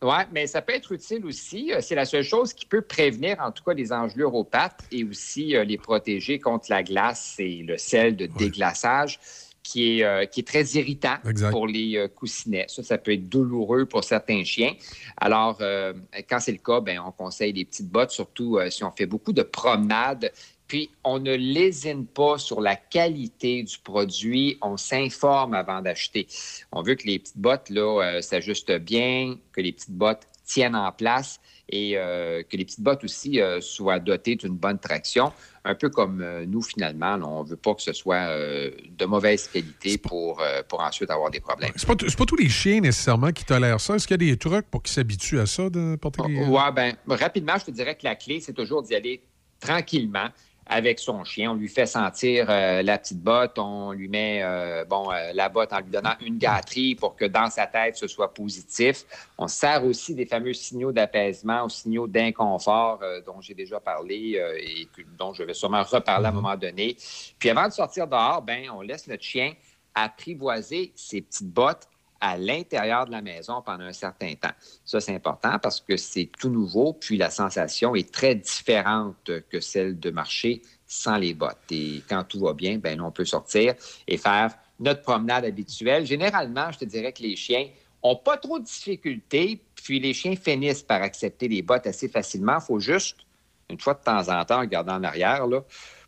Oui, 0.04 0.22
mais 0.32 0.46
ça 0.46 0.60
peut 0.60 0.74
être 0.74 0.92
utile 0.92 1.24
aussi. 1.24 1.72
Euh, 1.72 1.78
C'est 1.80 1.94
la 1.94 2.04
seule 2.04 2.22
chose 2.22 2.52
qui 2.52 2.66
peut 2.66 2.82
prévenir, 2.82 3.38
en 3.40 3.50
tout 3.50 3.64
cas, 3.64 3.72
les 3.72 3.90
engelures 3.90 4.34
aux 4.34 4.44
pattes 4.44 4.84
et 4.92 5.02
aussi 5.02 5.56
euh, 5.56 5.64
les 5.64 5.78
protéger 5.78 6.38
contre 6.38 6.66
la 6.68 6.82
glace 6.82 7.36
et 7.38 7.64
le 7.66 7.78
sel 7.78 8.14
de 8.14 8.26
déglaçage 8.26 9.18
qui 9.62 10.00
est, 10.00 10.04
euh, 10.04 10.26
qui 10.26 10.40
est 10.40 10.46
très 10.46 10.62
irritant 10.62 11.16
Exact. 11.26 11.50
pour 11.50 11.66
les 11.66 11.96
euh, 11.96 12.06
coussinets. 12.06 12.66
Ça, 12.68 12.82
ça 12.82 12.98
peut 12.98 13.14
être 13.14 13.30
douloureux 13.30 13.86
pour 13.86 14.04
certains 14.04 14.44
chiens. 14.44 14.74
Alors, 15.16 15.58
quand 16.28 16.38
c'est 16.38 16.52
le 16.52 16.58
cas, 16.58 16.80
ben, 16.80 17.00
on 17.00 17.10
conseille 17.10 17.54
des 17.54 17.64
petites 17.64 17.88
bottes, 17.88 18.10
surtout 18.10 18.58
si 18.68 18.84
on 18.84 18.90
fait 18.90 19.06
beaucoup 19.06 19.32
de 19.32 19.42
promenades. 19.42 20.30
Puis, 20.66 20.90
on 21.04 21.18
ne 21.18 21.34
lésine 21.34 22.06
pas 22.06 22.38
sur 22.38 22.60
la 22.60 22.74
qualité 22.76 23.62
du 23.62 23.78
produit. 23.78 24.58
On 24.62 24.76
s'informe 24.76 25.54
avant 25.54 25.82
d'acheter. 25.82 26.26
On 26.72 26.82
veut 26.82 26.94
que 26.94 27.06
les 27.06 27.18
petites 27.18 27.38
bottes 27.38 27.68
là, 27.70 28.02
euh, 28.02 28.20
s'ajustent 28.22 28.78
bien, 28.78 29.36
que 29.52 29.60
les 29.60 29.72
petites 29.72 29.90
bottes 29.92 30.26
tiennent 30.44 30.76
en 30.76 30.92
place 30.92 31.40
et 31.70 31.96
euh, 31.96 32.42
que 32.42 32.56
les 32.56 32.64
petites 32.66 32.82
bottes 32.82 33.04
aussi 33.04 33.40
euh, 33.40 33.60
soient 33.60 33.98
dotées 33.98 34.36
d'une 34.36 34.56
bonne 34.56 34.78
traction. 34.78 35.32
Un 35.64 35.74
peu 35.74 35.88
comme 35.88 36.20
euh, 36.20 36.44
nous, 36.46 36.60
finalement. 36.60 37.16
là, 37.16 37.26
on 37.26 37.42
ne 37.44 37.48
veut 37.48 37.56
pas 37.56 37.74
que 37.74 37.80
ce 37.82 37.94
soit 37.94 38.28
de 38.28 39.04
mauvaise 39.06 39.48
qualité 39.48 39.96
pour, 39.96 40.42
pour 40.68 40.80
ensuite 40.80 41.10
avoir 41.10 41.30
des 41.30 41.40
problèmes. 41.40 41.72
C'est 41.76 41.86
pas, 41.86 41.96
t- 41.96 42.08
c'est 42.08 42.18
pas 42.18 42.26
tous 42.26 42.36
les 42.36 42.50
chiens 42.50 42.80
nécessairement 42.80 43.32
qui 43.32 43.44
tolèrent 43.44 43.80
ça. 43.80 43.94
Est-ce 43.96 44.06
qu'il 44.06 44.22
y 44.22 44.30
a 44.30 44.32
des 44.32 44.38
trucs 44.38 44.70
pour 44.70 44.82
qu'ils 44.82 44.92
s'habituent 44.94 45.40
à 45.40 45.46
ça 45.46 45.70
de 45.70 45.96
porter 45.96 46.22
les. 46.28 46.44
Ouais, 46.46 46.72
ben, 46.74 46.94
rapidement, 47.08 47.54
je 47.58 47.64
te 47.66 47.70
dirais 47.70 47.94
que 47.94 48.04
la 48.04 48.14
clé, 48.14 48.40
c'est 48.40 48.52
toujours 48.52 48.82
d'y 48.82 48.94
aller 48.94 49.22
tranquillement 49.60 50.28
avec 50.66 50.98
son 50.98 51.24
chien. 51.24 51.52
On 51.52 51.54
lui 51.54 51.68
fait 51.68 51.86
sentir 51.86 52.46
euh, 52.48 52.82
la 52.82 52.98
petite 52.98 53.22
botte, 53.22 53.58
on 53.58 53.92
lui 53.92 54.08
met 54.08 54.40
euh, 54.42 54.84
bon, 54.84 55.10
euh, 55.10 55.32
la 55.34 55.48
botte 55.48 55.72
en 55.72 55.80
lui 55.80 55.90
donnant 55.90 56.14
une 56.20 56.38
gâterie 56.38 56.94
pour 56.94 57.16
que 57.16 57.24
dans 57.24 57.50
sa 57.50 57.66
tête, 57.66 57.96
ce 57.96 58.06
soit 58.06 58.32
positif. 58.32 59.04
On 59.38 59.48
sert 59.48 59.84
aussi 59.84 60.14
des 60.14 60.26
fameux 60.26 60.54
signaux 60.54 60.92
d'apaisement 60.92 61.64
ou 61.64 61.68
signaux 61.68 62.06
d'inconfort 62.06 63.00
dont 63.26 63.40
j'ai 63.40 63.54
déjà 63.54 63.80
parlé 63.80 64.40
et 64.58 64.86
que- 64.86 65.02
dont 65.18 65.32
je 65.32 65.42
vais 65.42 65.54
sûrement 65.54 65.82
reparler 65.82 66.26
à 66.26 66.28
un 66.30 66.32
moment 66.32 66.56
donné. 66.56 66.96
Puis 67.38 67.50
avant 67.50 67.68
de 67.68 67.72
sortir 67.72 68.06
dehors, 68.06 68.42
ben, 68.42 68.70
on 68.70 68.80
laisse 68.80 69.06
notre 69.06 69.22
chien 69.22 69.52
apprivoiser 69.94 70.92
ses 70.94 71.20
petites 71.20 71.52
bottes 71.52 71.88
à 72.24 72.38
l'intérieur 72.38 73.04
de 73.04 73.10
la 73.10 73.20
maison 73.20 73.60
pendant 73.60 73.84
un 73.84 73.92
certain 73.92 74.32
temps. 74.34 74.54
Ça, 74.82 74.98
c'est 74.98 75.14
important 75.14 75.58
parce 75.58 75.78
que 75.78 75.98
c'est 75.98 76.30
tout 76.38 76.48
nouveau, 76.48 76.94
puis 76.94 77.18
la 77.18 77.28
sensation 77.28 77.94
est 77.94 78.10
très 78.10 78.34
différente 78.34 79.30
que 79.50 79.60
celle 79.60 80.00
de 80.00 80.10
marcher 80.10 80.62
sans 80.86 81.18
les 81.18 81.34
bottes. 81.34 81.58
Et 81.70 82.02
quand 82.08 82.24
tout 82.24 82.40
va 82.40 82.54
bien, 82.54 82.78
ben, 82.78 82.98
on 83.02 83.10
peut 83.10 83.26
sortir 83.26 83.74
et 84.08 84.16
faire 84.16 84.54
notre 84.80 85.02
promenade 85.02 85.44
habituelle. 85.44 86.06
Généralement, 86.06 86.72
je 86.72 86.78
te 86.78 86.84
dirais 86.86 87.12
que 87.12 87.22
les 87.22 87.36
chiens 87.36 87.68
ont 88.02 88.16
pas 88.16 88.38
trop 88.38 88.58
de 88.58 88.64
difficultés, 88.64 89.62
puis 89.74 90.00
les 90.00 90.14
chiens 90.14 90.34
finissent 90.34 90.82
par 90.82 91.02
accepter 91.02 91.46
les 91.46 91.60
bottes 91.60 91.86
assez 91.86 92.08
facilement. 92.08 92.56
Il 92.58 92.64
faut 92.64 92.80
juste, 92.80 93.18
une 93.68 93.78
fois 93.78 93.92
de 93.92 94.02
temps 94.02 94.30
en 94.30 94.42
temps, 94.46 94.60
regarder 94.60 94.92
en 94.92 95.04
arrière, 95.04 95.46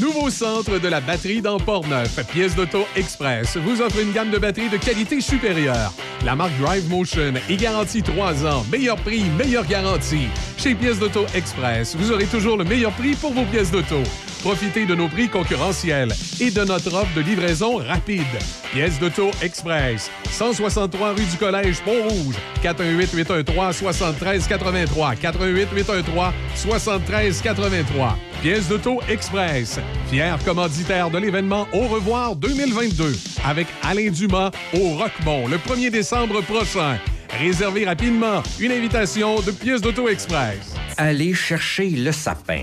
Nouveau 0.00 0.28
centre 0.30 0.78
de 0.78 0.88
la 0.88 1.00
batterie 1.00 1.40
dans 1.40 1.58
Port-Neuf. 1.58 2.18
Pièce 2.32 2.54
d'Auto 2.54 2.86
Express 2.96 3.56
vous 3.56 3.80
offre 3.80 4.00
une 4.00 4.12
gamme 4.12 4.30
de 4.30 4.38
batteries 4.38 4.68
de 4.68 4.76
qualité 4.76 5.20
supérieure. 5.20 5.92
La 6.24 6.36
marque 6.36 6.56
Drive 6.60 6.88
Motion 6.90 7.32
est 7.48 7.56
garantie 7.56 8.02
3 8.02 8.44
ans. 8.44 8.64
Meilleur 8.70 8.96
prix, 8.96 9.24
meilleure 9.38 9.66
garantie. 9.66 10.28
Chez 10.58 10.74
Pièce 10.74 10.98
d'Auto 10.98 11.24
Express, 11.34 11.96
vous 11.96 12.12
aurez 12.12 12.26
toujours 12.26 12.56
le 12.56 12.64
meilleur 12.64 12.92
prix 12.92 13.14
pour 13.14 13.32
vos 13.32 13.44
pièces 13.44 13.70
d'auto. 13.70 14.02
Profitez 14.46 14.86
de 14.86 14.94
nos 14.94 15.08
prix 15.08 15.28
concurrentiels 15.28 16.12
et 16.38 16.52
de 16.52 16.62
notre 16.62 16.94
offre 16.94 17.12
de 17.16 17.20
livraison 17.20 17.78
rapide. 17.78 18.22
Pièce 18.72 18.96
d'Auto 19.00 19.32
Express. 19.42 20.08
163 20.30 21.14
rue 21.14 21.24
du 21.24 21.36
Collège 21.36 21.80
Pont-Rouge. 21.80 22.36
418-813-7383. 22.62 25.16
418-813-7383. 26.56 28.12
Pièce 28.40 28.68
d'Auto 28.68 29.00
Express. 29.08 29.80
Fier 30.10 30.38
commanditaire 30.44 31.10
de 31.10 31.18
l'événement 31.18 31.66
Au 31.72 31.88
revoir 31.88 32.36
2022 32.36 33.16
avec 33.44 33.66
Alain 33.82 34.10
Dumas 34.10 34.52
au 34.74 34.90
Roquemont 34.90 35.48
le 35.48 35.56
1er 35.56 35.90
décembre 35.90 36.40
prochain. 36.42 36.98
Réservez 37.36 37.84
rapidement 37.84 38.44
une 38.60 38.70
invitation 38.70 39.40
de 39.40 39.50
Pièce 39.50 39.80
d'Auto 39.80 40.08
Express. 40.08 40.76
Aller 40.98 41.34
chercher 41.34 41.90
le 41.90 42.12
sapin. 42.12 42.62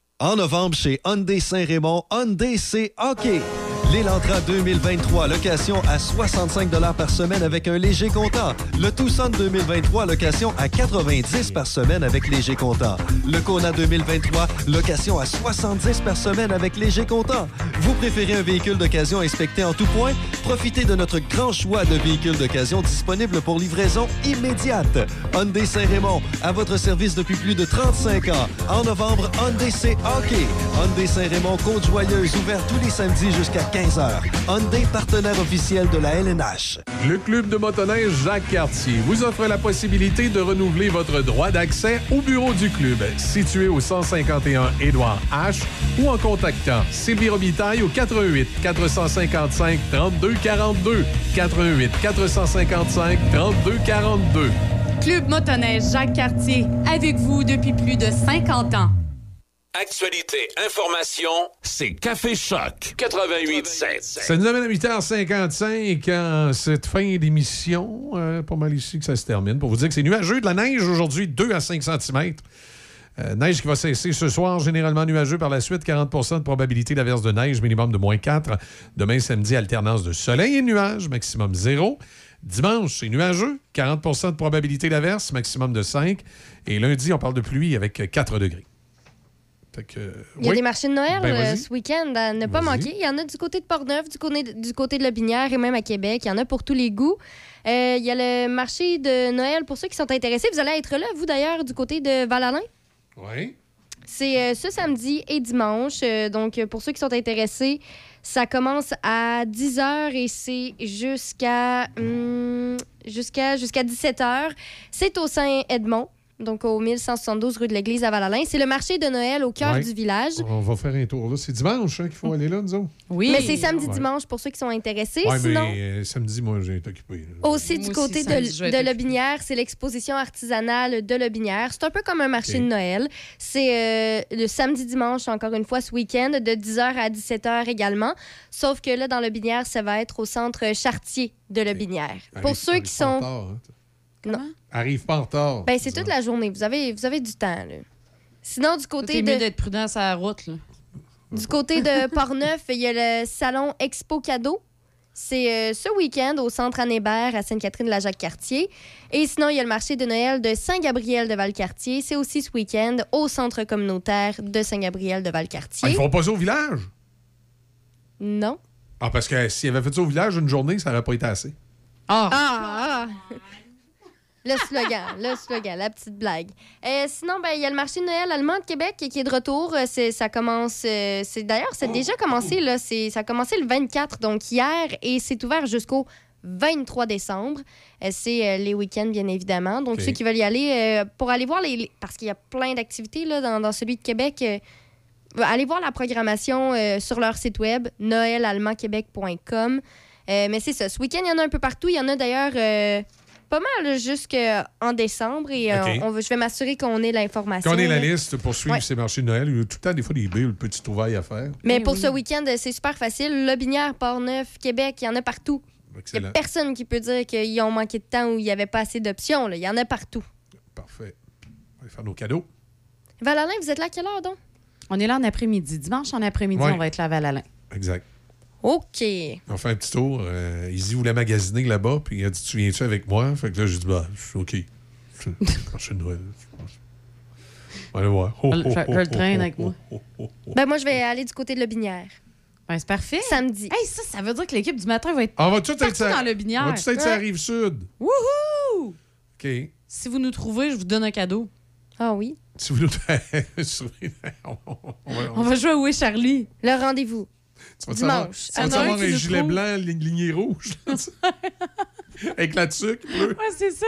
En 0.21 0.35
novembre, 0.35 0.75
chez 0.75 1.01
Hyundai 1.03 1.39
Saint-Raymond, 1.39 2.03
Hyundai 2.11 2.55
c'est 2.57 2.93
hockey. 2.95 3.41
L'Elantra 3.91 4.39
2023, 4.47 5.27
location 5.27 5.81
à 5.89 5.99
65 5.99 6.69
par 6.95 7.09
semaine 7.09 7.43
avec 7.43 7.67
un 7.67 7.77
léger 7.77 8.07
comptant. 8.07 8.53
Le 8.79 8.89
Tucson 8.89 9.29
2023, 9.37 10.05
location 10.05 10.53
à 10.57 10.69
90 10.69 11.51
par 11.51 11.67
semaine 11.67 12.01
avec 12.01 12.29
léger 12.29 12.55
comptant. 12.55 12.95
Le 13.29 13.39
Kona 13.41 13.73
2023, 13.73 14.47
location 14.67 15.19
à 15.19 15.25
70 15.25 16.01
par 16.05 16.15
semaine 16.15 16.53
avec 16.53 16.77
léger 16.77 17.05
comptant. 17.05 17.49
Vous 17.81 17.93
préférez 17.95 18.35
un 18.35 18.43
véhicule 18.43 18.77
d'occasion 18.77 19.19
inspecté 19.19 19.65
en 19.65 19.73
tout 19.73 19.87
point? 19.87 20.13
Profitez 20.43 20.85
de 20.85 20.95
notre 20.95 21.19
grand 21.19 21.51
choix 21.51 21.83
de 21.83 21.95
véhicules 21.95 22.37
d'occasion 22.37 22.81
disponibles 22.81 23.41
pour 23.41 23.59
livraison 23.59 24.07
immédiate. 24.23 25.09
Hyundai 25.33 25.65
Saint-Raymond, 25.65 26.21
à 26.41 26.53
votre 26.53 26.77
service 26.77 27.13
depuis 27.13 27.35
plus 27.35 27.55
de 27.55 27.65
35 27.65 28.29
ans. 28.29 28.47
En 28.69 28.83
novembre, 28.83 29.29
Hyundai 29.41 29.69
c'est 29.69 29.97
hockey. 30.17 30.47
Hyundai 30.77 31.07
Saint-Raymond, 31.07 31.57
Côte-Joyeuse, 31.65 32.35
ouvert 32.37 32.65
tous 32.67 32.79
les 32.83 32.89
samedis 32.89 33.31
jusqu'à 33.33 33.63
15 33.63 33.80
h 33.89 34.21
Hyundai, 34.47 34.85
partenaire 34.91 35.39
officiel 35.39 35.89
de 35.89 35.97
la 35.97 36.15
LNH. 36.15 36.79
Le 37.07 37.17
club 37.17 37.49
de 37.49 37.57
motoneige 37.57 38.11
Jacques 38.23 38.47
Cartier 38.49 38.93
vous 39.05 39.23
offre 39.23 39.47
la 39.47 39.57
possibilité 39.57 40.29
de 40.29 40.39
renouveler 40.39 40.89
votre 40.89 41.21
droit 41.21 41.51
d'accès 41.51 41.99
au 42.11 42.21
bureau 42.21 42.53
du 42.53 42.69
club, 42.69 42.99
situé 43.17 43.67
au 43.67 43.79
151 43.79 44.71
Édouard 44.79 45.19
H, 45.31 45.63
ou 45.99 46.09
en 46.09 46.17
contactant 46.17 46.83
Sylvie 46.91 47.29
Robitaille 47.29 47.81
au 47.81 47.87
88 47.87 48.47
455 48.61 49.79
32 49.91 50.33
42 50.43 51.05
88 51.35 51.91
455 52.01 53.19
32 53.33 53.79
42. 53.85 54.51
Club 55.01 55.29
motoneige 55.29 55.83
Jacques 55.91 56.13
Cartier, 56.13 56.65
avec 56.91 57.15
vous 57.15 57.43
depuis 57.43 57.73
plus 57.73 57.97
de 57.97 58.05
50 58.05 58.75
ans. 58.75 59.00
Actualité, 59.79 60.49
information, 60.57 61.29
c'est 61.61 61.93
Café 61.93 62.35
Choc 62.35 62.93
88.7. 62.97 64.01
Ça 64.01 64.35
nous 64.35 64.45
amène 64.45 64.63
à 64.63 64.67
8h55 64.67 66.11
en 66.49 66.51
cette 66.51 66.85
fin 66.85 67.15
d'émission. 67.15 68.11
Euh, 68.15 68.43
pas 68.43 68.57
mal 68.57 68.73
ici 68.73 68.99
que 68.99 69.05
ça 69.05 69.15
se 69.15 69.25
termine. 69.25 69.59
Pour 69.59 69.69
vous 69.69 69.77
dire 69.77 69.87
que 69.87 69.93
c'est 69.93 70.03
nuageux, 70.03 70.41
de 70.41 70.45
la 70.45 70.53
neige 70.53 70.83
aujourd'hui, 70.83 71.29
2 71.29 71.53
à 71.53 71.61
5 71.61 71.81
cm. 71.83 72.33
Euh, 73.19 73.35
neige 73.35 73.61
qui 73.61 73.67
va 73.67 73.77
cesser 73.77 74.11
ce 74.11 74.27
soir, 74.27 74.59
généralement 74.59 75.05
nuageux 75.05 75.37
par 75.37 75.49
la 75.49 75.61
suite, 75.61 75.85
40% 75.85 76.39
de 76.39 76.43
probabilité 76.43 76.93
d'averse 76.93 77.21
de 77.21 77.31
neige, 77.31 77.61
minimum 77.61 77.93
de 77.93 77.97
moins 77.97 78.17
4. 78.17 78.57
Demain, 78.97 79.19
samedi, 79.19 79.55
alternance 79.55 80.03
de 80.03 80.11
soleil 80.11 80.57
et 80.57 80.61
nuages, 80.61 81.07
maximum 81.07 81.55
0. 81.55 81.97
Dimanche, 82.43 82.99
c'est 82.99 83.09
nuageux, 83.09 83.61
40% 83.73 84.31
de 84.31 84.35
probabilité 84.35 84.89
d'averse, 84.89 85.31
maximum 85.31 85.71
de 85.71 85.81
5. 85.81 86.19
Et 86.67 86.77
lundi, 86.77 87.13
on 87.13 87.17
parle 87.17 87.35
de 87.35 87.41
pluie 87.41 87.77
avec 87.77 88.11
4 88.11 88.37
degrés. 88.37 88.65
Que, 89.73 89.99
Il 90.39 90.45
y 90.45 90.47
a 90.47 90.51
oui. 90.51 90.55
des 90.57 90.61
marchés 90.61 90.89
de 90.89 90.93
Noël 90.93 91.21
Ben, 91.21 91.33
euh, 91.33 91.55
ce 91.55 91.69
week-end 91.69 92.11
à 92.15 92.33
ne 92.33 92.45
pas 92.45 92.59
manquer. 92.61 92.93
Il 92.93 93.01
y 93.01 93.07
en 93.07 93.17
a 93.17 93.23
du 93.23 93.37
côté 93.37 93.61
de 93.61 93.65
Portneuf, 93.65 94.09
du 94.09 94.17
côté, 94.17 94.43
du 94.43 94.73
côté 94.73 94.97
de 94.97 95.03
La 95.03 95.11
Binière 95.11 95.51
et 95.53 95.57
même 95.57 95.75
à 95.75 95.81
Québec. 95.81 96.23
Il 96.25 96.27
y 96.27 96.31
en 96.31 96.37
a 96.37 96.43
pour 96.43 96.63
tous 96.63 96.73
les 96.73 96.91
goûts. 96.91 97.15
Euh, 97.65 97.95
il 97.97 98.03
y 98.03 98.11
a 98.11 98.15
le 98.15 98.49
marché 98.49 98.97
de 98.97 99.31
Noël 99.31 99.63
pour 99.63 99.77
ceux 99.77 99.87
qui 99.87 99.95
sont 99.95 100.11
intéressés. 100.11 100.49
Vous 100.51 100.59
allez 100.59 100.71
être 100.77 100.97
là, 100.97 101.05
vous 101.15 101.25
d'ailleurs, 101.25 101.63
du 101.63 101.73
côté 101.73 102.01
de 102.01 102.27
Val-Alain? 102.27 102.59
Oui. 103.15 103.55
C'est 104.05 104.37
euh, 104.41 104.55
ce 104.55 104.69
samedi 104.69 105.23
et 105.29 105.39
dimanche. 105.39 106.01
Donc, 106.31 106.63
pour 106.65 106.81
ceux 106.81 106.91
qui 106.91 106.99
sont 106.99 107.13
intéressés, 107.13 107.79
ça 108.23 108.45
commence 108.45 108.93
à 109.03 109.45
10h 109.45 110.11
et 110.13 110.27
c'est 110.27 110.73
jusqu'à 110.85 111.87
hum, 111.97 112.75
jusqu'à 113.05 113.55
jusqu'à 113.55 113.83
17h. 113.83 114.49
C'est 114.91 115.17
au 115.17 115.27
Saint-Edmond, 115.27 116.09
donc 116.41 116.65
au 116.65 116.79
1172 116.79 117.57
rue 117.57 117.67
de 117.67 117.73
l'Église 117.73 118.03
à 118.03 118.11
Val-Alain. 118.11 118.43
C'est 118.47 118.57
le 118.57 118.65
marché 118.65 118.97
de 118.97 119.07
Noël 119.07 119.43
au 119.43 119.51
cœur 119.51 119.73
Ouais. 119.73 119.79
du 119.83 119.93
village. 119.93 120.33
On 120.47 120.59
va 120.59 120.75
faire 120.75 120.93
un 120.95 121.05
tour 121.05 121.29
là. 121.29 121.37
C'est 121.37 121.51
dimanche 121.51 121.99
hein, 121.99 122.03
qu'il 122.05 122.15
faut 122.15 122.33
aller 122.33 122.47
là, 122.49 122.61
nous 122.61 122.73
autres. 122.73 122.89
Mais 123.09 123.41
c'est 123.41 123.57
samedi, 123.57 123.87
Ouais. 123.87 123.93
dimanche 123.93 124.25
pour 124.25 124.39
ceux 124.39 124.49
qui 124.49 124.57
sont 124.59 124.69
intéressés. 124.69 125.23
Ouais, 125.25 125.39
Sinon, 125.39 125.69
mais 125.71 125.79
euh, 125.81 126.03
samedi, 126.03 126.41
moi, 126.41 126.59
j'ai 126.61 126.77
été 126.77 126.89
occupé. 126.89 127.17
là. 127.41 127.49
aussi 127.49 127.73
Moi 127.73 127.83
du 127.83 127.89
aussi, 127.89 127.91
côté 127.91 128.23
samedi, 128.23 128.59
de, 128.59 128.77
de 128.77 128.85
Lobinière, 128.85 129.39
c'est 129.41 129.55
l'exposition 129.55 130.15
artisanale 130.15 131.05
de 131.05 131.15
Lobinière. 131.15 131.69
C'est 131.71 131.83
un 131.83 131.89
peu 131.89 132.01
comme 132.05 132.21
un 132.21 132.27
marché 132.27 132.59
de 132.59 132.65
Noël. 132.65 133.07
C'est 133.37 134.21
euh, 134.21 134.21
le 134.31 134.47
samedi, 134.47 134.85
dimanche, 134.85 135.27
encore 135.27 135.53
une 135.53 135.65
fois, 135.65 135.81
ce 135.81 135.91
week-end, 135.93 136.29
de 136.31 136.51
10h 136.51 136.79
à 136.97 137.09
17h 137.09 137.67
également. 137.69 138.13
Sauf 138.49 138.81
que 138.81 138.89
là, 138.91 139.07
dans 139.07 139.19
Lobinière, 139.19 139.65
ça 139.65 139.81
va 139.81 140.01
être 140.01 140.19
au 140.19 140.25
centre 140.25 140.73
Chartier 140.75 141.33
de 141.49 141.61
Lobinière. 141.61 142.15
Pour 142.41 142.55
ceux 142.55 142.79
qui 142.79 142.91
sont... 142.91 143.19
hein. 143.21 143.57
Non. 144.25 144.53
Arrive 144.71 145.05
pas 145.05 145.17
en 145.17 145.21
retard. 145.23 145.63
Ben, 145.63 145.77
c'est 145.79 145.91
toute 145.91 146.07
la 146.07 146.21
journée. 146.21 146.49
Vous 146.49 146.63
avez, 146.63 146.93
vous 146.93 147.05
avez 147.05 147.19
du 147.19 147.33
temps, 147.33 147.55
là. 147.55 147.75
Sinon, 148.41 148.77
du 148.77 148.87
côté 148.87 149.13
C'est 149.13 149.21
de... 149.21 149.31
mieux 149.31 149.37
d'être 149.37 149.55
prudent 149.55 149.87
sur 149.87 149.99
la 149.99 150.15
route. 150.15 150.45
Là. 150.47 150.53
Du 151.31 151.47
côté 151.47 151.81
de 151.81 152.07
Portneuf, 152.13 152.63
il 152.69 152.75
y 152.77 152.87
a 152.87 153.21
le 153.21 153.25
salon 153.25 153.73
Expo 153.79 154.19
Cadeau. 154.19 154.61
C'est 155.13 155.71
euh, 155.71 155.73
ce 155.73 155.89
week-end 155.97 156.35
au 156.39 156.49
Centre 156.49 156.79
Anne-Hébert 156.79 157.35
à 157.35 157.41
Sainte-Catherine-de-la-Jacques-Cartier. 157.41 158.69
Et 159.11 159.27
sinon, 159.27 159.49
il 159.49 159.57
y 159.57 159.59
a 159.59 159.63
le 159.63 159.67
marché 159.69 159.95
de 159.97 160.05
Noël 160.05 160.41
de 160.41 160.55
Saint-Gabriel 160.55 161.27
de 161.27 161.35
Valcartier. 161.35 162.01
C'est 162.01 162.15
aussi 162.15 162.41
ce 162.41 162.49
week-end 162.53 162.97
au 163.11 163.27
Centre 163.27 163.63
communautaire 163.65 164.35
de 164.41 164.63
Saint-Gabriel 164.63 165.21
de 165.21 165.27
Ah, 165.29 165.31
Valcartier. 165.33 165.89
ils 165.89 165.95
font 165.95 166.09
pas 166.09 166.23
ça 166.23 166.31
au 166.31 166.37
village? 166.37 166.79
Non. 168.21 168.57
Ah, 169.01 169.09
parce 169.09 169.27
que 169.27 169.49
s'ils 169.49 169.69
avaient 169.75 169.81
fait 169.89 169.95
ça 169.95 170.01
au 170.01 170.05
village 170.05 170.37
une 170.37 170.47
journée, 170.47 170.79
ça 170.79 170.91
n'aurait 170.91 171.03
pas 171.03 171.13
été 171.13 171.25
assez. 171.25 171.53
Ah! 172.07 172.29
ah. 172.31 173.07
Le 174.43 174.55
slogan, 174.67 175.03
le 175.19 175.35
slogan, 175.35 175.77
la 175.77 175.89
petite 175.91 176.17
blague. 176.17 176.47
Euh, 176.83 177.05
sinon, 177.07 177.35
ben, 177.43 177.49
il 177.55 177.61
y 177.61 177.65
a 177.65 177.69
le 177.69 177.75
marché 177.75 177.99
de 177.99 178.05
Noël 178.05 178.31
allemand 178.31 178.57
de 178.57 178.65
Québec 178.65 178.95
qui 178.97 179.19
est 179.19 179.23
de 179.23 179.29
retour. 179.29 179.75
Euh, 179.75 179.83
C'est, 179.85 180.11
ça 180.11 180.29
commence. 180.29 180.81
euh, 180.83 181.21
c'est, 181.23 181.43
d'ailleurs, 181.43 181.69
c'est 181.73 181.91
déjà 181.91 182.13
commencé. 182.13 182.59
Là, 182.59 182.79
c'est, 182.79 183.11
ça 183.11 183.19
a 183.19 183.23
commencé 183.23 183.55
le 183.59 183.67
24, 183.67 184.17
donc 184.19 184.51
hier, 184.51 184.87
et 185.03 185.19
c'est 185.19 185.43
ouvert 185.43 185.67
jusqu'au 185.67 186.07
23 186.43 187.05
décembre. 187.05 187.61
Euh, 188.03 188.07
c'est 188.11 188.57
les 188.57 188.73
week-ends, 188.73 189.05
bien 189.05 189.27
évidemment. 189.27 189.83
Donc, 189.83 190.01
ceux 190.01 190.11
qui 190.11 190.23
veulent 190.23 190.37
y 190.37 190.41
aller, 190.43 191.03
pour 191.19 191.29
aller 191.29 191.45
voir 191.45 191.61
les. 191.61 191.77
les- 191.77 191.91
parce 191.99 192.17
qu'il 192.17 192.27
y 192.27 192.31
a 192.31 192.35
plein 192.35 192.73
d'activités 192.73 193.25
là, 193.25 193.41
dans, 193.41 193.59
dans 193.59 193.71
celui 193.71 193.95
de 193.97 194.01
Québec. 194.01 194.43
allez 195.39 195.65
voir 195.65 195.81
la 195.81 195.91
programmation 195.91 196.73
sur 196.99 197.19
leur 197.19 197.37
site 197.37 197.59
web, 197.59 197.89
noëlallemandquebec.com. 197.99 199.81
Euh, 200.29 200.47
mais 200.49 200.59
c'est 200.59 200.73
ça. 200.73 200.87
Ce 200.87 200.99
week-end, 200.99 201.19
il 201.25 201.29
y 201.29 201.31
en 201.31 201.37
a 201.39 201.43
un 201.43 201.49
peu 201.49 201.59
partout. 201.59 201.89
Il 201.89 201.95
y 201.95 201.99
en 201.99 202.07
a 202.07 202.15
d'ailleurs 202.15 202.51
pas 203.51 203.59
mal 203.59 203.99
jusqu'en 203.99 204.93
décembre. 204.93 205.51
Et 205.51 205.71
euh, 205.71 205.83
on, 206.01 206.19
je 206.19 206.27
vais 206.29 206.37
m'assurer 206.37 206.75
qu'on 206.77 207.03
ait 207.03 207.11
l'information. 207.11 207.69
Quand 207.69 207.75
on 207.77 207.79
est 207.79 207.87
la 207.87 207.99
liste 207.99 208.37
pour 208.37 208.55
suivre 208.55 208.75
Ouais. 208.75 208.81
ces 208.81 208.95
marchés 208.95 209.21
de 209.21 209.27
Noël, 209.27 209.47
il 209.49 209.57
y 209.57 209.59
a 209.59 209.63
tout 209.65 209.77
le 209.77 209.81
temps 209.81 209.93
des 209.93 210.01
fois 210.01 210.13
des 210.15 210.27
belles 210.27 210.55
petites 210.55 210.83
trouvailles 210.83 211.15
à 211.15 211.21
faire. 211.21 211.51
Mais 211.63 211.79
pour 211.81 211.97
ce 211.97 212.07
week-end, 212.07 212.43
c'est 212.57 212.71
super 212.71 212.97
facile. 212.97 213.45
Lobinière, 213.45 213.93
Port-Neuf, 213.93 214.57
Québec, 214.59 214.95
il 215.01 215.05
y 215.05 215.07
en 215.09 215.15
a 215.15 215.21
partout. 215.21 215.61
Il 216.13 216.21
n'y 216.21 216.25
a 216.25 216.31
personne 216.31 216.73
qui 216.73 216.85
peut 216.85 217.01
dire 217.01 217.25
qu'ils 217.25 217.61
ont 217.61 217.69
manqué 217.71 217.99
de 217.99 218.05
temps 218.09 218.27
ou 218.29 218.39
il 218.39 218.43
n'y 218.43 218.51
avait 218.51 218.65
pas 218.65 218.79
assez 218.79 218.99
d'options. 219.01 219.49
Il 219.49 219.57
y 219.59 219.67
en 219.69 219.75
a 219.75 219.83
partout. 219.85 220.23
Parfait. 220.73 221.15
On 221.81 221.83
va 221.83 221.89
faire 221.89 222.03
nos 222.05 222.13
cadeaux. 222.13 222.45
Valentin, 223.21 223.51
vous 223.61 223.69
êtes 223.69 223.77
là 223.77 223.85
à 223.85 223.89
quelle 223.89 224.05
heure 224.05 224.21
donc? 224.21 224.37
On 224.89 224.99
est 224.99 225.07
là 225.07 225.17
en 225.17 225.23
après-midi. 225.23 225.79
Dimanche 225.79 226.13
en 226.13 226.21
après-midi, 226.21 226.63
Ouais. 226.63 226.71
on 226.71 226.77
va 226.77 226.87
être 226.87 226.97
là 226.97 227.03
à 227.05 227.07
Val-Alain. 227.09 227.43
Exact. 227.75 228.05
OK. 228.63 229.03
On 229.49 229.57
fait 229.57 229.69
un 229.69 229.75
petit 229.75 229.91
tour. 229.91 230.19
Euh, 230.23 230.69
Izzy 230.71 230.93
voulait 230.95 231.13
magasiner 231.13 231.63
là-bas, 231.63 232.01
puis 232.03 232.19
il 232.19 232.25
a 232.25 232.29
dit 232.29 232.41
Tu 232.43 232.57
viens-tu 232.57 232.83
avec 232.83 233.07
moi 233.07 233.35
Fait 233.35 233.51
que 233.51 233.59
là, 233.59 233.65
j'ai 233.67 233.77
dit 233.79 233.85
Bah, 233.87 234.07
je 234.15 234.21
suis 234.21 234.37
OK. 234.39 234.55
C'est 235.19 235.71
marché 235.71 235.93
de 235.93 236.03
Noël. 236.03 236.19
On 237.93 237.97
va 237.97 237.99
aller 237.99 238.09
voir. 238.09 238.35
Je- 238.43 238.49
je- 238.49 238.93
je 238.93 238.97
le 238.99 239.07
traîne 239.07 239.41
avec 239.41 239.57
moi. 239.59 239.73
Ben, 240.55 240.65
moi, 240.65 240.77
je 240.77 240.85
vais 240.85 241.01
aller 241.01 241.25
du 241.25 241.33
côté 241.33 241.55
de 241.55 241.59
Lobinière. 241.59 242.07
Ben, 242.67 242.79
c'est 242.79 242.87
parfait. 242.87 243.19
Samedi. 243.29 243.65
Hey, 243.65 243.85
ça, 243.85 244.01
ça 244.07 244.21
veut 244.21 244.33
dire 244.33 244.47
que 244.47 244.55
l'équipe 244.55 244.75
du 244.79 244.85
matin 244.87 245.13
va 245.13 245.23
être 245.23 245.33
On 245.37 245.51
va 245.51 245.59
tout 245.61 245.71
être 245.73 245.79
partout 245.79 245.95
ça. 245.95 246.11
dans 246.13 246.23
le 246.25 246.33
binière. 246.33 246.63
On 246.63 246.71
va 246.71 246.73
tout 246.81 246.89
être 246.89 247.01
sur 247.01 247.09
la 247.09 247.17
rive 247.17 247.37
sud. 247.37 247.79
Wouhou! 247.99 248.95
OK. 249.43 249.47
Si 249.87 250.07
vous 250.07 250.19
nous 250.19 250.31
trouvez, 250.31 250.71
je 250.71 250.75
vous 250.75 250.83
donne 250.85 251.03
un 251.03 251.11
cadeau. 251.11 251.49
Ah 251.99 252.13
oui? 252.13 252.37
Si 252.55 252.71
vous 252.73 252.79
nous 252.79 252.89
on, 254.45 254.57
on 255.05 255.13
va, 255.13 255.21
On 255.35 255.41
va 255.43 255.55
jouer 255.55 255.71
à 255.71 255.77
Où 255.77 255.85
est 255.87 255.91
Charlie? 255.97 256.47
Le 256.63 256.79
rendez-vous. 256.79 257.27
Tu 257.87 257.93
Dimanche. 257.95 258.49
Tu 258.53 258.61
vas 258.61 258.79
avoir 258.79 258.99
un 258.99 259.07
gilet 259.09 259.43
blanc 259.43 259.75
li- 259.77 259.93
ligné 259.95 260.31
rouge. 260.31 260.73
Avec 262.37 262.53
la 262.55 262.67
tuque 262.67 263.05
bleue. 263.07 263.29
Ouais, 263.39 263.51
c'est 263.57 263.71
ça. 263.71 263.85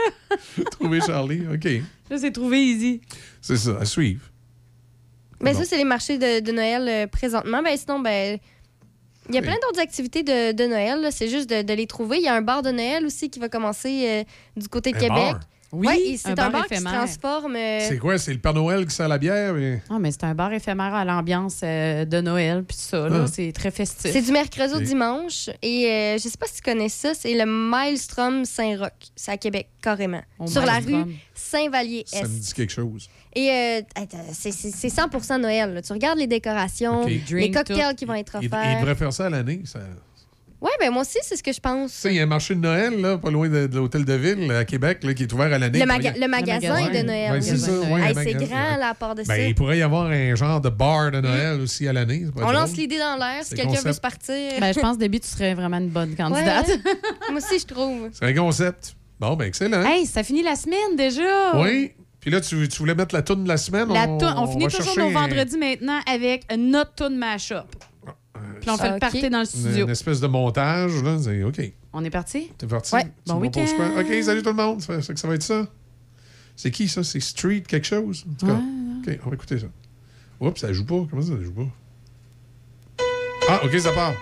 Trouver 0.72 1.00
Charlie. 1.00 1.42
OK. 1.52 1.64
Là, 2.10 2.18
c'est 2.18 2.32
trouvé 2.32 2.60
easy. 2.64 3.00
C'est 3.40 3.56
ça. 3.56 3.76
À 3.80 3.84
suivre. 3.84 4.22
Ben, 5.40 5.52
Bon. 5.52 5.58
ça, 5.58 5.64
c'est 5.64 5.76
les 5.76 5.84
marchés 5.84 6.18
de, 6.18 6.40
de 6.40 6.52
Noël 6.52 6.88
euh, 6.88 7.06
présentement. 7.06 7.62
Ben, 7.62 7.76
sinon, 7.76 8.00
ben. 8.00 8.38
Il 9.28 9.34
y 9.34 9.38
a 9.38 9.40
Oui. 9.40 9.46
plein 9.46 9.56
d'autres 9.62 9.80
activités 9.80 10.22
de, 10.22 10.52
de 10.52 10.64
Noël. 10.66 11.08
C'est 11.10 11.28
juste 11.28 11.48
de, 11.48 11.62
de 11.62 11.72
les 11.72 11.86
trouver. 11.86 12.18
Il 12.18 12.24
y 12.24 12.28
a 12.28 12.34
un 12.34 12.42
bar 12.42 12.60
de 12.62 12.70
Noël 12.70 13.06
aussi 13.06 13.30
qui 13.30 13.38
va 13.38 13.48
commencer 13.48 14.06
euh, 14.06 14.24
du 14.60 14.68
côté 14.68 14.90
de 14.92 14.96
Un 14.96 15.00
Québec. 15.00 15.16
bar? 15.16 15.40
Oui, 15.74 15.86
Ouais, 15.86 16.16
c'est 16.16 16.28
un 16.28 16.32
un, 16.32 16.34
bar 16.34 16.50
bar, 16.52 16.62
qui 16.62 16.68
se 16.68 16.74
éphémère. 16.74 16.92
transforme. 16.94 17.56
euh, 17.56 17.80
C'est 17.88 17.98
quoi? 17.98 18.16
C'est 18.18 18.32
le 18.32 18.38
Père 18.38 18.54
Noël 18.54 18.86
qui 18.86 18.94
sert 18.94 19.08
la 19.08 19.18
bière? 19.18 19.56
et- 19.56 19.82
Ah, 19.90 19.98
mais 19.98 20.10
c'est 20.12 20.24
un 20.24 20.34
bar 20.34 20.52
éphémère 20.52 20.94
à 20.94 21.04
l'ambiance 21.04 21.60
euh, 21.62 22.04
de 22.04 22.20
Noël, 22.20 22.64
puis 22.64 22.76
tout 22.76 22.82
ça, 22.82 23.08
là. 23.08 23.22
Ah. 23.24 23.26
C'est 23.32 23.52
très 23.52 23.70
festif. 23.70 24.10
C'est 24.12 24.22
du 24.22 24.32
mercredi 24.32 24.72
au 24.74 24.80
dimanche. 24.80 25.50
Et 25.62 25.86
euh, 25.90 26.14
je 26.18 26.28
sais 26.28 26.38
pas 26.38 26.46
si 26.46 26.56
tu 26.56 26.62
connais 26.62 26.88
ça, 26.88 27.12
c'est 27.14 27.34
le 27.34 27.44
Maelstrom 27.46 28.44
Saint-Roch. 28.44 28.92
C'est 29.16 29.32
à 29.32 29.36
Québec, 29.36 29.68
carrément. 29.82 30.22
Au 30.38 30.46
Sur 30.46 30.64
la 30.64 30.78
rue 30.78 31.04
Saint-Vallier-Est. 31.34 32.16
Ça 32.16 32.22
me 32.22 32.28
dit 32.38 32.52
quelque 32.52 32.72
chose. 32.72 33.08
Et 33.34 33.50
euh, 33.50 33.80
c'est- 34.32 34.52
c'est 34.52 34.70
c'est 34.70 34.88
100 34.88 35.38
Noël. 35.38 35.74
là. 35.74 35.82
Tu 35.82 35.92
regardes 35.92 36.18
les 36.18 36.26
décorations, 36.28 37.04
les 37.06 37.50
cocktails 37.50 37.90
tout. 37.90 37.94
qui 37.96 38.04
vont 38.04 38.14
être 38.14 38.36
Il, 38.40 38.44
il 38.44 38.54
offerts. 38.54 38.80
devrait 38.80 38.94
faire 38.94 39.12
ça 39.12 39.26
à 39.26 39.30
l'année. 39.30 39.62
Ça... 39.64 39.80
Ouais, 40.64 40.70
ben 40.80 40.90
moi 40.90 41.02
aussi, 41.02 41.18
c'est 41.20 41.36
ce 41.36 41.42
que 41.42 41.52
je 41.52 41.60
pense. 41.60 41.92
Tu 41.92 41.98
sais, 41.98 42.08
il 42.08 42.16
y 42.16 42.20
a 42.20 42.22
un 42.22 42.26
marché 42.26 42.54
de 42.54 42.60
Noël, 42.60 42.98
là, 42.98 43.18
pas 43.18 43.30
loin 43.30 43.50
de, 43.50 43.66
de 43.66 43.76
l'hôtel 43.76 44.06
de 44.06 44.14
ville, 44.14 44.50
à 44.50 44.64
Québec, 44.64 45.04
là, 45.04 45.12
qui 45.12 45.24
est 45.24 45.32
ouvert 45.34 45.52
à 45.52 45.58
l'année. 45.58 45.78
Le, 45.78 45.84
magasin 46.26 46.74
Ouais, 46.74 47.02
de 47.02 47.06
Noël. 47.06 47.32
ouais, 47.32 47.40
c'est 47.42 47.58
ça, 47.58 47.70
ouais, 47.70 48.00
Hey, 48.00 48.14
c'est 48.14 48.32
grand, 48.46 48.76
là, 48.78 48.88
à 48.88 48.94
part 48.94 49.14
de 49.14 49.22
Ben, 49.24 49.26
ça. 49.26 49.38
il 49.40 49.54
pourrait 49.54 49.76
y 49.76 49.82
avoir 49.82 50.06
un 50.06 50.34
genre 50.34 50.62
de 50.62 50.70
bar 50.70 51.10
de 51.10 51.20
Noël 51.20 51.60
aussi 51.60 51.86
à 51.86 51.92
l'année. 51.92 52.24
On 52.36 52.50
lance 52.50 52.72
l'idée 52.76 52.98
dans 52.98 53.16
l'air 53.16 53.44
si 53.44 53.54
quelqu'un 53.54 53.80
veut 53.82 53.92
se 53.92 54.00
partir. 54.00 54.34
Ben, 54.58 54.72
je 54.72 54.80
pense, 54.80 54.96
Déby, 54.96 55.20
tu 55.20 55.28
serais 55.28 55.52
vraiment 55.54 55.76
une 55.76 55.90
bonne 55.90 56.14
candidate. 56.16 56.70
Moi 57.30 57.38
aussi, 57.38 57.58
je 57.58 57.66
trouve. 57.66 58.08
C'est 58.12 58.24
un 58.24 58.34
concept. 58.34 58.96
Bon, 59.20 59.36
ben 59.36 59.44
excellent. 59.46 59.84
hey, 59.84 60.06
ça 60.06 60.22
finit 60.22 60.42
la 60.42 60.56
semaine 60.56 60.96
déjà! 60.96 61.56
Oui. 61.56 61.92
Puis 62.20 62.30
là, 62.30 62.40
tu, 62.40 62.66
tu 62.68 62.78
voulais 62.78 62.94
mettre 62.94 63.14
la 63.14 63.20
toune 63.22 63.44
de 63.44 63.48
la 63.48 63.58
semaine? 63.58 63.92
La 63.92 64.08
on, 64.08 64.16
toune- 64.18 64.34
on, 64.38 64.46
finit 64.46 64.66
toujours 64.68 64.98
nos 64.98 65.08
un- 65.08 65.20
vendredis 65.22 65.58
maintenant 65.58 66.00
avec 66.10 66.46
notre 66.56 66.94
tune 66.94 67.16
mash-up. 67.18 67.66
Puis 68.60 68.70
on 68.70 68.76
fait 68.76 68.92
le 68.92 68.98
party 68.98 69.28
dans 69.30 69.38
le 69.38 69.44
Une, 69.44 69.46
studio. 69.46 69.84
une 69.86 69.90
espèce 69.90 70.20
de 70.20 70.26
montage. 70.26 71.02
Là. 71.02 71.18
C'est 71.22 71.42
OK. 71.42 71.60
On 71.92 72.04
est 72.04 72.10
parti? 72.10 72.50
T'es 72.58 72.66
parti? 72.66 72.94
Ouais. 72.94 73.02
Tu 73.04 73.08
Bon 73.26 73.40
me 73.40 73.48
proposes 73.50 73.70
week-end. 73.72 73.90
quoi? 73.94 74.02
OK, 74.02 74.22
salut 74.24 74.42
tout 74.42 74.48
le 74.50 74.54
monde. 74.56 74.80
Ça, 74.82 75.00
ça, 75.02 75.14
ça 75.16 75.28
va 75.28 75.34
être 75.34 75.42
ça? 75.42 75.66
C'est 76.56 76.70
qui, 76.70 76.88
ça? 76.88 77.02
C'est 77.04 77.20
Street 77.20 77.62
quelque 77.66 77.86
chose? 77.86 78.24
En 78.30 78.34
tout 78.34 78.46
cas, 78.46 78.52
OK, 78.54 79.18
on 79.26 79.28
va 79.30 79.34
écouter 79.34 79.58
ça. 79.58 79.66
Oups, 80.40 80.60
ça 80.60 80.72
joue 80.72 80.84
pas. 80.84 81.06
Comment 81.08 81.22
ça, 81.22 81.28
ça 81.36 81.42
joue 81.42 81.52
pas? 81.52 81.68
Ah, 83.48 83.60
OK, 83.64 83.78
ça 83.78 83.92
part. 83.92 84.14